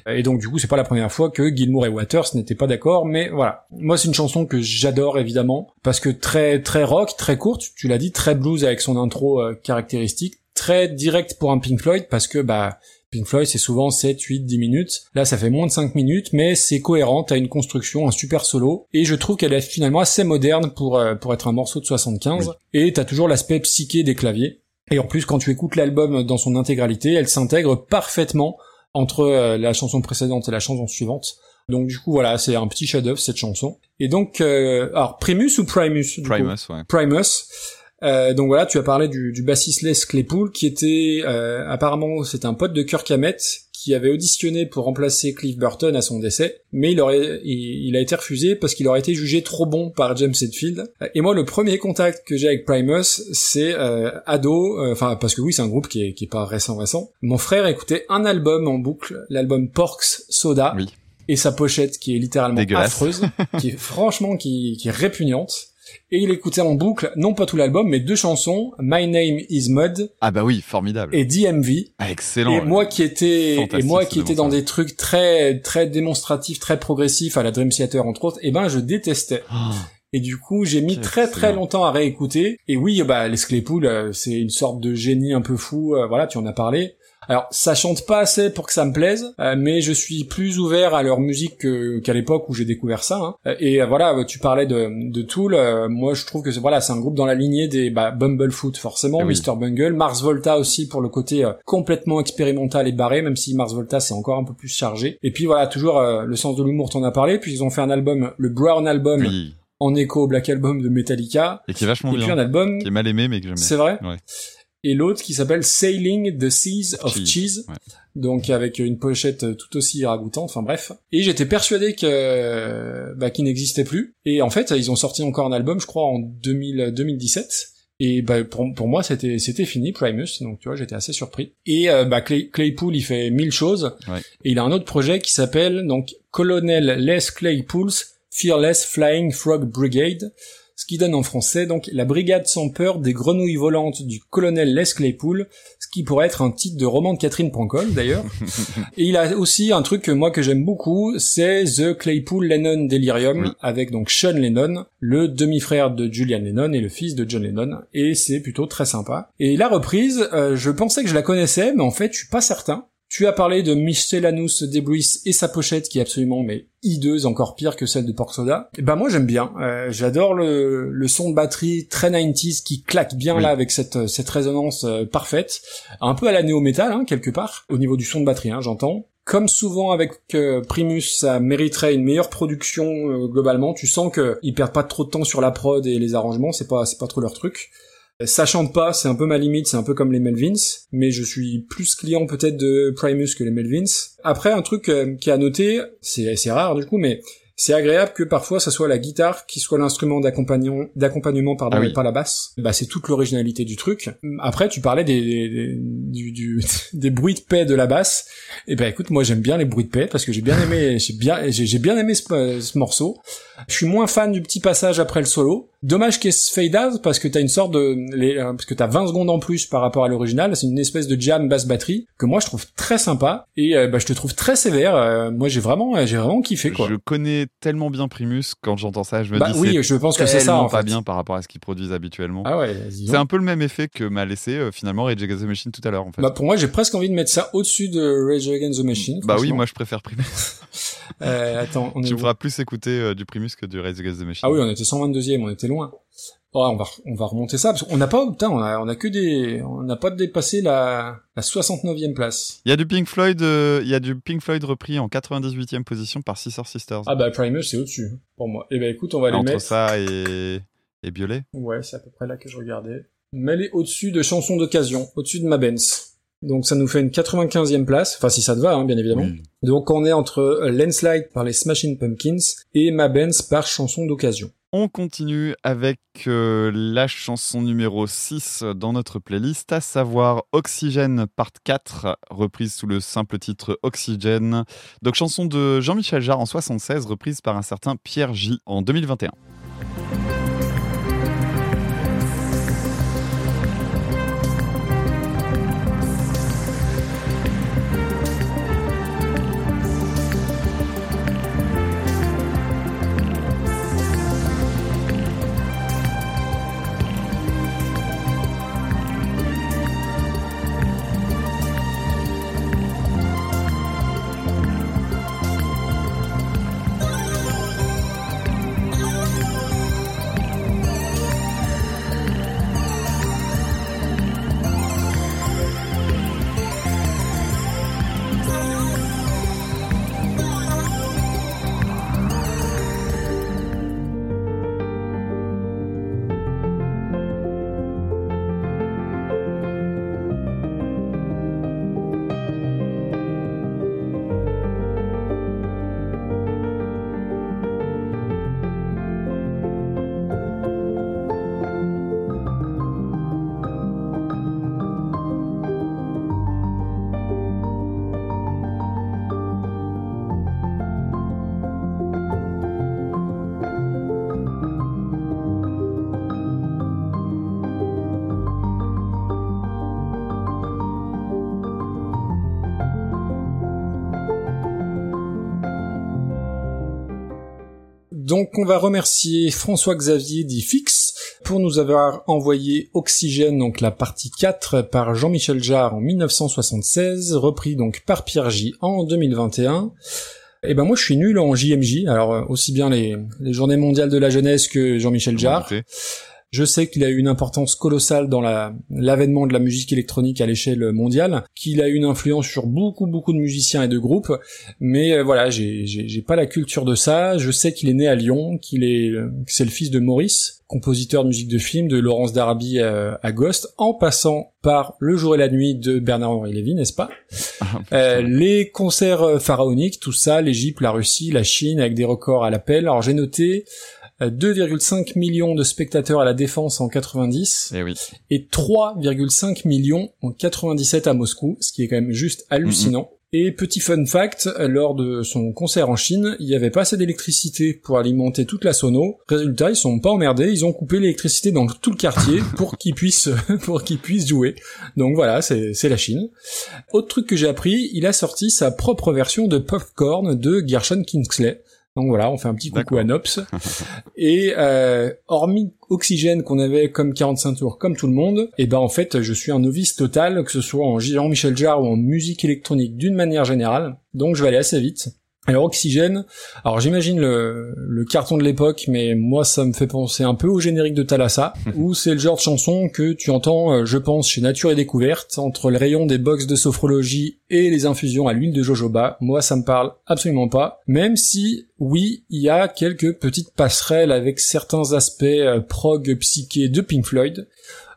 [0.07, 2.67] Et donc, du coup, c'est pas la première fois que Gilmour et Waters n'étaient pas
[2.67, 3.67] d'accord, mais voilà.
[3.71, 7.87] Moi, c'est une chanson que j'adore évidemment, parce que très très rock, très courte, tu
[7.87, 12.07] l'as dit, très blues avec son intro euh, caractéristique, très direct pour un Pink Floyd,
[12.09, 12.79] parce que bah
[13.11, 15.03] Pink Floyd, c'est souvent 7, 8, 10 minutes.
[15.13, 18.43] Là, ça fait moins de 5 minutes, mais c'est cohérent, t'as une construction, un super
[18.43, 21.79] solo, et je trouve qu'elle est finalement assez moderne pour, euh, pour être un morceau
[21.79, 24.63] de 75, et t'as toujours l'aspect psyché des claviers.
[24.91, 28.57] Et en plus, quand tu écoutes l'album dans son intégralité, elle s'intègre parfaitement
[28.93, 31.37] entre euh, la chanson précédente et la chanson suivante.
[31.69, 33.79] Donc du coup, voilà, c'est un petit chef-d'œuvre, cette chanson.
[33.99, 36.29] Et donc, euh, alors, Primus ou Primus du coup?
[36.29, 36.83] Primus, ouais.
[36.87, 37.47] Primus.
[38.05, 42.23] Euh, donc voilà, tu as parlé du, du bassiste Les Claypool, qui était euh, apparemment
[42.23, 46.17] c'est un pote de Kirk Hammett qui avait auditionné pour remplacer Cliff Burton à son
[46.17, 49.67] décès, mais il aurait il, il a été refusé parce qu'il aurait été jugé trop
[49.67, 50.91] bon par James Hetfield.
[51.13, 55.35] Et moi, le premier contact que j'ai avec Primus, c'est euh, ado, euh, enfin parce
[55.35, 57.11] que oui, c'est un groupe qui est, qui est pas récent récent.
[57.21, 60.73] Mon frère écoutait un album en boucle, l'album Porks Soda.
[60.75, 60.87] Oui.
[61.27, 63.21] Et sa pochette qui est littéralement affreuse,
[63.59, 65.74] qui est franchement qui, qui est répugnante
[66.11, 69.67] et il écoutait en boucle, non pas tout l'album, mais deux chansons, My Name is
[69.69, 71.15] Mud Ah bah oui, formidable.
[71.15, 71.89] et DMV.
[71.99, 72.51] Ah, excellent.
[72.57, 76.79] Et moi qui étais, et moi qui étais dans des trucs très, très démonstratifs, très
[76.79, 79.43] progressifs à la Dream Theater entre autres, et ben je détestais.
[79.49, 79.71] Ah,
[80.13, 82.57] Et du coup, j'ai mis très très longtemps à réécouter.
[82.67, 85.95] Et oui, bah les Claypool, euh, c'est une sorte de génie un peu fou.
[85.95, 86.94] euh, voilà, tu en as parlé.
[87.27, 90.59] Alors, ça chante pas assez pour que ça me plaise, euh, mais je suis plus
[90.59, 93.17] ouvert à leur musique que- qu'à l'époque où j'ai découvert ça.
[93.17, 93.35] hein.
[93.47, 95.53] Euh, Et euh, voilà, tu parlais de, de Tool.
[95.55, 98.11] euh, moi, je trouve que c'est voilà, c'est un groupe dans la lignée des bah,
[98.11, 99.33] Bumblefoot forcément, Eh oui.
[99.45, 103.55] Mr Bungle, Mars Volta aussi pour le côté euh, complètement expérimental et barré, même si
[103.55, 105.17] Mars Volta c'est encore un peu plus chargé.
[105.23, 107.39] Et puis voilà, toujours euh, le sens de l'humour, t'en as parlé.
[107.39, 109.53] Puis ils ont fait un album, le Brown Album, Oui.
[109.79, 111.61] en écho au Black Album de Metallica.
[111.67, 112.35] Et qui est vachement Et puis bien.
[112.35, 113.97] un album Qui est mal aimé, mais que j'aime c'est vrai?
[114.03, 114.17] Ouais.
[114.87, 117.73] Et l'autre qui s'appelle Sailing the Seas of Cheese, Cheese, ouais.
[118.15, 120.91] donc avec une pochette euh, tout aussi ragoûtante, enfin bref.
[121.11, 124.15] Et j'étais persuadé que euh, bah, qu'il n'existait plus.
[124.25, 127.69] Et en fait, ils ont sorti encore un album, je crois, en 2000, 2017.
[127.99, 130.27] Et bah, pour, pour moi, c'était c'était fini, Primus.
[130.41, 131.53] Donc tu vois, j'étais assez surpris.
[131.65, 133.95] Et euh, bah, Clay- Claypool, il fait mille choses.
[134.07, 134.19] Ouais.
[134.43, 139.63] Et il a un autre projet qui s'appelle donc Colonel Les Claypool's Fearless Flying Frog
[139.63, 140.31] Brigade
[140.75, 144.73] ce qui donne en français donc la brigade sans peur des grenouilles volantes du colonel
[144.73, 145.47] Les Claypool,
[145.79, 148.25] ce qui pourrait être un titre de roman de Catherine Pancol d'ailleurs.
[148.97, 152.85] Et il a aussi un truc que moi que j'aime beaucoup, c'est The Claypool Lennon
[152.85, 153.51] Delirium Oui.
[153.61, 157.79] avec donc Sean Lennon, le demi-frère de Julian Lennon et le fils de John Lennon,
[157.93, 159.29] et c'est plutôt très sympa.
[159.39, 162.29] Et la reprise, euh, je pensais que je la connaissais, mais en fait je suis
[162.29, 162.85] pas certain.
[163.07, 167.55] Tu as parlé de Michelanus Debris et sa pochette qui est absolument mais hideuse, encore
[167.55, 168.69] pire que celle de Pork Soda.
[168.77, 169.53] Et ben moi j'aime bien.
[169.61, 173.43] Euh, J'adore le, le son de batterie très 90s qui claque bien Oui.
[173.43, 175.61] là avec cette, cette résonance euh, parfaite.
[176.01, 178.61] Un peu à la néo-metal hein, quelque part, au niveau du son de batterie, hein,
[178.61, 179.07] j'entends.
[179.23, 183.73] Comme souvent avec euh, Primus, ça mériterait une meilleure production euh, globalement.
[183.73, 186.51] Tu sens que ils perdent pas trop de temps sur la prod et les arrangements,
[186.51, 187.71] c'est pas c'est pas trop leur truc.
[188.23, 190.53] Ça chante pas, c'est un peu ma limite, c'est un peu comme les Melvins,
[190.93, 193.83] mais je suis plus client peut-être de Primus que les Melvins.
[194.23, 197.19] Après, un truc euh, qui est à noter, c'est rare du coup, mais
[197.57, 201.81] c'est agréable que parfois ça soit la guitare qui soit l'instrument d'accompagnement, d'accompagnement pardon, Ah
[201.81, 201.89] oui.
[201.89, 202.51] et pas la basse.
[202.57, 204.09] Bah c'est toute l'originalité du truc.
[204.39, 206.61] Après, tu parlais des des, des, du- du-
[206.93, 208.27] des bruits de paix de la basse.
[208.67, 210.99] Et ben écoute, moi j'aime bien les bruits de paix parce que j'ai bien aimé,
[210.99, 213.17] j'ai bien, j'ai bien aimé ce, ce morceau.
[213.69, 215.69] Je suis moins fan du petit passage après le solo.
[215.85, 218.53] Dommage qu'il y ait ce fade out parce que t'as une sorte de, les, euh,
[218.53, 220.55] parce que t'as 20 secondes en plus par rapport à l'original.
[220.55, 223.87] C'est une espèce de jam basse batterie que moi je trouve très sympa et euh,
[223.87, 224.95] bah, je te trouve très sévère.
[224.95, 226.87] Euh, moi j'ai vraiment, j'ai vraiment kiffé quoi.
[226.89, 230.17] Je connais tellement bien Primus quand j'entends ça, je me Bah dis oui, je pense
[230.17, 230.85] que c'est ça en pas fait.
[230.85, 232.41] bien par rapport à ce qu'ils produisent habituellement.
[232.47, 233.15] Ah ouais, c'est donc.
[233.17, 235.91] un peu le même effet que m'a laissé finalement Rage Against the Machine tout à
[235.91, 236.19] l'heure en fait.
[236.19, 239.19] Bah pour moi j'ai presque envie de mettre ça au-dessus de Rage Against the Machine.
[239.23, 240.23] Bah oui, moi je préfère Primus.
[241.21, 244.41] Attends, on tu me feras plus écouter du Primus que du Rage Against the Machine.
[244.43, 245.74] Ah oui, on était 122e, on était loin.
[246.57, 248.87] Oh, on va on va remonter ça parce qu'on n'a pas putain, on a on
[248.87, 252.61] a que des on n'a pas dépassé la la 69e place.
[252.65, 255.07] Il y a du Pink Floyd, euh, il y a du Pink Floyd repris en
[255.09, 257.01] 98e position par Sister Sisters.
[257.07, 258.67] Ah bah Primus c'est au-dessus pour moi.
[258.71, 259.61] Eh ben écoute, on va les Entre mettre.
[259.61, 260.61] ça et
[261.03, 261.43] et Violet.
[261.51, 263.05] Ouais, c'est à peu près là que je regardais.
[263.33, 266.13] Mais les au-dessus de chansons d'occasion, au-dessus de ma Benz.
[266.41, 269.23] Donc ça nous fait une 95e place, enfin si ça te va, hein, bien évidemment.
[269.23, 269.43] Oui.
[269.61, 272.37] Donc on est entre Landslide par les Smashing Pumpkins
[272.73, 274.51] et ma Benz par chanson d'occasion.
[274.77, 281.53] On continue avec euh, la chanson numéro 6 dans notre playlist, à savoir Oxygène Part
[281.63, 284.65] 4, reprise sous le simple titre Oxygène.
[285.01, 289.31] Donc chanson de Jean-Michel Jarre en 76, reprise par un certain Pierre J en 2021.
[378.25, 384.31] Donc on va remercier François-Xavier dit Fix pour nous avoir envoyé Oxygène, donc la partie
[384.31, 389.91] 4 par Jean-Michel Jarre en 1976, repris donc par Pierre J en 2021.
[390.63, 393.77] Et ben moi je suis nul en JMJ, alors euh, aussi bien les, les journées
[393.77, 395.71] mondiales de la jeunesse que Jean-Michel Jarre.
[396.55, 400.39] Je sais qu'il a eu une importance colossale dans la- l'avènement de la musique électronique
[400.39, 403.99] à l'échelle mondiale, qu'il a eu une influence sur beaucoup beaucoup de musiciens et de
[403.99, 404.31] groupes,
[404.79, 407.37] mais euh, voilà, j'ai pas la culture de ça.
[407.37, 410.61] Je sais qu'il est né à Lyon, qu'il est euh, c'est le fils de Maurice,
[410.67, 415.15] compositeur de musique de film, de Laurence Darby euh, à Ghost, en passant par Le
[415.15, 417.09] jour et la nuit de Bernard-Henri Lévy, n'est-ce pas?
[417.93, 422.49] Euh, Les concerts pharaoniques, tout ça, l'Égypte, la Russie, la Chine, avec des records à
[422.49, 422.85] l'appel.
[422.85, 423.65] Alors j'ai noté
[424.21, 427.95] 2,5 millions de spectateurs à la Défense en 90 Eh oui.
[428.29, 433.09] et 3,5 millions en 97 à Moscou, ce qui est quand même juste hallucinant.
[433.33, 436.95] Et petit fun fact, lors de son concert en Chine, il n'y avait pas assez
[436.95, 439.17] d'électricité pour alimenter toute la sono.
[439.27, 442.95] Résultat, ils sont pas emmerdés, ils ont coupé l'électricité dans tout le quartier pour qu'ils
[442.95, 443.29] puissent
[443.63, 444.55] pour qu'ils puissent jouer.
[444.95, 446.29] Donc voilà, c'est c'est la Chine.
[446.93, 451.03] Autre truc que j'ai appris, il a sorti sa propre version de Popcorn de Gershon
[451.03, 451.61] Kingsley.
[451.95, 453.39] Donc voilà, on fait un petit coucou à Nops.
[454.17, 458.79] Et euh, hormis Oxygène qu'on avait comme 45 tours comme tout le monde, et ben
[458.79, 461.95] en fait je suis un novice total, que ce soit en Jean-Michel Jarre ou en
[461.95, 463.97] musique électronique d'une manière générale.
[464.13, 465.09] Donc je vais aller assez vite.
[465.47, 466.25] Alors Oxygène,
[466.63, 470.47] alors j'imagine le, le carton de l'époque, mais moi ça me fait penser un peu
[470.47, 473.99] au générique de Thalassa, où c'est le genre de chanson que tu entends, euh, je
[473.99, 478.27] pense, chez Nature et Découverte, entre le rayon des box de sophrologie et les infusions
[478.27, 479.17] à l'huile de jojoba.
[479.21, 484.11] Moi ça me parle absolument pas, même si oui, il y a quelques petites passerelles
[484.11, 487.47] avec certains aspects euh, prog psyché de Pink Floyd.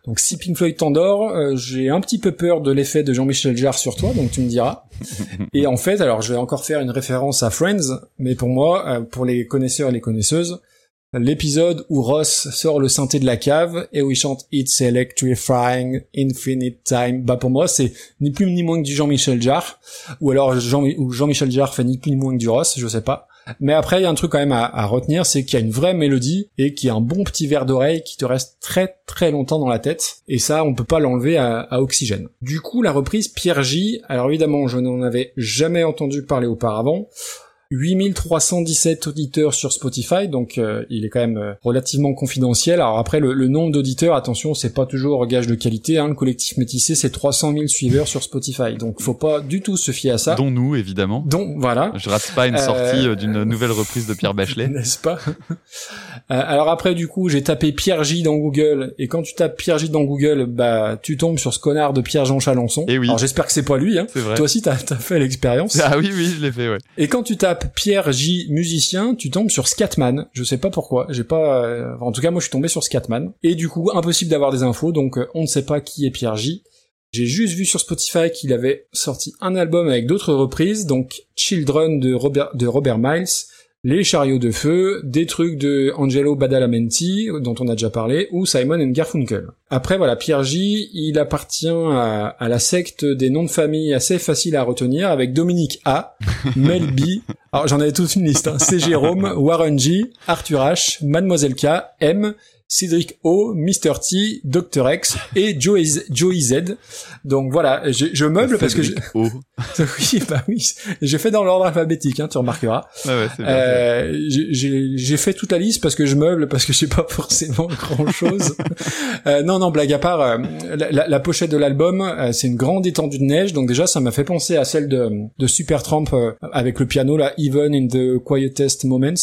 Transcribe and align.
Donc 0.09 0.21
si 0.21 0.39
Pink 0.39 0.57
Floyd 0.57 0.75
t'endort, 0.75 1.29
euh, 1.37 1.55
j'ai 1.55 1.91
un 1.91 2.01
petit 2.01 2.17
peu 2.17 2.33
peur 2.33 2.63
de 2.63 2.73
l'effet 2.73 3.03
de 3.03 3.13
Jean-Michel 3.13 3.55
Jarre 3.59 3.79
sur 3.79 3.95
toi, 3.95 4.15
donc 4.15 4.31
tu 4.31 4.41
me 4.41 4.49
diras. 4.49 4.85
Et 5.53 5.67
en 5.67 5.77
fait, 5.77 6.01
alors 6.01 6.23
je 6.23 6.33
vais 6.33 6.39
encore 6.39 6.65
faire 6.65 6.81
une 6.81 6.89
référence 6.89 7.43
à 7.43 7.51
Friends, 7.51 8.01
mais 8.19 8.35
pour 8.35 8.49
moi, 8.49 8.89
euh, 8.89 9.01
pour 9.03 9.27
les 9.27 9.47
connaisseurs 9.47 9.91
et 9.91 9.93
les 9.93 10.01
connaisseuses, 10.01 10.63
l'épisode 11.13 11.85
où 11.91 12.01
Ross 12.01 12.49
sort 12.53 12.81
le 12.81 12.89
synthé 12.89 13.21
de 13.21 13.27
la 13.27 13.37
cave 13.37 13.87
et 13.93 14.01
où 14.01 14.11
il 14.11 14.17
chante 14.17 14.47
It's 14.51 14.81
Electrifying 14.81 16.01
Infinite 16.17 16.85
Time, 16.85 17.23
bah 17.23 17.37
pour 17.37 17.51
moi 17.51 17.69
c'est 17.69 17.93
ni 18.23 18.31
plus 18.31 18.51
ni 18.51 18.63
moins 18.63 18.79
que 18.79 18.87
du 18.87 18.95
Jean-Michel 18.95 19.43
Jarre, 19.43 19.79
ou 20.23 20.31
alors 20.31 20.59
Jean, 20.59 20.85
ou 20.85 21.13
Jean-Michel 21.13 21.51
Jarre 21.51 21.75
fait 21.75 21.85
ni 21.85 21.99
plus 21.99 22.13
ni 22.13 22.17
moins 22.17 22.33
que 22.33 22.39
du 22.39 22.49
Ross, 22.49 22.79
je 22.79 22.89
sais 22.89 23.03
pas. 23.03 23.28
Mais 23.61 23.73
après, 23.73 24.01
il 24.01 24.03
y 24.03 24.07
a 24.07 24.11
un 24.11 24.15
truc 24.15 24.33
quand 24.33 24.39
même 24.39 24.53
à, 24.53 24.87
retenir, 24.87 25.27
c'est 25.27 25.45
qu'il 25.45 25.59
y 25.59 25.63
a 25.63 25.65
une 25.65 25.73
vraie 25.73 25.95
mélodie 25.95 26.51
et 26.59 26.75
qu'il 26.75 26.89
y 26.89 26.91
a 26.91 26.95
un 26.95 27.01
bon 27.01 27.25
petit 27.25 27.47
verre 27.47 27.67
d'oreille 27.67 28.03
qui 28.03 28.17
te 28.17 28.25
reste 28.25 28.59
très 28.61 28.97
très 29.07 29.31
longtemps 29.31 29.59
dans 29.59 29.69
la 29.69 29.79
tête. 29.79 30.19
Et 30.29 30.39
ça, 30.39 30.65
on 30.65 30.75
peut 30.75 30.85
pas 30.85 31.01
l'enlever 31.01 31.37
à, 31.37 31.61
à 31.61 31.81
Oxygène. 31.81 32.29
Du 32.43 32.61
coup, 32.61 32.83
la 32.83 32.93
reprise 32.93 33.29
Pierre 33.29 33.63
J. 33.63 34.01
Alors 34.09 34.29
évidemment, 34.29 34.69
je 34.69 34.79
n'en 34.79 35.03
avais 35.03 35.33
jamais 35.37 35.85
entendu 35.85 36.25
parler 36.25 36.47
auparavant. 36.47 37.09
8317 37.71 39.07
auditeurs 39.09 39.53
sur 39.55 39.73
Spotify, 39.73 40.27
donc 40.29 40.57
euh, 40.59 40.85
il 40.89 41.05
est 41.05 41.09
quand 41.11 41.21
même 41.21 41.37
euh, 41.37 41.53
relativement 41.63 42.15
confidentiel. 42.15 42.81
Alors 42.81 42.99
après, 42.99 43.21
le, 43.21 43.35
le 43.35 43.49
nombre 43.49 43.73
d'auditeurs, 43.73 44.15
attention, 44.15 44.55
c'est 44.55 44.73
pas 44.73 44.87
toujours 44.87 45.27
gage 45.27 45.47
de 45.47 45.55
qualité. 45.55 45.99
Hein. 45.99 46.09
Le 46.09 46.15
collectif 46.15 46.57
métissé, 46.57 46.95
c'est 46.95 47.11
300 47.11 47.53
000 47.53 47.67
suiveurs 47.67 48.09
sur 48.09 48.23
Spotify, 48.23 48.75
donc 48.79 49.01
faut 49.03 49.15
pas 49.15 49.41
du 49.41 49.61
tout 49.61 49.77
se 49.77 49.93
fier 49.93 50.13
à 50.13 50.19
ça. 50.19 50.35
Dont 50.35 50.51
nous, 50.51 50.77
évidemment. 50.77 51.23
Donc 51.27 51.57
voilà. 51.59 51.93
Je 51.97 52.09
rate 52.09 52.33
pas 52.35 52.47
une 52.47 52.55
Euh, 52.55 52.59
sortie 52.59 53.07
euh, 53.07 53.15
d'une 53.15 53.45
nouvelle 53.45 53.71
reprise 53.73 54.07
de 54.07 54.15
Pierre 54.15 54.35
Bachelet. 54.35 54.69
N'est-ce 54.79 54.99
pas? 54.99 55.19
Euh, 55.51 55.55
Alors 56.29 56.71
après, 56.71 56.95
du 56.95 57.07
coup, 57.07 57.29
j'ai 57.29 57.43
tapé 57.43 57.73
Pierre 57.73 58.03
J 58.03 58.23
dans 58.23 58.37
Google, 58.37 58.95
et 58.99 59.09
quand 59.09 59.23
tu 59.23 59.35
tapes 59.35 59.57
Pierre 59.59 59.79
J 59.79 59.91
dans 59.91 60.05
Google, 60.05 60.47
bah 60.47 60.99
tu 61.03 61.17
tombes 61.17 61.39
sur 61.39 61.53
ce 61.53 61.59
connard 61.59 61.93
de 61.93 62.01
Pierre-Jean 62.01 62.41
Chalençon. 62.41 62.85
Eh 62.89 62.99
oui. 62.99 63.09
Alors 63.09 63.19
j'espère 63.19 63.47
que 63.47 63.53
c'est 63.53 63.63
pas 63.63 63.77
lui. 63.77 63.99
Hein. 63.99 64.07
C'est 64.13 64.21
vrai. 64.21 64.35
Toi 64.37 64.45
aussi, 64.47 64.63
t'as 64.63 64.73
as 64.73 64.97
fait 64.97 65.19
l'expérience. 65.19 65.79
Ah 65.83 65.97
oui, 65.99 66.11
oui, 66.15 66.33
je 66.37 66.43
l'ai 66.45 66.53
fait, 66.53 66.69
ouais. 66.69 66.79
Et 66.97 67.09
quand 67.09 67.23
tu 67.23 67.37
tapes 67.37 67.58
Pierre 67.75 68.13
J 68.13 68.47
musicien, 68.51 69.15
tu 69.15 69.31
tombes 69.31 69.51
sur 69.51 69.69
Scatman. 69.69 70.27
Je 70.33 70.45
sais 70.45 70.59
pas 70.59 70.71
pourquoi. 70.71 71.07
J'ai 71.11 71.25
pas. 71.25 71.65
euh, 71.65 71.97
En 72.01 72.13
tout 72.13 72.21
cas, 72.21 72.31
moi, 72.31 72.41
je 72.41 72.45
suis 72.45 72.53
tombé 72.53 72.69
sur 72.69 72.83
Scatman. 72.83 73.33
Et 73.43 73.55
du 73.55 73.69
coup, 73.69 73.91
impossible 73.95 74.31
d'avoir 74.31 74.53
des 74.53 74.63
infos. 74.63 74.93
Donc, 74.93 75.19
euh, 75.19 75.29
on 75.35 75.43
ne 75.43 75.47
sait 75.47 75.65
pas 75.65 75.81
qui 75.81 76.07
est 76.07 76.11
Pierre 76.11 76.37
J. 76.37 76.63
J'ai 77.13 77.25
juste 77.27 77.55
vu 77.55 77.65
sur 77.65 77.81
Spotify 77.81 78.31
qu'il 78.31 78.53
avait 78.53 78.87
sorti 78.93 79.33
un 79.41 79.57
album 79.57 79.89
avec 79.89 80.07
d'autres 80.07 80.35
reprises, 80.35 80.85
donc 80.85 81.23
Children 81.37 82.01
de 82.01 82.13
Robert, 82.13 82.51
de 82.55 82.67
Robert 82.67 82.99
Miles, 82.99 83.25
Les 83.91 84.05
Chariots 84.05 84.39
de 84.39 84.51
Feu, 84.51 85.01
des 85.03 85.25
trucs 85.25 85.57
de 85.57 85.95
Angelo 85.97 86.37
Badalamenti, 86.37 87.31
dont 87.41 87.55
on 87.59 87.69
a 87.69 87.73
déjà 87.73 87.89
parlé, 87.89 88.29
ou 88.33 88.45
Simon 88.45 88.79
and 88.83 88.91
Garfunkel. 88.91 89.47
Après, 89.71 89.97
voilà, 89.97 90.15
Pierre 90.15 90.45
J, 90.45 90.91
il 90.93 91.19
appartient 91.19 91.71
à, 91.71 92.27
à 92.27 92.49
la 92.51 92.59
secte 92.59 93.07
des 93.07 93.31
noms 93.31 93.45
de 93.45 93.49
famille 93.49 93.95
assez 93.95 94.19
faciles 94.19 94.57
à 94.57 94.63
retenir, 94.63 95.09
avec 95.09 95.33
Dominique 95.33 95.81
A, 95.87 96.19
Mel 96.57 96.83
B, 96.93 97.01
alors 97.51 97.67
j'en 97.67 97.81
avais 97.81 97.93
toute 97.93 98.15
une 98.15 98.27
liste, 98.27 98.47
hein, 98.47 98.59
C. 98.59 98.79
Jérôme, 98.79 99.33
Warren 99.39 99.79
G, 99.79 100.11
Arthur 100.27 100.61
H, 100.61 101.03
Mademoiselle 101.03 101.55
K, 101.55 101.69
M, 102.01 102.35
Cédric 102.69 103.19
O, 103.25 103.55
Mr. 103.55 103.95
T, 104.07 104.41
Dr. 104.45 104.91
X 104.93 105.17
et 105.35 105.59
Joey 105.59 105.85
Z. 105.85 106.05
Joey 106.11 106.41
Z. 106.41 106.77
Donc 107.25 107.51
voilà, 107.51 107.91
je, 107.91 108.07
je 108.13 108.25
meuble 108.27 108.59
parce 108.59 108.75
que 108.75 108.83
je... 108.83 108.93
O. 109.15 109.27
oui, 109.79 110.23
bah 110.29 110.45
oui, 110.49 110.65
j'ai 111.03 111.19
fait 111.19 111.31
dans 111.31 111.45
l'ordre 111.45 111.65
alphabétique, 111.67 112.21
hein, 112.21 112.29
tu 112.31 112.39
remarqueras. 112.39 112.85
Ouais, 113.07 113.13
ouais. 113.13 113.29
Euh, 113.41 114.19
j'ai- 114.29 115.17
fait 115.17 115.33
toute 115.35 115.51
la 115.51 115.59
liste 115.59 115.83
parce 115.83 115.95
que 115.97 116.07
je 116.07 116.15
meuble, 116.15 116.47
parce 116.49 116.65
que 116.65 116.73
j'ai 116.73 116.87
pas 116.87 117.05
forcément 117.09 117.67
grand 117.67 118.07
chose. 118.13 118.55
non, 119.45 119.59
non, 119.59 119.71
blague 119.71 119.93
à 119.93 119.99
part, 119.99 120.21
euh, 120.21 120.39
la, 120.77 120.91
la- 120.93 121.09
la 121.09 121.21
pochette 121.21 121.51
de 121.51 121.57
l'album, 121.57 122.01
euh, 122.03 122.33
c'est 122.33 122.47
une 122.47 122.57
grande 122.57 122.87
étendue 122.87 123.19
de 123.19 123.25
neige, 123.25 123.53
donc 123.53 123.67
déjà 123.69 123.87
ça 123.87 124.01
m'a 124.01 124.13
fait 124.13 124.25
penser 124.25 124.57
à 124.57 124.65
celle 124.65 124.89
de, 124.89 125.11
de 125.39 125.47
Supertramp 125.47 126.05
euh, 126.13 126.33
avec 126.53 126.79
le 126.79 126.87
piano 126.87 127.17
là, 127.17 127.33
Even 127.39 127.75
in 127.75 127.89
the 127.89 128.23
Quietest 128.23 128.85
Moments. 128.85 129.15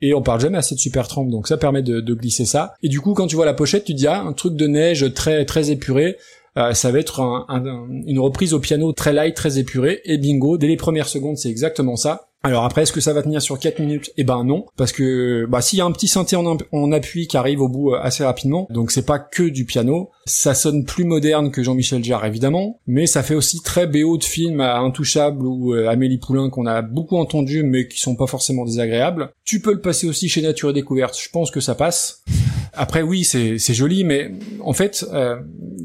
Et 0.00 0.14
on 0.14 0.22
parle 0.22 0.40
jamais 0.40 0.58
assez 0.58 0.74
de 0.74 0.80
Supertramp, 0.80 1.24
donc 1.30 1.48
ça 1.48 1.56
permet 1.56 1.82
de, 1.82 2.00
de 2.00 2.14
glisser 2.14 2.44
ça. 2.44 2.74
Et 2.82 2.88
du 2.88 3.00
coup, 3.00 3.14
quand 3.14 3.26
tu 3.26 3.36
vois 3.36 3.46
la 3.46 3.54
pochette, 3.54 3.84
tu 3.84 3.92
te 3.92 3.98
dis 3.98 4.06
ah, 4.06 4.22
un 4.22 4.32
truc 4.32 4.54
de 4.56 4.66
neige 4.66 5.12
très 5.14 5.44
très 5.44 5.70
épuré. 5.70 6.16
Euh, 6.58 6.74
ça 6.74 6.90
va 6.90 6.98
être 6.98 7.20
un- 7.20 7.46
un- 7.48 7.86
une 8.06 8.18
reprise 8.18 8.52
au 8.52 8.60
piano 8.60 8.92
très 8.92 9.14
light, 9.14 9.34
très 9.34 9.58
épurée, 9.58 10.00
et 10.04 10.18
bingo, 10.18 10.58
dès 10.58 10.66
les 10.66 10.76
premières 10.76 11.08
secondes, 11.08 11.38
c'est 11.38 11.48
exactement 11.48 11.96
ça. 11.96 12.28
Alors 12.44 12.64
après, 12.64 12.82
est-ce 12.82 12.92
que 12.92 13.00
ça 13.00 13.12
va 13.14 13.22
tenir 13.22 13.40
sur 13.40 13.58
4 13.58 13.78
minutes? 13.78 14.10
Eh 14.18 14.24
ben 14.24 14.42
non, 14.44 14.66
parce 14.76 14.90
que 14.92 15.46
bah 15.48 15.62
s'il 15.62 15.78
y 15.78 15.82
a 15.82 15.84
un 15.86 15.92
petit 15.92 16.08
synthé 16.08 16.34
en, 16.36 16.92
appui 16.92 17.26
qui 17.28 17.36
arrive 17.38 17.62
au 17.62 17.68
bout 17.68 17.92
euh, 17.94 18.00
assez 18.02 18.22
rapidement, 18.24 18.66
donc 18.68 18.90
c'est 18.90 19.06
pas 19.06 19.18
que 19.20 19.44
du 19.44 19.64
piano, 19.64 20.10
ça 20.26 20.52
sonne 20.52 20.84
plus 20.84 21.04
moderne 21.04 21.52
que 21.52 21.62
Jean-Michel 21.62 22.02
Jarre 22.04 22.26
évidemment, 22.26 22.80
mais 22.88 23.06
ça 23.06 23.22
fait 23.22 23.36
aussi 23.36 23.60
très 23.62 23.86
BO 23.86 24.18
de 24.18 24.24
films 24.24 24.60
à 24.60 24.78
Intouchable 24.80 25.46
ou 25.46 25.72
euh, 25.72 25.88
Amélie 25.88 26.18
Poulain 26.18 26.50
qu'on 26.50 26.66
a 26.66 26.82
beaucoup 26.82 27.16
entendu 27.16 27.62
mais 27.62 27.86
qui 27.88 27.98
sont 28.00 28.16
pas 28.16 28.26
forcément 28.26 28.64
désagréables. 28.66 29.30
Tu 29.44 29.60
peux 29.60 29.72
le 29.72 29.80
passer 29.80 30.06
aussi 30.08 30.28
chez 30.28 30.42
Nature 30.42 30.70
et 30.70 30.74
Découverte, 30.74 31.16
je 31.18 31.30
pense 31.30 31.50
que 31.52 31.60
ça 31.60 31.76
passe. 31.76 32.22
Après 32.74 33.02
oui, 33.02 33.24
c'est 33.24 33.58
joli, 33.74 34.02
mais 34.02 34.32
en 34.60 34.72
fait, 34.72 35.04
euh, 35.12 35.36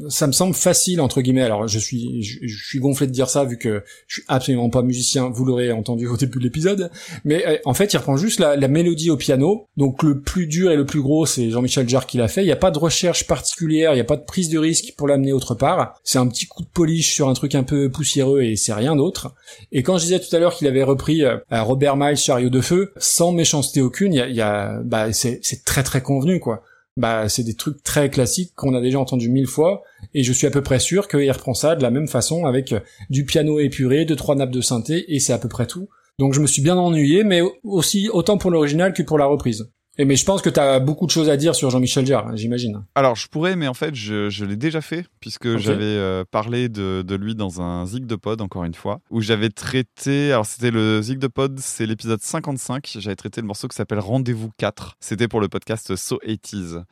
ça 0.08 0.26
me 0.26 0.32
semble 0.32 0.54
facile 0.54 1.00
entre 1.00 1.20
guillemets. 1.20 1.42
Alors 1.42 1.68
je 1.68 1.78
suis 1.78 2.22
je, 2.22 2.66
suis 2.66 2.78
gonflé 2.78 3.06
de 3.06 3.12
dire 3.12 3.28
ça 3.28 3.44
vu 3.44 3.58
que 3.58 3.82
je 4.06 4.14
suis 4.14 4.24
absolument 4.26 4.70
pas 4.70 4.82
musicien. 4.82 5.28
Vous 5.28 5.44
l'aurez 5.44 5.70
entendu 5.70 6.06
au 6.06 6.16
début 6.16 6.38
de 6.38 6.44
l'épisode, 6.44 6.90
mais 7.24 7.46
euh, 7.46 7.58
en 7.66 7.74
fait, 7.74 7.92
il 7.92 7.96
reprend 7.98 8.16
juste 8.16 8.40
la, 8.40 8.56
la 8.56 8.68
mélodie 8.68 9.10
au 9.10 9.16
piano. 9.16 9.66
Donc 9.76 10.02
le 10.02 10.20
plus 10.20 10.46
dur 10.46 10.70
et 10.70 10.76
le 10.76 10.86
plus 10.86 11.02
gros, 11.02 11.26
c'est 11.26 11.50
Jean-Michel 11.50 11.88
Jarre 11.88 12.06
qui 12.06 12.16
l'a 12.16 12.28
fait. 12.28 12.42
Il 12.42 12.46
n'y 12.46 12.52
a 12.52 12.56
pas 12.56 12.70
de 12.70 12.78
recherche 12.78 13.26
particulière, 13.26 13.92
il 13.92 13.96
n'y 13.96 14.00
a 14.00 14.04
pas 14.04 14.16
de 14.16 14.24
prise 14.24 14.48
de 14.48 14.58
risque 14.58 14.94
pour 14.96 15.08
l'amener 15.08 15.32
autre 15.32 15.54
part. 15.54 15.94
C'est 16.04 16.18
un 16.18 16.26
petit 16.26 16.46
coup 16.46 16.62
de 16.62 16.68
polish 16.68 17.12
sur 17.12 17.28
un 17.28 17.34
truc 17.34 17.54
un 17.54 17.64
peu 17.64 17.90
poussiéreux 17.90 18.42
et 18.42 18.56
c'est 18.56 18.72
rien 18.72 18.96
d'autre. 18.96 19.34
Et 19.72 19.82
quand 19.82 19.98
je 19.98 20.04
disais 20.04 20.20
tout 20.20 20.34
à 20.34 20.38
l'heure 20.38 20.54
qu'il 20.54 20.66
avait 20.66 20.84
repris 20.84 21.22
euh, 21.24 21.36
Robert 21.50 21.96
Miles 21.96 22.16
Chariot 22.16 22.50
de 22.50 22.60
feu, 22.60 22.92
sans 22.96 23.32
méchanceté 23.32 23.82
aucune, 23.82 24.14
il 24.14 24.16
y 24.16 24.22
a, 24.22 24.28
y 24.28 24.40
a 24.40 24.80
bah 24.84 25.12
c'est 25.12 25.40
très 25.64 25.82
très 25.82 26.02
convenu 26.02 26.40
quoi. 26.40 26.62
Bah 26.98 27.28
c'est 27.28 27.44
des 27.44 27.54
trucs 27.54 27.82
très 27.82 28.10
classiques 28.10 28.52
qu'on 28.56 28.74
a 28.74 28.80
déjà 28.80 28.98
entendu 28.98 29.30
mille 29.30 29.46
fois, 29.46 29.82
et 30.14 30.22
je 30.24 30.32
suis 30.32 30.46
à 30.46 30.50
peu 30.50 30.62
près 30.62 30.80
sûr 30.80 31.08
qu'il 31.08 31.30
reprend 31.30 31.54
ça 31.54 31.76
de 31.76 31.82
la 31.82 31.90
même 31.90 32.08
façon 32.08 32.44
avec 32.44 32.72
euh, 32.72 32.80
du 33.08 33.24
piano 33.24 33.60
épuré, 33.60 34.04
deux 34.04 34.16
trois 34.16 34.34
nappes 34.34 34.50
de 34.50 34.60
synthé, 34.60 35.04
et 35.14 35.20
c'est 35.20 35.32
à 35.32 35.38
peu 35.38 35.48
près 35.48 35.66
tout. 35.66 35.88
Donc 36.18 36.34
je 36.34 36.40
me 36.40 36.48
suis 36.48 36.60
bien 36.60 36.76
ennuyé, 36.76 37.22
mais 37.22 37.40
aussi 37.62 38.08
autant 38.12 38.36
pour 38.36 38.50
l'original 38.50 38.92
que 38.92 39.02
pour 39.04 39.16
la 39.16 39.26
reprise. 39.26 39.70
Et 40.00 40.04
mais 40.04 40.14
je 40.14 40.24
pense 40.24 40.42
que 40.42 40.48
t'as 40.48 40.78
beaucoup 40.78 41.06
de 41.06 41.10
choses 41.10 41.28
à 41.28 41.36
dire 41.36 41.56
sur 41.56 41.70
Jean-Michel 41.70 42.06
Jarre, 42.06 42.36
j'imagine. 42.36 42.84
Alors, 42.94 43.16
je 43.16 43.26
pourrais, 43.26 43.56
mais 43.56 43.66
en 43.66 43.74
fait, 43.74 43.96
je, 43.96 44.30
je 44.30 44.44
l'ai 44.44 44.56
déjà 44.56 44.80
fait, 44.80 45.04
puisque 45.18 45.56
j'avais 45.56 45.84
euh, 45.84 46.24
parlé 46.30 46.68
de, 46.68 47.02
de 47.04 47.14
lui 47.16 47.34
dans 47.34 47.60
un 47.60 47.84
Zig 47.84 48.06
de 48.06 48.14
Pod, 48.14 48.40
encore 48.40 48.62
une 48.62 48.74
fois, 48.74 49.00
où 49.10 49.20
j'avais 49.20 49.50
traité. 49.50 50.30
Alors, 50.30 50.46
c'était 50.46 50.70
le 50.70 51.02
Zig 51.02 51.18
de 51.18 51.26
Pod, 51.26 51.58
c'est 51.58 51.84
l'épisode 51.84 52.22
55. 52.22 52.96
J'avais 53.00 53.16
traité 53.16 53.40
le 53.40 53.48
morceau 53.48 53.66
qui 53.66 53.74
s'appelle 53.74 53.98
Rendez-vous 53.98 54.50
4. 54.56 54.94
C'était 55.00 55.26
pour 55.26 55.40
le 55.40 55.48
podcast 55.48 55.96
So 55.96 56.20
80s. 56.24 56.84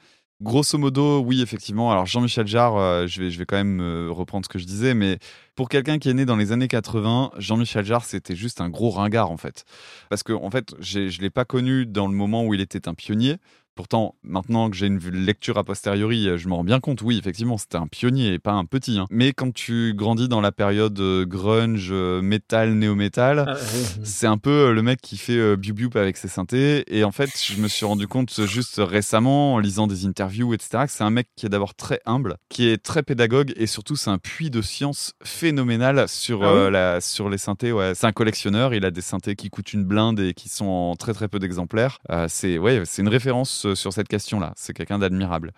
Grosso 0.43 0.77
modo, 0.77 1.21
oui, 1.21 1.41
effectivement. 1.41 1.93
Alors, 1.93 2.07
Jean-Michel 2.07 2.47
Jarre, 2.47 2.77
euh, 2.77 3.07
je, 3.07 3.23
vais, 3.23 3.31
je 3.31 3.39
vais 3.39 3.47
quand 3.47 3.57
même 3.57 3.81
euh, 3.81 4.09
reprendre 4.11 4.45
ce 4.45 4.49
que 4.51 4.59
je 4.59 4.67
disais, 4.67 4.95
mais 4.95 5.19
pour 5.57 5.71
quelqu'un 5.71 5.99
qui 5.99 6.11
est 6.11 6.15
né 6.15 6.27
dans 6.27 6.37
les 6.37 6.53
années 6.53 6.69
80, 6.69 7.33
Jean-Michel 7.39 7.85
Jarre, 7.85 8.05
c'était 8.05 8.37
juste 8.37 8.61
un 8.61 8.69
gros 8.69 8.91
ringard, 8.91 9.31
en 9.31 9.39
fait. 9.39 9.65
Parce 10.11 10.23
que, 10.23 10.35
en 10.35 10.51
fait, 10.51 10.75
je 10.79 11.01
ne 11.01 11.23
l'ai 11.23 11.31
pas 11.31 11.47
connu 11.47 11.87
dans 11.87 12.07
le 12.07 12.15
moment 12.15 12.45
où 12.45 12.55
il 12.55 12.61
était 12.61 12.89
un 12.89 12.95
pionnier. 12.95 13.39
Pourtant, 13.77 14.17
maintenant 14.25 14.69
que 14.71 14.77
j'ai 14.77 14.87
une 14.87 14.99
lecture 14.99 15.59
a 15.59 15.63
posteriori, 15.65 16.29
euh, 16.29 16.37
je 16.39 16.49
me 16.49 16.55
rends 16.55 16.65
bien 16.65 16.81
compte, 16.81 17.03
oui, 17.03 17.19
effectivement, 17.19 17.59
c'était 17.59 17.77
un 17.77 17.87
pionnier 17.87 18.33
et 18.33 18.39
pas 18.39 18.53
un 18.53 18.65
petit. 18.65 18.99
hein. 18.99 19.07
Mais 19.11 19.33
quand 19.33 19.53
tu 19.55 19.93
grandis 19.95 20.29
dans 20.29 20.41
la 20.41 20.51
période 20.51 20.99
euh, 20.99 21.25
grunge, 21.27 21.91
euh, 21.93 22.23
métal, 22.23 22.73
néo-métal, 22.73 23.45
Ah, 23.47 23.57
c'est 24.03 24.27
un 24.27 24.39
peu 24.39 24.73
le 24.73 24.83
mec 24.83 25.01
qui 25.01 25.17
fait 25.19 25.37
euh, 25.37 25.57
biou 25.57 25.77
avec 25.95 26.17
ses 26.17 26.29
synthés. 26.29 26.85
Et 26.89 27.05
en 27.05 27.13
fait, 27.13 27.31
je 27.39 27.61
me 27.61 27.69
suis 27.69 27.85
rendu 27.85 28.09
compte 28.09 28.47
juste 28.47 28.81
récemment, 28.83 29.55
en 29.55 29.59
lisant 29.59 29.87
des 29.87 30.07
interviews, 30.07 30.55
etc., 30.55 30.85
que 30.87 30.91
c'est 30.91 31.05
un 31.05 31.11
mec 31.11 31.29
qui 31.37 31.45
est 31.45 31.51
d'abord 31.51 31.75
très 31.75 32.01
humble, 32.07 32.37
qui 32.49 32.67
est 32.69 32.83
très 32.83 33.03
pédagogue 33.03 33.53
et 33.57 33.67
surtout, 33.67 33.95
c'est 33.95 34.11
un 34.11 34.19
puits 34.19 34.51
de 34.51 34.63
science 34.63 35.13
phénoménal 35.23 36.09
sur, 36.09 36.43
Ah 36.43 36.53
oui 36.53 36.59
euh, 36.61 36.71
la, 36.71 37.01
sur 37.03 37.29
les 37.29 37.39
synthés. 37.39 37.73
Ouais. 37.73 37.93
C'est 37.95 38.07
un 38.07 38.13
collectionneur, 38.13 38.73
il 38.75 38.85
a 38.87 38.91
des 38.91 39.03
synthés 39.03 39.37
qui 39.37 39.51
coûtent 39.51 39.73
une 39.75 39.85
blinde 39.85 40.19
et 40.21 40.33
qui 40.35 40.49
sont 40.49 40.65
en 40.67 40.97
très 40.97 41.13
très 41.13 41.29
peu 41.29 41.39
d'exemplaires. 41.39 41.99
Euh, 42.11 42.27
c'est 42.29 42.59
ouais, 42.59 42.83
c'est 42.85 43.03
une 43.03 43.09
référence 43.09 43.66
euh, 43.67 43.75
sur 43.75 43.93
cette 43.93 44.09
question-là. 44.09 44.53
C'est 44.57 44.73
quelqu'un 44.73 44.99
d'admirable. 44.99 45.53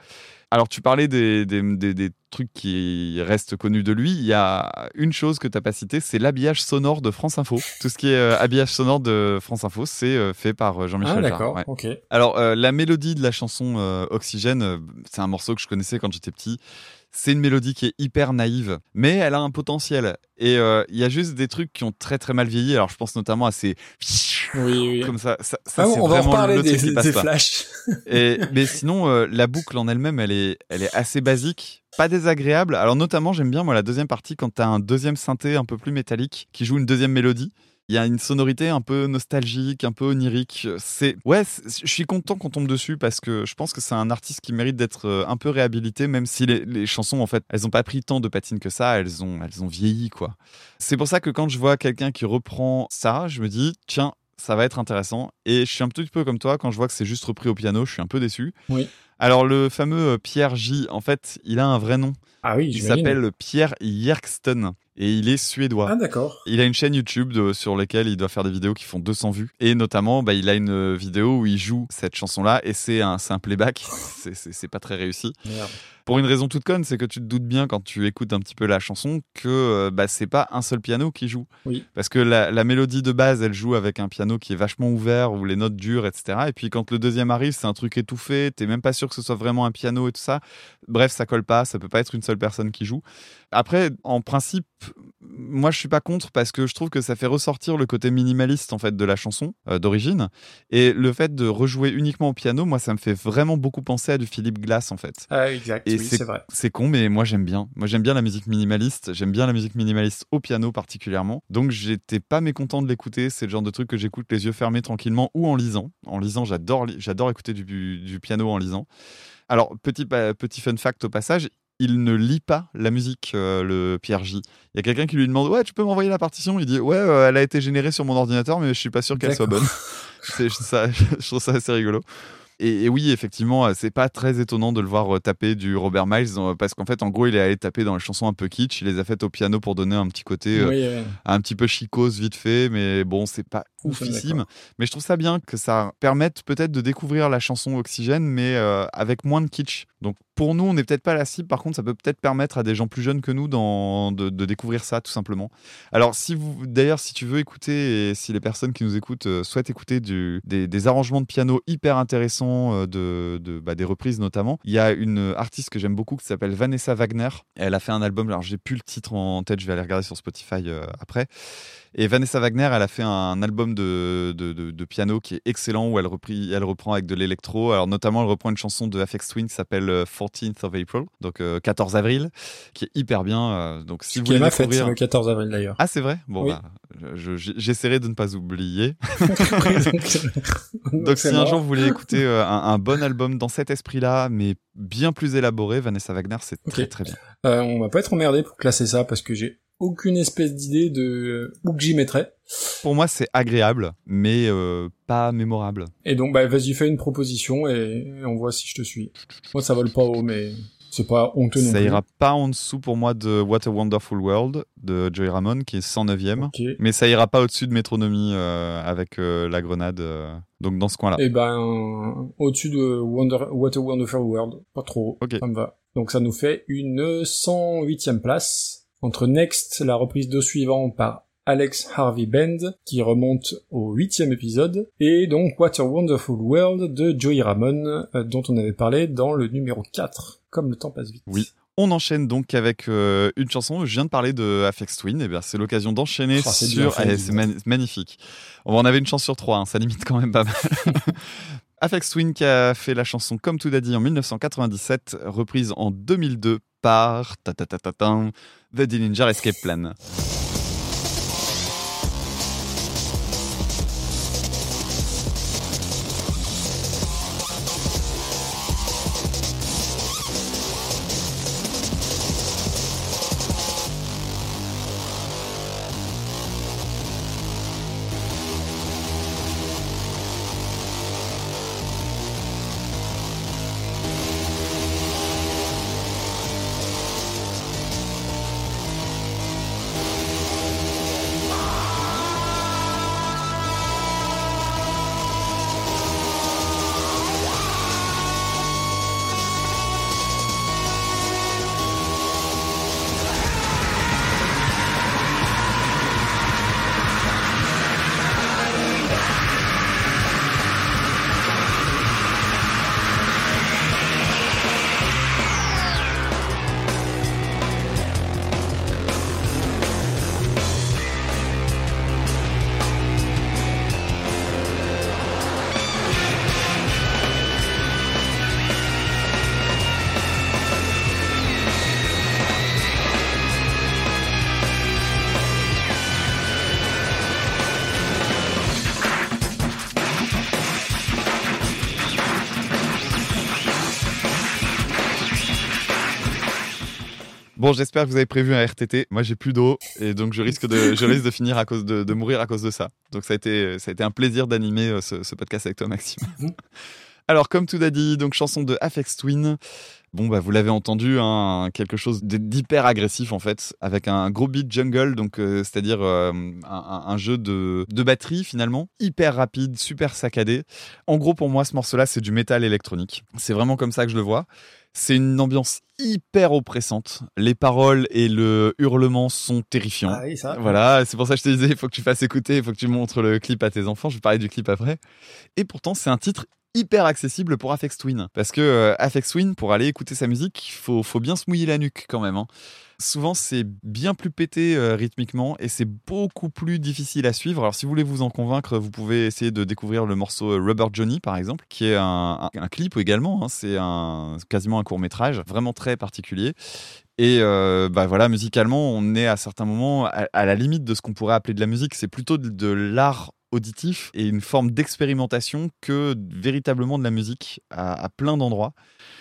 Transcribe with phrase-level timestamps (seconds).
[0.50, 4.10] Alors, tu parlais des, des, des- des trucs qui restent connus de lui.
[4.12, 7.38] Il y a une chose que tu n'as pas citée, c'est l'habillage sonore de France
[7.38, 7.60] Info.
[7.80, 11.16] Tout ce qui est euh, habillage sonore de France Info, c'est euh, fait par Jean-Michel
[11.18, 11.64] Ah d'accord, Ouais.
[11.66, 11.86] ok.
[12.10, 13.76] Alors, la mélodie de la chanson
[14.10, 14.80] Oxygène,
[15.10, 16.58] c'est un morceau que je connaissais quand j'étais petit.
[17.10, 20.16] C'est une mélodie qui est hyper naïve, mais elle a un potentiel.
[20.36, 22.74] Et euh, il y a juste des trucs qui ont très très mal vieilli.
[22.74, 23.74] Alors, je pense notamment à ces
[24.54, 25.02] Oui, oui.
[25.04, 25.36] comme ça.
[25.40, 27.20] Ça, ça, Ah, c'est on va en vraiment le des, truc qui passe des pas.
[27.22, 27.64] flashs.
[28.06, 32.08] Et, mais sinon, euh, la boucle en elle-même, elle est, elle est assez basique, pas
[32.08, 32.74] désagréable.
[32.74, 35.76] Alors notamment, j'aime bien moi la deuxième partie quand t'as un deuxième synthé un peu
[35.78, 37.52] plus métallique qui joue une deuxième mélodie.
[37.88, 40.68] Il y a une sonorité un peu nostalgique, un peu onirique.
[40.76, 44.10] C'est ouais, je suis content qu'on tombe dessus parce que je pense que c'est un
[44.10, 47.44] artiste qui mérite d'être euh, un peu réhabilité, même si les, les chansons en fait,
[47.48, 50.36] elles ont pas pris tant de patine que ça, elles ont, elles ont vieilli quoi.
[50.78, 54.12] C'est pour ça que quand je vois quelqu'un qui reprend ça, je me dis tiens,
[54.36, 55.30] ça va être intéressant.
[55.46, 57.48] Et je suis un petit peu comme toi quand je vois que c'est juste repris
[57.48, 58.52] au piano, je suis un peu déçu.
[58.68, 58.86] Oui.
[59.18, 62.12] Alors le fameux euh, Pierre J, en fait, il a un vrai nom.
[62.42, 65.88] Ah oui, Il s'appelle Pierre Yerkston et il est suédois.
[65.92, 66.42] Ah d'accord.
[66.46, 68.98] Il a une chaîne YouTube de- sur laquelle il doit faire des vidéos qui font
[68.98, 69.48] 200 vues.
[69.60, 73.00] Et notamment, bah, il a une euh, vidéo où il joue cette chanson-là et c'est
[73.00, 73.84] un, un playback.
[74.34, 75.32] C'est- pas très réussi.
[75.46, 75.68] Merde.
[76.04, 78.40] Pour une raison toute conne, c'est que tu te doutes bien quand tu écoutes un
[78.40, 81.46] petit peu la chanson que euh, bah, c'est pas un seul piano qui joue.
[81.66, 81.84] Oui.
[81.94, 84.88] Parce que la, la mélodie de base, elle joue avec un piano qui est vachement
[84.90, 86.46] ouvert, où les notes durent, etc.
[86.48, 89.14] Et puis quand le deuxième arrive, c'est un truc étouffé, t'es même pas sûr que
[89.14, 90.40] ce soit vraiment un piano et tout ça.
[90.86, 93.02] Bref, ça colle pas, ça peut pas être une seule personne qui joue.
[93.50, 94.66] Après, en principe,
[95.20, 98.10] moi je suis pas contre parce que je trouve que ça fait ressortir le côté
[98.10, 100.28] minimaliste en fait de la chanson euh, d'origine.
[100.70, 104.12] Et le fait de rejouer uniquement au piano, moi ça me fait vraiment beaucoup penser
[104.12, 105.26] à du Philippe Glass en fait.
[105.30, 106.42] Ah exact, Et oui, c'est vrai.
[106.52, 107.68] C'est con, mais moi j'aime bien.
[107.74, 109.12] Moi j'aime bien la musique minimaliste.
[109.12, 111.42] J'aime bien la musique minimaliste au piano particulièrement.
[111.50, 113.30] Donc j'étais pas mécontent de l'écouter.
[113.30, 115.90] C'est le genre de truc que j'écoute les yeux fermés tranquillement ou en lisant.
[116.06, 117.64] En lisant, j'adore, j'adore écouter du,
[117.98, 118.86] du piano en lisant.
[119.48, 121.48] Alors petit petit fun fact au passage.
[121.80, 124.42] Il ne lit pas la musique, euh, le Pierre J.
[124.74, 126.58] Il y a quelqu'un qui lui demande Ouais, tu peux m'envoyer la partition?
[126.58, 129.02] Il dit Ouais, euh, elle a été générée sur mon ordinateur, mais je suis pas
[129.02, 129.64] sûr qu'elle soit bonne.
[130.20, 132.00] Ça, je trouve ça assez rigolo.
[132.60, 136.08] Et, et oui, effectivement, euh, c'est pas très étonnant de le voir taper du Robert
[136.08, 138.48] Miles parce qu'en fait, en gros, il est allé taper dans les chansons un peu
[138.48, 138.80] kitsch.
[138.80, 141.68] Il les a faites au piano pour donner un petit côté euh, un petit peu
[141.68, 144.44] chicose vite fait, mais bon, c'est pas oufissime.
[144.78, 148.56] Mais je trouve ça bien que ça permette peut-être de découvrir la chanson Oxygène, mais
[148.92, 149.86] avec moins de kitsch.
[150.00, 151.48] Donc pour nous, on n'est peut-être pas la cible.
[151.48, 154.84] Par contre, ça peut peut-être permettre à des gens plus jeunes que nous de, découvrir
[154.84, 155.50] ça, tout simplement.
[155.90, 159.42] Alors, si d'ailleurs, si tu veux écouter et si les personnes qui nous écoutent euh,
[159.42, 164.78] souhaitent écouter des, arrangements de piano hyper intéressants, euh, bah, des reprises notamment, il y
[164.78, 167.28] a une artiste que j'aime beaucoup qui s'appelle Vanessa Wagner.
[167.56, 168.28] Elle a fait un album.
[168.28, 169.58] Alors, j'ai plus le titre en tête.
[169.58, 171.26] Je vais aller regarder sur Spotify euh, après.
[171.94, 175.42] Et Vanessa Wagner, elle a fait un album de, de, de- de piano qui est
[175.46, 177.72] excellent où elle, repris, elle reprend avec de l'électro.
[177.72, 181.04] Alors notamment, elle reprend une chanson de FX Twin qui s'appelle euh, 14th of April,
[181.20, 182.30] donc euh, 14 avril,
[182.74, 183.52] qui est hyper bien.
[183.52, 185.76] euh, donc si vous Qui voulez ma fête, le 14 avril d'ailleurs.
[185.78, 186.18] Ah c'est vrai?
[186.28, 186.50] Bon Oui.
[186.50, 186.62] bah,
[187.14, 188.94] je- je- j'essaierai de ne pas oublier.
[190.92, 194.28] Donc, si un jour vous voulez écouter euh, un, un bon album dans cet esprit-là,
[194.30, 197.14] mais bien plus élaboré, Vanessa Wagner, c'est très très bien.
[197.46, 200.90] Euh, on va pas être emmerdé pour classer ça parce que j'ai aucune espèce d'idée
[200.90, 202.32] de où que j'y mettrais.
[202.82, 205.84] Pour moi, c'est agréable, mais euh, pas mémorable.
[206.04, 209.12] Et donc, bah, vas-y, fais une proposition et, on voit si je te suis.
[209.52, 210.52] Moi, ça vole pas haut, mais
[210.90, 214.20] C'est pas honteux non Ça ira pas en dessous pour moi de What a Wonderful
[214.20, 216.46] World de Joey Ramone qui est 109e.
[216.46, 216.76] Ok.
[216.78, 220.00] Mais ça ira pas au-dessus de Métronomie euh, avec euh, la grenade.
[220.00, 221.16] euh, donc dans ce coin-là.
[221.20, 224.54] Et ben, au-dessus de Wonder, What a Wonderful World.
[224.74, 225.18] Pas trop.
[225.20, 225.36] Ok.
[225.38, 225.78] Ça me va.
[225.94, 228.87] Donc ça nous fait une 108e place.
[229.02, 234.88] Entre Next, la reprise de suivant par Alex Harvey Band, qui remonte au huitième épisode,
[235.00, 239.32] et donc What a Wonderful World de Joey Ramone, euh, dont on avait parlé dans
[239.32, 240.40] le numéro 4.
[240.50, 241.22] Comme le temps passe vite.
[241.26, 241.48] Oui.
[241.80, 243.86] On enchaîne donc avec euh, une chanson.
[243.86, 245.22] Je viens de parler de Afex Twin.
[245.22, 246.90] Et bien, c'est l'occasion d'enchaîner Oh, sur.
[247.06, 248.18] dis c'est mani- magnifique.
[248.64, 249.58] On en avait une chance sur trois.
[249.58, 250.54] hein, Ça limite quand même pas mal.
[251.80, 256.58] Afex Twin qui a fait la chanson Comme tout dit en 1997, reprise en 2002
[256.80, 258.10] par ta ta ta ta ta,
[258.74, 259.94] The Dillinger Escape Plan.
[347.68, 349.08] Bon, j'espère que vous avez prévu un RTT.
[349.10, 351.84] Moi, j'ai plus d'eau et donc je risque de, je risque de finir à cause
[351.84, 352.88] de, de mourir à cause de ça.
[353.12, 355.76] Donc ça a été, ça a été un plaisir d'animer euh, ce, ce podcast avec
[355.76, 356.26] toi, Maxime.
[357.28, 359.58] Alors, comme tout a dit, donc chanson de Afex Twin.
[360.14, 364.48] Bon, bah, vous l'avez entendu, hein, quelque chose d'hyper agressif en fait, avec un gros
[364.48, 366.32] beat jungle, donc euh, c'est-à-dire euh,
[366.64, 370.62] un jeu de, de batterie finalement, hyper rapide, super saccadé.
[371.06, 373.24] En gros, pour moi, ce morceau-là, c'est du métal électronique.
[373.36, 374.46] C'est vraiment comme ça que je le vois.
[375.00, 377.20] C'est une ambiance hyper oppressante.
[377.36, 380.10] Les paroles et le hurlement sont terrifiants.
[380.12, 380.56] Ah oui, ça.
[380.58, 382.64] Voilà, c'est pour ça que je te disais, il faut que tu fasses écouter, il
[382.64, 384.08] faut que tu montres le clip à tes enfants.
[384.08, 384.98] Je vais parler du clip après.
[385.56, 388.26] Et pourtant, c'est un titre hyper accessible pour Afex Twin.
[388.34, 391.66] Parce que euh, Twin, pour aller écouter sa musique, il faut, faut bien se mouiller
[391.66, 392.36] la nuque quand même.
[392.36, 392.46] hein.
[393.00, 397.62] Souvent, c'est bien plus pété euh, rythmiquement et c'est beaucoup plus difficile à suivre.
[397.62, 400.60] Alors, si vous voulez vous en convaincre, vous pouvez essayer de découvrir le morceau euh,
[400.60, 403.44] Rubber Johnny, par exemple, qui est un, clip également.
[403.44, 403.48] hein.
[403.48, 403.76] C'est
[404.48, 406.54] quasiment un court métrage, vraiment très particulier.
[407.18, 411.00] Et euh, bah voilà, musicalement, on est à certains moments à, la limite de ce
[411.00, 411.94] qu'on pourrait appeler de la musique.
[411.94, 418.08] C'est plutôt de l'art auditif et une forme d'expérimentation que véritablement de la musique à,
[418.08, 418.72] plein d'endroits.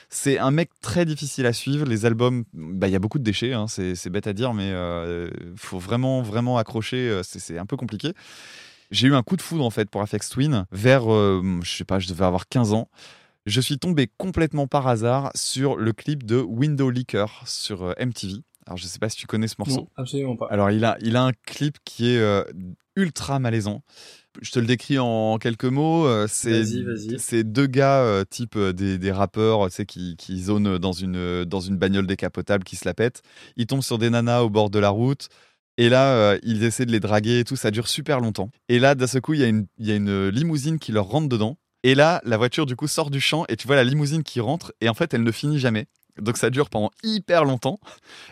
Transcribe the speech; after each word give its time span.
C'est 0.09 0.37
un 0.37 0.51
mec 0.51 0.69
très 0.81 1.05
difficile 1.05 1.45
à 1.45 1.53
suivre. 1.53 1.85
Les 1.85 2.05
albums, 2.05 2.43
bah, 2.53 2.87
il 2.87 2.91
y 2.91 2.95
a 2.95 2.99
beaucoup 2.99 3.19
de 3.19 3.23
déchets, 3.23 3.53
hein, 3.53 3.67
c'est 3.67 4.09
bête 4.09 4.27
à 4.27 4.33
dire, 4.33 4.53
mais 4.53 4.71
euh, 4.71 5.29
faut 5.55 5.79
vraiment, 5.79 6.21
vraiment 6.21 6.57
accrocher. 6.57 7.09
euh, 7.09 7.23
C'est 7.23 7.39
c'est 7.39 7.57
un 7.57 7.65
peu 7.65 7.77
compliqué. 7.77 8.13
J'ai 8.91 9.07
eu 9.07 9.15
un 9.15 9.23
coup 9.23 9.35
de 9.35 9.41
foudre 9.41 9.65
en 9.65 9.69
fait 9.69 9.89
pour 9.89 10.01
Afex 10.01 10.29
Twin 10.29 10.65
vers, 10.71 11.11
euh, 11.11 11.59
je 11.61 11.75
sais 11.75 11.83
pas, 11.83 11.99
je 11.99 12.07
devais 12.07 12.25
avoir 12.25 12.47
15 12.47 12.73
ans. 12.73 12.89
Je 13.45 13.61
suis 13.61 13.79
tombé 13.79 14.09
complètement 14.17 14.67
par 14.67 14.87
hasard 14.87 15.31
sur 15.35 15.77
le 15.77 15.93
clip 15.93 16.25
de 16.25 16.39
Window 16.39 16.89
Leaker 16.89 17.43
sur 17.45 17.83
euh, 17.83 17.93
MTV. 17.99 18.41
Alors 18.68 18.77
je 18.77 18.85
sais 18.85 18.99
pas 18.99 19.10
si 19.10 19.18
tu 19.18 19.27
connais 19.27 19.48
ce 19.48 19.56
morceau. 19.57 19.76
Non, 19.81 19.88
absolument 19.95 20.35
pas. 20.35 20.48
Alors, 20.49 20.69
il 20.72 20.84
a, 20.85 20.98
il 21.02 21.15
a 21.15 21.23
un 21.23 21.31
clip 21.45 21.77
qui 21.85 22.11
est 22.11 22.18
euh, 22.19 22.44
ultra 22.95 23.39
malaisant. 23.39 23.81
Je 24.41 24.52
te 24.52 24.60
le 24.60 24.65
décris 24.68 24.99
en 24.99 25.38
quelques 25.39 25.65
mots. 25.65 26.06
euh, 26.06 26.27
C'est, 26.30 26.52
Vas-y, 26.61 26.84
vas-y. 26.84 27.19
c'est 27.19 27.44
deux 27.44 27.65
gars, 27.65 28.02
euh, 28.02 28.23
type 28.30 28.57
des, 28.57 28.98
des 28.98 29.11
rappeurs, 29.11 29.68
tu 29.69 29.76
sais, 29.76 29.85
qui, 29.85 30.15
qui 30.18 30.41
zonent 30.44 30.77
dans 30.77 30.91
une, 30.91 31.44
dans 31.45 31.60
une 31.61 31.77
bagnole 31.77 32.06
décapotable 32.06 32.64
qui 32.64 32.76
se 32.76 32.85
la 32.85 32.94
pète. 32.94 33.23
Ils 33.56 33.65
tombent 33.68 33.81
sur 33.84 33.98
des 33.98 34.10
nanas 34.10 34.41
au 34.41 34.49
bord 34.49 34.69
de 34.69 34.80
la 34.80 34.89
route. 34.89 35.30
Et 35.77 35.89
là, 35.89 36.14
euh, 36.14 36.39
ils 36.44 36.64
essaient 36.64 36.85
de 36.85 36.91
les 36.91 36.99
draguer 36.99 37.39
et 37.39 37.44
tout. 37.45 37.56
Ça 37.56 37.72
dure 37.72 37.88
super 37.88 38.19
longtemps. 38.19 38.49
Et 38.68 38.80
là, 38.80 38.95
d'un 38.95 39.07
seul 39.07 39.22
coup, 39.22 39.34
il 39.34 39.39
y, 39.39 39.44
a 39.44 39.48
une- 39.48 39.68
y 39.80 39.91
a 39.91 39.95
une 39.95 40.27
limousine 40.30 40.77
qui 40.77 40.91
leur 40.91 41.06
rentre 41.06 41.30
dedans. 41.30 41.57
Et 41.84 41.95
là, 41.95 42.22
la 42.26 42.35
voiture, 42.38 42.65
du 42.65 42.76
coup, 42.76 42.88
sort 42.88 43.10
du 43.11 43.22
champ 43.22 43.45
et 43.48 43.56
tu 43.56 43.65
vois 43.65 43.76
la 43.77 43.84
limousine 43.85 44.23
qui 44.23 44.39
rentre. 44.39 44.73
Et 44.81 44.89
en 44.89 44.94
fait, 44.94 45.14
elle 45.14 45.23
ne 45.23 45.31
finit 45.31 45.57
jamais. 45.60 45.85
Donc 46.19 46.38
ça 46.38 46.49
dure 46.49 46.69
pendant 46.69 46.91
hyper 47.03 47.45
longtemps. 47.45 47.80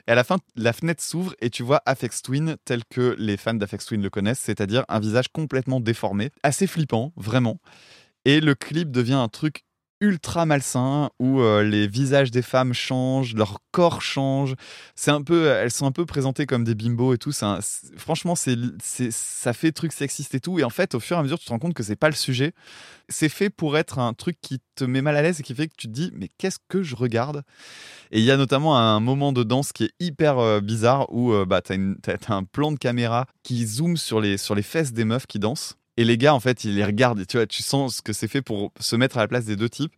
Et 0.07 0.11
à 0.11 0.15
la 0.15 0.23
fin, 0.23 0.37
la 0.55 0.73
fenêtre 0.73 1.03
s'ouvre 1.03 1.35
et 1.41 1.49
tu 1.49 1.63
vois 1.63 1.81
Afex 1.85 2.21
Twin 2.21 2.57
tel 2.65 2.83
que 2.85 3.15
les 3.17 3.37
fans 3.37 3.53
d'Afex 3.53 3.85
Twin 3.85 4.01
le 4.01 4.09
connaissent, 4.09 4.39
c'est-à-dire 4.39 4.85
un 4.89 4.99
visage 4.99 5.27
complètement 5.29 5.79
déformé, 5.79 6.31
assez 6.43 6.67
flippant, 6.67 7.13
vraiment. 7.15 7.59
Et 8.25 8.39
le 8.41 8.55
clip 8.55 8.91
devient 8.91 9.13
un 9.13 9.29
truc 9.29 9.65
ultra 10.01 10.45
malsain 10.45 11.09
où 11.19 11.39
euh, 11.39 11.63
les 11.63 11.87
visages 11.87 12.31
des 12.31 12.41
femmes 12.41 12.73
changent, 12.73 13.33
leur 13.33 13.59
corps 13.71 14.01
change. 14.01 14.55
C'est 14.95 15.11
un 15.11 15.21
peu, 15.21 15.47
elles 15.47 15.71
sont 15.71 15.85
un 15.85 15.91
peu 15.91 16.05
présentées 16.05 16.45
comme 16.45 16.63
des 16.63 16.75
bimbos 16.75 17.13
et 17.13 17.17
tout. 17.17 17.31
Un- 17.41 17.59
franchement, 17.97 18.35
c'est, 18.35 18.55
ça 18.81 19.53
fait 19.53 19.71
truc 19.71 19.93
sexiste 19.93 20.35
et 20.35 20.39
tout. 20.39 20.59
Et 20.59 20.63
en 20.63 20.69
fait, 20.69 20.95
au 20.95 20.99
fur 20.99 21.17
et 21.17 21.19
à 21.19 21.23
mesure, 21.23 21.39
tu 21.39 21.45
te 21.45 21.51
rends 21.51 21.59
compte 21.59 21.73
que 21.73 21.83
c'est 21.83 21.95
pas 21.95 22.09
le 22.09 22.15
sujet. 22.15 22.53
C'est 23.09 23.29
fait 23.29 23.49
pour 23.49 23.77
être 23.77 23.99
un 23.99 24.13
truc 24.13 24.37
qui 24.41 24.59
te 24.75 24.83
met 24.83 25.01
mal 25.01 25.15
à 25.15 25.21
l'aise 25.21 25.39
et 25.39 25.43
qui 25.43 25.55
fait 25.55 25.67
que 25.67 25.75
tu 25.77 25.87
te 25.87 25.93
dis, 25.93 26.11
mais 26.15 26.29
qu'est-ce 26.37 26.59
que 26.67 26.83
je 26.83 26.95
regarde? 26.95 27.43
Et 28.11 28.19
il 28.19 28.25
y 28.25 28.31
a 28.31 28.37
notamment 28.37 28.77
un 28.77 28.99
moment 28.99 29.31
de 29.33 29.43
danse 29.43 29.71
qui 29.71 29.85
est 29.85 29.93
hyper 29.99 30.39
euh, 30.39 30.61
bizarre 30.61 31.07
où 31.13 31.31
euh, 31.33 31.45
bah, 31.45 31.61
t'as 31.61 31.75
un 32.29 32.43
plan 32.43 32.71
de 32.71 32.77
caméra 32.77 33.27
qui 33.43 33.65
zoome 33.65 33.97
sur 33.97 34.21
les, 34.21 34.37
sur 34.37 34.55
les 34.55 34.63
fesses 34.63 34.93
des 34.93 35.05
meufs 35.05 35.27
qui 35.27 35.39
dansent. 35.39 35.77
Et 35.97 36.03
les 36.03 36.17
gars, 36.17 36.33
en 36.33 36.39
fait, 36.39 36.63
ils 36.63 36.75
les 36.75 36.83
regardent 36.83 37.21
et 37.21 37.25
tu 37.25 37.37
vois, 37.37 37.47
tu 37.47 37.63
sens 37.63 37.97
ce 37.97 38.01
que 38.01 38.13
c'est 38.13 38.27
fait 38.27 38.41
pour 38.41 38.71
se 38.79 38.95
mettre 38.95 39.17
à 39.17 39.21
la 39.21 39.27
place 39.27 39.45
des 39.45 39.55
deux 39.55 39.69
types. 39.69 39.93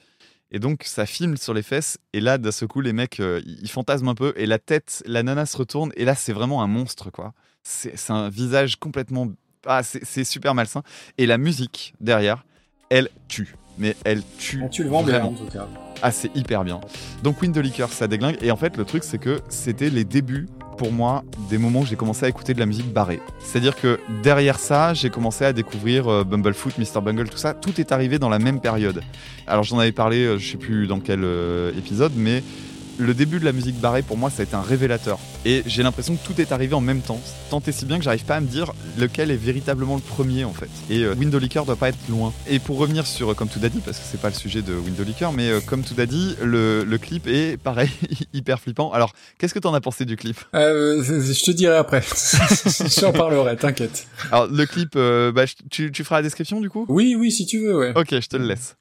Et 0.51 0.59
donc, 0.59 0.83
ça 0.85 1.05
filme 1.05 1.35
sur 1.35 1.53
les 1.53 1.63
fesses. 1.63 1.97
Et 2.13 2.21
là, 2.21 2.37
d'un 2.37 2.51
seul 2.51 2.69
coup, 2.69 2.81
les 2.81 2.93
mecs, 2.93 3.19
euh, 3.19 3.41
ils 3.45 3.69
fantasment 3.69 4.09
un 4.09 4.15
peu. 4.15 4.33
Et 4.37 4.45
la 4.45 4.59
tête, 4.59 5.03
la 5.05 5.23
nana 5.23 5.45
se 5.45 5.57
retourne. 5.57 5.91
Et 5.97 6.05
là, 6.05 6.15
c'est 6.15 6.33
vraiment 6.33 6.61
un 6.61 6.67
monstre, 6.67 7.09
quoi. 7.09 7.33
C'est 7.63 8.11
un 8.11 8.29
visage 8.29 8.77
complètement. 8.77 9.27
Ah, 9.65 9.83
c'est 9.83 10.23
super 10.23 10.53
malsain. 10.55 10.83
Et 11.17 11.25
la 11.25 11.37
musique 11.37 11.93
derrière, 11.99 12.45
elle 12.89 13.09
tue. 13.27 13.55
Mais 13.77 13.97
elle 14.05 14.23
tue. 14.37 14.63
Tu 14.71 14.83
le 14.83 14.89
vends 14.89 15.03
bien, 15.03 15.25
en 15.25 15.33
tout 15.33 15.47
cas. 15.47 15.67
Ah, 16.01 16.11
c'est 16.11 16.33
hyper 16.33 16.63
bien. 16.63 16.79
Donc, 17.23 17.41
Wind 17.41 17.53
the 17.53 17.57
Liquor, 17.57 17.91
ça 17.91 18.07
déglingue. 18.07 18.37
Et 18.41 18.51
en 18.51 18.55
fait, 18.55 18.77
le 18.77 18.85
truc, 18.85 19.03
c'est 19.03 19.17
que 19.17 19.41
c'était 19.49 19.89
les 19.89 20.05
débuts, 20.05 20.47
pour 20.77 20.91
moi, 20.91 21.23
des 21.49 21.57
moments 21.57 21.81
où 21.81 21.85
j'ai 21.85 21.95
commencé 21.95 22.25
à 22.25 22.29
écouter 22.29 22.53
de 22.53 22.59
la 22.59 22.65
musique 22.65 22.93
barrée. 22.93 23.19
C'est-à-dire 23.39 23.75
que 23.75 23.99
derrière 24.23 24.59
ça, 24.59 24.93
j'ai 24.93 25.09
commencé 25.09 25.43
à 25.43 25.51
découvrir 25.51 26.07
euh, 26.07 26.23
Bumblefoot, 26.23 26.77
Mr. 26.77 27.01
Bungle, 27.01 27.29
tout 27.29 27.37
ça. 27.37 27.53
Tout 27.53 27.81
est 27.81 27.91
arrivé 27.91 28.19
dans 28.19 28.29
la 28.29 28.39
même 28.39 28.61
période. 28.61 29.01
Alors, 29.47 29.63
j'en 29.63 29.79
avais 29.79 29.91
parlé, 29.91 30.23
euh, 30.23 30.37
je 30.37 30.51
sais 30.51 30.57
plus 30.57 30.87
dans 30.87 30.99
quel 30.99 31.23
euh, 31.23 31.71
épisode, 31.77 32.13
mais 32.15 32.43
le 32.97 33.13
début 33.13 33.39
de 33.39 33.45
la 33.45 33.51
musique 33.51 33.79
barrée, 33.79 34.01
pour 34.01 34.17
moi, 34.17 34.29
ça 34.29 34.41
a 34.41 34.43
été 34.43 34.55
un 34.55 34.61
révélateur. 34.61 35.19
Et 35.45 35.63
j'ai 35.65 35.83
l'impression 35.83 36.15
que 36.15 36.25
tout 36.25 36.39
est 36.41 36.51
arrivé 36.51 36.73
en 36.73 36.81
même 36.81 37.01
temps. 37.01 37.21
Tant 37.49 37.61
et 37.65 37.71
si 37.71 37.85
bien 37.85 37.97
que 37.97 38.03
j'arrive 38.03 38.25
pas 38.25 38.35
à 38.35 38.39
me 38.41 38.47
dire 38.47 38.73
lequel 38.97 39.31
est 39.31 39.37
véritablement 39.37 39.95
le 39.95 40.01
premier, 40.01 40.43
en 40.45 40.53
fait. 40.53 40.69
Et 40.89 41.03
euh, 41.03 41.13
Window 41.15 41.39
Liquor 41.39 41.65
doit 41.65 41.75
pas 41.75 41.89
être 41.89 41.97
loin. 42.09 42.33
Et 42.47 42.59
pour 42.59 42.77
revenir 42.77 43.05
sur 43.05 43.31
euh, 43.31 43.33
Comme 43.33 43.47
Tout 43.47 43.59
Daddy, 43.59 43.79
parce 43.79 43.97
que 43.97 44.03
c'est 44.09 44.19
pas 44.19 44.29
le 44.29 44.35
sujet 44.35 44.61
de 44.61 44.73
Window 44.73 45.03
Liquor, 45.03 45.31
mais 45.33 45.49
euh, 45.49 45.59
Comme 45.61 45.83
Tout 45.83 45.93
Daddy, 45.93 46.35
le, 46.43 46.83
le 46.83 46.97
clip 46.97 47.27
est 47.27 47.57
pareil, 47.57 47.89
hyper 48.33 48.59
flippant. 48.59 48.91
Alors, 48.91 49.13
qu'est-ce 49.37 49.53
que 49.53 49.59
t'en 49.59 49.73
as 49.73 49.81
pensé 49.81 50.05
du 50.05 50.15
clip? 50.17 50.37
Euh, 50.55 51.03
je 51.03 51.43
te 51.43 51.51
dirai 51.51 51.77
après. 51.77 52.03
J'en 52.99 53.13
parlerai, 53.13 53.57
t'inquiète. 53.57 54.07
Alors, 54.31 54.47
le 54.47 54.65
clip, 54.65 54.95
bah, 54.95 55.45
tu, 55.69 55.91
tu 55.91 56.03
feras 56.03 56.17
la 56.17 56.23
description 56.23 56.59
du 56.61 56.69
coup? 56.69 56.85
Oui, 56.89 57.15
oui, 57.17 57.31
si 57.31 57.45
tu 57.45 57.59
veux, 57.59 57.77
ouais. 57.77 57.93
Ok, 57.95 58.09
je 58.11 58.27
te 58.27 58.37
le 58.37 58.45
laisse. 58.47 58.75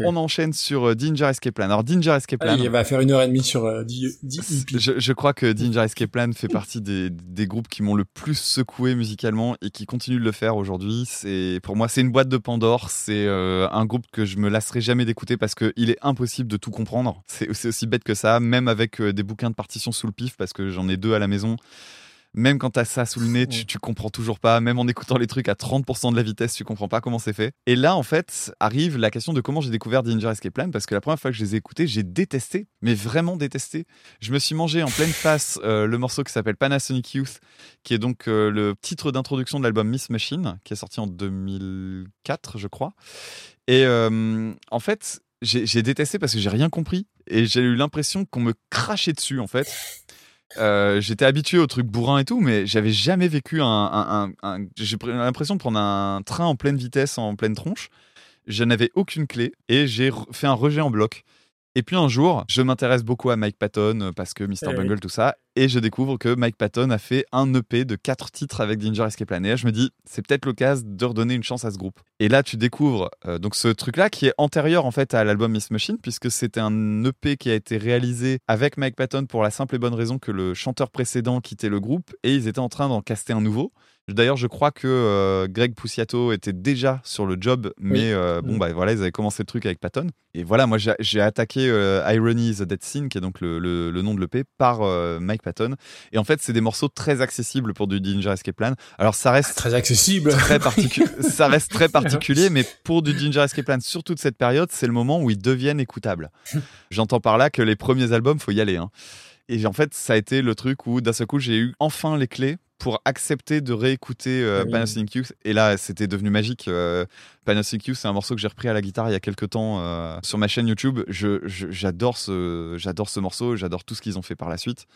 On 0.00 0.16
enchaîne 0.16 0.52
sur 0.52 0.90
euh, 0.90 0.94
Danger 0.94 1.26
Escape 1.26 1.54
Plan. 1.54 1.66
Alors, 1.66 1.84
Danger 1.84 2.12
Escape 2.12 2.40
Plan. 2.40 2.52
Allez, 2.52 2.64
il 2.64 2.70
va 2.70 2.84
faire 2.84 3.00
une 3.00 3.10
heure 3.10 3.22
et 3.22 3.26
demie 3.26 3.42
sur 3.42 3.64
euh, 3.64 3.84
10 3.84 4.20
10 4.22 4.62
EP. 4.62 4.78
Je, 4.78 4.92
je 4.98 5.12
crois 5.12 5.32
que 5.32 5.52
Danger 5.52 5.80
Escape 5.80 6.10
Plan 6.10 6.30
fait 6.32 6.48
partie 6.48 6.80
des, 6.80 7.10
des 7.10 7.46
groupes 7.46 7.68
qui 7.68 7.82
m'ont 7.82 7.94
le 7.94 8.04
plus 8.04 8.38
secoué 8.38 8.94
musicalement 8.94 9.56
et 9.62 9.70
qui 9.70 9.86
continuent 9.86 10.20
de 10.20 10.24
le 10.24 10.32
faire 10.32 10.56
aujourd'hui. 10.56 11.04
C'est 11.06 11.60
pour 11.62 11.76
moi 11.76 11.88
c'est 11.88 12.00
une 12.00 12.10
boîte 12.10 12.28
de 12.28 12.36
Pandore. 12.36 12.90
C'est 12.90 13.26
euh, 13.26 13.68
un 13.70 13.84
groupe 13.86 14.06
que 14.12 14.24
je 14.24 14.36
me 14.38 14.48
lasserai 14.48 14.80
jamais 14.80 15.04
d'écouter 15.04 15.36
parce 15.36 15.54
que 15.54 15.72
il 15.76 15.90
est 15.90 15.98
impossible 16.02 16.48
de 16.48 16.56
tout 16.56 16.70
comprendre. 16.70 17.22
C'est 17.26 17.66
aussi 17.66 17.86
bête 17.86 18.04
que 18.04 18.14
ça, 18.14 18.40
même 18.40 18.68
avec 18.68 19.00
euh, 19.00 19.12
des 19.12 19.22
bouquins 19.22 19.50
de 19.50 19.54
partition 19.54 19.92
sous 19.92 20.06
le 20.06 20.12
pif 20.12 20.36
parce 20.36 20.52
que 20.52 20.70
j'en 20.70 20.88
ai 20.88 20.96
deux 20.96 21.14
à 21.14 21.18
la 21.18 21.28
maison. 21.28 21.56
Même 22.34 22.58
quand 22.58 22.70
t'as 22.70 22.84
ça 22.84 23.06
sous 23.06 23.20
le 23.20 23.28
nez, 23.28 23.46
tu, 23.46 23.64
tu 23.64 23.78
comprends 23.78 24.10
toujours 24.10 24.40
pas. 24.40 24.60
Même 24.60 24.78
en 24.78 24.88
écoutant 24.88 25.18
les 25.18 25.26
trucs 25.26 25.48
à 25.48 25.54
30% 25.54 26.10
de 26.10 26.16
la 26.16 26.22
vitesse, 26.22 26.54
tu 26.54 26.64
comprends 26.64 26.88
pas 26.88 27.00
comment 27.00 27.18
c'est 27.18 27.32
fait. 27.32 27.52
Et 27.66 27.76
là, 27.76 27.96
en 27.96 28.02
fait, 28.02 28.52
arrive 28.60 28.98
la 28.98 29.10
question 29.10 29.32
de 29.32 29.40
comment 29.40 29.60
j'ai 29.60 29.70
découvert 29.70 30.02
Danger 30.02 30.28
Escape 30.28 30.52
Plan 30.52 30.70
parce 30.70 30.86
que 30.86 30.94
la 30.94 31.00
première 31.00 31.18
fois 31.18 31.30
que 31.30 31.36
je 31.36 31.44
les 31.44 31.54
ai 31.54 31.58
écoutés, 31.58 31.86
j'ai 31.86 32.02
détesté, 32.02 32.66
mais 32.82 32.94
vraiment 32.94 33.36
détesté. 33.36 33.86
Je 34.20 34.32
me 34.32 34.38
suis 34.38 34.54
mangé 34.54 34.82
en 34.82 34.90
pleine 34.90 35.10
face 35.10 35.60
euh, 35.62 35.86
le 35.86 35.98
morceau 35.98 36.24
qui 36.24 36.32
s'appelle 36.32 36.56
Panasonic 36.56 37.14
Youth, 37.14 37.40
qui 37.84 37.94
est 37.94 37.98
donc 37.98 38.28
euh, 38.28 38.50
le 38.50 38.74
titre 38.80 39.12
d'introduction 39.12 39.58
de 39.58 39.64
l'album 39.64 39.88
Miss 39.88 40.10
Machine, 40.10 40.58
qui 40.64 40.72
est 40.72 40.76
sorti 40.76 41.00
en 41.00 41.06
2004, 41.06 42.58
je 42.58 42.66
crois. 42.66 42.94
Et 43.68 43.84
euh, 43.84 44.52
en 44.70 44.80
fait, 44.80 45.20
j'ai 45.42 45.66
j'ai 45.66 45.82
détesté 45.82 46.18
parce 46.18 46.32
que 46.32 46.38
j'ai 46.38 46.50
rien 46.50 46.68
compris 46.68 47.06
et 47.26 47.46
j'ai 47.46 47.60
eu 47.60 47.74
l'impression 47.74 48.24
qu'on 48.24 48.40
me 48.40 48.54
crachait 48.70 49.12
dessus, 49.12 49.40
en 49.40 49.46
fait. 49.46 49.66
Euh, 50.58 51.00
j'étais 51.00 51.24
habitué 51.24 51.58
aux 51.58 51.66
trucs 51.66 51.86
bourrins 51.86 52.18
et 52.18 52.24
tout, 52.24 52.40
mais 52.40 52.66
j'avais 52.66 52.92
jamais 52.92 53.28
vécu 53.28 53.60
un. 53.60 54.28
un- 54.42 54.66
j'ai 54.76 54.96
l'impression 55.06 55.54
de 55.54 55.60
prendre 55.60 55.78
un 55.78 56.22
train 56.24 56.46
en 56.46 56.54
pleine 56.56 56.76
vitesse, 56.76 57.18
en 57.18 57.34
pleine 57.36 57.54
tronche. 57.54 57.88
Je 58.46 58.62
n'avais 58.64 58.90
aucune 58.94 59.26
clé 59.26 59.52
et 59.68 59.86
j'ai 59.86 60.10
fait 60.32 60.46
un 60.46 60.52
rejet 60.52 60.80
en 60.80 60.90
bloc. 60.90 61.24
Et 61.76 61.82
puis 61.82 61.96
un 61.96 62.06
jour, 62.06 62.44
je 62.48 62.62
m'intéresse 62.62 63.02
beaucoup 63.02 63.30
à 63.30 63.36
Mike 63.36 63.58
Patton 63.58 64.00
euh, 64.00 64.12
parce 64.12 64.32
que 64.32 64.44
Mr. 64.44 64.56
Eh 64.62 64.66
oui. 64.68 64.74
Bungle, 64.76 65.00
tout 65.00 65.08
ça, 65.08 65.34
et 65.56 65.68
je 65.68 65.80
découvre 65.80 66.18
que 66.18 66.32
Mike 66.32 66.56
Patton 66.56 66.90
a 66.90 66.98
fait 66.98 67.26
un 67.32 67.52
EP 67.52 67.84
de 67.84 67.96
quatre 67.96 68.30
titres 68.30 68.60
avec 68.60 68.78
Danger 68.78 69.02
Escape 69.02 69.26
Plan. 69.26 69.42
Et 69.42 69.48
là, 69.48 69.56
je 69.56 69.66
me 69.66 69.72
dis, 69.72 69.90
c'est 70.04 70.24
peut-être 70.24 70.46
l'occasion 70.46 70.84
de 70.86 71.04
redonner 71.04 71.34
une 71.34 71.42
chance 71.42 71.64
à 71.64 71.72
ce 71.72 71.78
groupe. 71.78 71.98
Et 72.20 72.28
là, 72.28 72.44
tu 72.44 72.56
découvres 72.56 73.10
euh, 73.26 73.38
donc 73.38 73.56
ce 73.56 73.66
truc-là 73.66 74.08
qui 74.08 74.26
est 74.26 74.34
antérieur 74.38 74.86
en 74.86 74.92
fait 74.92 75.14
à 75.14 75.24
l'album 75.24 75.50
Miss 75.50 75.72
Machine, 75.72 75.98
puisque 76.00 76.30
c'était 76.30 76.60
un 76.60 77.04
EP 77.04 77.36
qui 77.36 77.50
a 77.50 77.54
été 77.54 77.76
réalisé 77.76 78.38
avec 78.46 78.76
Mike 78.76 78.94
Patton 78.94 79.26
pour 79.26 79.42
la 79.42 79.50
simple 79.50 79.74
et 79.74 79.78
bonne 79.78 79.94
raison 79.94 80.20
que 80.20 80.30
le 80.30 80.54
chanteur 80.54 80.90
précédent 80.90 81.40
quittait 81.40 81.68
le 81.68 81.80
groupe 81.80 82.14
et 82.22 82.36
ils 82.36 82.46
étaient 82.46 82.60
en 82.60 82.68
train 82.68 82.88
d'en 82.88 83.02
caster 83.02 83.32
un 83.32 83.40
nouveau. 83.40 83.72
D'ailleurs, 84.06 84.36
je 84.36 84.46
crois 84.46 84.70
que 84.70 84.86
euh, 84.86 85.46
Greg 85.48 85.74
Puciato 85.74 86.32
était 86.32 86.52
déjà 86.52 87.00
sur 87.04 87.24
le 87.24 87.38
job, 87.40 87.72
mais 87.78 88.00
Oui. 88.00 88.12
euh, 88.12 88.42
bon, 88.42 88.56
Mm. 88.56 88.58
bah 88.58 88.72
voilà, 88.74 88.92
ils 88.92 88.98
avaient 89.00 89.10
commencé 89.12 89.42
le 89.42 89.46
truc 89.46 89.64
avec 89.64 89.80
Patton. 89.80 90.08
Et 90.34 90.44
voilà, 90.44 90.66
moi 90.66 90.76
j'ai 90.98 91.20
attaqué 91.22 91.68
euh, 91.70 92.02
Irony 92.12 92.50
is 92.50 92.60
a 92.60 92.66
Dead 92.66 92.82
Scene, 92.84 93.08
qui 93.08 93.16
est 93.16 93.20
donc 93.22 93.40
le, 93.40 93.58
le- 93.58 93.90
le 93.90 94.02
nom 94.02 94.12
de 94.14 94.20
l'EP, 94.20 94.44
par 94.58 94.82
euh, 94.82 95.20
Mike 95.20 95.42
Patton. 95.42 95.76
Et 96.12 96.18
en 96.18 96.24
fait, 96.24 96.42
c'est 96.42 96.52
des 96.52 96.60
morceaux 96.60 96.88
très 96.88 97.22
accessibles 97.22 97.72
pour 97.72 97.86
du 97.86 97.98
Danger 98.00 98.30
Escape 98.30 98.56
Plan. 98.56 98.74
Alors 98.98 99.14
ça 99.14 99.30
reste 99.32 99.54
Très 99.56 99.72
accessible. 99.72 100.30
très 100.32 100.58
particulier. 100.58 101.06
ça 101.20 101.46
reste 101.48 101.70
très 101.72 101.88
particulier, 101.88 102.50
mais 102.50 102.66
pour 102.84 103.00
du 103.00 103.18
Ginger 103.18 103.40
Escape 103.40 103.64
Plan 103.64 103.78
sur 103.80 104.04
toute 104.04 104.18
cette 104.20 104.36
période, 104.36 104.68
c'est 104.70 104.86
le 104.86 104.92
moment 104.92 105.22
où 105.22 105.30
ils 105.30 105.38
deviennent 105.38 105.80
écoutables. 105.80 106.30
J'entends 106.90 107.20
par 107.20 107.38
là 107.38 107.48
que 107.48 107.62
les 107.62 107.76
premiers 107.76 108.12
albums, 108.12 108.38
faut 108.38 108.50
y 108.52 108.60
aller. 108.60 108.76
hein. 108.76 108.90
Et 109.48 109.64
en 109.66 109.72
fait, 109.72 109.92
ça 109.94 110.14
a 110.14 110.16
été 110.16 110.42
le 110.42 110.54
truc 110.54 110.86
où 110.86 111.00
d'un 111.00 111.12
seul 111.12 111.26
coup, 111.26 111.38
j'ai 111.38 111.56
eu 111.58 111.74
enfin 111.78 112.16
les 112.16 112.28
clés 112.28 112.56
pour 112.78 113.00
accepter 113.04 113.60
de 113.60 113.72
réécouter 113.72 114.42
euh, 114.42 114.64
oui. 114.64 114.72
Panasonic 114.72 115.14
Youth. 115.14 115.32
Et 115.44 115.52
là, 115.52 115.76
c'était 115.76 116.06
devenu 116.06 116.28
magique. 116.30 116.66
Euh, 116.68 117.06
Panasonic 117.44 117.86
Youth, 117.86 117.96
c'est 117.96 118.08
un 118.08 118.12
morceau 118.12 118.34
que 118.34 118.40
j'ai 118.40 118.48
repris 118.48 118.68
à 118.68 118.72
la 118.72 118.82
guitare 118.82 119.08
il 119.08 119.12
y 119.12 119.14
a 119.16 119.20
quelques 119.20 119.50
temps 119.50 119.80
euh, 119.80 120.18
sur 120.22 120.38
ma 120.38 120.48
chaîne 120.48 120.66
YouTube. 120.68 121.00
Je- 121.08 121.40
je- 121.44 121.70
J'adore 121.70 122.18
ce, 122.18 122.74
j'adore 122.78 123.08
ce 123.08 123.20
morceau, 123.20 123.56
j'adore 123.56 123.84
tout 123.84 123.94
ce 123.94 124.02
qu'ils 124.02 124.18
ont 124.18 124.22
fait 124.22 124.36
par 124.36 124.48
la 124.48 124.56
suite. 124.58 124.86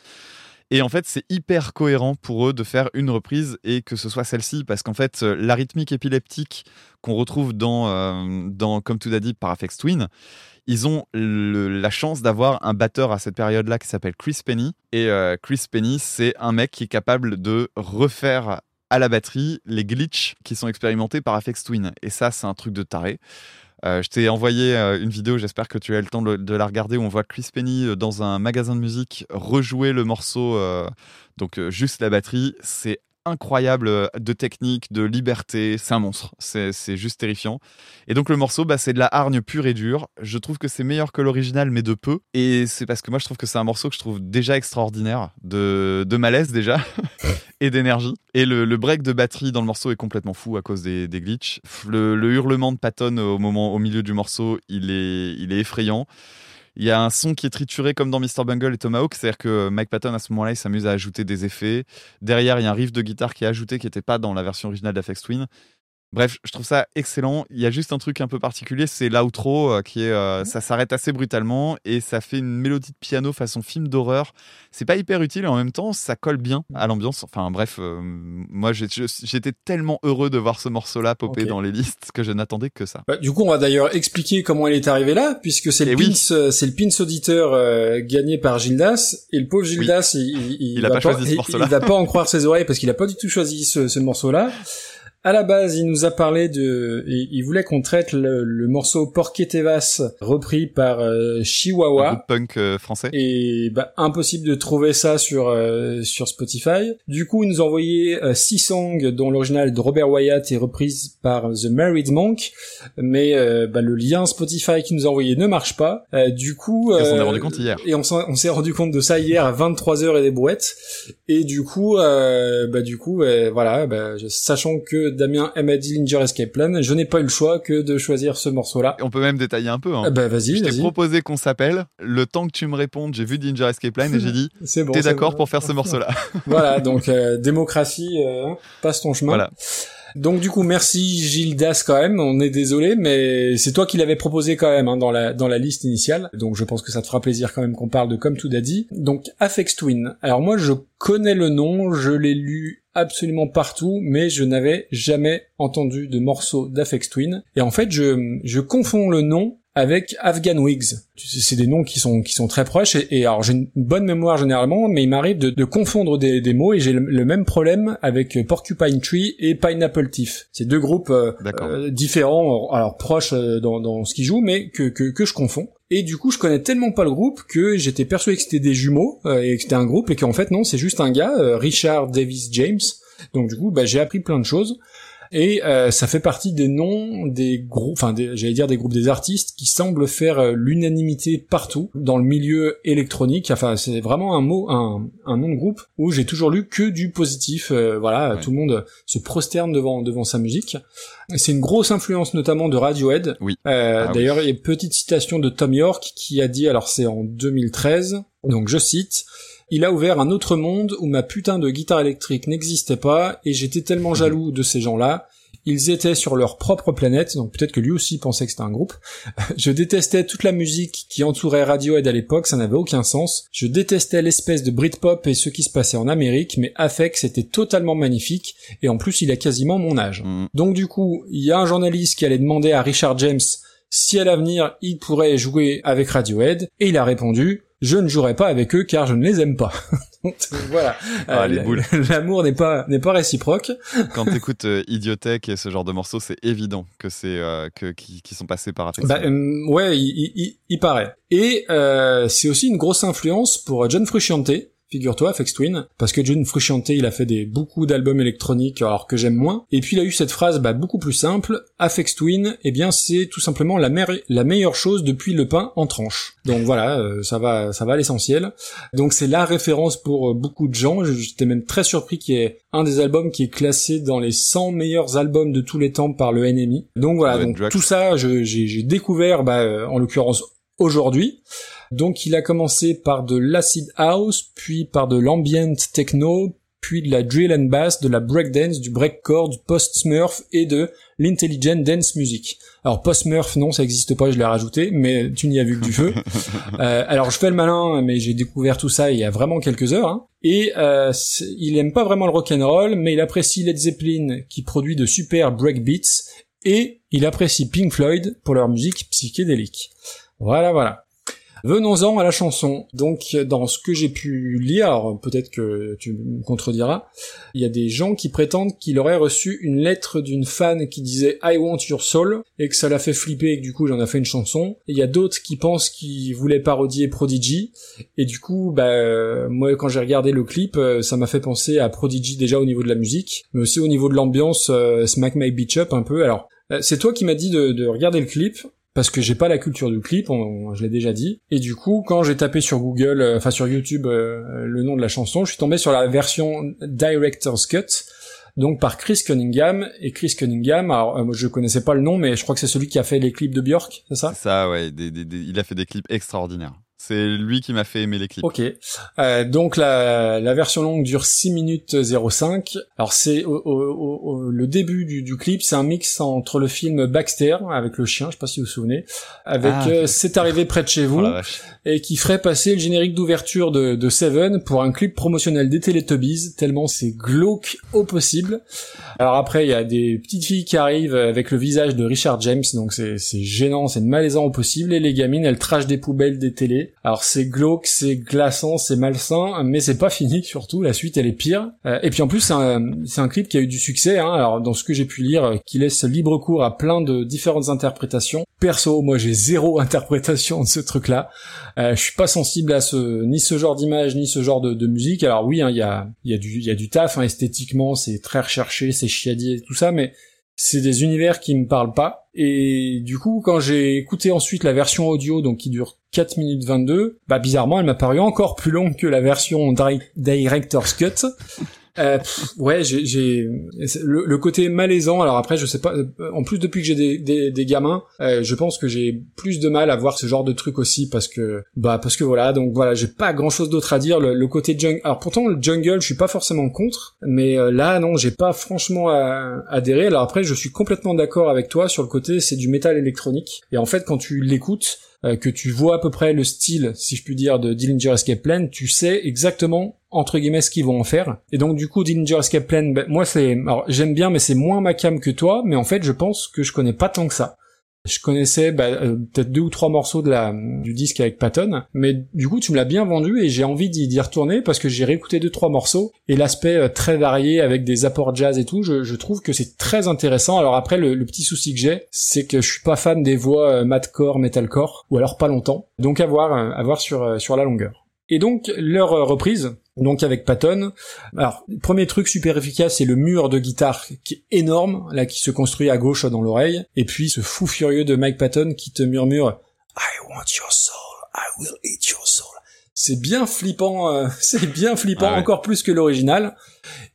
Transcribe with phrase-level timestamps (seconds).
[0.70, 4.10] Et en fait, c'est hyper cohérent pour eux de faire une reprise et que ce
[4.10, 6.66] soit celle-ci, parce qu'en fait, la rythmique épileptique
[7.00, 10.08] qu'on retrouve dans, euh, dans Comme tout dit par Afex Twin,
[10.68, 14.74] ils ont la chance d'avoir un batteur à cette période-là qui s'appelle Chris Penny.
[14.92, 19.60] Et euh, Chris Penny, c'est un mec qui est capable de refaire à la batterie
[19.64, 21.92] les glitches qui sont expérimentés par Afex Twin.
[22.02, 23.18] Et ça, c'est un truc de taré.
[23.86, 26.54] Euh, je t'ai envoyé euh, une vidéo, j'espère que tu as eu le temps de,
[26.54, 30.60] la regarder, où on voit Chris Penny dans un magasin de musique rejouer le morceau,
[31.38, 32.54] donc juste la batterie.
[32.60, 37.60] C'est incroyable euh, de technique, de liberté, c'est un monstre, c'est juste terrifiant.
[38.06, 40.08] Et donc le morceau, bah, c'est de la hargne pure et dure.
[40.20, 42.20] Je trouve que c'est meilleur que l'original, mais de peu.
[42.34, 44.56] Et c'est parce que moi je trouve que c'est un morceau que je trouve déjà
[44.56, 46.78] extraordinaire, de, de malaise déjà,
[47.60, 48.14] et d'énergie.
[48.34, 51.20] Et le, break de batterie dans le morceau est complètement fou à cause des, des
[51.20, 51.60] glitches.
[51.86, 55.58] Le, le hurlement de Patton au moment, au milieu du morceau, il est, il est
[55.58, 56.06] effrayant.
[56.78, 58.44] Il y a un son qui est trituré comme dans Mr.
[58.46, 61.44] Bungle et Tomahawk, c'est-à-dire que Mike Patton à ce moment-là, il s'amuse à ajouter des
[61.44, 61.84] effets.
[62.22, 64.32] Derrière, il y a un riff de guitare qui est ajouté qui n'était pas dans
[64.32, 65.48] la version originale d'Afex Twin.
[66.12, 67.44] Bref, je trouve ça excellent.
[67.50, 70.42] Il y a juste un truc un peu particulier, c'est l'outro euh, qui est, euh,
[70.44, 74.32] ça s'arrête assez brutalement et ça fait une mélodie de piano façon film d'horreur.
[74.72, 77.24] C'est pas hyper utile et en même temps, ça colle bien à l'ambiance.
[77.24, 82.08] Enfin bref, euh, moi j'étais tellement heureux de voir ce morceau-là popper dans les listes
[82.14, 83.02] que je n'attendais que ça.
[83.06, 85.92] Bah, du coup, on va d'ailleurs expliquer comment elle est arrivée là, puisque c'est le
[85.92, 86.18] Eh oui.
[86.30, 90.78] euh, c'est le pins auditeur euh, gagné par Gildas, et le pauvre Gildas, il, il,
[90.78, 91.66] Il a va pas choisi ce il- morceau-là.
[91.66, 93.88] Il va pas en croire ses oreilles parce qu'il a pas du tout choisi ce,
[93.88, 94.50] ce morceau-là.
[95.24, 98.68] À la base, il nous a parlé de, il il voulait qu'on traite le, le
[98.68, 99.80] morceau Porqué te vas
[100.20, 102.08] repris par euh, Un Chihuahua.
[102.10, 103.10] groupe punk euh, français.
[103.12, 106.92] Et bah, impossible de trouver ça sur euh, sur Spotify.
[107.08, 110.56] Du coup, il nous a envoyé euh, six songs dont l'original de Robert Wyatt est
[110.56, 112.52] reprise par The Married Monk,
[112.96, 113.34] mais
[113.66, 116.04] bah, le lien Spotify qu'il nous a envoyé ne marche pas.
[116.30, 117.76] Du coup, Et on s'en est rendu compte hier.
[117.84, 120.76] Et on s'est rendu compte de ça hier à 23h et des brouettes.
[121.26, 123.16] Et du coup, bah du coup,
[123.52, 127.58] voilà, bah, sachant que Damien aime Dillinger Escape Plan, je n'ai pas eu le choix
[127.58, 128.96] que de choisir ce morceau-là.
[129.02, 129.94] On peut même détailler un peu.
[129.94, 130.04] Hein.
[130.06, 131.84] Ah bah vas-y, je t'ai proposé qu'on s'appelle.
[132.00, 134.84] Le temps que tu me répondes, j'ai vu Danger Escape Line et j'ai dit C'est
[134.84, 134.92] bon.
[134.92, 135.38] T'es c'est d'accord bon.
[135.38, 136.08] pour faire ce morceau-là
[136.46, 139.32] voilà, donc euh, démocratie, euh, passe ton chemin.
[139.32, 139.50] Voilà.
[140.16, 142.20] Donc du coup, merci Gildas quand même.
[142.20, 145.48] On est désolé, mais c'est toi qui l'avais proposé quand même hein, dans la dans
[145.48, 146.30] la liste initiale.
[146.34, 148.48] Donc je pense que ça te fera plaisir quand même qu'on parle de Comme tout
[148.48, 148.88] Daddy.
[148.90, 150.16] Donc Afex Twin.
[150.22, 155.44] Alors moi, je connais le nom, je l'ai lu absolument partout, mais je n'avais jamais
[155.58, 157.42] entendu de morceau d'Afex Twin.
[157.54, 160.96] Et en fait, je je confonds le nom avec Afghan Wigs.
[161.16, 164.04] C'est des noms qui sont qui sont très proches et, et alors j'ai une bonne
[164.04, 167.24] mémoire généralement, mais il m'arrive de, de confondre des, des mots et j'ai le, le
[167.24, 170.48] même problème avec Porcupine Tree et Pineapple Thief.
[170.52, 171.32] C'est deux groupes euh,
[171.62, 175.32] euh, différents, alors proches euh, dans, dans ce qu'ils jouent, mais que, que que je
[175.32, 175.68] confonds.
[175.90, 178.74] Et du coup, je connais tellement pas le groupe que j'étais persuadé que c'était des
[178.74, 181.34] jumeaux euh, et que c'était un groupe et qu'en fait non, c'est juste un gars,
[181.38, 182.80] euh, Richard Davis James.
[183.32, 184.78] Donc du coup, bah, j'ai appris plein de choses.
[185.32, 189.08] Et euh, ça fait partie des noms des groupes, enfin j'allais dire des groupes des
[189.08, 193.50] artistes qui semblent faire euh, l'unanimité partout dans le milieu électronique.
[193.50, 196.84] Enfin c'est vraiment un mot, un, un nom de groupe où j'ai toujours lu que
[196.88, 197.70] du positif.
[197.70, 198.40] Euh, voilà, Ouais.
[198.40, 200.76] tout le monde se prosterne devant devant sa musique.
[201.36, 203.36] C'est une grosse influence notamment de Radiohead.
[203.40, 203.54] Oui.
[203.66, 206.68] Euh, Ah D'ailleurs, il y a une petite citation de Tom York qui a dit,
[206.68, 209.24] alors c'est en 2013, donc je cite.
[209.70, 213.52] Il a ouvert un autre monde où ma putain de guitare électrique n'existait pas et
[213.52, 215.28] j'étais tellement jaloux de ces gens-là.
[215.66, 218.70] Ils étaient sur leur propre planète, donc peut-être que lui aussi pensait que c'était un
[218.70, 218.94] groupe.
[219.58, 223.46] Je détestais toute la musique qui entourait Radiohead à l'époque, ça n'avait aucun sens.
[223.52, 227.42] Je détestais l'espèce de Britpop et ce qui se passait en Amérique, mais Afex était
[227.42, 230.22] totalement magnifique, et en plus il a quasiment mon âge.
[230.24, 230.46] Mm.
[230.54, 233.40] Donc du coup, il y a un journaliste qui allait demander à Richard James
[233.90, 238.34] si à l'avenir il pourrait jouer avec Radiohead, et il a répondu je ne jouerai
[238.34, 239.72] pas avec eux car je ne les aime pas.
[240.24, 240.34] Donc,
[240.70, 240.96] voilà.
[241.28, 241.82] Ah, Euh, les la- boules.
[242.10, 243.70] L'amour n'est pas n'est pas réciproque.
[244.14, 247.92] Quand t'écoutes euh, Idiotech et ce genre de morceaux, c'est évident que c'est euh, que
[247.92, 251.14] qui, qui sont passés par Afex Bah, euh, ouais, il, il- il- il paraît.
[251.30, 254.50] Et euh, c'est aussi une grosse influence pour John Frusciante,
[254.90, 259.06] figure-toi, Afex Twin, parce que John Frusciante, il a fait des beaucoup d'albums électroniques, alors
[259.06, 259.64] que j'aime moins.
[259.70, 262.90] Et puis il a eu cette phrase bah, beaucoup plus simple, Afex Twin, eh bien
[262.90, 266.34] c'est tout simplement la, mer- la meilleure chose depuis le pain en tranche.
[266.44, 268.52] Donc voilà, euh, ça va, ça va à l'essentiel.
[268.94, 271.04] Donc c'est la référence pour euh, beaucoup de gens.
[271.04, 274.32] J'étais même très surpris qu'il y ait un des albums qui est classé dans les
[274.32, 276.86] 100 meilleurs albums de tous les temps par le NMI.
[276.96, 280.42] Donc voilà, doit donc tout ça, j'ai découvert, bah, euh, en l'occurrence
[280.78, 281.40] aujourd'hui.
[281.92, 287.10] Donc il a commencé par de l'acid house, puis par de l'ambient techno, puis de
[287.10, 292.14] la drill and bass, de la breakdance, du breakcore, du post-smurf et de l'intelligent dance
[292.14, 292.58] music.
[292.84, 295.84] Alors post-smurf, non, ça existe pas, je l'ai rajouté, mais tu n'y as vu que
[295.84, 296.14] du feu.
[296.80, 299.58] Euh, alors je fais le malin, mais j'ai découvert tout ça il y a vraiment
[299.58, 300.06] quelques heures.
[300.08, 300.26] hein.
[300.42, 301.12] Et euh,
[301.58, 305.50] il aime pas vraiment le rock'n'roll, mais il apprécie Led Zeppelin qui produit de super
[305.50, 306.22] breakbeats,
[306.64, 309.90] et il apprécie Pink Floyd pour leur musique psychédélique.
[310.38, 311.04] Voilà, voilà.
[311.64, 312.86] Venons-en à la chanson.
[312.92, 317.06] Donc, dans ce que j'ai pu lire, peut-être que tu me contrediras,
[317.54, 321.02] il y a des gens qui prétendent qu'il aurait reçu une lettre d'une fan qui
[321.02, 323.86] disait I want your soul, et que ça l'a fait flipper et que du coup
[323.86, 324.76] j'en a fait une chanson.
[324.88, 327.72] Et il y a d'autres qui pensent qu'il voulait parodier Prodigy,
[328.16, 331.78] et du coup, bah, moi quand j'ai regardé le clip, euh, ça m'a fait penser
[331.78, 335.06] à Prodigy déjà au niveau de la musique, mais aussi au niveau de l'ambiance, euh,
[335.06, 336.24] Smack My Beach Up un peu.
[336.24, 338.58] Alors, euh, c'est toi qui m'as dit de regarder le clip,
[338.98, 341.40] parce que j'ai pas la culture du clip, je l'ai déjà dit.
[341.52, 344.96] Et du coup, quand j'ai tapé sur Google, euh, enfin sur YouTube, euh, le nom
[344.96, 347.86] de la chanson, je suis tombé sur la version Director's Cut,
[348.56, 349.88] donc par Chris Cunningham.
[350.00, 352.60] Et Chris Cunningham, alors euh, moi, je connaissais pas le nom, mais je crois que
[352.60, 354.34] c'est celui qui a fait les clips de Björk, c'est ça?
[354.34, 354.88] Ça, ouais.
[354.88, 356.74] il a fait des clips extraordinaires.
[357.08, 358.44] C'est lui qui m'a fait aimer les clips.
[358.44, 358.60] Ok.
[359.18, 362.76] Euh, donc la, la version longue dure 6 minutes 05.
[362.98, 366.66] Alors c'est au, au- au- le début du, du clip, c'est un mix entre le
[366.68, 369.04] film Baxter avec le chien, je sais pas si vous vous souvenez,
[369.44, 369.88] avec Ah.
[369.88, 371.40] euh, C'est arrivé près de chez vous, Oh
[371.84, 375.80] et qui ferait passer le générique d'ouverture de, de Seven pour un clip promotionnel des
[375.80, 378.60] Teletubbies, tellement c'est glauque au possible.
[379.18, 382.40] Alors après, il y a des petites filles qui arrivent avec le visage de Richard
[382.42, 386.38] James, donc c'est gênant, c'est malaisant au possible, et les gamines, elles trashent des poubelles,
[386.38, 386.92] des télés.
[387.08, 390.82] Alors c'est glauque, c'est glaçant, c'est malsain, mais c'est pas fini surtout.
[390.82, 391.70] La suite elle est pire.
[391.86, 392.82] Euh, et puis en plus c'est un,
[393.16, 394.18] un clip qui a eu du succès.
[394.18, 397.00] Hein, alors dans ce que j'ai pu lire, euh, qui laisse libre cours à plein
[397.00, 398.44] de différentes interprétations.
[398.60, 401.30] Perso, moi j'ai zéro interprétation de ce truc-là.
[401.78, 404.86] Euh, je suis pas sensible à ce ni ce genre d'image ni ce genre de,
[404.86, 405.24] musique.
[405.24, 409.08] Alors oui, hein, il y a du y taf hein, esthétiquement, c'est très recherché, c'est
[409.08, 410.12] chiadier tout ça, mais
[410.60, 412.28] c'est des univers qui me parlent pas.
[412.34, 416.64] Et du coup, quand j'ai écouté ensuite la version audio, donc qui dure 4 minutes
[416.64, 421.26] 22, bah bizarrement, elle m'a paru encore plus longue que la version Direct- Director's Cut.
[421.98, 422.18] Euh,
[422.58, 423.48] ouais, j'ai,
[424.02, 425.20] le, le côté malaisant.
[425.20, 425.94] Alors après, je sais pas.
[425.94, 429.22] euh, En plus, depuis que j'ai des, des, des gamins, euh, je pense que j'ai
[429.36, 432.24] plus de mal à voir ce genre de truc aussi parce que bah parce que
[432.24, 432.52] voilà.
[432.52, 434.20] Donc voilà, j'ai pas grand chose d'autre à dire.
[434.20, 435.00] Le, le côté jungle.
[435.04, 438.52] Alors pourtant, le jungle, je suis pas forcément contre, mais euh, là, non, j'ai pas
[438.52, 439.08] franchement
[439.68, 440.06] adhéré.
[440.06, 442.40] Alors après, je suis complètement d'accord avec toi sur le côté.
[442.40, 443.62] C'est du métal électronique.
[443.72, 446.92] Et en fait, quand tu l'écoutes, euh, que tu vois à peu près le style,
[446.94, 450.84] si je puis dire, de Dillinger Escape Plan, tu sais exactement entre guillemets ce qu'ils
[450.84, 451.38] vont en faire.
[451.52, 454.54] Et donc du coup Dillinger Escape Plan, ben, moi c'est, alors j'aime bien, mais c'est
[454.54, 455.62] moins ma cam que toi.
[455.64, 457.56] Mais en fait, je pense que je connais pas tant que ça.
[458.04, 462.24] Je connaissais bah, peut-être deux ou trois morceaux de la du disque avec Patton, mais
[462.32, 465.04] du coup tu me l'as bien vendu et j'ai envie d'y retourner parce que j'ai
[465.04, 468.82] réécouté deux trois morceaux et l'aspect euh, très varié avec des apports jazz et tout,
[468.82, 470.58] je, je trouve que c'est très intéressant.
[470.58, 473.70] Alors après le, petit souci que j'ai, c'est que je suis pas fan des voix
[473.70, 475.88] euh, madcore, metalcore ou alors pas longtemps.
[475.98, 478.06] Donc à voir, euh, à voir sur sur la longueur.
[478.30, 480.92] Et donc leur reprise, donc avec Patton.
[481.36, 485.40] Alors premier truc super efficace, c'est le mur de guitare qui est énorme, là qui
[485.40, 488.92] se construit à gauche dans l'oreille, et puis ce fou furieux de Mike Patton qui
[488.92, 489.60] te murmure
[489.96, 490.94] I want your soul,
[491.34, 492.27] I will eat your.
[493.00, 495.38] C'est bien flippant, euh, c'est bien flippant Ah ouais.
[495.38, 496.56] encore plus que l'original.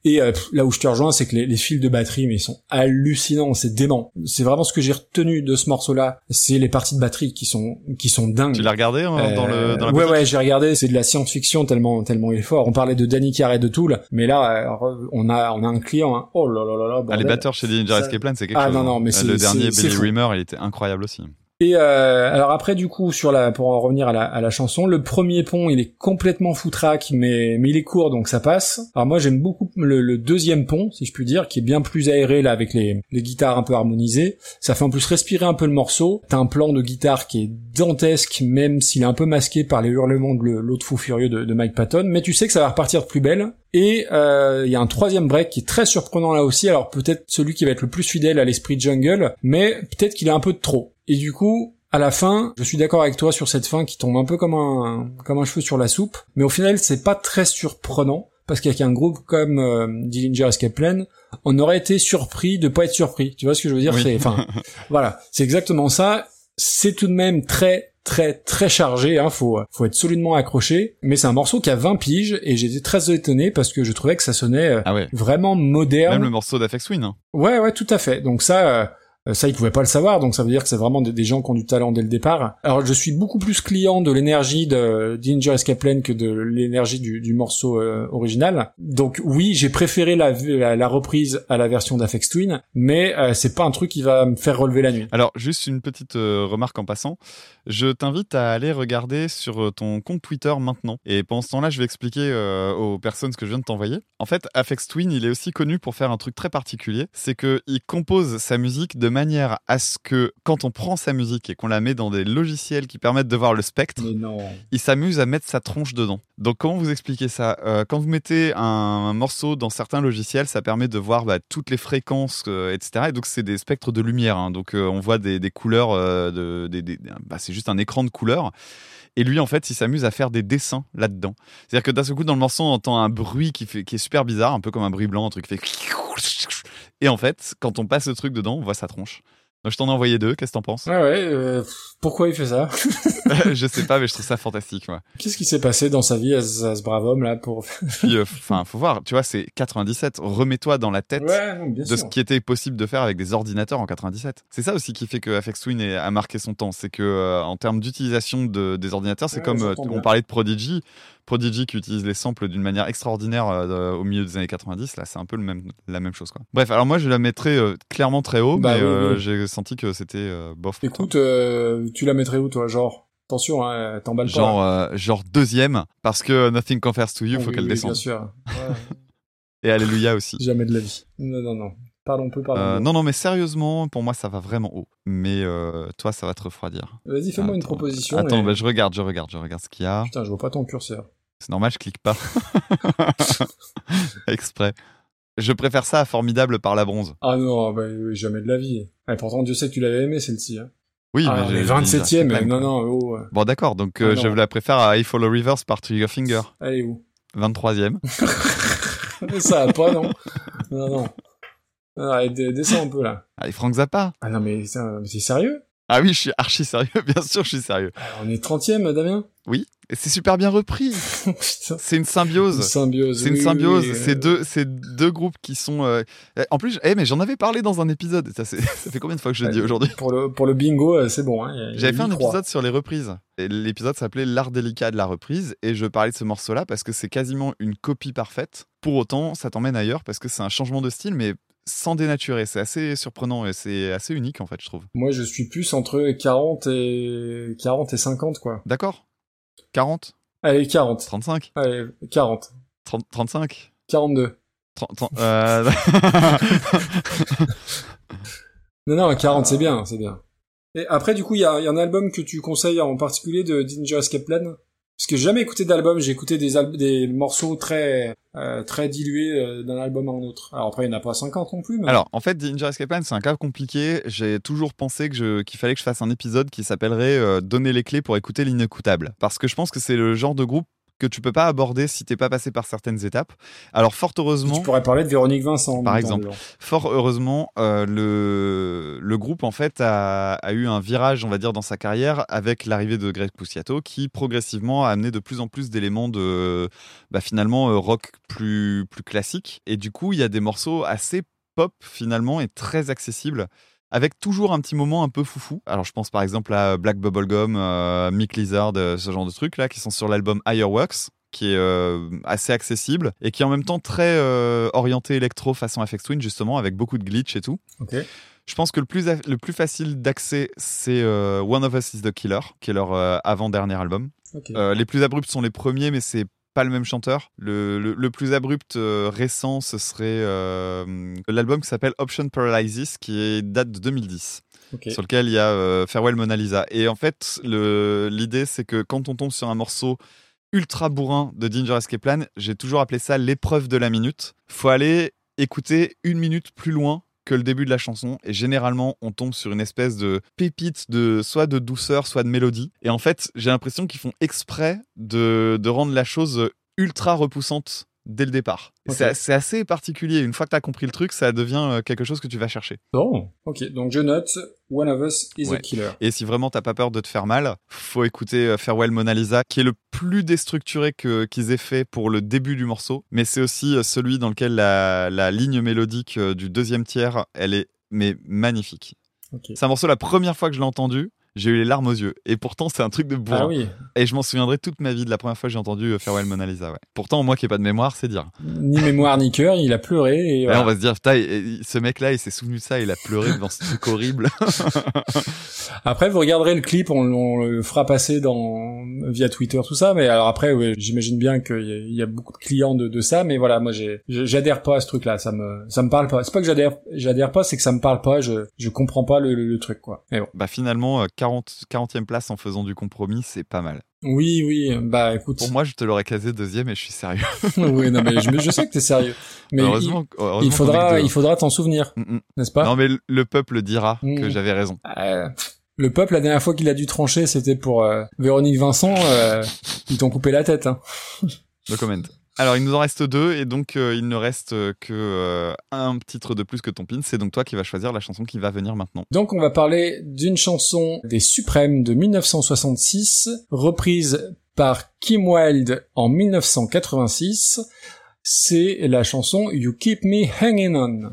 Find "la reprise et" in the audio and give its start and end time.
234.97-235.76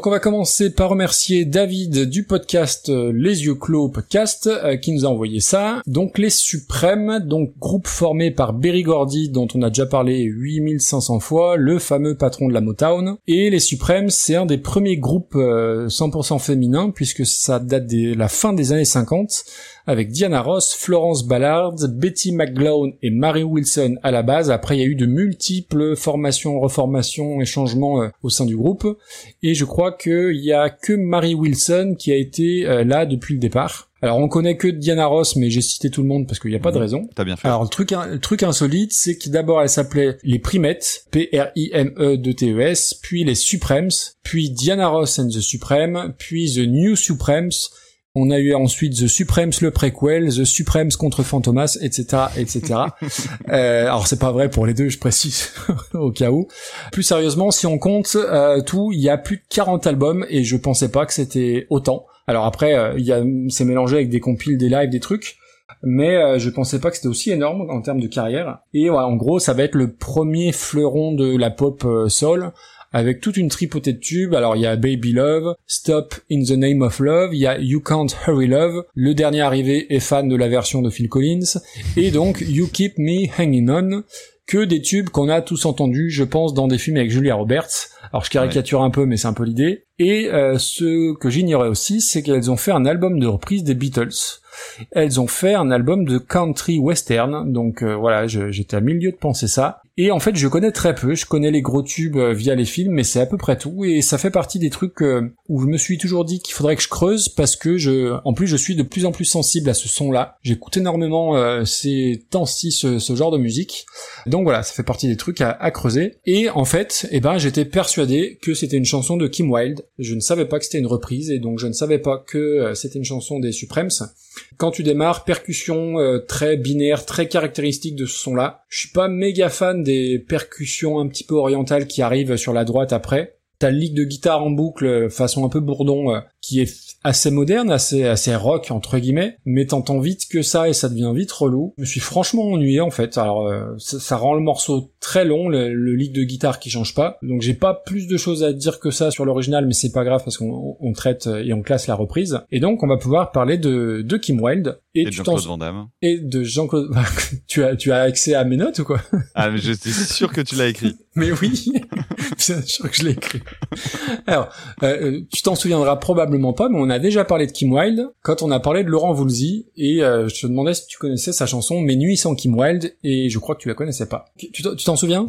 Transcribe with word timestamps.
Donc 0.00 0.06
on 0.06 0.10
va 0.12 0.18
commencer 0.18 0.70
par 0.70 0.88
remercier 0.88 1.44
David 1.44 2.08
du 2.08 2.24
podcast 2.24 2.88
euh, 2.88 3.12
Les 3.14 3.44
Yeux 3.44 3.54
Clos 3.54 3.90
podcast 3.90 4.46
euh, 4.46 4.78
qui 4.78 4.92
nous 4.92 5.04
a 5.04 5.08
envoyé 5.10 5.40
ça. 5.40 5.82
Donc 5.86 6.16
les 6.16 6.30
Suprêmes, 6.30 7.18
donc 7.18 7.52
groupe 7.58 7.86
formé 7.86 8.30
par 8.30 8.54
Berry 8.54 8.82
Gordy 8.82 9.28
dont 9.28 9.46
on 9.54 9.60
a 9.60 9.68
déjà 9.68 9.84
parlé 9.84 10.22
8500 10.22 11.20
fois, 11.20 11.58
le 11.58 11.78
fameux 11.78 12.16
patron 12.16 12.48
de 12.48 12.54
la 12.54 12.62
Motown. 12.62 13.18
Et 13.26 13.50
les 13.50 13.60
Suprêmes, 13.60 14.08
c'est 14.08 14.36
un 14.36 14.46
des 14.46 14.56
premiers 14.56 14.96
groupes 14.96 15.36
euh, 15.36 15.88
100% 15.88 16.38
féminins 16.38 16.88
puisque 16.88 17.26
ça 17.26 17.58
date 17.58 17.86
de 17.86 18.14
la 18.14 18.28
fin 18.28 18.54
des 18.54 18.72
années 18.72 18.86
50 18.86 19.44
avec 19.86 20.10
Diana 20.10 20.42
Ross, 20.42 20.74
Florence 20.74 21.26
Ballard, 21.26 21.76
Betty 21.88 22.32
McGlown 22.32 22.92
et 23.02 23.10
Mary 23.10 23.42
Wilson 23.42 23.96
à 24.02 24.10
la 24.10 24.22
base. 24.22 24.50
Après, 24.50 24.76
il 24.76 24.80
y 24.80 24.84
a 24.84 24.86
eu 24.86 24.94
de 24.94 25.06
multiples 25.06 25.96
formations, 25.96 26.60
reformations 26.60 27.40
et 27.40 27.44
changements 27.44 28.02
euh, 28.02 28.08
au 28.22 28.30
sein 28.30 28.44
du 28.44 28.56
groupe. 28.56 28.86
Et 29.42 29.54
je 29.54 29.64
crois 29.64 29.92
qu'il 29.92 30.42
y 30.42 30.52
a 30.52 30.70
que 30.70 30.92
Mary 30.92 31.34
Wilson 31.34 31.96
qui 31.98 32.12
a 32.12 32.16
été 32.16 32.66
euh, 32.66 32.84
là 32.84 33.06
depuis 33.06 33.34
le 33.34 33.40
départ. 33.40 33.90
Alors 34.02 34.16
on 34.16 34.28
connaît 34.28 34.56
que 34.56 34.68
Diana 34.68 35.06
Ross, 35.06 35.36
mais 35.36 35.50
j'ai 35.50 35.60
cité 35.60 35.90
tout 35.90 36.02
le 36.02 36.08
monde 36.08 36.26
parce 36.26 36.38
qu'il 36.38 36.50
n'y 36.50 36.56
a 36.56 36.60
pas 36.60 36.72
de 36.72 36.78
raison. 36.78 37.06
T'as 37.14 37.24
bien 37.24 37.36
fait. 37.36 37.48
Alors 37.48 37.62
le 37.62 37.68
truc, 37.68 37.90
le 37.90 38.18
truc 38.18 38.42
insolite, 38.42 38.92
c'est 38.94 39.18
que 39.18 39.28
d'abord 39.28 39.60
elle 39.60 39.68
s'appelait 39.68 40.16
les 40.22 40.38
Primettes, 40.38 41.04
P-R-I-M-E 41.10 42.16
de 42.16 42.32
T-E-S, 42.32 42.94
puis 43.02 43.24
les 43.24 43.34
Supremes, 43.34 43.90
puis 44.22 44.50
Diana 44.50 44.88
Ross 44.88 45.18
and 45.18 45.28
the 45.28 45.40
Supreme, 45.40 46.14
puis 46.16 46.50
The 46.54 46.66
New 46.66 46.96
Supremes, 46.96 47.50
on 48.14 48.30
a 48.30 48.38
eu 48.38 48.54
ensuite 48.54 48.94
The 48.94 49.06
Supremes 49.06 49.52
le 49.60 49.70
préquel, 49.70 50.28
The 50.28 50.44
Supremes 50.44 50.90
contre 50.98 51.22
Fantomas, 51.22 51.78
etc., 51.80 52.24
etc. 52.36 52.80
euh, 53.50 53.82
alors 53.82 54.06
c'est 54.06 54.18
pas 54.18 54.32
vrai 54.32 54.50
pour 54.50 54.66
les 54.66 54.74
deux, 54.74 54.88
je 54.88 54.98
précise 54.98 55.50
au 55.94 56.10
cas 56.10 56.30
où. 56.30 56.48
Plus 56.92 57.02
sérieusement, 57.02 57.50
si 57.50 57.66
on 57.66 57.78
compte 57.78 58.16
euh, 58.16 58.62
tout, 58.62 58.90
il 58.92 59.00
y 59.00 59.08
a 59.08 59.18
plus 59.18 59.36
de 59.36 59.42
40 59.48 59.86
albums 59.86 60.26
et 60.28 60.44
je 60.44 60.56
pensais 60.56 60.90
pas 60.90 61.06
que 61.06 61.12
c'était 61.12 61.66
autant. 61.70 62.06
Alors 62.26 62.44
après, 62.44 62.74
euh, 62.74 62.94
il 62.96 63.04
y 63.04 63.12
a, 63.12 63.22
c'est 63.48 63.64
mélangé 63.64 63.96
avec 63.96 64.08
des 64.08 64.20
compiles, 64.20 64.56
des 64.56 64.68
lives, 64.68 64.90
des 64.90 65.00
trucs. 65.00 65.36
Mais 65.82 66.16
euh, 66.16 66.38
je 66.38 66.50
pensais 66.50 66.78
pas 66.78 66.90
que 66.90 66.96
c'était 66.96 67.08
aussi 67.08 67.30
énorme 67.30 67.70
en 67.70 67.80
termes 67.80 68.00
de 68.00 68.06
carrière. 68.06 68.58
Et 68.74 68.88
voilà, 68.88 69.06
en 69.06 69.16
gros, 69.16 69.38
ça 69.38 69.54
va 69.54 69.62
être 69.62 69.74
le 69.74 69.92
premier 69.92 70.52
fleuron 70.52 71.12
de 71.12 71.36
la 71.36 71.50
pop 71.50 71.84
euh, 71.84 72.08
soul 72.08 72.52
avec 72.92 73.20
toute 73.20 73.36
une 73.36 73.48
tripotée 73.48 73.92
de 73.92 73.98
tubes. 73.98 74.34
Alors 74.34 74.56
il 74.56 74.62
y 74.62 74.66
a 74.66 74.76
Baby 74.76 75.12
Love, 75.12 75.54
Stop 75.66 76.14
in 76.30 76.42
the 76.42 76.52
Name 76.52 76.82
of 76.82 76.98
Love, 77.00 77.34
il 77.34 77.40
y 77.40 77.46
a 77.46 77.58
You 77.58 77.80
Can't 77.80 78.08
Hurry 78.26 78.46
Love, 78.46 78.84
le 78.94 79.14
dernier 79.14 79.40
arrivé 79.40 79.94
est 79.94 80.00
fan 80.00 80.28
de 80.28 80.36
la 80.36 80.48
version 80.48 80.82
de 80.82 80.90
Phil 80.90 81.08
Collins, 81.08 81.60
et 81.96 82.10
donc 82.10 82.44
You 82.46 82.68
Keep 82.72 82.98
Me 82.98 83.28
Hanging 83.38 83.68
On, 83.70 84.02
que 84.46 84.64
des 84.64 84.82
tubes 84.82 85.10
qu'on 85.10 85.28
a 85.28 85.42
tous 85.42 85.64
entendus, 85.64 86.10
je 86.10 86.24
pense, 86.24 86.54
dans 86.54 86.66
des 86.66 86.78
films 86.78 86.96
avec 86.96 87.10
Julia 87.10 87.36
Roberts. 87.36 87.89
Alors 88.12 88.24
je 88.24 88.30
caricature 88.30 88.82
un 88.82 88.90
peu, 88.90 89.06
mais 89.06 89.16
c'est 89.16 89.28
un 89.28 89.32
peu 89.32 89.44
l'idée. 89.44 89.84
Et 89.98 90.30
euh, 90.32 90.56
ce 90.58 91.14
que 91.18 91.28
j'ignorais 91.28 91.68
aussi, 91.68 92.00
c'est 92.00 92.22
qu'elles 92.22 92.50
ont 92.50 92.56
fait 92.56 92.72
un 92.72 92.86
album 92.86 93.18
de 93.18 93.26
reprise 93.26 93.64
des 93.64 93.74
Beatles. 93.74 94.40
Elles 94.92 95.20
ont 95.20 95.26
fait 95.26 95.54
un 95.54 95.70
album 95.70 96.04
de 96.06 96.18
country 96.18 96.78
western, 96.78 97.52
donc 97.52 97.82
euh, 97.82 97.94
voilà, 97.94 98.26
j'étais 98.26 98.76
à 98.76 98.80
milieu 98.80 99.10
de 99.10 99.16
penser 99.16 99.46
ça. 99.46 99.82
Et 99.98 100.10
en 100.10 100.18
fait, 100.18 100.34
je 100.34 100.48
connais 100.48 100.72
très 100.72 100.94
peu, 100.94 101.14
je 101.14 101.26
connais 101.26 101.50
les 101.50 101.60
gros 101.60 101.82
tubes 101.82 102.16
euh, 102.16 102.32
via 102.32 102.54
les 102.54 102.64
films, 102.64 102.92
mais 102.92 103.04
c'est 103.04 103.20
à 103.20 103.26
peu 103.26 103.36
près 103.36 103.58
tout, 103.58 103.84
et 103.84 104.00
ça 104.00 104.16
fait 104.16 104.30
partie 104.30 104.58
des 104.58 104.70
trucs 104.70 105.02
euh, 105.02 105.34
où 105.48 105.60
je 105.60 105.66
me 105.66 105.76
suis 105.76 105.98
toujours 105.98 106.24
dit 106.24 106.40
qu'il 106.40 106.54
faudrait 106.54 106.76
que 106.76 106.82
je 106.82 106.88
creuse, 106.88 107.28
parce 107.28 107.54
que 107.54 107.76
je, 107.76 108.18
en 108.24 108.32
plus, 108.32 108.46
je 108.46 108.56
suis 108.56 108.76
de 108.76 108.82
plus 108.82 109.04
en 109.04 109.12
plus 109.12 109.26
sensible 109.26 109.68
à 109.68 109.74
ce 109.74 109.88
son-là. 109.88 110.38
J'écoute 110.42 110.78
énormément 110.78 111.36
euh, 111.36 111.66
ces 111.66 112.24
temps-ci 112.30 112.72
ce, 112.72 112.98
ce 112.98 113.14
genre 113.14 113.30
de 113.30 113.38
musique, 113.38 113.84
donc 114.24 114.44
voilà, 114.44 114.62
ça 114.62 114.72
fait 114.72 114.82
partie 114.82 115.08
des 115.08 115.16
trucs 115.16 115.42
à, 115.42 115.50
à 115.50 115.70
creuser. 115.70 116.16
Et 116.24 116.48
en 116.48 116.64
fait, 116.64 117.06
eh 117.10 117.20
ben, 117.20 117.36
j'étais 117.36 117.66
persuadé 117.66 117.89
que 118.40 118.54
c'était 118.54 118.76
une 118.76 118.84
chanson 118.84 119.16
de 119.16 119.26
Kim 119.26 119.50
Wilde. 119.50 119.82
Je 119.98 120.14
ne 120.14 120.20
savais 120.20 120.46
pas 120.46 120.58
que 120.58 120.64
c'était 120.64 120.78
une 120.78 120.86
reprise, 120.86 121.30
et 121.30 121.38
donc 121.38 121.58
je 121.58 121.66
ne 121.66 121.72
savais 121.72 121.98
pas 121.98 122.18
que 122.18 122.38
euh, 122.38 122.74
c'était 122.74 122.98
une 122.98 123.04
chanson 123.04 123.38
des 123.38 123.52
Supremes. 123.52 123.90
Quand 124.56 124.70
tu 124.70 124.82
démarres, 124.82 125.24
percussion 125.24 125.98
euh, 125.98 126.18
très 126.18 126.56
binaire, 126.56 127.06
très 127.06 127.28
caractéristique 127.28 127.96
de 127.96 128.06
ce 128.06 128.18
son-là. 128.18 128.62
Je 128.68 128.80
suis 128.80 128.90
pas 128.90 129.08
méga 129.08 129.48
fan 129.48 129.82
des 129.82 130.18
percussions 130.18 131.00
un 131.00 131.08
petit 131.08 131.24
peu 131.24 131.34
orientales 131.34 131.86
qui 131.86 132.02
arrivent 132.02 132.36
sur 132.36 132.52
la 132.52 132.64
droite 132.64 132.92
après. 132.92 133.36
T'as 133.58 133.70
le 133.70 133.94
de 133.94 134.04
guitare 134.04 134.42
en 134.42 134.50
boucle, 134.50 134.86
euh, 134.86 135.08
façon 135.10 135.44
un 135.44 135.50
peu 135.50 135.60
bourdon, 135.60 136.18
qui 136.40 136.60
est 136.60 136.96
assez 137.04 137.30
moderne, 137.30 137.70
assez 137.70 138.04
assez 138.04 138.34
rock 138.34 138.70
entre 138.70 138.98
guillemets, 138.98 139.36
mais 139.44 139.66
t'entends 139.66 140.00
vite 140.00 140.28
que 140.30 140.42
ça 140.42 140.68
et 140.68 140.72
ça 140.72 140.88
devient 140.88 141.12
vite 141.14 141.32
relou. 141.32 141.74
Je 141.76 141.82
me 141.82 141.86
suis 141.86 142.00
franchement 142.00 142.44
ennuyé 142.44 142.80
en 142.80 142.90
fait. 142.90 143.18
Alors 143.18 143.50
ça 143.78 144.16
rend 144.16 144.34
le 144.34 144.40
morceau 144.40 144.92
très 145.00 145.24
long, 145.24 145.48
le, 145.48 145.72
le 145.74 145.94
lick 145.94 146.12
de 146.12 146.22
guitare 146.22 146.58
qui 146.60 146.70
change 146.70 146.94
pas. 146.94 147.18
Donc 147.22 147.40
j'ai 147.42 147.54
pas 147.54 147.74
plus 147.74 148.06
de 148.06 148.16
choses 148.16 148.44
à 148.44 148.52
dire 148.52 148.80
que 148.80 148.90
ça 148.90 149.10
sur 149.10 149.24
l'original, 149.24 149.66
mais 149.66 149.72
c'est 149.72 149.92
pas 149.92 150.04
grave 150.04 150.22
parce 150.24 150.36
qu'on 150.36 150.76
on 150.78 150.92
traite 150.92 151.26
euh, 151.26 151.42
et 151.42 151.52
on 151.54 151.62
classe 151.62 151.86
la 151.86 151.94
reprise. 151.94 152.40
Et 152.52 152.60
donc 152.60 152.82
on 152.82 152.86
va 152.86 152.96
pouvoir 152.98 153.32
parler 153.32 153.56
de 153.58 154.02
de 154.02 154.16
Kim 154.16 154.40
Wilde 154.40 154.78
et, 154.94 155.02
Et 155.02 155.04
de 155.06 155.10
Jean-Claude 155.12 155.44
Van 155.44 155.56
Damme. 155.58 155.86
et 156.02 156.18
de 156.18 156.42
Jean-Claude. 156.42 156.90
tu 157.46 157.62
as 157.64 157.76
tu 157.76 157.92
as 157.92 158.00
accès 158.02 158.34
à 158.34 158.44
mes 158.44 158.56
notes 158.56 158.78
ou 158.80 158.84
quoi? 158.84 159.00
Ah, 159.34 159.50
mais 159.50 159.58
je 159.58 159.72
suis 159.72 159.90
sûr 159.92 160.32
que 160.32 160.40
tu 160.42 160.54
l'as 160.56 160.68
écrit. 160.68 160.96
Mais 161.16 161.32
oui, 161.32 161.72
bien 162.46 162.62
sûr 162.62 162.88
que 162.88 162.96
je 162.96 163.02
l'ai 163.02 163.10
écrit. 163.10 163.40
Alors, 164.28 164.48
euh, 164.84 164.96
euh, 165.12 165.20
tu 165.32 165.42
t'en 165.42 165.56
souviendras 165.56 165.96
probablement 165.96 166.52
pas, 166.52 166.68
mais 166.68 166.78
on 166.78 166.88
a 166.88 167.00
déjà 167.00 167.24
parlé 167.24 167.48
de 167.48 167.52
Kim 167.52 167.72
Wilde 167.72 168.06
quand 168.22 168.42
on 168.42 168.50
a 168.52 168.60
parlé 168.60 168.84
de 168.84 168.88
Laurent 168.88 169.12
Voulzy, 169.12 169.66
et 169.76 170.04
euh, 170.04 170.28
je 170.28 170.40
te 170.42 170.46
demandais 170.46 170.72
si 170.72 170.86
tu 170.86 170.98
connaissais 170.98 171.32
sa 171.32 171.46
chanson 171.46 171.80
Mes 171.80 171.96
nuits 171.96 172.16
sans 172.16 172.36
Kim 172.36 172.56
Wilde, 172.56 172.94
et 173.02 173.28
je 173.28 173.38
crois 173.40 173.56
que 173.56 173.60
tu 173.62 173.68
la 173.68 173.74
connaissais 173.74 174.06
pas. 174.06 174.26
Tu 174.52 174.62
t'en- 174.62 174.76
tu 174.76 174.84
t'en 174.90 174.96
souviens? 174.96 175.26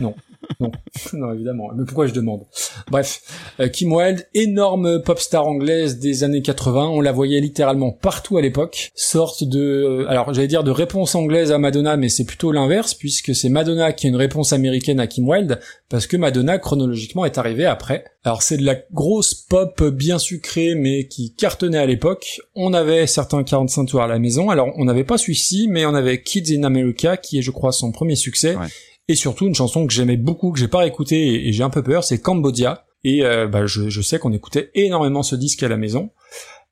Non. 0.00 0.14
Non. 0.60 0.70
non, 1.12 1.32
évidemment. 1.32 1.70
Mais 1.74 1.84
pourquoi 1.84 2.06
je 2.06 2.12
demande? 2.12 2.42
Bref, 2.90 3.22
euh, 3.60 3.68
Kim 3.68 3.92
Wilde, 3.92 4.26
énorme 4.34 5.02
pop 5.02 5.18
star 5.18 5.46
anglaise 5.46 5.98
des 5.98 6.24
années 6.24 6.42
80, 6.42 6.88
on 6.88 7.00
la 7.00 7.10
voyait 7.12 7.40
littéralement 7.40 7.90
partout 7.90 8.36
à 8.36 8.42
l'époque, 8.42 8.92
sorte 8.94 9.44
de, 9.44 9.60
euh, 9.60 10.08
alors 10.08 10.32
j'allais 10.34 10.48
dire 10.48 10.64
de 10.64 10.70
réponse 10.70 11.14
anglaise 11.14 11.52
à 11.52 11.58
Madonna, 11.58 11.96
mais 11.96 12.08
c'est 12.08 12.24
plutôt 12.24 12.52
l'inverse, 12.52 12.94
puisque 12.94 13.34
c'est 13.34 13.48
Madonna 13.48 13.92
qui 13.92 14.06
a 14.06 14.10
une 14.10 14.16
réponse 14.16 14.52
américaine 14.52 15.00
à 15.00 15.06
Kim 15.06 15.28
Wilde, 15.28 15.58
parce 15.88 16.06
que 16.06 16.16
Madonna 16.16 16.58
chronologiquement 16.58 17.24
est 17.24 17.38
arrivée 17.38 17.66
après. 17.66 18.04
Alors 18.24 18.42
c'est 18.42 18.56
de 18.56 18.64
la 18.64 18.76
grosse 18.92 19.34
pop 19.34 19.82
bien 19.82 20.18
sucrée, 20.18 20.74
mais 20.74 21.08
qui 21.08 21.34
cartonnait 21.34 21.78
à 21.78 21.86
l'époque. 21.86 22.40
On 22.54 22.72
avait 22.72 23.06
certains 23.06 23.42
45 23.42 23.86
tours 23.86 24.02
à 24.02 24.06
la 24.06 24.18
maison, 24.18 24.50
alors 24.50 24.68
on 24.76 24.84
n'avait 24.84 25.04
pas 25.04 25.18
celui-ci, 25.18 25.66
mais 25.68 25.86
on 25.86 25.94
avait 25.94 26.22
Kids 26.22 26.56
in 26.56 26.62
America, 26.64 27.16
qui 27.16 27.38
est 27.38 27.42
je 27.42 27.50
crois 27.50 27.72
son 27.72 27.90
premier 27.90 28.16
succès. 28.16 28.54
Ouais. 28.54 28.66
Et 29.08 29.14
surtout 29.14 29.46
une 29.46 29.54
chanson 29.54 29.86
que 29.86 29.92
j'aimais 29.92 30.16
beaucoup, 30.16 30.52
que 30.52 30.58
j'ai 30.58 30.68
pas 30.68 30.86
écoutée 30.86 31.48
et, 31.48 31.52
j'ai 31.52 31.62
un 31.62 31.70
peu 31.70 31.82
peur, 31.82 32.04
c'est 32.04 32.20
Cambodia. 32.20 32.84
Et 33.04 33.24
euh, 33.24 33.48
bah, 33.48 33.66
je, 33.66 33.88
je 33.88 34.00
sais 34.00 34.18
qu'on 34.18 34.32
écoutait 34.32 34.70
énormément 34.74 35.22
ce 35.22 35.34
disque 35.34 35.62
à 35.62 35.68
la 35.68 35.76
maison. 35.76 36.10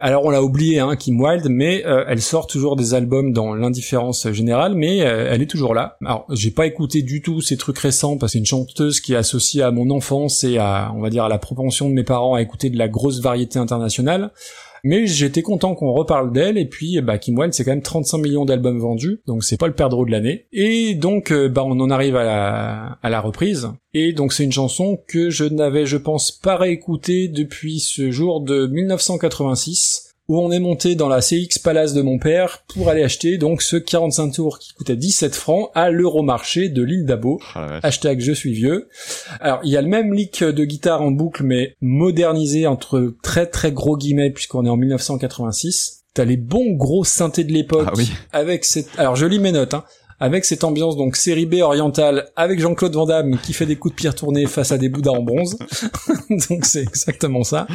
Alors 0.02 0.24
on 0.24 0.30
l'a 0.30 0.42
oublié, 0.42 0.78
hein, 0.78 0.96
Kim 0.96 1.20
Wilde, 1.20 1.48
mais 1.50 1.84
euh, 1.84 2.04
elle 2.08 2.22
sort 2.22 2.46
toujours 2.46 2.74
des 2.74 2.94
albums 2.94 3.34
dans 3.34 3.54
l'indifférence 3.54 4.30
générale, 4.32 4.74
mais 4.74 5.02
euh, 5.02 5.28
elle 5.30 5.42
est 5.42 5.46
toujours 5.46 5.74
là. 5.74 5.98
Alors 6.02 6.24
j'ai 6.30 6.50
pas 6.50 6.64
écouté 6.64 7.02
du 7.02 7.20
tout 7.20 7.42
ces 7.42 7.58
trucs 7.58 7.78
récents 7.78 8.16
parce 8.16 8.30
que 8.30 8.32
c'est 8.32 8.38
une 8.38 8.46
chanteuse 8.46 9.00
qui 9.00 9.12
est 9.12 9.16
associée 9.16 9.62
à 9.62 9.70
mon 9.70 9.90
enfance 9.90 10.42
et 10.42 10.56
à, 10.56 10.90
on 10.96 11.02
va 11.02 11.10
dire, 11.10 11.24
à 11.24 11.28
la 11.28 11.36
propension 11.36 11.90
de 11.90 11.94
mes 11.94 12.02
parents 12.02 12.32
à 12.32 12.40
écouter 12.40 12.70
de 12.70 12.78
la 12.78 12.88
grosse 12.88 13.20
variété 13.20 13.58
internationale. 13.58 14.30
Mais 14.84 15.06
j'étais 15.06 15.42
content 15.42 15.74
qu'on 15.74 15.92
reparle 15.92 16.32
d'elle 16.32 16.58
et 16.58 16.66
puis 16.66 17.00
bah 17.00 17.18
Kim 17.18 17.38
Wilde 17.38 17.54
c'est 17.54 17.64
quand 17.64 17.70
même 17.70 17.82
35 17.82 18.18
millions 18.18 18.44
d'albums 18.44 18.78
vendus 18.78 19.20
donc 19.26 19.44
c'est 19.44 19.58
pas 19.58 19.66
le 19.66 19.74
perdreau 19.74 20.04
de 20.04 20.10
l'année. 20.10 20.46
Et 20.52 20.94
donc 20.94 21.32
euh, 21.32 21.48
bah 21.48 21.62
on 21.64 21.78
en 21.80 21.90
arrive 21.90 22.16
à 22.16 22.24
la 22.24 22.98
à 23.02 23.10
la 23.10 23.20
reprise. 23.20 23.68
Et 23.94 24.12
donc 24.12 24.32
c'est 24.32 24.44
une 24.44 24.52
chanson 24.52 24.98
que 25.08 25.30
je 25.30 25.44
n'avais 25.44 25.86
je 25.86 25.96
pense 25.96 26.30
pas 26.30 26.56
réécoutée 26.56 27.28
depuis 27.28 27.80
ce 27.80 28.10
jour 28.10 28.40
de 28.40 28.66
1986 28.66 30.09
où 30.30 30.40
on 30.40 30.52
est 30.52 30.60
monté 30.60 30.94
dans 30.94 31.08
la 31.08 31.20
CX 31.22 31.58
Palace 31.60 31.92
de 31.92 32.02
mon 32.02 32.20
père 32.20 32.62
pour 32.72 32.88
aller 32.88 33.02
acheter 33.02 33.36
donc 33.36 33.62
ce 33.62 33.74
45 33.74 34.30
tours 34.30 34.60
qui 34.60 34.72
coûtait 34.74 34.94
17 34.94 35.34
francs 35.34 35.70
à 35.74 35.90
l'Euromarché 35.90 36.68
de 36.68 36.84
l'île 36.84 37.04
d'Abo. 37.04 37.40
Ah, 37.56 37.66
vache. 37.66 37.80
Hashtag 37.84 38.20
je 38.20 38.30
suis 38.30 38.52
vieux. 38.52 38.88
Alors, 39.40 39.58
il 39.64 39.72
y 39.72 39.76
a 39.76 39.82
le 39.82 39.88
même 39.88 40.14
lick 40.14 40.44
de 40.44 40.64
guitare 40.64 41.02
en 41.02 41.10
boucle, 41.10 41.42
mais 41.42 41.74
modernisé 41.80 42.68
entre 42.68 43.12
très 43.24 43.46
très 43.46 43.72
gros 43.72 43.96
guillemets, 43.96 44.30
puisqu'on 44.30 44.64
est 44.66 44.68
en 44.70 44.76
1986. 44.76 46.04
T'as 46.14 46.24
les 46.24 46.36
bons 46.36 46.72
gros 46.72 47.02
synthés 47.04 47.44
de 47.44 47.52
l'époque, 47.52 47.88
Ah 47.88 47.94
oui. 47.96 48.08
avec 48.32 48.64
cette... 48.64 48.88
Alors, 48.98 49.16
je 49.16 49.26
lis 49.26 49.38
mes 49.40 49.52
notes, 49.52 49.74
hein. 49.74 49.84
Avec 50.22 50.44
cette 50.44 50.64
ambiance 50.64 50.96
donc 50.96 51.16
série 51.16 51.46
B 51.46 51.54
orientale, 51.62 52.28
avec 52.36 52.60
Jean-Claude 52.60 52.94
Van 52.94 53.06
Damme 53.06 53.38
qui 53.42 53.54
fait 53.54 53.64
des 53.64 53.76
coups 53.76 53.94
de 53.94 53.96
pierre 53.96 54.14
tournés 54.14 54.46
face 54.46 54.70
à 54.70 54.76
des 54.76 54.90
bouddhas 54.90 55.12
en 55.12 55.22
bronze. 55.22 55.58
donc 56.50 56.66
c'est 56.66 56.82
exactement 56.82 57.42
ça. 57.42 57.66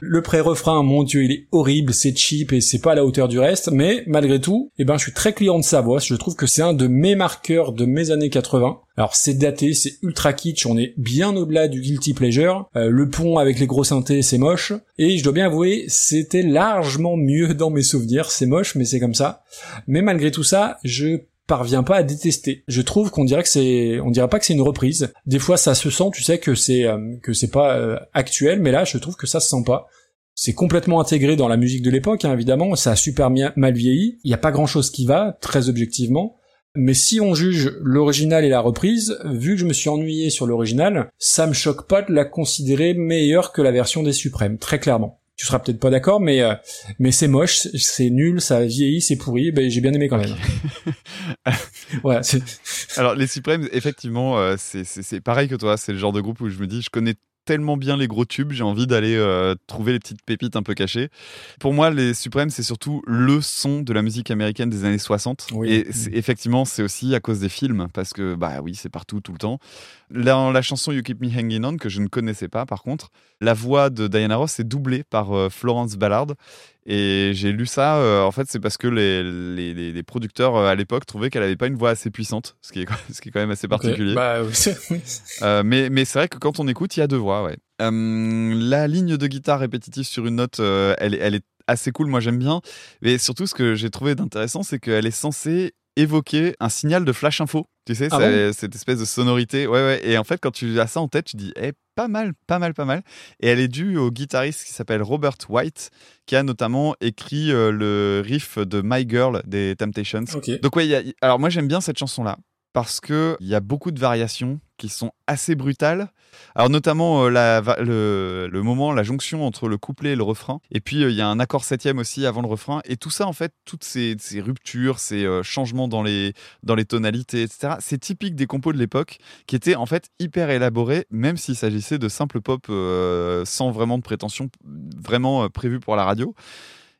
Le 0.00 0.22
pré-refrain, 0.22 0.82
mon 0.82 1.02
dieu, 1.02 1.24
il 1.24 1.32
est 1.32 1.46
horrible, 1.50 1.92
c'est 1.92 2.16
cheap 2.16 2.52
et 2.52 2.60
c'est 2.60 2.78
pas 2.78 2.92
à 2.92 2.94
la 2.94 3.04
hauteur 3.04 3.26
du 3.26 3.38
reste, 3.38 3.70
mais 3.72 4.04
malgré 4.06 4.40
tout, 4.40 4.70
eh 4.78 4.84
ben, 4.84 4.96
je 4.96 5.02
suis 5.02 5.12
très 5.12 5.32
client 5.32 5.58
de 5.58 5.64
sa 5.64 5.80
voix. 5.80 5.98
Je 5.98 6.14
trouve 6.14 6.36
que 6.36 6.46
c'est 6.46 6.62
un 6.62 6.72
de 6.72 6.86
mes 6.86 7.16
marqueurs 7.16 7.72
de 7.72 7.84
mes 7.84 8.10
années 8.10 8.30
80. 8.30 8.78
Alors 8.96 9.14
c'est 9.14 9.34
daté, 9.34 9.72
c'est 9.72 9.94
ultra 10.02 10.32
kitsch, 10.32 10.66
on 10.66 10.76
est 10.76 10.92
bien 10.98 11.34
au-delà 11.34 11.68
du 11.68 11.80
guilty 11.80 12.12
pleasure. 12.12 12.68
Euh, 12.76 12.90
le 12.90 13.08
pont 13.08 13.38
avec 13.38 13.58
les 13.58 13.66
gros 13.66 13.82
synthés, 13.82 14.22
c'est 14.22 14.38
moche. 14.38 14.72
Et 14.98 15.16
je 15.16 15.24
dois 15.24 15.32
bien 15.32 15.46
avouer, 15.46 15.86
c'était 15.88 16.42
largement 16.42 17.16
mieux 17.16 17.54
dans 17.54 17.70
mes 17.70 17.82
souvenirs. 17.82 18.30
C'est 18.30 18.46
moche, 18.46 18.74
mais 18.74 18.84
c'est 18.84 19.00
comme 19.00 19.14
ça. 19.14 19.42
Mais 19.86 20.02
malgré 20.02 20.30
tout 20.30 20.44
ça, 20.44 20.78
je 20.84 21.20
parvient 21.50 21.82
pas 21.82 21.96
à 21.96 22.02
détester. 22.04 22.62
Je 22.68 22.80
trouve 22.80 23.10
qu'on 23.10 23.24
dirait 23.24 23.42
que 23.42 23.48
c'est, 23.48 23.98
on 23.98 24.12
dirait 24.12 24.28
pas 24.28 24.38
que 24.38 24.46
c'est 24.46 24.54
une 24.54 24.60
reprise. 24.60 25.12
Des 25.26 25.40
fois, 25.40 25.56
ça 25.56 25.74
se 25.74 25.90
sent, 25.90 26.04
tu 26.14 26.22
sais 26.22 26.38
que 26.38 26.54
c'est 26.54 26.86
euh, 26.86 27.16
que 27.24 27.32
c'est 27.32 27.50
pas 27.50 27.76
euh, 27.76 27.98
actuel, 28.14 28.62
mais 28.62 28.70
là, 28.70 28.84
je 28.84 28.98
trouve 28.98 29.16
que 29.16 29.26
ça 29.26 29.40
se 29.40 29.48
sent 29.48 29.64
pas. 29.66 29.88
C'est 30.36 30.54
complètement 30.54 31.00
intégré 31.00 31.34
dans 31.34 31.48
la 31.48 31.56
musique 31.56 31.82
de 31.82 31.90
l'époque, 31.90 32.24
hein, 32.24 32.32
évidemment. 32.34 32.76
Ça 32.76 32.92
a 32.92 32.96
super 32.96 33.30
mal 33.30 33.74
vieilli. 33.74 34.20
Il 34.22 34.30
y 34.30 34.34
a 34.34 34.38
pas 34.38 34.52
grand 34.52 34.66
chose 34.66 34.90
qui 34.90 35.06
va, 35.06 35.38
très 35.40 35.68
objectivement. 35.68 36.36
Mais 36.76 36.94
si 36.94 37.20
on 37.20 37.34
juge 37.34 37.76
l'original 37.82 38.44
et 38.44 38.48
la 38.48 38.60
reprise, 38.60 39.18
vu 39.24 39.54
que 39.54 39.60
je 39.60 39.66
me 39.66 39.72
suis 39.72 39.88
ennuyé 39.88 40.30
sur 40.30 40.46
l'original, 40.46 41.10
ça 41.18 41.48
me 41.48 41.52
choque 41.52 41.88
pas 41.88 42.02
de 42.02 42.12
la 42.12 42.24
considérer 42.24 42.94
meilleure 42.94 43.50
que 43.50 43.60
la 43.60 43.72
version 43.72 44.04
des 44.04 44.12
Suprêmes, 44.12 44.56
très 44.56 44.78
clairement. 44.78 45.19
Tu 45.40 45.46
seras 45.46 45.58
peut-être 45.58 45.80
pas 45.80 45.88
d'accord, 45.88 46.20
mais 46.20 46.42
euh, 46.42 46.54
mais 46.98 47.12
c'est 47.12 47.26
moche, 47.26 47.66
c'est 47.74 48.10
nul, 48.10 48.42
ça 48.42 48.58
a 48.58 48.64
vieilli, 48.66 49.00
c'est 49.00 49.16
pourri. 49.16 49.52
Ben 49.52 49.70
j'ai 49.70 49.80
bien 49.80 49.94
aimé 49.94 50.06
quand 50.06 50.18
même. 50.18 50.36
voilà. 52.02 52.22
c'est- 52.22 52.42
Alors 52.98 53.14
les 53.14 53.26
Supremes, 53.26 53.66
effectivement, 53.72 54.38
euh, 54.38 54.56
c'est- 54.58 54.84
c'est 54.84 55.02
c'est 55.02 55.22
pareil 55.22 55.48
que 55.48 55.54
toi. 55.54 55.78
C'est 55.78 55.92
le 55.92 55.98
genre 55.98 56.12
de 56.12 56.20
groupe 56.20 56.42
où 56.42 56.50
je 56.50 56.58
me 56.58 56.66
dis, 56.66 56.82
je 56.82 56.90
connais 56.90 57.14
tellement 57.50 57.76
bien 57.76 57.96
les 57.96 58.06
gros 58.06 58.24
tubes, 58.24 58.52
j'ai 58.52 58.62
envie 58.62 58.86
d'aller 58.86 59.16
euh, 59.16 59.56
trouver 59.66 59.90
les 59.90 59.98
petites 59.98 60.22
pépites 60.22 60.54
un 60.54 60.62
peu 60.62 60.74
cachées. 60.74 61.08
Pour 61.58 61.74
moi, 61.74 61.90
les 61.90 62.14
Supremes, 62.14 62.50
c'est 62.50 62.62
surtout 62.62 63.02
le 63.08 63.40
son 63.40 63.82
de 63.82 63.92
la 63.92 64.02
musique 64.02 64.30
américaine 64.30 64.70
des 64.70 64.84
années 64.84 64.98
60. 64.98 65.48
Oui. 65.54 65.68
Et 65.68 65.88
effectivement, 66.16 66.64
c'est 66.64 66.84
aussi 66.84 67.12
à 67.12 67.18
cause 67.18 67.40
des 67.40 67.48
films, 67.48 67.88
parce 67.92 68.12
que 68.12 68.36
bah 68.36 68.60
oui, 68.62 68.76
c'est 68.76 68.88
partout 68.88 69.20
tout 69.20 69.32
le 69.32 69.38
temps. 69.38 69.58
Dans 70.12 70.52
la 70.52 70.62
chanson 70.62 70.92
You 70.92 71.02
Keep 71.02 71.20
Me 71.20 71.26
Hanging 71.26 71.64
On, 71.64 71.76
que 71.76 71.88
je 71.88 72.00
ne 72.00 72.06
connaissais 72.06 72.46
pas 72.46 72.66
par 72.66 72.84
contre, 72.84 73.10
la 73.40 73.52
voix 73.52 73.90
de 73.90 74.06
Diana 74.06 74.36
Ross 74.36 74.60
est 74.60 74.64
doublée 74.64 75.02
par 75.02 75.32
euh, 75.32 75.48
Florence 75.48 75.96
Ballard. 75.96 76.28
Et 76.92 77.30
j'ai 77.34 77.52
lu 77.52 77.66
ça, 77.66 77.98
euh, 77.98 78.22
en 78.22 78.32
fait, 78.32 78.48
c'est 78.50 78.58
parce 78.58 78.76
que 78.76 78.88
les, 78.88 79.22
les, 79.22 79.92
les- 79.92 80.02
producteurs 80.02 80.56
euh, 80.56 80.66
à 80.66 80.74
l'époque 80.74 81.06
trouvaient 81.06 81.30
qu'elle 81.30 81.44
avait 81.44 81.54
pas 81.54 81.68
une 81.68 81.76
voix 81.76 81.90
assez 81.90 82.10
puissante, 82.10 82.56
ce 82.62 82.72
qui 82.72 82.80
est, 82.80 82.86
ce 83.12 83.20
qui 83.20 83.28
est 83.28 83.32
quand 83.32 83.38
même 83.38 83.52
assez 83.52 83.68
particulier. 83.68 84.14
Bah, 84.16 84.42
oui, 84.42 84.52
Euh, 85.42 85.62
mais 85.64 85.88
mais 85.88 86.04
c'est 86.04 86.18
vrai 86.18 86.26
que 86.28 86.36
quand 86.38 86.58
on 86.58 86.66
écoute, 86.66 86.96
il 86.96 87.00
y 87.00 87.02
a 87.02 87.06
deux 87.06 87.16
voix, 87.16 87.44
ouais. 87.44 87.56
Euh, 87.80 88.52
la 88.56 88.88
ligne 88.88 89.16
de 89.16 89.26
guitare 89.28 89.60
répétitive 89.60 90.04
sur 90.04 90.26
une 90.26 90.34
note, 90.36 90.58
elle, 90.58 91.14
est- 91.14 91.18
elle 91.18 91.34
est 91.36 91.44
assez 91.68 91.92
cool, 91.92 92.08
moi 92.08 92.18
j'aime 92.18 92.38
bien. 92.38 92.60
Mais 93.02 93.18
surtout, 93.18 93.46
ce 93.46 93.54
que 93.54 93.76
j'ai 93.76 93.90
trouvé 93.90 94.16
d'intéressant, 94.16 94.64
c'est 94.64 94.80
qu'elle 94.80 95.06
est 95.06 95.10
censée 95.12 95.74
évoquer 96.00 96.54
un 96.60 96.68
signal 96.68 97.04
de 97.04 97.12
flash 97.12 97.40
info. 97.40 97.66
Tu 97.86 97.94
sais, 97.94 98.08
Ah 98.10 98.18
cette 98.52 98.74
espèce 98.74 98.98
de 99.00 99.04
sonorité. 99.04 99.66
Ouais, 99.66 99.80
ouais. 99.80 100.00
Et 100.08 100.18
en 100.18 100.24
fait, 100.24 100.38
quand 100.40 100.50
tu 100.50 100.78
as 100.80 100.86
ça 100.86 101.00
en 101.00 101.08
tête, 101.08 101.26
tu 101.26 101.36
dis, 101.36 101.52
eh, 101.60 101.72
pas 101.96 102.08
mal, 102.08 102.32
pas 102.46 102.58
mal, 102.58 102.72
pas 102.74 102.84
mal. 102.84 103.02
Et 103.40 103.48
elle 103.48 103.58
est 103.60 103.68
due 103.68 103.96
au 103.96 104.10
guitariste 104.10 104.64
qui 104.64 104.72
s'appelle 104.72 105.02
Robert 105.02 105.34
White, 105.48 105.90
qui 106.26 106.36
a 106.36 106.42
notamment 106.42 106.94
écrit 107.00 107.50
euh, 107.52 107.70
le 107.72 108.22
riff 108.24 108.58
de 108.58 108.80
My 108.84 109.08
Girl 109.08 109.42
des 109.46 109.74
Temptations. 109.76 110.24
Donc 110.58 110.76
ouais, 110.76 110.86
il 110.86 110.90
y 110.90 110.94
a- 110.94 111.02
alors 111.20 111.38
moi 111.38 111.48
j'aime 111.50 111.68
bien 111.68 111.80
cette 111.80 111.98
chanson-là 111.98 112.36
parce 112.72 113.00
que 113.00 113.36
il 113.40 113.48
y 113.48 113.54
a 113.54 113.60
beaucoup 113.60 113.90
de 113.90 113.98
variations 113.98 114.60
qui 114.76 114.88
sont 114.88 115.12
assez 115.26 115.54
brutales. 115.54 116.08
Alors 116.54 116.70
notamment 116.70 117.26
euh, 117.26 118.48
le, 118.48 118.62
moment, 118.62 118.92
la 118.92 119.02
jonction 119.02 119.46
entre 119.46 119.68
le 119.68 119.76
couplet 119.76 120.12
et 120.12 120.16
le 120.16 120.22
refrain. 120.22 120.60
Et 120.70 120.80
puis 120.80 121.04
euh, 121.04 121.10
il 121.10 121.16
y 121.16 121.20
a 121.20 121.28
un 121.28 121.38
accord 121.38 121.64
septième 121.64 121.98
aussi 121.98 122.24
avant 122.24 122.40
le 122.40 122.48
refrain. 122.48 122.80
Et 122.86 122.96
tout 122.96 123.10
ça 123.10 123.26
en 123.26 123.32
fait, 123.32 123.52
toutes 123.64 123.84
ces, 123.84 124.16
ruptures, 124.36 124.98
ces 124.98 125.24
euh, 125.24 125.42
changements 125.42 125.86
dans 125.86 126.02
les, 126.02 126.32
dans 126.62 126.74
les 126.74 126.86
tonalités, 126.86 127.42
etc. 127.42 127.74
C'est 127.80 127.98
typique 127.98 128.34
des 128.36 128.46
compos 128.46 128.72
de 128.72 128.78
l'époque 128.78 129.18
qui 129.46 129.56
étaient 129.56 129.74
en 129.74 129.86
fait 129.86 130.08
hyper 130.18 130.50
élaborés, 130.50 131.06
même 131.10 131.36
s'il 131.36 131.56
s'agissait 131.56 131.98
de 131.98 132.08
simple 132.08 132.40
pop 132.40 132.66
euh, 132.70 133.44
sans 133.44 133.70
vraiment 133.70 133.98
de 133.98 134.02
prétention, 134.02 134.48
vraiment 134.64 135.44
euh, 135.44 135.48
prévu 135.48 135.78
pour 135.78 135.96
la 135.96 136.04
radio. 136.04 136.34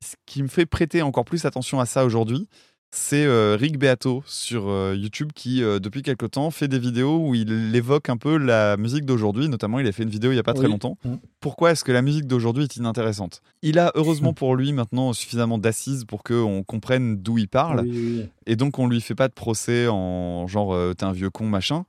Ce 0.03 0.15
qui 0.25 0.43
me 0.43 0.49
fait 0.49 0.65
prêter 0.67 1.03
encore 1.03 1.25
plus 1.25 1.45
attention 1.45 1.79
à 1.79 1.87
ça 1.87 2.05
aujourd'hui, 2.05 2.49
c'est 2.93 3.25
euh, 3.25 3.57
Rick 3.59 3.79
Beato 3.79 4.25
sur 4.27 4.69
euh, 4.69 4.97
YouTube 4.97 5.31
qui, 5.33 5.63
euh, 5.63 5.79
depuis 5.79 6.03
quelque 6.03 6.27
temps, 6.27 6.51
fait 6.51 6.67
des 6.67 6.81
vidéos 6.81 7.25
où 7.25 7.37
il 7.37 7.75
évoque 7.77 8.09
un 8.09 8.17
peu 8.17 8.37
la 8.37 8.77
musique 8.77 9.05
d'aujourd'hui. 9.05 9.49
Notamment, 9.49 9.79
il 9.79 9.87
a 9.87 9.93
fait 9.93 10.03
une 10.03 10.11
vidéo 10.11 10.33
il 10.33 10.35
n'y 10.35 10.41
a 10.41 10.45
pas 10.45 10.55
très 10.55 10.67
longtemps. 10.67 10.99
Mm. 11.05 11.15
Pourquoi 11.39 11.71
est-ce 11.71 11.85
que 11.85 11.93
la 11.93 12.03
musique 12.03 12.27
d'aujourd'hui 12.27 12.65
est 12.65 12.77
inintéressante? 12.77 13.43
Il 13.63 13.79
a 13.79 13.93
heureusement 13.95 14.33
pour 14.33 14.57
lui 14.57 14.73
maintenant 14.73 15.13
suffisamment 15.13 15.59
d'assises 15.59 16.05
pour 16.05 16.25
qu'on 16.25 16.65
comprenne 16.65 17.19
d'où 17.19 17.39
il 17.39 17.49
parle. 17.49 17.83
Oui, 17.83 17.91
oui, 17.93 18.17
oui. 18.19 18.29
Et 18.47 18.57
donc, 18.57 18.81
on 18.81 18.89
lui 18.89 19.01
fait 19.01 19.15
pas 19.15 19.29
de 19.29 19.35
procès 19.35 19.87
en 19.87 20.49
genre 20.49 20.77
t'es 20.97 21.05
un 21.05 21.13
vieux 21.13 21.31
con, 21.31 21.47
machin. 21.47 21.85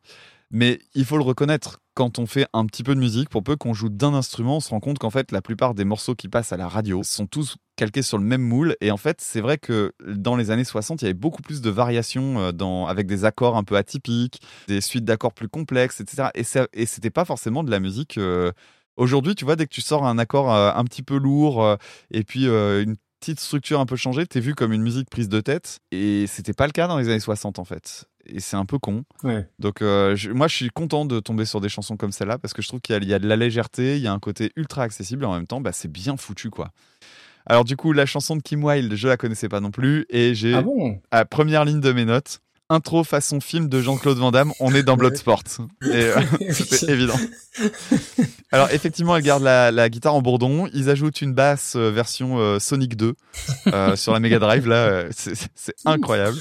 Mais 0.51 0.79
il 0.93 1.05
faut 1.05 1.17
le 1.17 1.23
reconnaître, 1.23 1.79
quand 1.93 2.19
on 2.19 2.25
fait 2.25 2.45
un 2.53 2.65
petit 2.65 2.83
peu 2.83 2.93
de 2.93 2.99
musique, 2.99 3.29
pour 3.29 3.41
peu 3.41 3.55
qu'on 3.55 3.73
joue 3.73 3.89
d'un 3.89 4.13
instrument, 4.13 4.57
on 4.57 4.59
se 4.59 4.69
rend 4.69 4.81
compte 4.81 4.99
qu'en 4.99 5.09
fait, 5.09 5.31
la 5.31 5.41
plupart 5.41 5.73
des 5.73 5.85
morceaux 5.85 6.13
qui 6.13 6.27
passent 6.27 6.51
à 6.51 6.57
la 6.57 6.67
radio 6.67 7.01
sont 7.03 7.25
tous 7.25 7.55
calqués 7.81 8.01
sur 8.03 8.17
le 8.17 8.23
même 8.23 8.41
moule. 8.41 8.75
Et 8.79 8.91
en 8.91 8.97
fait, 8.97 9.19
c'est 9.21 9.41
vrai 9.41 9.57
que 9.57 9.91
dans 10.07 10.35
les 10.35 10.51
années 10.51 10.63
60, 10.63 11.01
il 11.01 11.05
y 11.05 11.07
avait 11.07 11.13
beaucoup 11.13 11.41
plus 11.41 11.61
de 11.61 11.69
variations 11.69 12.39
euh, 12.39 12.51
dans, 12.51 12.85
avec 12.85 13.07
des 13.07 13.25
accords 13.25 13.57
un 13.57 13.63
peu 13.63 13.75
atypiques, 13.75 14.39
des 14.67 14.81
suites 14.81 15.03
d'accords 15.05 15.33
plus 15.33 15.49
complexes, 15.49 15.99
etc. 16.01 16.29
Et, 16.35 16.43
ça- 16.43 16.67
et 16.73 16.85
c'était 16.85 17.09
pas 17.09 17.25
forcément 17.25 17.63
de 17.63 17.71
la 17.71 17.79
musique. 17.79 18.17
euh, 18.17 18.51
Aujourd'hui, 18.97 19.35
tu 19.35 19.45
vois, 19.45 19.55
dès 19.55 19.65
que 19.65 19.73
tu 19.73 19.81
sors 19.81 20.05
un 20.05 20.17
accord 20.19 20.53
euh, 20.53 20.71
un 20.75 20.83
petit 20.83 21.01
peu 21.01 21.17
lourd 21.17 21.63
euh, 21.63 21.75
et 22.11 22.23
puis 22.23 22.45
une 22.45 22.95
petite 23.19 23.39
structure 23.39 23.79
un 23.79 23.85
peu 23.85 23.95
changée, 23.95 24.25
t'es 24.27 24.39
vu 24.39 24.53
comme 24.55 24.73
une 24.73 24.81
musique 24.81 25.09
prise 25.09 25.29
de 25.29 25.41
tête. 25.41 25.79
Et 25.91 26.25
c'était 26.27 26.53
pas 26.53 26.65
le 26.67 26.71
cas 26.71 26.87
dans 26.87 26.97
les 26.97 27.07
années 27.07 27.19
60 27.19 27.57
en 27.59 27.63
fait. 27.65 28.05
Et 28.27 28.39
c'est 28.39 28.57
un 28.57 28.65
peu 28.65 28.77
con. 28.79 29.03
Ouais. 29.23 29.47
Donc 29.59 29.81
euh, 29.81 30.15
je- 30.15 30.29
moi 30.31 30.47
je 30.47 30.55
suis 30.55 30.69
content 30.69 31.05
de 31.05 31.19
tomber 31.19 31.45
sur 31.45 31.59
des 31.61 31.69
chansons 31.69 31.97
comme 31.97 32.11
celle-là 32.11 32.37
parce 32.37 32.53
que 32.53 32.61
je 32.61 32.67
trouve 32.67 32.81
qu'il 32.81 32.93
y, 32.93 32.97
a- 32.97 33.01
il 33.01 33.07
y 33.09 33.13
a 33.13 33.19
de 33.19 33.27
la 33.27 33.35
légèreté, 33.35 33.95
il 33.95 34.01
y 34.03 34.07
a 34.07 34.13
un 34.13 34.19
côté 34.19 34.51
ultra 34.55 34.83
accessible 34.83 35.23
et 35.23 35.27
en 35.27 35.33
même 35.33 35.47
temps 35.47 35.61
bah, 35.61 35.71
c'est 35.71 35.91
bien 35.91 36.17
foutu 36.17 36.49
quoi. 36.51 36.69
Alors 37.45 37.65
du 37.65 37.75
coup 37.75 37.93
la 37.93 38.05
chanson 38.05 38.35
de 38.35 38.41
Kim 38.41 38.63
Wilde 38.63 38.95
je 38.95 39.07
la 39.07 39.17
connaissais 39.17 39.49
pas 39.49 39.59
non 39.59 39.71
plus 39.71 40.05
et 40.09 40.35
j'ai 40.35 40.53
Ah 40.55 40.61
bon? 40.61 40.99
à 41.11 41.25
première 41.25 41.65
ligne 41.65 41.79
de 41.81 41.91
mes 41.91 42.05
notes 42.05 42.39
intro 42.69 43.03
façon 43.03 43.41
film 43.41 43.67
de 43.67 43.81
Jean-Claude 43.81 44.17
Van 44.17 44.31
Damme 44.31 44.53
on 44.59 44.73
est 44.73 44.83
dans 44.83 44.95
Bloodsport 44.97 45.43
et 45.83 45.87
euh, 45.93 46.21
c'était 46.51 46.93
évident. 46.93 47.17
Alors 48.53 48.69
effectivement, 48.71 49.15
elle 49.15 49.23
garde 49.23 49.43
la, 49.43 49.71
la 49.71 49.89
guitare 49.89 50.13
en 50.15 50.21
bourdon. 50.21 50.67
Ils 50.73 50.89
ajoutent 50.89 51.21
une 51.21 51.33
basse 51.33 51.73
euh, 51.75 51.89
version 51.89 52.37
euh, 52.39 52.59
Sonic 52.59 52.95
2 52.95 53.13
euh, 53.67 53.95
sur 53.95 54.13
la 54.13 54.19
Mega 54.19 54.39
Drive. 54.39 54.67
Là, 54.67 54.75
euh, 54.75 55.09
c'est 55.11 55.33
c'est 55.55 55.75
incroyable. 55.85 56.37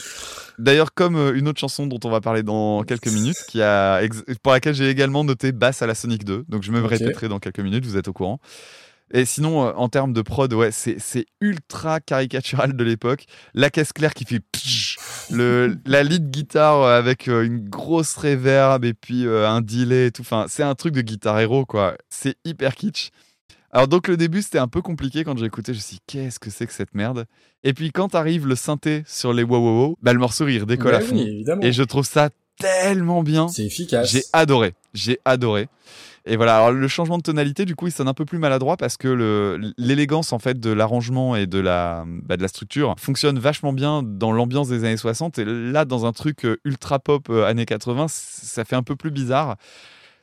D'ailleurs, 0.59 0.93
comme 0.93 1.17
une 1.35 1.49
autre 1.49 1.59
chanson 1.59 1.87
dont 1.87 1.99
on 2.05 2.11
va 2.11 2.21
parler 2.21 2.43
dans 2.43 2.83
quelques 2.83 3.09
minutes, 3.09 3.39
qui 3.49 3.63
a 3.63 4.01
pour 4.43 4.53
laquelle 4.53 4.75
j'ai 4.75 4.89
également 4.91 5.25
noté 5.25 5.53
basse 5.53 5.83
à 5.83 5.87
la 5.87 5.95
Sonic 5.95 6.25
2. 6.25 6.45
Donc 6.49 6.63
je 6.63 6.71
me 6.71 6.81
répéterai 6.85 7.29
dans 7.29 7.39
quelques 7.39 7.61
minutes. 7.61 7.87
Vous 7.87 7.97
êtes 7.97 8.09
au 8.09 8.13
courant. 8.13 8.41
Et 9.13 9.25
sinon, 9.25 9.67
euh, 9.67 9.73
en 9.75 9.89
termes 9.89 10.13
de 10.13 10.23
prod, 10.23 10.53
ouais, 10.53 10.71
c'est 10.71 10.97
c'est 11.01 11.27
ultra 11.41 12.01
caricatural 12.01 12.75
de 12.77 12.85
l'époque. 12.85 13.25
La 13.55 13.69
caisse 13.71 13.93
claire 13.93 14.15
qui 14.15 14.25
fait 14.25 14.41
le 15.31 15.77
la 15.85 16.03
lead 16.03 16.31
guitare 16.31 16.83
euh, 16.83 16.99
avec 16.99 17.29
euh, 17.29 17.43
une 17.45 17.69
grosse 17.69 18.15
reverb 18.17 18.85
et 18.85 18.95
puis 18.95 19.27
un 19.27 19.61
delay 19.61 20.07
et 20.07 20.11
tout. 20.13 20.23
Enfin, 20.23 20.47
c'est 20.49 20.63
un 20.63 20.75
truc 20.75 20.95
de 20.95 21.01
guitare 21.03 21.41
héros 21.41 21.67
quoi. 21.67 21.97
C'est 22.09 22.37
hyper 22.45 22.75
kitsch. 22.75 23.11
Alors 23.73 23.87
donc 23.87 24.09
le 24.09 24.17
début 24.17 24.43
c'était 24.43 24.59
un 24.59 24.67
peu 24.69 24.83
compliqué 24.83 25.23
quand 25.23 25.39
j'ai 25.39 25.47
écouté, 25.47 25.73
je 25.73 25.79
me 25.79 25.83
suis 25.83 25.97
dit 25.97 26.03
qu'est-ce 26.07 26.41
que 26.41 26.51
c'est 26.51 26.67
que 26.67 26.73
cette 26.73 26.93
merde? 26.95 27.27
Et 27.63 27.73
puis 27.73 27.93
quand 27.93 28.17
arrive 28.17 28.47
le 28.49 28.57
synthé 28.57 29.05
sur 29.07 29.33
les 29.33 29.45
wow 29.45 29.59
wow 29.59 29.81
wow, 29.87 29.99
bah 30.03 30.13
le 30.13 30.19
morceau 30.19 30.49
il 30.49 30.59
redécolle 30.61 30.91
Bah 30.93 30.99
à 30.99 31.01
fond. 31.01 31.15
oui. 31.15 31.45
Et 31.63 31.73
je 31.73 31.83
trouve 31.85 32.05
ça 32.05 32.31
tellement 32.59 33.23
bien. 33.23 33.47
C'est 33.49 33.65
efficace. 33.65 34.11
J'ai 34.11 34.23
adoré, 34.33 34.75
j'ai 34.93 35.21
adoré. 35.25 35.69
Et 36.27 36.37
voilà, 36.37 36.57
alors 36.57 36.73
le 36.73 36.89
changement 36.89 37.17
de 37.19 37.23
tonalité, 37.23 37.65
du 37.65 37.75
coup, 37.75 37.87
il 37.87 37.93
sonne 37.93 38.09
un 38.09 38.15
peu 38.15 38.25
plus 38.25 38.39
maladroit 38.39 38.77
parce 38.77 38.97
que 38.97 39.59
l'élégance 39.79 40.33
en 40.33 40.39
fait 40.39 40.61
de 40.61 40.71
l'arrangement 40.71 41.35
et 41.35 41.47
de 41.47 41.59
la, 41.59 42.05
bah, 42.07 42.37
de 42.37 42.43
la 42.43 42.49
structure 42.49 42.95
fonctionne 42.99 43.39
vachement 43.39 43.73
bien 43.73 44.03
dans 44.05 44.31
l'ambiance 44.33 44.69
des 44.69 44.85
années 44.85 44.97
60. 44.97 45.39
Et 45.39 45.45
là, 45.47 45.85
dans 45.85 46.05
un 46.07 46.13
truc 46.13 46.45
euh, 46.45 46.59
ultra 46.65 46.99
pop 46.99 47.29
euh, 47.31 47.45
années 47.47 47.65
80, 47.67 48.09
c- 48.09 48.41
ça 48.45 48.65
fait 48.65 48.77
un 48.77 48.83
peu 48.83 48.97
plus 48.97 49.11
bizarre. 49.11 49.57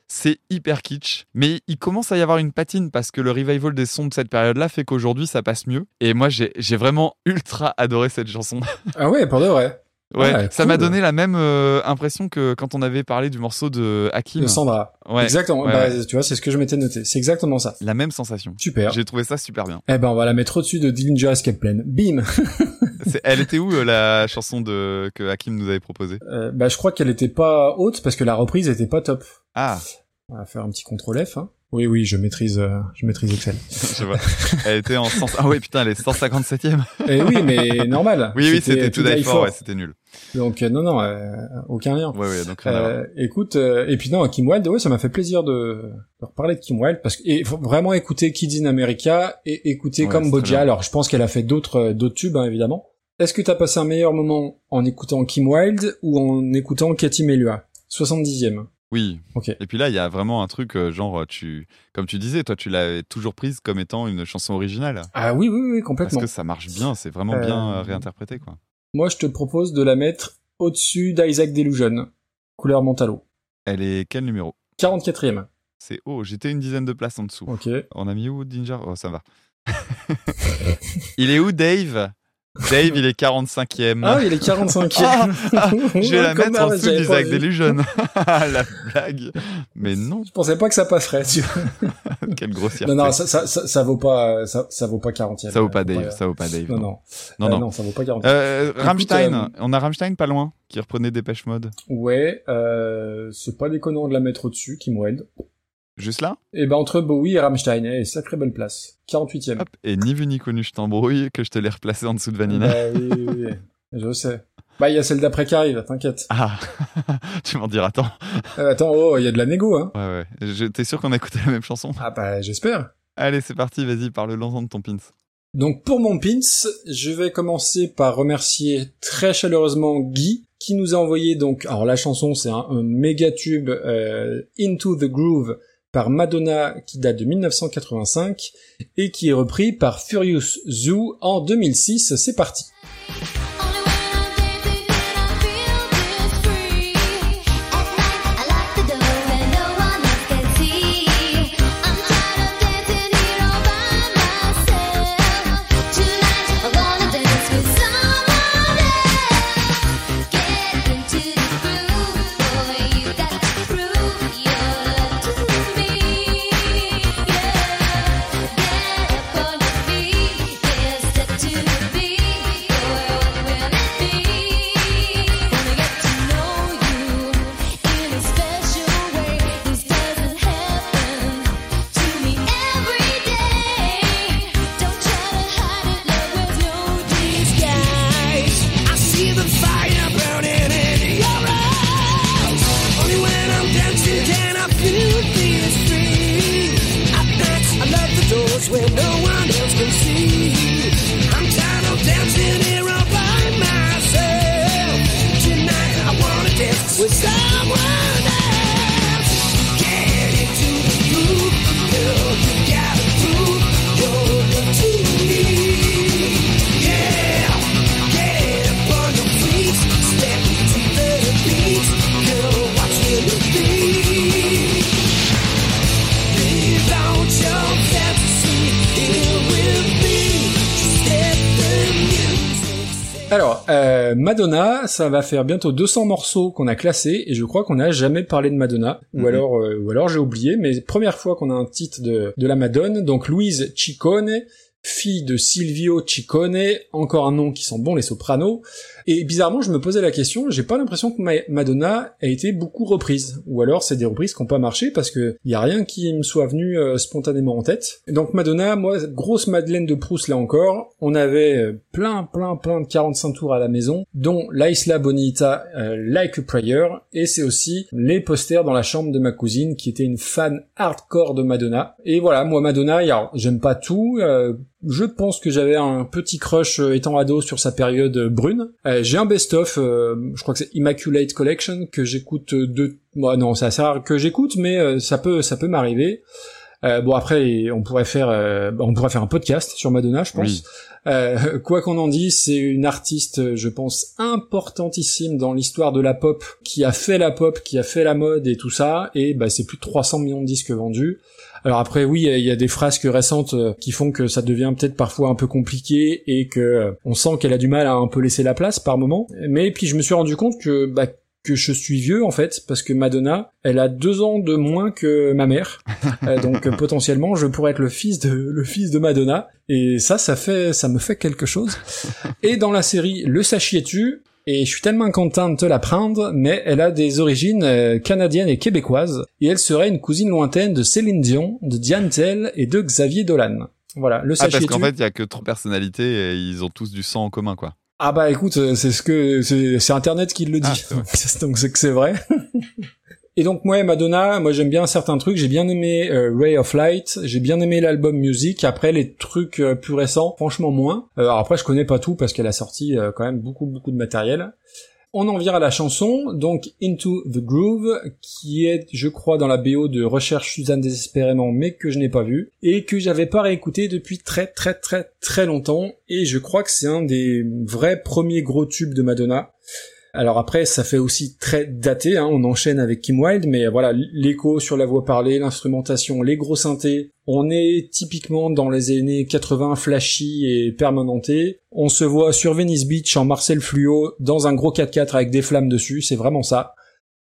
C'est 0.09 0.39
hyper 0.49 0.83
kitsch, 0.83 1.25
mais 1.33 1.59
il 1.67 1.77
commence 1.77 2.13
à 2.13 2.17
y 2.17 2.21
avoir 2.21 2.37
une 2.37 2.53
patine 2.53 2.91
parce 2.91 3.11
que 3.11 3.19
le 3.19 3.31
revival 3.31 3.73
des 3.73 3.85
sons 3.85 4.05
de 4.05 4.13
cette 4.13 4.29
période-là 4.29 4.69
fait 4.69 4.85
qu'aujourd'hui 4.85 5.27
ça 5.27 5.43
passe 5.43 5.67
mieux. 5.67 5.85
Et 5.99 6.13
moi 6.13 6.29
j'ai 6.29 6.53
j'ai 6.55 6.77
vraiment 6.77 7.15
ultra 7.25 7.73
adoré 7.75 8.07
cette 8.07 8.29
chanson. 8.29 8.61
Ah 8.95 9.09
ouais, 9.09 9.27
pour 9.27 9.41
de 9.41 9.47
vrai. 9.47 9.81
Ouais, 10.15 10.33
Ouais, 10.33 10.47
ça 10.51 10.63
cool. 10.63 10.67
m'a 10.67 10.77
donné 10.77 11.01
la 11.01 11.11
même 11.11 11.35
euh, 11.35 11.81
impression 11.83 12.29
que 12.29 12.53
quand 12.53 12.75
on 12.75 12.81
avait 12.81 13.03
parlé 13.03 13.29
du 13.29 13.39
morceau 13.39 13.69
de 13.69 14.09
Hakim. 14.13 14.41
De 14.41 14.47
Sandra. 14.47 14.93
Ouais. 15.09 15.23
Exactement. 15.23 15.63
Ouais, 15.63 15.71
Bah, 15.73 15.89
ouais. 15.89 16.05
Tu 16.05 16.15
vois, 16.15 16.23
c'est 16.23 16.35
ce 16.35 16.41
que 16.41 16.49
je 16.49 16.57
m'étais 16.57 16.77
noté. 16.77 17.03
C'est 17.03 17.17
exactement 17.19 17.59
ça. 17.59 17.75
La 17.81 17.93
même 17.93 18.11
sensation. 18.11 18.53
Super. 18.57 18.91
J'ai 18.93 19.03
trouvé 19.03 19.23
ça 19.25 19.35
super 19.37 19.65
bien. 19.65 19.81
Eh 19.89 19.97
ben, 19.97 20.07
on 20.07 20.15
va 20.15 20.23
la 20.25 20.33
mettre 20.33 20.57
au-dessus 20.57 20.79
de 20.79 20.91
Dillinger 20.91 21.27
Escape 21.31 21.57
Plan. 21.59 21.75
Bim. 21.85 22.23
Elle 23.23 23.41
était 23.41 23.59
où 23.59 23.71
euh, 23.73 23.83
la 23.83 24.27
chanson 24.27 24.61
de 24.61 25.11
que 25.15 25.29
Hakim 25.29 25.55
nous 25.57 25.67
avait 25.67 25.79
proposée? 25.79 26.19
Euh, 26.29 26.51
bah, 26.53 26.67
je 26.69 26.77
crois 26.77 26.91
qu'elle 26.91 27.09
était 27.09 27.29
pas 27.29 27.75
haute 27.77 28.01
parce 28.01 28.15
que 28.15 28.23
la 28.23 28.35
reprise 28.35 28.69
était 28.69 28.87
pas 28.87 29.01
top. 29.01 29.23
Ah, 29.55 29.79
On 30.29 30.37
va 30.37 30.45
faire 30.45 30.63
un 30.63 30.69
petit 30.69 30.83
contrôle 30.83 31.25
F. 31.25 31.37
Hein. 31.37 31.49
Oui, 31.73 31.85
oui, 31.85 32.05
je 32.05 32.15
maîtrise, 32.15 32.59
euh, 32.59 32.79
je 32.95 33.05
maîtrise 33.05 33.33
Excel. 33.33 33.55
je 33.99 34.05
vois. 34.05 34.17
Elle 34.65 34.77
était 34.77 34.95
en 34.95 35.03
100... 35.03 35.25
Ah 35.37 35.47
ouais, 35.49 35.59
putain, 35.59 35.81
elle 35.81 35.89
est 35.89 36.01
157e. 36.01 36.79
Et 37.09 37.21
oui, 37.21 37.41
mais 37.43 37.85
normal. 37.87 38.31
Oui, 38.37 38.49
oui, 38.49 38.61
c'était 38.63 38.89
To 38.89 39.03
Die 39.03 39.15
Die 39.15 39.23
For, 39.23 39.41
ouais, 39.41 39.51
c'était 39.51 39.75
nul. 39.75 39.93
Donc 40.33 40.61
euh, 40.61 40.69
non, 40.69 40.81
non, 40.81 41.01
euh, 41.01 41.35
aucun 41.67 41.93
lien. 41.95 42.13
Ouais, 42.15 42.27
ouais, 42.27 42.45
donc 42.45 42.61
rien. 42.61 42.73
Euh, 42.73 43.03
écoute, 43.17 43.57
euh, 43.57 43.85
et 43.87 43.97
puis 43.97 44.09
non, 44.09 44.25
Kim 44.29 44.47
Wilde, 44.47 44.65
ouais, 44.69 44.79
ça 44.79 44.87
m'a 44.87 44.97
fait 44.97 45.09
plaisir 45.09 45.43
de, 45.43 45.91
de 46.21 46.25
reparler 46.25 46.55
de 46.55 46.61
Kim 46.61 46.79
Wilde 46.79 47.01
parce 47.03 47.17
que 47.17 47.23
et 47.25 47.43
faut 47.43 47.57
vraiment 47.57 47.91
écouter 47.91 48.31
Kids 48.31 48.61
in 48.61 48.65
America 48.65 49.41
et 49.45 49.69
écouter 49.69 50.07
Ouais. 50.07 50.55
Alors, 50.55 50.83
je 50.83 50.89
pense 50.89 51.09
qu'elle 51.09 51.21
a 51.21 51.27
fait 51.27 51.43
d'autres 51.43 51.91
d'autres 51.91 52.15
tubes 52.15 52.37
hein, 52.37 52.45
évidemment, 52.45 52.85
Est-ce 53.19 53.33
que 53.33 53.41
t'as 53.41 53.55
passé 53.55 53.79
un 53.79 53.83
meilleur 53.83 54.13
moment 54.13 54.61
en 54.71 54.85
écoutant 54.85 55.25
Kim 55.25 55.47
Wilde 55.49 55.97
ou 56.01 56.17
en 56.17 56.53
écoutant 56.53 56.95
Katy 56.95 57.23
Melua? 57.23 57.65
70e. 57.91 58.65
Oui. 58.91 59.19
Et 59.59 59.67
puis 59.67 59.77
là, 59.77 59.89
il 59.89 59.95
y 59.95 59.99
a 59.99 60.07
vraiment 60.07 60.41
un 60.43 60.47
truc, 60.47 60.75
euh, 60.77 60.91
genre, 60.91 61.27
tu, 61.27 61.67
comme 61.93 62.05
tu 62.05 62.19
disais, 62.19 62.43
toi, 62.43 62.55
tu 62.55 62.69
l'avais 62.69 63.03
toujours 63.03 63.33
prise 63.33 63.59
comme 63.59 63.79
étant 63.79 64.07
une 64.07 64.23
chanson 64.23 64.53
originale. 64.53 65.01
Ah 65.13 65.33
oui, 65.33 65.49
oui, 65.49 65.59
oui, 65.59 65.79
Parce 65.79 65.87
complètement. 65.87 66.19
que 66.21 66.27
ça 66.27 66.43
marche 66.45 66.67
bien, 66.67 66.95
c'est 66.95 67.09
vraiment 67.09 67.37
bien 67.39 67.69
Euh, 67.73 67.79
euh, 67.79 67.81
réinterprété, 67.81 68.39
quoi. 68.39 68.57
Moi, 68.93 69.09
je 69.09 69.17
te 69.17 69.25
propose 69.25 69.73
de 69.73 69.83
la 69.83 69.95
mettre 69.95 70.37
au-dessus 70.59 71.13
d'Isaac 71.13 71.51
Delusion, 71.51 72.09
couleur 72.55 72.81
Montalo. 72.81 73.25
Elle 73.65 73.81
est 73.81 74.05
quel 74.09 74.23
numéro? 74.23 74.55
44e. 74.79 75.45
C'est 75.79 75.99
haut, 76.05 76.23
j'étais 76.23 76.49
une 76.51 76.59
dizaine 76.59 76.85
de 76.85 76.93
places 76.93 77.19
en 77.19 77.23
dessous. 77.25 77.45
Ok. 77.47 77.69
On 77.93 78.07
a 78.07 78.15
mis 78.15 78.29
où 78.29 78.43
Ginger? 78.49 78.77
Oh, 78.85 78.95
ça 78.95 79.09
va. 79.09 79.21
il 81.17 81.29
est 81.29 81.39
où 81.39 81.51
Dave? 81.51 82.11
Dave, 82.69 82.91
il 82.95 83.05
est 83.05 83.19
45e. 83.19 84.01
Ah, 84.03 84.19
il 84.23 84.33
est 84.33 84.43
45e. 84.43 85.01
Ah, 85.03 85.27
ah, 85.55 85.71
je 85.95 86.09
vais 86.11 86.21
la 86.21 86.35
Comme 86.35 86.51
mettre 86.51 86.65
en 86.65 86.69
dessous 86.69 86.89
d'Isaac. 86.89 87.29
Delusion. 87.29 87.75
la 88.15 88.63
blague. 88.91 89.31
Mais 89.75 89.95
non, 89.95 90.23
Je 90.25 90.31
pensais 90.31 90.57
pas 90.57 90.67
que 90.69 90.75
ça 90.75 90.85
passerait, 90.85 91.23
tu 91.23 91.41
vois. 91.41 91.89
quelle 92.37 92.51
grossièreté. 92.53 92.93
Non, 92.95 93.05
non, 93.05 93.11
ça, 93.11 93.27
ça, 93.27 93.47
ça, 93.47 93.67
ça 93.67 93.83
vaut 93.83 93.97
pas, 93.97 94.45
ça, 94.45 94.65
ça 94.69 94.87
vaut 94.87 94.99
pas 94.99 95.11
40e. 95.11 95.51
Ça 95.51 95.61
vaut 95.61 95.69
pas 95.69 95.83
Dave, 95.83 96.09
ça 96.11 96.27
vaut 96.27 96.33
pas 96.35 96.47
Dave. 96.49 96.69
Non, 96.69 96.77
non. 96.79 96.97
Non, 97.39 97.47
Euh, 97.55 97.59
non. 97.59 97.71
ça 97.71 97.83
vaut 97.83 97.91
pas 97.91 98.05
40. 98.05 98.25
Euh, 98.25 98.73
Rammstein, 98.75 99.33
euh, 99.33 99.47
on 99.59 99.71
a 99.73 99.79
Rammstein 99.79 100.15
pas 100.15 100.27
loin, 100.27 100.51
qui 100.69 100.79
reprenait 100.79 101.11
Dépêche 101.11 101.45
Mode. 101.45 101.71
Ouais, 101.89 102.43
euh, 102.49 103.29
c'est 103.31 103.57
pas 103.57 103.69
déconnant 103.69 104.07
de 104.07 104.13
la 104.13 104.19
mettre 104.19 104.45
au-dessus, 104.45 104.77
Kim 104.77 104.97
Wilde. 104.97 105.25
Juste 105.97 106.21
là? 106.21 106.37
Et 106.53 106.67
ben, 106.67 106.75
entre 106.75 107.01
Bowie 107.01 107.33
et 107.35 107.39
Rammstein, 107.39 107.83
eh, 107.85 108.05
sacrée 108.05 108.37
belle 108.37 108.53
place. 108.53 108.97
48e. 109.11 109.59
Hop, 109.61 109.69
et 109.83 109.97
ni 109.97 110.13
vu 110.13 110.27
ni 110.27 110.37
connu, 110.37 110.63
je 110.63 110.71
t'embrouille, 110.71 111.29
que 111.33 111.43
je 111.43 111.49
te 111.49 111.57
l'ai 111.59 111.69
replacé 111.69 112.05
en 112.05 112.13
dessous 112.13 112.31
de 112.31 112.37
Vanina. 112.37 112.67
Bah, 112.67 112.73
oui, 112.93 113.09
oui, 113.11 113.25
oui. 113.29 113.53
Je 113.93 114.11
sais. 114.13 114.41
Bah, 114.79 114.89
il 114.89 114.95
y 114.95 114.99
a 114.99 115.03
celle 115.03 115.19
d'après 115.19 115.45
qui 115.47 115.55
arrive, 115.55 115.83
t'inquiète. 115.87 116.27
Ah, 116.29 116.59
tu 117.43 117.57
m'en 117.57 117.67
diras 117.67 117.89
tant. 117.91 118.05
Euh, 118.59 118.69
attends, 118.71 118.91
oh, 118.93 119.17
il 119.17 119.23
y 119.23 119.27
a 119.27 119.31
de 119.31 119.37
la 119.39 119.47
négo, 119.47 119.75
hein. 119.75 119.91
Ouais, 119.95 120.01
ouais. 120.41 120.47
Je- 120.53 120.65
T'es 120.65 120.83
sûr 120.83 121.01
qu'on 121.01 121.11
a 121.11 121.15
écouté 121.15 121.39
la 121.45 121.51
même 121.51 121.63
chanson? 121.63 121.91
Ah 121.99 122.11
bah, 122.11 122.41
j'espère. 122.41 122.91
Allez, 123.15 123.41
c'est 123.41 123.55
parti, 123.55 123.83
vas-y, 123.85 124.11
parle 124.11 124.33
l'ensemble 124.35 124.65
de 124.67 124.69
ton 124.69 124.81
pins. 124.81 124.97
Donc 125.55 125.83
pour 125.83 125.99
mon 125.99 126.19
pins, 126.19 126.39
je 126.85 127.09
vais 127.09 127.31
commencer 127.31 127.87
par 127.87 128.15
remercier 128.15 128.89
très 129.01 129.33
chaleureusement 129.33 129.99
Guy 130.01 130.43
qui 130.59 130.75
nous 130.75 130.93
a 130.93 130.97
envoyé 130.97 131.35
donc 131.35 131.65
alors 131.65 131.85
la 131.85 131.95
chanson 131.95 132.33
c'est 132.33 132.49
un, 132.49 132.65
un 132.69 132.83
méga 132.83 133.31
tube 133.31 133.69
euh, 133.69 134.41
Into 134.59 134.95
the 134.97 135.05
Groove 135.05 135.57
par 135.97 136.11
Madonna 136.11 136.75
qui 136.85 136.99
date 136.99 137.15
de 137.15 137.25
1985 137.25 138.51
et 138.97 139.09
qui 139.09 139.29
est 139.29 139.33
repris 139.33 139.71
par 139.71 139.99
Furious 139.99 140.59
Zoo 140.69 141.17
en 141.21 141.41
2006. 141.41 142.15
C'est 142.17 142.35
parti. 142.35 142.65
Ça 234.97 235.09
va 235.09 235.21
faire 235.21 235.45
bientôt 235.45 235.71
200 235.71 236.05
morceaux 236.05 236.51
qu'on 236.51 236.67
a 236.67 236.75
classés, 236.75 237.23
et 237.27 237.33
je 237.33 237.45
crois 237.45 237.63
qu'on 237.63 237.75
n'a 237.75 237.91
jamais 237.91 238.23
parlé 238.23 238.49
de 238.49 238.55
Madonna, 238.55 238.99
ou 239.13 239.19
Mhm. 239.21 239.25
alors, 239.27 239.57
euh, 239.57 239.77
ou 239.81 239.91
alors 239.91 240.09
j'ai 240.09 240.19
oublié, 240.19 240.57
mais 240.57 240.81
première 240.81 241.17
fois 241.17 241.35
qu'on 241.35 241.49
a 241.49 241.53
un 241.53 241.65
titre 241.65 242.01
de, 242.01 242.33
de 242.35 242.47
la 242.47 242.55
Madone, 242.55 243.03
donc 243.05 243.27
Louise 243.27 243.73
Ciccone, 243.75 244.31
fille 244.83 245.23
de 245.23 245.35
Silvio 245.37 246.01
Ciccone, 246.05 246.57
encore 246.93 247.27
un 247.27 247.31
nom 247.31 247.51
qui 247.51 247.63
sent 247.63 247.75
bon 247.79 247.95
les 247.95 248.01
sopranos, 248.01 248.61
et 249.07 249.23
bizarrement 249.23 249.61
je 249.61 249.71
me 249.71 249.79
posais 249.79 250.01
la 250.01 250.11
question, 250.11 250.49
j'ai 250.49 250.63
pas 250.63 250.77
l'impression 250.77 251.11
que 251.11 251.21
Ma- 251.21 251.31
Madonna 251.49 252.13
a 252.21 252.27
été 252.27 252.51
beaucoup 252.51 252.85
reprise, 252.85 253.41
ou 253.47 253.61
alors 253.61 253.81
c'est 253.83 253.95
des 253.95 254.05
reprises 254.05 254.33
qui 254.33 254.41
ont 254.41 254.45
pas 254.47 254.59
marché 254.59 254.91
parce 254.91 255.09
que 255.11 255.37
y 255.45 255.53
a 255.55 255.61
rien 255.61 255.83
qui 255.85 256.13
me 256.13 256.23
soit 256.23 256.47
venu 256.47 256.77
euh, 256.77 256.97
spontanément 256.97 257.57
en 257.57 257.63
tête. 257.63 258.01
Donc 258.07 258.33
Madonna, 258.33 258.75
moi, 258.75 258.97
grosse 259.07 259.47
Madeleine 259.47 259.85
de 259.85 259.95
Proust 259.95 260.27
là 260.27 260.37
encore, 260.37 260.89
on 261.01 261.15
avait 261.15 261.57
euh, 261.57 261.81
plein, 261.91 262.23
plein, 262.31 262.55
plein 262.55 262.81
de 262.81 262.87
45 262.87 263.33
tours 263.33 263.53
à 263.53 263.59
la 263.59 263.67
maison, 263.67 264.05
dont 264.13 264.47
La 264.51 264.69
Isla 264.69 264.99
Bonita, 264.99 265.65
euh, 265.77 265.95
Like 265.97 266.39
a 266.39 266.41
Prayer, 266.41 266.87
et 267.13 267.25
c'est 267.25 267.43
aussi 267.43 267.87
les 267.93 268.19
posters 268.19 268.63
dans 268.63 268.73
la 268.73 268.83
chambre 268.83 269.11
de 269.11 269.19
ma 269.19 269.31
cousine 269.31 269.75
qui 269.75 269.89
était 269.89 270.03
une 270.03 270.17
fan 270.17 270.61
hardcore 270.75 271.33
de 271.33 271.43
Madonna. 271.43 271.95
Et 272.05 272.19
voilà, 272.19 272.43
moi 272.43 272.61
Madonna, 272.61 272.99
j'aime 273.33 273.59
pas 273.59 273.75
tout, 273.75 274.19
je 274.85 275.05
pense 275.05 275.39
que 275.39 275.49
j'avais 275.49 275.75
un 275.75 276.05
petit 276.05 276.37
crush 276.37 276.79
euh, 276.79 276.93
étant 276.93 277.17
ado 277.17 277.41
sur 277.41 277.59
sa 277.59 277.71
période 277.71 278.15
euh, 278.17 278.29
brune. 278.29 278.69
Euh, 278.85 279.01
j'ai 279.01 279.17
un 279.17 279.25
best-of, 279.25 279.77
euh, 279.77 280.15
je 280.35 280.41
crois 280.41 280.53
que 280.53 280.59
c'est 280.59 280.73
Immaculate 280.73 281.33
Collection 281.33 281.87
que 281.91 282.03
j'écoute 282.03 282.53
de... 282.53 282.97
Bon, 283.15 283.35
non, 283.37 283.55
c'est 283.55 283.65
assez 283.65 283.81
rare 283.81 284.03
que 284.03 284.17
j'écoute, 284.17 284.55
mais 284.57 284.99
ça 284.99 285.17
peut, 285.17 285.41
ça 285.41 285.57
peut 285.57 285.67
m'arriver. 285.67 286.21
Euh, 286.83 287.01
bon 287.01 287.13
après, 287.13 287.71
on 287.71 287.81
pourrait 287.81 288.05
faire, 288.05 288.29
euh, 288.29 288.71
on 288.79 288.93
pourrait 288.93 289.09
faire 289.09 289.23
un 289.23 289.27
podcast 289.27 289.71
sur 289.75 289.91
Madonna, 289.91 290.23
je 290.23 290.33
pense. 290.33 290.47
Oui. 290.47 290.63
Euh, 291.07 291.59
quoi 291.63 291.81
qu'on 291.81 291.97
en 291.97 292.07
dise, 292.07 292.37
c'est 292.37 292.55
une 292.55 292.85
artiste, 292.85 293.55
je 293.55 293.69
pense, 293.69 294.13
importantissime 294.17 295.37
dans 295.37 295.53
l'histoire 295.53 295.91
de 295.91 296.01
la 296.01 296.13
pop, 296.13 296.43
qui 296.63 296.83
a 296.83 296.91
fait 296.91 297.17
la 297.17 297.31
pop, 297.31 297.61
qui 297.63 297.79
a 297.79 297.83
fait 297.83 298.03
la 298.03 298.13
mode 298.13 298.47
et 298.47 298.57
tout 298.57 298.69
ça, 298.69 299.09
et 299.15 299.33
bah, 299.33 299.49
c'est 299.49 299.65
plus 299.65 299.77
de 299.77 299.81
300 299.81 300.19
millions 300.19 300.41
de 300.41 300.45
disques 300.45 300.71
vendus. 300.71 301.19
Alors 301.67 301.79
après, 301.79 302.05
oui, 302.05 302.21
il 302.21 302.45
y 302.45 302.49
a 302.49 302.55
des 302.55 302.69
frasques 302.69 303.05
récentes 303.11 303.53
euh, 303.53 303.73
qui 303.81 303.91
font 303.91 304.13
que 304.13 304.27
ça 304.27 304.41
devient 304.41 304.73
peut-être 304.79 304.95
parfois 304.95 305.27
un 305.27 305.35
peu 305.35 305.47
compliqué 305.47 306.23
et 306.25 306.47
que 306.47 306.61
euh, 306.61 306.91
on 307.03 307.13
sent 307.13 307.31
qu'elle 307.41 307.51
a 307.51 307.57
du 307.57 307.67
mal 307.67 307.87
à 307.87 307.95
un 307.95 308.07
peu 308.07 308.21
laisser 308.21 308.41
la 308.41 308.53
place 308.53 308.79
par 308.79 308.97
moment. 308.97 309.27
Mais 309.49 309.69
puis 309.71 309.85
je 309.85 309.97
me 309.97 310.01
suis 310.01 310.13
rendu 310.13 310.37
compte 310.37 310.53
que 310.61 310.85
bah, 310.85 311.07
que 311.43 311.55
je 311.55 311.73
suis 311.73 311.99
vieux 311.99 312.23
en 312.23 312.31
fait 312.31 312.61
parce 312.69 312.81
que 312.81 312.93
Madonna, 312.93 313.51
elle 313.63 313.79
a 313.79 313.89
deux 313.89 314.21
ans 314.21 314.39
de 314.39 314.55
moins 314.55 314.91
que 314.91 315.33
ma 315.33 315.45
mère, 315.45 315.81
Euh, 316.23 316.39
donc 316.41 316.73
potentiellement 316.77 317.35
je 317.35 317.47
pourrais 317.47 317.71
être 317.71 317.79
le 317.79 317.89
fils 317.89 318.19
de 318.19 318.29
le 318.29 318.63
fils 318.63 318.89
de 318.89 318.99
Madonna 318.99 319.49
et 319.67 319.99
ça 319.99 320.17
ça 320.17 320.37
fait 320.37 320.71
ça 320.71 320.87
me 320.87 320.99
fait 320.99 321.17
quelque 321.17 321.45
chose. 321.45 321.77
Et 322.43 322.55
dans 322.55 322.71
la 322.71 322.81
série 322.81 323.23
Le 323.25 323.43
sachiez-tu 323.43 324.21
et 324.47 324.65
je 324.65 324.71
suis 324.71 324.81
tellement 324.81 325.11
content 325.11 325.49
de 325.49 325.57
te 325.57 325.65
l'apprendre, 325.65 326.31
mais 326.33 326.63
elle 326.65 326.79
a 326.79 326.89
des 326.89 327.19
origines 327.19 327.63
euh, 327.63 327.99
canadiennes 327.99 328.47
et 328.47 328.57
québécoises, 328.57 329.25
et 329.41 329.47
elle 329.47 329.59
serait 329.59 329.89
une 329.89 329.99
cousine 329.99 330.29
lointaine 330.29 330.73
de 330.73 330.83
Céline 330.83 331.19
Dion, 331.19 331.59
de 331.61 331.77
Diane 331.77 332.09
Tell 332.09 332.51
et 332.55 332.65
de 332.65 332.81
Xavier 332.81 333.25
Dolan. 333.25 333.67
Voilà, 333.97 334.21
le 334.23 334.35
Ah, 334.39 334.47
parce 334.49 334.65
qu'en 334.65 334.79
fait, 334.79 334.91
il 334.91 335.01
y 335.01 335.03
a 335.03 335.11
que 335.11 335.23
trois 335.23 335.43
personnalités 335.43 336.31
et 336.31 336.35
ils 336.35 336.63
ont 336.63 336.69
tous 336.69 336.91
du 336.91 337.03
sang 337.03 337.25
en 337.25 337.29
commun, 337.29 337.55
quoi. 337.55 337.75
Ah 337.99 338.11
bah 338.11 338.29
écoute, 338.29 338.57
euh, 338.57 338.75
c'est 338.75 338.91
ce 338.91 339.01
que 339.01 339.41
c'est 339.41 339.93
Internet 339.93 340.33
qui 340.33 340.45
le 340.45 340.59
dit, 340.59 340.85
Ah, 340.91 340.95
donc 341.41 341.57
c'est 341.57 341.71
que 341.71 341.79
c'est 341.79 341.91
vrai. 341.91 342.13
Et 343.39 343.43
donc 343.43 343.63
moi 343.65 343.83
Madonna, 343.83 344.39
moi 344.39 344.51
j'aime 344.51 344.71
bien 344.71 344.87
certains 344.87 345.19
trucs, 345.19 345.37
j'ai 345.37 345.47
bien 345.47 345.67
aimé 345.67 346.09
euh, 346.09 346.35
Ray 346.35 346.57
of 346.57 346.73
Light, 346.73 347.19
j'ai 347.21 347.39
bien 347.39 347.61
aimé 347.61 347.81
l'album 347.81 348.17
Music, 348.17 348.63
après 348.63 348.91
les 348.91 349.13
trucs 349.13 349.59
euh, 349.59 349.75
plus 349.75 349.93
récents, 349.93 350.33
franchement 350.37 350.71
moins. 350.71 351.07
Euh, 351.19 351.21
alors 351.21 351.37
après 351.37 351.55
je 351.55 351.63
connais 351.63 351.85
pas 351.85 351.99
tout 351.99 352.15
parce 352.15 352.33
qu'elle 352.33 352.47
a 352.47 352.51
sorti 352.51 352.95
quand 353.15 353.23
même 353.23 353.39
beaucoup 353.39 353.67
beaucoup 353.67 353.91
de 353.91 353.95
matériel. 353.95 354.53
On 355.13 355.27
en 355.27 355.37
vient 355.37 355.53
à 355.53 355.59
la 355.59 355.69
chanson, 355.69 356.33
donc 356.33 356.69
Into 356.81 357.23
the 357.31 357.37
Groove, 357.37 357.99
qui 358.21 358.65
est, 358.65 358.87
je 358.91 359.07
crois, 359.07 359.37
dans 359.37 359.47
la 359.47 359.57
BO 359.57 359.87
de 359.87 360.03
Recherche 360.03 360.53
Suzanne 360.53 360.81
désespérément, 360.81 361.51
mais 361.51 361.75
que 361.75 361.89
je 361.89 361.97
n'ai 361.97 362.09
pas 362.09 362.23
vu, 362.23 362.51
et 362.61 362.83
que 362.83 362.99
j'avais 362.99 363.25
pas 363.25 363.41
réécouté 363.41 363.87
depuis 363.87 364.17
très 364.17 364.47
très 364.47 364.73
très 364.73 365.11
très 365.21 365.45
longtemps, 365.45 365.91
et 366.09 366.25
je 366.25 366.39
crois 366.39 366.63
que 366.63 366.71
c'est 366.71 366.87
un 366.87 367.03
des 367.03 367.45
vrais 367.65 368.01
premiers 368.01 368.41
gros 368.41 368.65
tubes 368.65 368.95
de 368.95 369.01
Madonna. 369.03 369.51
Alors 370.17 370.37
après, 370.39 370.65
ça 370.65 370.83
fait 370.83 370.97
aussi 370.97 371.37
très 371.37 371.65
daté, 371.65 372.17
hein, 372.17 372.27
on 372.29 372.43
enchaîne 372.43 372.79
avec 372.79 373.01
Kim 373.01 373.19
Wilde, 373.19 373.45
mais 373.47 373.67
voilà, 373.67 373.93
l'écho 374.13 374.59
sur 374.59 374.75
la 374.75 374.85
voix 374.87 375.05
parlée, 375.05 375.37
l'instrumentation, 375.37 376.23
les 376.23 376.37
gros 376.37 376.55
synthés, 376.55 377.11
on 377.27 377.49
est 377.51 377.89
typiquement 377.91 378.49
dans 378.49 378.69
les 378.69 378.97
années 378.97 379.25
80 379.27 379.75
flashy 379.75 380.45
et 380.47 380.71
permanenté. 380.71 381.59
On 381.71 381.87
se 381.89 382.03
voit 382.03 382.33
sur 382.33 382.53
Venice 382.55 382.87
Beach 382.87 383.15
en 383.15 383.25
Marcel 383.25 383.61
Fluo 383.61 384.13
dans 384.19 384.47
un 384.47 384.53
gros 384.55 384.71
4x4 384.71 385.13
avec 385.15 385.29
des 385.29 385.41
flammes 385.43 385.69
dessus, 385.69 386.01
c'est 386.01 386.15
vraiment 386.15 386.41
ça. 386.43 386.73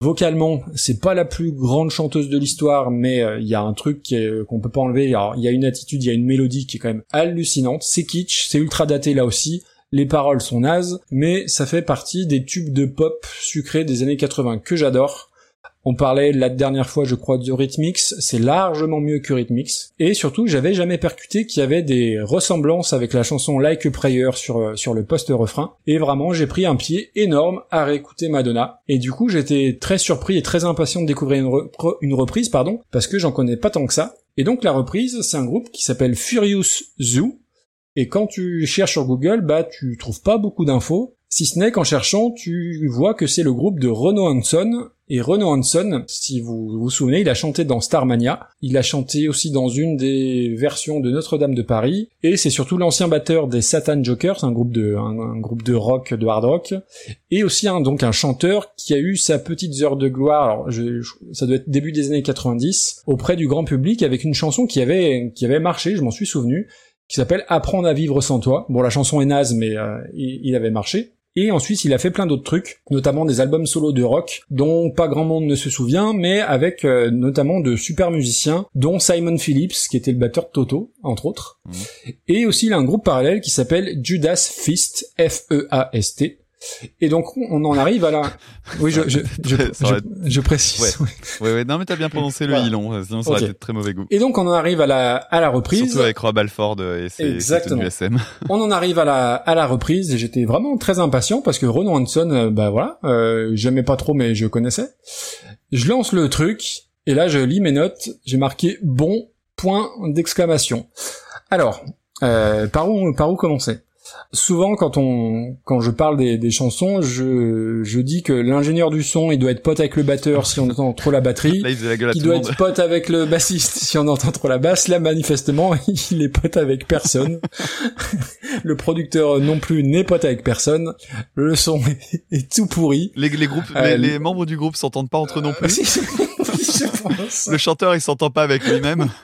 Vocalement, 0.01 0.61
c'est 0.77 1.01
pas 1.01 1.13
la 1.15 1.25
plus 1.25 1.51
grande 1.51 1.91
chanteuse 1.91 2.29
de 2.29 2.39
l'histoire, 2.39 2.93
mais 2.93 3.21
euh, 3.21 3.41
il 3.41 3.49
y 3.49 3.57
a 3.57 3.61
un 3.63 3.73
truc 3.73 4.13
est- 4.13 4.45
qu'on 4.47 4.61
peut 4.61 4.69
pas 4.71 4.81
enlever. 4.81 5.07
Il 5.07 5.43
y 5.43 5.49
a 5.49 5.51
une 5.51 5.65
attitude, 5.65 6.05
il 6.05 6.07
y 6.07 6.11
a 6.11 6.13
une 6.13 6.25
mélodie 6.25 6.67
qui 6.67 6.77
est 6.77 6.81
quand 6.81 6.89
même 6.89 7.03
hallucinante. 7.11 7.83
C'est 7.83 8.05
kitsch, 8.05 8.47
c'est 8.49 8.59
ultra 8.59 8.87
daté 8.87 9.13
là 9.13 9.25
aussi. 9.25 9.65
Les 9.91 10.07
paroles 10.07 10.41
sont 10.41 10.61
nazes, 10.61 11.01
mais 11.11 11.49
ça 11.49 11.65
fait 11.65 11.83
partie 11.83 12.27
des 12.27 12.45
tubes 12.45 12.73
de 12.73 12.85
pop 12.85 13.25
sucrés 13.41 13.85
des 13.85 14.03
années 14.03 14.17
80 14.17 14.59
que 14.59 14.77
j'adore. 14.77 15.31
On 15.85 15.95
parlait 15.95 16.33
la 16.33 16.51
dernière 16.51 16.91
fois, 16.91 17.05
je 17.05 17.15
crois, 17.15 17.39
de 17.39 17.51
Rhythmix, 17.51 18.15
c'est 18.19 18.39
largement 18.39 19.01
mieux 19.01 19.21
que 19.21 19.33
Rhythmix. 19.33 19.95
Et 19.99 20.13
surtout, 20.13 20.47
j'avais 20.47 20.75
jamais 20.75 20.99
percuté 20.99 21.47
qu'il 21.47 21.61
y 21.61 21.63
avait 21.63 21.83
des 21.83 22.21
ressemblances 22.21 22.93
avec 22.93 23.15
la 23.15 23.23
chanson 23.23 23.59
Like 23.59 23.87
a 23.87 23.91
Prayer 23.91 24.31
sur, 24.35 24.59
euh, 24.59 24.75
le 24.95 25.05
post-refrain. 25.05 25.73
Et 25.87 25.97
vraiment, 25.97 26.35
j'ai 26.35 26.47
pris 26.47 26.67
un 26.67 26.77
pied 26.77 27.11
énorme 27.15 27.63
à 27.71 27.85
réécouter 27.85 28.29
Madonna. 28.29 28.83
Et 28.89 28.99
du 28.99 29.13
coup, 29.13 29.31
j'étais 29.31 29.79
très 29.81 29.97
surpris 29.97 30.37
et 30.37 30.43
très 30.43 30.65
impatient 30.65 31.01
de 31.01 31.07
découvrir 31.07 31.43
une, 31.43 31.69
une 32.03 32.15
reprise, 32.15 32.51
pardon, 32.51 32.81
parce 32.91 33.07
que 33.07 33.19
j'en 33.19 33.33
connais 33.33 33.57
pas 33.57 33.71
tant 33.71 33.87
que 33.87 33.95
ça. 33.95 34.17
Et 34.37 34.45
donc, 34.45 34.65
la 34.65 34.73
reprise, 34.73 35.23
c'est 35.23 35.39
un 35.39 35.47
groupe 35.47 35.71
qui 35.71 35.85
s'appelle 35.85 36.17
Furious 36.17 36.83
Zoo. 37.01 37.39
Et 38.01 38.07
quand 38.07 38.29
tu 38.29 38.65
cherches 38.65 38.93
sur 38.93 39.07
Google, 39.07 39.41
bah, 39.41 39.65
tu 39.65 39.97
trouves 39.97 40.23
pas 40.23 40.39
beaucoup 40.39 40.65
d'infos. 40.65 41.17
Si 41.29 41.47
ce 41.47 41.59
n'est 41.59 41.73
qu'en 41.73 41.83
cherchant, 41.83 42.31
tu 42.31 42.87
vois 42.89 43.13
que 43.13 43.27
c'est 43.27 43.43
le 43.43 43.53
groupe 43.53 43.81
de 43.81 43.89
Renaud 43.89 44.29
Hanson. 44.29 44.91
Et 45.09 45.21
Renaud 45.21 45.49
Hanson, 45.49 46.05
si 46.07 46.41
vous 46.41 46.79
vous 46.79 46.91
souvenez, 46.91 47.23
il 47.23 47.29
a 47.29 47.35
chanté 47.35 47.65
dans 47.65 47.81
Starmania. 47.81 48.47
Il 48.63 48.77
a 48.77 48.83
chanté 48.83 49.29
aussi 49.29 49.51
dans 49.51 49.69
une 49.69 49.97
des 49.97 50.55
versions 50.55 51.01
de 51.01 51.11
Notre-Dame 51.11 51.57
de 51.57 51.63
Paris. 51.63 52.09
Et 52.23 52.37
c'est 52.37 52.51
surtout 52.51 52.79
l'ancien 52.79 53.09
batteur 53.09 53.49
des 53.49 53.63
Satan 53.63 54.01
Jokers, 54.01 54.45
un 54.45 54.53
groupe 54.53 54.71
de, 54.71 54.95
un, 54.95 55.41
groupe 55.41 55.65
de 55.65 55.75
rock, 55.75 56.15
de 56.15 56.27
hard 56.29 56.45
rock. 56.45 56.75
Et 57.33 57.43
aussi 57.43 57.67
un, 57.67 57.81
donc 57.81 58.05
un 58.05 58.13
chanteur 58.13 58.77
qui 58.77 58.95
a 58.95 58.99
eu 58.99 59.17
sa 59.17 59.41
petite 59.41 59.83
heure 59.83 59.97
de 59.97 60.07
gloire. 60.07 60.45
Alors, 60.45 60.69
ça 61.33 61.47
doit 61.47 61.57
être 61.57 61.69
début 61.69 61.91
des 61.91 62.07
années 62.11 62.23
90, 62.23 63.03
auprès 63.09 63.35
du 63.35 63.49
grand 63.49 63.65
public 63.65 64.05
avec 64.05 64.23
une 64.23 64.35
chanson 64.35 64.67
qui 64.67 64.81
avait, 64.81 65.33
qui 65.35 65.45
avait 65.45 65.59
marché, 65.59 65.97
je 65.97 66.03
m'en 66.03 66.13
suis 66.13 66.27
souvenu 66.27 66.69
qui 67.09 67.17
s'appelle 67.17 67.45
Apprendre 67.49 67.89
à 67.89 67.95
vivre 67.95 68.21
sans 68.21 68.39
toi. 68.39 68.67
Bon, 68.69 68.83
la 68.83 68.91
chanson 68.91 69.21
est 69.21 69.27
naze, 69.27 69.55
mais 69.55 69.77
euh, 69.77 69.99
il, 70.15 70.55
avait 70.55 70.71
marché. 70.71 71.15
Et 71.37 71.51
ensuite, 71.51 71.85
il 71.85 71.95
a 71.95 71.99
fait 71.99 72.11
plein 72.11 72.27
d'autres 72.27 72.43
trucs, 72.43 72.83
notamment 72.91 73.25
des 73.25 73.41
albums 73.41 73.67
solo 73.67 73.93
de 73.93 74.03
rock, 74.03 74.43
dont 74.51 74.91
pas 74.91 75.09
grand 75.09 75.25
monde 75.25 75.45
ne 75.45 75.55
se 75.55 75.71
souvient, 75.71 76.13
mais 76.13 76.41
avec 76.41 76.85
euh, 76.85 77.11
notamment 77.11 77.61
de 77.61 77.77
super 77.77 78.11
musiciens, 78.11 78.67
dont 78.75 78.99
Simon 78.99 79.39
Phillips, 79.39 79.89
qui 79.89 79.97
était 79.97 80.13
le 80.13 80.19
batteur 80.19 80.45
de 80.45 80.51
Toto, 80.51 80.93
entre 81.03 81.27
autres. 81.27 81.61
Et 82.27 82.45
aussi, 82.45 82.67
il 82.67 82.73
a 82.73 82.77
un 82.77 82.85
groupe 82.85 83.05
parallèle 83.05 83.41
qui 83.41 83.51
s'appelle 83.51 84.01
Judas 84.03 84.51
Fist, 84.53 85.15
F-E-A-S-T. 85.19 86.39
Et 87.01 87.09
donc, 87.09 87.37
on 87.37 87.65
en 87.65 87.79
arrive 87.79 88.05
à 88.05 88.11
la... 88.11 88.23
Oui, 88.81 88.91
je, 88.91 89.03
je, 89.09 89.21
je, 89.45 89.57
je- 89.57 89.95
je 90.25 90.41
précise. 90.41 90.97
Ouais. 91.01 91.07
Ouais, 91.41 91.55
ouais, 91.55 91.65
non, 91.65 91.79
mais 91.79 91.85
t'as 91.85 91.97
bien 91.97 92.09
prononcé 92.09 92.47
le 92.47 92.53
Voilà. 92.55 92.67
hilon, 92.67 92.93
euh, 92.93 93.03
sinon 93.05 93.23
ça 93.23 93.31
aurait 93.31 93.41
été 93.43 93.53
de 93.53 93.59
très 93.59 93.73
mauvais 93.73 93.95
goût. 93.95 94.07
Et 94.11 94.19
donc, 94.19 94.37
on 94.39 94.47
en 94.47 94.53
arrive 94.53 94.81
à 94.81 94.87
la, 94.87 95.17
à 95.17 95.41
la 95.41 95.49
reprise. 95.49 95.85
Surtout 95.87 96.03
avec 96.03 96.19
Rob 96.19 96.37
Alford 96.37 96.77
euh, 96.81 97.05
et 97.05 97.09
ses, 97.09 97.25
ses 97.25 97.35
Exactement. 97.35 97.77
tenues 97.77 97.87
SM. 97.87 98.19
On 98.49 98.61
en 98.61 98.71
arrive 98.71 98.99
à 98.99 99.05
la, 99.05 99.35
à 99.37 99.55
la 99.55 99.67
reprise 99.67 100.13
et 100.13 100.19
j'étais 100.19 100.45
vraiment 100.45 100.77
très 100.77 100.99
impatient 100.99 101.41
parce 101.43 101.59
que 101.59 101.67
Renaud 101.67 101.93
Hanson, 101.95 102.31
euh, 102.31 102.51
bah 102.51 102.71
voilà, 102.71 102.99
euh, 103.05 103.51
j'aimais 103.55 103.83
pas 103.85 103.97
trop 103.97 104.15
mais 104.15 104.35
je 104.35 104.47
connaissais. 104.47 104.89
Je 105.73 105.89
lance 105.89 106.13
le 106.13 106.29
truc 106.29 106.83
et 107.07 107.15
là 107.15 107.29
je 107.29 107.39
lis 107.39 107.61
mes 107.61 107.73
notes, 107.73 108.11
j'ai 108.27 108.37
marqué 108.37 108.79
bon 108.83 109.29
point 109.57 109.91
d'exclamation. 110.09 110.87
Alors, 111.51 111.83
euh, 112.23 112.67
par 112.67 112.91
où 112.91 113.13
par 113.15 113.31
où 113.31 113.37
commencer? 113.37 113.79
Souvent 114.33 114.75
quand 114.77 114.97
on 114.97 115.57
quand 115.65 115.81
je 115.81 115.91
parle 115.91 116.17
des, 116.17 116.39
des 116.39 116.51
chansons, 116.51 117.01
je 117.03 117.83
je 117.85 118.01
dis 118.01 118.23
que 118.23 118.33
l'ingénieur 118.33 118.91
du 118.91 119.03
son 119.03 119.31
il 119.31 119.39
doit 119.39 119.51
être 119.51 119.63
pote 119.63 119.81
avec 119.81 119.97
le 119.97 120.03
batteur 120.03 120.47
si 120.47 120.61
on 120.61 120.69
entend 120.69 120.93
trop 120.93 121.11
la 121.11 121.21
batterie 121.21 121.59
Là, 121.63 121.71
il 121.71 121.85
la 121.85 121.97
gueule 121.97 122.11
à 122.11 122.13
qui 122.13 122.21
tout 122.21 122.27
le 122.27 122.31
doit 122.33 122.39
être 122.39 122.57
pote 122.57 122.79
avec 122.79 123.09
le 123.09 123.27
bassiste 123.27 123.79
si 123.79 123.99
on 123.99 124.07
entend 124.09 124.31
trop 124.33 124.49
la 124.49 124.59
basse. 124.59 124.89
Là, 124.89 124.99
manifestement, 125.01 125.75
il 126.11 126.23
est 126.23 126.29
pote 126.29 126.57
avec 126.57 126.87
personne. 126.87 127.41
le 128.65 128.77
producteur 128.77 129.41
non 129.41 129.59
plus 129.59 129.83
n'est 129.83 130.05
pote 130.05 130.25
avec 130.25 130.45
personne. 130.45 130.93
Le 131.35 131.55
son 131.57 131.81
est, 131.81 132.23
est 132.31 132.53
tout 132.53 132.67
pourri. 132.67 133.13
Les, 133.17 133.29
les 133.29 133.47
groupes, 133.47 133.65
Euh, 133.77 133.97
les, 133.97 134.13
les 134.13 134.19
membres 134.19 134.47
du 134.47 134.57
groupe 134.57 134.77
s'entendent 134.77 135.11
pas 135.11 135.19
entre 135.19 135.39
eux 135.39 135.43
non 135.43 135.53
plus. 135.53 135.81
Je 136.59 137.03
pense. 137.03 137.49
Le 137.51 137.59
chanteur, 137.59 137.95
il 137.95 138.01
s'entend 138.01 138.31
pas 138.31 138.43
avec 138.43 138.65
lui-même. 138.67 139.09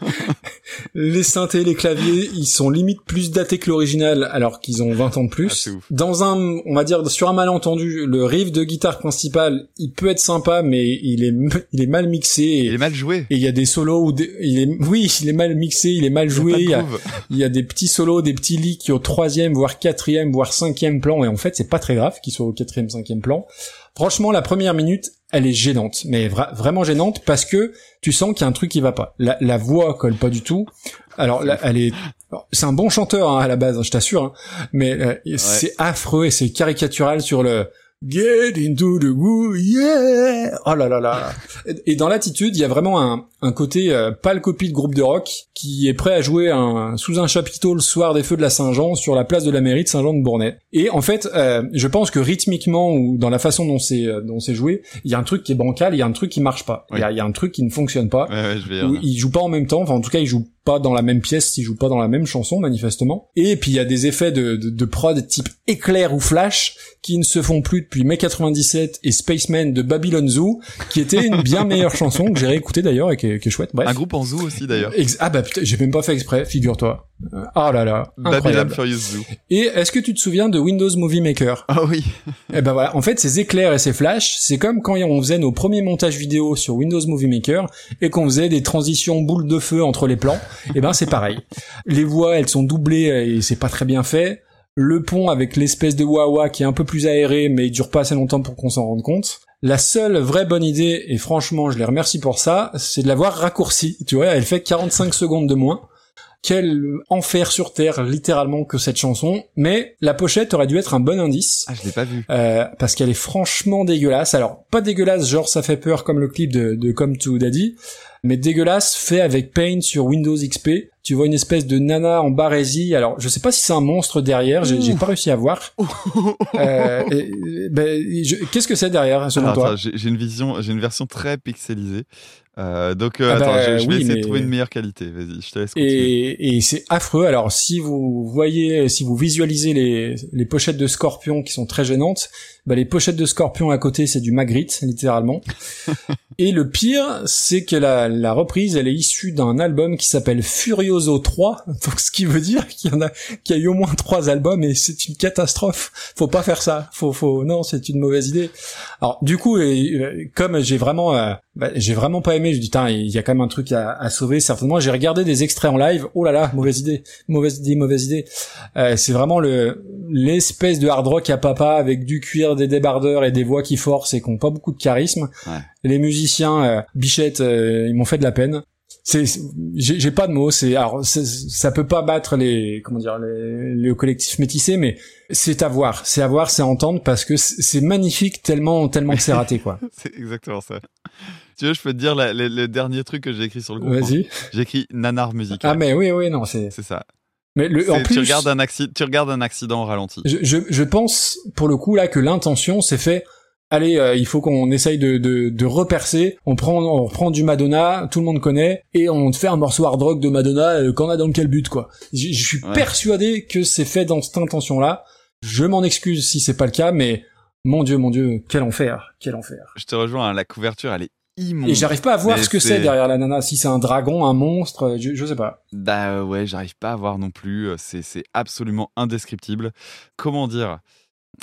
Les 0.95 1.23
synthés, 1.23 1.63
les 1.63 1.75
claviers, 1.75 2.31
ils 2.35 2.47
sont 2.47 2.71
limite 2.71 3.01
plus 3.07 3.31
datés 3.31 3.59
que 3.59 3.69
l'original 3.71 4.29
alors 4.33 4.61
qu'ils 4.61 4.83
ont 4.83 4.93
20 4.93 5.17
ans 5.19 5.25
de 5.25 5.29
Ah, 5.31 5.35
plus. 5.35 5.67
ouf. 5.69 5.85
Dans 5.91 6.25
un, 6.25 6.37
on 6.67 6.75
va 6.75 6.85
dire, 6.85 7.07
sur 7.11 7.29
un 7.29 7.33
malentendu, 7.33 8.07
le 8.07 8.25
riff 8.25 8.51
de 8.51 8.65
guitare 8.65 8.99
principal, 8.99 9.69
il 9.79 9.93
peut 9.93 10.09
être 10.09 10.19
sympa, 10.19 10.63
mais 10.63 10.99
il 11.03 11.23
est, 11.25 11.35
il 11.73 11.83
est 11.83 11.87
mal 11.87 12.09
mixé. 12.09 12.43
Et... 12.43 12.59
Il 12.67 12.75
est 12.75 12.79
mal 12.79 12.95
joué. 12.95 13.27
Et 13.31 13.37
il 13.37 13.41
y 13.41 13.47
a 13.47 13.53
des 13.53 13.67
solos 13.67 14.05
où 14.05 14.13
des- 14.13 14.31
il 14.41 14.59
est, 14.59 14.69
oui, 14.89 15.13
il 15.23 15.29
est 15.29 15.33
mal 15.35 15.55
mixé, 15.55 15.91
il 15.91 16.05
est 16.05 16.11
mal 16.11 16.29
joué. 16.31 16.55
Il 16.59 16.71
y 16.71 16.75
a 16.75 16.85
il 17.31 17.39
y 17.39 17.51
des 17.51 17.63
petits 17.63 17.89
solos, 17.89 18.23
des 18.23 18.35
petits 18.35 18.57
leaks 18.57 18.81
qui 18.81 18.93
au 18.93 18.99
troisième, 18.99 19.53
voire 19.53 19.79
quatrième, 19.79 20.33
voire 20.33 20.53
cinquième 20.53 21.01
plan. 21.01 21.23
Et 21.25 21.29
en 21.29 21.37
fait, 21.37 21.55
c'est 21.57 21.69
pas 21.69 21.79
très 21.79 21.95
grave 21.95 22.19
qu'ils 22.23 22.33
soient 22.33 22.47
au 22.47 22.53
quatrième, 22.53 22.89
cinquième 22.89 23.21
plan. 23.21 23.47
Franchement, 23.97 24.33
la 24.33 24.43
première 24.43 24.75
minute, 24.75 25.11
elle 25.35 25.47
est 25.47 25.53
gênante, 25.53 26.05
mais 26.07 26.29
vra- 26.29 26.55
vraiment 26.55 26.85
gênante 26.85 27.25
parce 27.25 27.45
que 27.45 27.73
tu 28.01 28.13
sens 28.13 28.33
qu'il 28.35 28.43
y 28.43 28.45
a 28.45 28.47
un 28.47 28.53
truc 28.53 28.71
qui 28.71 28.81
va 28.81 28.93
pas. 28.93 29.15
La, 29.19 29.37
la 29.41 29.59
voix 29.59 29.95
colle 29.95 30.15
pas 30.15 30.31
du 30.31 30.43
tout. 30.43 30.67
Alors 31.19 31.45
là, 31.45 31.59
elle 31.63 31.77
est, 31.77 31.93
c'est 32.53 32.67
un 32.67 32.73
bon 32.73 32.89
chanteur 32.89 33.31
hein, 33.31 33.41
à 33.41 33.49
la 33.49 33.57
base, 33.57 33.79
hein, 33.79 33.83
je 33.83 33.91
t'assure, 33.91 34.23
hein. 34.25 34.33
mais 34.73 34.93
euh, 34.93 35.15
c'est 35.37 35.75
affreux 35.79 36.27
et 36.27 36.31
c'est 36.31 36.51
caricatural 36.51 37.21
sur 37.21 37.43
le 37.43 37.69
Get 38.07 38.53
into 38.59 38.99
the 38.99 39.07
groove, 39.07 39.57
yeah! 39.59 40.59
Oh 40.67 40.75
là 40.75 40.89
là 40.89 41.01
là. 41.01 41.33
Et- 41.87 41.97
dans 41.97 42.09
l'attitude, 42.09 42.55
il 42.57 42.61
y 42.61 42.65
a 42.65 42.69
vraiment 42.69 43.01
un, 43.01 43.25
un 43.41 43.53
côté 43.53 43.93
euh, 43.93 44.11
pâle 44.11 44.41
copie 44.41 44.69
de 44.69 44.75
groupe 44.75 44.95
de 44.95 45.03
rock 45.03 45.29
qui 45.55 45.89
est 45.89 45.95
prêt 45.95 46.15
à 46.15 46.21
jouer 46.21 46.51
un, 46.51 46.97
sous 46.97 47.19
un 47.19 47.27
chapiteau 47.27 47.73
le 47.75 47.81
soir 47.81 48.13
des 48.13 48.23
feux 48.23 48.37
de 48.37 48.43
la 48.43 48.51
Saint-Jean 48.51 48.95
sur 48.95 49.15
la 49.15 49.25
place 49.25 49.45
de 49.45 49.51
la 49.51 49.61
mairie 49.61 49.85
de 49.85 49.89
Saint-Jean-de-Bournay. 49.89 50.57
Et 50.73 50.91
en 50.91 51.01
fait, 51.01 51.29
euh, 51.35 51.63
je 51.73 51.87
pense 51.89 52.11
que 52.11 52.19
rythmiquement 52.19 52.93
ou 52.93 53.17
dans 53.17 53.31
la 53.31 53.39
façon 53.39 53.65
dont 53.65 53.79
c'est 53.79 54.07
euh, 54.07 54.21
dont 54.21 54.41
c'est 54.41 54.55
joué, 54.55 54.83
il 55.05 55.11
y 55.11 55.15
a 55.15 55.19
un 55.19 55.23
truc 55.25 55.43
qui 55.43 55.53
est 55.53 55.57
bancal, 55.57 55.95
il 55.95 55.99
y 55.99 56.03
a 56.03 56.07
un 56.07 56.13
truc 56.13 56.31
qui 56.31 56.41
marche 56.41 56.65
pas. 56.65 56.87
Il 56.93 56.99
y, 56.99 57.03
a, 57.03 57.11
y 57.13 57.21
a 57.21 57.25
un 57.25 57.33
truc 57.33 57.53
qui 57.53 57.63
ne 57.63 57.71
fonctionne 57.71 58.09
pas. 58.11 58.27
Ouais, 58.29 58.35
ouais, 58.35 58.59
je 58.63 58.69
vais 58.69 58.83
Où 58.83 58.97
ils 59.03 59.17
jouent 59.17 59.31
pas 59.31 59.41
en 59.41 59.49
même 59.49 59.67
temps, 59.67 59.81
enfin 59.83 59.95
en 59.95 60.01
tout 60.01 60.11
cas 60.11 60.19
ils 60.19 60.27
jouent 60.27 60.47
pas 60.65 60.79
dans 60.79 60.93
la 60.95 61.03
même 61.03 61.21
pièce, 61.21 61.57
ils 61.59 61.63
jouent 61.63 61.77
pas 61.77 61.89
dans 61.89 61.99
la 61.99 62.09
même 62.09 62.27
chanson 62.27 62.59
manifestement. 62.59 63.29
Et 63.37 63.57
puis 63.57 63.71
il 63.73 63.75
y 63.75 63.79
a 63.79 63.85
des 63.85 64.07
effets 64.07 64.33
de, 64.33 64.57
de, 64.57 64.71
de 64.71 64.85
prod 64.85 65.27
type 65.27 65.49
éclair 65.67 66.15
ou 66.15 66.21
flash 66.21 66.77
qui 67.03 67.19
ne 67.19 67.23
se 67.23 67.43
font 67.43 67.61
plus 67.61 67.83
depuis 67.83 68.03
mai 68.05 68.17
97 68.17 69.01
et 69.05 69.13
Spaceman 69.13 69.73
de 69.75 69.83
Babylon 69.83 70.27
Zoo, 70.27 70.61
qui 70.91 71.01
était 71.01 71.27
une 71.27 71.43
bien 71.43 71.65
meilleure 71.67 71.95
chanson 71.95 72.25
que 72.33 72.39
j'ai 72.41 72.47
réécoutée 72.47 72.81
d'ailleurs 72.83 73.13
et 73.13 73.17
qui 73.19 73.27
est, 73.27 73.39
qui 73.41 73.49
est 73.49 73.51
chouette. 73.51 73.71
Bref. 73.75 73.89
Un 73.89 73.93
groupe 73.93 74.15
en 74.15 74.25
zoo 74.25 74.41
aussi 74.41 74.67
d'ailleurs. 74.67 74.93
Ah 75.19 75.29
bah 75.31 75.43
putain, 75.43 75.61
j'ai 75.65 75.77
même 75.77 75.91
pas 75.91 76.03
fait 76.03 76.15
exprès, 76.15 76.45
figure-toi. 76.47 77.09
Euh, 77.33 77.45
Ah 77.55 77.71
là 77.73 77.85
là, 77.85 78.13
Babylon 78.17 78.37
incroyable. 78.39 78.75
Furious 78.75 78.97
Zoo. 78.99 79.25
Et 79.51 79.61
est-ce 79.75 79.93
que 79.93 79.99
tu 80.01 80.15
te 80.15 80.19
souviens 80.21 80.49
de 80.49 80.59
Windows 80.59 80.89
Movie 80.97 81.21
Maker? 81.21 81.65
Ah 81.69 81.85
oui. 81.85 82.03
eh 82.53 82.63
ben 82.63 82.73
voilà, 82.73 82.97
en 82.97 83.03
fait 83.03 83.21
ces 83.21 83.39
éclairs 83.39 83.73
et 83.73 83.79
ces 83.79 83.93
flashs, 83.93 84.37
c'est 84.39 84.59
comme 84.59 84.81
quand 84.83 84.95
on 84.97 85.21
faisait 85.21 85.39
nos 85.39 85.53
premiers 85.53 85.83
montages 85.83 86.17
vidéo 86.17 86.57
sur 86.57 86.75
Windows 86.75 87.07
Movie 87.07 87.27
Maker 87.29 87.67
et 88.01 88.11
qu'on 88.11 88.25
faisait 88.25 88.49
des 88.49 88.63
transitions 88.63 89.21
boules 89.21 89.47
de 89.47 89.59
feu 89.59 89.85
entre 89.85 90.07
les 90.07 90.17
plans. 90.17 90.39
Eh 90.75 90.81
ben 90.81 90.93
c'est 90.93 91.11
pareil. 91.11 91.39
Les 91.87 92.05
voix, 92.05 92.37
elles 92.37 92.49
sont 92.49 92.63
doublées 92.63 93.37
et 93.37 93.43
c'est 93.43 93.57
pas 93.59 93.69
très 93.69 93.85
bien 93.85 94.03
fait. 94.03 94.43
Le 94.77 95.03
pont 95.03 95.29
avec 95.29 95.57
l'espèce 95.57 95.95
de 95.95 96.05
wah 96.05 96.49
qui 96.49 96.63
est 96.65 96.67
un 96.67 96.73
peu 96.73 96.85
plus 96.85 97.07
aéré 97.07 97.49
mais 97.49 97.67
il 97.67 97.71
dure 97.71 97.91
pas 97.91 98.01
assez 98.01 98.15
longtemps 98.15 98.43
pour 98.43 98.57
qu'on 98.57 98.71
s'en 98.71 98.85
rende 98.87 99.03
compte. 99.03 99.41
La 99.63 99.79
seule 99.79 100.19
vraie 100.19 100.45
bonne 100.45 100.65
idée, 100.65 101.05
et 101.09 101.17
franchement 101.17 101.71
je 101.71 101.79
les 101.79 101.85
remercie 101.85 102.19
pour 102.19 102.39
ça, 102.39 102.71
c'est 102.77 103.03
de 103.03 103.09
l'avoir 103.09 103.33
raccourci. 103.35 103.97
Tu 104.07 104.17
vois, 104.17 104.27
elle 104.27 104.43
fait 104.43 104.61
45 104.63 105.15
secondes 105.15 105.49
de 105.49 105.55
moins. 105.55 105.81
quel 106.43 106.83
enfer 107.09 107.51
sur 107.51 107.73
terre 107.73 108.03
littéralement 108.03 108.65
que 108.65 108.77
cette 108.77 108.99
chanson. 108.99 109.43
Mais 109.57 109.97
la 110.03 110.13
pochette 110.13 110.53
aurait 110.53 110.67
dû 110.67 110.77
être 110.77 110.93
un 110.93 111.01
bon 111.01 111.19
indice. 111.19 111.65
Ah, 111.69 111.73
je 111.75 111.87
l'ai 111.87 111.93
pas 111.93 112.05
vu. 112.05 112.27
Euh, 112.29 112.67
parce 112.79 112.95
qu'elle 112.95 113.09
est 113.09 113.15
franchement 113.15 113.85
dégueulasse. 113.87 114.35
Alors, 114.35 114.65
pas 114.71 114.83
dégueulasse, 114.83 115.27
genre 115.27 115.49
ça 115.49 115.63
fait 115.63 115.79
peur 115.79 116.05
comme 116.05 116.19
le 116.21 116.29
clip 116.29 116.53
de, 116.53 116.75
de 116.75 116.93
Come 116.93 117.17
to 117.17 117.39
Daddy, 117.39 117.77
mais 118.25 118.39
dégueulasse 118.39 118.97
fait 118.97 119.21
avec 119.21 119.53
Paint 119.53 119.83
sur 119.83 120.07
Windows 120.07 120.37
XP. 120.37 120.91
Tu 121.05 121.13
vois 121.15 121.27
une 121.27 121.35
espèce 121.35 121.67
de 121.67 121.79
nana 121.79 122.23
en 122.23 122.31
barésie. 122.31 122.95
Alors, 122.95 123.21
je 123.21 123.29
sais 123.29 123.39
pas 123.41 123.53
si 123.53 123.61
c'est 123.63 123.75
un 123.75 123.81
monstre 123.83 124.23
derrière, 124.23 124.65
j'ai 124.65 124.81
j'ai 124.81 124.95
pas 124.95 125.07
réussi 125.07 125.31
à 125.31 125.37
voir. 125.37 125.73
Euh, 126.55 127.03
ben, 127.71 128.03
je- 128.25 128.45
Qu'est-ce 128.51 128.69
que 128.69 128.75
c'est 128.75 128.91
derrière, 128.91 129.31
selon 129.31 129.47
Alors, 129.47 129.55
toi 129.57 129.67
attends, 129.69 129.77
j'ai 129.77 129.91
j'ai 129.95 130.09
une 130.09 130.17
vision, 130.17 130.61
j'ai 130.61 130.73
une 130.73 130.81
version 130.81 131.07
très 131.07 131.37
pixelisée. 131.37 132.05
Euh, 132.57 132.95
donc, 132.95 133.21
euh, 133.21 133.31
Ah 133.33 133.37
attends, 133.37 133.47
bah, 133.47 133.67
je, 133.79 133.79
je 133.83 133.89
vais 133.89 133.95
oui, 133.97 134.01
essayer 134.03 134.09
mais- 134.15 134.21
de 134.21 134.23
trouver 134.23 134.39
une 134.41 134.47
meilleure 134.49 134.71
qualité. 134.71 135.07
Vas-y, 135.11 135.41
je 135.43 135.51
te 135.51 135.59
laisse 135.59 135.75
continuer. 135.75 136.31
Et, 136.39 136.57
et 136.57 136.61
c'est 136.61 136.85
affreux. 136.89 137.27
Alors 137.27 137.51
si 137.51 137.81
vous 137.81 138.29
voyez, 138.33 138.89
si 138.89 139.03
vous 139.03 139.17
visualisez 139.17 139.73
les, 139.75 140.15
les 140.33 140.45
pochettes 140.47 140.77
de 140.77 140.87
Scorpion 140.87 141.43
qui 141.43 141.53
sont 141.53 141.67
très 141.67 141.85
gênantes, 141.85 142.31
bah 142.67 142.77
les 142.77 142.85
pochettes 142.85 143.17
de 143.17 143.27
Scorpion 143.27 143.71
à 143.71 143.79
côté 143.79 144.07
c'est 144.07 144.21
du 144.21 144.31
Magritte 144.31 144.79
littéralement. 144.83 145.41
et 146.39 146.53
le 146.53 146.71
pire, 146.71 147.23
c'est 147.27 147.65
que 147.65 147.75
la, 147.75 148.09
la 148.09 148.33
reprise, 148.33 148.77
elle 148.77 148.87
est 148.87 148.95
issue 148.95 149.33
d'un 149.33 149.59
album 149.59 149.97
qui 149.97 150.07
s'appelle 150.07 150.43
Furioso 150.95 151.19
3. 151.19 151.65
Donc 151.67 152.01
ce 152.01 152.11
qui 152.11 152.25
veut 152.25 152.41
dire 152.41 152.67
qu'il 152.69 152.93
y 152.93 152.95
en 152.95 153.01
a, 153.01 153.11
qu'il 153.43 153.57
y 153.57 153.59
a 153.59 153.63
eu 153.63 153.69
au 153.69 153.75
moins 153.75 153.93
trois 153.95 154.29
albums 154.29 154.63
et 154.63 154.75
c'est 154.75 155.07
une 155.07 155.17
catastrophe. 155.17 155.93
Faut 156.17 156.29
pas 156.29 156.43
faire 156.43 156.63
ça. 156.63 156.89
Faut, 156.93 157.13
faut, 157.13 157.45
non, 157.45 157.63
c'est 157.63 157.89
une 157.89 157.99
mauvaise 157.99 158.29
idée. 158.29 158.51
Alors 159.01 159.19
du 159.23 159.39
coup, 159.39 159.59
et, 159.59 159.93
euh, 159.95 160.25
comme 160.35 160.61
j'ai 160.61 160.77
vraiment, 160.77 161.17
euh, 161.17 161.35
bah, 161.57 161.71
j'ai 161.75 161.95
vraiment 161.95 162.23
pas 162.23 162.37
aimé, 162.37 162.55
je 162.55 162.61
dis, 162.61 162.71
Tain, 162.71 162.91
il 162.91 163.11
y 163.11 163.19
a 163.19 163.23
quand 163.23 163.35
même 163.35 163.41
un 163.41 163.49
truc 163.49 163.73
à, 163.73 163.93
à 163.93 164.11
sauver 164.11 164.41
certainement. 164.41 164.81
J'ai 164.81 164.91
regardé 164.91 165.25
des 165.25 165.43
extraits 165.43 165.71
en 165.71 165.77
live. 165.77 166.07
Oh 166.15 166.25
là 166.25 166.33
là, 166.33 166.51
mauvaise 166.55 166.81
idée, 166.81 167.03
mauvaise 167.29 167.59
idée, 167.59 167.77
mauvaise 167.77 168.05
idée. 168.05 168.25
Euh, 168.77 168.97
c'est 168.97 169.13
vraiment 169.13 169.41
le 169.41 169.85
l'espèce 170.09 170.79
de 170.79 170.89
hard 170.89 171.07
rock 171.07 171.31
à 171.31 171.39
papa 171.39 171.73
avec 171.73 172.05
du 172.05 172.21
cuir, 172.21 172.57
des 172.57 172.69
débardeurs 172.69 173.25
et 173.25 173.33
des 173.33 173.45
voix 173.45 173.63
qui 173.63 173.77
forcent 173.77 174.15
et 174.15 174.21
qui 174.21 174.29
ont 174.29 174.39
pas 174.39 174.51
beaucoup 174.51 174.73
de 174.73 174.79
charisme. 174.79 175.29
Ouais. 175.47 175.59
Les 175.83 175.99
musiciens, 175.99 176.65
euh, 176.65 176.83
Bichette, 176.95 177.41
euh, 177.41 177.87
ils 177.89 177.95
m'ont 177.95 178.05
fait 178.05 178.19
de 178.19 178.23
la 178.23 178.33
peine. 178.33 178.63
C'est, 179.07 179.25
j'ai 179.75 180.11
pas 180.11 180.27
de 180.27 180.33
mots. 180.33 180.51
C'est, 180.51 180.77
alors, 180.77 181.05
ça 181.05 181.71
peut 181.73 181.87
pas 181.87 182.01
battre 182.01 182.37
les, 182.37 182.81
comment 182.83 182.99
dire, 182.99 183.19
les, 183.19 183.75
les 183.75 183.95
collectifs 183.95 184.39
métissés, 184.39 184.79
mais 184.79 184.97
c'est 185.29 185.61
à 185.63 185.69
voir, 185.69 186.07
c'est 186.07 186.23
à 186.23 186.27
voir, 186.27 186.49
c'est 186.49 186.63
à 186.63 186.67
entendre 186.67 187.03
parce 187.03 187.27
que 187.27 187.37
c'est 187.37 187.83
magnifique 187.83 188.43
tellement, 188.43 188.89
tellement 188.89 189.15
que 189.15 189.21
c'est 189.21 189.35
raté, 189.35 189.59
quoi. 189.59 189.79
C'est 189.93 190.15
exactement 190.17 190.63
ça. 190.63 190.81
Tu 191.59 191.67
veux, 191.67 191.75
je 191.75 191.83
peux 191.83 191.93
te 191.93 191.99
dire 191.99 192.15
la- 192.15 192.33
le, 192.33 192.49
le 192.49 192.67
dernier 192.67 193.05
truc 193.05 193.23
que 193.25 193.33
j'ai 193.35 193.43
écrit 193.45 193.61
sur 193.63 193.75
le 193.75 193.81
groupe. 193.81 193.93
hein. 193.95 194.01
Vas-y. 194.01 194.27
J'ai 194.55 194.63
écrit 194.63 194.87
nanar 194.91 195.35
musical. 195.35 195.71
Ah, 195.71 195.75
mais 195.77 195.93
oui, 195.93 196.11
oui, 196.11 196.31
non, 196.31 196.47
c'est, 196.47 196.71
C'est 196.71 196.83
ça. 196.83 197.05
mais 197.57 197.69
le, 197.69 197.93
en 197.93 198.03
plus, 198.03 198.15
tu 198.15 198.21
regardes 198.21 198.49
un 198.49 198.59
accident, 198.59 198.91
tu 198.97 199.03
regardes 199.05 199.31
un 199.31 199.43
accident 199.43 199.83
au 199.83 199.85
ralenti. 199.85 200.23
je, 200.25 200.39
je, 200.41 200.57
je 200.69 200.83
pense, 200.83 201.39
pour 201.55 201.69
le 201.69 201.77
coup, 201.77 201.95
là, 201.95 202.09
que 202.09 202.19
l'intention, 202.21 202.81
c'est 202.81 202.97
fait, 202.99 203.25
allez, 203.75 203.97
euh, 203.99 204.15
il 204.15 204.27
faut 204.27 204.41
qu'on 204.41 204.71
essaye 204.71 204.99
de, 204.99 205.19
de, 205.19 205.49
de 205.51 205.65
repercer, 205.67 206.39
on 206.47 206.57
prend, 206.57 207.09
on 207.19 207.31
du 207.31 207.43
Madonna, 207.43 208.09
tout 208.11 208.21
le 208.21 208.25
monde 208.25 208.41
connaît, 208.41 208.83
et 208.95 209.09
on 209.09 209.31
te 209.31 209.37
fait 209.37 209.49
un 209.49 209.57
morceau 209.57 209.85
hard 209.87 210.03
rock 210.03 210.21
de 210.21 210.29
Madonna, 210.29 210.77
euh, 210.81 210.93
qu'on 210.93 211.09
a 211.11 211.17
dans 211.17 211.31
quel 211.33 211.49
but, 211.49 211.69
quoi. 211.69 211.89
Je, 212.13 212.33
suis 212.33 212.65
Ouais. 212.65 212.73
persuadé 212.73 213.45
que 213.47 213.63
c'est 213.63 213.85
fait 213.85 214.05
dans 214.05 214.23
cette 214.23 214.39
intention-là. 214.39 215.05
Je 215.43 215.65
m'en 215.65 215.83
excuse 215.85 216.27
si 216.29 216.41
c'est 216.41 216.57
pas 216.57 216.67
le 216.67 216.71
cas, 216.73 216.91
mais 216.93 217.25
mon 217.65 217.83
dieu, 217.85 217.99
mon 217.99 218.11
dieu, 218.11 218.43
quel 218.49 218.63
enfer, 218.63 219.15
quel 219.21 219.35
enfer. 219.35 219.73
Je 219.77 219.85
te 219.85 219.95
rejoins, 219.95 220.29
hein, 220.29 220.33
la 220.35 220.45
couverture, 220.45 220.93
elle 220.93 221.03
est 221.03 221.11
immonde. 221.37 221.69
Et 221.69 221.75
j'arrive 221.75 222.01
pas 222.01 222.15
à 222.15 222.17
voir 222.17 222.37
Mais 222.37 222.43
ce 222.45 222.49
que 222.49 222.59
c'est 222.61 222.79
derrière 222.79 223.09
la 223.09 223.19
nana, 223.19 223.41
si 223.43 223.57
c'est 223.57 223.67
un 223.69 223.79
dragon, 223.81 224.25
un 224.25 224.35
monstre, 224.35 224.97
je, 225.01 225.15
je 225.15 225.27
sais 225.27 225.35
pas. 225.35 225.65
Bah 225.73 226.23
ouais, 226.23 226.47
j'arrive 226.47 226.77
pas 226.79 226.93
à 226.93 226.97
voir 226.97 227.19
non 227.19 227.31
plus. 227.31 227.69
euh, 227.71 227.75
c'est 227.77 228.23
absolument 228.35 228.91
indescriptible. 228.97 229.73
Comment 230.17 230.47
dire? 230.47 230.79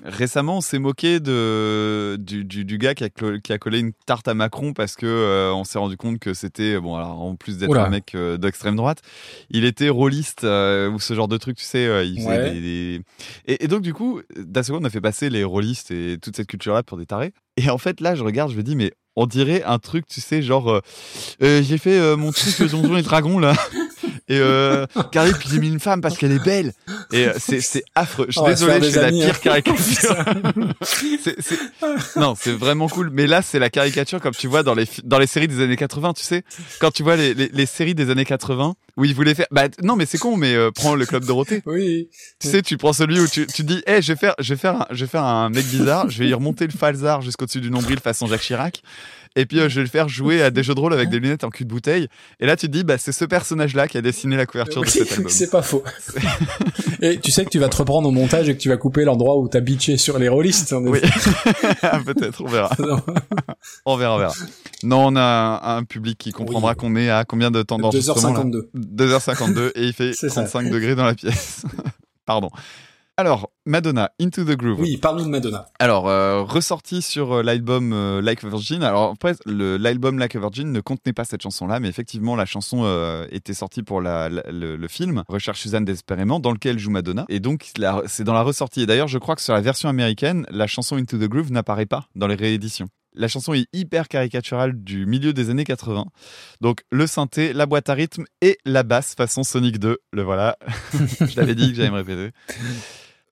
Récemment, 0.06 0.58
on 0.58 0.62
s'est 0.62 0.80
moqué 0.80 1.20
de 1.20 2.18
du, 2.20 2.44
du, 2.46 2.66
du 2.66 2.78
gars 2.78 2.96
qui 2.96 3.04
a, 3.04 3.10
qui 3.10 3.54
a 3.54 3.58
collé 3.58 3.80
une 3.80 3.92
tarte 4.06 4.28
à 4.28 4.34
Macron 4.34 4.74
parce 4.74 4.96
que 4.96 5.06
euh, 5.06 5.54
on 5.54 5.64
s'est 5.64 5.78
rendu 5.80 5.98
compte 5.98 6.20
que 6.20 6.34
c'était 6.34 6.80
bon. 6.80 6.96
Alors 6.96 7.22
en 7.22 7.36
plus 7.36 7.58
d'être 7.58 7.70
un 7.86 7.90
mec 7.90 8.16
euh, 8.16 8.38
d'extrême 8.38 8.76
droite, 8.76 9.02
il 9.50 9.66
était 9.66 9.90
rôliste 9.90 10.44
euh, 10.44 10.90
ou 10.90 11.00
ce 11.00 11.14
genre 11.14 11.28
de 11.28 11.38
truc, 11.38 11.58
tu 11.58 11.66
sais. 11.66 12.08
il 12.08 12.18
faisait 12.18 12.28
Ouais. 12.28 12.52
des, 12.52 12.62
des- 12.62 13.02
Et, 13.48 13.64
et 13.66 13.68
donc 13.68 13.82
du 13.82 13.94
coup, 13.94 14.22
d'un 14.38 14.64
seul 14.64 14.76
coup, 14.78 14.82
on 14.82 14.86
a 14.86 14.90
fait 14.90 15.02
passer 15.02 15.30
les 15.30 15.44
rôlistes 15.44 15.92
et 15.92 16.18
toute 16.22 16.36
cette 16.36 16.48
culture-là 16.48 16.84
pour 16.84 16.98
des 16.98 17.06
tarés. 17.06 17.34
Et 17.58 17.70
en 17.70 17.78
fait, 17.78 18.00
là, 18.02 18.16
je 18.16 18.24
regarde, 18.24 18.52
je 18.52 18.58
me 18.58 18.64
dis 18.64 18.76
mais 18.76 18.92
on 19.16 19.26
dirait 19.28 19.62
un 19.64 19.78
truc, 19.78 20.08
tu 20.08 20.22
sais, 20.22 20.42
genre 20.42 20.82
j'ai 21.42 21.78
fait 21.78 22.16
mon 22.16 22.32
truc 22.32 22.60
de 22.62 22.68
Donjons 22.68 22.98
et 22.98 23.02
Dragons 23.02 23.40
là. 23.40 23.54
Et 24.32 24.38
euh, 24.40 24.86
puis 25.12 25.50
j'ai 25.50 25.60
mis 25.60 25.68
une 25.68 25.80
femme 25.82 26.00
parce 26.00 26.18
qu'elle 26.18 26.32
est 26.32 26.44
belle. 26.44 26.72
Et 27.12 27.28
euh, 27.28 27.34
c'est 27.38 27.60
c'est 27.60 27.84
affreux. 27.96 28.28
Je 28.30 28.40
suis 28.40 28.48
désolé, 28.48 28.82
je 28.82 28.90
fais 28.92 29.02
la 29.02 29.10
pire 29.10 29.36
hein. 29.36 29.40
caricature. 29.44 30.16
C'est- 30.82 31.36
c'est- 31.42 31.60
Non, 32.16 32.34
c'est 32.40 32.54
vraiment 32.54 32.88
cool. 32.88 33.10
Mais 33.12 33.28
là, 33.28 33.42
c'est 33.42 33.60
la 33.60 33.70
caricature 33.70 34.22
comme 34.22 34.34
tu 34.34 34.48
vois 34.48 34.64
dans 34.64 34.74
les 34.74 34.86
dans 35.04 35.20
les 35.20 35.28
séries 35.28 35.48
des 35.50 35.62
années 35.62 35.76
80. 35.76 36.14
Tu 36.14 36.24
sais, 36.24 36.44
quand 36.80 36.92
tu 36.92 37.04
vois 37.04 37.16
les, 37.18 37.34
les, 37.34 37.50
les 37.52 37.66
séries 37.66 37.96
des 37.96 38.10
années 38.10 38.26
80 38.26 38.76
où 38.98 39.06
ils 39.06 39.14
voulaient 39.16 39.36
faire. 39.36 39.48
Bah 39.52 39.64
non, 39.84 39.96
mais 39.96 40.06
c'est 40.06 40.18
con. 40.18 40.38
Mais 40.38 40.54
euh, 40.56 40.72
prends 40.72 40.96
le 40.96 41.06
club 41.06 41.26
Dorothée. 41.26 41.62
Oui. 41.72 42.10
Tu 42.40 42.48
sais, 42.50 42.62
tu 42.62 42.78
prends 42.78 42.94
celui 42.94 43.20
où 43.20 43.28
tu, 43.28 43.46
tu 43.48 43.64
dis, 43.64 43.82
hey, 43.88 44.02
je 44.02 44.14
vais 44.14 44.18
faire, 44.20 44.34
je 44.40 44.54
vais 44.54 44.60
faire, 44.60 44.76
un, 44.76 44.88
je 44.92 45.06
vais 45.06 45.10
faire 45.10 45.24
un 45.24 45.50
mec 45.50 45.66
bizarre, 45.68 46.10
je 46.10 46.20
vais 46.20 46.28
y 46.28 46.34
remonter 46.34 46.66
le 46.66 46.72
falzar 46.74 47.22
jusqu'au-dessus 47.22 47.62
du 47.62 47.70
nombril 47.72 48.00
façon 48.00 48.28
Jacques 48.28 48.42
Chirac, 48.42 48.82
et 49.36 49.46
puis 49.46 49.60
euh, 49.60 49.70
je 49.70 49.76
vais 49.76 49.82
le 49.84 49.90
faire 49.90 50.10
jouer 50.10 50.42
à 50.42 50.52
des 50.52 50.64
jeux 50.64 50.76
de 50.76 50.80
rôle 50.80 50.94
avec 50.94 51.10
des 51.10 51.20
lunettes 51.20 51.44
en 51.44 51.50
cul 51.50 51.64
de 51.64 51.70
bouteille. 51.70 52.08
Et 52.40 52.46
là, 52.46 52.56
tu 52.58 52.68
te 52.68 52.72
dis, 52.72 52.84
bah 52.84 52.98
c'est 52.98 53.12
ce 53.12 53.24
personnage-là 53.26 53.88
qui 53.88 53.98
a 53.98 54.02
dessiné 54.02 54.36
la 54.36 54.46
couverture 54.46 54.82
de 54.82 54.88
Oui, 54.88 54.92
cet 54.92 55.12
album. 55.14 55.30
c'est 55.30 55.50
pas 55.50 55.62
faux. 55.62 55.84
et 57.02 57.20
tu 57.20 57.32
sais 57.32 57.46
que 57.46 57.50
tu 57.50 57.60
vas 57.60 57.70
te 57.70 57.78
reprendre 57.78 58.08
au 58.08 58.12
montage 58.12 58.50
et 58.50 58.56
que 58.56 58.62
tu 58.62 58.70
vas 58.70 58.78
couper 58.78 59.04
l'endroit 59.06 59.38
où 59.38 59.48
t'as 59.48 59.62
bitché 59.62 59.98
sur 59.98 60.18
les 60.20 60.28
rôlistes. 60.30 60.74
en 60.74 60.82
Oui. 60.86 61.00
effet. 61.02 61.48
Peut-être, 62.06 62.42
on 62.44 62.48
verra. 62.48 62.70
On 63.86 63.96
verra, 63.98 64.16
on 64.16 64.20
verra. 64.20 64.34
Non, 64.84 65.08
on 65.08 65.16
a 65.16 65.76
un, 65.76 65.84
public 65.84 66.18
qui 66.18 66.32
comprendra 66.32 66.72
Oui. 66.72 66.76
qu'on 66.78 66.96
est 66.96 67.10
à 67.10 67.24
combien 67.26 67.52
de 67.52 67.62
temps 67.62 67.78
d'enregistrement 67.78 68.34
là? 68.34 68.44
2h52. 68.44 68.68
2h52 68.76 69.72
et 69.76 69.84
il 69.88 69.94
fait 69.94 70.14
C'est 70.14 70.30
ça. 70.30 70.42
35 70.44 70.70
degrés 70.70 70.96
dans 70.96 71.06
la 71.06 71.14
pièce. 71.16 71.64
Pardon. 72.26 72.50
Alors, 73.22 73.52
Madonna, 73.68 74.10
Into 74.20 74.44
the 74.44 74.58
Groove. 74.58 74.80
Oui, 74.80 74.98
parle-nous 74.98 75.26
de 75.26 75.30
Madonna. 75.30 75.68
Alors, 75.78 76.10
euh, 76.10 76.42
ressorti 76.42 77.04
sur 77.04 77.34
euh, 77.34 77.44
l'album 77.44 77.94
euh, 77.94 78.20
Like 78.20 78.44
a 78.44 78.50
Virgin. 78.50 78.82
Alors, 78.82 79.12
après, 79.12 79.36
l'album 79.46 80.18
Like 80.18 80.36
a 80.36 80.40
Virgin 80.40 80.72
ne 80.72 80.80
contenait 80.82 81.14
pas 81.14 81.24
cette 81.24 81.44
chanson-là, 81.44 81.80
mais 81.80 81.88
effectivement, 81.88 82.36
la 82.36 82.48
chanson 82.48 82.82
euh, 82.84 83.28
était 83.30 83.54
sortie 83.54 83.84
pour 83.84 84.02
la, 84.02 84.28
la- 84.28 84.42
le, 84.52 84.76
le 84.76 84.88
film 84.88 85.24
Recherche 85.28 85.62
Suzanne 85.62 85.86
désespérément, 85.86 86.40
dans 86.40 86.52
lequel 86.52 86.80
joue 86.80 86.90
Madonna. 86.90 87.26
Et 87.30 87.40
donc, 87.40 87.70
c'est 88.08 88.24
dans 88.24 88.34
la 88.34 88.42
ressortie. 88.42 88.82
Et 88.82 88.86
d'ailleurs, 88.88 89.08
je 89.08 89.20
crois 89.20 89.36
que 89.36 89.42
sur 89.44 89.54
la 89.54 89.62
version 89.62 89.88
américaine, 89.88 90.48
la 90.50 90.66
chanson 90.66 90.96
Into 90.96 91.20
the 91.20 91.30
Groove 91.30 91.52
n'apparaît 91.52 91.86
pas 91.86 92.08
dans 92.16 92.26
les 92.26 92.34
rééditions. 92.34 92.88
La 93.14 93.28
chanson 93.28 93.54
est 93.54 93.68
hyper 93.74 94.08
caricaturale 94.08 94.72
du 94.74 95.06
milieu 95.06 95.34
des 95.34 95.50
années 95.50 95.66
80. 95.66 96.06
Donc, 96.62 96.80
le 96.92 97.06
synthé, 97.06 97.52
la 97.54 97.66
boîte 97.66 97.90
à 97.90 97.94
rythme 97.94 98.24
et 98.42 98.58
la 98.66 98.84
basse 98.84 99.16
façon 99.16 99.44
Sonic 99.44 99.80
2. 99.80 99.98
Le 100.14 100.24
voilà. 100.24 100.58
je 101.20 101.36
l'avais 101.36 101.54
dit 101.54 101.70
que 101.72 101.76
j'allais 101.76 101.92
me 101.92 101.98
répéter 101.98 102.32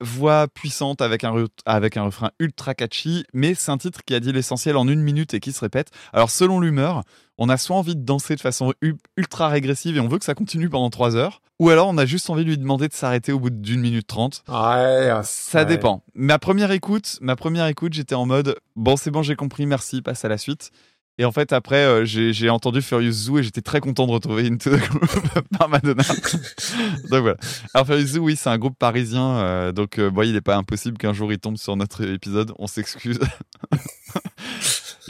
voix 0.00 0.48
puissante 0.48 1.00
avec 1.02 1.24
un, 1.24 1.44
avec 1.66 1.96
un 1.96 2.04
refrain 2.04 2.30
ultra 2.38 2.74
catchy, 2.74 3.24
mais 3.32 3.54
c'est 3.54 3.70
un 3.70 3.78
titre 3.78 4.00
qui 4.04 4.14
a 4.14 4.20
dit 4.20 4.32
l'essentiel 4.32 4.76
en 4.76 4.88
une 4.88 5.00
minute 5.00 5.34
et 5.34 5.40
qui 5.40 5.52
se 5.52 5.60
répète. 5.60 5.90
Alors 6.12 6.30
selon 6.30 6.60
l'humeur, 6.60 7.02
on 7.38 7.48
a 7.48 7.56
soit 7.56 7.76
envie 7.76 7.96
de 7.96 8.02
danser 8.04 8.36
de 8.36 8.40
façon 8.40 8.72
ultra 9.16 9.48
régressive 9.48 9.96
et 9.96 10.00
on 10.00 10.08
veut 10.08 10.18
que 10.18 10.24
ça 10.24 10.34
continue 10.34 10.68
pendant 10.68 10.90
trois 10.90 11.16
heures, 11.16 11.40
ou 11.58 11.70
alors 11.70 11.88
on 11.88 11.98
a 11.98 12.06
juste 12.06 12.28
envie 12.30 12.44
de 12.44 12.50
lui 12.50 12.58
demander 12.58 12.88
de 12.88 12.92
s'arrêter 12.92 13.32
au 13.32 13.40
bout 13.40 13.50
d'une 13.50 13.80
minute 13.80 14.06
trente. 14.06 14.42
Ouais, 14.48 15.10
Ça 15.22 15.60
ouais. 15.60 15.64
dépend. 15.66 16.02
Ma 16.14 16.38
première 16.38 16.70
écoute, 16.70 17.18
ma 17.20 17.36
première 17.36 17.66
écoute, 17.66 17.92
j'étais 17.94 18.14
en 18.14 18.26
mode 18.26 18.56
bon 18.76 18.96
c'est 18.96 19.10
bon 19.10 19.22
j'ai 19.22 19.36
compris, 19.36 19.66
merci, 19.66 20.02
passe 20.02 20.24
à 20.24 20.28
la 20.28 20.38
suite. 20.38 20.70
Et 21.20 21.26
en 21.26 21.32
fait 21.32 21.52
après 21.52 21.84
euh, 21.84 22.06
j'ai 22.06 22.48
entendu 22.48 22.80
Furious 22.80 23.12
Zoo 23.12 23.38
et 23.38 23.42
j'étais 23.42 23.60
très 23.60 23.80
content 23.80 24.06
de 24.06 24.12
retrouver 24.12 24.46
Into 24.46 24.70
the 24.70 24.80
Groove 24.80 25.42
par 25.58 25.68
Madonna. 25.68 26.02
donc 27.10 27.20
voilà. 27.20 27.36
Alors 27.74 27.86
Furious 27.86 28.06
Zoo 28.06 28.20
oui 28.22 28.36
c'est 28.36 28.48
un 28.48 28.56
groupe 28.56 28.78
parisien 28.78 29.36
euh, 29.36 29.70
donc 29.70 29.98
euh, 29.98 30.08
bon 30.10 30.22
il 30.22 30.32
n'est 30.32 30.40
pas 30.40 30.56
impossible 30.56 30.96
qu'un 30.96 31.12
jour 31.12 31.30
il 31.30 31.38
tombe 31.38 31.58
sur 31.58 31.76
notre 31.76 32.02
épisode, 32.10 32.54
on 32.58 32.66
s'excuse. 32.66 33.20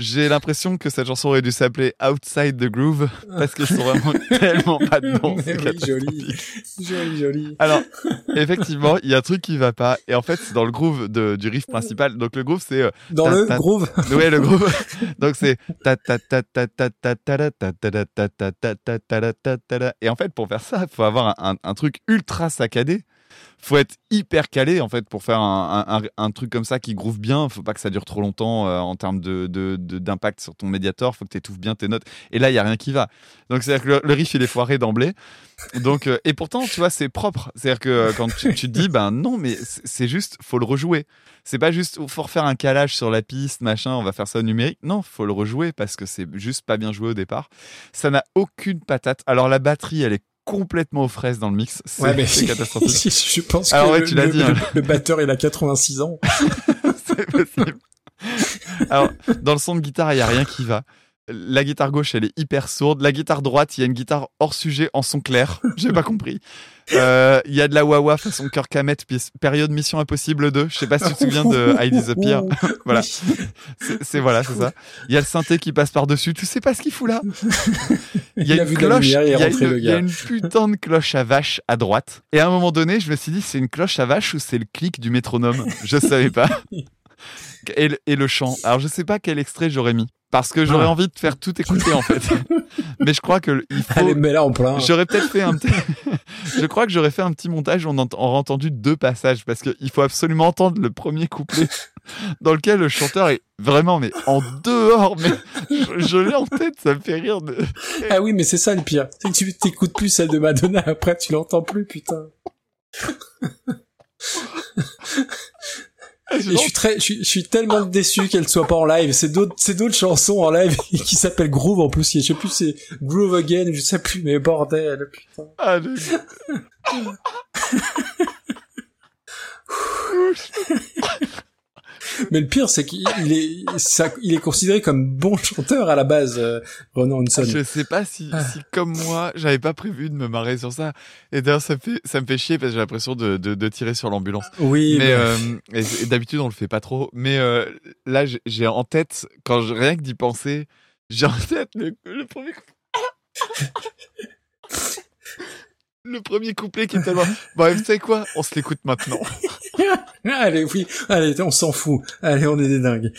J'ai 0.01 0.29
l'impression 0.29 0.79
que 0.79 0.89
cette 0.89 1.07
chanson 1.07 1.29
aurait 1.29 1.43
dû 1.43 1.53
s'appeler 1.53 1.93
Outside 2.03 2.57
the 2.57 2.71
Groove 2.71 3.09
parce 3.29 3.55
qu'ils 3.55 3.67
sont 3.67 3.75
vraiment 3.85 4.13
tellement 4.29 4.79
pas 4.79 5.01
dedans. 5.01 5.35
Mais 5.37 5.43
c'est 5.43 5.59
oui, 5.71 5.79
joli. 5.87 6.35
Joli, 6.81 7.19
joli. 7.19 7.57
Alors, 7.59 7.83
effectivement, 8.35 8.97
il 9.03 9.11
y 9.11 9.15
a 9.15 9.19
un 9.19 9.23
truc 9.23 9.43
qui 9.43 9.57
va 9.59 9.73
pas. 9.73 9.99
Et 10.09 10.15
en 10.15 10.23
fait, 10.23 10.37
c'est 10.43 10.55
dans 10.55 10.65
le 10.65 10.71
groove 10.71 11.09
de, 11.09 11.37
du 11.37 11.49
riff 11.49 11.67
principal. 11.67 12.17
Donc, 12.17 12.35
le 12.37 12.45
groove, 12.45 12.63
c'est. 12.67 12.83
euh, 12.83 12.91
Dans 13.11 13.25
ta- 13.25 13.31
le 13.31 13.47
ta- 13.47 13.57
groove. 13.59 13.89
Ouais, 14.13 14.31
le 14.31 14.41
groove. 14.41 14.73
Donc, 15.19 15.37
c'est. 15.37 15.59
ta 15.85 15.97
ta 15.97 16.19
ta 16.19 16.43
ta 16.43 16.67
ta 16.67 16.89
ta 16.91 17.15
ta 17.15 17.49
ta 17.51 17.73
ta 17.73 17.91
ta 17.93 18.07
ta 18.07 18.29
ta 18.29 18.29
ta 18.29 18.53
ta 18.53 18.75
ta 18.75 18.99
ta 18.99 19.33
ta 19.33 19.57
ta 19.59 19.79
ta. 19.79 19.95
Et 20.01 20.09
en 20.09 20.17
fait, 20.17 20.33
pour 20.33 20.49
faire 20.49 20.61
ça, 20.63 20.87
il 20.91 20.95
faut 20.95 21.05
avoir 21.05 21.29
un, 21.39 21.51
un- 21.53 21.57
un 21.63 21.75
truc 21.75 21.97
ultra 22.09 22.49
saccadé. 22.51 23.05
Faut 23.61 23.77
être 23.77 23.97
hyper 24.11 24.49
calé 24.49 24.81
en 24.81 24.89
fait 24.89 25.09
pour 25.09 25.23
faire 25.23 25.41
un, 25.41 26.31
truc 26.33 26.51
comme 26.51 26.65
ça 26.65 26.79
qui 26.79 26.95
groove 26.95 27.21
bien. 27.21 27.49
Faut 27.49 27.63
pas 27.63 27.75
que 27.75 27.81
ça 27.81 27.91
dure 27.91 28.05
trop 28.05 28.21
longtemps 28.21 28.67
euh, 28.69 28.79
en 28.79 28.97
termes 28.97 29.21
de, 29.21 29.47
de- 29.47 29.77
de- 29.79 29.99
d'impact 29.99 30.41
sur 30.41 30.55
ton 30.55 30.67
médiator. 30.67 31.15
Faut 31.17 31.25
que 31.25 31.31
tu 31.31 31.39
étouffes 31.39 31.59
bien 31.59 31.75
tes 31.75 31.89
notes. 31.89 32.05
Et 32.31 32.39
là, 32.39 32.51
il 32.51 32.55
y 32.55 32.59
a 32.59 32.63
rien 32.63 32.77
qui 32.77 32.93
va. 32.93 33.09
Donc 33.51 33.63
c'est 33.63 33.75
à 33.75 33.79
dire 33.79 33.85
que 33.85 34.07
le, 34.07 34.15
riff 34.15 34.35
il 34.35 34.43
est 34.43 34.47
foiré 34.47 34.79
d'emblée. 34.79 35.13
Donc 35.75 36.07
euh, 36.07 36.19
et 36.25 36.33
pourtant, 36.33 36.65
tu 36.67 36.81
vois, 36.81 36.91
c'est 36.91 37.09
propre. 37.09 37.53
C'est 37.55 37.69
à 37.71 37.73
dire 37.73 37.81
que 37.81 37.89
euh, 37.89 38.13
quand 38.17 38.29
tu, 38.29 38.55
tu 38.55 38.67
te 38.67 38.79
dis, 38.79 38.89
ben 38.89 39.11
non, 39.11 39.37
mais 39.37 39.57
c'est 39.85 40.09
juste, 40.09 40.37
faut 40.43 40.59
le 40.59 40.67
rejouer. 40.67 41.07
C'est 41.45 41.59
pas 41.59 41.73
juste, 41.73 41.99
faut 42.09 42.23
refaire 42.23 42.45
un 42.45 42.55
calage 42.55 42.97
sur 42.97 43.11
la 43.11 43.23
piste, 43.23 43.61
machin. 43.61 43.93
On 43.93 44.03
va 44.03 44.13
faire 44.13 44.29
ça 44.29 44.39
au 44.39 44.43
numérique. 44.43 44.79
Non, 44.83 45.03
faut 45.03 45.27
le 45.27 45.33
rejouer 45.33 45.73
parce 45.73 45.97
que 45.97 46.07
c'est 46.07 46.27
juste 46.35 46.63
pas 46.63 46.77
bien 46.77 46.93
joué 46.93 47.11
au 47.11 47.15
départ. 47.15 47.49
Ça 47.93 48.11
n'a 48.11 48.25
aucune 48.35 48.81
patate. 48.81 49.21
Alors 49.27 49.49
la 49.49 49.59
batterie, 49.59 50.03
elle 50.03 50.13
est 50.13 50.25
complètement 50.51 51.05
aux 51.05 51.09
fraises 51.09 51.39
dans 51.39 51.51
le 51.51 51.57
mix. 51.57 51.83
C'est 51.85 52.03
Ouais, 52.03 52.15
catastrophique. 52.47 53.13
je 53.35 53.41
pense 53.43 53.73
Alors 53.73 53.89
que 53.89 53.93
ouais, 53.93 54.01
le, 54.01 54.07
tu 54.07 54.15
l'as 54.15 54.27
dit, 54.27 54.43
hein. 54.43 54.55
le- 54.75 54.81
le 54.81 54.87
batteur, 54.87 55.21
il 55.23 55.31
a 55.31 55.37
86 55.37 56.01
ans. 56.01 56.19
c'est 57.07 57.27
possible. 57.31 57.75
Alors, 58.91 59.09
dans 59.43 59.53
le 59.53 59.59
son 59.59 59.75
de 59.75 59.81
guitare, 59.81 60.13
il 60.13 60.17
n'y 60.17 60.23
a 60.23 60.27
rien 60.27 60.45
qui 60.45 60.65
va. 60.65 60.83
La 61.29 61.63
guitare 61.65 61.93
gauche, 61.93 62.15
elle 62.15 62.25
est 62.25 62.33
hyper 62.39 62.69
sourde. 62.69 63.01
La 63.03 63.13
guitare 63.13 63.41
droite, 63.43 63.79
il 63.79 63.83
y 63.83 63.85
a 63.85 63.87
une 63.87 63.93
guitare 63.93 64.29
hors 64.41 64.53
sujet 64.55 64.91
en 64.95 65.03
son 65.03 65.21
clair. 65.21 65.61
J'ai 65.77 65.93
pas 65.93 66.03
compris. 66.03 66.41
Euh, 66.93 67.41
Il 67.47 67.55
y 67.55 67.61
a 67.63 67.69
de 67.69 67.75
la 67.75 67.85
wah-wah 67.85 68.17
façon 68.17 68.49
Kirk 68.49 68.75
Hammett, 68.75 69.05
puis- 69.07 69.23
période 69.41 69.71
Mission 69.71 69.99
Impossible 70.01 70.51
2. 70.51 70.69
Je 70.71 70.79
sais 70.79 70.87
pas 70.87 70.99
si 70.99 71.05
tu 71.09 71.15
te 71.15 71.19
souviens 71.25 71.45
de 71.45 71.75
I 71.83 71.91
Disappear. 71.91 72.43
Voilà. 72.85 73.03
C'est 74.03 74.21
voilà, 74.21 74.43
c'est 74.43 74.57
ça. 74.59 74.73
Il 75.09 75.15
y 75.15 75.17
a 75.17 75.21
le 75.21 75.27
synthé 75.27 75.59
qui 75.59 75.73
passe 75.73 75.91
par-dessus. 75.91 76.35
Tu 76.35 76.47
sais 76.47 76.61
pas 76.61 76.75
ce 76.75 76.83
qu'il 76.83 76.93
fout 76.93 77.09
là. 77.09 77.21
Il 78.37 78.47
y 78.47 78.53
a 78.53 78.57
Il 78.57 78.61
a 78.61 78.65
une 78.65 78.75
cloche. 78.77 79.07
il 79.07 79.11
y 79.11 79.17
a 79.17 79.47
une- 79.49 79.83
y 79.83 79.91
a 79.93 80.01
putain 80.27 80.69
de 80.69 80.77
cloche 80.77 81.15
à 81.15 81.25
vache 81.25 81.61
à 81.69 81.77
droite. 81.77 82.23
Et 82.33 82.41
à 82.41 82.47
un 82.47 82.51
moment 82.51 82.73
donné, 82.73 83.01
je 83.01 83.11
me 83.11 83.17
suis 83.17 83.33
dit, 83.33 83.43
c'est 83.43 83.59
une 83.59 83.69
cloche 83.69 83.99
à 83.99 84.07
vache 84.07 84.35
ou 84.35 84.39
c'est 84.39 84.59
le 84.59 84.65
clic 84.73 85.01
du 85.01 85.11
métronome? 85.11 85.65
Je 85.85 85.99
savais 85.99 86.31
pas. 86.31 86.49
Et 87.77 87.89
le, 87.89 87.99
et 88.07 88.17
le 88.17 88.27
chant. 88.27 88.57
Alors 88.65 88.81
je 88.81 88.89
sais 88.89 89.05
pas 89.05 89.19
quel 89.19 89.39
extrait 89.39 89.69
j'aurais 89.71 89.93
mis. 89.95 90.07
Parce 90.31 90.51
que 90.53 90.65
j'aurais 90.65 90.85
Ah. 90.85 90.91
envie 90.91 91.09
de 91.09 91.19
faire 91.19 91.37
tout 91.37 91.61
écouter 91.61 91.93
en 91.93 92.03
fait. 92.03 92.23
Mais 93.01 93.13
je 93.15 93.21
crois 93.21 93.41
que 93.41 93.65
il 93.69 93.83
faut. 93.83 93.99
Allez, 93.99 94.15
mets-la 94.15 94.45
en 94.45 94.53
plein. 94.53 94.79
J'aurais 94.79 95.05
peut-être 95.07 95.29
fait 95.29 95.43
un 95.43 95.57
petit. 95.57 95.73
je 96.61 96.67
crois 96.67 96.87
que 96.87 96.93
j'aurais 96.93 97.11
fait 97.11 97.23
un 97.23 97.33
petit 97.33 97.49
montage 97.49 97.85
où 97.85 97.89
on 97.91 97.99
aurait 97.99 98.39
entendu 98.39 98.71
deux 98.71 98.97
passages 98.97 99.45
parce 99.45 99.61
qu'il 99.61 99.91
faut 99.91 100.03
absolument 100.03 100.47
entendre 100.47 100.81
le 100.81 100.91
premier 100.91 101.27
couplet 101.27 101.67
dans 102.41 102.53
lequel 102.55 102.79
le 102.79 102.89
chanteur 102.89 103.29
est 103.31 103.41
vraiment 103.59 103.99
mais 103.99 104.13
en 104.27 104.41
dehors. 104.63 105.17
Mais 105.19 105.31
je, 105.71 105.99
je 105.99 106.19
l'ai 106.19 106.35
en 106.37 106.47
tête, 106.47 106.75
ça 106.81 106.95
me 106.95 107.01
fait 107.01 107.15
rire. 107.17 107.41
De... 107.43 107.57
Ah 108.09 108.21
oui, 108.23 108.33
mais 108.33 108.45
c'est 108.45 108.57
ça 108.59 108.75
le 108.77 108.83
pire. 108.83 109.09
C'est 109.19 109.31
que 109.31 109.35
tu 109.35 109.53
t'écoutes 109.55 109.93
plus 109.95 110.11
celle 110.11 110.29
de 110.29 110.39
Madonna, 110.39 110.83
après 110.87 111.17
tu 111.17 111.33
l'entends 111.33 111.63
plus, 111.63 111.87
putain. 111.87 112.27
Et 116.33 116.41
je 116.43 116.57
suis 116.57 116.73
très, 116.73 116.95
je 116.95 117.01
suis, 117.01 117.19
je 117.19 117.29
suis 117.29 117.45
tellement 117.45 117.83
déçu 117.83 118.29
qu'elle 118.29 118.49
soit 118.49 118.67
pas 118.67 118.77
en 118.77 118.85
live. 118.85 119.13
C'est 119.13 119.31
d'autres, 119.31 119.55
c'est 119.57 119.75
d'autres 119.75 119.95
chansons 119.97 120.39
en 120.43 120.51
live 120.51 120.77
qui 121.05 121.17
s'appellent 121.17 121.51
Groove 121.51 121.81
en 121.81 121.89
plus. 121.89 122.13
Je 122.13 122.21
sais 122.21 122.35
plus, 122.35 122.49
c'est 122.49 122.75
Groove 123.03 123.35
Again, 123.35 123.67
je 123.73 123.81
sais 123.81 123.99
plus, 123.99 124.23
mais 124.23 124.39
bordel, 124.39 125.09
putain. 125.13 125.49
Ah, 125.59 125.79
le- 125.79 125.95
Mais 132.31 132.41
le 132.41 132.47
pire, 132.47 132.69
c'est 132.71 132.85
qu'il 132.85 133.05
il 133.25 133.33
est, 133.33 133.79
ça, 133.79 134.13
il 134.23 134.35
est 134.35 134.39
considéré 134.39 134.81
comme 134.81 135.17
bon 135.17 135.37
chanteur 135.37 135.89
à 135.89 135.97
la 135.97 136.05
base, 136.05 136.39
euh, 136.39 136.61
Ronan 136.95 137.21
Hanson. 137.23 137.45
Je 137.45 137.63
sais 137.65 137.85
pas 137.85 138.05
si, 138.05 138.31
Ah. 138.33 138.45
si 138.45 138.61
comme 138.73 138.93
moi, 139.05 139.33
j'avais 139.35 139.59
pas 139.59 139.75
prévu 139.75 140.11
de 140.11 140.15
me 140.15 140.29
marrer 140.29 140.59
sur 140.59 140.73
ça. 140.73 140.93
Et 141.33 141.43
d'ailleurs, 141.43 141.63
ça 141.63 141.75
me 141.75 141.81
fait, 141.81 142.01
ça 142.05 142.21
me 142.21 142.27
fait 142.27 142.39
chier 142.39 142.59
parce 142.59 142.71
que 142.71 142.75
j'ai 142.75 142.81
l'impression 142.81 143.15
de, 143.15 143.37
de, 143.37 143.55
de 143.55 143.69
tirer 143.69 143.95
sur 143.95 144.11
l'ambulance. 144.11 144.45
Oui, 144.59 144.97
mais 144.99 145.07
mais- 145.07 145.13
euh, 145.13 145.37
et, 145.73 146.03
et 146.03 146.07
d'habitude 146.07 146.41
on 146.41 146.49
le 146.49 146.55
fait 146.55 146.69
pas 146.69 146.81
trop. 146.81 147.11
Mais 147.13 147.39
euh, 147.39 147.67
là, 148.07 148.27
j'ai- 148.27 148.43
j'ai 148.47 148.67
en 148.67 148.85
tête 148.85 149.27
quand 149.45 149.63
je, 149.63 149.75
rien 149.75 149.97
que 149.97 150.03
d'y 150.03 150.15
penser, 150.15 150.67
j'ai 151.11 151.27
en 151.27 151.39
tête 151.49 151.71
le, 151.75 151.95
le 152.05 152.25
premier. 152.27 152.53
le 156.05 156.21
premier 156.23 156.55
couplet 156.55 156.87
qui 156.87 156.97
est 156.97 157.03
tellement. 157.03 157.27
Bon, 157.57 157.73
vous 157.75 157.85
savez 157.85 157.99
quoi? 157.99 158.25
On 158.37 158.43
se 158.43 158.55
l'écoute 158.55 158.79
maintenant. 158.85 159.21
allez, 160.25 160.65
oui, 160.65 160.87
allez, 161.09 161.41
on 161.41 161.51
s'en 161.51 161.73
fout. 161.73 162.03
Allez, 162.23 162.47
on 162.47 162.59
est 162.59 162.69
des 162.69 162.81
dingues. 162.81 163.13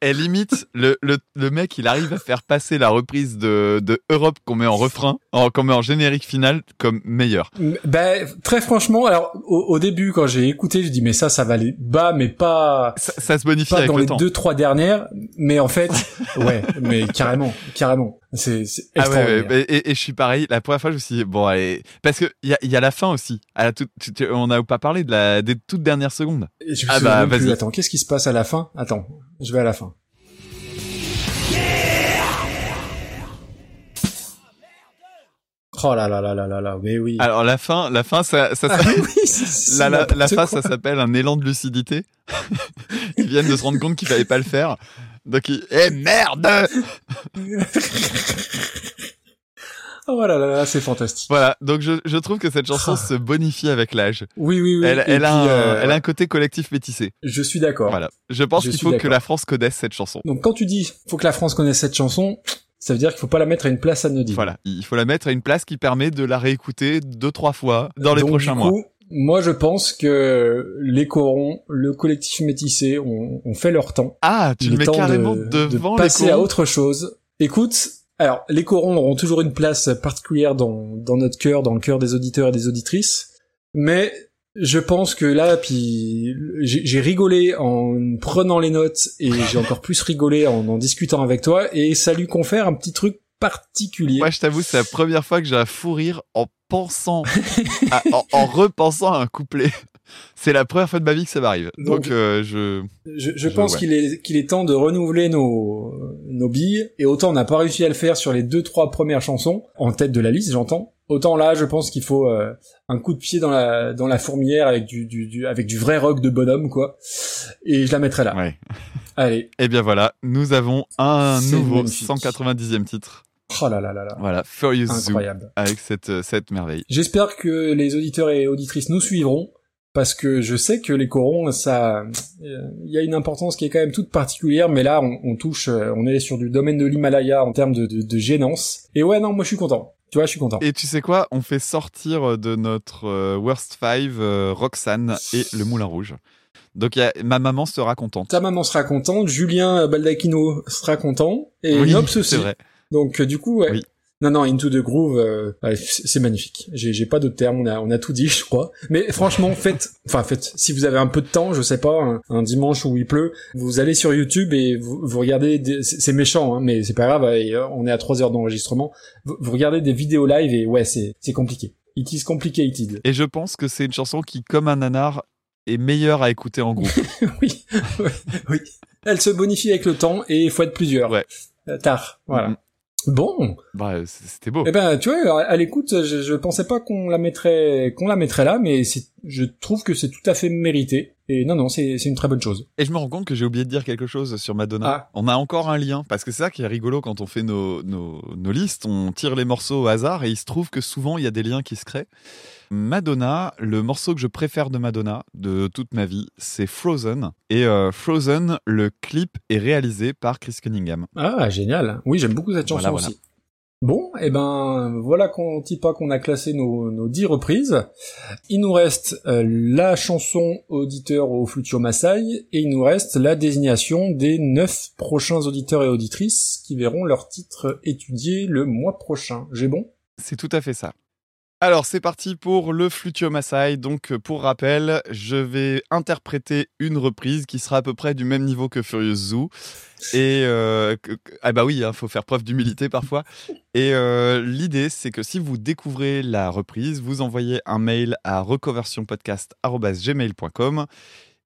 Et 0.00 0.12
limite, 0.12 0.66
le, 0.74 0.96
le, 1.02 1.18
le 1.34 1.50
mec, 1.50 1.76
il 1.78 1.86
arrive 1.86 2.12
à 2.12 2.18
faire 2.18 2.42
passer 2.42 2.78
la 2.78 2.88
reprise 2.88 3.36
de, 3.38 3.80
de 3.82 4.00
Europe 4.10 4.36
qu'on 4.44 4.54
met 4.54 4.66
en 4.66 4.76
refrain, 4.76 5.18
en- 5.32 5.50
qu'on 5.50 5.62
met 5.64 5.72
en 5.74 5.82
générique 5.82 6.24
final, 6.24 6.62
comme 6.78 7.00
meilleur. 7.04 7.50
Ben, 7.84 8.26
très 8.42 8.60
franchement, 8.60 9.06
alors, 9.06 9.32
au, 9.46 9.58
au 9.68 9.78
début, 9.78 10.12
quand 10.12 10.26
j'ai 10.26 10.48
écouté, 10.48 10.82
je 10.82 10.88
dis, 10.88 11.02
mais 11.02 11.12
ça, 11.12 11.28
ça 11.28 11.44
va 11.44 11.54
aller 11.54 11.74
bas, 11.78 12.12
mais 12.12 12.28
pas, 12.28 12.94
Ça, 12.96 13.12
ça 13.18 13.38
se 13.38 13.44
bonifie 13.44 13.70
pas 13.70 13.78
avec 13.78 13.88
dans 13.90 13.96
le 13.96 14.02
les 14.02 14.06
temps. 14.08 14.16
deux, 14.16 14.30
trois 14.30 14.54
dernières. 14.54 15.06
Mais 15.36 15.60
en 15.60 15.68
fait, 15.68 15.90
ouais, 16.36 16.62
mais 16.80 17.06
carrément, 17.06 17.52
carrément. 17.74 18.18
C'est, 18.34 18.64
Ah 18.96 19.10
ouais, 19.10 19.66
et, 19.68 19.90
je 19.94 19.98
suis 20.00 20.14
pareil. 20.14 20.46
La 20.48 20.62
première 20.62 20.80
fois, 20.80 20.90
je 20.90 20.94
me 20.94 21.00
suis 21.00 21.16
dit, 21.16 21.24
bon, 21.24 21.46
allez. 21.46 21.82
Parce 22.00 22.18
que 22.18 22.24
il 22.42 22.48
y 22.48 22.54
a, 22.54 22.58
y 22.62 22.76
a 22.76 22.80
la 22.80 22.90
fin 22.90 23.08
aussi. 23.08 23.42
À 23.54 23.64
la 23.64 23.72
toute, 23.72 23.90
tu- 24.00 24.14
tu- 24.14 24.30
on 24.30 24.46
n'a 24.46 24.62
pas 24.62 24.78
parlé 24.78 25.04
de 25.04 25.10
la, 25.10 25.42
des 25.42 25.54
toutes 25.54 25.82
dernières 25.82 26.12
secondes. 26.12 26.48
Et 26.66 26.74
je 26.74 26.86
me 26.86 26.90
Ah 26.92 27.00
bah, 27.00 27.26
vas-y. 27.26 27.52
Attends, 27.52 27.70
qu'est-ce 27.70 27.90
qui 27.90 27.98
se 27.98 28.06
passe 28.06 28.26
à 28.26 28.32
la 28.32 28.44
fin? 28.44 28.70
Attends, 28.74 29.06
je 29.40 29.52
vais 29.52 29.58
à 29.58 29.64
la 29.64 29.74
fin. 29.74 29.94
Oh 35.84 35.94
là 35.94 36.06
là 36.06 36.20
là 36.20 36.34
là 36.34 36.46
là 36.46 36.60
là, 36.60 36.78
mais 36.82 36.98
oui. 36.98 37.16
Alors, 37.18 37.42
la 37.44 37.56
fin, 37.58 37.90
la 37.90 38.04
fin, 38.04 38.22
ça, 38.22 38.54
ça, 38.54 38.68
Ah 38.70 38.78
ça- 38.82 38.90
oui, 38.96 39.78
la, 39.78 39.88
la, 39.88 40.06
la 40.14 40.28
fin, 40.28 40.46
ça 40.46 40.62
s'appelle 40.62 41.00
un 41.00 41.12
élan 41.14 41.36
de 41.36 41.44
lucidité. 41.44 42.04
Ils 43.18 43.26
viennent 43.26 43.48
de 43.48 43.56
se 43.56 43.62
rendre 43.62 43.78
compte 43.80 43.96
qu'il 43.96 44.06
fallait 44.06 44.24
pas 44.26 44.36
le 44.38 44.44
faire. 44.44 44.76
Donc, 45.24 45.48
ils, 45.48 45.64
eh 45.70 45.90
merde! 45.90 46.46
Oh 50.08 50.20
là 50.20 50.36
là 50.36 50.46
là, 50.46 50.66
c'est 50.66 50.80
fantastique. 50.80 51.28
Voilà. 51.28 51.56
Donc, 51.60 51.80
je, 51.80 51.92
je 52.04 52.16
trouve 52.16 52.38
que 52.38 52.50
cette 52.50 52.66
chanson 52.66 52.96
se 52.96 53.14
bonifie 53.14 53.68
avec 53.68 53.94
l'âge. 53.94 54.24
Oui, 54.36 54.60
oui, 54.60 54.76
oui. 54.78 54.84
Elle, 54.86 54.98
a 54.98 55.04
puis, 55.04 55.48
euh, 55.48 55.80
elle 55.80 55.92
a 55.92 55.94
un 55.94 56.00
côté 56.00 56.26
collectif 56.26 56.72
métissé. 56.72 57.12
Je 57.22 57.40
suis 57.40 57.60
d'accord. 57.60 57.90
Voilà. 57.90 58.10
Je 58.28 58.42
pense 58.42 58.64
qu'il 58.64 58.78
faut 58.80 58.96
que 58.98 59.06
la 59.06 59.20
France 59.20 59.44
connaisse 59.44 59.76
cette 59.76 59.92
chanson. 59.92 60.20
Donc 60.24 60.42
quand 60.42 60.54
tu 60.54 60.66
dis 60.66 60.92
faut 61.08 61.16
que 61.16 61.24
la 61.24 61.32
France 61.32 61.54
connaisse 61.54 61.78
cette 61.78 61.94
chanson, 61.94 62.38
ça 62.80 62.94
veut 62.94 62.98
dire 62.98 63.10
qu'il 63.10 63.20
faut 63.20 63.28
pas 63.28 63.38
la 63.38 63.46
mettre 63.46 63.66
à 63.66 63.68
une 63.68 63.78
place 63.78 64.04
anodine. 64.04 64.34
Voilà. 64.34 64.56
Il 64.64 64.84
faut 64.84 64.96
la 64.96 65.04
mettre 65.04 65.28
à 65.28 65.32
une 65.32 65.40
place 65.40 65.64
qui 65.64 65.76
permet 65.76 66.10
de 66.10 66.24
la 66.24 66.38
réécouter 66.40 66.98
deux, 67.00 67.30
trois 67.30 67.52
fois 67.52 67.90
dans 67.96 68.16
les 68.16 68.22
Donc, 68.22 68.30
prochains 68.30 68.54
du 68.54 68.58
mois. 68.58 68.72
Moi, 69.12 69.42
je 69.42 69.50
pense 69.50 69.92
que 69.92 70.78
les 70.80 71.06
corons, 71.06 71.60
le 71.68 71.92
collectif 71.92 72.40
métissé, 72.40 72.98
ont, 72.98 73.42
ont 73.44 73.54
fait 73.54 73.70
leur 73.70 73.92
temps. 73.92 74.16
Ah, 74.22 74.54
tu 74.58 74.70
le 74.70 74.76
mets 74.76 74.86
carrément 74.86 75.36
de, 75.36 75.44
devant 75.66 75.94
de 75.94 76.00
les 76.00 76.04
passer 76.04 76.30
à 76.30 76.38
autre 76.38 76.64
chose. 76.64 77.18
Écoute, 77.38 77.90
alors 78.18 78.44
les 78.48 78.64
corons 78.64 78.96
auront 78.96 79.16
toujours 79.16 79.40
une 79.40 79.52
place 79.52 79.90
particulière 80.02 80.54
dans, 80.54 80.96
dans 80.96 81.16
notre 81.16 81.38
cœur, 81.38 81.62
dans 81.62 81.74
le 81.74 81.80
cœur 81.80 81.98
des 81.98 82.14
auditeurs 82.14 82.48
et 82.48 82.52
des 82.52 82.68
auditrices, 82.68 83.32
mais 83.74 84.12
je 84.54 84.78
pense 84.78 85.14
que 85.14 85.24
là, 85.24 85.56
puis 85.56 86.34
j'ai 86.60 86.84
j'ai 86.84 87.00
rigolé 87.00 87.54
en 87.54 88.16
prenant 88.20 88.58
les 88.58 88.70
notes 88.70 89.08
et 89.18 89.30
j'ai 89.50 89.58
encore 89.58 89.80
plus 89.80 90.00
rigolé 90.02 90.46
en 90.46 90.68
en 90.68 90.78
discutant 90.78 91.22
avec 91.22 91.40
toi 91.40 91.74
et 91.74 91.94
ça 91.94 92.12
lui 92.12 92.26
confère 92.26 92.66
un 92.68 92.74
petit 92.74 92.92
truc 92.92 93.18
particulier. 93.40 94.18
Moi, 94.18 94.30
je 94.30 94.38
t'avoue, 94.38 94.62
c'est 94.62 94.76
la 94.76 94.84
première 94.84 95.24
fois 95.24 95.40
que 95.40 95.48
j'ai 95.48 95.56
un 95.56 95.66
fou 95.66 95.94
rire 95.94 96.22
en 96.34 96.46
à- 97.90 98.02
en, 98.12 98.24
en 98.32 98.46
repensant 98.46 99.12
à 99.12 99.18
un 99.18 99.26
couplet. 99.26 99.70
C'est 100.34 100.52
la 100.52 100.64
première 100.66 100.90
fois 100.90 100.98
de 101.00 101.04
ma 101.04 101.14
vie 101.14 101.24
que 101.24 101.30
ça 101.30 101.40
m'arrive. 101.40 101.70
Donc, 101.78 102.02
Donc, 102.02 102.08
euh, 102.10 102.42
je. 102.42 102.82
Je, 103.06 103.30
je 103.30 103.36
Je- 103.36 103.48
pense 103.48 103.72
ouais. 103.74 103.78
qu'il 103.78 103.92
est 103.94 104.20
qu'il 104.22 104.36
est 104.36 104.48
temps 104.50 104.64
de 104.64 104.74
renouveler 104.74 105.28
nos 105.30 105.94
nos 106.26 106.48
billes 106.48 106.90
et 106.98 107.06
autant 107.06 107.30
on 107.30 107.32
n'a 107.32 107.44
pas 107.46 107.56
réussi 107.58 107.84
à 107.84 107.88
le 107.88 107.94
faire 107.94 108.16
sur 108.16 108.32
les 108.32 108.42
deux 108.42 108.62
trois 108.62 108.90
premières 108.90 109.22
chansons 109.22 109.64
en 109.78 109.92
tête 109.92 110.12
de 110.12 110.20
la 110.20 110.30
liste 110.30 110.52
j'entends 110.52 110.92
autant 111.08 111.36
là 111.36 111.54
je 111.54 111.64
pense 111.64 111.90
qu'il 111.90 112.02
faut 112.02 112.28
euh, 112.28 112.52
un 112.88 112.98
coup 112.98 113.14
de 113.14 113.18
pied 113.18 113.38
dans 113.40 113.50
la 113.50 113.94
dans 113.94 114.06
la 114.06 114.18
fourmière 114.18 114.66
avec 114.66 114.84
du, 114.86 115.06
du, 115.06 115.26
du- 115.28 115.46
avec 115.46 115.66
du 115.66 115.78
vrai 115.78 115.96
rock 115.98 116.20
de 116.20 116.28
bonhomme 116.30 116.68
quoi 116.68 116.96
et 117.64 117.86
je 117.86 117.92
la 117.92 117.98
mettrai 117.98 118.24
là 118.24 118.36
Ouais. 118.36 118.54
allez 119.16 119.50
Eh 119.58 119.68
bien 119.68 119.80
voilà, 119.82 120.14
nous 120.22 120.52
avons 120.52 120.84
un 120.98 121.40
nouveau 121.50 121.76
magnifique. 121.76 122.08
190e 122.08 122.84
titre. 122.84 123.24
Oh 123.62 123.68
là 123.68 123.80
là 123.80 123.92
là 123.92 124.04
là 124.04 124.16
Voilà, 124.18 124.42
Furious 124.44 124.86
Zoo 124.86 125.10
incroyable 125.10 125.52
avec 125.56 125.78
cette 125.78 126.08
euh, 126.10 126.22
cette 126.22 126.50
merveille. 126.50 126.84
j'espère 126.88 127.36
que 127.36 127.72
les 127.72 127.94
auditeurs 127.94 128.30
et 128.30 128.46
auditrices 128.46 128.88
nous 128.88 129.00
suivront 129.00 129.50
parce 129.94 130.14
que 130.14 130.40
je 130.40 130.56
sais 130.56 130.80
que 130.80 130.94
les 130.94 131.06
corons, 131.06 131.52
ça, 131.52 131.98
euh, 132.00 132.60
il 132.84 132.90
y 132.90 132.96
a 132.96 133.02
une 133.02 133.12
importance 133.12 133.56
qui 133.56 133.66
est 133.66 133.68
quand 133.68 133.78
même 133.80 133.92
toute 133.92 134.10
particulière, 134.10 134.70
mais 134.70 134.82
là, 134.82 135.02
on, 135.02 135.18
on 135.22 135.36
touche, 135.36 135.68
euh, 135.68 135.92
on 135.94 136.06
est 136.06 136.18
sur 136.18 136.38
du 136.38 136.48
domaine 136.48 136.78
de 136.78 136.86
l'Himalaya 136.86 137.44
en 137.44 137.52
termes 137.52 137.74
de, 137.74 137.84
de, 137.84 138.00
de 138.00 138.16
gênance. 138.18 138.88
Et 138.94 139.02
ouais, 139.02 139.20
non, 139.20 139.34
moi 139.34 139.44
je 139.44 139.48
suis 139.48 139.58
content. 139.58 139.92
Tu 140.10 140.16
vois, 140.16 140.24
je 140.24 140.30
suis 140.30 140.40
content. 140.40 140.58
Et 140.62 140.72
tu 140.72 140.86
sais 140.86 141.02
quoi? 141.02 141.26
On 141.30 141.42
fait 141.42 141.58
sortir 141.58 142.38
de 142.38 142.56
notre 142.56 143.06
euh, 143.06 143.36
Worst 143.36 143.76
Five 143.78 144.18
euh, 144.18 144.52
Roxane 144.56 145.16
et 145.34 145.42
le 145.56 145.64
Moulin 145.66 145.84
Rouge. 145.84 146.14
Donc 146.74 146.96
il 146.96 147.00
y 147.00 147.02
a- 147.02 147.12
ma 147.22 147.38
maman 147.38 147.66
sera 147.66 147.94
contente. 147.94 148.28
Ta 148.28 148.40
maman 148.40 148.62
sera 148.62 148.84
contente, 148.84 149.28
Julien 149.28 149.86
Baldacchino 149.88 150.62
sera 150.68 150.96
content, 150.96 151.50
et 151.62 151.78
Oui, 151.78 151.92
Nobs 151.92 152.04
aussi. 152.04 152.24
c'est 152.24 152.36
vrai. 152.36 152.56
Donc 152.92 153.20
euh, 153.20 153.26
du 153.26 153.38
coup, 153.38 153.60
ouais. 153.60 153.70
Oui. 153.72 153.82
Non, 154.20 154.30
non, 154.30 154.42
Into 154.44 154.70
the 154.70 154.76
Groove, 154.76 155.18
euh, 155.18 155.52
c'est 155.74 156.20
magnifique. 156.20 156.70
J'ai, 156.72 157.06
pas 157.06 157.18
d'autres 157.18 157.34
termes, 157.34 157.58
on 157.62 157.66
a, 157.66 157.80
on 157.80 157.90
a 157.90 157.98
tout 157.98 158.12
dit, 158.12 158.28
je 158.28 158.44
crois. 158.44 158.70
Mais 158.88 159.10
franchement, 159.10 159.50
faites, 159.50 159.90
enfin 160.06 160.22
faites, 160.22 160.52
si 160.54 160.72
vous 160.72 160.84
avez 160.84 160.98
un 160.98 161.08
peu 161.08 161.22
de 161.22 161.26
temps, 161.26 161.52
je 161.52 161.60
sais 161.60 161.80
pas, 161.80 162.00
un, 162.00 162.20
un 162.28 162.44
dimanche 162.44 162.84
où 162.84 162.96
il 162.96 163.04
pleut, 163.04 163.32
vous 163.54 163.80
allez 163.80 163.94
sur 163.94 164.14
YouTube 164.14 164.52
et 164.52 164.76
vous, 164.76 165.00
vous 165.02 165.18
regardez, 165.18 165.60
c'est 165.82 166.12
méchant, 166.12 166.54
hein, 166.54 166.60
mais 166.60 166.84
c'est 166.84 166.94
pas 166.94 167.06
grave, 167.06 167.24
euh, 167.24 167.66
on 167.72 167.84
est 167.88 167.90
à 167.90 167.98
trois 167.98 168.22
heures 168.22 168.30
d'enregistrement. 168.30 168.92
Vous, 169.24 169.36
vous 169.40 169.50
regardez 169.50 169.80
des 169.80 169.92
vidéos 169.92 170.24
live 170.24 170.54
et 170.54 170.66
ouais, 170.66 170.84
c'est, 170.84 171.16
c'est 171.18 171.32
compliqué. 171.32 171.74
It 171.96 172.12
is 172.12 172.22
complicated. 172.22 173.00
Et 173.02 173.12
je 173.12 173.24
pense 173.24 173.56
que 173.56 173.66
c'est 173.66 173.86
une 173.86 173.92
chanson 173.92 174.20
qui, 174.20 174.44
comme 174.44 174.68
un 174.68 174.76
nanar, 174.76 175.24
est 175.66 175.78
meilleure 175.78 176.22
à 176.22 176.30
écouter 176.30 176.62
en 176.62 176.74
groupe. 176.74 176.92
oui, 177.42 177.64
oui, 177.98 178.10
oui. 178.48 178.58
Elle 179.04 179.20
se 179.20 179.30
bonifie 179.30 179.70
avec 179.70 179.84
le 179.84 179.94
temps 179.94 180.22
et 180.28 180.44
il 180.44 180.50
faut 180.52 180.62
être 180.62 180.74
plusieurs. 180.74 181.10
Ouais. 181.10 181.26
Euh, 181.68 181.76
Tard, 181.78 182.20
voilà. 182.28 182.50
Mhm. 182.50 182.56
Bon, 183.06 183.56
bah, 183.74 184.00
c'était 184.04 184.50
beau. 184.50 184.64
Eh 184.66 184.72
ben, 184.72 184.98
tu 184.98 185.10
vois, 185.10 185.42
à 185.42 185.56
l'écoute, 185.56 186.02
je, 186.02 186.22
je 186.22 186.34
pensais 186.34 186.66
pas 186.66 186.80
qu'on 186.80 187.08
la 187.08 187.18
mettrait, 187.18 187.94
qu'on 187.96 188.06
la 188.06 188.16
mettrait 188.16 188.44
là, 188.44 188.58
mais 188.58 188.82
je 189.24 189.44
trouve 189.44 189.82
que 189.82 189.94
c'est 189.94 190.10
tout 190.10 190.22
à 190.26 190.34
fait 190.34 190.48
mérité. 190.48 191.14
Et 191.28 191.44
non, 191.44 191.54
non, 191.54 191.68
c'est, 191.68 191.98
c'est 191.98 192.08
une 192.08 192.14
très 192.14 192.28
bonne 192.28 192.40
chose. 192.40 192.68
Et 192.78 192.84
je 192.84 192.92
me 192.92 192.98
rends 192.98 193.08
compte 193.08 193.24
que 193.24 193.34
j'ai 193.34 193.44
oublié 193.44 193.64
de 193.64 193.70
dire 193.70 193.84
quelque 193.84 194.06
chose 194.06 194.36
sur 194.36 194.54
Madonna. 194.54 194.88
Ah. 194.88 195.10
On 195.14 195.28
a 195.28 195.34
encore 195.36 195.70
un 195.70 195.78
lien, 195.78 196.04
parce 196.08 196.24
que 196.24 196.30
c'est 196.30 196.42
ça 196.42 196.50
qui 196.50 196.62
est 196.62 196.66
rigolo 196.66 197.00
quand 197.00 197.20
on 197.20 197.26
fait 197.26 197.42
nos, 197.42 197.82
nos, 197.82 198.22
nos 198.36 198.52
listes, 198.52 198.86
on 198.86 199.12
tire 199.12 199.34
les 199.34 199.44
morceaux 199.44 199.82
au 199.82 199.86
hasard 199.86 200.24
et 200.24 200.30
il 200.30 200.36
se 200.36 200.44
trouve 200.44 200.68
que 200.70 200.80
souvent 200.80 201.18
il 201.18 201.24
y 201.24 201.26
a 201.26 201.30
des 201.30 201.42
liens 201.42 201.62
qui 201.62 201.76
se 201.76 201.84
créent. 201.84 202.08
Madonna, 202.72 203.52
le 203.58 203.82
morceau 203.82 204.14
que 204.14 204.20
je 204.20 204.26
préfère 204.26 204.70
de 204.70 204.78
Madonna 204.78 205.24
de 205.34 205.68
toute 205.68 205.92
ma 205.92 206.06
vie, 206.06 206.28
c'est 206.38 206.66
Frozen. 206.66 207.32
Et 207.50 207.66
euh, 207.66 207.92
Frozen, 207.92 208.58
le 208.64 208.90
clip 209.02 209.36
est 209.50 209.58
réalisé 209.58 210.14
par 210.14 210.38
Chris 210.38 210.56
Cunningham. 210.62 211.06
Ah, 211.14 211.50
génial. 211.50 212.00
Oui, 212.06 212.18
j'aime 212.18 212.32
beaucoup 212.32 212.54
cette 212.54 212.66
chanson 212.66 212.80
Voilà, 212.80 212.90
voilà. 212.92 213.08
aussi. 213.08 213.20
Bon, 213.82 214.10
et 214.18 214.30
ben, 214.30 214.98
voilà 215.02 215.28
qu'on 215.28 215.60
dit 215.60 215.76
pas 215.76 215.92
qu'on 215.92 216.10
a 216.10 216.18
classé 216.18 216.54
nos, 216.54 216.90
nos 216.90 217.08
10 217.08 217.26
reprises. 217.26 217.84
Il 218.48 218.60
nous 218.60 218.72
reste 218.72 219.20
euh, 219.26 219.44
la 219.46 219.94
chanson 219.94 220.60
auditeur 220.70 221.30
au 221.30 221.44
Flutio 221.44 221.78
Maasai, 221.78 222.46
et 222.52 222.60
il 222.60 222.70
nous 222.70 222.82
reste 222.82 223.16
la 223.16 223.36
désignation 223.36 224.12
des 224.12 224.38
9 224.38 224.92
prochains 224.96 225.40
auditeurs 225.40 225.82
et 225.82 225.88
auditrices 225.88 226.62
qui 226.66 226.76
verront 226.76 227.04
leur 227.04 227.28
titre 227.28 227.80
étudié 227.84 228.46
le 228.46 228.64
mois 228.64 228.98
prochain. 228.98 229.46
J'ai 229.52 229.68
bon? 229.68 229.90
C'est 230.16 230.36
tout 230.36 230.48
à 230.52 230.62
fait 230.62 230.74
ça. 230.74 230.94
Alors 231.62 231.86
c'est 231.86 232.00
parti 232.00 232.34
pour 232.34 232.72
le 232.72 232.88
Flutio 232.88 233.30
Maasai. 233.30 233.76
Donc 233.76 234.10
euh, 234.10 234.18
pour 234.18 234.42
rappel, 234.42 235.00
je 235.08 235.36
vais 235.36 235.80
interpréter 235.92 236.66
une 236.80 236.98
reprise 236.98 237.46
qui 237.46 237.60
sera 237.60 237.76
à 237.76 237.82
peu 237.82 237.94
près 237.94 238.14
du 238.14 238.24
même 238.24 238.42
niveau 238.42 238.68
que 238.68 238.82
Furious 238.82 239.14
Zoo. 239.14 239.48
Et 240.12 240.42
euh, 240.44 240.96
ah 241.40 241.52
bah 241.52 241.64
oui, 241.64 241.76
il 241.76 241.92
faut 241.92 242.08
faire 242.08 242.24
preuve 242.24 242.42
d'humilité 242.42 242.88
parfois. 242.88 243.22
Et 243.74 243.94
euh, 243.94 244.42
l'idée 244.44 244.88
c'est 244.88 245.12
que 245.12 245.22
si 245.22 245.38
vous 245.38 245.56
découvrez 245.56 246.24
la 246.24 246.50
reprise, 246.50 247.00
vous 247.00 247.20
envoyez 247.20 247.60
un 247.64 247.78
mail 247.78 248.16
à 248.24 248.40
reconversionpodcast@gmail.com. 248.40 250.86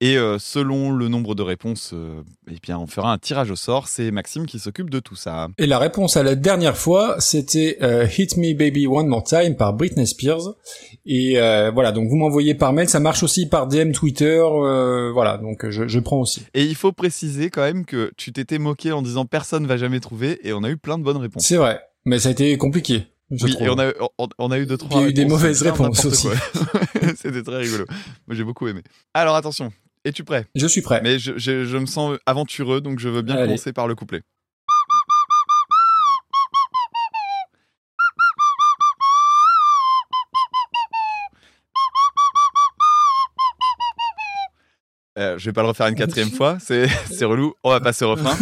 Et 0.03 0.19
euh, 0.19 0.39
selon 0.39 0.93
le 0.93 1.09
nombre 1.09 1.35
de 1.35 1.43
réponses, 1.43 1.93
euh, 1.95 2.23
eh 2.51 2.59
bien, 2.63 2.79
on 2.79 2.87
fera 2.87 3.13
un 3.13 3.19
tirage 3.19 3.51
au 3.51 3.57
sort. 3.57 3.89
C'est 3.89 4.11
Maxime 4.11 4.45
qui 4.45 4.59
s'occupe 4.59 4.91
de 4.91 5.01
tout 5.01 5.17
ça. 5.17 5.49
Et 5.57 5.67
la 5.67 5.79
réponse 5.79 6.19
à 6.19 6.23
la 6.23 6.35
dernière 6.35 6.77
fois, 6.77 7.17
c'était 7.19 7.79
euh, 7.81 8.07
Hit 8.07 8.37
Me 8.37 8.53
Baby 8.53 8.87
One 8.87 9.07
More 9.07 9.25
Time 9.25 9.57
par 9.57 9.73
Britney 9.73 10.07
Spears. 10.07 10.55
Et 11.07 11.39
euh, 11.41 11.71
voilà, 11.73 11.93
donc 11.93 12.09
vous 12.11 12.17
m'envoyez 12.17 12.55
par 12.55 12.75
mail, 12.75 12.89
ça 12.89 13.01
marche 13.01 13.23
aussi 13.23 13.49
par 13.49 13.69
DM 13.69 13.93
Twitter, 13.93 14.43
euh, 14.45 15.13
voilà, 15.13 15.39
donc 15.39 15.71
je, 15.71 15.87
je 15.87 16.01
prends 16.01 16.21
aussi. 16.21 16.43
Et 16.53 16.65
il 16.65 16.75
faut 16.75 16.93
préciser 16.93 17.49
quand 17.49 17.63
même 17.63 17.85
que 17.85 18.13
tu 18.17 18.33
t'étais 18.33 18.59
moqué 18.59 18.93
en 18.93 19.03
disant 19.03 19.25
personne 19.25 19.67
va 19.67 19.77
jamais 19.77 20.01
trouver 20.01 20.41
et 20.47 20.53
on 20.53 20.65
a 20.65 20.69
eu 20.69 20.77
plein 20.77 20.99
de 20.99 21.05
bonnes 21.05 21.17
réponses. 21.17 21.47
C'est 21.47 21.57
vrai, 21.57 21.81
mais 22.05 22.19
ça 22.19 22.29
a 22.29 22.33
été 22.33 22.59
compliqué. 22.59 23.07
Je 23.31 23.45
oui, 23.45 23.53
trouve. 23.53 23.67
et 23.67 23.71
on 23.71 23.79
a, 23.79 23.93
on, 24.19 24.29
on 24.39 24.51
a 24.51 24.59
eu 24.59 24.67
deux, 24.67 24.77
trois 24.77 25.01
il 25.01 25.03
y 25.03 25.07
a 25.07 25.09
eu 25.11 25.13
des 25.13 25.25
mauvaises 25.25 25.63
réponses 25.63 26.05
aussi. 26.05 26.29
C'était 27.17 27.43
très 27.43 27.59
rigolo. 27.59 27.85
Moi, 28.27 28.37
j'ai 28.37 28.45
beaucoup 28.45 28.69
aimé. 28.69 28.83
Alors, 29.15 29.35
attention. 29.35 29.73
Es-tu 30.07 30.23
prêt? 30.23 30.47
Je 30.55 30.69
suis 30.69 30.83
prêt. 30.83 31.01
Mais 31.03 31.19
je, 31.19 31.33
je, 31.37 31.65
je 31.65 31.77
me 31.77 31.87
sens 31.87 32.17
aventureux, 32.27 32.81
donc 32.81 33.01
je 33.01 33.09
veux 33.09 33.23
bien 33.23 33.35
Allez. 33.35 33.47
commencer 33.47 33.73
par 33.73 33.89
le 33.89 33.97
couplet. 33.97 34.23
Euh, 45.19 45.39
je 45.39 45.47
vais 45.47 45.53
pas 45.53 45.63
le 45.63 45.69
refaire 45.69 45.87
une 45.87 45.95
quatrième 45.95 46.31
fois, 46.37 46.59
c'est 46.61 46.87
relou. 47.25 47.55
On 47.65 47.71
va 47.71 47.81
passer 47.81 48.05
au 48.05 48.11
refrain. 48.11 48.37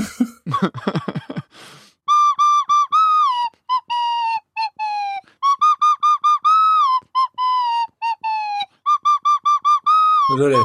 L'ai. 10.39 10.57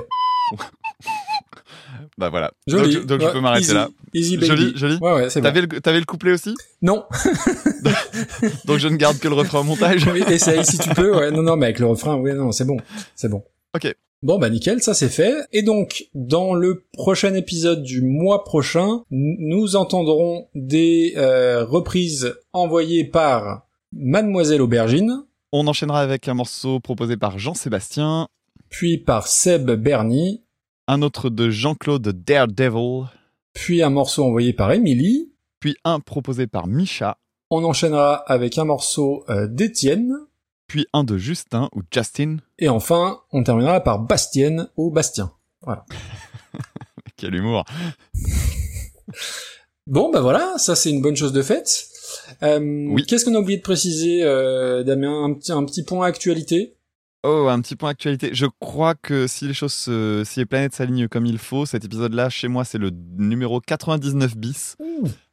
Bah 2.19 2.27
voilà. 2.29 2.51
Joli. 2.67 2.95
Donc, 2.95 3.05
donc 3.05 3.21
je 3.21 3.27
peux 3.29 3.39
m'arrêter 3.39 3.73
là. 3.73 3.87
Easy 4.13 4.35
baby. 4.35 4.47
Joli, 4.47 4.71
joli. 4.75 4.97
Ouais, 5.01 5.13
ouais, 5.13 5.29
c'est 5.29 5.39
bon. 5.39 5.45
T'avais 5.45 5.61
le, 5.61 5.67
t'avais 5.67 5.99
le 5.99 6.05
couplet 6.05 6.33
aussi? 6.33 6.53
Non. 6.81 7.05
Donc 8.65 8.77
je 8.77 8.89
ne 8.89 8.97
garde 8.97 9.19
que 9.19 9.29
le 9.29 9.35
refrain 9.35 9.59
au 9.59 9.63
montage. 9.63 10.05
Oui, 10.11 10.21
essaye 10.29 10.65
si 10.65 10.77
tu 10.77 10.89
peux. 10.89 11.15
Ouais, 11.15 11.31
non, 11.31 11.43
non, 11.43 11.55
mais 11.55 11.67
avec 11.67 11.79
le 11.79 11.85
refrain, 11.85 12.17
oui, 12.17 12.33
non, 12.33 12.51
c'est 12.51 12.65
bon, 12.65 12.75
c'est 13.15 13.29
bon. 13.29 13.41
Ok. 13.73 13.95
Bon 14.21 14.37
bah 14.37 14.49
nickel, 14.49 14.81
ça 14.81 14.93
c'est 14.93 15.07
fait. 15.07 15.33
Et 15.53 15.61
donc 15.61 16.07
dans 16.13 16.53
le 16.53 16.83
prochain 16.91 17.33
épisode 17.35 17.83
du 17.83 18.01
mois 18.01 18.43
prochain, 18.43 19.03
nous 19.11 19.77
entendrons 19.77 20.49
des 20.55 21.13
euh, 21.15 21.63
reprises 21.63 22.35
envoyées 22.51 23.05
par 23.05 23.61
Mademoiselle 23.93 24.61
Aubergine, 24.61 25.23
On 25.53 25.67
enchaînera 25.67 26.01
avec 26.01 26.27
un 26.27 26.33
morceau 26.33 26.81
proposé 26.81 27.15
par 27.15 27.39
Jean-Sébastien, 27.39 28.27
puis 28.69 28.97
par 28.97 29.27
Seb 29.27 29.71
Bernie, 29.71 30.43
un 30.89 31.03
autre 31.03 31.29
de 31.29 31.51
Jean-Claude 31.51 32.07
Daredevil, 32.25 33.05
puis 33.53 33.83
un 33.83 33.91
morceau 33.91 34.23
envoyé 34.25 34.53
par 34.53 34.71
Émilie. 34.71 35.31
puis 35.59 35.75
un 35.83 35.99
proposé 35.99 36.47
par 36.47 36.65
Micha, 36.65 37.17
On 37.51 37.63
enchaînera 37.63 38.15
avec 38.15 38.57
un 38.57 38.65
morceau 38.65 39.23
euh, 39.29 39.47
d'Étienne. 39.47 40.11
puis 40.67 40.87
un 40.93 41.03
de 41.03 41.17
Justin 41.17 41.69
ou 41.75 41.81
Justin. 41.93 42.37
Et 42.57 42.69
enfin, 42.69 43.19
on 43.31 43.43
terminera 43.43 43.81
par 43.81 43.99
Bastienne 43.99 44.67
ou 44.77 44.89
Bastien. 44.89 45.31
Quel 47.17 47.35
humour. 47.35 47.65
Bon, 49.87 50.11
bah 50.11 50.21
voilà, 50.21 50.53
ça 50.57 50.75
c'est 50.75 50.91
une 50.91 51.01
bonne 51.01 51.15
chose 51.15 51.33
de 51.33 51.41
faite. 51.41 51.87
Euh, 52.43 52.59
Oui. 52.91 53.03
Qu'est-ce 53.07 53.25
qu'on 53.25 53.33
a 53.33 53.39
oublié 53.39 53.57
de 53.57 53.63
préciser, 53.63 54.21
euh, 54.23 54.83
Damien? 54.83 55.23
Un 55.23 55.33
petit, 55.33 55.51
un 55.51 55.65
petit 55.65 55.81
point 55.83 56.05
actualité? 56.05 56.75
Oh, 57.23 57.47
un 57.49 57.59
petit 57.59 57.75
point 57.75 57.89
actualité. 57.89 58.29
Je 58.33 58.45
crois 58.61 58.95
que 58.95 59.27
si 59.27 59.45
les 59.47 59.53
choses, 59.53 59.73
se- 59.73 60.23
si 60.25 60.39
les 60.39 60.45
planètes 60.45 60.73
s'alignent 60.73 61.07
comme 61.09 61.25
il 61.25 61.37
faut, 61.37 61.65
cet 61.65 61.83
épisode-là, 61.83 62.29
chez 62.29 62.47
moi, 62.47 62.63
c'est 62.63 62.77
le 62.77 62.91
numéro 63.17 63.59
99 63.59 64.37
bis. 64.37 64.77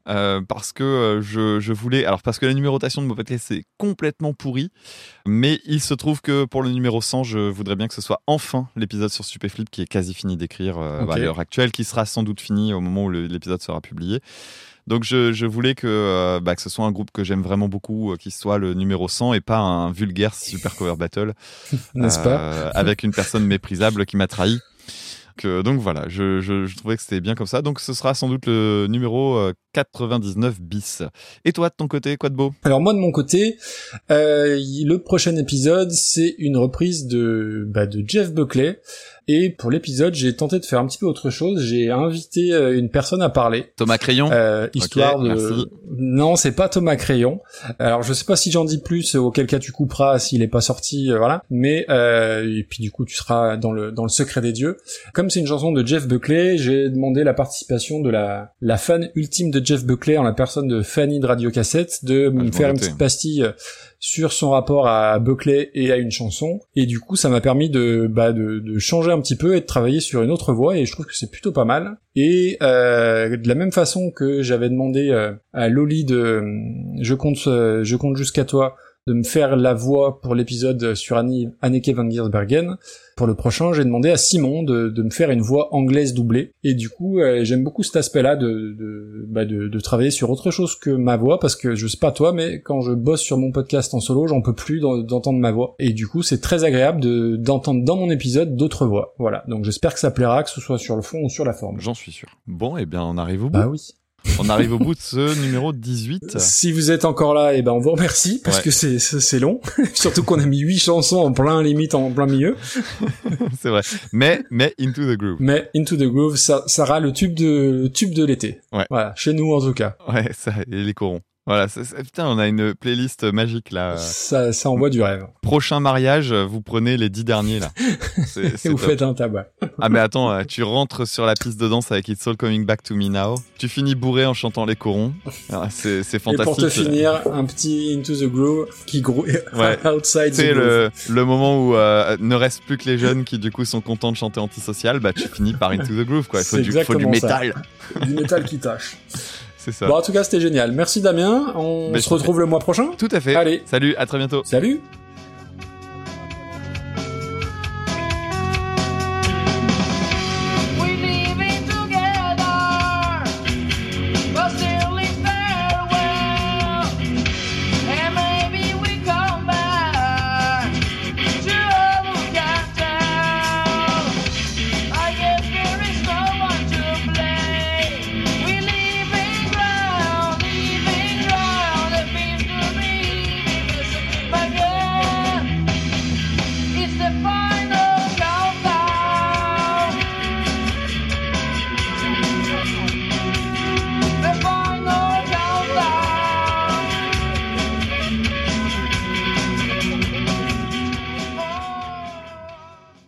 Euh, 0.08 0.40
parce 0.40 0.73
que 0.73 0.84
euh, 0.84 1.20
je, 1.20 1.58
je 1.58 1.73
voulais, 1.73 2.05
alors 2.05 2.23
parce 2.23 2.39
que 2.39 2.47
la 2.47 2.55
numérotation 2.55 3.02
de 3.02 3.08
mon 3.08 3.16
podcast 3.16 3.47
c'est 3.48 3.65
complètement 3.76 4.32
pourri, 4.34 4.70
mais 5.26 5.58
il 5.65 5.81
se 5.81 5.94
trouve 5.94 6.20
que 6.20 6.44
pour 6.44 6.62
le 6.62 6.70
numéro 6.70 7.00
100, 7.00 7.24
je 7.24 7.39
voudrais 7.50 7.74
bien 7.74 7.89
que 7.89 7.94
ce 7.94 8.00
soit 8.00 8.23
enfin 8.28 8.68
l'épisode 8.76 9.10
sur 9.10 9.24
Stupéflip 9.24 9.68
qui 9.68 9.82
est 9.82 9.86
quasi 9.89 10.15
fini 10.15 10.36
d'écrire 10.36 10.78
euh, 10.78 11.00
à 11.10 11.18
l'heure 11.24 11.40
actuelle, 11.40 11.73
qui 11.73 11.82
sera 11.82 12.06
sans 12.06 12.23
doute 12.23 12.40
fini 12.40 12.73
au 12.73 12.81
moment 12.81 13.06
où 13.06 13.10
l'épisode 13.10 13.60
sera 13.60 13.81
publié. 13.81 14.20
Donc 14.86 15.05
je, 15.05 15.32
je 15.32 15.47
voulais 15.47 15.74
que, 15.74 15.86
euh, 15.86 16.40
bah, 16.40 16.55
que 16.55 16.62
ce 16.62 16.68
soit 16.70 16.84
un 16.84 16.92
groupe 16.92 17.10
que 17.12 17.24
j'aime 17.24 17.42
vraiment 17.42 17.68
beaucoup, 17.68 18.12
euh, 18.12 18.16
qui 18.16 18.31
soit 18.31 18.58
le 18.58 18.74
numéro 18.74 19.08
100 19.08 19.34
et 19.34 19.40
pas 19.40 19.58
un 19.58 19.90
vulgaire 19.90 20.34
super 20.34 20.76
cover 20.76 20.94
battle. 20.97 21.34
N'est-ce 21.94 22.18
pas 22.20 22.39
Euh, 22.40 22.70
Avec 22.74 23.02
une 23.02 23.12
personne 23.12 23.44
méprisable 23.47 24.06
qui 24.06 24.16
m'a 24.16 24.26
trahi. 24.28 24.58
Que, 25.39 25.60
donc 25.60 25.81
voilà, 25.81 26.08
je, 26.08 26.40
je, 26.40 26.65
je 26.65 26.76
trouvais 26.78 26.97
que 26.97 27.02
c'était 27.02 27.20
bien 27.20 27.34
comme 27.34 27.47
ça. 27.47 27.60
Donc 27.60 27.78
ce 27.81 27.92
sera 27.92 28.15
sans 28.15 28.31
doute 28.31 28.47
le 28.47 28.86
numéro 28.89 29.36
euh, 29.36 29.52
99 29.74 30.62
bis. 30.62 31.02
Et 31.44 31.52
toi, 31.52 31.68
de 31.68 31.74
ton 31.76 31.89
côté, 31.89 32.16
quoi 32.16 32.31
de 32.31 32.34
beau? 32.34 32.55
Alors 32.62 32.81
moi 32.81 32.94
de 32.94 32.98
mon 32.98 33.10
côté, 33.12 33.58
euh, 34.10 34.56
le 34.58 34.97
prochain 34.97 35.36
épisode 35.36 35.90
c'est 35.90 36.34
une 36.39 36.56
reprise 36.56 37.06
de 37.06 37.65
bah, 37.68 37.84
de 37.86 38.02
Jeff 38.08 38.32
Buckley 38.32 38.81
et 39.28 39.50
pour 39.50 39.70
l'épisode 39.70 40.14
j'ai 40.14 40.34
tenté 40.36 40.58
de 40.58 40.64
faire 40.64 40.80
un 40.80 40.86
petit 40.86 40.98
peu 40.98 41.06
autre 41.06 41.30
chose. 41.30 41.62
J'ai 41.62 41.90
invité 41.90 42.52
euh, 42.52 42.78
une 42.78 42.90
personne 42.90 43.22
à 43.22 43.28
parler. 43.28 43.72
Thomas 43.76 43.98
Crayon 43.98 44.30
Euh, 44.32 44.68
histoire 44.74 45.18
de 45.18 45.28
merci. 45.28 45.66
non 45.96 46.36
c'est 46.36 46.52
pas 46.52 46.68
Thomas 46.68 46.96
Crayon 46.96 47.40
alors 47.78 48.02
je 48.02 48.12
sais 48.12 48.24
pas 48.24 48.36
si 48.36 48.50
j'en 48.50 48.64
dis 48.64 48.78
plus 48.78 49.14
auquel 49.16 49.46
cas 49.46 49.58
tu 49.58 49.72
couperas 49.72 50.18
s'il 50.18 50.42
est 50.42 50.48
pas 50.48 50.60
sorti 50.60 51.10
euh, 51.10 51.18
voilà 51.18 51.42
mais 51.50 51.86
euh, 51.90 52.44
et 52.58 52.62
puis 52.64 52.82
du 52.82 52.90
coup 52.90 53.05
tu 53.05 53.16
seras 53.16 53.56
dans 53.56 53.72
le 53.72 53.92
dans 53.92 54.02
le 54.02 54.08
secret 54.08 54.40
des 54.40 54.52
dieux 54.52 54.76
comme 55.12 55.30
c'est 55.30 55.40
une 55.40 55.46
chanson 55.46 55.72
de 55.72 55.86
Jeff 55.86 56.06
Buckley 56.06 56.58
j'ai 56.58 56.88
demandé 56.90 57.24
la 57.24 57.34
participation 57.34 58.00
de 58.00 58.10
la 58.10 58.52
la 58.60 58.76
fan 58.76 59.10
ultime 59.14 59.50
de 59.50 59.64
Jeff 59.64 59.84
Buckley 59.84 60.16
en 60.18 60.22
la 60.22 60.32
personne 60.32 60.68
de 60.68 60.82
Fanny 60.82 61.20
de 61.20 61.26
Radio 61.26 61.50
Cassette 61.50 62.05
de 62.05 62.28
me 62.28 62.44
m'en 62.44 62.52
faire 62.52 62.70
une 62.70 62.78
petite 62.78 62.98
pastille 62.98 63.42
euh, 63.42 63.52
sur 63.99 64.33
son 64.33 64.50
rapport 64.50 64.86
à 64.86 65.18
Buckley 65.18 65.70
et 65.75 65.92
à 65.92 65.97
une 65.97 66.10
chanson. 66.10 66.60
Et 66.75 66.86
du 66.86 67.00
coup 67.00 67.16
ça 67.16 67.28
m'a 67.28 67.41
permis 67.41 67.70
de 67.70 68.07
bah 68.10 68.33
de, 68.33 68.78
changer 68.78 69.10
un 69.12 69.20
petit 69.20 69.36
peu 69.36 69.57
et 69.57 69.60
de 69.60 69.66
travailler 69.66 70.00
sur 70.00 70.23
une 70.23 70.31
autre 70.31 70.52
voix 70.52 70.76
et 70.76 70.84
je 70.84 70.92
trouve 70.92 71.07
que 71.07 71.16
c'est 71.16 71.31
plutôt 71.31 71.52
pas 71.52 71.65
mal. 71.65 71.99
Et 72.15 72.57
euh, 72.62 73.36
de 73.36 73.49
la 73.49 73.55
même 73.55 73.73
façon 73.73 74.10
que 74.10 74.42
j'avais 74.42 74.70
demandé 74.70 75.10
euh, 75.10 75.33
à 75.52 75.68
Loli 75.68 76.05
de 76.05 76.16
euh, 76.16 76.42
je 77.00 77.15
compte 77.15 77.47
euh, 77.47 77.84
je 77.84 77.97
compte 77.97 78.16
jusqu'à 78.16 78.44
toi 78.44 78.76
de 79.06 79.12
me 79.12 79.22
faire 79.22 79.56
la 79.56 79.72
voix 79.74 80.20
pour 80.20 80.34
l'épisode 80.34 80.94
sur 80.94 81.16
Annie, 81.16 81.48
Anneke 81.62 81.90
van 81.94 82.08
Giersbergen. 82.10 82.76
Pour 83.16 83.26
le 83.26 83.34
prochain, 83.34 83.72
j'ai 83.72 83.84
demandé 83.84 84.10
à 84.10 84.16
Simon 84.18 84.62
de, 84.62 84.88
de 84.90 85.02
me 85.02 85.08
faire 85.10 85.30
une 85.30 85.40
voix 85.40 85.74
anglaise 85.74 86.12
doublée. 86.12 86.52
Et 86.64 86.74
du 86.74 86.90
coup, 86.90 87.18
euh, 87.18 87.44
j'aime 87.44 87.64
beaucoup 87.64 87.82
cet 87.82 87.96
aspect-là 87.96 88.36
de, 88.36 88.74
de, 88.78 89.24
bah 89.28 89.44
de, 89.46 89.68
de 89.68 89.80
travailler 89.80 90.10
sur 90.10 90.28
autre 90.30 90.50
chose 90.50 90.76
que 90.76 90.90
ma 90.90 91.16
voix, 91.16 91.38
parce 91.40 91.56
que 91.56 91.74
je 91.74 91.86
sais 91.86 91.96
pas 91.96 92.10
toi, 92.12 92.32
mais 92.32 92.60
quand 92.60 92.82
je 92.82 92.92
bosse 92.92 93.22
sur 93.22 93.38
mon 93.38 93.52
podcast 93.52 93.94
en 93.94 94.00
solo, 94.00 94.26
j'en 94.26 94.42
peux 94.42 94.54
plus 94.54 94.80
d'en- 94.80 94.98
d'entendre 94.98 95.38
ma 95.38 95.50
voix. 95.52 95.76
Et 95.78 95.92
du 95.94 96.06
coup, 96.06 96.22
c'est 96.22 96.40
très 96.42 96.64
agréable 96.64 97.00
de- 97.00 97.36
d'entendre 97.36 97.84
dans 97.84 97.96
mon 97.96 98.10
épisode 98.10 98.54
d'autres 98.54 98.86
voix. 98.86 99.14
Voilà. 99.18 99.44
Donc 99.48 99.64
j'espère 99.64 99.94
que 99.94 100.00
ça 100.00 100.10
plaira, 100.10 100.42
que 100.42 100.50
ce 100.50 100.60
soit 100.60 100.76
sur 100.78 100.96
le 100.96 101.02
fond 101.02 101.22
ou 101.24 101.30
sur 101.30 101.44
la 101.46 101.54
forme. 101.54 101.80
J'en 101.80 101.94
suis 101.94 102.12
sûr. 102.12 102.28
Bon, 102.46 102.76
eh 102.76 102.84
bien, 102.84 103.02
on 103.02 103.16
arrive 103.16 103.44
au 103.44 103.50
bout. 103.50 103.58
Bah 103.58 103.68
oui. 103.70 103.80
On 104.38 104.48
arrive 104.48 104.72
au 104.72 104.78
bout 104.78 104.94
de 104.94 105.00
ce 105.00 105.40
numéro 105.42 105.72
18. 105.72 106.38
Si 106.38 106.72
vous 106.72 106.90
êtes 106.90 107.05
encore 107.05 107.34
là, 107.34 107.55
eh 107.55 107.62
ben 107.62 107.72
on 107.72 107.78
vous 107.80 107.92
remercie 107.92 108.40
parce 108.44 108.58
Ouais. 108.58 108.62
que 108.64 108.70
c'est 108.70 109.38
long. 109.38 109.60
Surtout 109.94 110.22
qu'on 110.22 110.38
a 110.38 110.46
mis 110.46 110.58
huit 110.60 110.78
chansons 110.78 111.18
en 111.18 111.32
plein 111.32 111.62
limite 111.62 111.94
en 111.94 112.10
plein 112.10 112.26
milieu. 112.26 112.56
C'est 113.60 113.68
vrai. 113.70 113.80
Mais, 114.12 114.42
mais 114.50 114.74
Into 114.80 115.02
the 115.02 115.16
Groove. 115.16 115.36
Mais 115.40 115.70
Into 115.76 115.96
the 115.96 116.05
Groove, 116.05 116.36
ça, 116.36 116.62
ça 116.66 116.84
sera 116.86 117.00
le 117.00 117.12
tube 117.12 117.34
de 117.34 117.80
le 117.82 117.88
tube 117.90 118.14
de 118.14 118.24
l'été. 118.24 118.60
Ouais. 118.72 118.84
Voilà, 118.90 119.12
chez 119.16 119.32
nous 119.32 119.52
en 119.55 119.60
tout 119.60 119.72
cas. 119.74 119.96
Ouais, 120.08 120.30
ça, 120.36 120.52
et 120.70 120.82
les 120.82 120.94
corons. 120.94 121.20
Voilà, 121.47 121.68
ça- 121.68 121.84
ça- 121.84 121.97
putain, 122.02 122.26
on 122.26 122.39
a 122.39 122.49
une 122.49 122.75
playlist 122.75 123.23
magique 123.25 123.70
là. 123.70 123.97
Ça, 123.99 124.52
ça 124.52 124.68
envoie 124.68 124.91
du 124.91 125.00
rêve. 125.00 125.26
Prochain 125.42 125.78
mariage, 125.78 126.33
vous 126.33 126.60
prenez 126.60 126.97
les 126.97 127.08
dix 127.08 127.25
derniers 127.25 127.60
là. 127.60 127.70
Et 128.36 128.68
vous 128.68 128.76
top. 128.76 128.81
faites 128.81 129.02
un 129.02 129.15
tabac. 129.15 129.47
Ah 129.81 129.89
mais 129.89 130.00
attends, 130.00 130.31
euh, 130.33 130.42
tu 130.42 130.62
rentres 130.65 131.07
sur 131.07 131.25
la 131.25 131.34
piste 131.34 131.60
de 131.60 131.68
danse 131.68 131.92
avec 131.92 132.08
It's 132.08 132.26
All 132.26 132.36
Coming 132.36 132.66
Back 132.66 132.83
to 132.83 132.94
Me 132.97 133.08
Now. 133.08 133.36
Tu 133.58 133.68
finis 133.68 133.94
bourré 133.94 134.26
en 134.26 134.34
chantant 134.34 134.65
les 134.66 134.75
corons. 134.76 135.12
Ah, 135.52 135.68
c'est 135.70 136.02
c'est 136.02 136.16
Et 136.16 136.20
fantastique. 136.20 136.44
pour 136.47 136.57
te 136.57 136.68
finir, 136.68 137.20
un 137.33 137.44
petit 137.44 137.94
Into 137.97 138.15
the 138.16 138.25
Groove 138.31 138.66
qui 138.86 139.00
grou 139.00 139.25
Ouais. 139.57 139.78
outside 139.86 140.33
the 140.33 140.41
groove. 140.52 140.57
le, 140.57 140.91
le 141.10 141.25
moment 141.25 141.65
où 141.65 141.76
euh, 141.76 142.16
ne 142.18 142.34
reste 142.34 142.62
plus 142.65 142.76
que 142.76 142.86
les 142.86 142.99
jeunes 142.99 143.23
qui 143.25 143.39
du 143.39 143.52
coup 143.52 143.65
sont 143.65 143.81
contents 143.81 144.10
de 144.10 144.16
chanter 144.16 144.41
antisocial, 144.41 144.99
bah 144.99 145.12
tu 145.12 145.28
finis 145.28 145.52
par 145.55 145.70
Into 145.70 145.86
the 145.94 146.05
Groove 146.07 146.26
quoi. 146.26 146.41
Il 146.41 146.44
faut 146.44 146.57
du, 146.58 146.73
faut 146.73 146.94
du 146.97 147.05
ça. 147.05 147.10
métal. 147.10 147.55
du 148.02 148.15
métal 148.15 148.44
qui 148.44 148.58
tâche. 148.58 148.97
C'est 149.66 149.72
ça. 149.72 149.88
Bon, 149.88 149.96
en 149.96 150.02
tout 150.02 150.12
cas, 150.12 150.22
c'était 150.22 150.40
génial. 150.40 150.70
Merci 150.70 151.00
Damien. 151.00 151.52
On 151.56 151.90
Mais 151.90 151.98
je 151.98 152.04
se 152.04 152.14
retrouve 152.14 152.38
le 152.38 152.46
mois 152.46 152.60
prochain. 152.60 152.92
Tout 152.96 153.08
à 153.10 153.18
fait. 153.18 153.34
Allez. 153.34 153.64
Salut, 153.66 153.96
à 153.96 154.06
très 154.06 154.16
bientôt. 154.16 154.42
Salut. 154.44 154.80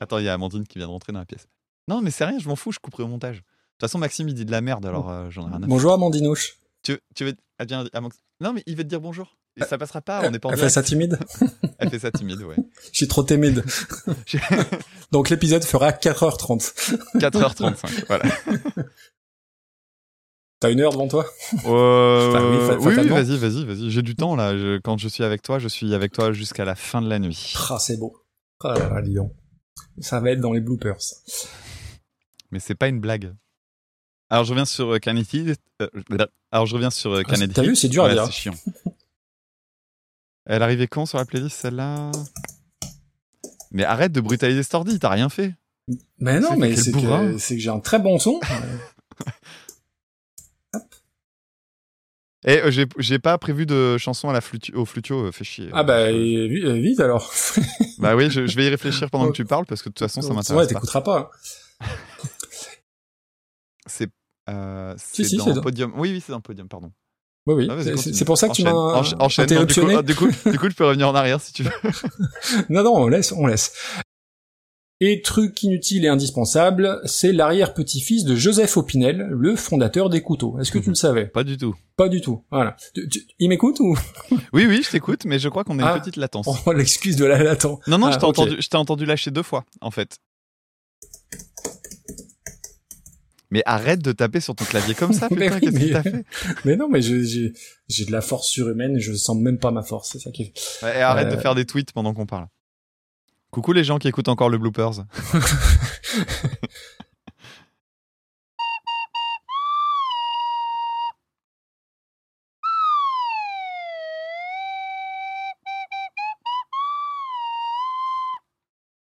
Attends, 0.08 0.18
il 0.18 0.24
y 0.24 0.28
a 0.28 0.32
Amandine 0.34 0.66
qui 0.66 0.78
vient 0.78 0.86
de 0.86 0.92
rentrer 0.92 1.12
dans 1.12 1.18
la 1.18 1.26
pièce. 1.26 1.46
Non, 1.86 2.00
mais 2.00 2.10
c'est 2.10 2.24
rien, 2.24 2.38
je 2.38 2.48
m'en 2.48 2.56
fous, 2.56 2.72
je 2.72 2.78
couperai 2.78 3.02
au 3.02 3.08
montage. 3.08 3.36
De 3.36 3.42
toute 3.42 3.82
façon, 3.82 3.98
Maxime, 3.98 4.28
il 4.28 4.34
dit 4.34 4.44
de 4.46 4.50
la 4.50 4.60
merde, 4.62 4.84
alors 4.86 5.10
euh, 5.10 5.28
j'en 5.30 5.46
ai 5.46 5.50
rien 5.50 5.62
à. 5.62 5.66
Bonjour 5.66 5.92
Amandinouche. 5.92 6.56
Tu, 6.82 6.98
tu 7.14 7.24
veux... 7.24 7.34
ah, 7.58 7.64
ah, 7.92 8.00
Non, 8.40 8.52
mais 8.54 8.62
il 8.66 8.76
veut 8.76 8.84
te 8.84 8.88
dire 8.88 9.00
bonjour. 9.00 9.36
Et 9.60 9.64
ça 9.64 9.76
passera 9.76 10.00
pas, 10.00 10.22
on 10.24 10.30
n'est 10.30 10.38
pas 10.38 10.48
en 10.48 10.52
Elle 10.52 10.58
fait 10.58 10.68
ça 10.70 10.82
timide. 10.82 11.18
Elle 11.78 11.90
fait 11.90 11.98
ça 11.98 12.10
timide, 12.10 12.40
ouais. 12.42 12.56
Je 12.92 12.96
suis 12.96 13.08
trop 13.08 13.22
timide. 13.24 13.64
Donc 15.12 15.30
l'épisode 15.30 15.64
fera 15.64 15.90
4h30. 15.90 16.96
4h35, 17.16 18.06
voilà. 18.06 18.24
T'as 20.60 20.72
une 20.72 20.80
heure 20.80 20.92
devant 20.92 21.08
toi 21.08 21.24
Euh, 21.66 22.28
Enfin, 22.30 22.78
oui, 22.80 22.94
vas-y, 23.08 23.36
vas-y, 23.36 23.64
vas-y. 23.64 23.90
J'ai 23.90 24.02
du 24.02 24.16
temps, 24.16 24.34
là. 24.34 24.56
Je- 24.56 24.78
quand 24.78 24.98
je 24.98 25.08
suis 25.08 25.22
avec 25.24 25.42
toi, 25.42 25.58
je 25.58 25.68
suis 25.68 25.94
avec 25.94 26.12
toi 26.12 26.32
jusqu'à 26.32 26.64
la 26.64 26.74
fin 26.74 27.00
de 27.00 27.08
la 27.08 27.18
nuit. 27.18 27.54
Ah, 27.70 27.78
c'est 27.78 27.96
beau. 27.96 28.16
Ah 28.64 28.74
donc. 29.02 29.32
Ça 30.00 30.20
va 30.20 30.31
être 30.31 30.40
dans 30.40 30.52
les 30.52 30.60
bloopers. 30.60 30.98
Mais 32.50 32.60
c'est 32.60 32.74
pas 32.74 32.89
une 32.89 33.00
blague. 33.00 33.34
Alors, 34.31 34.44
je 34.44 34.50
reviens 34.50 34.65
sur 34.65 34.94
euh, 34.94 34.98
Kennedy. 34.98 35.55
euh, 35.82 35.89
alors, 36.50 36.66
je 36.66 36.74
reviens 36.74 36.90
sur 36.90 37.12
euh, 37.12 37.23
Ah, 37.26 37.31
Kennedy. 37.32 37.52
t'as 37.55 37.62
vu, 37.62 37.74
c'est 37.76 37.89
dur 37.89 38.05
à 38.05 38.08
Ouais, 38.08 38.15
dire. 38.15 38.26
C'est 38.26 38.32
chiant. 38.32 38.55
Elle 40.47 40.62
arrivait 40.62 40.86
quand 40.86 41.07
sur 41.07 41.18
la 41.18 41.24
playlist, 41.24 41.57
celle-là? 41.57 42.10
Mais 43.70 43.84
arrête 43.84 44.12
de 44.12 44.20
brutaliser 44.20 44.62
Stordy, 44.62 44.98
t'as 44.98 45.10
rien 45.10 45.28
fait. 45.28 45.55
Mais 46.18 46.40
non, 46.40 46.57
mais 46.57 46.74
c'est 46.76 46.92
que, 46.92 47.39
c'est 47.39 47.55
que 47.57 47.60
j'ai 47.62 47.70
un 47.70 47.81
très 47.81 47.98
bon 47.98 48.18
son. 48.18 48.40
Et 52.48 52.62
euh, 52.62 52.70
j'ai 52.98 53.18
pas 53.18 53.36
prévu 53.36 53.66
de 53.66 53.98
chanson 53.98 54.30
à 54.30 54.32
la 54.32 54.40
flutu- 54.40 54.74
au 54.74 54.84
flutio, 54.86 55.26
euh, 55.26 55.32
fais 55.32 55.44
chier. 55.44 55.68
ah 55.74 55.84
bah, 55.84 56.10
Je- 56.10 56.16
euh, 56.66 56.80
vite 56.80 56.98
alors. 56.98 57.30
Bah 57.98 58.16
oui, 58.16 58.30
je, 58.30 58.46
je 58.46 58.56
vais 58.56 58.64
y 58.66 58.68
réfléchir 58.70 59.10
pendant 59.10 59.26
que 59.28 59.36
tu 59.36 59.44
parles 59.44 59.66
parce 59.66 59.82
que 59.82 59.88
de 59.90 59.94
toute 59.94 59.98
façon 59.98 60.22
ça 60.22 60.28
Ouais, 60.28 60.34
m'intéresse 60.36 60.68
pas. 60.68 60.74
t'écouteras 60.74 61.00
pas. 61.02 61.30
C'est 63.86 64.08
euh, 64.48 64.94
Si, 64.96 65.36
dans 65.36 65.60
podium. 65.60 65.92
Oui, 65.96 66.10
oui, 66.12 66.22
c'est 66.24 66.32
dans 66.32 66.38
le 66.38 66.42
podium, 66.42 66.68
pardon. 66.68 66.90
Oui, 67.46 67.54
oui. 67.54 67.68
Ah, 67.70 67.76
C'est- 67.82 68.24
pour 68.24 68.38
ça 68.38 68.48
que 68.48 68.54
tu 68.54 68.62
m'as 68.62 68.72
Enchaîne, 68.72 69.20
enchaîne. 69.22 69.48
Non, 69.52 69.64
du, 69.64 69.74
coup, 69.74 69.88
ah, 69.96 70.02
du, 70.02 70.14
coup, 70.14 70.28
du 70.28 70.58
coup, 70.58 70.70
je 70.70 70.74
peux 70.74 70.86
revenir 70.86 71.08
en 71.08 71.14
arrière 71.14 71.40
si 71.40 71.52
tu 71.52 71.62
veux. 71.64 71.70
Non, 72.70 72.82
non, 72.82 72.94
on 72.94 73.08
laisse, 73.08 73.32
on 73.32 73.46
laisse. 73.46 73.72
Et 75.00 75.22
truc 75.22 75.62
inutile 75.62 76.04
et 76.04 76.08
indispensable, 76.08 77.00
c'est 77.04 77.32
l'arrière-petit-fils 77.32 78.24
de 78.24 78.34
Joseph 78.34 78.76
Opinel, 78.76 79.28
le 79.30 79.54
fondateur 79.54 80.10
des 80.10 80.22
couteaux. 80.22 80.58
Est-ce 80.58 80.72
que 80.72 80.78
tu 80.80 80.88
le 80.88 80.96
savais? 80.96 81.26
Pas 81.26 81.44
du 81.44 81.56
tout. 81.56 81.76
Pas 81.96 82.08
du 82.08 82.20
tout. 82.20 82.42
Voilà. 82.50 82.76
Tu- 82.94 83.08
tu- 83.08 83.22
il 83.38 83.48
m'écoute 83.48 83.78
ou? 83.78 83.96
Oui, 84.52 84.66
oui, 84.66 84.82
je 84.84 84.90
t'écoute, 84.90 85.24
mais 85.24 85.38
je 85.38 85.48
crois 85.48 85.62
qu'on 85.62 85.78
a 85.78 85.82
une 85.82 85.88
Ah. 85.88 86.00
petite 86.00 86.16
latence. 86.16 86.48
Oh, 86.66 86.72
l'excuse 86.72 87.14
de 87.14 87.24
la 87.24 87.40
l'attend. 87.44 87.78
Non, 87.86 87.98
non, 87.98 88.08
Ah, 88.08 88.12
je 88.12 88.18
t'ai 88.18 88.24
entendu, 88.24 88.56
je 88.58 88.68
t'ai 88.68 88.76
entendu 88.76 89.04
lâcher 89.06 89.30
deux 89.30 89.44
fois, 89.44 89.64
en 89.80 89.92
fait. 89.92 90.16
Mais 93.50 93.62
arrête 93.66 94.02
de 94.02 94.10
taper 94.12 94.40
sur 94.40 94.54
ton 94.56 94.64
clavier 94.64 94.94
comme 94.94 95.12
ça, 95.12 95.28
putain, 95.28 95.54
oui, 95.54 95.60
qu'est-ce 95.60 95.72
que 95.72 95.78
mais- 95.78 95.90
t'as 95.90 96.02
fait? 96.02 96.24
Mais 96.64 96.76
non, 96.76 96.88
mais 96.88 97.00
j'ai 97.00 97.24
de 98.04 98.12
la 98.12 98.20
force 98.20 98.48
surhumaine 98.48 98.96
et 98.96 99.00
je 99.00 99.12
sens 99.14 99.36
même 99.36 99.58
pas 99.58 99.70
ma 99.70 99.82
force. 99.82 100.10
C'est 100.12 100.18
ça 100.18 100.30
qui 100.32 100.42
est. 100.42 100.52
Ouais, 100.82 100.98
Et 100.98 101.02
arrête 101.02 101.28
Euh. 101.28 101.36
de 101.36 101.40
faire 101.40 101.54
des 101.54 101.64
tweets 101.66 101.92
pendant 101.92 102.12
qu'on 102.14 102.26
parle. 102.26 102.48
Coucou 103.50 103.72
les 103.72 103.84
gens 103.84 103.98
qui 103.98 104.08
écoutent 104.08 104.28
encore 104.28 104.50
le 104.50 104.58
bloopers. 104.58 104.92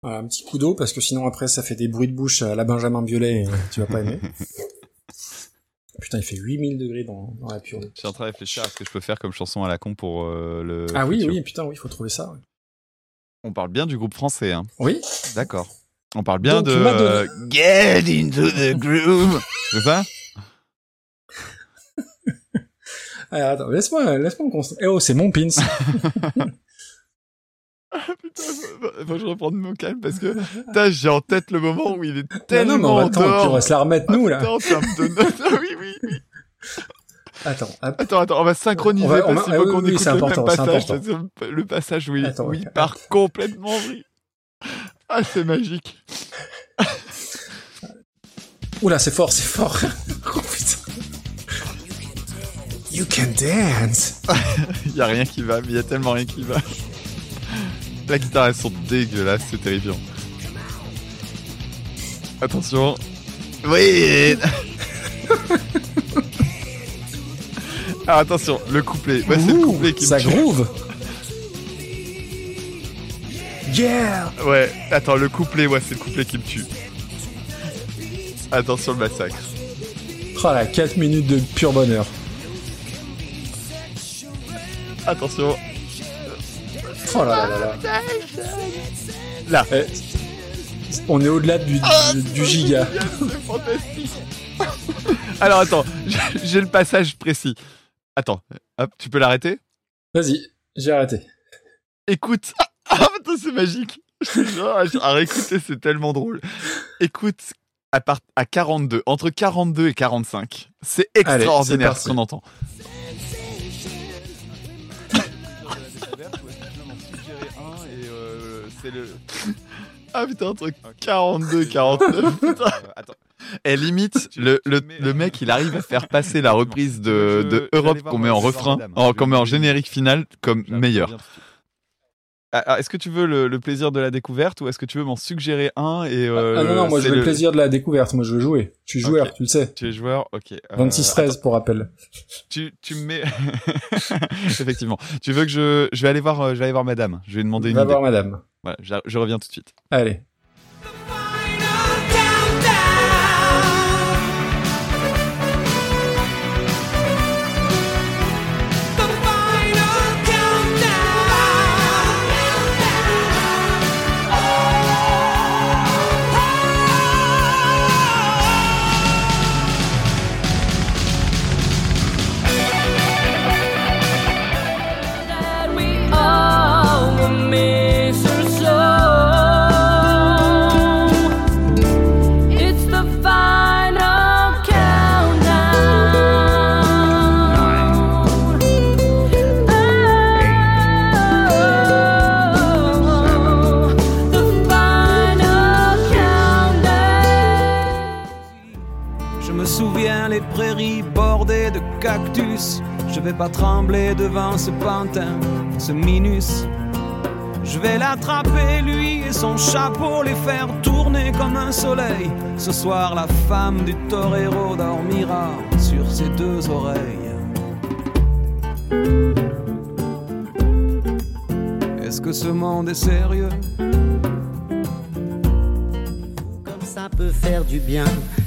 Voilà, 0.02 0.18
un 0.18 0.26
petit 0.26 0.44
coup 0.44 0.58
d'eau 0.58 0.74
parce 0.74 0.92
que 0.92 1.00
sinon 1.00 1.26
après 1.26 1.48
ça 1.48 1.62
fait 1.62 1.74
des 1.74 1.88
bruits 1.88 2.06
de 2.08 2.12
bouche 2.12 2.42
à 2.42 2.54
la 2.54 2.64
Benjamin 2.64 3.02
Biolay 3.02 3.42
et 3.42 3.46
tu 3.72 3.80
vas 3.80 3.86
pas 3.86 4.00
aimer. 4.00 4.20
putain, 6.00 6.18
il 6.18 6.22
fait 6.24 6.36
8000 6.36 6.78
degrés 6.78 7.02
dans, 7.04 7.34
dans 7.40 7.48
la 7.48 7.58
pure. 7.60 7.80
Je 7.80 7.88
suis 7.98 8.06
en 8.06 8.12
train 8.12 8.24
de 8.26 8.30
réfléchir 8.30 8.62
à 8.62 8.68
ce 8.68 8.76
que 8.76 8.84
je 8.84 8.90
peux 8.90 9.00
faire 9.00 9.18
comme 9.18 9.32
chanson 9.32 9.64
à 9.64 9.68
la 9.68 9.78
con 9.78 9.94
pour 9.94 10.24
euh, 10.24 10.62
le. 10.62 10.86
Ah 10.94 11.06
oui, 11.06 11.16
futur. 11.16 11.32
oui, 11.32 11.40
putain, 11.42 11.64
oui, 11.64 11.74
il 11.74 11.78
faut 11.78 11.88
trouver 11.88 12.10
ça. 12.10 12.30
ouais. 12.30 12.38
On 13.46 13.52
parle 13.52 13.68
bien 13.68 13.86
du 13.86 13.96
groupe 13.96 14.12
français, 14.12 14.50
hein. 14.50 14.64
Oui. 14.80 15.00
D'accord. 15.36 15.68
On 16.16 16.24
parle 16.24 16.40
bien 16.40 16.62
Donc, 16.62 16.66
de. 16.66 16.72
euh, 16.72 17.28
Get 17.48 18.00
into 18.08 18.50
the 18.50 18.74
groove. 18.76 19.40
C'est 19.70 19.82
ça? 19.82 20.02
Ah, 23.30 23.50
attends, 23.50 23.68
laisse-moi, 23.68 24.18
laisse-moi 24.18 24.48
me 24.48 24.52
concentrer. 24.52 24.84
Eh 24.84 24.88
oh, 24.88 24.98
c'est 24.98 25.14
mon 25.14 25.30
pins. 25.30 25.46
Putain, 28.20 28.42
faut, 29.06 29.14
que 29.14 29.18
je 29.18 29.26
reprenne 29.26 29.54
mon 29.54 29.74
calme 29.74 30.00
parce 30.00 30.18
que 30.18 30.34
j'ai 30.90 31.08
en 31.08 31.20
tête 31.20 31.52
le 31.52 31.60
moment 31.60 31.96
où 31.96 32.02
il 32.02 32.18
est 32.18 32.32
non, 32.32 32.38
tellement 32.48 32.78
non, 32.78 32.98
mais 32.98 33.04
attends, 33.06 33.48
on 33.48 33.52
va 33.52 33.60
se 33.60 33.70
la 33.70 33.78
remettre 33.78 34.10
nous 34.10 34.26
là. 34.26 34.38
En 34.50 34.58
termes 34.58 34.84
de 34.98 35.06
notes. 35.08 35.34
Ah 35.44 35.48
oui, 35.60 35.68
oui, 35.80 35.94
oui. 36.02 36.18
Attends, 37.46 37.70
hop. 37.82 37.94
Attends, 37.98 38.20
attends, 38.20 38.40
on 38.40 38.44
va 38.44 38.54
synchroniser 38.54 39.06
On 39.06 39.08
va- 39.08 39.28
on 39.28 39.34
parce 39.34 39.36
va- 39.36 39.42
qu'il 39.44 39.54
faut 39.54 39.60
oui, 39.66 39.72
qu'on 39.72 39.84
oui, 39.84 39.92
écoute 39.92 40.06
le 40.06 40.20
même 40.20 40.44
passage. 40.44 40.84
Le 41.50 41.64
passage 41.64 42.08
où 42.08 42.16
il, 42.16 42.26
Attends, 42.26 42.46
ok. 42.48 42.72
part 42.74 42.96
complètement 43.08 43.68
en 43.74 43.78
vrille. 43.78 44.04
Ah, 45.08 45.20
c'est 45.22 45.44
magique. 45.44 45.96
Oula, 48.82 48.98
c'est 48.98 49.10
fort, 49.12 49.32
c'est 49.32 49.42
fort. 49.46 49.78
oh 50.34 50.40
putain. 50.40 50.76
You 52.92 53.04
can 53.08 53.28
dance. 53.38 54.22
Il 54.86 54.94
y 54.96 55.00
a 55.00 55.06
rien 55.06 55.24
qui 55.24 55.42
va, 55.42 55.60
mais 55.60 55.68
il 55.68 55.74
y 55.74 55.78
a 55.78 55.82
tellement 55.82 56.12
rien 56.12 56.24
qui 56.24 56.42
va. 56.42 56.56
La 58.08 58.18
guitare, 58.18 58.46
elles 58.46 58.54
sont 58.54 58.72
dégueulasses, 58.88 59.42
c'est 59.50 59.60
terrifiant. 59.60 59.98
Attention. 62.40 62.94
Oui 63.66 64.36
Alors 68.06 68.20
attention, 68.20 68.60
le 68.70 68.82
couplet. 68.82 69.22
Ouais, 69.26 69.36
c'est 69.38 69.52
le 69.52 69.64
couplet 69.64 69.92
qui 69.92 70.04
me 70.04 70.08
ça 70.08 70.18
tue. 70.20 70.28
groove. 70.28 70.68
Yeah. 73.72 74.32
Ouais, 74.46 74.70
attends, 74.90 75.16
le 75.16 75.28
couplet, 75.28 75.66
ouais, 75.66 75.80
c'est 75.86 75.94
le 75.94 76.00
couplet 76.00 76.24
qui 76.24 76.38
me 76.38 76.42
tue. 76.42 76.64
Attention 78.52 78.92
le 78.92 78.98
massacre. 79.00 79.36
Oh 80.38 80.44
là, 80.48 80.66
4 80.66 80.96
minutes 80.96 81.26
de 81.26 81.38
pur 81.38 81.72
bonheur. 81.72 82.06
Attention. 85.06 85.56
Oh 87.14 87.24
là 87.24 87.24
là 87.24 87.48
là 87.48 87.76
là. 87.82 88.00
Là. 89.48 89.66
Eh, 89.72 89.84
on 91.08 91.20
est 91.20 91.28
au-delà 91.28 91.58
du, 91.58 91.78
du, 92.14 92.22
du 92.34 92.44
giga. 92.44 92.86
C'est 93.18 93.40
fantastique. 93.42 94.10
Alors 95.40 95.60
attends, 95.60 95.84
j'ai- 96.06 96.18
j'ai 96.46 96.60
le 96.60 96.66
passage 96.66 97.16
précis. 97.16 97.54
Attends, 98.18 98.40
hop, 98.78 98.90
tu 98.96 99.10
peux 99.10 99.18
l'arrêter? 99.18 99.58
Vas-y, 100.14 100.48
j'ai 100.74 100.90
arrêté. 100.92 101.26
Écoute. 102.08 102.52
Ah, 102.88 103.08
putain, 103.16 103.36
c'est 103.36 103.50
magique. 103.50 104.00
À 105.02 105.12
réécouter, 105.12 105.58
c'est 105.58 105.80
tellement 105.80 106.12
drôle. 106.12 106.40
Écoute, 107.00 107.40
à, 107.90 108.00
part, 108.00 108.20
à 108.36 108.46
42, 108.46 109.02
entre 109.06 109.28
42 109.28 109.88
et 109.88 109.92
45, 109.92 110.70
c'est 110.82 111.10
extraordinaire 111.16 111.96
ce 111.96 112.08
qu'on 112.08 112.18
entend. 112.18 112.44
Ah 120.14 120.26
putain, 120.26 120.46
entre 120.46 120.70
42 121.00 121.62
et 121.62 121.68
49. 121.68 122.40
Putain. 122.40 122.64
Et 123.64 123.76
limite, 123.76 124.30
le, 124.36 124.60
le, 124.64 124.80
le 125.00 125.14
mec, 125.14 125.40
il 125.40 125.50
arrive 125.50 125.76
à 125.76 125.82
faire 125.82 126.08
passer 126.08 126.40
la 126.42 126.52
reprise 126.52 127.00
de, 127.00 127.46
de 127.48 127.68
Europe 127.72 128.02
qu'on 128.02 128.18
met 128.18 128.30
en 128.30 128.40
refrain, 128.40 128.78
en- 128.96 129.12
qu'on 129.12 129.26
met 129.26 129.36
en 129.36 129.44
générique 129.44 129.88
final 129.88 130.26
comme 130.40 130.64
meilleur. 130.68 131.10
Ah, 132.58 132.62
ah, 132.74 132.78
Est-ce 132.78 132.88
que 132.88 132.96
tu 132.96 133.10
veux 133.10 133.26
le, 133.26 133.48
le 133.48 133.60
plaisir 133.60 133.92
de 133.92 134.00
la 134.00 134.10
découverte 134.10 134.60
ou 134.60 134.68
est-ce 134.68 134.78
que 134.78 134.86
tu 134.86 134.96
veux 134.98 135.04
m'en 135.04 135.16
suggérer 135.16 135.70
un 135.76 136.04
et 136.04 136.26
euh, 136.28 136.56
ah 136.58 136.64
non, 136.64 136.74
non, 136.74 136.88
moi 136.88 137.00
je 137.00 137.08
veux 137.08 137.16
le 137.16 137.22
plaisir 137.22 137.52
de 137.52 137.56
la 137.58 137.68
découverte. 137.68 138.14
Moi 138.14 138.24
je 138.24 138.34
veux 138.34 138.40
jouer. 138.40 138.72
Je 138.86 138.92
suis 138.92 139.00
joueur, 139.00 139.32
tu 139.34 139.42
le 139.42 139.48
sais. 139.48 139.72
Tu 139.74 139.88
es 139.88 139.92
joueur, 139.92 140.28
ok. 140.32 140.52
euh, 140.52 140.76
26-13 140.76 141.40
pour 141.40 141.52
rappel. 141.52 141.90
tu, 142.48 142.72
tu 142.80 142.94
me 142.94 143.02
mets. 143.06 143.22
Effectivement. 144.46 144.98
Tu 145.22 145.32
veux 145.32 145.42
que 145.44 145.50
je. 145.50 145.88
Je 145.92 146.02
vais 146.02 146.08
aller 146.08 146.20
voir, 146.20 146.40
euh, 146.40 146.54
je 146.54 146.58
vais 146.58 146.64
aller 146.64 146.72
voir 146.72 146.84
madame. 146.84 147.20
Je 147.26 147.36
vais 147.36 147.44
demander 147.44 147.70
une 147.70 147.76
Va 147.76 147.82
idée. 147.82 147.90
voir 147.90 148.02
madame. 148.02 148.40
Voilà, 148.62 148.76
je, 148.82 148.94
je 149.04 149.18
reviens 149.18 149.38
tout 149.38 149.48
de 149.48 149.52
suite. 149.52 149.72
Allez. 149.90 150.20
Vais 203.26 203.32
pas 203.32 203.48
trembler 203.48 204.14
devant 204.14 204.56
ce 204.56 204.70
pantin, 204.70 205.36
ce 205.78 205.90
minus. 205.90 206.64
Je 207.64 207.80
vais 207.80 207.98
l'attraper, 207.98 208.82
lui 208.82 209.22
et 209.26 209.32
son 209.32 209.56
chapeau, 209.56 210.22
les 210.22 210.36
faire 210.36 210.68
tourner 210.80 211.32
comme 211.32 211.56
un 211.56 211.72
soleil. 211.72 212.30
Ce 212.56 212.70
soir, 212.70 213.16
la 213.16 213.26
femme 213.48 213.82
du 213.82 213.96
torero 214.08 214.76
dormira 214.76 215.48
sur 215.76 216.08
ses 216.08 216.28
deux 216.36 216.70
oreilles. 216.70 217.32
Est-ce 222.04 222.20
que 222.20 222.32
ce 222.32 222.46
monde 222.46 222.90
est 222.90 222.94
sérieux? 222.94 223.48
Comme 226.64 226.84
ça 226.84 227.08
peut 227.16 227.30
faire 227.30 227.64
du 227.64 227.80
bien. 227.80 228.04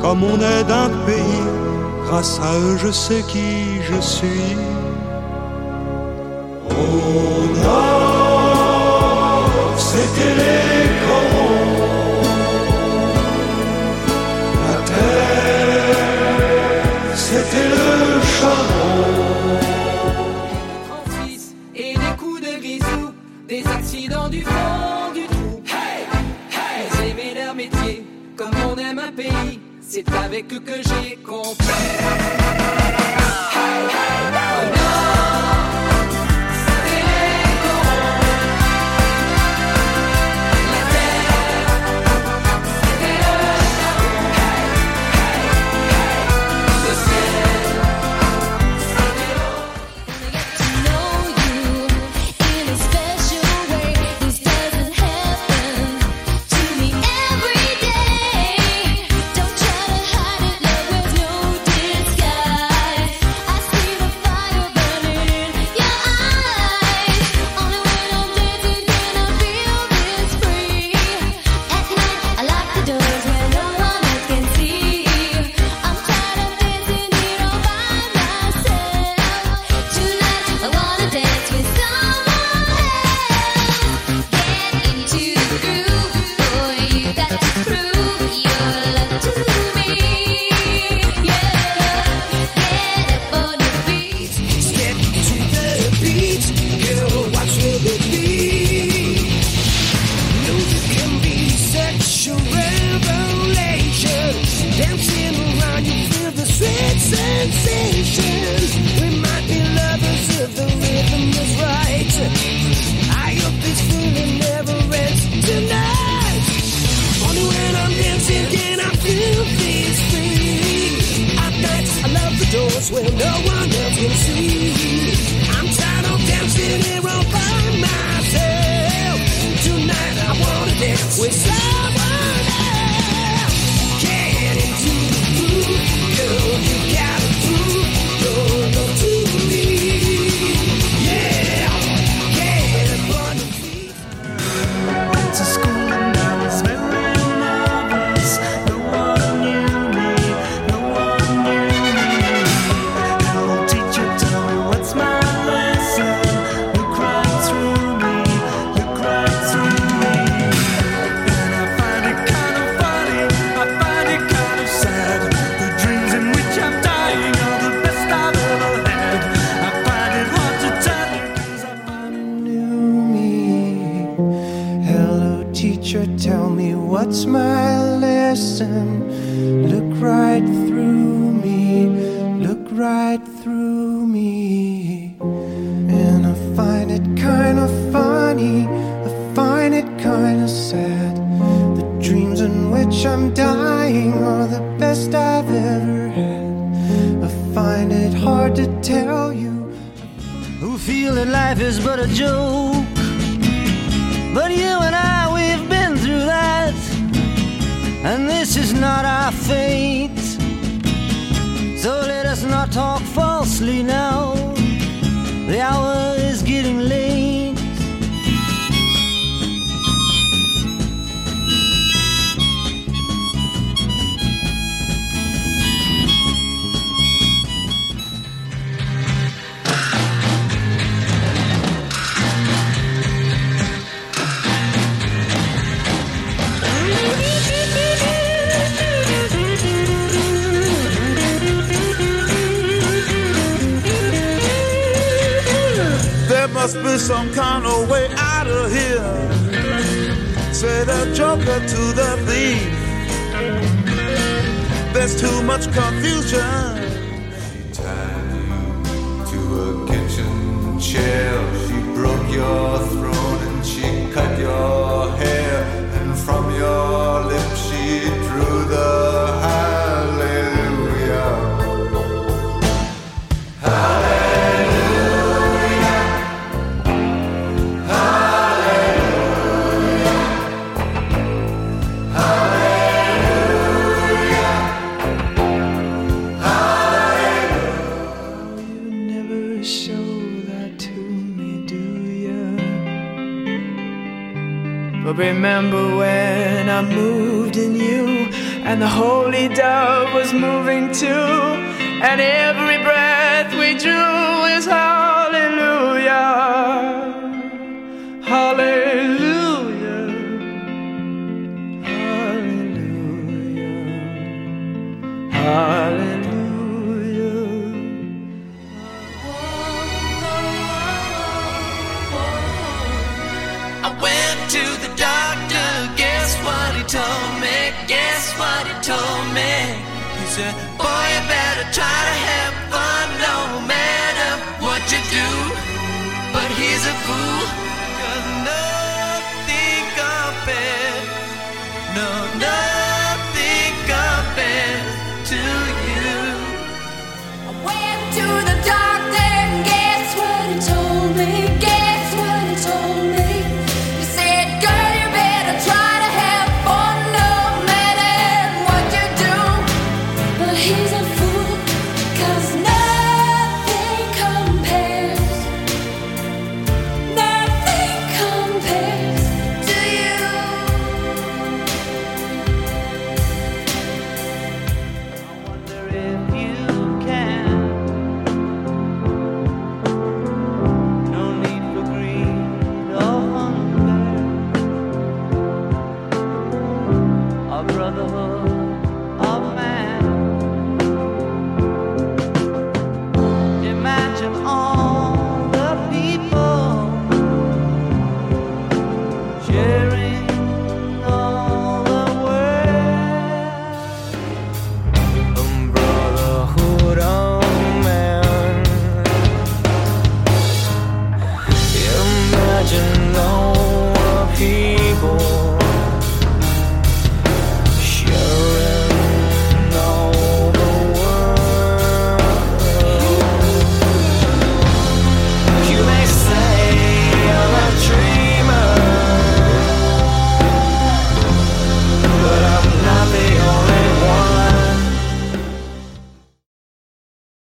comme 0.00 0.22
on 0.22 0.36
est 0.36 0.64
d'un 0.64 0.90
pays, 1.06 1.44
grâce 2.06 2.40
à 2.40 2.58
eux 2.58 2.76
je 2.78 2.90
sais 2.90 3.22
qui 3.22 3.82
je 3.82 4.00
suis. 4.00 4.56
Oh 6.70 6.74
a, 7.64 7.86
c'était 9.76 10.34
les 10.42 10.88
corons. 11.04 11.78
La 14.66 14.76
terre, 14.90 15.96
c'était 17.14 17.68
le 17.68 18.20
charbon. 18.22 19.04
Et 21.74 21.94
des 21.94 22.16
coups 22.16 22.40
de 22.40 22.60
grisou, 22.60 23.12
des 23.48 23.64
accidents 23.66 24.28
du 24.28 24.42
fond 24.42 25.12
du 25.14 25.26
trou. 25.26 25.62
Hey, 25.66 26.06
hey, 26.50 26.86
c'est 26.92 27.34
leur 27.34 27.54
métier, 27.54 28.04
comme 28.36 28.54
on 28.70 28.76
aime 28.78 28.98
un 28.98 29.12
pays. 29.12 29.57
C'est 29.90 30.04
avec 30.12 30.52
eux 30.52 30.60
que 30.60 30.74
j'ai 30.82 31.16
compris. 31.16 31.66